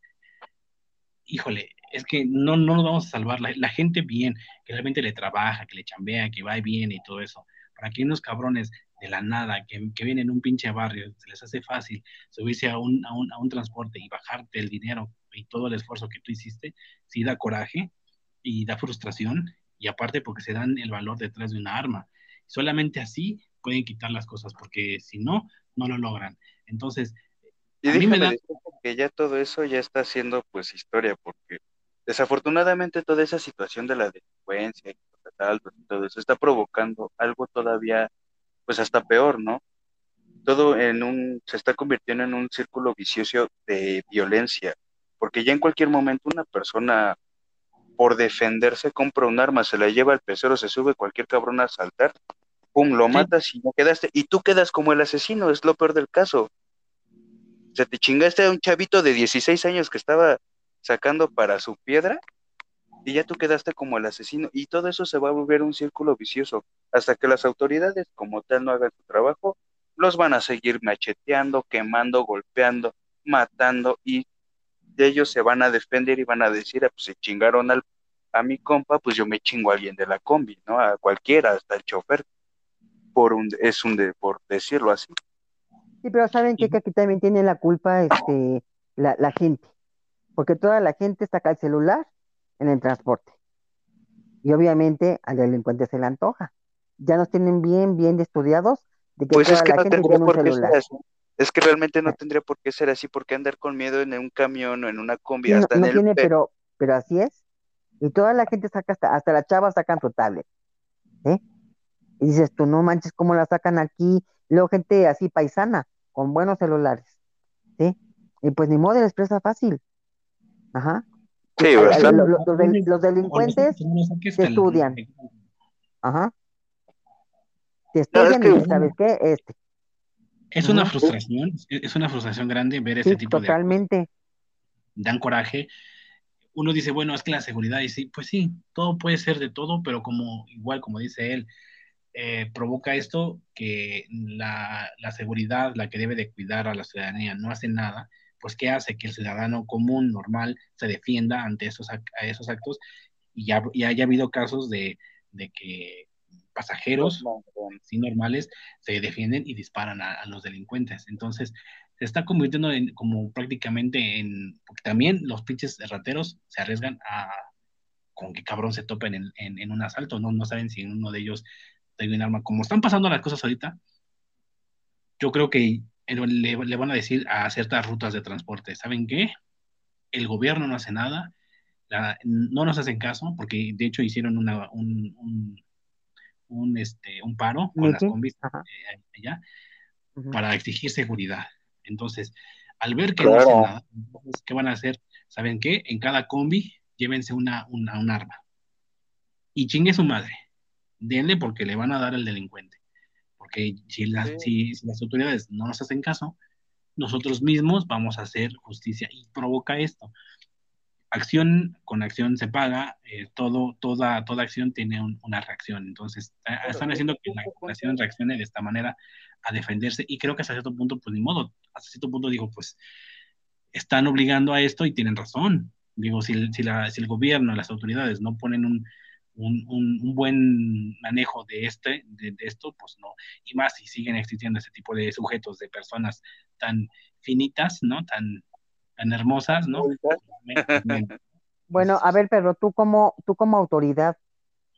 híjole, 1.26 1.70
es 1.92 2.06
que 2.06 2.24
no, 2.26 2.56
no 2.56 2.76
nos 2.76 2.86
vamos 2.86 3.08
a 3.08 3.10
salvar. 3.10 3.42
La, 3.42 3.52
la 3.56 3.70
gente 3.70 4.02
bien, 4.02 4.36
que 4.66 4.72
realmente 4.74 5.02
le 5.02 5.12
trabaja, 5.12 5.66
que 5.66 5.76
le 5.76 5.84
chambea, 5.84 6.30
que 6.30 6.42
va 6.44 6.58
y 6.58 6.62
viene 6.62 6.96
y 6.96 7.04
todo 7.06 7.20
eso. 7.20 7.46
Para 7.76 7.90
que 7.90 8.04
unos 8.04 8.22
cabrones 8.22 8.72
de 9.02 9.10
la 9.10 9.22
nada, 9.22 9.66
que, 9.68 9.92
que 9.96 10.06
vienen 10.06 10.26
en 10.28 10.32
un 10.32 10.42
pinche 10.42 10.72
barrio, 10.72 11.14
se 11.18 11.30
les 11.30 11.44
hace 11.44 11.62
fácil 11.62 12.04
subirse 12.30 12.70
a 12.70 12.78
un, 12.78 13.06
a 13.06 13.14
un, 13.14 13.34
a 13.34 13.40
un 13.40 13.50
transporte 13.50 14.00
y 14.00 14.08
bajarte 14.10 14.60
el 14.60 14.70
dinero 14.70 15.14
y 15.34 15.46
todo 15.46 15.68
el 15.68 15.74
esfuerzo 15.74 16.10
que 16.10 16.20
tú 16.22 16.32
hiciste, 16.32 16.76
sí 17.08 17.24
da 17.24 17.38
coraje 17.38 17.92
y 18.44 18.66
da 18.66 18.78
frustración, 18.78 19.46
y 19.80 19.88
aparte 19.88 20.22
porque 20.22 20.42
se 20.44 20.54
dan 20.54 20.78
el 20.78 20.92
valor 20.92 21.18
detrás 21.18 21.52
de 21.52 21.60
una 21.60 21.78
arma. 21.78 22.08
Solamente 22.48 23.00
así 23.00 23.42
pueden 23.62 23.86
quitar 23.86 24.12
las 24.12 24.26
cosas, 24.26 24.54
porque 24.54 25.00
si 25.00 25.20
no, 25.20 25.48
no 25.76 25.88
lo 25.88 25.98
logran. 25.98 26.38
Entonces, 26.68 27.14
Y 27.82 27.90
A 27.90 27.94
mí 27.96 28.08
me 28.08 28.20
da- 28.20 28.34
que 28.84 28.96
ya 28.96 29.10
todo 29.10 29.38
eso 29.38 29.64
ya 29.66 29.80
está 29.80 30.02
haciendo 30.02 30.44
pues 30.52 30.74
historia, 30.74 31.16
porque 31.24 31.60
desafortunadamente 32.06 33.04
toda 33.04 33.24
esa 33.24 33.40
situación 33.40 33.88
de 33.88 33.96
la 33.96 34.12
delincuencia 34.12 34.92
y 34.92 34.96
y 34.96 35.86
todo 35.88 36.06
eso 36.06 36.20
está 36.20 36.36
provocando 36.36 37.12
algo 37.18 37.48
todavía 37.48 38.12
pues 38.72 38.80
hasta 38.80 39.04
peor, 39.04 39.38
¿no? 39.38 39.62
Todo 40.46 40.80
en 40.80 41.04
un, 41.04 41.42
se 41.46 41.58
está 41.58 41.74
convirtiendo 41.74 42.24
en 42.24 42.34
un 42.34 42.48
círculo 42.50 42.94
vicioso 42.96 43.50
de 43.68 44.02
violencia, 44.10 44.74
porque 45.20 45.44
ya 45.44 45.52
en 45.52 45.60
cualquier 45.60 45.90
momento 45.90 46.30
una 46.34 46.46
persona 46.46 47.16
por 47.98 48.16
defenderse 48.16 48.94
compra 48.94 49.28
un 49.28 49.42
arma, 49.42 49.66
se 49.66 49.78
la 49.78 49.90
lleva 49.90 50.14
al 50.14 50.22
pecero, 50.22 50.56
se 50.56 50.70
sube 50.70 50.96
cualquier 50.96 51.28
cabrón 51.28 51.60
a 51.60 51.66
asaltar, 51.66 52.14
pum, 52.72 52.94
lo 52.94 53.08
Sí. 53.08 53.12
matas 53.12 53.54
y 53.54 53.62
ya 53.62 53.72
quedaste, 53.76 54.10
y 54.14 54.24
tú 54.24 54.40
quedas 54.40 54.72
como 54.72 54.94
el 54.94 55.02
asesino, 55.02 55.50
es 55.50 55.66
lo 55.66 55.74
peor 55.74 55.94
del 55.94 56.08
caso. 56.08 56.44
O 57.14 57.76
sea, 57.76 57.86
te 57.86 57.98
chingaste 57.98 58.46
a 58.46 58.52
un 58.52 58.60
chavito 58.60 59.04
de 59.04 59.12
16 59.12 59.66
años 59.66 59.90
que 59.90 59.98
estaba 59.98 60.38
sacando 60.80 61.30
para 61.30 61.60
su 61.60 61.76
piedra 61.84 62.22
y 63.04 63.14
ya 63.14 63.24
tú 63.24 63.36
quedaste 63.36 63.74
como 63.74 63.98
el 63.98 64.06
asesino 64.06 64.50
y 64.54 64.68
todo 64.68 64.88
eso 64.88 65.06
se 65.06 65.18
va 65.18 65.30
a 65.30 65.34
volver 65.34 65.62
un 65.62 65.74
círculo 65.74 66.16
vicioso 66.16 66.66
hasta 66.92 67.16
que 67.16 67.28
las 67.28 67.46
autoridades 67.46 68.06
como 68.16 68.42
tal 68.42 68.66
no 68.66 68.72
hagan 68.72 68.92
su 68.96 69.04
trabajo, 69.04 69.58
los 69.96 70.18
van 70.18 70.34
a 70.34 70.42
seguir 70.42 70.80
macheteando, 70.82 71.64
quemando, 71.64 72.24
golpeando, 72.24 72.94
matando 73.24 74.00
y 74.04 74.26
de 74.80 75.08
ellos 75.08 75.32
se 75.32 75.42
van 75.42 75.62
a 75.64 75.72
defender 75.72 76.20
y 76.20 76.26
van 76.26 76.42
a 76.42 76.50
decir, 76.50 76.86
ah, 76.86 76.90
pues 76.90 77.06
se 77.06 77.16
chingaron 77.16 77.72
al, 77.72 77.82
a 78.34 78.44
mi 78.44 78.58
compa, 78.58 79.00
pues 79.00 79.16
yo 79.16 79.26
me 79.26 79.40
chingo 79.40 79.72
a 79.72 79.76
alguien 79.76 79.96
de 79.96 80.06
la 80.06 80.20
combi, 80.20 80.62
¿no? 80.68 80.80
A 80.80 80.98
cualquiera, 80.98 81.52
hasta 81.52 81.76
el 81.76 81.84
chofer, 81.84 82.24
por 83.14 83.34
un, 83.34 83.50
es 83.60 83.84
un 83.86 83.96
de, 83.96 84.14
por 84.14 84.42
decirlo 84.50 84.92
así. 84.92 85.14
Sí, 86.02 86.10
pero 86.10 86.28
¿saben? 86.28 86.58
Sí. 86.58 86.70
Que 86.70 86.78
aquí 86.78 86.92
también 86.92 87.20
tiene 87.20 87.42
la 87.44 87.56
culpa 87.56 88.04
este, 88.04 88.64
la, 88.96 89.16
la 89.18 89.32
gente, 89.32 89.68
porque 90.36 90.56
toda 90.56 90.80
la 90.82 90.94
gente 90.94 91.26
saca 91.28 91.52
el 91.52 91.58
celular 91.58 92.06
en 92.62 92.70
el 92.70 92.80
transporte. 92.80 93.34
Y 94.44 94.54
obviamente 94.54 95.20
al 95.24 95.38
delincuente 95.38 95.88
se 95.88 95.98
le 95.98 96.06
antoja. 96.06 96.54
Ya 96.98 97.18
nos 97.18 97.30
tienen 97.30 97.62
bien, 97.62 97.98
bien 97.98 98.20
estudiados 98.20 98.80
de 99.16 99.28
que 99.28 99.34
Pues 99.34 99.50
es 99.50 99.56
toda 99.60 99.64
que 99.64 99.70
la 99.70 99.76
no 99.76 99.82
gente 99.84 100.02
tiene 100.02 100.18
un 100.18 100.34
ser 100.34 100.44
celular. 100.44 100.82
Es 101.38 101.52
que 101.52 101.62
realmente 101.62 102.02
no 102.04 102.14
tendría 102.14 102.42
por 102.42 102.60
qué 102.60 102.72
ser 102.72 102.90
así, 102.92 103.08
porque 103.08 103.34
andar 103.34 103.58
con 103.58 103.76
miedo 103.76 104.02
en 104.02 104.14
un 104.14 104.30
camión 104.30 104.84
o 104.84 104.90
en 104.90 105.00
una 105.00 105.18
combi, 105.18 105.52
no, 105.52 105.58
hasta 105.58 105.76
no 105.76 105.86
en 105.86 105.90
el 105.90 105.94
tiene, 105.94 106.16
pero, 106.16 106.52
pero 106.78 106.94
así 106.94 107.20
es. 107.20 107.44
Y 108.00 108.12
toda 108.12 108.34
la 108.34 108.46
gente 108.46 108.70
saca, 108.70 108.94
hasta, 108.94 109.16
hasta 109.16 109.34
las 109.34 109.48
chavas 109.48 109.74
sacan 109.74 110.00
su 110.00 110.12
tablet. 110.12 110.46
¿eh? 111.26 111.40
Y 112.20 112.28
dices, 112.28 112.54
tú 112.54 112.68
no 112.68 112.84
manches, 112.84 113.12
¿cómo 113.14 113.34
la 113.34 113.48
sacan 113.48 113.80
aquí? 113.80 114.24
Luego 114.50 114.68
gente 114.68 115.08
así 115.08 115.30
paisana, 115.30 115.88
con 116.12 116.34
buenos 116.34 116.60
celulares. 116.60 117.18
¿sí? 117.80 117.98
Y 118.44 118.52
pues 118.52 118.70
ni 118.70 118.78
modo, 118.78 119.02
les 119.02 119.14
presa 119.14 119.40
fácil. 119.40 119.82
Ajá. 120.74 121.06
Sí, 121.62 121.74
los, 121.74 122.02
del- 122.58 122.84
los 122.86 123.02
delincuentes 123.02 123.76
estudian. 124.38 124.96
Ajá. 126.02 126.34
Te 127.94 128.00
No, 128.14 128.24
es 128.24 128.32
estudian 128.32 128.42
y 128.42 128.44
que 128.46 128.52
dicen, 128.54 128.70
¿sabes 128.70 128.92
qué? 128.98 129.18
Este. 129.22 129.56
Es 130.50 130.68
una 130.70 130.86
frustración, 130.86 131.54
es 131.70 131.96
una 131.96 132.10
frustración 132.10 132.48
grande 132.48 132.80
ver 132.80 132.98
ese 133.00 133.12
Sí, 133.12 133.16
tipo 133.18 133.40
de 133.40 133.48
totalmente. 133.48 134.10
dan 134.96 135.20
coraje. 135.20 135.68
Uno 136.54 136.74
dice, 136.74 136.92
bueno, 136.92 137.16
es 137.16 137.24
que 137.24 137.32
la 137.32 137.40
seguridad, 137.42 137.80
y 137.80 137.88
sí, 137.90 138.06
pues 138.14 138.28
sí, 138.28 138.52
todo 138.74 138.98
puede 138.98 139.18
ser 139.18 139.40
de 139.40 139.50
todo, 139.50 139.82
pero 139.84 140.04
como 140.04 140.46
igual, 140.50 140.82
como 140.82 141.00
dice 141.00 141.32
él, 141.34 141.48
eh, 142.14 142.52
provoca 142.54 142.94
esto 142.96 143.40
que 143.56 144.06
la, 144.10 144.90
la 145.00 145.12
seguridad, 145.12 145.72
la 145.76 145.90
que 145.90 145.98
debe 145.98 146.16
de 146.16 146.30
cuidar 146.32 146.68
a 146.68 146.76
la 146.76 146.84
ciudadanía, 146.84 147.36
no 147.36 147.50
hace 147.52 147.70
nada, 147.70 148.10
pues 148.42 148.56
¿qué 148.56 148.70
hace? 148.70 148.98
Que 148.98 149.08
el 149.08 149.14
ciudadano 149.14 149.66
común, 149.66 150.12
normal, 150.12 150.58
se 150.76 150.88
defienda 150.88 151.44
ante 151.44 151.68
esos, 151.68 151.90
a 151.90 152.02
esos 152.22 152.50
actos 152.50 152.80
y 153.34 153.46
ya, 153.46 153.64
ya 153.74 153.90
haya 153.90 154.04
habido 154.04 154.30
casos 154.30 154.70
de, 154.70 154.98
de 155.32 155.50
que 155.50 156.06
pasajeros 156.54 157.24
sí 157.84 157.98
normales 157.98 158.50
se 158.82 159.00
defienden 159.00 159.44
y 159.46 159.54
disparan 159.54 160.02
a, 160.02 160.14
a 160.14 160.26
los 160.26 160.44
delincuentes. 160.44 161.06
Entonces, 161.08 161.54
se 161.98 162.06
está 162.06 162.26
convirtiendo 162.26 162.72
en 162.72 162.94
como 162.94 163.32
prácticamente 163.32 164.20
en, 164.20 164.60
porque 164.66 164.82
también 164.84 165.20
los 165.22 165.44
pinches 165.44 165.78
rateros 165.90 166.40
se 166.48 166.62
arriesgan 166.62 167.00
a 167.08 167.30
con 168.14 168.34
qué 168.34 168.44
cabrón 168.44 168.74
se 168.74 168.84
topen 168.84 169.16
en, 169.16 169.32
en, 169.36 169.60
en 169.60 169.72
un 169.72 169.82
asalto, 169.82 170.20
¿no? 170.20 170.32
No 170.32 170.46
saben 170.46 170.70
si 170.70 170.84
uno 170.84 171.12
de 171.12 171.20
ellos 171.20 171.44
tiene 171.98 172.16
un 172.16 172.22
arma. 172.22 172.44
Como 172.44 172.64
están 172.64 172.82
pasando 172.82 173.10
las 173.10 173.22
cosas 173.22 173.44
ahorita, 173.44 173.78
yo 175.20 175.32
creo 175.32 175.50
que 175.50 175.82
le, 176.16 176.58
le 176.66 176.76
van 176.76 176.92
a 176.92 176.96
decir 176.96 177.26
a 177.30 177.50
ciertas 177.50 177.86
rutas 177.88 178.14
de 178.14 178.22
transporte, 178.22 178.76
¿saben 178.76 179.08
qué? 179.08 179.32
El 180.12 180.28
gobierno 180.28 180.68
no 180.68 180.76
hace 180.76 180.92
nada, 180.92 181.34
la, 181.90 182.18
no 182.24 182.66
nos 182.66 182.78
hacen 182.78 183.00
caso, 183.00 183.34
porque 183.38 183.72
de 183.76 183.86
hecho 183.86 184.02
hicieron 184.02 184.38
una, 184.38 184.70
un, 184.72 185.16
un, 185.18 185.64
un, 186.50 186.78
este, 186.78 187.22
un 187.24 187.36
paro 187.38 187.72
con 187.76 187.92
las 187.92 188.00
combis 188.02 188.34
eh, 188.44 189.02
allá 189.18 189.42
para 190.32 190.54
exigir 190.56 190.90
seguridad. 190.90 191.46
Entonces, 191.84 192.34
al 192.80 192.96
ver 192.96 193.16
que 193.16 193.24
Claro. 193.24 193.36
no 193.36 193.42
hacen 193.42 193.62
nada, 193.62 193.84
entonces, 193.96 194.44
¿qué 194.46 194.54
van 194.54 194.68
a 194.68 194.72
hacer? 194.72 195.00
¿Saben 195.28 195.60
qué? 195.60 195.82
En 195.86 196.00
cada 196.00 196.28
combi 196.28 196.74
llévense 196.98 197.34
una, 197.34 197.66
una, 197.70 198.00
un 198.00 198.10
arma. 198.12 198.36
Y 199.54 199.68
chingue 199.68 199.94
su 199.94 200.04
madre. 200.04 200.34
Denle 201.00 201.38
porque 201.38 201.66
le 201.66 201.76
van 201.76 201.92
a 201.92 202.00
dar 202.00 202.14
al 202.16 202.26
delincuente. 202.26 202.78
Porque 203.52 203.76
si 203.88 204.06
las, 204.06 204.30
Sí. 204.30 204.36
si, 204.40 204.76
si 204.76 204.88
las 204.88 205.02
autoridades 205.02 205.52
no 205.52 205.68
nos 205.68 205.82
hacen 205.82 206.02
caso, 206.02 206.38
nosotros 206.96 207.42
mismos 207.42 207.86
vamos 207.86 208.18
a 208.18 208.22
hacer 208.22 208.54
justicia 208.56 209.10
y 209.12 209.26
provoca 209.34 209.78
esto. 209.78 210.12
Acción 211.10 211.78
con 211.84 212.02
acción 212.04 212.38
se 212.38 212.48
paga, 212.48 212.98
eh, 213.04 213.28
todo, 213.34 213.78
toda, 213.82 214.24
toda 214.24 214.44
acción 214.44 214.72
tiene 214.72 215.02
un- 215.02 215.20
una 215.24 215.42
reacción. 215.42 215.86
Entonces, 215.88 216.34
Claro, 216.46 216.70
están 216.70 216.92
es 216.92 216.96
haciendo 216.96 217.18
que 217.22 217.32
la 217.36 217.44
nación 217.68 217.98
reaccione 217.98 218.38
de 218.38 218.44
esta 218.44 218.62
manera 218.62 218.96
a 219.44 219.54
defenderse 219.54 220.06
y 220.08 220.18
creo 220.18 220.36
que 220.38 220.44
hasta 220.44 220.54
cierto 220.54 220.74
punto, 220.74 220.98
pues 221.00 221.14
ni 221.14 221.20
modo, 221.22 221.54
hasta 221.74 221.90
cierto 221.90 222.10
punto 222.10 222.30
digo, 222.30 222.50
pues 222.52 222.78
están 223.74 224.08
obligando 224.08 224.54
a 224.54 224.62
esto 224.62 224.86
y 224.86 224.94
tienen 224.94 225.18
razón. 225.18 225.74
Digo, 225.96 226.22
si, 226.22 226.54
si, 226.54 226.64
la, 226.64 226.90
si 226.90 227.02
el 227.02 227.08
gobierno, 227.08 227.54
las 227.56 227.70
autoridades 227.70 228.22
no 228.22 228.38
ponen 228.38 228.66
un, 228.66 228.86
un, 229.36 229.66
un- 229.68 230.00
un 230.04 230.16
buen 230.16 231.00
manejo 231.02 231.46
de, 231.46 231.66
este, 231.66 232.04
de, 232.06 232.32
de 232.32 232.46
esto, 232.46 232.74
pues 232.78 232.98
no. 233.00 233.10
Y 233.46 233.56
más 233.56 233.74
si 233.76 233.88
siguen 233.88 234.16
existiendo 234.16 234.60
ese 234.60 234.72
tipo 234.72 234.96
de 234.96 235.12
sujetos, 235.12 235.58
de 235.60 235.70
personas 235.70 236.22
tan 236.58 236.88
finitas, 237.20 237.80
¿no? 237.82 238.06
Tan, 238.06 238.44
tan 238.96 239.14
hermosas, 239.14 239.68
¿no? 239.68 239.84
Bueno, 241.68 242.00
a 242.02 242.12
ver, 242.12 242.28
pero 242.30 242.54
tú 242.54 242.74
como, 242.74 243.16
tú 243.26 243.36
como 243.36 243.58
autoridad, 243.58 244.18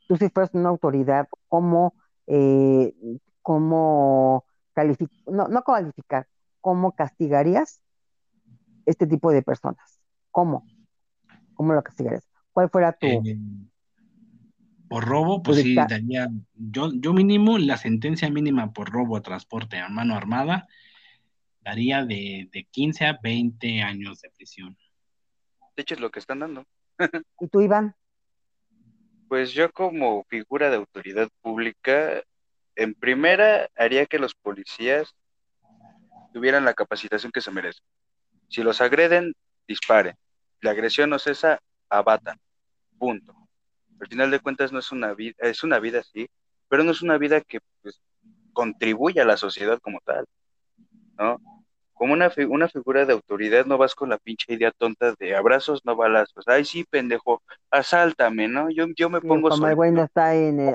tú 0.06 0.16
si 0.16 0.28
fueras 0.28 0.54
una 0.54 0.68
autoridad, 0.68 1.28
¿cómo 1.48 1.94
eh, 2.26 2.94
cómo 3.42 4.46
calificar, 4.72 5.18
no, 5.26 5.48
no 5.48 5.62
calificar, 5.62 6.26
cómo 6.60 6.92
castigarías 6.92 7.80
este 8.86 9.06
tipo 9.06 9.30
de 9.32 9.42
personas. 9.42 10.00
¿Cómo? 10.30 10.66
¿Cómo 11.54 11.74
lo 11.74 11.82
castigarías? 11.82 12.28
¿Cuál 12.52 12.70
fuera 12.70 12.92
tu... 12.92 13.06
Eh, 13.06 13.38
por 14.88 15.04
robo, 15.04 15.42
pues 15.42 15.62
sí, 15.62 15.74
daría, 15.74 16.28
yo, 16.54 16.90
yo 16.94 17.12
mínimo, 17.12 17.58
la 17.58 17.76
sentencia 17.76 18.30
mínima 18.30 18.72
por 18.72 18.90
robo 18.90 19.16
a 19.16 19.22
transporte 19.22 19.78
a 19.78 19.88
mano 19.88 20.14
armada, 20.14 20.66
daría 21.62 22.04
de, 22.04 22.48
de 22.52 22.64
15 22.64 23.06
a 23.06 23.18
20 23.22 23.82
años 23.82 24.20
de 24.20 24.30
prisión. 24.30 24.76
De 25.76 25.82
hecho, 25.82 25.94
es 25.94 26.00
lo 26.00 26.10
que 26.10 26.20
están 26.20 26.40
dando. 26.40 26.64
¿Y 27.40 27.48
tú, 27.48 27.60
Iván? 27.60 27.94
Pues 29.28 29.52
yo 29.52 29.72
como 29.72 30.24
figura 30.24 30.70
de 30.70 30.76
autoridad 30.76 31.28
pública, 31.40 32.22
en 32.76 32.94
primera 32.94 33.68
haría 33.76 34.06
que 34.06 34.18
los 34.18 34.34
policías 34.34 35.14
tuvieran 36.32 36.64
la 36.64 36.74
capacitación 36.74 37.32
que 37.32 37.40
se 37.40 37.50
merecen. 37.50 37.84
Si 38.48 38.62
los 38.62 38.80
agreden, 38.80 39.34
disparen. 39.66 40.16
La 40.60 40.72
agresión 40.72 41.10
no 41.10 41.18
cesa, 41.18 41.60
abatan. 41.88 42.38
Punto. 42.98 43.43
Al 44.00 44.08
final 44.08 44.30
de 44.30 44.40
cuentas 44.40 44.72
no 44.72 44.78
es 44.78 44.92
una 44.92 45.14
vida, 45.14 45.36
es 45.38 45.62
una 45.62 45.78
vida 45.78 46.02
sí, 46.02 46.28
pero 46.68 46.84
no 46.84 46.90
es 46.90 47.02
una 47.02 47.18
vida 47.18 47.40
que 47.40 47.60
pues, 47.82 48.00
contribuye 48.52 49.20
a 49.20 49.24
la 49.24 49.36
sociedad 49.36 49.78
como 49.80 50.00
tal, 50.04 50.24
¿no? 51.18 51.40
Como 51.92 52.12
una, 52.12 52.32
una 52.48 52.68
figura 52.68 53.06
de 53.06 53.12
autoridad 53.12 53.66
no 53.66 53.78
vas 53.78 53.94
con 53.94 54.08
la 54.08 54.18
pinche 54.18 54.52
idea 54.52 54.72
tonta 54.72 55.14
de 55.18 55.36
abrazos, 55.36 55.82
no 55.84 55.94
balazos. 55.94 56.44
Ay, 56.48 56.64
sí, 56.64 56.84
pendejo, 56.84 57.40
asáltame, 57.70 58.48
¿no? 58.48 58.68
Yo, 58.68 58.86
yo 58.96 59.08
me 59.08 59.20
pongo... 59.20 59.48
como 59.48 59.68
el 59.68 59.76
güey 59.76 59.92
no 59.92 60.02
está 60.02 60.34
en... 60.34 60.58
El, 60.58 60.74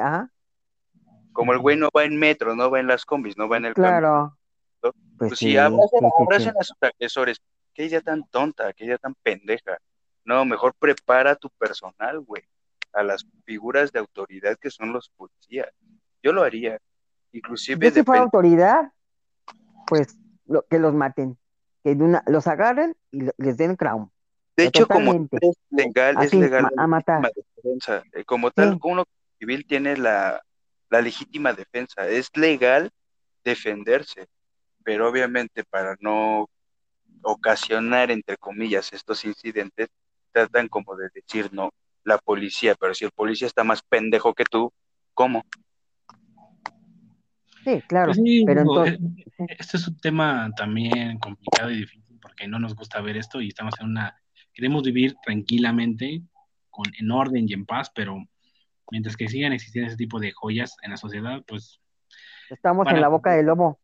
Como 1.34 1.52
el 1.52 1.60
güey 1.60 1.76
no 1.76 1.90
va 1.96 2.06
en 2.06 2.18
metro, 2.18 2.56
no 2.56 2.72
va 2.72 2.80
en 2.80 2.88
las 2.88 3.04
combis, 3.04 3.38
no 3.38 3.50
va 3.50 3.58
en 3.58 3.66
el 3.66 3.74
Claro. 3.74 4.38
Pues, 4.80 4.94
pues, 5.18 5.38
sí, 5.38 5.58
abracen, 5.58 6.54
a 6.58 6.64
sus 6.64 6.78
agresores. 6.80 7.42
Qué 7.74 7.86
idea 7.86 8.02
tan 8.02 8.24
tonta, 8.30 8.72
qué 8.72 8.86
idea 8.86 8.98
tan 8.98 9.14
pendeja. 9.16 9.78
No, 10.24 10.46
mejor 10.46 10.74
prepara 10.80 11.36
tu 11.36 11.50
personal, 11.50 12.20
güey, 12.22 12.44
a 12.93 13.03
las 13.03 13.26
figuras 13.45 13.92
de 13.92 14.00
autoridad 14.00 14.58
que 14.59 14.72
son 14.72 14.93
los 14.93 15.09
policías. 15.09 15.69
Yo 16.24 16.34
lo 16.34 16.43
haría. 16.43 16.80
Inclusive... 17.32 17.88
Yo 17.88 17.93
si 17.93 18.03
fuera 18.03 18.24
autoridad, 18.24 18.92
pues 19.88 20.18
que 20.69 20.80
los 20.80 20.93
maten, 20.93 21.38
que 21.84 21.95
los 22.27 22.48
agarren 22.48 22.95
y 23.11 23.30
les 23.38 23.58
den 23.58 23.76
crown. 23.76 24.11
De 24.58 24.66
hecho, 24.66 24.88
como 24.88 25.14
es 25.14 25.56
legal, 25.69 26.18
es 26.22 26.34
legal 26.34 26.69
a 26.76 26.88
matar. 26.88 27.32
Defensa. 27.56 28.03
Eh, 28.14 28.26
como 28.26 28.51
tal, 28.51 28.77
uno 28.84 29.06
civil 29.38 29.66
tiene 29.66 29.95
la, 29.95 30.42
la 30.90 31.01
legítima 31.01 31.53
defensa. 31.53 32.08
Es 32.08 32.30
legal 32.35 32.92
defenderse, 33.43 34.27
pero 34.84 35.08
obviamente 35.08 35.64
para 35.64 35.95
no 36.01 36.50
ocasionar, 37.22 38.11
entre 38.11 38.38
comillas, 38.38 38.92
estos 38.92 39.24
incidentes, 39.24 39.88
tratan 40.32 40.68
como 40.68 40.95
de 40.95 41.09
decir, 41.14 41.50
no, 41.53 41.72
la 42.03 42.18
policía, 42.18 42.76
pero 42.76 42.94
si 42.94 43.06
el 43.06 43.11
policía 43.11 43.48
está 43.48 43.64
más 43.64 43.82
pendejo 43.82 44.34
que 44.34 44.45
tú, 44.45 44.72
¿cómo? 45.14 45.45
Sí, 47.64 47.82
claro. 47.88 48.14
Pues 48.14 48.19
pero 48.45 48.61
entonces... 48.61 49.00
Eh, 49.40 49.56
este 49.60 49.78
es 49.78 49.88
un 49.88 49.98
tema 50.00 50.50
también 50.56 51.19
complicado 51.19 51.72
y 51.72 51.78
difícil 51.78 52.19
porque 52.22 52.48
no 52.48 52.60
nos 52.60 52.76
gusta 52.76 53.02
ver 53.02 53.18
esto 53.18 53.42
y 53.42 53.50
estamos 53.50 53.74
en 53.80 53.88
una, 53.88 54.22
queremos 54.53 54.84
vivir 54.84 55.16
tranquilamente, 55.24 56.22
con, 56.69 56.86
en 56.98 57.11
orden 57.11 57.48
y 57.48 57.53
en 57.53 57.66
paz, 57.66 57.92
pero 57.94 58.18
mientras 58.92 59.16
que 59.16 59.28
sigan 59.28 59.53
existiendo 59.53 59.88
ese 59.88 59.98
tipo 59.98 60.19
de 60.19 60.32
joyas 60.32 60.76
en 60.82 60.92
la 60.92 60.98
sociedad, 60.98 61.44
pues... 61.48 61.80
Estamos 62.50 62.88
en 62.90 63.02
la 63.02 63.10
boca 63.10 63.34
del 63.34 63.45
lobo. 63.45 63.80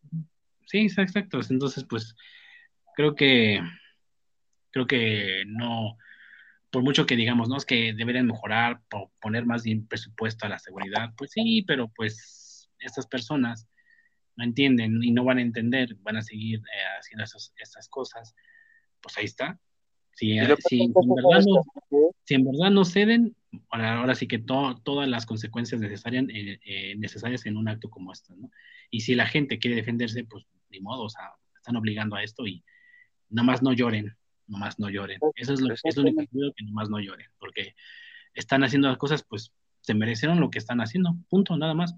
Sí, 0.66 0.80
exacto. 0.80 1.40
Entonces, 1.50 1.86
pues, 1.88 2.16
creo 2.96 3.14
que, 3.14 3.62
creo 4.72 4.88
que 4.88 5.44
no, 5.46 5.98
por 6.76 6.84
mucho 6.84 7.06
que 7.06 7.16
digamos, 7.16 7.48
¿no? 7.48 7.56
Es 7.56 7.64
que 7.64 7.94
deberían 7.94 8.26
mejorar, 8.26 8.82
poner 9.22 9.46
más 9.46 9.64
bien 9.64 9.88
presupuesto 9.88 10.46
a 10.46 10.50
la 10.50 10.60
seguridad, 10.60 11.14
pues 11.16 11.32
sí, 11.32 11.64
pero 11.66 11.88
pues 11.96 12.70
estas 12.80 13.08
personas 13.08 13.70
no 14.36 14.44
entienden 14.44 15.02
y 15.02 15.12
no 15.12 15.24
van 15.24 15.38
a 15.38 15.42
entender, 15.42 15.96
van 16.02 16.18
a 16.18 16.22
seguir 16.22 16.60
eh, 16.60 16.84
haciendo 17.00 17.24
esas 17.24 17.88
cosas, 17.88 18.36
pues 19.00 19.18
ahí 19.18 19.24
está. 19.24 19.58
Si, 20.16 20.38
en 20.38 20.50
verdad 22.44 22.72
no, 22.72 22.84
ceden, 22.84 23.38
ahora, 23.70 24.14
sí 24.14 24.28
que 24.28 24.40
todas 24.40 25.08
las 25.08 25.26
consecuencias 25.26 25.80
necesarias, 25.80 26.26
eh, 26.28 26.60
eh, 26.66 26.96
necesarias 26.98 27.46
en 27.46 27.56
un 27.56 27.70
acto 27.70 27.90
como 27.90 28.12
este, 28.12 28.36
¿no? 28.36 28.52
Y 28.90 29.00
si 29.00 29.16
la 29.16 29.28
gente 29.28 29.60
quiere 29.60 29.78
defenderse, 29.78 30.26
pues 30.26 30.44
ni 30.72 30.82
modo, 30.82 31.04
o 31.04 31.10
sea, 31.10 31.32
están 31.56 31.78
obligando 31.78 32.18
a 32.18 32.24
esto 32.24 32.46
y 32.46 32.66
nada 33.30 33.46
más 33.46 33.64
no 33.64 33.72
lloren, 33.72 34.14
nomás 34.48 34.80
no 34.80 34.90
lloren. 34.90 35.20
Eso 35.36 35.54
es 35.54 35.62
lo, 35.62 35.74
es 35.74 35.96
lo 35.96 36.04
único 36.04 36.22
que 36.22 36.28
pido, 36.28 36.54
que 36.56 36.66
nomás 36.66 36.90
no 36.90 37.00
lloren, 37.00 37.28
porque 37.40 37.76
están 38.34 38.64
haciendo 38.64 38.88
las 38.88 38.98
cosas, 38.98 39.24
pues 39.28 39.52
se 39.82 39.94
merecieron 39.94 40.40
lo 40.40 40.50
que 40.50 40.60
están 40.60 40.82
haciendo, 40.82 41.16
punto, 41.30 41.56
nada 41.58 41.74
más. 41.74 41.96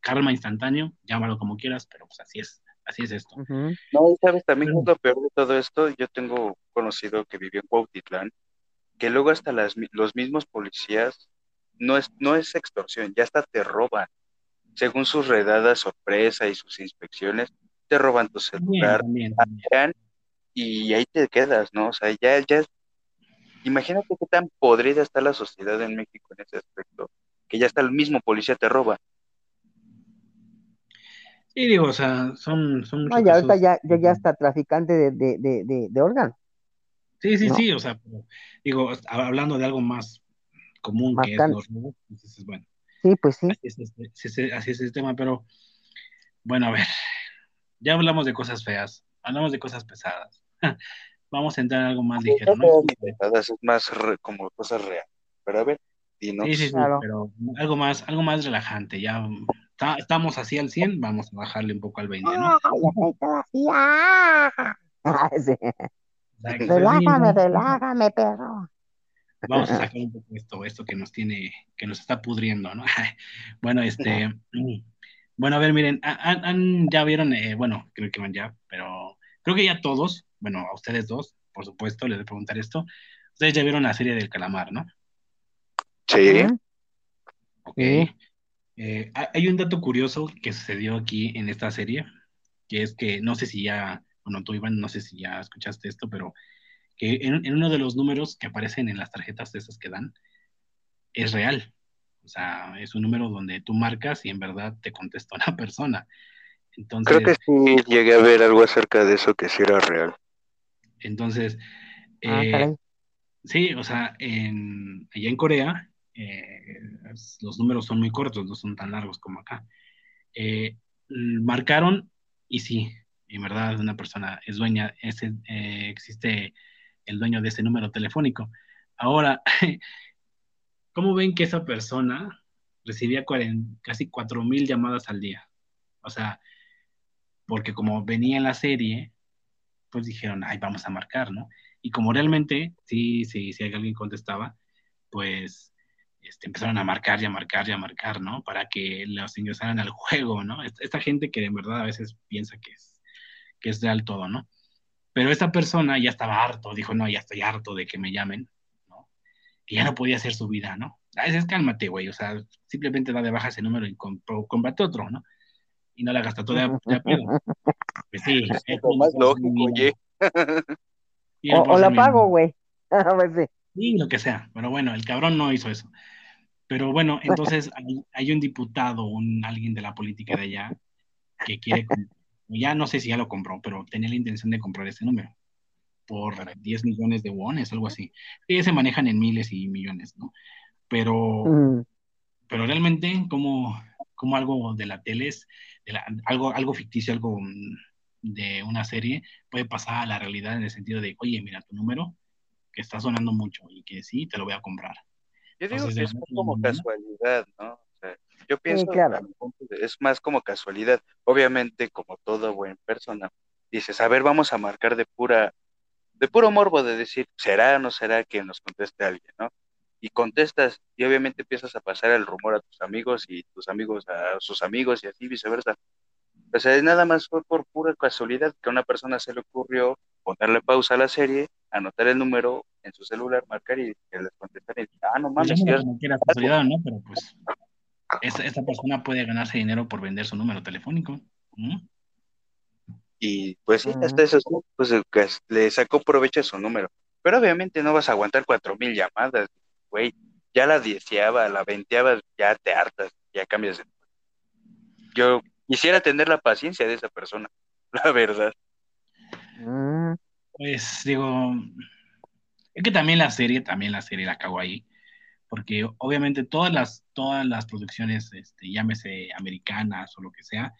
Karma 0.00 0.32
instantáneo, 0.32 0.92
llámalo 1.02 1.38
como 1.38 1.56
quieras, 1.56 1.86
pero 1.90 2.06
pues 2.06 2.20
así 2.20 2.38
es, 2.38 2.62
así 2.84 3.02
es 3.02 3.12
esto. 3.12 3.36
No, 3.48 4.10
y 4.10 4.16
sabes, 4.20 4.44
también 4.44 4.76
es 4.76 4.84
lo 4.86 4.96
peor 4.96 5.22
de 5.22 5.30
todo 5.34 5.58
esto, 5.58 5.88
yo 5.96 6.06
tengo 6.08 6.58
conocido 6.72 7.24
que 7.24 7.38
vivió 7.38 7.60
en 7.62 7.66
Cuautitlán, 7.66 8.30
que 8.98 9.08
luego 9.08 9.30
hasta 9.30 9.52
las, 9.52 9.74
los 9.92 10.14
mismos 10.14 10.44
policías, 10.44 11.28
no 11.78 11.96
es, 11.96 12.10
no 12.18 12.36
es 12.36 12.54
extorsión, 12.54 13.12
ya 13.16 13.24
hasta 13.24 13.42
te 13.42 13.64
roban. 13.64 14.06
Según 14.74 15.06
sus 15.06 15.28
redadas 15.28 15.80
sorpresa 15.80 16.48
y 16.48 16.54
sus 16.54 16.78
inspecciones, 16.80 17.52
te 17.88 17.98
roban 17.98 18.28
tu 18.28 18.40
celular, 18.40 19.02
y 20.54 20.94
ahí 20.94 21.04
te 21.10 21.28
quedas, 21.28 21.70
¿no? 21.72 21.88
O 21.88 21.92
sea, 21.92 22.10
ya, 22.20 22.38
ya, 22.46 22.62
imagínate 23.64 24.06
qué 24.08 24.26
tan 24.30 24.48
podrida 24.58 25.02
está 25.02 25.20
la 25.20 25.32
sociedad 25.32 25.80
en 25.82 25.96
México 25.96 26.34
en 26.36 26.44
ese 26.44 26.58
aspecto, 26.58 27.10
que 27.48 27.58
ya 27.58 27.66
está 27.66 27.80
el 27.80 27.90
mismo 27.90 28.20
policía 28.20 28.54
te 28.54 28.68
roba. 28.68 28.98
Sí, 31.48 31.66
digo, 31.66 31.86
o 31.86 31.92
sea, 31.92 32.34
son... 32.36 32.84
son 32.84 33.06
no, 33.06 33.24
ya 33.24 33.34
ahorita 33.34 33.56
ya, 33.56 33.78
ya, 33.84 34.10
está 34.10 34.34
traficante 34.34 34.92
de, 34.92 35.10
de, 35.12 35.38
de, 35.38 35.88
de 35.90 36.00
órganos. 36.00 36.34
Sí, 37.20 37.38
sí, 37.38 37.48
sí, 37.50 37.72
o 37.72 37.78
sea, 37.78 37.98
digo, 38.62 38.90
hablando 39.06 39.56
de 39.56 39.64
algo 39.64 39.80
más 39.80 40.20
común 40.82 41.16
que 41.22 41.34
es 41.34 41.38
los 41.48 41.66
pues 42.08 42.44
bueno. 42.44 42.64
Sí, 43.02 43.14
pues 43.20 43.36
sí. 43.36 43.48
Así 43.50 43.66
es, 43.66 43.78
este, 43.78 44.52
así 44.52 44.70
es 44.72 44.80
el 44.80 44.92
tema, 44.92 45.14
pero 45.14 45.44
bueno, 46.42 46.66
a 46.66 46.70
ver, 46.72 46.86
ya 47.80 47.94
hablamos 47.94 48.26
de 48.26 48.34
cosas 48.34 48.62
feas, 48.62 49.04
hablamos 49.22 49.52
de 49.52 49.58
cosas 49.58 49.84
pesadas. 49.84 50.43
Vamos 51.30 51.58
a 51.58 51.62
entrar 51.62 51.80
en 51.82 51.86
algo 51.88 52.02
más 52.04 52.22
ligero, 52.22 52.54
¿no? 52.54 52.84
Es 53.00 53.52
más 53.60 53.90
como 54.22 54.50
cosas 54.50 54.84
reales. 54.84 55.10
Pero 55.44 55.58
a 55.58 55.64
ver, 55.64 55.80
Sí, 56.20 56.54
sí, 56.54 56.68
sí, 56.68 56.74
pero 57.00 57.30
algo 57.56 57.76
más, 57.76 58.04
algo 58.08 58.22
más 58.22 58.44
relajante. 58.44 59.00
Ya 59.00 59.28
estamos 59.98 60.38
así 60.38 60.58
al 60.58 60.70
100, 60.70 61.00
vamos 61.00 61.32
a 61.32 61.36
bajarle 61.36 61.74
un 61.74 61.80
poco 61.80 62.00
al 62.00 62.08
20, 62.08 62.30
¿no? 62.38 62.58
Relájame, 66.40 67.32
relájame, 67.32 68.10
perro. 68.10 68.68
Vamos 69.48 69.70
a 69.70 69.76
sacar 69.92 70.00
un 70.00 70.12
poco 70.12 70.26
esto, 70.34 70.64
esto 70.64 70.84
que 70.84 70.96
nos 70.96 71.12
tiene, 71.12 71.52
que 71.76 71.86
nos 71.86 72.00
está 72.00 72.22
pudriendo, 72.22 72.74
¿no? 72.74 72.84
bueno, 73.60 73.82
este, 73.82 74.32
bueno, 75.36 75.56
a 75.56 75.58
ver, 75.58 75.72
miren, 75.72 76.00
ya 76.90 77.04
vieron, 77.04 77.34
eh, 77.34 77.54
bueno, 77.54 77.90
creo 77.92 78.10
que 78.10 78.20
van 78.20 78.32
ya, 78.32 78.54
pero 78.68 79.18
creo 79.44 79.54
que 79.56 79.64
ya 79.64 79.80
todos, 79.80 80.26
bueno, 80.40 80.60
a 80.60 80.74
ustedes 80.74 81.06
dos, 81.06 81.36
por 81.52 81.64
supuesto, 81.64 82.08
les 82.08 82.18
voy 82.18 82.22
a 82.22 82.26
preguntar 82.26 82.58
esto. 82.58 82.84
Ustedes 83.34 83.54
ya 83.54 83.62
vieron 83.62 83.84
la 83.84 83.94
serie 83.94 84.14
del 84.14 84.28
calamar, 84.28 84.72
¿no? 84.72 84.84
Sí. 86.08 86.42
Ok. 87.62 87.78
Eh, 88.76 89.12
hay 89.14 89.48
un 89.48 89.56
dato 89.56 89.80
curioso 89.80 90.28
que 90.42 90.52
sucedió 90.52 90.96
aquí 90.96 91.32
en 91.36 91.48
esta 91.48 91.70
serie, 91.70 92.04
que 92.68 92.82
es 92.82 92.94
que 92.94 93.20
no 93.20 93.36
sé 93.36 93.46
si 93.46 93.62
ya, 93.62 94.02
bueno, 94.24 94.42
tú 94.42 94.54
Iván, 94.54 94.80
no 94.80 94.88
sé 94.88 95.00
si 95.00 95.20
ya 95.20 95.38
escuchaste 95.40 95.88
esto, 95.88 96.08
pero 96.08 96.34
que 96.96 97.20
en, 97.22 97.52
uno 97.52 97.70
de 97.70 97.78
los 97.78 97.96
números 97.96 98.36
que 98.36 98.48
aparecen 98.48 98.88
en 98.88 98.96
las 98.96 99.10
tarjetas 99.10 99.52
de 99.52 99.60
esas 99.60 99.78
que 99.78 99.90
dan, 99.90 100.12
es 101.12 101.32
real. 101.32 101.72
O 102.24 102.28
sea, 102.28 102.74
es 102.80 102.94
un 102.94 103.02
número 103.02 103.28
donde 103.28 103.60
tú 103.60 103.74
marcas 103.74 104.24
y 104.24 104.30
en 104.30 104.38
verdad 104.38 104.76
te 104.80 104.92
contesta 104.92 105.36
una 105.36 105.56
persona. 105.56 106.06
Entonces, 106.76 107.16
Creo 107.16 107.26
que 107.26 107.34
sí 107.34 107.84
llegué 107.86 108.14
a 108.14 108.22
ver 108.22 108.42
algo 108.42 108.62
acerca 108.62 109.04
de 109.04 109.14
eso 109.14 109.34
que 109.34 109.48
sí 109.48 109.62
era 109.62 109.80
real. 109.80 110.14
Entonces, 111.00 111.58
ah, 112.26 112.42
eh, 112.44 112.76
sí, 113.44 113.74
o 113.74 113.84
sea, 113.84 114.16
en, 114.18 115.08
allá 115.14 115.28
en 115.28 115.36
Corea 115.36 115.90
eh, 116.14 116.80
los 117.40 117.58
números 117.58 117.86
son 117.86 117.98
muy 117.98 118.10
cortos, 118.10 118.46
no 118.46 118.54
son 118.54 118.76
tan 118.76 118.90
largos 118.90 119.18
como 119.18 119.40
acá. 119.40 119.64
Eh, 120.34 120.76
marcaron 121.08 122.10
y 122.48 122.60
sí, 122.60 122.92
en 123.28 123.42
verdad 123.42 123.78
una 123.78 123.96
persona 123.96 124.40
es 124.46 124.56
dueña, 124.56 124.94
ese, 125.02 125.34
eh, 125.48 125.88
existe 125.90 126.54
el 127.06 127.18
dueño 127.18 127.40
de 127.40 127.48
ese 127.48 127.62
número 127.62 127.90
telefónico. 127.90 128.50
Ahora, 128.96 129.42
¿cómo 130.92 131.14
ven 131.14 131.34
que 131.34 131.44
esa 131.44 131.64
persona 131.64 132.44
recibía 132.84 133.24
casi 133.82 134.10
4.000 134.10 134.66
llamadas 134.66 135.08
al 135.08 135.20
día. 135.20 135.48
O 136.02 136.10
sea, 136.10 136.40
porque 137.46 137.74
como 137.74 138.04
venía 138.04 138.36
en 138.36 138.44
la 138.44 138.54
serie, 138.54 139.12
pues 139.90 140.06
dijeron, 140.06 140.42
ay, 140.44 140.58
vamos 140.58 140.86
a 140.86 140.90
marcar, 140.90 141.30
¿no? 141.30 141.48
Y 141.80 141.90
como 141.90 142.12
realmente, 142.12 142.74
sí, 142.84 143.24
sí, 143.24 143.52
si 143.52 143.64
alguien 143.64 143.94
contestaba, 143.94 144.56
pues 145.10 145.72
este, 146.20 146.46
empezaron 146.46 146.78
a 146.78 146.84
marcar 146.84 147.20
y 147.20 147.26
a 147.26 147.30
marcar 147.30 147.68
y 147.68 147.72
a 147.72 147.78
marcar, 147.78 148.20
¿no? 148.20 148.42
Para 148.42 148.66
que 148.68 149.04
los 149.06 149.36
ingresaran 149.36 149.78
al 149.78 149.90
juego, 149.90 150.42
¿no? 150.42 150.62
Esta, 150.62 151.00
gente 151.00 151.30
que 151.30 151.44
en 151.44 151.54
verdad 151.54 151.80
a 151.80 151.84
veces 151.84 152.16
piensa 152.28 152.56
que 152.58 152.72
es, 152.72 153.00
que 153.60 153.70
es 153.70 153.80
real 153.82 154.04
todo, 154.04 154.28
¿no? 154.28 154.48
Pero 155.12 155.30
esta 155.30 155.52
persona 155.52 155.98
ya 155.98 156.10
estaba 156.10 156.42
harto, 156.42 156.74
dijo, 156.74 156.94
no, 156.94 157.08
ya 157.08 157.20
estoy 157.20 157.42
harto 157.42 157.74
de 157.74 157.86
que 157.86 157.98
me 157.98 158.10
llamen, 158.10 158.48
¿no? 158.88 159.08
Que 159.66 159.76
ya 159.76 159.84
no 159.84 159.94
podía 159.94 160.16
hacer 160.16 160.34
su 160.34 160.48
vida, 160.48 160.76
¿no? 160.76 160.98
A 161.16 161.26
veces 161.26 161.46
cálmate, 161.46 161.88
güey, 161.88 162.08
o 162.08 162.12
sea, 162.12 162.42
simplemente 162.66 163.12
da 163.12 163.22
de 163.22 163.30
baja 163.30 163.48
ese 163.48 163.62
número 163.62 163.86
y 163.86 163.94
combate 163.94 164.82
otro, 164.82 165.08
¿no? 165.10 165.22
Y 165.96 166.04
no 166.04 166.12
la 166.12 166.22
gasta 166.22 166.44
toda 166.44 166.68
de, 166.68 167.00
pedo. 167.00 167.40
Pues 168.10 168.22
sí, 168.24 168.42
es 168.66 168.82
lo 168.82 168.96
más 168.96 169.12
lógico, 169.18 169.48
oye. 169.64 169.92
o, 171.52 171.78
la 171.78 171.90
pago, 171.90 172.26
güey. 172.26 172.54
Sí, 173.74 173.98
lo 173.98 174.06
que 174.06 174.20
sea. 174.20 174.48
Pero 174.54 174.70
bueno, 174.70 174.94
el 174.94 175.04
cabrón 175.04 175.36
no 175.36 175.52
hizo 175.52 175.68
eso. 175.68 175.90
Pero 176.66 176.92
bueno, 176.92 177.20
entonces 177.22 177.70
hay, 178.12 178.32
un 178.32 178.40
diputado, 178.40 179.04
un 179.04 179.44
alguien 179.44 179.74
de 179.74 179.82
la 179.82 179.94
política 179.94 180.36
de 180.36 180.42
allá, 180.42 180.72
que 181.44 181.58
quiere, 181.58 181.86
ya 182.48 182.74
no 182.74 182.86
sé 182.86 183.00
si 183.00 183.08
ya 183.08 183.16
lo 183.16 183.28
compró, 183.28 183.60
pero 183.60 183.84
tenía 183.90 184.08
la 184.08 184.14
intención 184.14 184.50
de 184.50 184.60
comprar 184.60 184.86
ese 184.86 185.04
número 185.04 185.34
por 186.06 186.34
10 186.60 186.84
millones 186.84 187.22
de 187.22 187.30
wones, 187.30 187.72
algo 187.72 187.86
así. 187.86 188.12
Y 188.46 188.62
se 188.62 188.72
manejan 188.72 189.06
en 189.06 189.18
miles 189.18 189.52
y 189.52 189.68
millones, 189.68 190.16
¿no? 190.16 190.32
Pero, 190.88 191.44
mm. 191.44 191.84
pero 192.48 192.66
realmente, 192.66 193.26
como, 193.28 193.82
como 194.14 194.36
algo 194.36 194.74
de 194.74 194.86
la 194.86 195.02
tele 195.02 195.28
es, 195.28 195.48
algo, 196.24 196.54
algo 196.54 196.74
ficticio, 196.74 197.12
algo 197.12 197.38
mm, 197.40 197.76
de 198.22 198.62
una 198.62 198.84
serie, 198.84 199.22
puede 199.50 199.66
pasar 199.66 200.02
a 200.02 200.06
la 200.06 200.18
realidad 200.18 200.56
en 200.56 200.64
el 200.64 200.70
sentido 200.70 201.00
de, 201.00 201.14
oye, 201.18 201.42
mira 201.42 201.60
tu 201.62 201.74
número, 201.74 202.16
que 202.72 202.80
está 202.80 203.00
sonando 203.00 203.32
mucho 203.32 203.64
y 203.68 203.82
que 203.82 204.02
sí, 204.02 204.26
te 204.26 204.38
lo 204.38 204.44
voy 204.44 204.54
a 204.54 204.60
comprar. 204.60 204.96
Yo 205.60 205.68
digo 205.68 205.88
que 205.88 206.02
es 206.02 206.14
como 206.34 206.60
casualidad, 206.60 207.46
¿no? 207.58 207.74
O 207.74 207.98
sea, 208.00 208.18
yo 208.48 208.58
pienso 208.58 208.86
que 208.90 209.04
es 209.80 209.96
más 210.00 210.20
como 210.20 210.42
casualidad. 210.42 211.00
Obviamente, 211.24 211.88
como 211.90 212.16
toda 212.24 212.50
buena 212.50 212.76
persona, 212.84 213.30
dices, 213.70 214.00
a 214.00 214.08
ver, 214.08 214.22
vamos 214.22 214.52
a 214.52 214.58
marcar 214.58 214.96
de 214.96 215.06
pura, 215.06 215.54
de 216.14 216.28
puro 216.28 216.50
morbo 216.50 216.82
de 216.82 216.96
decir, 216.96 217.26
¿será 217.36 217.76
o 217.76 217.78
no 217.78 217.90
será 217.90 218.24
que 218.24 218.42
nos 218.42 218.60
conteste 218.60 219.04
alguien, 219.04 219.34
no? 219.38 219.50
Y 220.04 220.10
contestas, 220.10 220.82
y 220.98 221.04
obviamente 221.04 221.40
empiezas 221.40 221.74
a 221.74 221.80
pasar 221.80 222.10
el 222.10 222.26
rumor 222.26 222.56
a 222.56 222.60
tus 222.60 222.82
amigos 222.82 223.24
y 223.26 223.42
tus 223.54 223.70
amigos 223.70 224.06
a 224.06 224.38
sus 224.38 224.60
amigos 224.60 225.02
y 225.02 225.06
así 225.06 225.28
viceversa. 225.28 225.76
O 226.52 226.60
sea, 226.60 226.82
nada 226.82 227.06
más 227.06 227.26
fue 227.26 227.42
por 227.42 227.64
pura 227.64 227.94
casualidad 227.94 228.52
que 228.60 228.68
a 228.68 228.72
una 228.72 228.82
persona 228.82 229.18
se 229.18 229.32
le 229.32 229.40
ocurrió 229.40 229.98
ponerle 230.22 230.60
pausa 230.60 230.92
a 230.92 230.98
la 230.98 231.08
serie, 231.08 231.48
anotar 231.70 232.08
el 232.08 232.18
número 232.18 232.66
en 232.82 232.92
su 232.92 233.02
celular, 233.02 233.44
marcar 233.48 233.78
y 233.78 233.94
que 234.10 234.18
les 234.18 234.30
contestan 234.36 234.84
y 234.84 234.88
ah, 235.00 235.18
no 235.20 235.30
mames. 235.30 235.62
Pues 235.64 235.86
no 235.86 235.96
quiera 235.98 236.18
casualidad, 236.18 236.64
¿no? 236.64 236.76
Pero 236.84 237.00
pues 237.06 237.34
esta, 238.20 238.62
persona 238.62 239.02
puede 239.02 239.24
ganarse 239.24 239.56
dinero 239.56 239.88
por 239.88 240.02
vender 240.02 240.26
su 240.26 240.36
número 240.36 240.62
telefónico. 240.62 241.18
Y 243.18 243.54
pues 243.64 243.80
sí, 243.80 243.90
hasta 244.02 244.22
eso, 244.22 244.38
pues 244.76 244.92
le 245.48 245.70
sacó 245.70 246.02
provecho 246.02 246.40
a 246.40 246.42
su 246.42 246.58
número. 246.58 246.90
Pero 247.22 247.38
obviamente 247.38 247.82
no 247.82 247.94
vas 247.94 248.10
a 248.10 248.12
aguantar 248.12 248.44
cuatro 248.44 248.76
mil 248.76 248.94
llamadas, 248.94 249.48
güey. 249.94 250.12
Ya 250.52 250.66
la 250.66 250.80
deseaba, 250.80 251.48
la 251.48 251.62
venteabas, 251.62 252.20
ya 252.36 252.56
te 252.56 252.74
hartas, 252.74 253.12
ya 253.32 253.46
cambias 253.46 253.78
de... 253.78 253.84
Yo 255.14 255.40
quisiera 255.68 256.00
tener 256.00 256.28
la 256.28 256.38
paciencia 256.38 256.86
de 256.86 256.94
esa 256.94 257.08
persona, 257.08 257.48
la 258.04 258.10
verdad. 258.10 258.52
Mm. 259.58 260.14
Pues 260.50 261.02
digo, 261.04 261.54
es 262.74 262.82
que 262.82 262.90
también 262.90 263.18
la 263.20 263.30
serie, 263.30 263.60
también 263.60 263.92
la 263.92 264.02
serie 264.02 264.26
la 264.26 264.36
cago 264.36 264.58
ahí, 264.58 264.84
porque 265.48 265.88
obviamente 265.98 266.42
todas 266.42 266.72
las, 266.72 267.04
todas 267.12 267.46
las 267.46 267.66
producciones, 267.66 268.32
este, 268.32 268.72
llámese 268.72 269.28
americanas 269.38 270.16
o 270.18 270.22
lo 270.22 270.32
que 270.32 270.42
sea, 270.42 270.74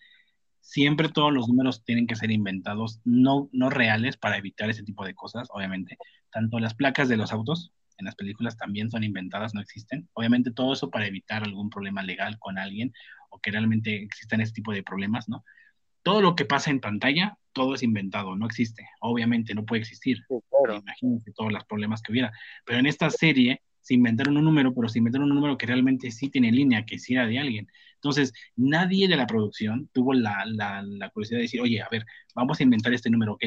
siempre 0.60 1.08
todos 1.08 1.32
los 1.32 1.48
números 1.48 1.84
tienen 1.84 2.08
que 2.08 2.16
ser 2.16 2.32
inventados, 2.32 3.00
no, 3.04 3.48
no 3.52 3.70
reales, 3.70 4.16
para 4.16 4.38
evitar 4.38 4.70
ese 4.70 4.82
tipo 4.82 5.04
de 5.04 5.14
cosas, 5.14 5.48
obviamente. 5.52 5.98
Tanto 6.30 6.58
las 6.58 6.74
placas 6.74 7.08
de 7.08 7.16
los 7.16 7.32
autos 7.32 7.72
en 7.98 8.06
las 8.06 8.14
películas 8.16 8.56
también 8.56 8.90
son 8.90 9.04
inventadas, 9.04 9.54
no 9.54 9.60
existen. 9.60 10.08
Obviamente 10.14 10.50
todo 10.50 10.72
eso 10.72 10.90
para 10.90 11.06
evitar 11.06 11.44
algún 11.44 11.70
problema 11.70 12.02
legal 12.02 12.38
con 12.38 12.58
alguien 12.58 12.92
o 13.30 13.38
que 13.40 13.50
realmente 13.50 14.02
existan 14.02 14.40
ese 14.40 14.52
tipo 14.52 14.72
de 14.72 14.82
problemas, 14.82 15.28
¿no? 15.28 15.44
todo 16.04 16.20
lo 16.20 16.36
que 16.36 16.44
pasa 16.44 16.70
en 16.70 16.80
pantalla, 16.80 17.36
todo 17.52 17.74
es 17.74 17.82
inventado, 17.82 18.36
no 18.36 18.46
existe. 18.46 18.86
Obviamente 19.00 19.54
no 19.54 19.64
puede 19.64 19.80
existir. 19.80 20.18
Imagínense 20.68 21.32
todos 21.32 21.52
los 21.52 21.64
problemas 21.64 22.02
que 22.02 22.12
hubiera. 22.12 22.30
Pero 22.64 22.78
en 22.78 22.86
esta 22.86 23.10
serie 23.10 23.62
se 23.80 23.94
inventaron 23.94 24.36
un 24.36 24.44
número, 24.44 24.72
pero 24.74 24.88
se 24.88 24.98
inventaron 24.98 25.30
un 25.30 25.36
número 25.36 25.56
que 25.56 25.66
realmente 25.66 26.10
sí 26.10 26.28
tiene 26.28 26.52
línea, 26.52 26.84
que 26.84 26.98
sí 26.98 27.14
era 27.14 27.26
de 27.26 27.38
alguien. 27.38 27.68
Entonces, 27.94 28.34
nadie 28.54 29.08
de 29.08 29.16
la 29.16 29.26
producción 29.26 29.88
tuvo 29.92 30.12
la, 30.12 30.44
la, 30.46 31.10
curiosidad 31.10 31.38
de 31.38 31.42
decir, 31.42 31.60
oye, 31.62 31.80
a 31.80 31.88
ver, 31.90 32.04
vamos 32.34 32.60
a 32.60 32.62
inventar 32.62 32.92
este 32.92 33.10
número, 33.10 33.32
ok. 33.32 33.44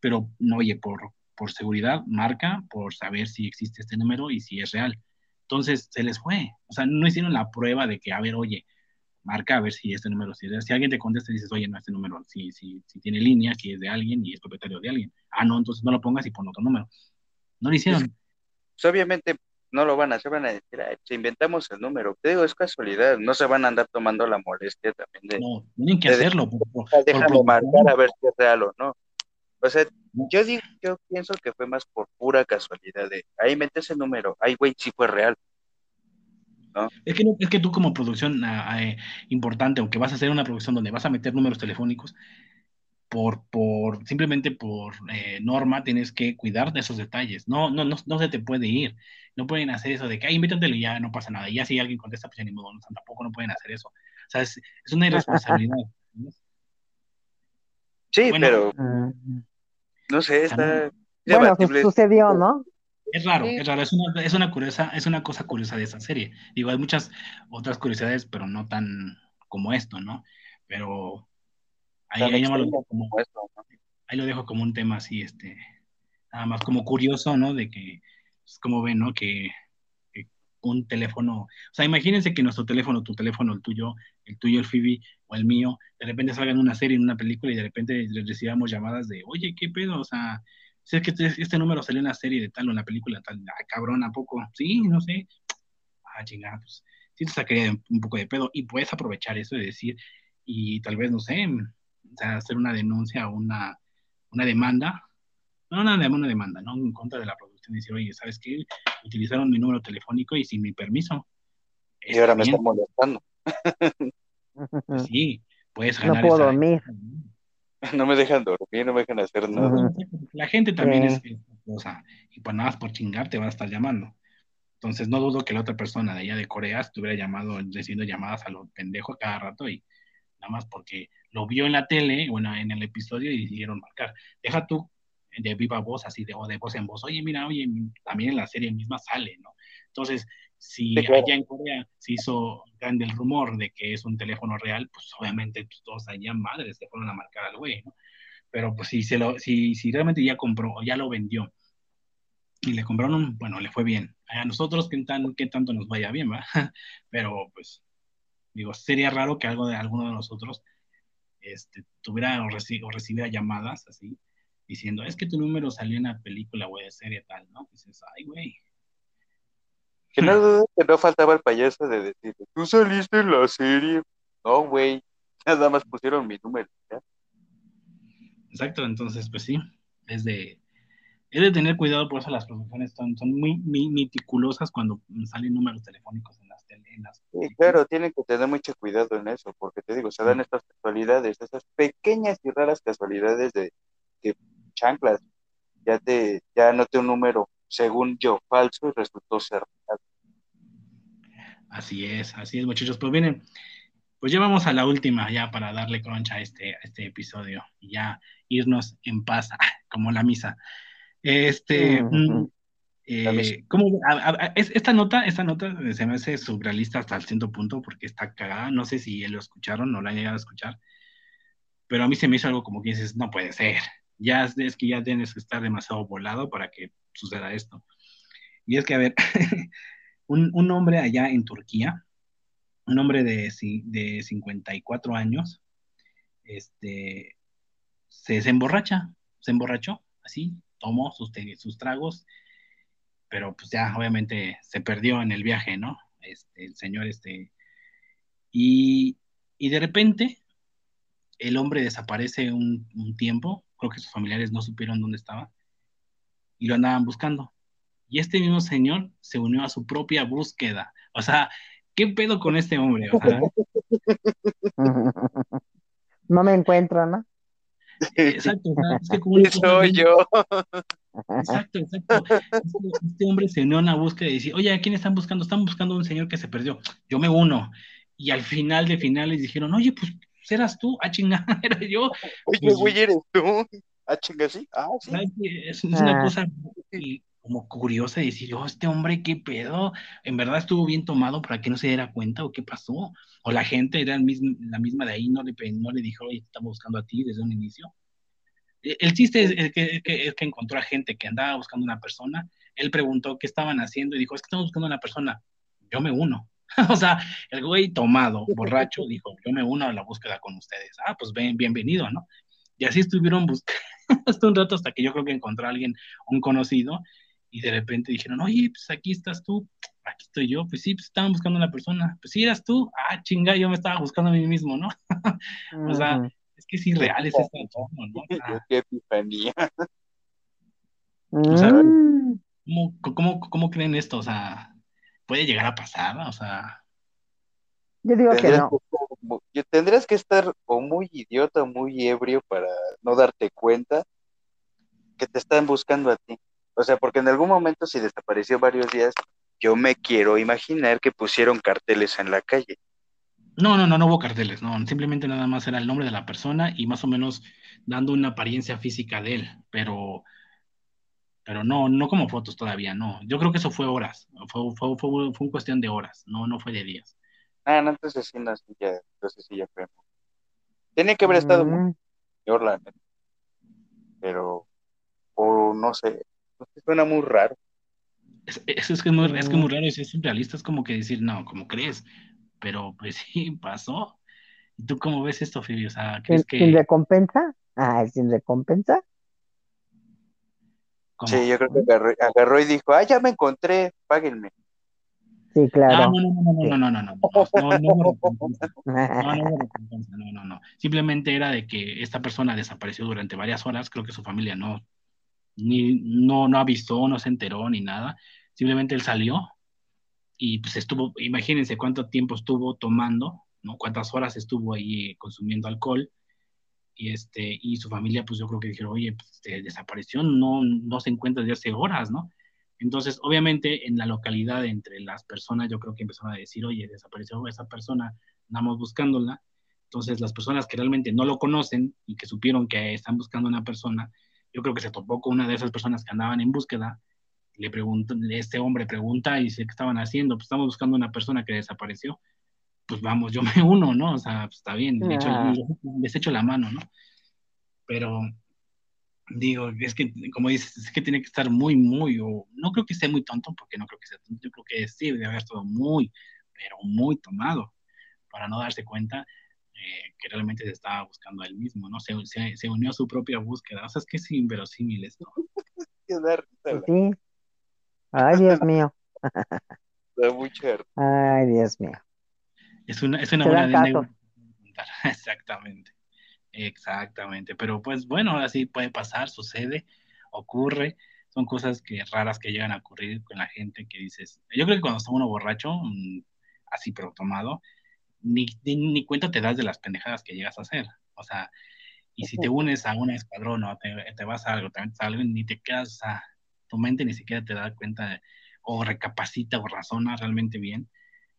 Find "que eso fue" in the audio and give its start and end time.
363.52-363.86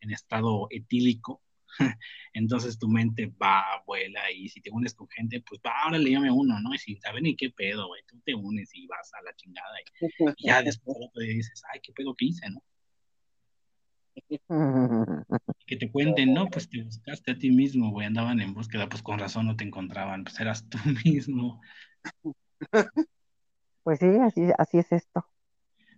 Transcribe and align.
en 0.04 0.12
estado 0.12 0.68
etílico 0.70 1.42
Entonces 2.32 2.78
tu 2.78 2.88
mente 2.88 3.32
va, 3.40 3.82
vuela, 3.86 4.30
y 4.30 4.48
si 4.48 4.60
te 4.60 4.70
unes 4.70 4.94
con 4.94 5.08
gente, 5.08 5.42
pues 5.46 5.60
va, 5.64 5.72
ahora 5.82 5.98
le 5.98 6.10
llame 6.10 6.30
uno, 6.30 6.58
¿no? 6.60 6.74
Y 6.74 6.78
sin 6.78 7.00
saber 7.00 7.22
ni 7.22 7.36
qué 7.36 7.50
pedo, 7.50 7.88
güey, 7.88 8.02
tú 8.06 8.20
te 8.24 8.34
unes 8.34 8.74
y 8.74 8.86
vas 8.86 9.12
a 9.14 9.22
la 9.22 9.34
chingada, 9.34 9.74
y, 9.80 9.84
ya 10.48 10.62
después 10.62 10.96
dices, 11.16 11.62
ay, 11.72 11.80
qué 11.82 11.92
pedo 11.92 12.14
que 12.14 12.26
hice, 12.26 12.48
¿no? 12.50 12.62
que 15.66 15.76
te 15.76 15.90
cuenten, 15.90 16.34
no, 16.34 16.46
pues 16.46 16.68
te 16.68 16.82
buscaste 16.82 17.32
a 17.32 17.38
ti 17.38 17.50
mismo, 17.50 17.90
güey, 17.90 18.06
andaban 18.06 18.40
en 18.40 18.54
búsqueda, 18.54 18.88
pues 18.88 19.02
con 19.02 19.18
razón 19.18 19.46
no 19.46 19.56
te 19.56 19.64
encontraban, 19.64 20.24
pues 20.24 20.38
eras 20.38 20.68
tú 20.68 20.78
mismo. 21.04 21.60
Pues 23.82 23.98
sí, 23.98 24.06
así, 24.22 24.42
así 24.56 24.78
es 24.78 24.92
esto. 24.92 25.26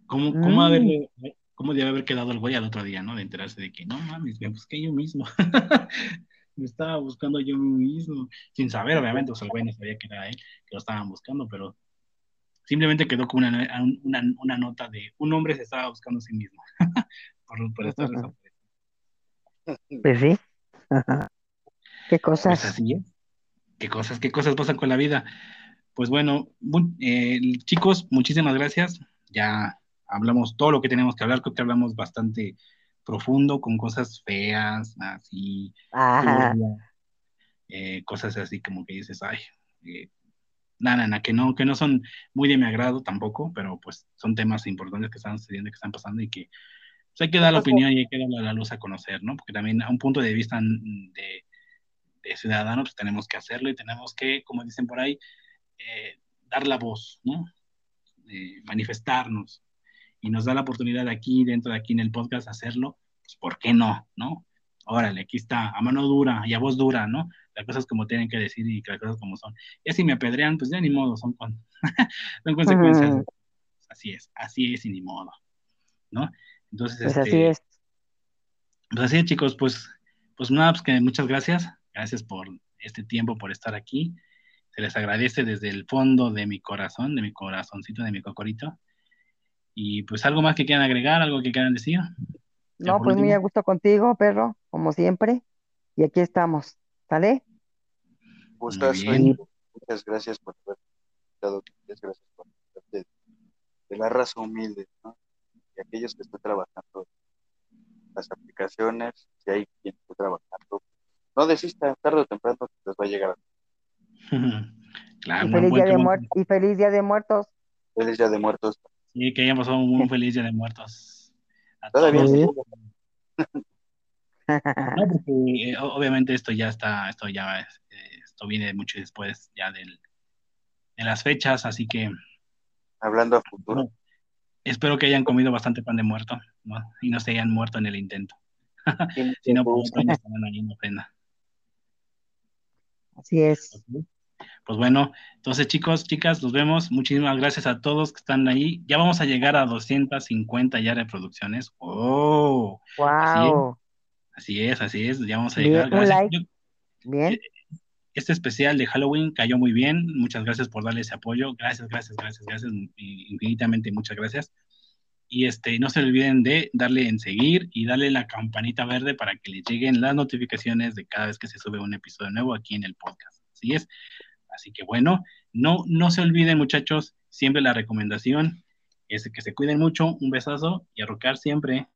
¿Cómo, 0.06 0.32
cómo 0.32 0.56
mm. 0.56 0.60
haberle, 0.60 1.10
cómo 1.56 1.74
debe 1.74 1.88
haber 1.88 2.04
quedado 2.04 2.30
el 2.30 2.38
güey 2.38 2.54
al 2.54 2.64
otro 2.64 2.84
día, 2.84 3.02
¿no? 3.02 3.16
De 3.16 3.22
enterarse 3.22 3.60
de 3.60 3.72
que, 3.72 3.84
no 3.86 3.98
mames, 3.98 4.40
me 4.40 4.48
busqué 4.48 4.80
yo 4.80 4.92
mismo. 4.92 5.24
me 6.54 6.66
estaba 6.66 6.98
buscando 6.98 7.40
yo 7.40 7.56
mismo, 7.56 8.28
sin 8.52 8.70
saber, 8.70 8.96
obviamente, 8.98 9.32
o 9.32 9.34
sea, 9.34 9.46
el 9.46 9.50
güey 9.50 9.64
no 9.64 9.72
sabía 9.72 9.98
que 9.98 10.06
era 10.06 10.28
él, 10.28 10.36
que 10.36 10.74
lo 10.74 10.78
estaban 10.78 11.08
buscando, 11.08 11.48
pero 11.48 11.76
simplemente 12.64 13.08
quedó 13.08 13.26
con 13.26 13.44
una, 13.44 13.82
una, 14.02 14.56
nota 14.56 14.88
de 14.88 15.12
un 15.18 15.32
hombre 15.32 15.54
se 15.54 15.62
estaba 15.62 15.88
buscando 15.88 16.18
a 16.18 16.20
sí 16.20 16.34
mismo 16.34 16.62
por, 17.46 17.74
por 17.74 17.86
estar 17.86 18.08
Pues 20.02 20.20
sí. 20.20 20.36
¿Qué 22.10 22.18
cosas? 22.18 22.60
Pues 22.60 22.64
así 22.64 23.04
¿Qué 23.78 23.88
cosas, 23.88 24.18
qué 24.18 24.30
cosas 24.30 24.54
pasan 24.54 24.76
con 24.76 24.88
la 24.88 24.96
vida? 24.96 25.24
Pues 25.94 26.10
bueno, 26.10 26.48
eh, 27.00 27.40
chicos, 27.64 28.06
muchísimas 28.10 28.54
gracias. 28.54 29.00
Ya 29.28 29.78
hablamos 30.08 30.56
todo 30.56 30.70
lo 30.70 30.80
que 30.80 30.88
tenemos 30.88 31.14
que 31.14 31.24
hablar, 31.24 31.42
creo 31.42 31.54
que 31.54 31.62
hablamos 31.62 31.94
bastante 31.94 32.56
profundo, 33.04 33.60
con 33.60 33.78
cosas 33.78 34.22
feas, 34.24 34.96
así, 35.00 35.72
eh, 37.68 38.02
cosas 38.04 38.36
así 38.36 38.60
como 38.60 38.84
que 38.84 38.94
dices, 38.94 39.22
ay, 39.22 39.38
eh, 39.84 40.10
nada, 40.78 41.06
nada, 41.06 41.22
que 41.22 41.32
no, 41.32 41.54
que 41.54 41.64
no 41.64 41.74
son 41.74 42.02
muy 42.34 42.48
de 42.48 42.58
mi 42.58 42.66
agrado 42.66 43.02
tampoco, 43.02 43.52
pero 43.54 43.80
pues 43.80 44.06
son 44.16 44.34
temas 44.34 44.66
importantes 44.66 45.10
que 45.10 45.18
están 45.18 45.38
sucediendo, 45.38 45.70
que 45.70 45.76
están 45.76 45.92
pasando 45.92 46.20
y 46.20 46.28
que 46.28 46.50
pues, 47.12 47.20
hay 47.20 47.30
que 47.30 47.38
dar 47.38 47.52
la 47.52 47.60
opinión 47.60 47.92
y 47.92 47.98
hay 47.98 48.06
que 48.06 48.18
dar 48.18 48.28
la 48.28 48.52
luz 48.52 48.72
a 48.72 48.78
conocer, 48.78 49.22
¿no? 49.22 49.36
Porque 49.36 49.52
también 49.52 49.80
a 49.82 49.88
un 49.88 49.98
punto 49.98 50.20
de 50.20 50.34
vista 50.34 50.58
de, 50.60 51.44
de 52.22 52.36
ciudadanos 52.36 52.88
pues, 52.88 52.96
tenemos 52.96 53.28
que 53.28 53.36
hacerlo 53.36 53.68
y 53.70 53.74
tenemos 53.74 54.14
que, 54.14 54.42
como 54.42 54.64
dicen 54.64 54.86
por 54.86 55.00
ahí, 55.00 55.18
eh, 55.78 56.18
dar 56.48 56.66
la 56.66 56.76
voz, 56.76 57.20
¿no? 57.22 57.44
manifestarnos, 58.64 59.62
y 60.26 60.30
nos 60.30 60.44
da 60.44 60.54
la 60.54 60.62
oportunidad 60.62 61.06
aquí, 61.08 61.44
dentro 61.44 61.70
de 61.70 61.78
aquí 61.78 61.92
en 61.92 62.00
el 62.00 62.10
podcast, 62.10 62.48
hacerlo, 62.48 62.98
pues 63.22 63.36
¿por 63.36 63.58
qué 63.58 63.72
no? 63.72 64.08
¿No? 64.16 64.44
Órale, 64.84 65.20
aquí 65.20 65.36
está, 65.36 65.70
a 65.70 65.80
mano 65.82 66.02
dura 66.02 66.42
y 66.46 66.52
a 66.52 66.58
voz 66.58 66.76
dura, 66.76 67.06
¿no? 67.06 67.28
Las 67.54 67.64
cosas 67.64 67.86
como 67.86 68.08
tienen 68.08 68.28
que 68.28 68.36
decir 68.36 68.66
y 68.66 68.82
las 68.84 68.98
cosas 68.98 69.18
como 69.18 69.36
son. 69.36 69.54
Y 69.84 69.92
si 69.92 70.02
me 70.02 70.14
apedrean, 70.14 70.58
pues 70.58 70.72
ya 70.72 70.80
ni 70.80 70.90
modo, 70.90 71.16
son, 71.16 71.36
son 72.44 72.54
consecuencias. 72.56 73.24
Así 73.88 74.10
es, 74.10 74.32
así 74.34 74.74
es 74.74 74.84
y 74.84 74.90
ni 74.90 75.00
modo, 75.00 75.30
¿no? 76.10 76.28
Entonces, 76.72 77.04
pues 77.04 77.16
así 77.16 77.28
este, 77.28 77.50
es. 77.50 77.62
Pues 78.90 79.04
así 79.04 79.16
es, 79.18 79.24
chicos, 79.26 79.54
pues, 79.54 79.88
pues 80.36 80.50
nada, 80.50 80.72
pues 80.72 80.82
que 80.82 81.00
muchas 81.00 81.28
gracias. 81.28 81.68
Gracias 81.94 82.24
por 82.24 82.48
este 82.80 83.04
tiempo, 83.04 83.38
por 83.38 83.52
estar 83.52 83.76
aquí. 83.76 84.12
Se 84.70 84.82
les 84.82 84.96
agradece 84.96 85.44
desde 85.44 85.68
el 85.68 85.86
fondo 85.86 86.32
de 86.32 86.48
mi 86.48 86.60
corazón, 86.60 87.14
de 87.14 87.22
mi 87.22 87.32
corazoncito, 87.32 88.02
de 88.02 88.10
mi 88.10 88.22
cocorito. 88.22 88.76
Y 89.78 90.04
pues 90.04 90.24
algo 90.24 90.40
más 90.40 90.56
que 90.56 90.64
quieran 90.64 90.82
agregar, 90.82 91.20
algo 91.20 91.42
que 91.42 91.52
quieran 91.52 91.74
decir. 91.74 92.00
No, 92.78 92.98
pues 92.98 93.14
muy 93.14 93.30
a 93.30 93.36
gusto 93.36 93.62
contigo, 93.62 94.14
perro, 94.14 94.56
como 94.70 94.90
siempre. 94.92 95.42
Y 95.96 96.02
aquí 96.02 96.20
estamos, 96.20 96.78
¿sale? 97.10 97.44
Muchas 98.58 100.02
gracias 100.02 100.38
por 100.38 100.54
haber 100.64 100.78
dado, 101.42 101.62
muchas 101.82 102.00
gracias 102.00 102.26
por 102.36 102.46
de, 102.90 103.04
de 103.90 103.96
la 103.98 104.08
raza 104.08 104.40
humilde, 104.40 104.86
¿no? 105.04 105.14
Y 105.76 105.80
aquellos 105.82 106.14
que 106.14 106.22
están 106.22 106.40
trabajando 106.40 107.06
las 108.14 108.32
aplicaciones, 108.32 109.28
si 109.44 109.50
hay 109.50 109.66
quien 109.82 109.94
está 109.94 110.14
trabajando, 110.14 110.82
no 111.36 111.46
desista, 111.46 111.94
tarde 112.00 112.22
o 112.22 112.24
temprano 112.24 112.56
les 112.86 112.96
va 112.96 113.04
a 113.04 113.08
llegar. 113.08 113.36
claro, 115.20 115.48
y, 115.48 115.52
feliz 115.52 115.70
día 115.70 115.84
de 115.84 116.28
y 116.34 116.44
feliz 116.44 116.78
día 116.78 116.90
de 116.90 117.02
muertos. 117.02 117.46
Feliz 117.94 118.16
día 118.16 118.30
de 118.30 118.38
muertos. 118.38 118.80
Y 119.18 119.32
que 119.32 119.42
hayan 119.42 119.56
pasado 119.56 119.78
un 119.78 120.08
feliz 120.10 120.34
día 120.34 120.42
de 120.42 120.52
muertos. 120.52 121.32
Todavía 121.92 122.22
no, 124.48 125.08
porque 125.08 125.70
eh, 125.70 125.76
obviamente 125.80 126.34
esto 126.34 126.52
ya 126.52 126.68
está, 126.68 127.08
esto 127.08 127.28
ya 127.28 127.60
eh, 127.60 127.66
esto 128.24 128.46
viene 128.46 128.72
mucho 128.74 128.98
después 129.00 129.50
ya 129.56 129.72
del, 129.72 129.98
de 130.96 131.04
las 131.04 131.22
fechas, 131.22 131.66
así 131.66 131.86
que 131.88 132.10
hablando 133.00 133.36
a 133.36 133.42
futuro. 133.42 133.90
espero 134.62 134.98
que 134.98 135.06
hayan 135.06 135.24
comido 135.24 135.50
bastante 135.50 135.82
pan 135.82 135.96
de 135.96 136.04
muerto, 136.04 136.38
¿no? 136.64 136.76
Y 137.00 137.10
no 137.10 137.18
se 137.18 137.32
hayan 137.32 137.50
muerto 137.50 137.78
en 137.78 137.86
el 137.86 137.96
intento. 137.96 138.36
si 139.42 139.52
no, 139.52 139.64
pues 139.64 139.90
estarán 139.96 140.44
ahí 140.44 140.58
en 140.58 140.70
ofrenda. 140.70 141.12
Así 143.16 143.42
es. 143.42 143.82
Pues 144.66 144.78
bueno, 144.78 145.12
entonces 145.36 145.68
chicos, 145.68 146.04
chicas, 146.04 146.42
nos 146.42 146.50
vemos. 146.50 146.90
Muchísimas 146.90 147.36
gracias 147.36 147.68
a 147.68 147.80
todos 147.80 148.12
que 148.12 148.18
están 148.18 148.48
ahí. 148.48 148.82
Ya 148.86 148.98
vamos 148.98 149.20
a 149.20 149.24
llegar 149.24 149.54
a 149.54 149.64
250 149.64 150.80
ya 150.80 150.92
reproducciones. 150.94 151.70
¡Oh! 151.78 152.80
¡Wow! 152.98 153.78
Así 154.32 154.60
es, 154.60 154.80
así 154.80 155.06
es. 155.06 155.20
Ya 155.24 155.36
vamos 155.36 155.56
a 155.56 155.60
llegar. 155.60 155.88
Bien. 157.04 157.34
Eh, 157.34 157.40
este 158.14 158.32
especial 158.32 158.76
de 158.76 158.86
Halloween 158.86 159.30
cayó 159.30 159.56
muy 159.56 159.70
bien. 159.70 160.04
Muchas 160.16 160.42
gracias 160.42 160.68
por 160.68 160.82
darle 160.82 161.02
ese 161.02 161.14
apoyo. 161.14 161.54
Gracias, 161.54 161.86
gracias, 161.86 162.16
gracias, 162.16 162.44
gracias. 162.44 162.72
Infinitamente 162.96 163.92
muchas 163.92 164.16
gracias. 164.16 164.52
Y 165.28 165.46
este, 165.46 165.78
no 165.78 165.90
se 165.90 166.00
olviden 166.00 166.42
de 166.42 166.70
darle 166.72 167.06
en 167.06 167.20
seguir 167.20 167.68
y 167.72 167.86
darle 167.86 168.10
la 168.10 168.26
campanita 168.26 168.84
verde 168.84 169.14
para 169.14 169.36
que 169.36 169.52
les 169.52 169.64
lleguen 169.64 170.00
las 170.00 170.14
notificaciones 170.14 170.96
de 170.96 171.06
cada 171.06 171.28
vez 171.28 171.38
que 171.38 171.46
se 171.46 171.60
sube 171.60 171.78
un 171.78 171.94
episodio 171.94 172.32
nuevo 172.32 172.52
aquí 172.52 172.74
en 172.74 172.82
el 172.82 172.94
podcast. 172.94 173.44
Así 173.52 173.74
es. 173.74 173.86
Así 174.56 174.72
que 174.72 174.84
bueno, 174.84 175.22
no, 175.52 175.84
no 175.86 176.10
se 176.10 176.22
olviden 176.22 176.58
muchachos, 176.58 177.14
siempre 177.28 177.62
la 177.62 177.74
recomendación 177.74 178.64
es 179.08 179.30
que 179.32 179.42
se 179.42 179.54
cuiden 179.54 179.78
mucho, 179.78 180.16
un 180.20 180.30
besazo 180.30 180.86
y 180.94 181.02
a 181.02 181.06
rocar 181.06 181.36
siempre. 181.36 181.86